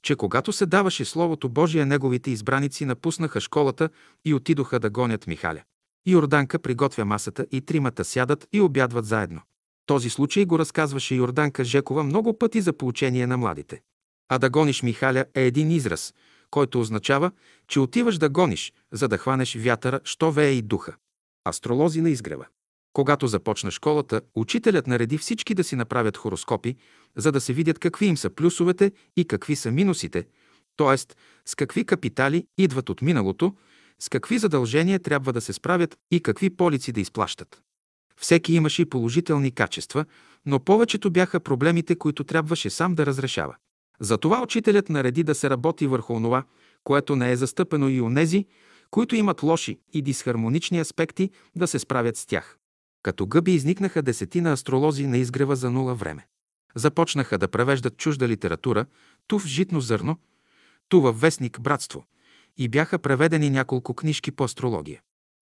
че 0.02 0.16
когато 0.16 0.52
се 0.52 0.66
даваше 0.66 1.04
Словото 1.04 1.48
Божие, 1.48 1.84
неговите 1.84 2.30
избраници 2.30 2.84
напуснаха 2.84 3.40
школата 3.40 3.88
и 4.24 4.34
отидоха 4.34 4.80
да 4.80 4.90
гонят 4.90 5.26
Михаля. 5.26 5.62
Йорданка 6.06 6.58
приготвя 6.58 7.04
масата 7.04 7.46
и 7.50 7.60
тримата 7.60 8.04
сядат 8.04 8.48
и 8.52 8.60
обядват 8.60 9.04
заедно. 9.04 9.40
Този 9.86 10.10
случай 10.10 10.44
го 10.44 10.58
разказваше 10.58 11.14
Йорданка 11.14 11.64
Жекова 11.64 12.02
много 12.02 12.38
пъти 12.38 12.60
за 12.60 12.72
поучение 12.72 13.26
на 13.26 13.36
младите. 13.36 13.82
А 14.28 14.38
да 14.38 14.50
гониш 14.50 14.82
Михаля 14.82 15.24
е 15.34 15.46
един 15.46 15.70
израз, 15.70 16.14
който 16.50 16.80
означава, 16.80 17.30
че 17.68 17.80
отиваш 17.80 18.18
да 18.18 18.28
гониш, 18.28 18.72
за 18.92 19.08
да 19.08 19.18
хванеш 19.18 19.56
вятъра, 19.56 20.00
що 20.04 20.30
вее 20.30 20.50
и 20.50 20.62
духа. 20.62 20.96
Астролози 21.48 22.00
на 22.00 22.10
изгрева. 22.10 22.46
Когато 22.92 23.26
започна 23.26 23.70
школата, 23.70 24.20
учителят 24.34 24.86
нареди 24.86 25.18
всички 25.18 25.54
да 25.54 25.64
си 25.64 25.76
направят 25.76 26.16
хороскопи, 26.16 26.76
за 27.16 27.32
да 27.32 27.40
се 27.40 27.52
видят 27.52 27.78
какви 27.78 28.06
им 28.06 28.16
са 28.16 28.30
плюсовете 28.30 28.92
и 29.16 29.24
какви 29.24 29.56
са 29.56 29.70
минусите, 29.70 30.26
т.е. 30.76 30.96
с 31.46 31.54
какви 31.54 31.84
капитали 31.84 32.46
идват 32.58 32.90
от 32.90 33.02
миналото, 33.02 33.54
с 33.98 34.08
какви 34.08 34.38
задължения 34.38 34.98
трябва 34.98 35.32
да 35.32 35.40
се 35.40 35.52
справят 35.52 35.96
и 36.10 36.20
какви 36.20 36.50
полици 36.50 36.92
да 36.92 37.00
изплащат. 37.00 37.62
Всеки 38.16 38.54
имаше 38.54 38.82
и 38.82 38.88
положителни 38.88 39.50
качества, 39.50 40.04
но 40.46 40.60
повечето 40.60 41.10
бяха 41.10 41.40
проблемите, 41.40 41.96
които 41.96 42.24
трябваше 42.24 42.70
сам 42.70 42.94
да 42.94 43.06
разрешава. 43.06 43.56
Затова 44.00 44.42
учителят 44.42 44.88
нареди 44.88 45.22
да 45.22 45.34
се 45.34 45.50
работи 45.50 45.86
върху 45.86 46.12
онова, 46.12 46.44
което 46.84 47.16
не 47.16 47.32
е 47.32 47.36
застъпено 47.36 47.88
и 47.88 48.00
онези, 48.00 48.46
които 48.90 49.16
имат 49.16 49.42
лоши 49.42 49.78
и 49.92 50.02
дисхармонични 50.02 50.80
аспекти, 50.80 51.30
да 51.56 51.66
се 51.66 51.78
справят 51.78 52.16
с 52.16 52.26
тях. 52.26 52.58
Като 53.02 53.26
гъби 53.26 53.52
изникнаха 53.52 54.02
десетина 54.02 54.52
астролози 54.52 55.06
на 55.06 55.18
изгрева 55.18 55.56
за 55.56 55.70
нула 55.70 55.94
време. 55.94 56.26
Започнаха 56.74 57.38
да 57.38 57.48
превеждат 57.48 57.96
чужда 57.96 58.28
литература, 58.28 58.86
ту 59.26 59.38
в 59.38 59.46
житно 59.46 59.80
зърно, 59.80 60.16
ту 60.88 61.00
във 61.00 61.20
вестник 61.20 61.60
Братство, 61.60 62.04
и 62.58 62.68
бяха 62.68 62.98
преведени 62.98 63.50
няколко 63.50 63.94
книжки 63.94 64.30
по 64.30 64.44
астрология. 64.44 65.00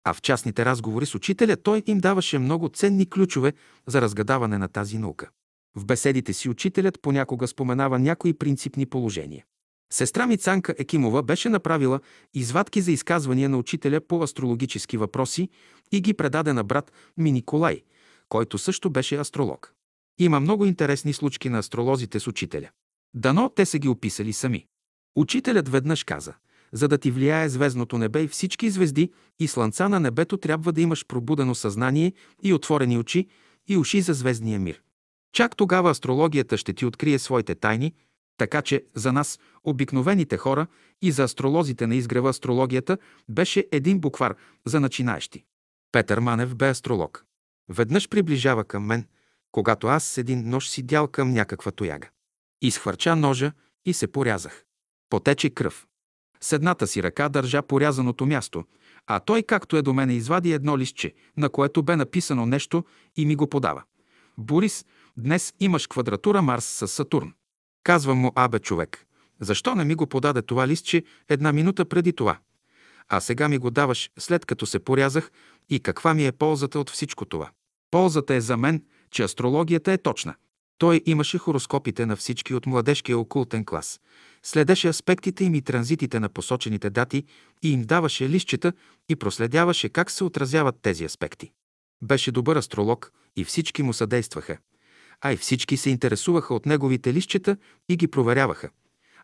А 0.04 0.14
в 0.14 0.22
частните 0.22 0.64
разговори 0.64 1.06
с 1.06 1.14
учителя 1.14 1.56
той 1.56 1.82
им 1.86 1.98
даваше 1.98 2.38
много 2.38 2.68
ценни 2.68 3.06
ключове 3.10 3.52
за 3.86 4.02
разгадаване 4.02 4.58
на 4.58 4.68
тази 4.68 4.98
наука. 4.98 5.28
В 5.74 5.84
беседите 5.84 6.32
си 6.32 6.48
учителят 6.48 6.98
понякога 7.02 7.48
споменава 7.48 7.98
някои 7.98 8.32
принципни 8.32 8.86
положения. 8.86 9.44
Сестра 9.92 10.26
ми 10.26 10.36
Цанка 10.36 10.74
Екимова 10.78 11.22
беше 11.22 11.48
направила 11.48 12.00
извадки 12.34 12.80
за 12.80 12.92
изказвания 12.92 13.48
на 13.48 13.58
учителя 13.58 14.00
по 14.00 14.22
астрологически 14.22 14.96
въпроси 14.96 15.48
и 15.92 16.00
ги 16.00 16.14
предаде 16.14 16.52
на 16.52 16.64
брат 16.64 16.92
ми 17.16 17.32
Николай, 17.32 17.82
който 18.28 18.58
също 18.58 18.90
беше 18.90 19.16
астролог. 19.16 19.72
Има 20.18 20.40
много 20.40 20.64
интересни 20.64 21.12
случки 21.12 21.48
на 21.48 21.58
астролозите 21.58 22.20
с 22.20 22.26
учителя. 22.26 22.68
Дано 23.14 23.50
те 23.56 23.66
са 23.66 23.78
ги 23.78 23.88
описали 23.88 24.32
сами. 24.32 24.66
Учителят 25.16 25.68
веднъж 25.68 26.04
каза, 26.04 26.34
за 26.72 26.88
да 26.88 26.98
ти 26.98 27.10
влияе 27.10 27.48
звездното 27.48 27.98
небе 27.98 28.22
и 28.22 28.28
всички 28.28 28.70
звезди 28.70 29.12
и 29.38 29.48
слънца 29.48 29.88
на 29.88 30.00
небето 30.00 30.36
трябва 30.36 30.72
да 30.72 30.80
имаш 30.80 31.06
пробудено 31.06 31.54
съзнание 31.54 32.12
и 32.42 32.52
отворени 32.52 32.98
очи 32.98 33.26
и 33.68 33.76
уши 33.76 34.00
за 34.00 34.14
звездния 34.14 34.60
мир. 34.60 34.82
Чак 35.32 35.56
тогава 35.56 35.90
астрологията 35.90 36.56
ще 36.56 36.72
ти 36.72 36.86
открие 36.86 37.18
своите 37.18 37.54
тайни 37.54 37.92
Така 38.36 38.62
че 38.62 38.84
за 38.94 39.12
нас, 39.12 39.38
обикновените 39.64 40.36
хора 40.36 40.66
и 41.02 41.12
за 41.12 41.22
астролозите 41.22 41.86
на 41.86 41.94
изгрева 41.94 42.30
астрологията 42.30 42.98
беше 43.28 43.66
един 43.72 44.00
буквар 44.00 44.36
за 44.64 44.80
начинаещи. 44.80 45.44
Петър 45.92 46.20
Манев 46.20 46.54
бе 46.54 46.68
астролог. 46.68 47.24
Веднъж 47.68 48.08
приближава 48.08 48.64
към 48.64 48.84
мен, 48.84 49.06
когато 49.52 49.86
аз 49.86 50.04
с 50.04 50.18
един 50.18 50.48
нож 50.48 50.68
си 50.68 50.82
дял 50.82 51.08
към 51.08 51.32
някаква 51.32 51.70
тояга. 51.70 52.08
Изхвърча 52.62 53.16
ножа 53.16 53.52
и 53.84 53.92
се 53.92 54.06
порязах. 54.06 54.64
Потече 55.10 55.50
кръв. 55.50 55.86
С 56.40 56.52
едната 56.52 56.86
си 56.86 57.02
ръка 57.02 57.28
държа 57.28 57.62
порязаното 57.62 58.26
място, 58.26 58.64
а 59.06 59.20
той, 59.20 59.42
както 59.42 59.76
е 59.76 59.82
до 59.82 59.92
мене, 59.92 60.14
извади 60.14 60.52
едно 60.52 60.78
листче, 60.78 61.14
на 61.36 61.48
което 61.48 61.82
бе 61.82 61.96
написано 61.96 62.46
нещо 62.46 62.84
и 63.16 63.26
ми 63.26 63.36
го 63.36 63.46
подава. 63.46 63.82
Борис, 64.38 64.84
днес 65.16 65.54
имаш 65.60 65.86
квадратура 65.86 66.42
Марс 66.42 66.64
с 66.64 66.88
Сатурн. 66.88 67.34
Казвам 67.86 68.18
му, 68.18 68.32
абе 68.34 68.58
човек, 68.58 69.06
защо 69.40 69.74
не 69.74 69.84
ми 69.84 69.94
го 69.94 70.06
подаде 70.06 70.42
това 70.42 70.68
листче 70.68 71.02
една 71.28 71.52
минута 71.52 71.84
преди 71.84 72.12
това? 72.12 72.38
А 73.08 73.20
сега 73.20 73.48
ми 73.48 73.58
го 73.58 73.70
даваш, 73.70 74.10
след 74.18 74.46
като 74.46 74.66
се 74.66 74.78
порязах 74.78 75.30
и 75.68 75.80
каква 75.80 76.14
ми 76.14 76.26
е 76.26 76.32
ползата 76.32 76.80
от 76.80 76.90
всичко 76.90 77.24
това? 77.24 77.50
Ползата 77.90 78.34
е 78.34 78.40
за 78.40 78.56
мен, 78.56 78.84
че 79.10 79.22
астрологията 79.22 79.92
е 79.92 79.98
точна. 79.98 80.34
Той 80.78 81.02
имаше 81.06 81.38
хороскопите 81.38 82.06
на 82.06 82.16
всички 82.16 82.54
от 82.54 82.66
младежкия 82.66 83.18
окултен 83.18 83.64
клас. 83.64 84.00
Следеше 84.42 84.88
аспектите 84.88 85.44
им 85.44 85.54
и 85.54 85.62
транзитите 85.62 86.20
на 86.20 86.28
посочените 86.28 86.90
дати 86.90 87.24
и 87.62 87.72
им 87.72 87.82
даваше 87.82 88.28
лищчета 88.28 88.72
и 89.08 89.16
проследяваше 89.16 89.88
как 89.88 90.10
се 90.10 90.24
отразяват 90.24 90.76
тези 90.82 91.04
аспекти. 91.04 91.52
Беше 92.02 92.32
добър 92.32 92.56
астролог 92.56 93.12
и 93.36 93.44
всички 93.44 93.82
му 93.82 93.92
съдействаха. 93.92 94.58
А 95.20 95.32
и 95.32 95.36
всички 95.36 95.76
се 95.76 95.90
интересуваха 95.90 96.54
от 96.54 96.66
неговите 96.66 97.12
лищчета 97.12 97.56
и 97.88 97.96
ги 97.96 98.08
проверяваха. 98.08 98.70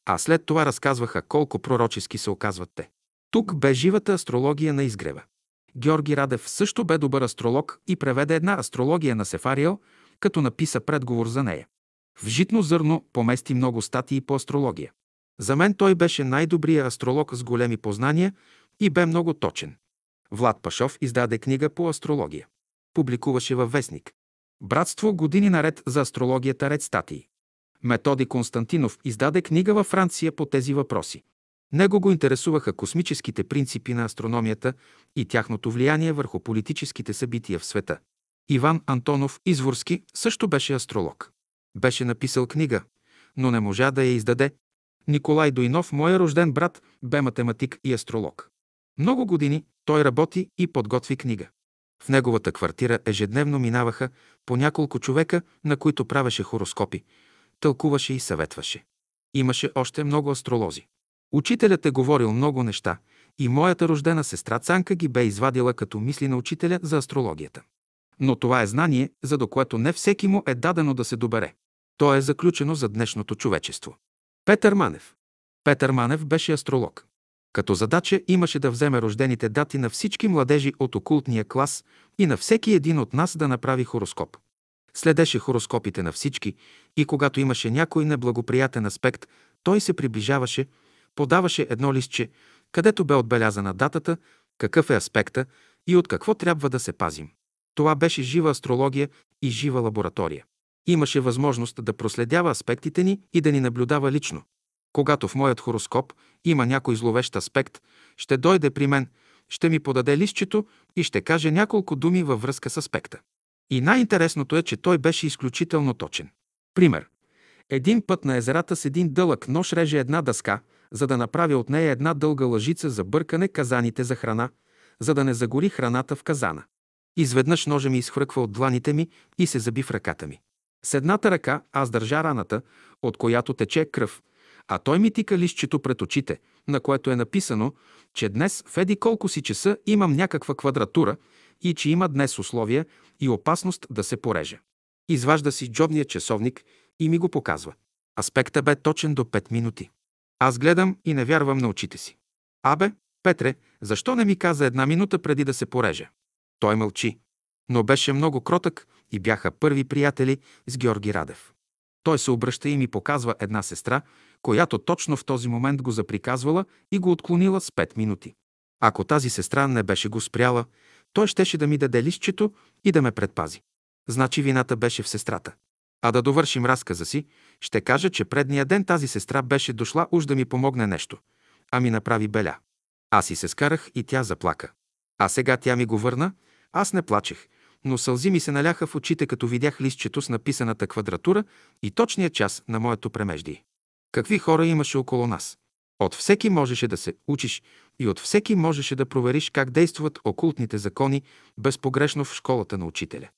А 0.05 0.19
след 0.19 0.47
това 0.47 0.67
разказваха 0.67 1.23
колко 1.23 1.59
пророчески 1.59 2.19
се 2.19 2.31
оказват 2.31 2.71
те. 2.75 2.91
Тук 3.31 3.55
бе 3.57 3.75
живата 3.75 4.13
астрология 4.13 4.75
на 4.75 4.83
изгрева. 4.83 5.23
Георги 5.77 6.17
Радев 6.17 6.49
също 6.49 6.85
бе 6.85 6.99
добър 6.99 7.23
астролог 7.23 7.81
и 7.87 7.97
преведе 7.97 8.35
една 8.35 8.59
астрология 8.59 9.17
на 9.17 9.25
Сефариел, 9.25 9.79
като 10.21 10.43
написа 10.43 10.81
предговор 10.81 11.27
за 11.27 11.43
нея. 11.43 11.67
В 12.19 12.27
житно 12.27 12.63
зърно 12.63 13.05
помести 13.13 13.55
много 13.55 13.83
статии 13.83 14.21
по 14.21 14.35
астрология. 14.35 14.93
За 15.41 15.57
мен 15.57 15.75
той 15.75 15.95
беше 15.95 16.25
най-добрият 16.25 16.87
астролог 16.87 17.35
с 17.35 17.45
големи 17.45 17.77
познания 17.77 18.33
и 18.81 18.91
бе 18.91 19.07
много 19.07 19.35
точен. 19.35 19.77
Влад 20.31 20.63
Пашов 20.63 20.99
издаде 21.01 21.39
книга 21.39 21.71
по 21.71 21.89
астрология. 21.89 22.47
Публикуваше 22.95 23.55
във 23.55 23.73
вестник. 23.73 24.13
Братство 24.65 25.15
години 25.15 25.51
наред 25.51 25.83
за 25.87 26.01
астрологията 26.01 26.71
ред 26.71 26.83
статии. 26.83 27.27
Методи 27.83 28.27
Константинов 28.27 28.99
издаде 29.05 29.43
книга 29.43 29.75
във 29.75 29.87
Франция 29.87 30.33
по 30.37 30.47
тези 30.47 30.75
въпроси. 30.75 31.23
Него 31.73 32.01
го 32.01 32.11
интересуваха 32.11 32.73
космическите 32.73 33.45
принципи 33.45 33.95
на 33.95 34.05
астрономията 34.05 34.73
и 35.17 35.25
тяхното 35.25 35.71
влияние 35.71 36.13
върху 36.13 36.41
политическите 36.41 37.13
събития 37.13 37.59
в 37.59 37.65
света. 37.65 37.99
Иван 38.49 38.83
Антонов 38.87 39.41
Изворски 39.47 40.03
също 40.15 40.49
беше 40.49 40.75
астролог. 40.75 41.31
Беше 41.77 42.05
написал 42.05 42.47
книга, 42.47 42.83
но 43.37 43.51
не 43.51 43.61
можа 43.61 43.91
да 43.91 44.05
я 44.05 44.13
издаде. 44.13 44.55
Николай 45.09 45.51
Дойнов, 45.51 45.93
моя 45.93 46.19
рожден 46.19 46.53
брат, 46.53 46.83
бе 47.03 47.21
математик 47.21 47.79
и 47.85 47.95
астролог. 47.95 48.51
Много 48.99 49.27
години 49.27 49.65
той 49.85 50.05
работи 50.05 50.49
и 50.59 50.67
подготви 50.67 51.17
книга. 51.17 51.49
В 52.03 52.09
неговата 52.09 52.53
квартира 52.53 52.99
ежедневно 53.07 53.59
минаваха 53.59 54.09
по 54.47 54.57
няколко 54.57 54.99
човека, 54.99 55.43
на 55.65 55.77
които 55.77 56.05
правеше 56.05 56.43
хороскопи, 56.43 57.05
тълкуваше 57.61 58.15
и 58.15 58.21
съветваше. 58.21 58.85
Имаше 59.35 59.71
още 59.75 60.05
много 60.05 60.31
астролози. 60.31 60.87
Учителят 61.33 61.87
е 61.87 61.91
говорил 61.91 62.33
много 62.33 62.63
неща 62.63 62.99
и 63.39 63.49
моята 63.49 63.89
рождена 63.89 64.25
сестра 64.25 64.59
Цанка 64.59 64.95
ги 64.95 65.09
бе 65.09 65.25
извадила 65.25 65.75
като 65.75 66.01
мисли 66.01 66.29
на 66.29 66.37
учителя 66.37 66.79
за 66.83 66.99
астрологията. 66.99 67.63
Но 68.21 68.37
това 68.37 68.63
е 68.63 68.67
знание, 68.67 69.11
за 69.23 69.39
до 69.39 69.49
което 69.49 69.79
не 69.79 69.93
всеки 69.93 70.29
му 70.29 70.43
е 70.47 70.55
дадено 70.55 70.95
да 70.95 71.05
се 71.05 71.17
добере. 71.17 71.55
То 71.97 72.15
е 72.15 72.21
заключено 72.21 72.75
за 72.75 72.89
днешното 72.89 73.35
човечество. 73.35 73.97
Петър 74.45 74.75
Манев. 74.75 75.15
Петър 75.65 75.91
Манев 75.91 76.27
беше 76.27 76.53
астролог. 76.53 77.07
Като 77.53 77.75
задача 77.75 78.21
имаше 78.29 78.59
да 78.59 78.71
вземе 78.71 79.03
рождените 79.03 79.49
дати 79.49 79.79
на 79.79 79.91
всички 79.91 80.29
младежи 80.29 80.73
от 80.79 80.95
окултния 80.95 81.45
клас 81.45 81.85
и 82.19 82.27
на 82.27 82.37
всеки 82.37 82.73
един 82.73 82.99
от 82.99 83.13
нас 83.13 83.37
да 83.37 83.49
направи 83.49 83.85
хороскоп. 83.85 84.37
Следеше 84.95 85.39
хороскопите 85.39 86.03
на 86.03 86.13
всички 86.13 86.55
и 86.97 87.05
когато 87.05 87.41
имаше 87.41 87.71
някой 87.71 88.05
неблагоприятен 88.05 88.87
аспект, 88.87 89.27
той 89.63 89.81
се 89.81 89.93
приближаваше, 89.93 90.67
подаваше 91.15 91.67
едно 91.71 91.95
листче, 91.95 92.31
където 92.73 93.05
бе 93.05 93.15
отбелязана 93.15 93.75
датата, 93.75 94.17
какъв 94.59 94.91
е 94.91 94.97
аспекта 94.97 95.47
и 95.87 95.97
от 95.97 96.09
какво 96.09 96.35
трябва 96.35 96.71
да 96.71 96.79
се 96.79 96.93
пазим. 96.93 97.31
Това 97.75 97.95
беше 97.95 98.23
жива 98.23 98.51
астрология 98.51 99.09
и 99.43 99.51
жива 99.51 99.81
лаборатория. 99.81 100.45
Имаше 100.87 101.21
възможност 101.21 101.85
да 101.85 101.93
проследява 101.93 102.51
аспектите 102.51 103.05
ни 103.05 103.21
и 103.33 103.41
да 103.41 103.53
ни 103.53 103.61
наблюдава 103.61 104.13
лично. 104.13 104.43
Когато 104.93 105.29
в 105.29 105.35
моят 105.35 105.61
хороскоп 105.61 106.13
има 106.45 106.67
някой 106.67 106.97
зловещ 106.97 107.37
аспект, 107.37 107.81
ще 108.17 108.37
дойде 108.37 108.71
при 108.71 108.87
мен, 108.87 109.09
ще 109.49 109.69
ми 109.69 109.79
подаде 109.79 110.19
листчето 110.19 110.67
и 110.97 111.03
ще 111.03 111.21
каже 111.21 111.51
няколко 111.51 111.97
думи 111.97 112.23
във 112.23 112.43
връзка 112.43 112.71
с 112.71 112.77
аспекта. 112.77 113.19
И 113.71 113.81
най-интересното 113.81 114.57
е, 114.57 114.63
че 114.63 114.77
той 114.77 114.99
беше 114.99 115.27
изключително 115.27 115.95
точен. 115.95 116.31
Пример. 116.75 117.09
Един 117.71 118.03
път 118.07 118.25
на 118.25 118.37
езерата 118.37 118.77
с 118.77 118.85
един 118.85 119.13
дълъг 119.13 119.49
нож 119.49 119.73
реже 119.73 119.99
една 119.99 120.23
дъска, 120.23 120.61
за 120.93 121.07
да 121.07 121.17
направи 121.17 121.55
от 121.55 121.71
нея 121.71 121.91
една 121.91 122.15
дълга 122.15 122.45
лъжица 122.45 122.91
за 122.91 123.05
бъркане 123.05 123.49
казаните 123.49 124.05
за 124.05 124.15
храна, 124.15 124.49
за 125.01 125.15
да 125.15 125.25
не 125.25 125.35
загори 125.35 125.69
храната 125.69 126.17
в 126.17 126.23
казана. 126.23 126.65
Изведнъж 127.17 127.67
ножа 127.67 127.91
ми 127.91 127.99
изхвърква 127.99 128.43
от 128.43 128.53
дланите 128.53 128.93
ми 128.93 129.09
и 129.39 129.47
се 129.47 129.59
заби 129.59 129.83
в 129.83 129.91
ръката 129.91 130.27
ми. 130.27 130.41
С 130.85 130.95
едната 130.95 131.31
ръка 131.31 131.63
аз 131.73 131.91
държа 131.91 132.25
раната, 132.25 132.63
от 133.03 133.17
която 133.17 133.55
тече 133.55 133.85
кръв, 133.85 134.23
а 134.69 134.79
той 134.79 134.99
ми 134.99 135.11
тика 135.11 135.39
листчето 135.39 135.79
пред 135.79 136.03
очите, 136.03 136.39
на 136.69 136.81
което 136.81 137.11
е 137.11 137.17
написано, 137.17 137.73
че 138.15 138.29
днес 138.29 138.65
в 138.67 138.79
еди 138.79 138.97
колко 138.97 139.29
си 139.29 139.43
часа 139.43 139.77
имам 139.87 140.13
някаква 140.13 140.55
квадратура 140.55 141.17
и 141.61 141.75
че 141.75 141.91
има 141.91 142.09
днес 142.09 142.39
условия 142.39 142.87
и 143.21 143.29
опасност 143.29 143.87
да 143.91 144.05
се 144.05 144.17
пореже. 144.17 144.61
Изважда 145.09 145.53
си 145.53 145.73
джобния 145.73 146.05
часовник 146.05 146.65
и 147.01 147.09
ми 147.09 147.19
го 147.19 147.29
показва. 147.29 147.75
Аспекта 148.19 148.63
бе 148.63 148.77
точен 148.77 149.15
до 149.15 149.25
5 149.25 149.53
минути. 149.53 149.91
Аз 150.39 150.59
гледам 150.59 150.97
и 151.05 151.15
не 151.15 151.25
вярвам 151.25 151.59
на 151.59 151.69
очите 151.69 151.99
си. 151.99 152.17
Абе, 152.63 152.93
Петре, 153.23 153.55
защо 153.81 154.17
не 154.17 154.25
ми 154.25 154.37
каза 154.37 154.67
една 154.67 154.87
минута 154.87 155.19
преди 155.19 155.45
да 155.45 155.55
се 155.55 155.67
пореже? 155.67 156.11
Той 156.59 156.77
мълчи, 156.77 157.19
но 157.69 157.83
беше 157.83 158.13
много 158.13 158.41
кротък 158.41 158.87
и 159.13 159.19
бяха 159.19 159.51
първи 159.51 159.85
приятели 159.85 160.39
с 160.67 160.79
Георги 160.79 161.15
Радев. 161.15 161.53
Той 162.03 162.19
се 162.19 162.31
обръща 162.31 162.69
и 162.69 162.77
ми 162.77 162.87
показва 162.87 163.35
една 163.41 163.63
сестра, 163.63 164.03
която 164.43 164.79
точно 164.79 165.17
в 165.17 165.25
този 165.25 165.49
момент 165.49 165.83
го 165.83 165.91
заприказвала 165.91 166.65
и 166.93 166.99
го 166.99 167.13
отклонила 167.13 167.61
с 167.61 167.71
5 167.71 167.97
минути. 167.97 168.35
Ако 168.81 169.05
тази 169.05 169.31
сестра 169.31 169.69
не 169.69 169.83
беше 169.83 170.09
го 170.09 170.21
спряла, 170.21 170.65
той 171.13 171.27
щеше 171.27 171.59
да 171.59 171.67
ми 171.67 171.79
даде 171.79 172.03
листчето 172.03 172.53
и 172.85 172.93
да 172.93 173.03
ме 173.03 173.13
предпази. 173.13 173.63
Значи 174.09 174.43
вината 174.43 174.77
беше 174.77 175.03
в 175.03 175.09
сестрата. 175.09 175.53
А 176.03 176.13
да 176.13 176.23
довършим 176.23 176.67
разказа 176.67 177.07
си, 177.07 177.27
ще 177.61 177.81
кажа, 177.81 178.11
че 178.11 178.25
предния 178.25 178.65
ден 178.65 178.85
тази 178.85 179.09
сестра 179.09 179.43
беше 179.43 179.73
дошла 179.73 180.07
уж 180.11 180.27
да 180.27 180.35
ми 180.35 180.45
помогне 180.45 180.87
нещо, 180.87 181.19
а 181.71 181.81
ми 181.81 181.91
направи 181.91 182.29
беля. 182.29 182.57
Аз 183.11 183.31
и 183.31 183.37
се 183.37 183.49
скарах 183.49 183.91
и 183.95 184.05
тя 184.05 184.23
заплака. 184.23 184.73
А 185.19 185.29
сега 185.29 185.57
тя 185.57 185.77
ми 185.77 185.85
го 185.85 185.99
върна, 185.99 186.33
аз 186.73 186.93
не 186.93 187.03
плачех, 187.03 187.47
но 187.85 187.99
сълзи 187.99 188.31
ми 188.31 188.41
се 188.41 188.53
наляха 188.53 188.87
в 188.87 188.95
очите, 188.95 189.27
като 189.27 189.47
видях 189.47 189.81
листчето 189.81 190.23
с 190.23 190.29
написаната 190.29 190.87
квадратура 190.87 191.45
и 191.83 191.91
точния 191.91 192.31
час 192.31 192.63
на 192.69 192.81
моето 192.81 193.11
премеждие. 193.11 193.65
Какви 194.13 194.39
хора 194.39 194.67
имаше 194.67 194.99
около 194.99 195.27
нас? 195.27 195.59
От 195.99 196.15
всеки 196.15 196.51
можеше 196.51 196.89
да 196.89 196.97
се 196.97 197.15
учиш 197.29 197.63
и 197.99 198.09
от 198.09 198.21
всеки 198.21 198.55
можеше 198.55 198.97
да 198.97 199.07
провериш 199.07 199.51
как 199.51 199.71
действат 199.71 200.19
окултните 200.25 200.79
закони 200.79 201.23
безпогрешно 201.59 202.25
в 202.25 202.35
школата 202.35 202.79
на 202.79 202.87
учителя. 202.87 203.29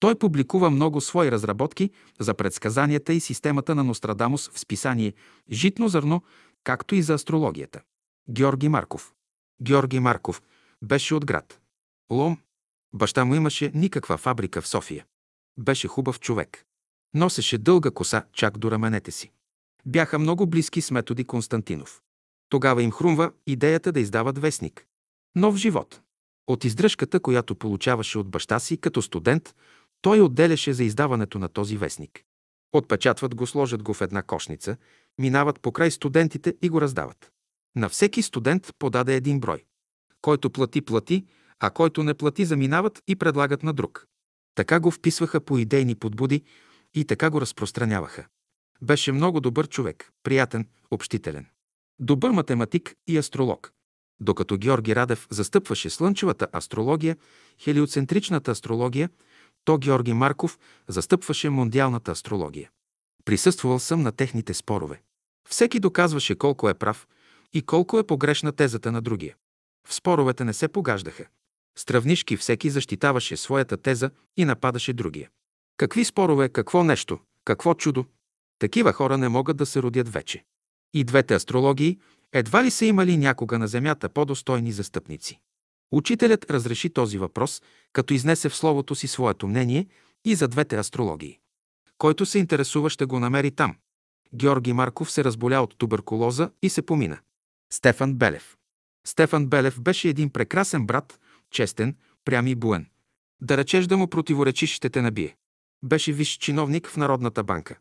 Той 0.00 0.14
публикува 0.14 0.70
много 0.70 1.00
свои 1.00 1.30
разработки 1.30 1.90
за 2.20 2.34
предсказанията 2.34 3.12
и 3.12 3.20
системата 3.20 3.74
на 3.74 3.84
Нострадамус 3.84 4.48
в 4.48 4.58
списание 4.58 5.12
«Житно 5.50 5.88
зърно», 5.88 6.22
както 6.64 6.94
и 6.94 7.02
за 7.02 7.14
астрологията. 7.14 7.80
Георги 8.30 8.68
Марков. 8.68 9.12
Георги 9.62 10.00
Марков 10.00 10.42
беше 10.82 11.14
от 11.14 11.26
град. 11.26 11.60
Лом. 12.12 12.38
Баща 12.94 13.24
му 13.24 13.34
имаше 13.34 13.70
никаква 13.74 14.16
фабрика 14.16 14.62
в 14.62 14.68
София. 14.68 15.06
Беше 15.58 15.88
хубав 15.88 16.20
човек. 16.20 16.64
Носеше 17.14 17.58
дълга 17.58 17.90
коса 17.90 18.24
чак 18.32 18.58
до 18.58 18.70
раменете 18.70 19.10
си. 19.10 19.30
Бяха 19.86 20.18
много 20.18 20.46
близки 20.46 20.80
с 20.80 20.90
методи 20.90 21.24
Константинов. 21.24 22.02
Тогава 22.48 22.82
им 22.82 22.90
хрумва 22.90 23.32
идеята 23.46 23.92
да 23.92 24.00
издават 24.00 24.38
вестник. 24.38 24.86
Нов 25.36 25.56
живот. 25.56 26.00
От 26.46 26.64
издръжката, 26.64 27.20
която 27.20 27.54
получаваше 27.54 28.18
от 28.18 28.30
баща 28.30 28.58
си 28.58 28.76
като 28.76 29.02
студент, 29.02 29.54
той 30.02 30.20
отделяше 30.20 30.72
за 30.72 30.84
издаването 30.84 31.38
на 31.38 31.48
този 31.48 31.76
вестник. 31.76 32.22
Отпечатват 32.72 33.34
го, 33.34 33.46
сложат 33.46 33.82
го 33.82 33.94
в 33.94 34.00
една 34.00 34.22
кошница, 34.22 34.76
минават 35.18 35.60
покрай 35.60 35.90
студентите 35.90 36.56
и 36.62 36.68
го 36.68 36.80
раздават. 36.80 37.32
На 37.76 37.88
всеки 37.88 38.22
студент 38.22 38.70
подаде 38.78 39.14
един 39.14 39.40
брой. 39.40 39.64
Който 40.22 40.50
плати, 40.50 40.80
плати, 40.80 41.26
а 41.60 41.70
който 41.70 42.02
не 42.02 42.14
плати, 42.14 42.44
заминават 42.44 43.02
и 43.08 43.16
предлагат 43.16 43.62
на 43.62 43.72
друг. 43.72 44.06
Така 44.54 44.80
го 44.80 44.90
вписваха 44.90 45.40
по 45.40 45.58
идейни 45.58 45.94
подбуди 45.94 46.42
и 46.94 47.04
така 47.04 47.30
го 47.30 47.40
разпространяваха. 47.40 48.26
Беше 48.82 49.12
много 49.12 49.40
добър 49.40 49.68
човек, 49.68 50.12
приятен, 50.22 50.68
общителен. 50.90 51.46
Добър 51.98 52.30
математик 52.30 52.94
и 53.06 53.18
астролог. 53.18 53.72
Докато 54.20 54.58
Георги 54.58 54.96
Радев 54.96 55.26
застъпваше 55.30 55.90
слънчевата 55.90 56.48
астрология, 56.52 57.16
хелиоцентричната 57.60 58.50
астрология, 58.50 59.10
то 59.64 59.78
Георги 59.78 60.12
Марков 60.12 60.58
застъпваше 60.88 61.50
мондиалната 61.50 62.10
астрология. 62.10 62.70
Присъствал 63.24 63.78
съм 63.78 64.02
на 64.02 64.12
техните 64.12 64.54
спорове. 64.54 65.02
Всеки 65.48 65.80
доказваше 65.80 66.34
колко 66.34 66.68
е 66.68 66.74
прав 66.74 67.08
и 67.52 67.62
колко 67.62 67.98
е 67.98 68.06
погрешна 68.06 68.52
тезата 68.52 68.92
на 68.92 69.02
другия. 69.02 69.36
В 69.88 69.94
споровете 69.94 70.44
не 70.44 70.52
се 70.52 70.68
погаждаха. 70.68 71.26
Стравнишки 71.78 72.36
всеки 72.36 72.70
защитаваше 72.70 73.36
своята 73.36 73.76
теза 73.76 74.10
и 74.36 74.44
нападаше 74.44 74.92
другия. 74.92 75.30
Какви 75.76 76.04
спорове, 76.04 76.48
какво 76.48 76.84
нещо, 76.84 77.18
какво 77.44 77.74
чудо. 77.74 78.06
Такива 78.62 78.92
хора 78.92 79.18
не 79.18 79.28
могат 79.28 79.56
да 79.56 79.66
се 79.66 79.82
родят 79.82 80.08
вече. 80.08 80.44
И 80.94 81.04
двете 81.04 81.34
астрологии 81.34 81.98
едва 82.32 82.64
ли 82.64 82.70
са 82.70 82.84
имали 82.84 83.16
някога 83.16 83.58
на 83.58 83.68
Земята 83.68 84.08
по-достойни 84.08 84.72
застъпници. 84.72 85.40
Учителят 85.92 86.50
разреши 86.50 86.90
този 86.90 87.18
въпрос, 87.18 87.62
като 87.92 88.14
изнесе 88.14 88.48
в 88.48 88.56
словото 88.56 88.94
си 88.94 89.08
своето 89.08 89.48
мнение 89.48 89.86
и 90.24 90.34
за 90.34 90.48
двете 90.48 90.76
астрологии. 90.76 91.38
Който 91.98 92.26
се 92.26 92.38
интересува, 92.38 92.90
ще 92.90 93.04
го 93.04 93.20
намери 93.20 93.50
там. 93.50 93.76
Георги 94.34 94.72
Марков 94.72 95.10
се 95.10 95.24
разболя 95.24 95.60
от 95.60 95.78
туберкулоза 95.78 96.50
и 96.62 96.68
се 96.68 96.82
помина. 96.82 97.18
Стефан 97.72 98.14
Белев. 98.14 98.56
Стефан 99.06 99.46
Белев 99.46 99.80
беше 99.80 100.08
един 100.08 100.30
прекрасен 100.30 100.86
брат, 100.86 101.20
честен, 101.50 101.96
прям 102.24 102.46
и 102.46 102.54
буен. 102.54 102.86
Да 103.40 103.56
речеш 103.56 103.86
да 103.86 103.96
му 103.96 104.08
противоречиш, 104.08 104.74
ще 104.74 104.90
те 104.90 105.02
набие. 105.02 105.36
Беше 105.84 106.12
висш 106.12 106.38
чиновник 106.38 106.88
в 106.88 106.96
Народната 106.96 107.44
банка. 107.44 107.78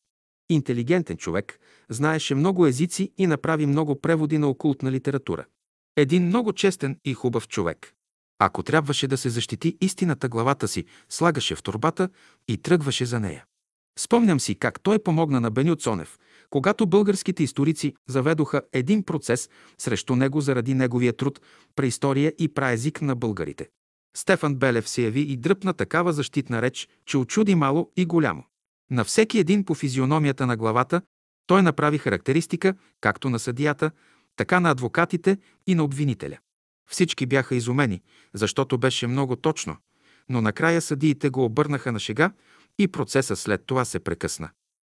Интелигентен 0.53 1.17
човек, 1.17 1.59
знаеше 1.89 2.35
много 2.35 2.65
езици 2.65 3.11
и 3.17 3.27
направи 3.27 3.65
много 3.65 4.01
преводи 4.01 4.37
на 4.37 4.47
окултна 4.47 4.91
литература. 4.91 5.45
Един 5.97 6.25
много 6.25 6.53
честен 6.53 6.97
и 7.05 7.13
хубав 7.13 7.47
човек. 7.47 7.93
Ако 8.39 8.63
трябваше 8.63 9.07
да 9.07 9.17
се 9.17 9.29
защити 9.29 9.77
истината 9.81 10.29
главата 10.29 10.67
си, 10.67 10.85
слагаше 11.09 11.55
в 11.55 11.63
турбата 11.63 12.09
и 12.47 12.57
тръгваше 12.57 13.05
за 13.05 13.19
нея. 13.19 13.45
Спомням 13.99 14.39
си 14.39 14.55
как 14.55 14.81
той 14.81 14.99
помогна 14.99 15.41
на 15.41 15.51
Беню 15.51 15.75
Цонев, 15.75 16.19
когато 16.49 16.87
българските 16.87 17.43
историци 17.43 17.93
заведоха 18.09 18.61
един 18.73 19.03
процес 19.03 19.49
срещу 19.77 20.15
него 20.15 20.41
заради 20.41 20.73
неговия 20.73 21.13
труд 21.13 21.41
«Преистория 21.75 22.33
и 22.39 22.53
праезик 22.53 23.01
на 23.01 23.15
българите». 23.15 23.69
Стефан 24.17 24.55
Белев 24.55 24.89
се 24.89 25.01
яви 25.01 25.21
и 25.21 25.37
дръпна 25.37 25.73
такава 25.73 26.13
защитна 26.13 26.61
реч, 26.61 26.89
че 27.05 27.17
очуди 27.17 27.55
мало 27.55 27.91
и 27.97 28.05
голямо. 28.05 28.43
На 28.91 29.03
всеки 29.03 29.39
един 29.39 29.65
по 29.65 29.75
физиономията 29.75 30.47
на 30.47 30.57
главата 30.57 31.01
той 31.47 31.61
направи 31.61 31.97
характеристика 31.97 32.75
както 33.01 33.29
на 33.29 33.39
съдията, 33.39 33.91
така 34.35 34.59
на 34.59 34.71
адвокатите 34.71 35.37
и 35.67 35.75
на 35.75 35.83
обвинителя. 35.83 36.37
Всички 36.89 37.25
бяха 37.25 37.55
изумени, 37.55 38.01
защото 38.33 38.77
беше 38.77 39.07
много 39.07 39.35
точно, 39.35 39.77
но 40.29 40.41
накрая 40.41 40.81
съдиите 40.81 41.29
го 41.29 41.45
обърнаха 41.45 41.91
на 41.91 41.99
шега 41.99 42.31
и 42.79 42.87
процесът 42.87 43.39
след 43.39 43.65
това 43.65 43.85
се 43.85 43.99
прекъсна. 43.99 44.49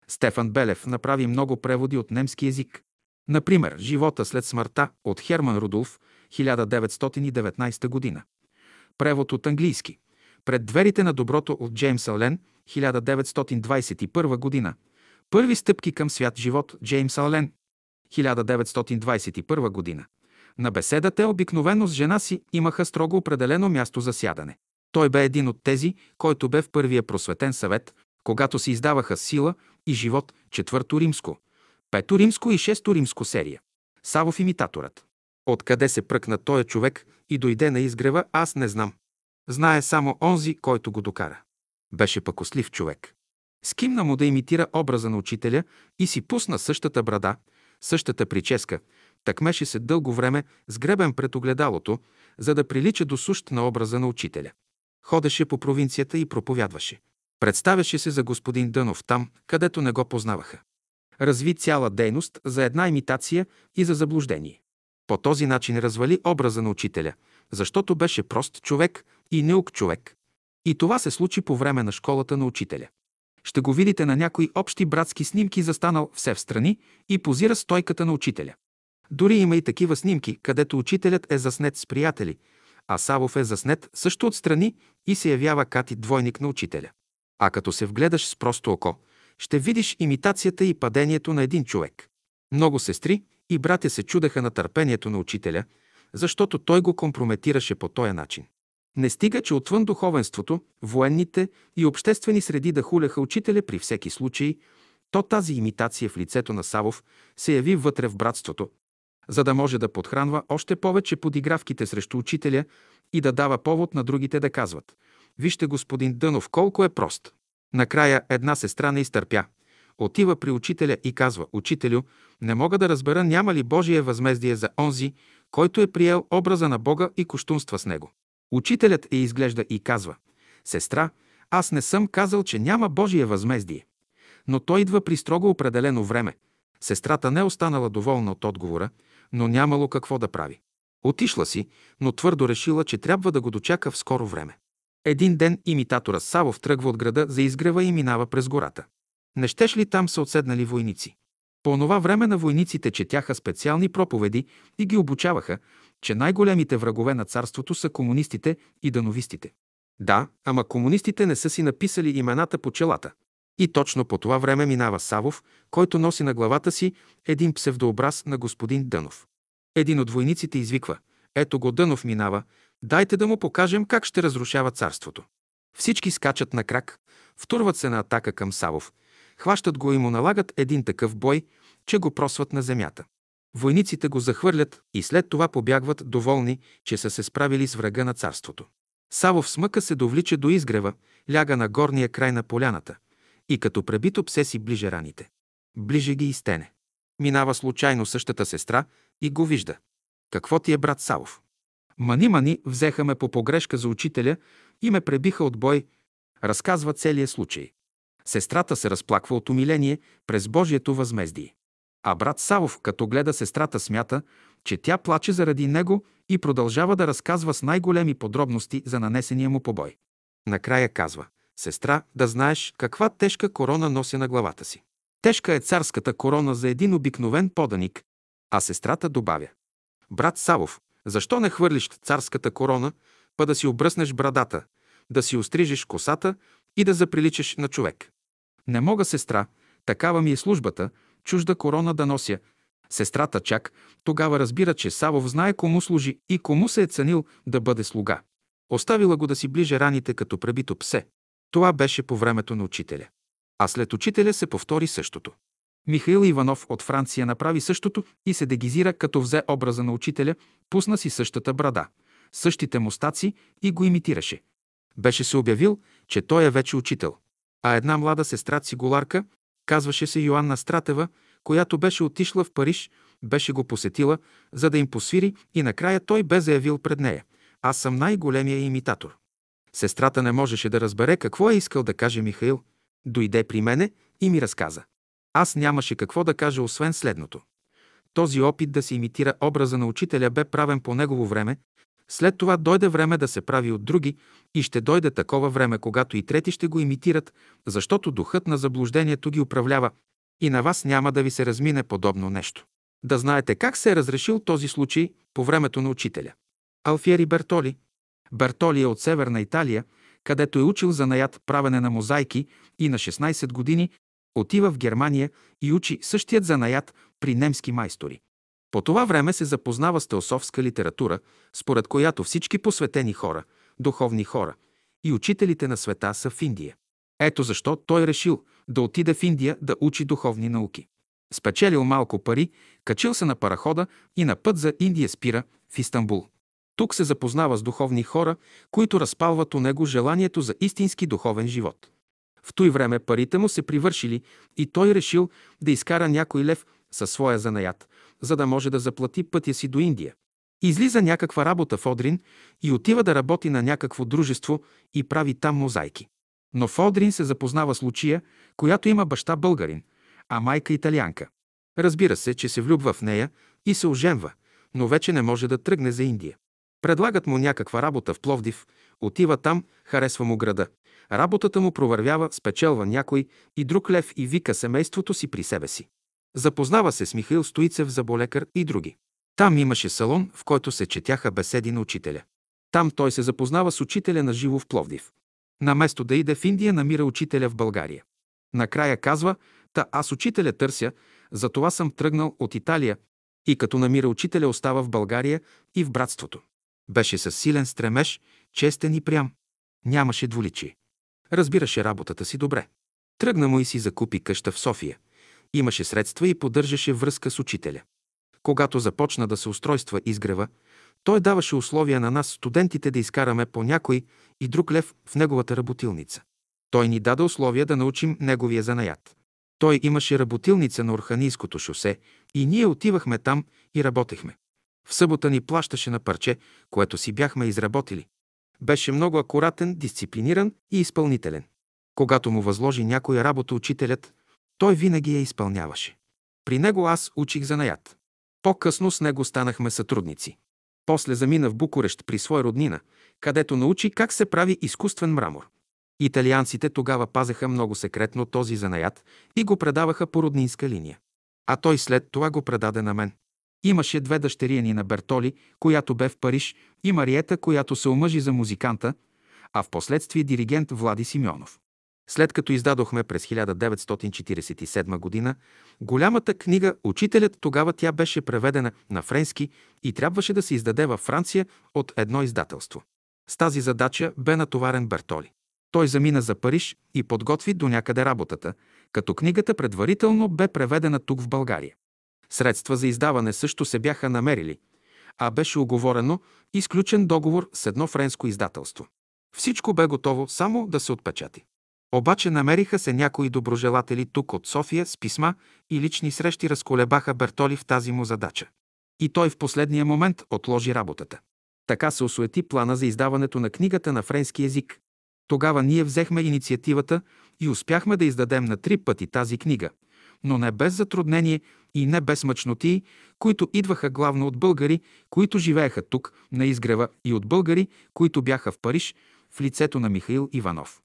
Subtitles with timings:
[0.07, 2.83] Стефан Белев направи много преводи от немски език.
[3.27, 5.99] Например, «Живота след смъртта» от Херман Рудолф,
[6.31, 8.23] 1919 година.
[8.97, 9.97] Превод от английски.
[10.47, 14.73] Пред дверите на доброто от Джеймс Ален, 1921 година.
[15.29, 17.51] Първи стъпки към свят живот Джеймс Ален,
[18.13, 20.05] 1921 година.
[20.57, 24.57] На беседа те обикновено с жена си имаха строго определено място за сядане.
[24.91, 27.93] Той бе един от тези, който бе в първия просветен съвет,
[28.23, 29.53] когато се издаваха сила
[29.87, 31.37] и живот, четвърто римско,
[31.91, 33.61] пето римско и шесто римско серия.
[34.03, 35.05] Савов имитаторът.
[35.45, 38.93] Откъде се пръкна този човек и дойде на изгрева, аз не знам.
[39.49, 41.41] Знае само онзи, който го докара.
[41.93, 43.13] Беше пакослив човек.
[43.65, 45.63] Скимна му да имитира образа на учителя
[45.99, 47.35] и си пусна същата брада,
[47.81, 48.79] същата прическа,
[49.23, 51.99] такмеше се дълго време с гребен пред огледалото,
[52.37, 54.51] за да прилича до сущ на образа на учителя.
[55.05, 56.99] Ходеше по провинцията и проповядваше.
[57.39, 60.61] Представяше се за господин Дънов там, където не го познаваха.
[61.21, 63.45] Разви цяла дейност за една имитация
[63.75, 64.61] и за заблуждение.
[65.07, 67.13] По този начин развали образа на учителя,
[67.51, 70.15] защото беше прост човек и неук човек.
[70.65, 72.87] И това се случи по време на школата на учителя.
[73.43, 76.77] Ще го видите на някои общи братски снимки, застанал все в страни
[77.09, 78.53] и позира стойката на учителя.
[79.11, 82.37] Дори има и такива снимки, където учителят е заснет с приятели,
[82.87, 84.75] а Савов е заснет също отстрани
[85.07, 86.89] и се явява Кати двойник на учителя.
[87.39, 88.95] А като се вгледаш с просто око,
[89.37, 92.09] ще видиш имитацията и падението на един човек.
[92.51, 95.63] Много сестри и братя се чудеха на търпението на учителя,
[96.13, 98.45] защото той го компрометираше по този начин.
[98.97, 104.55] Не стига, че отвън духовенството, военните и обществени среди да хуляха учителя при всеки случай,
[105.11, 107.03] то тази имитация в лицето на Савов
[107.37, 108.69] се яви вътре в братството,
[109.29, 112.65] за да може да подхранва още повече подигравките срещу учителя
[113.13, 114.95] и да дава повод на другите да казват
[115.39, 117.33] Вижте господин Дънов колко е прост.
[117.73, 119.45] Накрая една сестра не изтърпя.
[119.97, 122.01] Отива при учителя и казва Учителю,
[122.41, 125.13] не мога да разбера няма ли Божие възмездие за онзи,
[125.51, 128.11] който е приел образа на Бога и коштунства с него.
[128.51, 130.15] Учителят е изглежда и казва
[130.65, 131.09] Сестра,
[131.49, 133.85] аз не съм казал, че няма Божие възмездие.
[134.47, 136.35] Но той идва при строго определено време.
[136.81, 138.89] Сестрата не е останала доволна от отговора,
[139.33, 140.61] но нямало какво да прави.
[141.03, 141.67] Отишла си,
[142.01, 144.57] но твърдо решила, че трябва да го дочака в скоро време.
[145.05, 148.85] Един ден имитатора Савов тръгва от града за изгрева и минава през гората.
[149.35, 151.15] Не щеш ли там са отседнали войници?
[151.63, 154.45] По онова време на войниците четяха специални проповеди
[154.79, 155.57] и ги обучаваха,
[156.01, 159.51] че най-големите врагове на царството са комунистите и дановистите.
[159.99, 163.11] Да, ама комунистите не са си написали имената по челата.
[163.59, 166.93] И точно по това време минава Савов, който носи на главата си
[167.25, 169.27] един псевдообраз на господин Дънов.
[169.75, 170.97] Един от войниците извиква
[171.35, 172.43] «Ето го Дънов минава,
[172.83, 175.23] дайте да му покажем как ще разрушава царството».
[175.77, 176.99] Всички скачат на крак,
[177.37, 178.93] втурват се на атака към Савов.
[179.37, 181.45] Хващат го и му налагат един такъв бой,
[181.85, 183.05] че го просват на земята.
[183.59, 188.13] Войниците го захвърлят и след това побягват доволни, че са се справили с врага на
[188.13, 188.65] царството.
[189.13, 190.93] Савов с мъка се довлича до изгрева,
[191.31, 192.95] ляга на горния край на поляната
[193.49, 195.29] и като пребито псе си ближе раните.
[195.77, 196.71] Ближе ги изтене.
[197.19, 198.85] Минава случайно същата сестра
[199.21, 199.77] и го вижда.
[200.31, 201.41] Какво ти е брат Савов?
[201.97, 204.37] Мани-мани взеха ме по погрешка за учителя
[204.81, 205.85] и ме пребиха от бой,
[206.43, 207.71] разказва целият случай.
[208.25, 211.56] Сестрата се разплаква от умиление през Божието възмездие.
[212.09, 214.21] А брат Савов, като гледа сестрата, смята,
[214.63, 219.59] че тя плаче заради него и продължава да разказва с най-големи подробности за нанесения му
[219.59, 219.95] побой.
[220.47, 221.25] Накрая казва,
[221.59, 224.83] сестра, да знаеш каква тежка корона нося на главата си.
[225.21, 228.03] Тежка е царската корона за един обикновен поданик,
[228.51, 229.47] а сестрата добавя.
[230.11, 232.91] Брат Савов, защо не хвърлиш царската корона,
[233.37, 234.63] па да си обръснеш брадата,
[235.09, 236.35] да си острижеш косата
[236.77, 238.11] и да заприличаш на човек?
[238.67, 239.45] Не мога, сестра,
[239.85, 240.89] такава ми е службата,
[241.27, 242.39] чужда корона да нося.
[242.89, 243.71] Сестрата чак
[244.03, 248.21] тогава разбира, че Савов знае кому служи и кому се е ценил да бъде слуга.
[248.69, 251.05] Оставила го да си ближе раните като пребито псе.
[251.51, 253.07] Това беше по времето на учителя.
[253.59, 255.31] А след учителя се повтори същото.
[255.87, 260.35] Михаил Иванов от Франция направи същото и се дегизира, като взе образа на учителя,
[260.69, 261.87] пусна си същата брада,
[262.31, 264.41] същите мустаци и го имитираше.
[264.97, 267.15] Беше се обявил, че той е вече учител.
[267.63, 269.23] А една млада сестра цигуларка,
[269.67, 271.07] казваше се Йоанна Стратева,
[271.43, 272.89] която беше отишла в Париж,
[273.23, 274.17] беше го посетила,
[274.53, 277.25] за да им посвири и накрая той бе заявил пред нея.
[277.61, 279.17] Аз съм най-големия имитатор.
[279.73, 282.61] Сестрата не можеше да разбере какво е искал да каже Михаил.
[283.05, 284.83] Дойде при мене и ми разказа.
[285.33, 287.41] Аз нямаше какво да кажа, освен следното.
[288.13, 291.57] Този опит да се имитира образа на учителя бе правен по негово време,
[292.11, 294.17] след това дойде време да се прави от други
[294.55, 297.33] и ще дойде такова време, когато и трети ще го имитират,
[297.67, 299.91] защото духът на заблуждението ги управлява
[300.41, 302.65] и на вас няма да ви се размине подобно нещо.
[303.03, 306.33] Да знаете как се е разрешил този случай по времето на учителя.
[306.83, 307.77] Алфиери Бертоли.
[308.33, 309.83] Бертоли е от Северна Италия,
[310.23, 312.47] където е учил за наят правене на мозайки
[312.79, 313.89] и на 16 години
[314.35, 315.29] отива в Германия
[315.61, 318.19] и учи същият занаят при немски майстори.
[318.71, 321.19] По това време се запознава с теософска литература,
[321.53, 323.43] според която всички посветени хора,
[323.79, 324.55] духовни хора
[325.03, 326.75] и учителите на света са в Индия.
[327.19, 330.87] Ето защо той решил да отиде в Индия да учи духовни науки.
[331.33, 332.49] Спечелил малко пари,
[332.85, 336.27] качил се на парахода и на път за Индия спира в Истанбул.
[336.75, 338.35] Тук се запознава с духовни хора,
[338.71, 341.89] които разпалват у него желанието за истински духовен живот.
[342.43, 344.21] В той време парите му се привършили
[344.57, 345.29] и той решил
[345.61, 347.89] да изкара някой лев със своя занаят,
[348.21, 350.13] за да може да заплати пътя си до Индия.
[350.61, 352.19] Излиза някаква работа в Одрин
[352.63, 354.61] и отива да работи на някакво дружество
[354.93, 356.07] и прави там мозайки.
[356.53, 358.21] Но в Одрин се запознава с Лучия,
[358.57, 359.83] която има баща българин,
[360.29, 361.27] а майка италианка.
[361.79, 363.29] Разбира се, че се влюбва в нея
[363.65, 364.31] и се оженва,
[364.73, 366.37] но вече не може да тръгне за Индия.
[366.81, 368.65] Предлагат му някаква работа в Пловдив,
[369.01, 370.67] отива там, харесва му града.
[371.11, 375.87] Работата му провървява, спечелва някой и друг лев и вика семейството си при себе си.
[376.37, 378.95] Запознава се с Михаил Стоицев, заболекар и други.
[379.35, 382.21] Там имаше салон, в който се четяха беседи на учителя.
[382.71, 385.11] Там той се запознава с учителя на живо в Пловдив.
[385.61, 388.03] Наместо да иде в Индия, намира учителя в България.
[388.53, 389.35] Накрая казва,
[389.73, 390.91] та аз учителя търся,
[391.31, 392.97] затова съм тръгнал от Италия
[393.47, 395.41] и като намира учителя остава в България
[395.75, 396.41] и в братството.
[396.89, 398.21] Беше със силен стремеж,
[398.53, 399.31] честен и прям.
[399.85, 400.75] Нямаше дволичие.
[401.33, 402.67] Разбираше работата си добре.
[403.17, 404.97] Тръгна му и си закупи къща в София.
[405.53, 407.81] Имаше средства и поддържаше връзка с учителя.
[408.43, 410.47] Когато започна да се устройства изгрева,
[411.03, 414.03] той даваше условия на нас, студентите, да изкараме по някой
[414.41, 416.21] и друг лев в неговата работилница.
[416.71, 419.15] Той ни даде условия да научим неговия занаят.
[419.59, 421.97] Той имаше работилница на Орханийското шосе
[422.35, 423.45] и ние отивахме там
[423.75, 424.37] и работехме.
[424.87, 426.37] В събота ни плащаше на парче,
[426.69, 428.05] което си бяхме изработили.
[428.61, 431.43] Беше много акуратен, дисциплиниран и изпълнителен.
[431.95, 434.13] Когато му възложи някоя работа учителят,
[434.57, 435.97] той винаги я изпълняваше.
[436.45, 437.97] При него аз учих занаят.
[438.41, 440.37] По-късно с него станахме сътрудници.
[440.85, 442.79] После замина в Букурещ при своя роднина,
[443.19, 445.47] където научи как се прави изкуствен мрамор.
[445.99, 449.05] Италианците тогава пазеха много секретно този занаят
[449.35, 450.99] и го предаваха по роднинска линия.
[451.47, 453.11] А той след това го предаде на мен.
[453.63, 458.33] Имаше две дъщерияни на Бертоли, която бе в Париж, и Мариета, която се омъжи за
[458.33, 458.93] музиканта,
[459.53, 461.59] а в последствие диригент Влади Симеонов.
[462.09, 465.35] След като издадохме през 1947 година
[465.81, 469.49] голямата книга «Учителят», тогава тя беше преведена на френски
[469.83, 472.83] и трябваше да се издаде във Франция от едно издателство.
[473.29, 475.31] С тази задача бе натоварен Бертоли.
[475.71, 478.53] Той замина за Париж и подготви до някъде работата,
[478.91, 481.75] като книгата предварително бе преведена тук в България.
[482.29, 484.59] Средства за издаване също се бяха намерили,
[485.17, 486.19] а беше оговорено
[486.53, 488.87] изключен договор с едно френско издателство.
[489.35, 491.43] Всичко бе готово само да се отпечати.
[491.91, 495.33] Обаче намериха се някои доброжелатели тук от София с писма
[495.69, 498.47] и лични срещи разколебаха Бертоли в тази му задача.
[498.99, 501.19] И той в последния момент отложи работата.
[501.67, 504.79] Така се осуети плана за издаването на книгата на френски язик.
[505.27, 507.01] Тогава ние взехме инициативата
[507.39, 509.69] и успяхме да издадем на три пъти тази книга,
[510.23, 511.41] но не без затруднение
[511.73, 512.81] и не без мъчноти,
[513.19, 518.51] които идваха главно от българи, които живееха тук, на изгрева, и от българи, които бяха
[518.51, 518.95] в Париж,
[519.31, 520.81] в лицето на Михаил Иванов.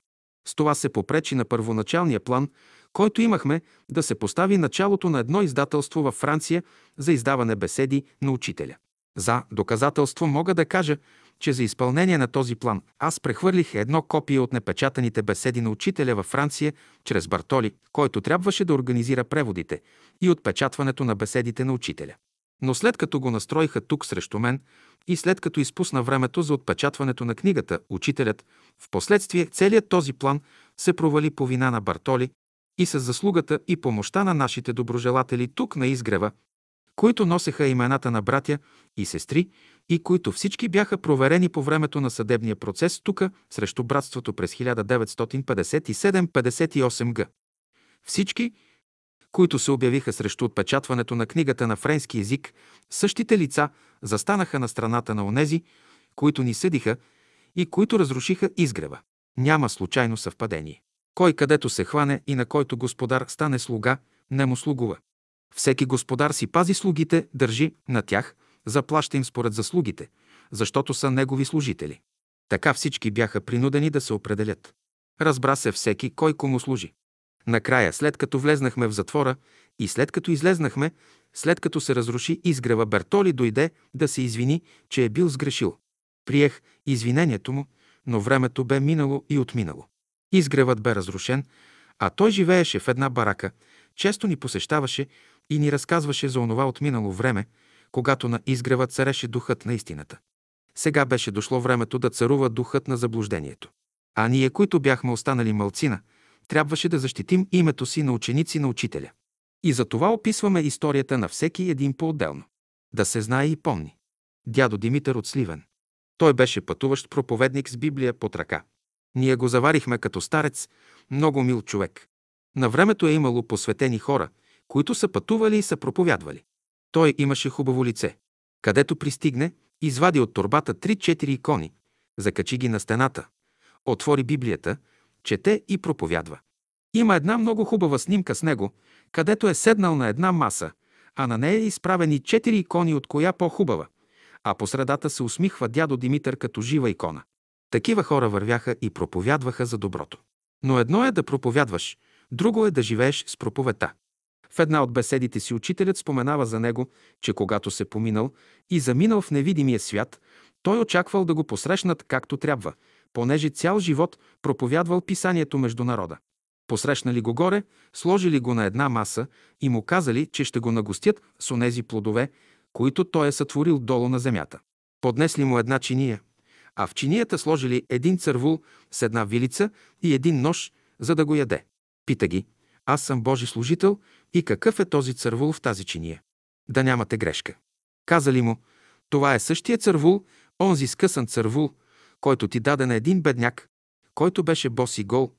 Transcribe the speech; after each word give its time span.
С 0.48 0.54
това 0.54 0.74
се 0.74 0.88
попречи 0.88 1.34
на 1.34 1.44
първоначалния 1.44 2.20
план, 2.20 2.48
който 2.92 3.22
имахме 3.22 3.60
да 3.90 4.02
се 4.02 4.14
постави 4.14 4.58
началото 4.58 5.10
на 5.10 5.18
едно 5.18 5.42
издателство 5.42 6.02
във 6.02 6.14
Франция 6.14 6.62
за 6.98 7.12
издаване 7.12 7.56
беседи 7.56 8.04
на 8.22 8.32
учителя. 8.32 8.76
За 9.16 9.42
доказателство 9.52 10.26
мога 10.26 10.54
да 10.54 10.64
кажа, 10.64 10.96
че 11.38 11.52
за 11.52 11.62
изпълнение 11.62 12.18
на 12.18 12.26
този 12.26 12.54
план 12.54 12.82
аз 12.98 13.20
прехвърлих 13.20 13.74
едно 13.74 14.02
копие 14.02 14.40
от 14.40 14.52
непечатаните 14.52 15.22
беседи 15.22 15.60
на 15.60 15.70
учителя 15.70 16.14
във 16.14 16.26
Франция 16.26 16.72
чрез 17.04 17.28
Бартоли, 17.28 17.72
който 17.92 18.20
трябваше 18.20 18.64
да 18.64 18.74
организира 18.74 19.24
преводите 19.24 19.80
и 20.20 20.30
отпечатването 20.30 21.04
на 21.04 21.14
беседите 21.14 21.64
на 21.64 21.72
учителя. 21.72 22.14
Но 22.62 22.74
след 22.74 22.96
като 22.96 23.20
го 23.20 23.30
настроиха 23.30 23.80
тук 23.80 24.06
срещу 24.06 24.38
мен 24.38 24.60
и 25.06 25.16
след 25.16 25.40
като 25.40 25.60
изпусна 25.60 26.02
времето 26.02 26.42
за 26.42 26.54
отпечатването 26.54 27.24
на 27.24 27.34
книгата 27.34 27.78
«Учителят», 27.90 28.44
в 28.78 28.90
последствие 28.90 29.46
целият 29.46 29.88
този 29.88 30.12
план 30.12 30.40
се 30.80 30.92
провали 30.92 31.30
по 31.30 31.46
вина 31.46 31.70
на 31.70 31.80
Бартоли 31.80 32.30
и 32.78 32.86
с 32.86 33.00
заслугата 33.00 33.58
и 33.68 33.76
помощта 33.76 34.24
на 34.24 34.34
нашите 34.34 34.72
доброжелатели 34.72 35.48
тук 35.48 35.76
на 35.76 35.86
изгрева, 35.86 36.30
които 36.96 37.26
носеха 37.26 37.66
имената 37.66 38.10
на 38.10 38.22
братя 38.22 38.58
и 38.96 39.04
сестри 39.04 39.48
и 39.88 40.02
които 40.02 40.32
всички 40.32 40.68
бяха 40.68 40.98
проверени 40.98 41.48
по 41.48 41.62
времето 41.62 42.00
на 42.00 42.10
съдебния 42.10 42.56
процес 42.56 43.00
тук 43.00 43.22
срещу 43.50 43.84
братството 43.84 44.32
през 44.32 44.54
1957-58 44.54 47.14
г. 47.14 47.26
Всички, 48.04 48.52
които 49.32 49.58
се 49.58 49.70
обявиха 49.70 50.12
срещу 50.12 50.44
отпечатването 50.44 51.14
на 51.14 51.26
книгата 51.26 51.66
на 51.66 51.76
френски 51.76 52.18
язик, 52.18 52.52
същите 52.90 53.38
лица 53.38 53.68
застанаха 54.02 54.58
на 54.58 54.68
страната 54.68 55.14
на 55.14 55.26
онези, 55.26 55.62
които 56.16 56.42
ни 56.42 56.54
съдиха 56.54 56.96
и 57.56 57.66
които 57.66 57.98
разрушиха 57.98 58.50
изгрева. 58.56 58.98
Няма 59.36 59.68
случайно 59.68 60.16
съвпадение. 60.16 60.82
Кой 61.14 61.32
където 61.32 61.68
се 61.68 61.84
хване 61.84 62.20
и 62.26 62.34
на 62.34 62.46
който 62.46 62.76
господар 62.76 63.24
стане 63.28 63.58
слуга, 63.58 63.98
не 64.30 64.46
му 64.46 64.56
слугува. 64.56 64.96
Всеки 65.54 65.84
господар 65.84 66.30
си 66.30 66.46
пази 66.46 66.74
слугите, 66.74 67.28
държи 67.34 67.74
на 67.88 68.02
тях, 68.02 68.34
заплаща 68.66 69.16
им 69.16 69.24
според 69.24 69.52
заслугите, 69.52 70.08
защото 70.50 70.94
са 70.94 71.10
негови 71.10 71.44
служители. 71.44 72.00
Така 72.48 72.74
всички 72.74 73.10
бяха 73.10 73.40
принудени 73.40 73.90
да 73.90 74.00
се 74.00 74.12
определят. 74.12 74.74
Разбра 75.20 75.56
се 75.56 75.72
всеки 75.72 76.14
кой 76.14 76.34
кому 76.34 76.60
служи. 76.60 76.92
Накрая, 77.46 77.92
след 77.92 78.16
като 78.16 78.38
влезнахме 78.38 78.86
в 78.86 78.92
затвора 78.92 79.36
и 79.78 79.88
след 79.88 80.12
като 80.12 80.30
излезнахме, 80.30 80.90
след 81.34 81.60
като 81.60 81.80
се 81.80 81.94
разруши 81.94 82.40
изгрева, 82.44 82.86
Бертоли 82.86 83.32
дойде 83.32 83.70
да 83.94 84.08
се 84.08 84.22
извини, 84.22 84.62
че 84.88 85.04
е 85.04 85.08
бил 85.08 85.28
сгрешил. 85.28 85.76
Приех 86.24 86.60
извинението 86.86 87.52
му, 87.52 87.66
но 88.06 88.20
времето 88.20 88.64
бе 88.64 88.80
минало 88.80 89.24
и 89.30 89.38
отминало. 89.38 89.86
Изгревът 90.32 90.82
бе 90.82 90.94
разрушен, 90.94 91.44
а 91.98 92.10
той 92.10 92.30
живееше 92.30 92.78
в 92.78 92.88
една 92.88 93.10
барака, 93.10 93.50
често 93.96 94.26
ни 94.26 94.36
посещаваше 94.36 95.06
и 95.50 95.58
ни 95.58 95.72
разказваше 95.72 96.28
за 96.28 96.40
онова 96.40 96.66
отминало 96.66 97.12
време, 97.12 97.46
когато 97.92 98.28
на 98.28 98.40
изгрева 98.46 98.86
цареше 98.86 99.28
духът 99.28 99.66
на 99.66 99.74
истината. 99.74 100.18
Сега 100.74 101.04
беше 101.04 101.30
дошло 101.30 101.60
времето 101.60 101.98
да 101.98 102.10
царува 102.10 102.48
духът 102.48 102.88
на 102.88 102.96
заблуждението. 102.96 103.70
А 104.14 104.28
ние, 104.28 104.50
които 104.50 104.80
бяхме 104.80 105.12
останали 105.12 105.52
мълцина, 105.52 106.00
трябваше 106.48 106.88
да 106.88 106.98
защитим 106.98 107.46
името 107.52 107.86
си 107.86 108.02
на 108.02 108.12
ученици 108.12 108.58
на 108.58 108.68
учителя. 108.68 109.10
И 109.62 109.72
за 109.72 109.84
това 109.84 110.12
описваме 110.12 110.60
историята 110.60 111.18
на 111.18 111.28
всеки 111.28 111.70
един 111.70 111.96
по-отделно. 111.96 112.44
Да 112.94 113.04
се 113.04 113.20
знае 113.20 113.46
и 113.46 113.56
помни. 113.56 113.96
Дядо 114.46 114.78
Димитър 114.78 115.14
от 115.14 115.26
Сливен. 115.26 115.62
Той 116.18 116.34
беше 116.34 116.60
пътуващ 116.60 117.10
проповедник 117.10 117.68
с 117.68 117.76
Библия 117.76 118.14
под 118.14 118.36
ръка. 118.36 118.64
Ние 119.14 119.36
го 119.36 119.48
заварихме 119.48 119.98
като 119.98 120.20
старец, 120.20 120.68
много 121.10 121.42
мил 121.42 121.62
човек. 121.62 122.08
На 122.56 122.68
времето 122.68 123.06
е 123.06 123.12
имало 123.12 123.42
посветени 123.42 123.98
хора, 123.98 124.28
които 124.68 124.94
са 124.94 125.08
пътували 125.08 125.58
и 125.58 125.62
са 125.62 125.76
проповядвали. 125.76 126.44
Той 126.92 127.14
имаше 127.18 127.50
хубаво 127.50 127.84
лице. 127.84 128.16
Където 128.62 128.96
пристигне, 128.96 129.52
извади 129.82 130.20
от 130.20 130.34
турбата 130.34 130.74
три-четири 130.74 131.32
икони, 131.32 131.72
закачи 132.18 132.58
ги 132.58 132.68
на 132.68 132.80
стената, 132.80 133.26
отвори 133.84 134.22
Библията, 134.22 134.76
чете 135.24 135.62
и 135.68 135.78
проповядва. 135.78 136.38
Има 136.94 137.16
една 137.16 137.38
много 137.38 137.64
хубава 137.64 137.98
снимка 137.98 138.34
с 138.34 138.42
него, 138.42 138.72
където 139.12 139.48
е 139.48 139.54
седнал 139.54 139.96
на 139.96 140.08
една 140.08 140.32
маса, 140.32 140.70
а 141.16 141.26
на 141.26 141.38
нея 141.38 141.54
е 141.54 141.66
изправени 141.66 142.18
четири 142.18 142.58
икони 142.58 142.94
от 142.94 143.06
коя 143.06 143.32
по-хубава, 143.32 143.86
а 144.44 144.54
по 144.54 144.66
средата 144.66 145.10
се 145.10 145.22
усмихва 145.22 145.68
дядо 145.68 145.96
Димитър 145.96 146.36
като 146.36 146.60
жива 146.60 146.90
икона. 146.90 147.22
Такива 147.70 148.02
хора 148.02 148.28
вървяха 148.28 148.76
и 148.82 148.90
проповядваха 148.90 149.66
за 149.66 149.78
доброто. 149.78 150.18
Но 150.64 150.78
едно 150.78 151.04
е 151.04 151.12
да 151.12 151.22
проповядваш, 151.22 151.96
друго 152.32 152.66
е 152.66 152.70
да 152.70 152.82
живееш 152.82 153.24
с 153.26 153.36
проповета. 153.36 153.92
В 154.50 154.58
една 154.58 154.82
от 154.82 154.92
беседите 154.92 155.40
си 155.40 155.54
учителят 155.54 155.96
споменава 155.96 156.46
за 156.46 156.60
него, 156.60 156.90
че 157.20 157.32
когато 157.32 157.70
се 157.70 157.84
поминал 157.84 158.32
и 158.70 158.80
заминал 158.80 159.20
в 159.20 159.30
невидимия 159.30 159.80
свят, 159.80 160.20
той 160.62 160.78
очаквал 160.78 161.24
да 161.24 161.34
го 161.34 161.44
посрещнат 161.44 162.02
както 162.02 162.36
трябва, 162.36 162.72
понеже 163.12 163.48
цял 163.48 163.78
живот 163.78 164.18
проповядвал 164.42 165.00
писанието 165.00 165.58
между 165.58 165.84
народа. 165.84 166.18
Посрещнали 166.66 167.20
го 167.20 167.34
горе, 167.34 167.62
сложили 167.92 168.40
го 168.40 168.54
на 168.54 168.64
една 168.64 168.88
маса 168.88 169.26
и 169.60 169.68
му 169.68 169.82
казали, 169.82 170.26
че 170.26 170.44
ще 170.44 170.60
го 170.60 170.72
нагостят 170.72 171.22
с 171.38 171.50
онези 171.50 171.82
плодове, 171.82 172.30
които 172.72 173.04
той 173.04 173.28
е 173.28 173.32
сътворил 173.32 173.78
долу 173.78 174.08
на 174.08 174.18
земята. 174.18 174.58
Поднесли 175.00 175.44
му 175.44 175.58
една 175.58 175.78
чиния, 175.78 176.20
а 176.76 176.86
в 176.86 176.94
чинията 176.94 177.38
сложили 177.38 177.82
един 177.88 178.18
цървул 178.18 178.60
с 178.90 179.02
една 179.02 179.24
вилица 179.24 179.70
и 180.02 180.14
един 180.14 180.40
нож, 180.40 180.72
за 181.00 181.14
да 181.14 181.24
го 181.24 181.34
яде. 181.34 181.64
Пита 182.06 182.26
ги, 182.26 182.46
аз 182.86 183.02
съм 183.02 183.22
Божи 183.22 183.46
служител 183.46 183.98
и 184.34 184.42
какъв 184.42 184.80
е 184.80 184.84
този 184.84 185.14
цървул 185.14 185.52
в 185.52 185.60
тази 185.60 185.84
чиния? 185.84 186.22
Да 186.68 186.84
нямате 186.84 187.16
грешка. 187.16 187.54
Казали 188.06 188.42
му, 188.42 188.56
това 189.10 189.34
е 189.34 189.38
същия 189.38 189.78
цървул, 189.78 190.24
онзи 190.60 190.86
скъсан 190.86 191.26
цървул, 191.26 191.74
който 192.22 192.48
ти 192.48 192.60
даде 192.60 192.86
на 192.86 192.94
един 192.94 193.22
бедняк, 193.22 193.68
който 194.14 194.42
беше 194.42 194.70
бос 194.70 194.98
и 194.98 195.04
гол, 195.04 195.32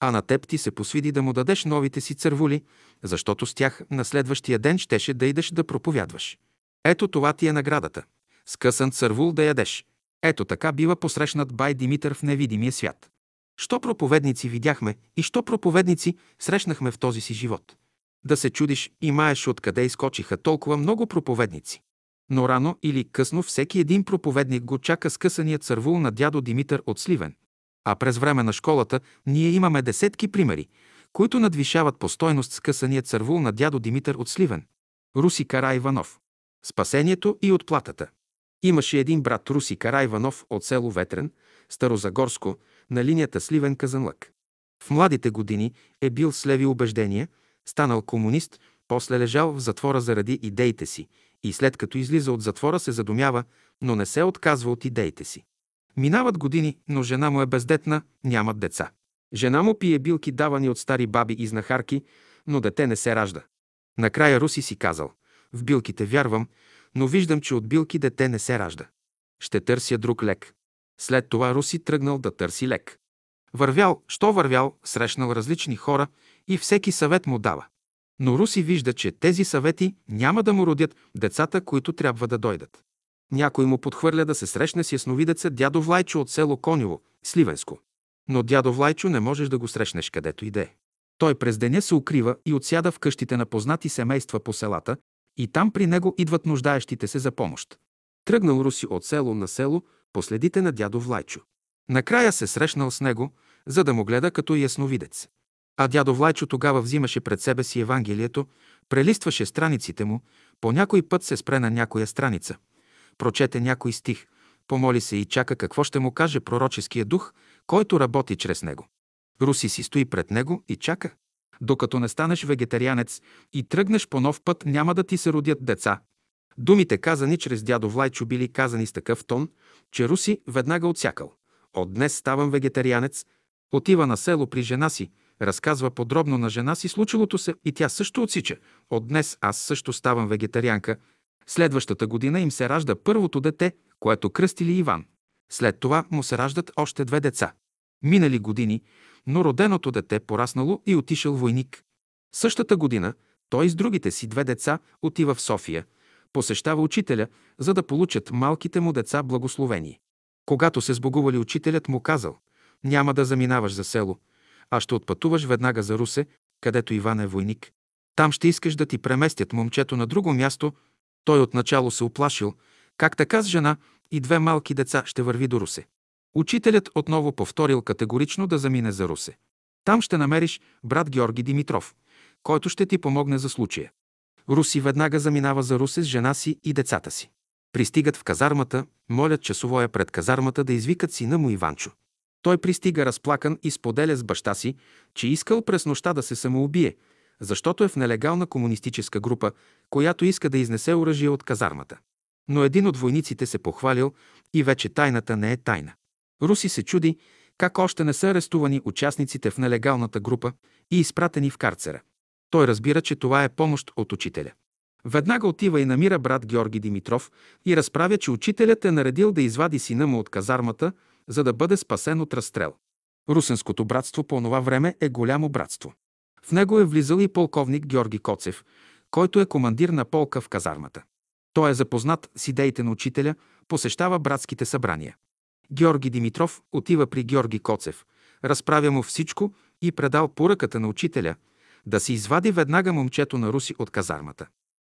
а 0.00 0.10
на 0.10 0.22
теб 0.22 0.48
ти 0.48 0.58
се 0.58 0.70
посвиди 0.70 1.12
да 1.12 1.22
му 1.22 1.32
дадеш 1.32 1.64
новите 1.64 2.00
си 2.00 2.14
цървули, 2.14 2.62
защото 3.02 3.46
с 3.46 3.54
тях 3.54 3.82
на 3.90 4.04
следващия 4.04 4.58
ден 4.58 4.78
щеше 4.78 5.14
да 5.14 5.26
идеш 5.26 5.50
да 5.50 5.64
проповядваш. 5.64 6.38
Ето 6.84 7.08
това 7.08 7.32
ти 7.32 7.46
е 7.46 7.52
наградата. 7.52 8.02
Скъсан 8.46 8.90
цървул 8.90 9.32
да 9.32 9.44
ядеш. 9.44 9.84
Ето 10.22 10.44
така 10.44 10.72
бива 10.72 10.96
посрещнат 10.96 11.52
бай 11.54 11.74
Димитър 11.74 12.14
в 12.14 12.22
невидимия 12.22 12.72
свят. 12.72 13.10
Що 13.56 13.80
проповедници 13.80 14.48
видяхме 14.48 14.94
и 15.16 15.22
що 15.22 15.42
проповедници 15.42 16.16
срещнахме 16.38 16.90
в 16.90 16.98
този 16.98 17.20
си 17.20 17.34
живот? 17.34 17.76
Да 18.24 18.36
се 18.36 18.50
чудиш 18.50 18.90
и 19.00 19.12
маеш 19.12 19.48
откъде 19.48 19.84
изкочиха 19.84 20.36
толкова 20.36 20.76
много 20.76 21.06
проповедници. 21.06 21.82
Но 22.30 22.48
рано 22.48 22.78
или 22.82 23.04
късно 23.04 23.42
всеки 23.42 23.80
един 23.80 24.04
проповедник 24.04 24.64
го 24.64 24.78
чака 24.78 25.10
скъсания 25.10 25.58
цървул 25.58 26.00
на 26.00 26.10
дядо 26.10 26.40
Димитър 26.40 26.82
от 26.86 26.98
Сливен. 26.98 27.34
А 27.84 27.94
през 27.94 28.18
време 28.18 28.42
на 28.42 28.52
школата 28.52 29.00
ние 29.26 29.50
имаме 29.50 29.82
десетки 29.82 30.28
примери, 30.28 30.68
които 31.12 31.40
надвишават 31.40 31.98
по 31.98 32.08
стойност 32.08 32.52
скъсания 32.52 33.02
цървул 33.02 33.40
на 33.40 33.52
дядо 33.52 33.78
Димитър 33.78 34.14
от 34.14 34.28
Сливен. 34.28 34.66
Руси 35.16 35.44
Кара 35.44 35.74
Иванов. 35.74 36.18
Спасението 36.66 37.38
и 37.42 37.52
отплатата. 37.52 38.06
Имаше 38.62 38.98
един 38.98 39.22
брат 39.22 39.50
Руси 39.50 39.76
Кара 39.76 40.02
Иванов 40.02 40.44
от 40.50 40.64
село 40.64 40.90
Ветрен, 40.90 41.32
Старозагорско, 41.68 42.56
на 42.90 43.04
линията 43.04 43.40
Сливен-Казанлък. 43.40 44.30
В 44.82 44.90
младите 44.90 45.30
години 45.30 45.72
е 46.00 46.10
бил 46.10 46.32
с 46.32 46.46
леви 46.46 46.66
убеждения, 46.66 47.28
станал 47.68 48.02
комунист, 48.02 48.60
после 48.88 49.18
лежал 49.18 49.52
в 49.52 49.60
затвора 49.60 50.00
заради 50.00 50.38
идеите 50.42 50.86
си 50.86 51.08
и 51.44 51.52
след 51.52 51.76
като 51.76 51.98
излиза 51.98 52.32
от 52.32 52.42
затвора 52.42 52.80
се 52.80 52.92
задумява, 52.92 53.44
но 53.82 53.96
не 53.96 54.06
се 54.06 54.22
отказва 54.22 54.70
от 54.70 54.84
идеите 54.84 55.24
си. 55.24 55.44
Минават 55.96 56.38
години, 56.38 56.78
но 56.88 57.02
жена 57.02 57.30
му 57.30 57.42
е 57.42 57.46
бездетна, 57.46 58.02
нямат 58.24 58.58
деца. 58.58 58.90
Жена 59.34 59.62
му 59.62 59.78
пие 59.78 59.98
билки, 59.98 60.32
давани 60.32 60.68
от 60.68 60.78
стари 60.78 61.06
баби 61.06 61.34
и 61.38 61.46
знахарки, 61.46 62.04
но 62.46 62.60
дете 62.60 62.86
не 62.86 62.96
се 62.96 63.16
ражда. 63.16 63.42
Накрая 63.98 64.40
Руси 64.40 64.62
си 64.62 64.76
казал, 64.76 65.12
в 65.52 65.64
билките 65.64 66.04
вярвам, 66.04 66.48
но 66.94 67.06
виждам, 67.06 67.40
че 67.40 67.54
от 67.54 67.68
билки 67.68 67.98
дете 67.98 68.28
не 68.28 68.38
се 68.38 68.58
ражда. 68.58 68.86
Ще 69.40 69.60
търся 69.60 69.98
друг 69.98 70.22
лек. 70.22 70.54
След 71.00 71.28
това 71.28 71.54
Руси 71.54 71.84
тръгнал 71.84 72.18
да 72.18 72.36
търси 72.36 72.68
лек. 72.68 72.98
Вървял, 73.54 74.02
що 74.08 74.32
вървял, 74.32 74.78
срещнал 74.84 75.32
различни 75.32 75.76
хора 75.76 76.06
и 76.48 76.58
всеки 76.58 76.92
съвет 76.92 77.26
му 77.26 77.38
дава. 77.38 77.66
Но 78.20 78.38
Руси 78.38 78.62
вижда, 78.62 78.92
че 78.92 79.12
тези 79.12 79.44
съвети 79.44 79.94
няма 80.08 80.42
да 80.42 80.52
му 80.52 80.66
родят 80.66 80.96
децата, 81.16 81.60
които 81.60 81.92
трябва 81.92 82.28
да 82.28 82.38
дойдат. 82.38 82.84
Някой 83.32 83.66
му 83.66 83.78
подхвърля 83.78 84.24
да 84.24 84.34
се 84.34 84.46
срещне 84.46 84.84
с 84.84 84.92
ясновидеца 84.92 85.50
дядо 85.50 85.82
Влайчо 85.82 86.20
от 86.20 86.30
село 86.30 86.56
Конево, 86.56 87.02
Сливенско. 87.24 87.78
Но 88.28 88.42
дядо 88.42 88.72
Влайчо 88.72 89.08
не 89.08 89.20
можеш 89.20 89.48
да 89.48 89.58
го 89.58 89.68
срещнеш 89.68 90.10
където 90.10 90.44
иде. 90.44 90.74
Той 91.18 91.34
през 91.34 91.58
деня 91.58 91.82
се 91.82 91.94
укрива 91.94 92.36
и 92.46 92.54
отсяда 92.54 92.92
в 92.92 92.98
къщите 92.98 93.36
на 93.36 93.46
познати 93.46 93.88
семейства 93.88 94.40
по 94.40 94.52
селата, 94.52 94.96
и 95.36 95.48
там 95.48 95.70
при 95.70 95.86
него 95.86 96.14
идват 96.18 96.46
нуждаещите 96.46 97.06
се 97.06 97.18
за 97.18 97.30
помощ. 97.30 97.78
Тръгнал 98.24 98.60
Руси 98.60 98.86
от 98.90 99.04
село 99.04 99.34
на 99.34 99.48
село 99.48 99.82
по 100.12 100.22
следите 100.22 100.62
на 100.62 100.72
дядо 100.72 101.00
Влайчо. 101.00 101.40
Накрая 101.88 102.32
се 102.32 102.46
срещнал 102.46 102.90
с 102.90 103.00
него, 103.00 103.30
за 103.66 103.84
да 103.84 103.94
му 103.94 104.04
гледа 104.04 104.30
като 104.30 104.54
ясновидец. 104.54 105.28
А 105.82 105.88
дядо 105.88 106.14
Влайчо 106.14 106.46
тогава 106.46 106.82
взимаше 106.82 107.20
пред 107.20 107.40
себе 107.40 107.64
си 107.64 107.80
Евангелието, 107.80 108.46
прелистваше 108.88 109.46
страниците 109.46 110.04
му, 110.04 110.20
по 110.60 110.72
някой 110.72 111.02
път 111.02 111.22
се 111.22 111.36
спре 111.36 111.58
на 111.58 111.70
някоя 111.70 112.06
страница, 112.06 112.56
прочете 113.18 113.60
някой 113.60 113.92
стих, 113.92 114.26
помоли 114.68 115.00
се 115.00 115.16
и 115.16 115.24
чака 115.24 115.56
какво 115.56 115.84
ще 115.84 115.98
му 115.98 116.12
каже 116.12 116.40
пророческия 116.40 117.04
дух, 117.04 117.32
който 117.66 118.00
работи 118.00 118.36
чрез 118.36 118.62
него. 118.62 118.88
Руси 119.42 119.68
си 119.68 119.82
стои 119.82 120.04
пред 120.04 120.30
него 120.30 120.64
и 120.68 120.76
чака. 120.76 121.10
Докато 121.60 122.00
не 122.00 122.08
станеш 122.08 122.44
вегетарианец 122.44 123.20
и 123.52 123.62
тръгнеш 123.62 124.08
по 124.08 124.20
нов 124.20 124.40
път, 124.44 124.64
няма 124.66 124.94
да 124.94 125.04
ти 125.04 125.16
се 125.16 125.32
родят 125.32 125.64
деца. 125.64 126.00
Думите, 126.58 126.98
казани 126.98 127.38
чрез 127.38 127.62
дядо 127.62 127.88
Влайчо, 127.90 128.26
били 128.26 128.52
казани 128.52 128.86
с 128.86 128.92
такъв 128.92 129.24
тон, 129.24 129.48
че 129.92 130.08
Руси 130.08 130.40
веднага 130.48 130.88
отсякал. 130.88 131.32
От 131.74 131.94
днес 131.94 132.16
ставам 132.16 132.50
вегетарианец, 132.50 133.24
отива 133.72 134.06
на 134.06 134.16
село 134.16 134.46
при 134.46 134.62
жена 134.62 134.90
си, 134.90 135.10
разказва 135.42 135.90
подробно 135.90 136.38
на 136.38 136.50
жена 136.50 136.74
си 136.74 136.88
случилото 136.88 137.38
се 137.38 137.54
и 137.64 137.72
тя 137.72 137.88
също 137.88 138.22
отсича. 138.22 138.56
От 138.90 139.08
днес 139.08 139.38
аз 139.40 139.56
също 139.56 139.92
ставам 139.92 140.28
вегетарианка. 140.28 140.96
Следващата 141.46 142.06
година 142.06 142.40
им 142.40 142.50
се 142.50 142.68
ражда 142.68 142.94
първото 142.94 143.40
дете, 143.40 143.72
което 144.00 144.30
кръстили 144.30 144.72
Иван. 144.72 145.04
След 145.52 145.80
това 145.80 146.04
му 146.10 146.22
се 146.22 146.38
раждат 146.38 146.70
още 146.76 147.04
две 147.04 147.20
деца. 147.20 147.52
Минали 148.02 148.38
години, 148.38 148.82
но 149.26 149.44
роденото 149.44 149.90
дете 149.90 150.20
пораснало 150.20 150.82
и 150.86 150.96
отишъл 150.96 151.34
войник. 151.34 151.82
Същата 152.34 152.76
година 152.76 153.14
той 153.50 153.68
с 153.68 153.74
другите 153.74 154.10
си 154.10 154.26
две 154.26 154.44
деца 154.44 154.78
отива 155.02 155.34
в 155.34 155.40
София, 155.40 155.84
посещава 156.32 156.82
учителя, 156.82 157.26
за 157.58 157.74
да 157.74 157.82
получат 157.82 158.30
малките 158.30 158.80
му 158.80 158.92
деца 158.92 159.22
благословение. 159.22 160.00
Когато 160.46 160.80
се 160.80 160.94
сбогували, 160.94 161.38
учителят 161.38 161.88
му 161.88 162.00
казал, 162.00 162.38
няма 162.84 163.14
да 163.14 163.24
заминаваш 163.24 163.72
за 163.72 163.84
село, 163.84 164.18
а 164.70 164.80
ще 164.80 164.94
отпътуваш 164.94 165.44
веднага 165.44 165.82
за 165.82 165.98
Русе, 165.98 166.26
където 166.60 166.94
Иван 166.94 167.20
е 167.20 167.26
войник. 167.26 167.72
Там 168.16 168.32
ще 168.32 168.48
искаш 168.48 168.76
да 168.76 168.86
ти 168.86 168.98
преместят 168.98 169.52
момчето 169.52 169.96
на 169.96 170.06
друго 170.06 170.32
място. 170.32 170.72
Той 171.24 171.40
отначало 171.40 171.90
се 171.90 172.04
оплашил, 172.04 172.54
как 172.96 173.16
така 173.16 173.42
с 173.42 173.46
жена 173.46 173.76
и 174.10 174.20
две 174.20 174.38
малки 174.38 174.74
деца 174.74 175.02
ще 175.06 175.22
върви 175.22 175.48
до 175.48 175.60
Русе. 175.60 175.86
Учителят 176.34 176.90
отново 176.94 177.32
повторил 177.32 177.82
категорично 177.82 178.46
да 178.46 178.58
замине 178.58 178.92
за 178.92 179.08
Русе. 179.08 179.36
Там 179.84 180.02
ще 180.02 180.18
намериш 180.18 180.60
брат 180.84 181.10
Георги 181.10 181.42
Димитров, 181.42 181.94
който 182.42 182.68
ще 182.68 182.86
ти 182.86 182.98
помогне 182.98 183.38
за 183.38 183.48
случая. 183.48 183.90
Руси 184.48 184.80
веднага 184.80 185.20
заминава 185.20 185.62
за 185.62 185.78
Русе 185.78 186.02
с 186.02 186.04
жена 186.04 186.34
си 186.34 186.56
и 186.64 186.72
децата 186.72 187.10
си. 187.10 187.30
Пристигат 187.72 188.16
в 188.16 188.24
казармата, 188.24 188.86
молят 189.08 189.42
часовоя 189.42 189.88
пред 189.88 190.10
казармата 190.10 190.64
да 190.64 190.72
извикат 190.72 191.12
сина 191.12 191.38
му 191.38 191.50
Иванчо. 191.50 191.90
Той 192.42 192.58
пристига 192.58 193.06
разплакан 193.06 193.58
и 193.62 193.70
споделя 193.70 194.16
с 194.16 194.24
баща 194.24 194.54
си, 194.54 194.74
че 195.14 195.28
искал 195.28 195.62
през 195.62 195.86
нощта 195.86 196.12
да 196.12 196.22
се 196.22 196.34
самоубие, 196.34 196.96
защото 197.40 197.84
е 197.84 197.88
в 197.88 197.96
нелегална 197.96 198.46
комунистическа 198.46 199.20
група, 199.20 199.52
която 199.90 200.24
иска 200.24 200.50
да 200.50 200.58
изнесе 200.58 200.94
оръжие 200.94 201.28
от 201.28 201.42
казармата. 201.42 201.98
Но 202.48 202.64
един 202.64 202.86
от 202.86 202.96
войниците 202.96 203.46
се 203.46 203.58
похвалил 203.58 204.12
и 204.54 204.62
вече 204.62 204.88
тайната 204.88 205.36
не 205.36 205.52
е 205.52 205.56
тайна. 205.56 205.92
Руси 206.42 206.68
се 206.68 206.82
чуди 206.82 207.18
как 207.58 207.78
още 207.78 208.04
не 208.04 208.12
са 208.12 208.28
арестувани 208.28 208.80
участниците 208.84 209.50
в 209.50 209.58
нелегалната 209.58 210.20
група 210.20 210.52
и 210.90 211.00
изпратени 211.00 211.50
в 211.50 211.58
карцера. 211.58 212.00
Той 212.50 212.66
разбира, 212.66 213.00
че 213.00 213.16
това 213.16 213.44
е 213.44 213.48
помощ 213.48 213.90
от 213.96 214.12
учителя. 214.12 214.50
Веднага 215.04 215.46
отива 215.46 215.80
и 215.80 215.84
намира 215.84 216.18
брат 216.18 216.46
Георги 216.46 216.80
Димитров 216.80 217.30
и 217.66 217.76
разправя, 217.76 218.18
че 218.18 218.30
учителят 218.30 218.84
е 218.84 218.90
наредил 218.90 219.32
да 219.32 219.42
извади 219.42 219.78
сина 219.78 220.06
му 220.06 220.18
от 220.18 220.28
казармата, 220.28 220.92
за 221.30 221.44
да 221.44 221.52
бъде 221.52 221.76
спасен 221.76 222.20
от 222.20 222.34
разстрел. 222.34 222.74
Русенското 223.28 223.84
братство 223.84 224.24
по 224.24 224.42
това 224.42 224.60
време 224.60 224.96
е 225.00 225.08
голямо 225.08 225.48
братство. 225.48 225.92
В 226.42 226.52
него 226.52 226.78
е 226.78 226.84
влизал 226.84 227.18
и 227.18 227.28
полковник 227.28 227.86
Георги 227.86 228.18
Коцев, 228.18 228.64
който 229.10 229.40
е 229.40 229.46
командир 229.46 229.88
на 229.88 230.04
полка 230.04 230.40
в 230.40 230.48
казармата. 230.48 231.02
Той 231.52 231.70
е 231.70 231.74
запознат 231.74 232.30
с 232.36 232.48
идеите 232.48 232.82
на 232.82 232.90
учителя, 232.90 233.34
посещава 233.68 234.18
братските 234.18 234.64
събрания. 234.64 235.16
Георги 235.72 236.10
Димитров 236.10 236.62
отива 236.72 237.06
при 237.06 237.24
Георги 237.24 237.58
Коцев, 237.58 238.04
разправя 238.44 238.90
му 238.90 239.02
всичко 239.02 239.54
и 239.82 239.92
предал 239.92 240.28
поръката 240.28 240.80
на 240.80 240.88
учителя 240.88 241.34
да 241.86 242.00
си 242.00 242.12
извади 242.12 242.52
веднага 242.52 242.92
момчето 242.92 243.38
на 243.38 243.52
Руси 243.52 243.74
от 243.78 243.90
казармата. 243.90 244.46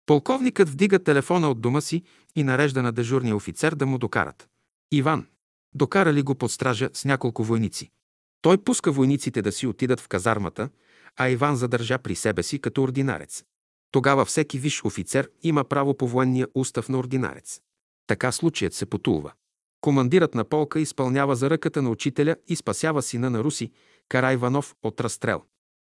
Полковникът 0.07 0.69
вдига 0.69 0.99
телефона 0.99 1.51
от 1.51 1.61
дома 1.61 1.81
си 1.81 2.03
и 2.37 2.45
нарежда 2.45 2.83
на 2.83 2.93
дежурния 2.93 3.37
офицер 3.37 3.75
да 3.75 3.87
му 3.87 3.99
докарат. 3.99 4.49
Иван. 4.93 5.27
Докарали 5.75 6.23
го 6.23 6.35
под 6.35 6.53
стража 6.53 6.91
с 6.93 7.05
няколко 7.05 7.45
войници. 7.45 7.91
Той 8.43 8.59
пуска 8.59 8.93
войниците 8.93 9.43
да 9.43 9.53
си 9.53 9.67
отидат 9.67 10.01
в 10.01 10.09
казармата, 10.09 10.69
а 11.17 11.29
Иван 11.29 11.57
задържа 11.57 11.99
при 11.99 12.15
себе 12.15 12.43
си 12.43 12.59
като 12.59 12.83
ординарец. 12.83 13.45
Тогава 13.91 14.25
всеки 14.25 14.59
виш 14.59 14.85
офицер 14.85 15.31
има 15.43 15.65
право 15.65 15.97
по 15.97 16.09
военния 16.09 16.49
устав 16.55 16.89
на 16.89 16.99
ординарец. 16.99 17.61
Така 18.07 18.33
случаят 18.33 18.75
се 18.75 18.87
потулва. 18.87 19.33
Командирът 19.81 20.35
на 20.35 20.45
полка 20.45 20.81
изпълнява 20.81 21.37
за 21.37 21.51
ръката 21.51 21.83
на 21.83 21.91
учителя 21.91 22.37
и 22.49 22.57
спасява 22.57 23.03
сина 23.03 23.31
на 23.31 23.45
Руси, 23.45 23.71
Кара 24.09 24.33
Иванов, 24.33 24.75
от 24.83 25.01
разстрел. 25.01 25.43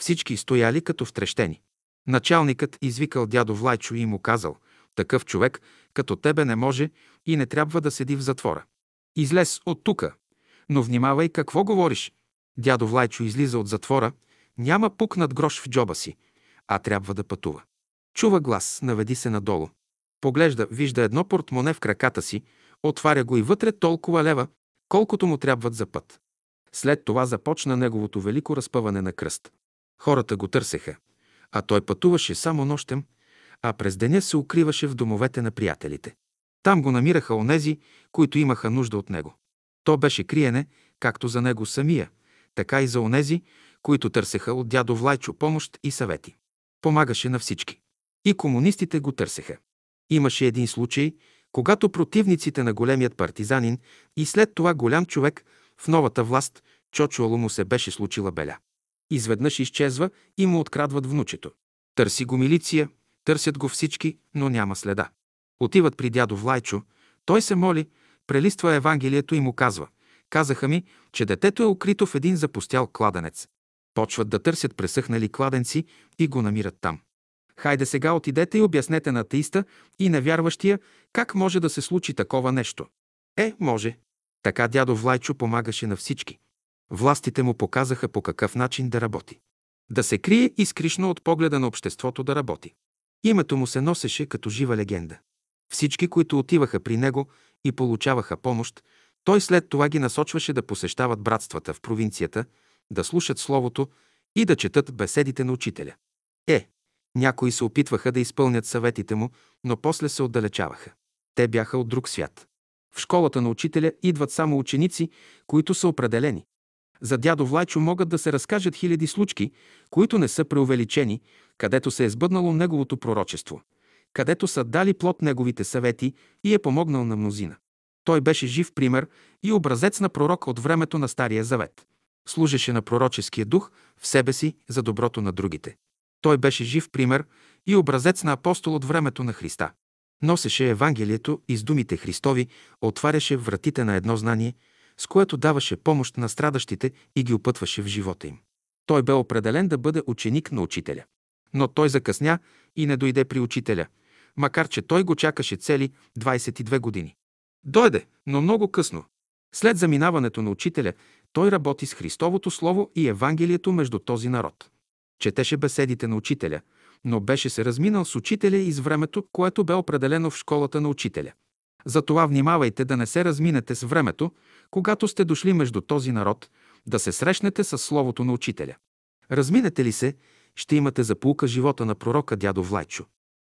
Всички 0.00 0.36
стояли 0.36 0.80
като 0.80 1.04
втрещени. 1.04 1.60
Началникът 2.06 2.78
извикал 2.82 3.26
дядо 3.26 3.54
Влайчо 3.54 3.94
и 3.94 4.06
му 4.06 4.18
казал, 4.18 4.56
такъв 4.94 5.24
човек 5.24 5.60
като 5.94 6.16
тебе 6.16 6.44
не 6.44 6.56
може 6.56 6.90
и 7.26 7.36
не 7.36 7.46
трябва 7.46 7.80
да 7.80 7.90
седи 7.90 8.16
в 8.16 8.20
затвора. 8.20 8.64
Излез 9.16 9.60
от 9.66 9.84
тука, 9.84 10.14
но 10.68 10.82
внимавай 10.82 11.28
какво 11.28 11.64
говориш. 11.64 12.12
Дядо 12.58 12.86
Влайчо 12.86 13.22
излиза 13.22 13.58
от 13.58 13.68
затвора, 13.68 14.12
няма 14.58 14.90
пукнат 14.90 15.34
грош 15.34 15.60
в 15.60 15.68
джоба 15.68 15.94
си, 15.94 16.16
а 16.68 16.78
трябва 16.78 17.14
да 17.14 17.24
пътува. 17.24 17.62
Чува 18.14 18.40
глас, 18.40 18.80
наведи 18.82 19.14
се 19.14 19.30
надолу. 19.30 19.68
Поглежда, 20.20 20.66
вижда 20.70 21.02
едно 21.02 21.24
портмоне 21.24 21.74
в 21.74 21.80
краката 21.80 22.22
си, 22.22 22.42
отваря 22.82 23.24
го 23.24 23.36
и 23.36 23.42
вътре 23.42 23.72
толкова 23.72 24.24
лева, 24.24 24.46
колкото 24.90 25.26
му 25.26 25.36
трябват 25.36 25.74
за 25.74 25.86
път. 25.86 26.20
След 26.72 27.04
това 27.04 27.26
започна 27.26 27.76
неговото 27.76 28.20
велико 28.20 28.56
разпъване 28.56 29.02
на 29.02 29.12
кръст. 29.12 29.52
Хората 30.02 30.36
го 30.36 30.48
търсеха, 30.48 30.96
а 31.52 31.62
той 31.62 31.80
пътуваше 31.80 32.34
само 32.34 32.64
нощем, 32.64 33.04
а 33.62 33.72
през 33.72 33.96
деня 33.96 34.22
се 34.22 34.36
укриваше 34.36 34.86
в 34.86 34.94
домовете 34.94 35.42
на 35.42 35.50
приятелите. 35.50 36.14
Там 36.62 36.82
го 36.82 36.92
намираха 36.92 37.34
онези, 37.34 37.78
които 38.12 38.38
имаха 38.38 38.70
нужда 38.70 38.98
от 38.98 39.10
него. 39.10 39.34
То 39.84 39.96
беше 39.96 40.24
криене, 40.24 40.66
както 41.00 41.28
за 41.28 41.42
него 41.42 41.66
самия, 41.66 42.10
така 42.54 42.82
и 42.82 42.86
за 42.86 43.00
онези, 43.00 43.42
които 43.82 44.10
търсеха 44.10 44.54
от 44.54 44.68
дядо 44.68 44.96
Влайчо 44.96 45.34
помощ 45.34 45.78
и 45.82 45.90
съвети. 45.90 46.36
Помагаше 46.82 47.28
на 47.28 47.38
всички. 47.38 47.80
И 48.24 48.34
комунистите 48.34 49.00
го 49.00 49.12
търсеха. 49.12 49.56
Имаше 50.10 50.46
един 50.46 50.66
случай, 50.66 51.14
когато 51.52 51.88
противниците 51.88 52.62
на 52.62 52.72
големият 52.72 53.16
партизанин 53.16 53.78
и 54.16 54.26
след 54.26 54.54
това 54.54 54.74
голям 54.74 55.06
човек 55.06 55.44
в 55.80 55.88
новата 55.88 56.24
власт, 56.24 56.62
Чочуало 56.92 57.38
му 57.38 57.50
се 57.50 57.64
беше 57.64 57.90
случила 57.90 58.32
беля. 58.32 58.56
Изведнъж 59.10 59.58
изчезва 59.58 60.10
и 60.38 60.46
му 60.46 60.60
открадват 60.60 61.06
внучето. 61.06 61.50
Търси 61.94 62.24
го 62.24 62.36
милиция, 62.36 62.88
търсят 63.24 63.58
го 63.58 63.68
всички, 63.68 64.18
но 64.34 64.48
няма 64.48 64.76
следа. 64.76 65.10
Отиват 65.60 65.96
при 65.96 66.10
дядо 66.10 66.36
Влайчо, 66.36 66.82
той 67.24 67.42
се 67.42 67.54
моли, 67.54 67.88
прелиства 68.26 68.74
Евангелието 68.74 69.34
и 69.34 69.40
му 69.40 69.52
казва 69.52 69.88
Казаха 70.30 70.68
ми, 70.68 70.84
че 71.12 71.24
детето 71.24 71.62
е 71.62 71.66
укрито 71.66 72.06
в 72.06 72.14
един 72.14 72.36
запустял 72.36 72.86
кладенец. 72.86 73.48
Почват 73.94 74.28
да 74.28 74.38
търсят 74.38 74.76
пресъхнали 74.76 75.28
кладенци 75.28 75.84
и 76.18 76.28
го 76.28 76.42
намират 76.42 76.76
там. 76.80 77.00
Хайде 77.60 77.86
сега 77.86 78.12
отидете 78.12 78.58
и 78.58 78.62
обяснете 78.62 79.12
на 79.12 79.20
атеиста 79.20 79.64
и 79.98 80.08
невярващия 80.08 80.78
как 81.12 81.34
може 81.34 81.60
да 81.60 81.70
се 81.70 81.80
случи 81.80 82.14
такова 82.14 82.52
нещо. 82.52 82.86
Е, 83.36 83.54
може. 83.60 83.98
Така 84.42 84.68
дядо 84.68 84.96
Влайчо 84.96 85.34
помагаше 85.34 85.86
на 85.86 85.96
всички. 85.96 86.38
Властите 86.90 87.42
му 87.42 87.54
показаха 87.54 88.08
по 88.08 88.22
какъв 88.22 88.54
начин 88.54 88.88
да 88.88 89.00
работи. 89.00 89.38
Да 89.90 90.02
се 90.02 90.18
крие 90.18 90.50
изкришно 90.56 91.10
от 91.10 91.24
погледа 91.24 91.60
на 91.60 91.66
обществото 91.66 92.22
да 92.22 92.34
работи. 92.34 92.74
Името 93.24 93.56
му 93.56 93.66
се 93.66 93.80
носеше 93.80 94.26
като 94.26 94.50
жива 94.50 94.76
легенда. 94.76 95.18
Всички, 95.72 96.08
които 96.08 96.38
отиваха 96.38 96.80
при 96.80 96.96
него 96.96 97.28
и 97.64 97.72
получаваха 97.72 98.36
помощ, 98.36 98.82
той 99.24 99.40
след 99.40 99.68
това 99.68 99.88
ги 99.88 99.98
насочваше 99.98 100.52
да 100.52 100.66
посещават 100.66 101.20
братствата 101.20 101.74
в 101.74 101.80
провинцията, 101.80 102.44
да 102.90 103.04
слушат 103.04 103.38
Словото 103.38 103.88
и 104.36 104.44
да 104.44 104.56
четат 104.56 104.94
беседите 104.94 105.44
на 105.44 105.52
учителя. 105.52 105.94
Е, 106.46 106.68
някои 107.16 107.52
се 107.52 107.64
опитваха 107.64 108.12
да 108.12 108.20
изпълнят 108.20 108.66
съветите 108.66 109.14
му, 109.14 109.30
но 109.64 109.76
после 109.76 110.08
се 110.08 110.22
отдалечаваха. 110.22 110.92
Те 111.34 111.48
бяха 111.48 111.78
от 111.78 111.88
друг 111.88 112.08
свят. 112.08 112.46
В 112.94 113.00
школата 113.00 113.40
на 113.40 113.48
учителя 113.48 113.92
идват 114.02 114.30
само 114.30 114.58
ученици, 114.58 115.10
които 115.46 115.74
са 115.74 115.88
определени. 115.88 116.44
За 117.00 117.18
дядо 117.18 117.46
Влайчо 117.46 117.80
могат 117.80 118.08
да 118.08 118.18
се 118.18 118.32
разкажат 118.32 118.76
хиляди 118.76 119.06
случки, 119.06 119.52
които 119.90 120.18
не 120.18 120.28
са 120.28 120.44
преувеличени, 120.44 121.20
където 121.58 121.90
се 121.90 122.04
е 122.04 122.10
сбъднало 122.10 122.52
неговото 122.52 122.96
пророчество, 122.96 123.62
където 124.12 124.46
са 124.46 124.64
дали 124.64 124.94
плод 124.94 125.22
неговите 125.22 125.64
съвети 125.64 126.14
и 126.44 126.54
е 126.54 126.58
помогнал 126.58 127.04
на 127.04 127.16
мнозина. 127.16 127.56
Той 128.04 128.20
беше 128.20 128.46
жив 128.46 128.72
пример 128.74 129.08
и 129.42 129.52
образец 129.52 130.00
на 130.00 130.08
пророка 130.08 130.50
от 130.50 130.58
времето 130.58 130.98
на 130.98 131.08
Стария 131.08 131.44
Завет. 131.44 131.86
Служеше 132.28 132.72
на 132.72 132.82
пророческия 132.82 133.46
дух 133.46 133.70
в 134.00 134.06
себе 134.06 134.32
си 134.32 134.54
за 134.68 134.82
доброто 134.82 135.20
на 135.20 135.32
другите. 135.32 135.76
Той 136.20 136.38
беше 136.38 136.64
жив 136.64 136.90
пример 136.90 137.24
и 137.66 137.76
образец 137.76 138.24
на 138.24 138.32
апостол 138.32 138.74
от 138.74 138.84
времето 138.84 139.24
на 139.24 139.32
Христа. 139.32 139.72
Носеше 140.22 140.70
Евангелието 140.70 141.40
и 141.48 141.56
с 141.56 141.62
думите 141.62 141.96
Христови 141.96 142.48
отваряше 142.80 143.36
вратите 143.36 143.84
на 143.84 143.94
едно 143.94 144.16
знание, 144.16 144.54
с 144.96 145.06
което 145.06 145.36
даваше 145.36 145.76
помощ 145.76 146.16
на 146.16 146.28
страдащите 146.28 146.92
и 147.16 147.24
ги 147.24 147.34
опътваше 147.34 147.82
в 147.82 147.86
живота 147.86 148.26
им. 148.26 148.38
Той 148.86 149.02
бе 149.02 149.12
определен 149.12 149.68
да 149.68 149.78
бъде 149.78 150.02
ученик 150.06 150.52
на 150.52 150.62
учителя. 150.62 151.04
Но 151.54 151.68
той 151.68 151.88
закъсня 151.88 152.38
и 152.76 152.86
не 152.86 152.96
дойде 152.96 153.24
при 153.24 153.40
учителя, 153.40 153.86
макар 154.36 154.68
че 154.68 154.82
той 154.82 155.02
го 155.02 155.16
чакаше 155.16 155.56
цели 155.56 155.90
22 156.18 156.78
години. 156.78 157.16
Дойде, 157.64 158.06
но 158.26 158.40
много 158.40 158.70
късно. 158.70 159.04
След 159.54 159.78
заминаването 159.78 160.42
на 160.42 160.50
учителя, 160.50 160.92
той 161.32 161.50
работи 161.50 161.86
с 161.86 161.94
Христовото 161.94 162.50
Слово 162.50 162.90
и 162.94 163.08
Евангелието 163.08 163.72
между 163.72 163.98
този 163.98 164.28
народ. 164.28 164.70
Четеше 165.20 165.56
беседите 165.56 166.06
на 166.06 166.16
учителя, 166.16 166.60
но 167.04 167.20
беше 167.20 167.50
се 167.50 167.64
разминал 167.64 168.04
с 168.04 168.16
учителя 168.16 168.56
и 168.56 168.72
с 168.72 168.78
времето, 168.78 169.24
което 169.32 169.64
бе 169.64 169.74
определено 169.74 170.30
в 170.30 170.36
школата 170.36 170.80
на 170.80 170.88
учителя. 170.88 171.32
Затова 171.84 172.26
внимавайте 172.26 172.84
да 172.84 172.96
не 172.96 173.06
се 173.06 173.24
разминете 173.24 173.74
с 173.74 173.82
времето, 173.82 174.32
когато 174.70 175.08
сте 175.08 175.24
дошли 175.24 175.52
между 175.52 175.80
този 175.80 176.12
народ, 176.12 176.50
да 176.86 176.98
се 176.98 177.12
срещнете 177.12 177.64
с 177.64 177.78
Словото 177.78 178.24
на 178.24 178.32
учителя. 178.32 178.74
Разминете 179.32 179.84
ли 179.84 179.92
се, 179.92 180.14
ще 180.56 180.76
имате 180.76 181.02
за 181.02 181.14
полука 181.14 181.46
живота 181.46 181.86
на 181.86 181.94
пророка 181.94 182.36
дядо 182.36 182.62
Влайчо. 182.62 183.04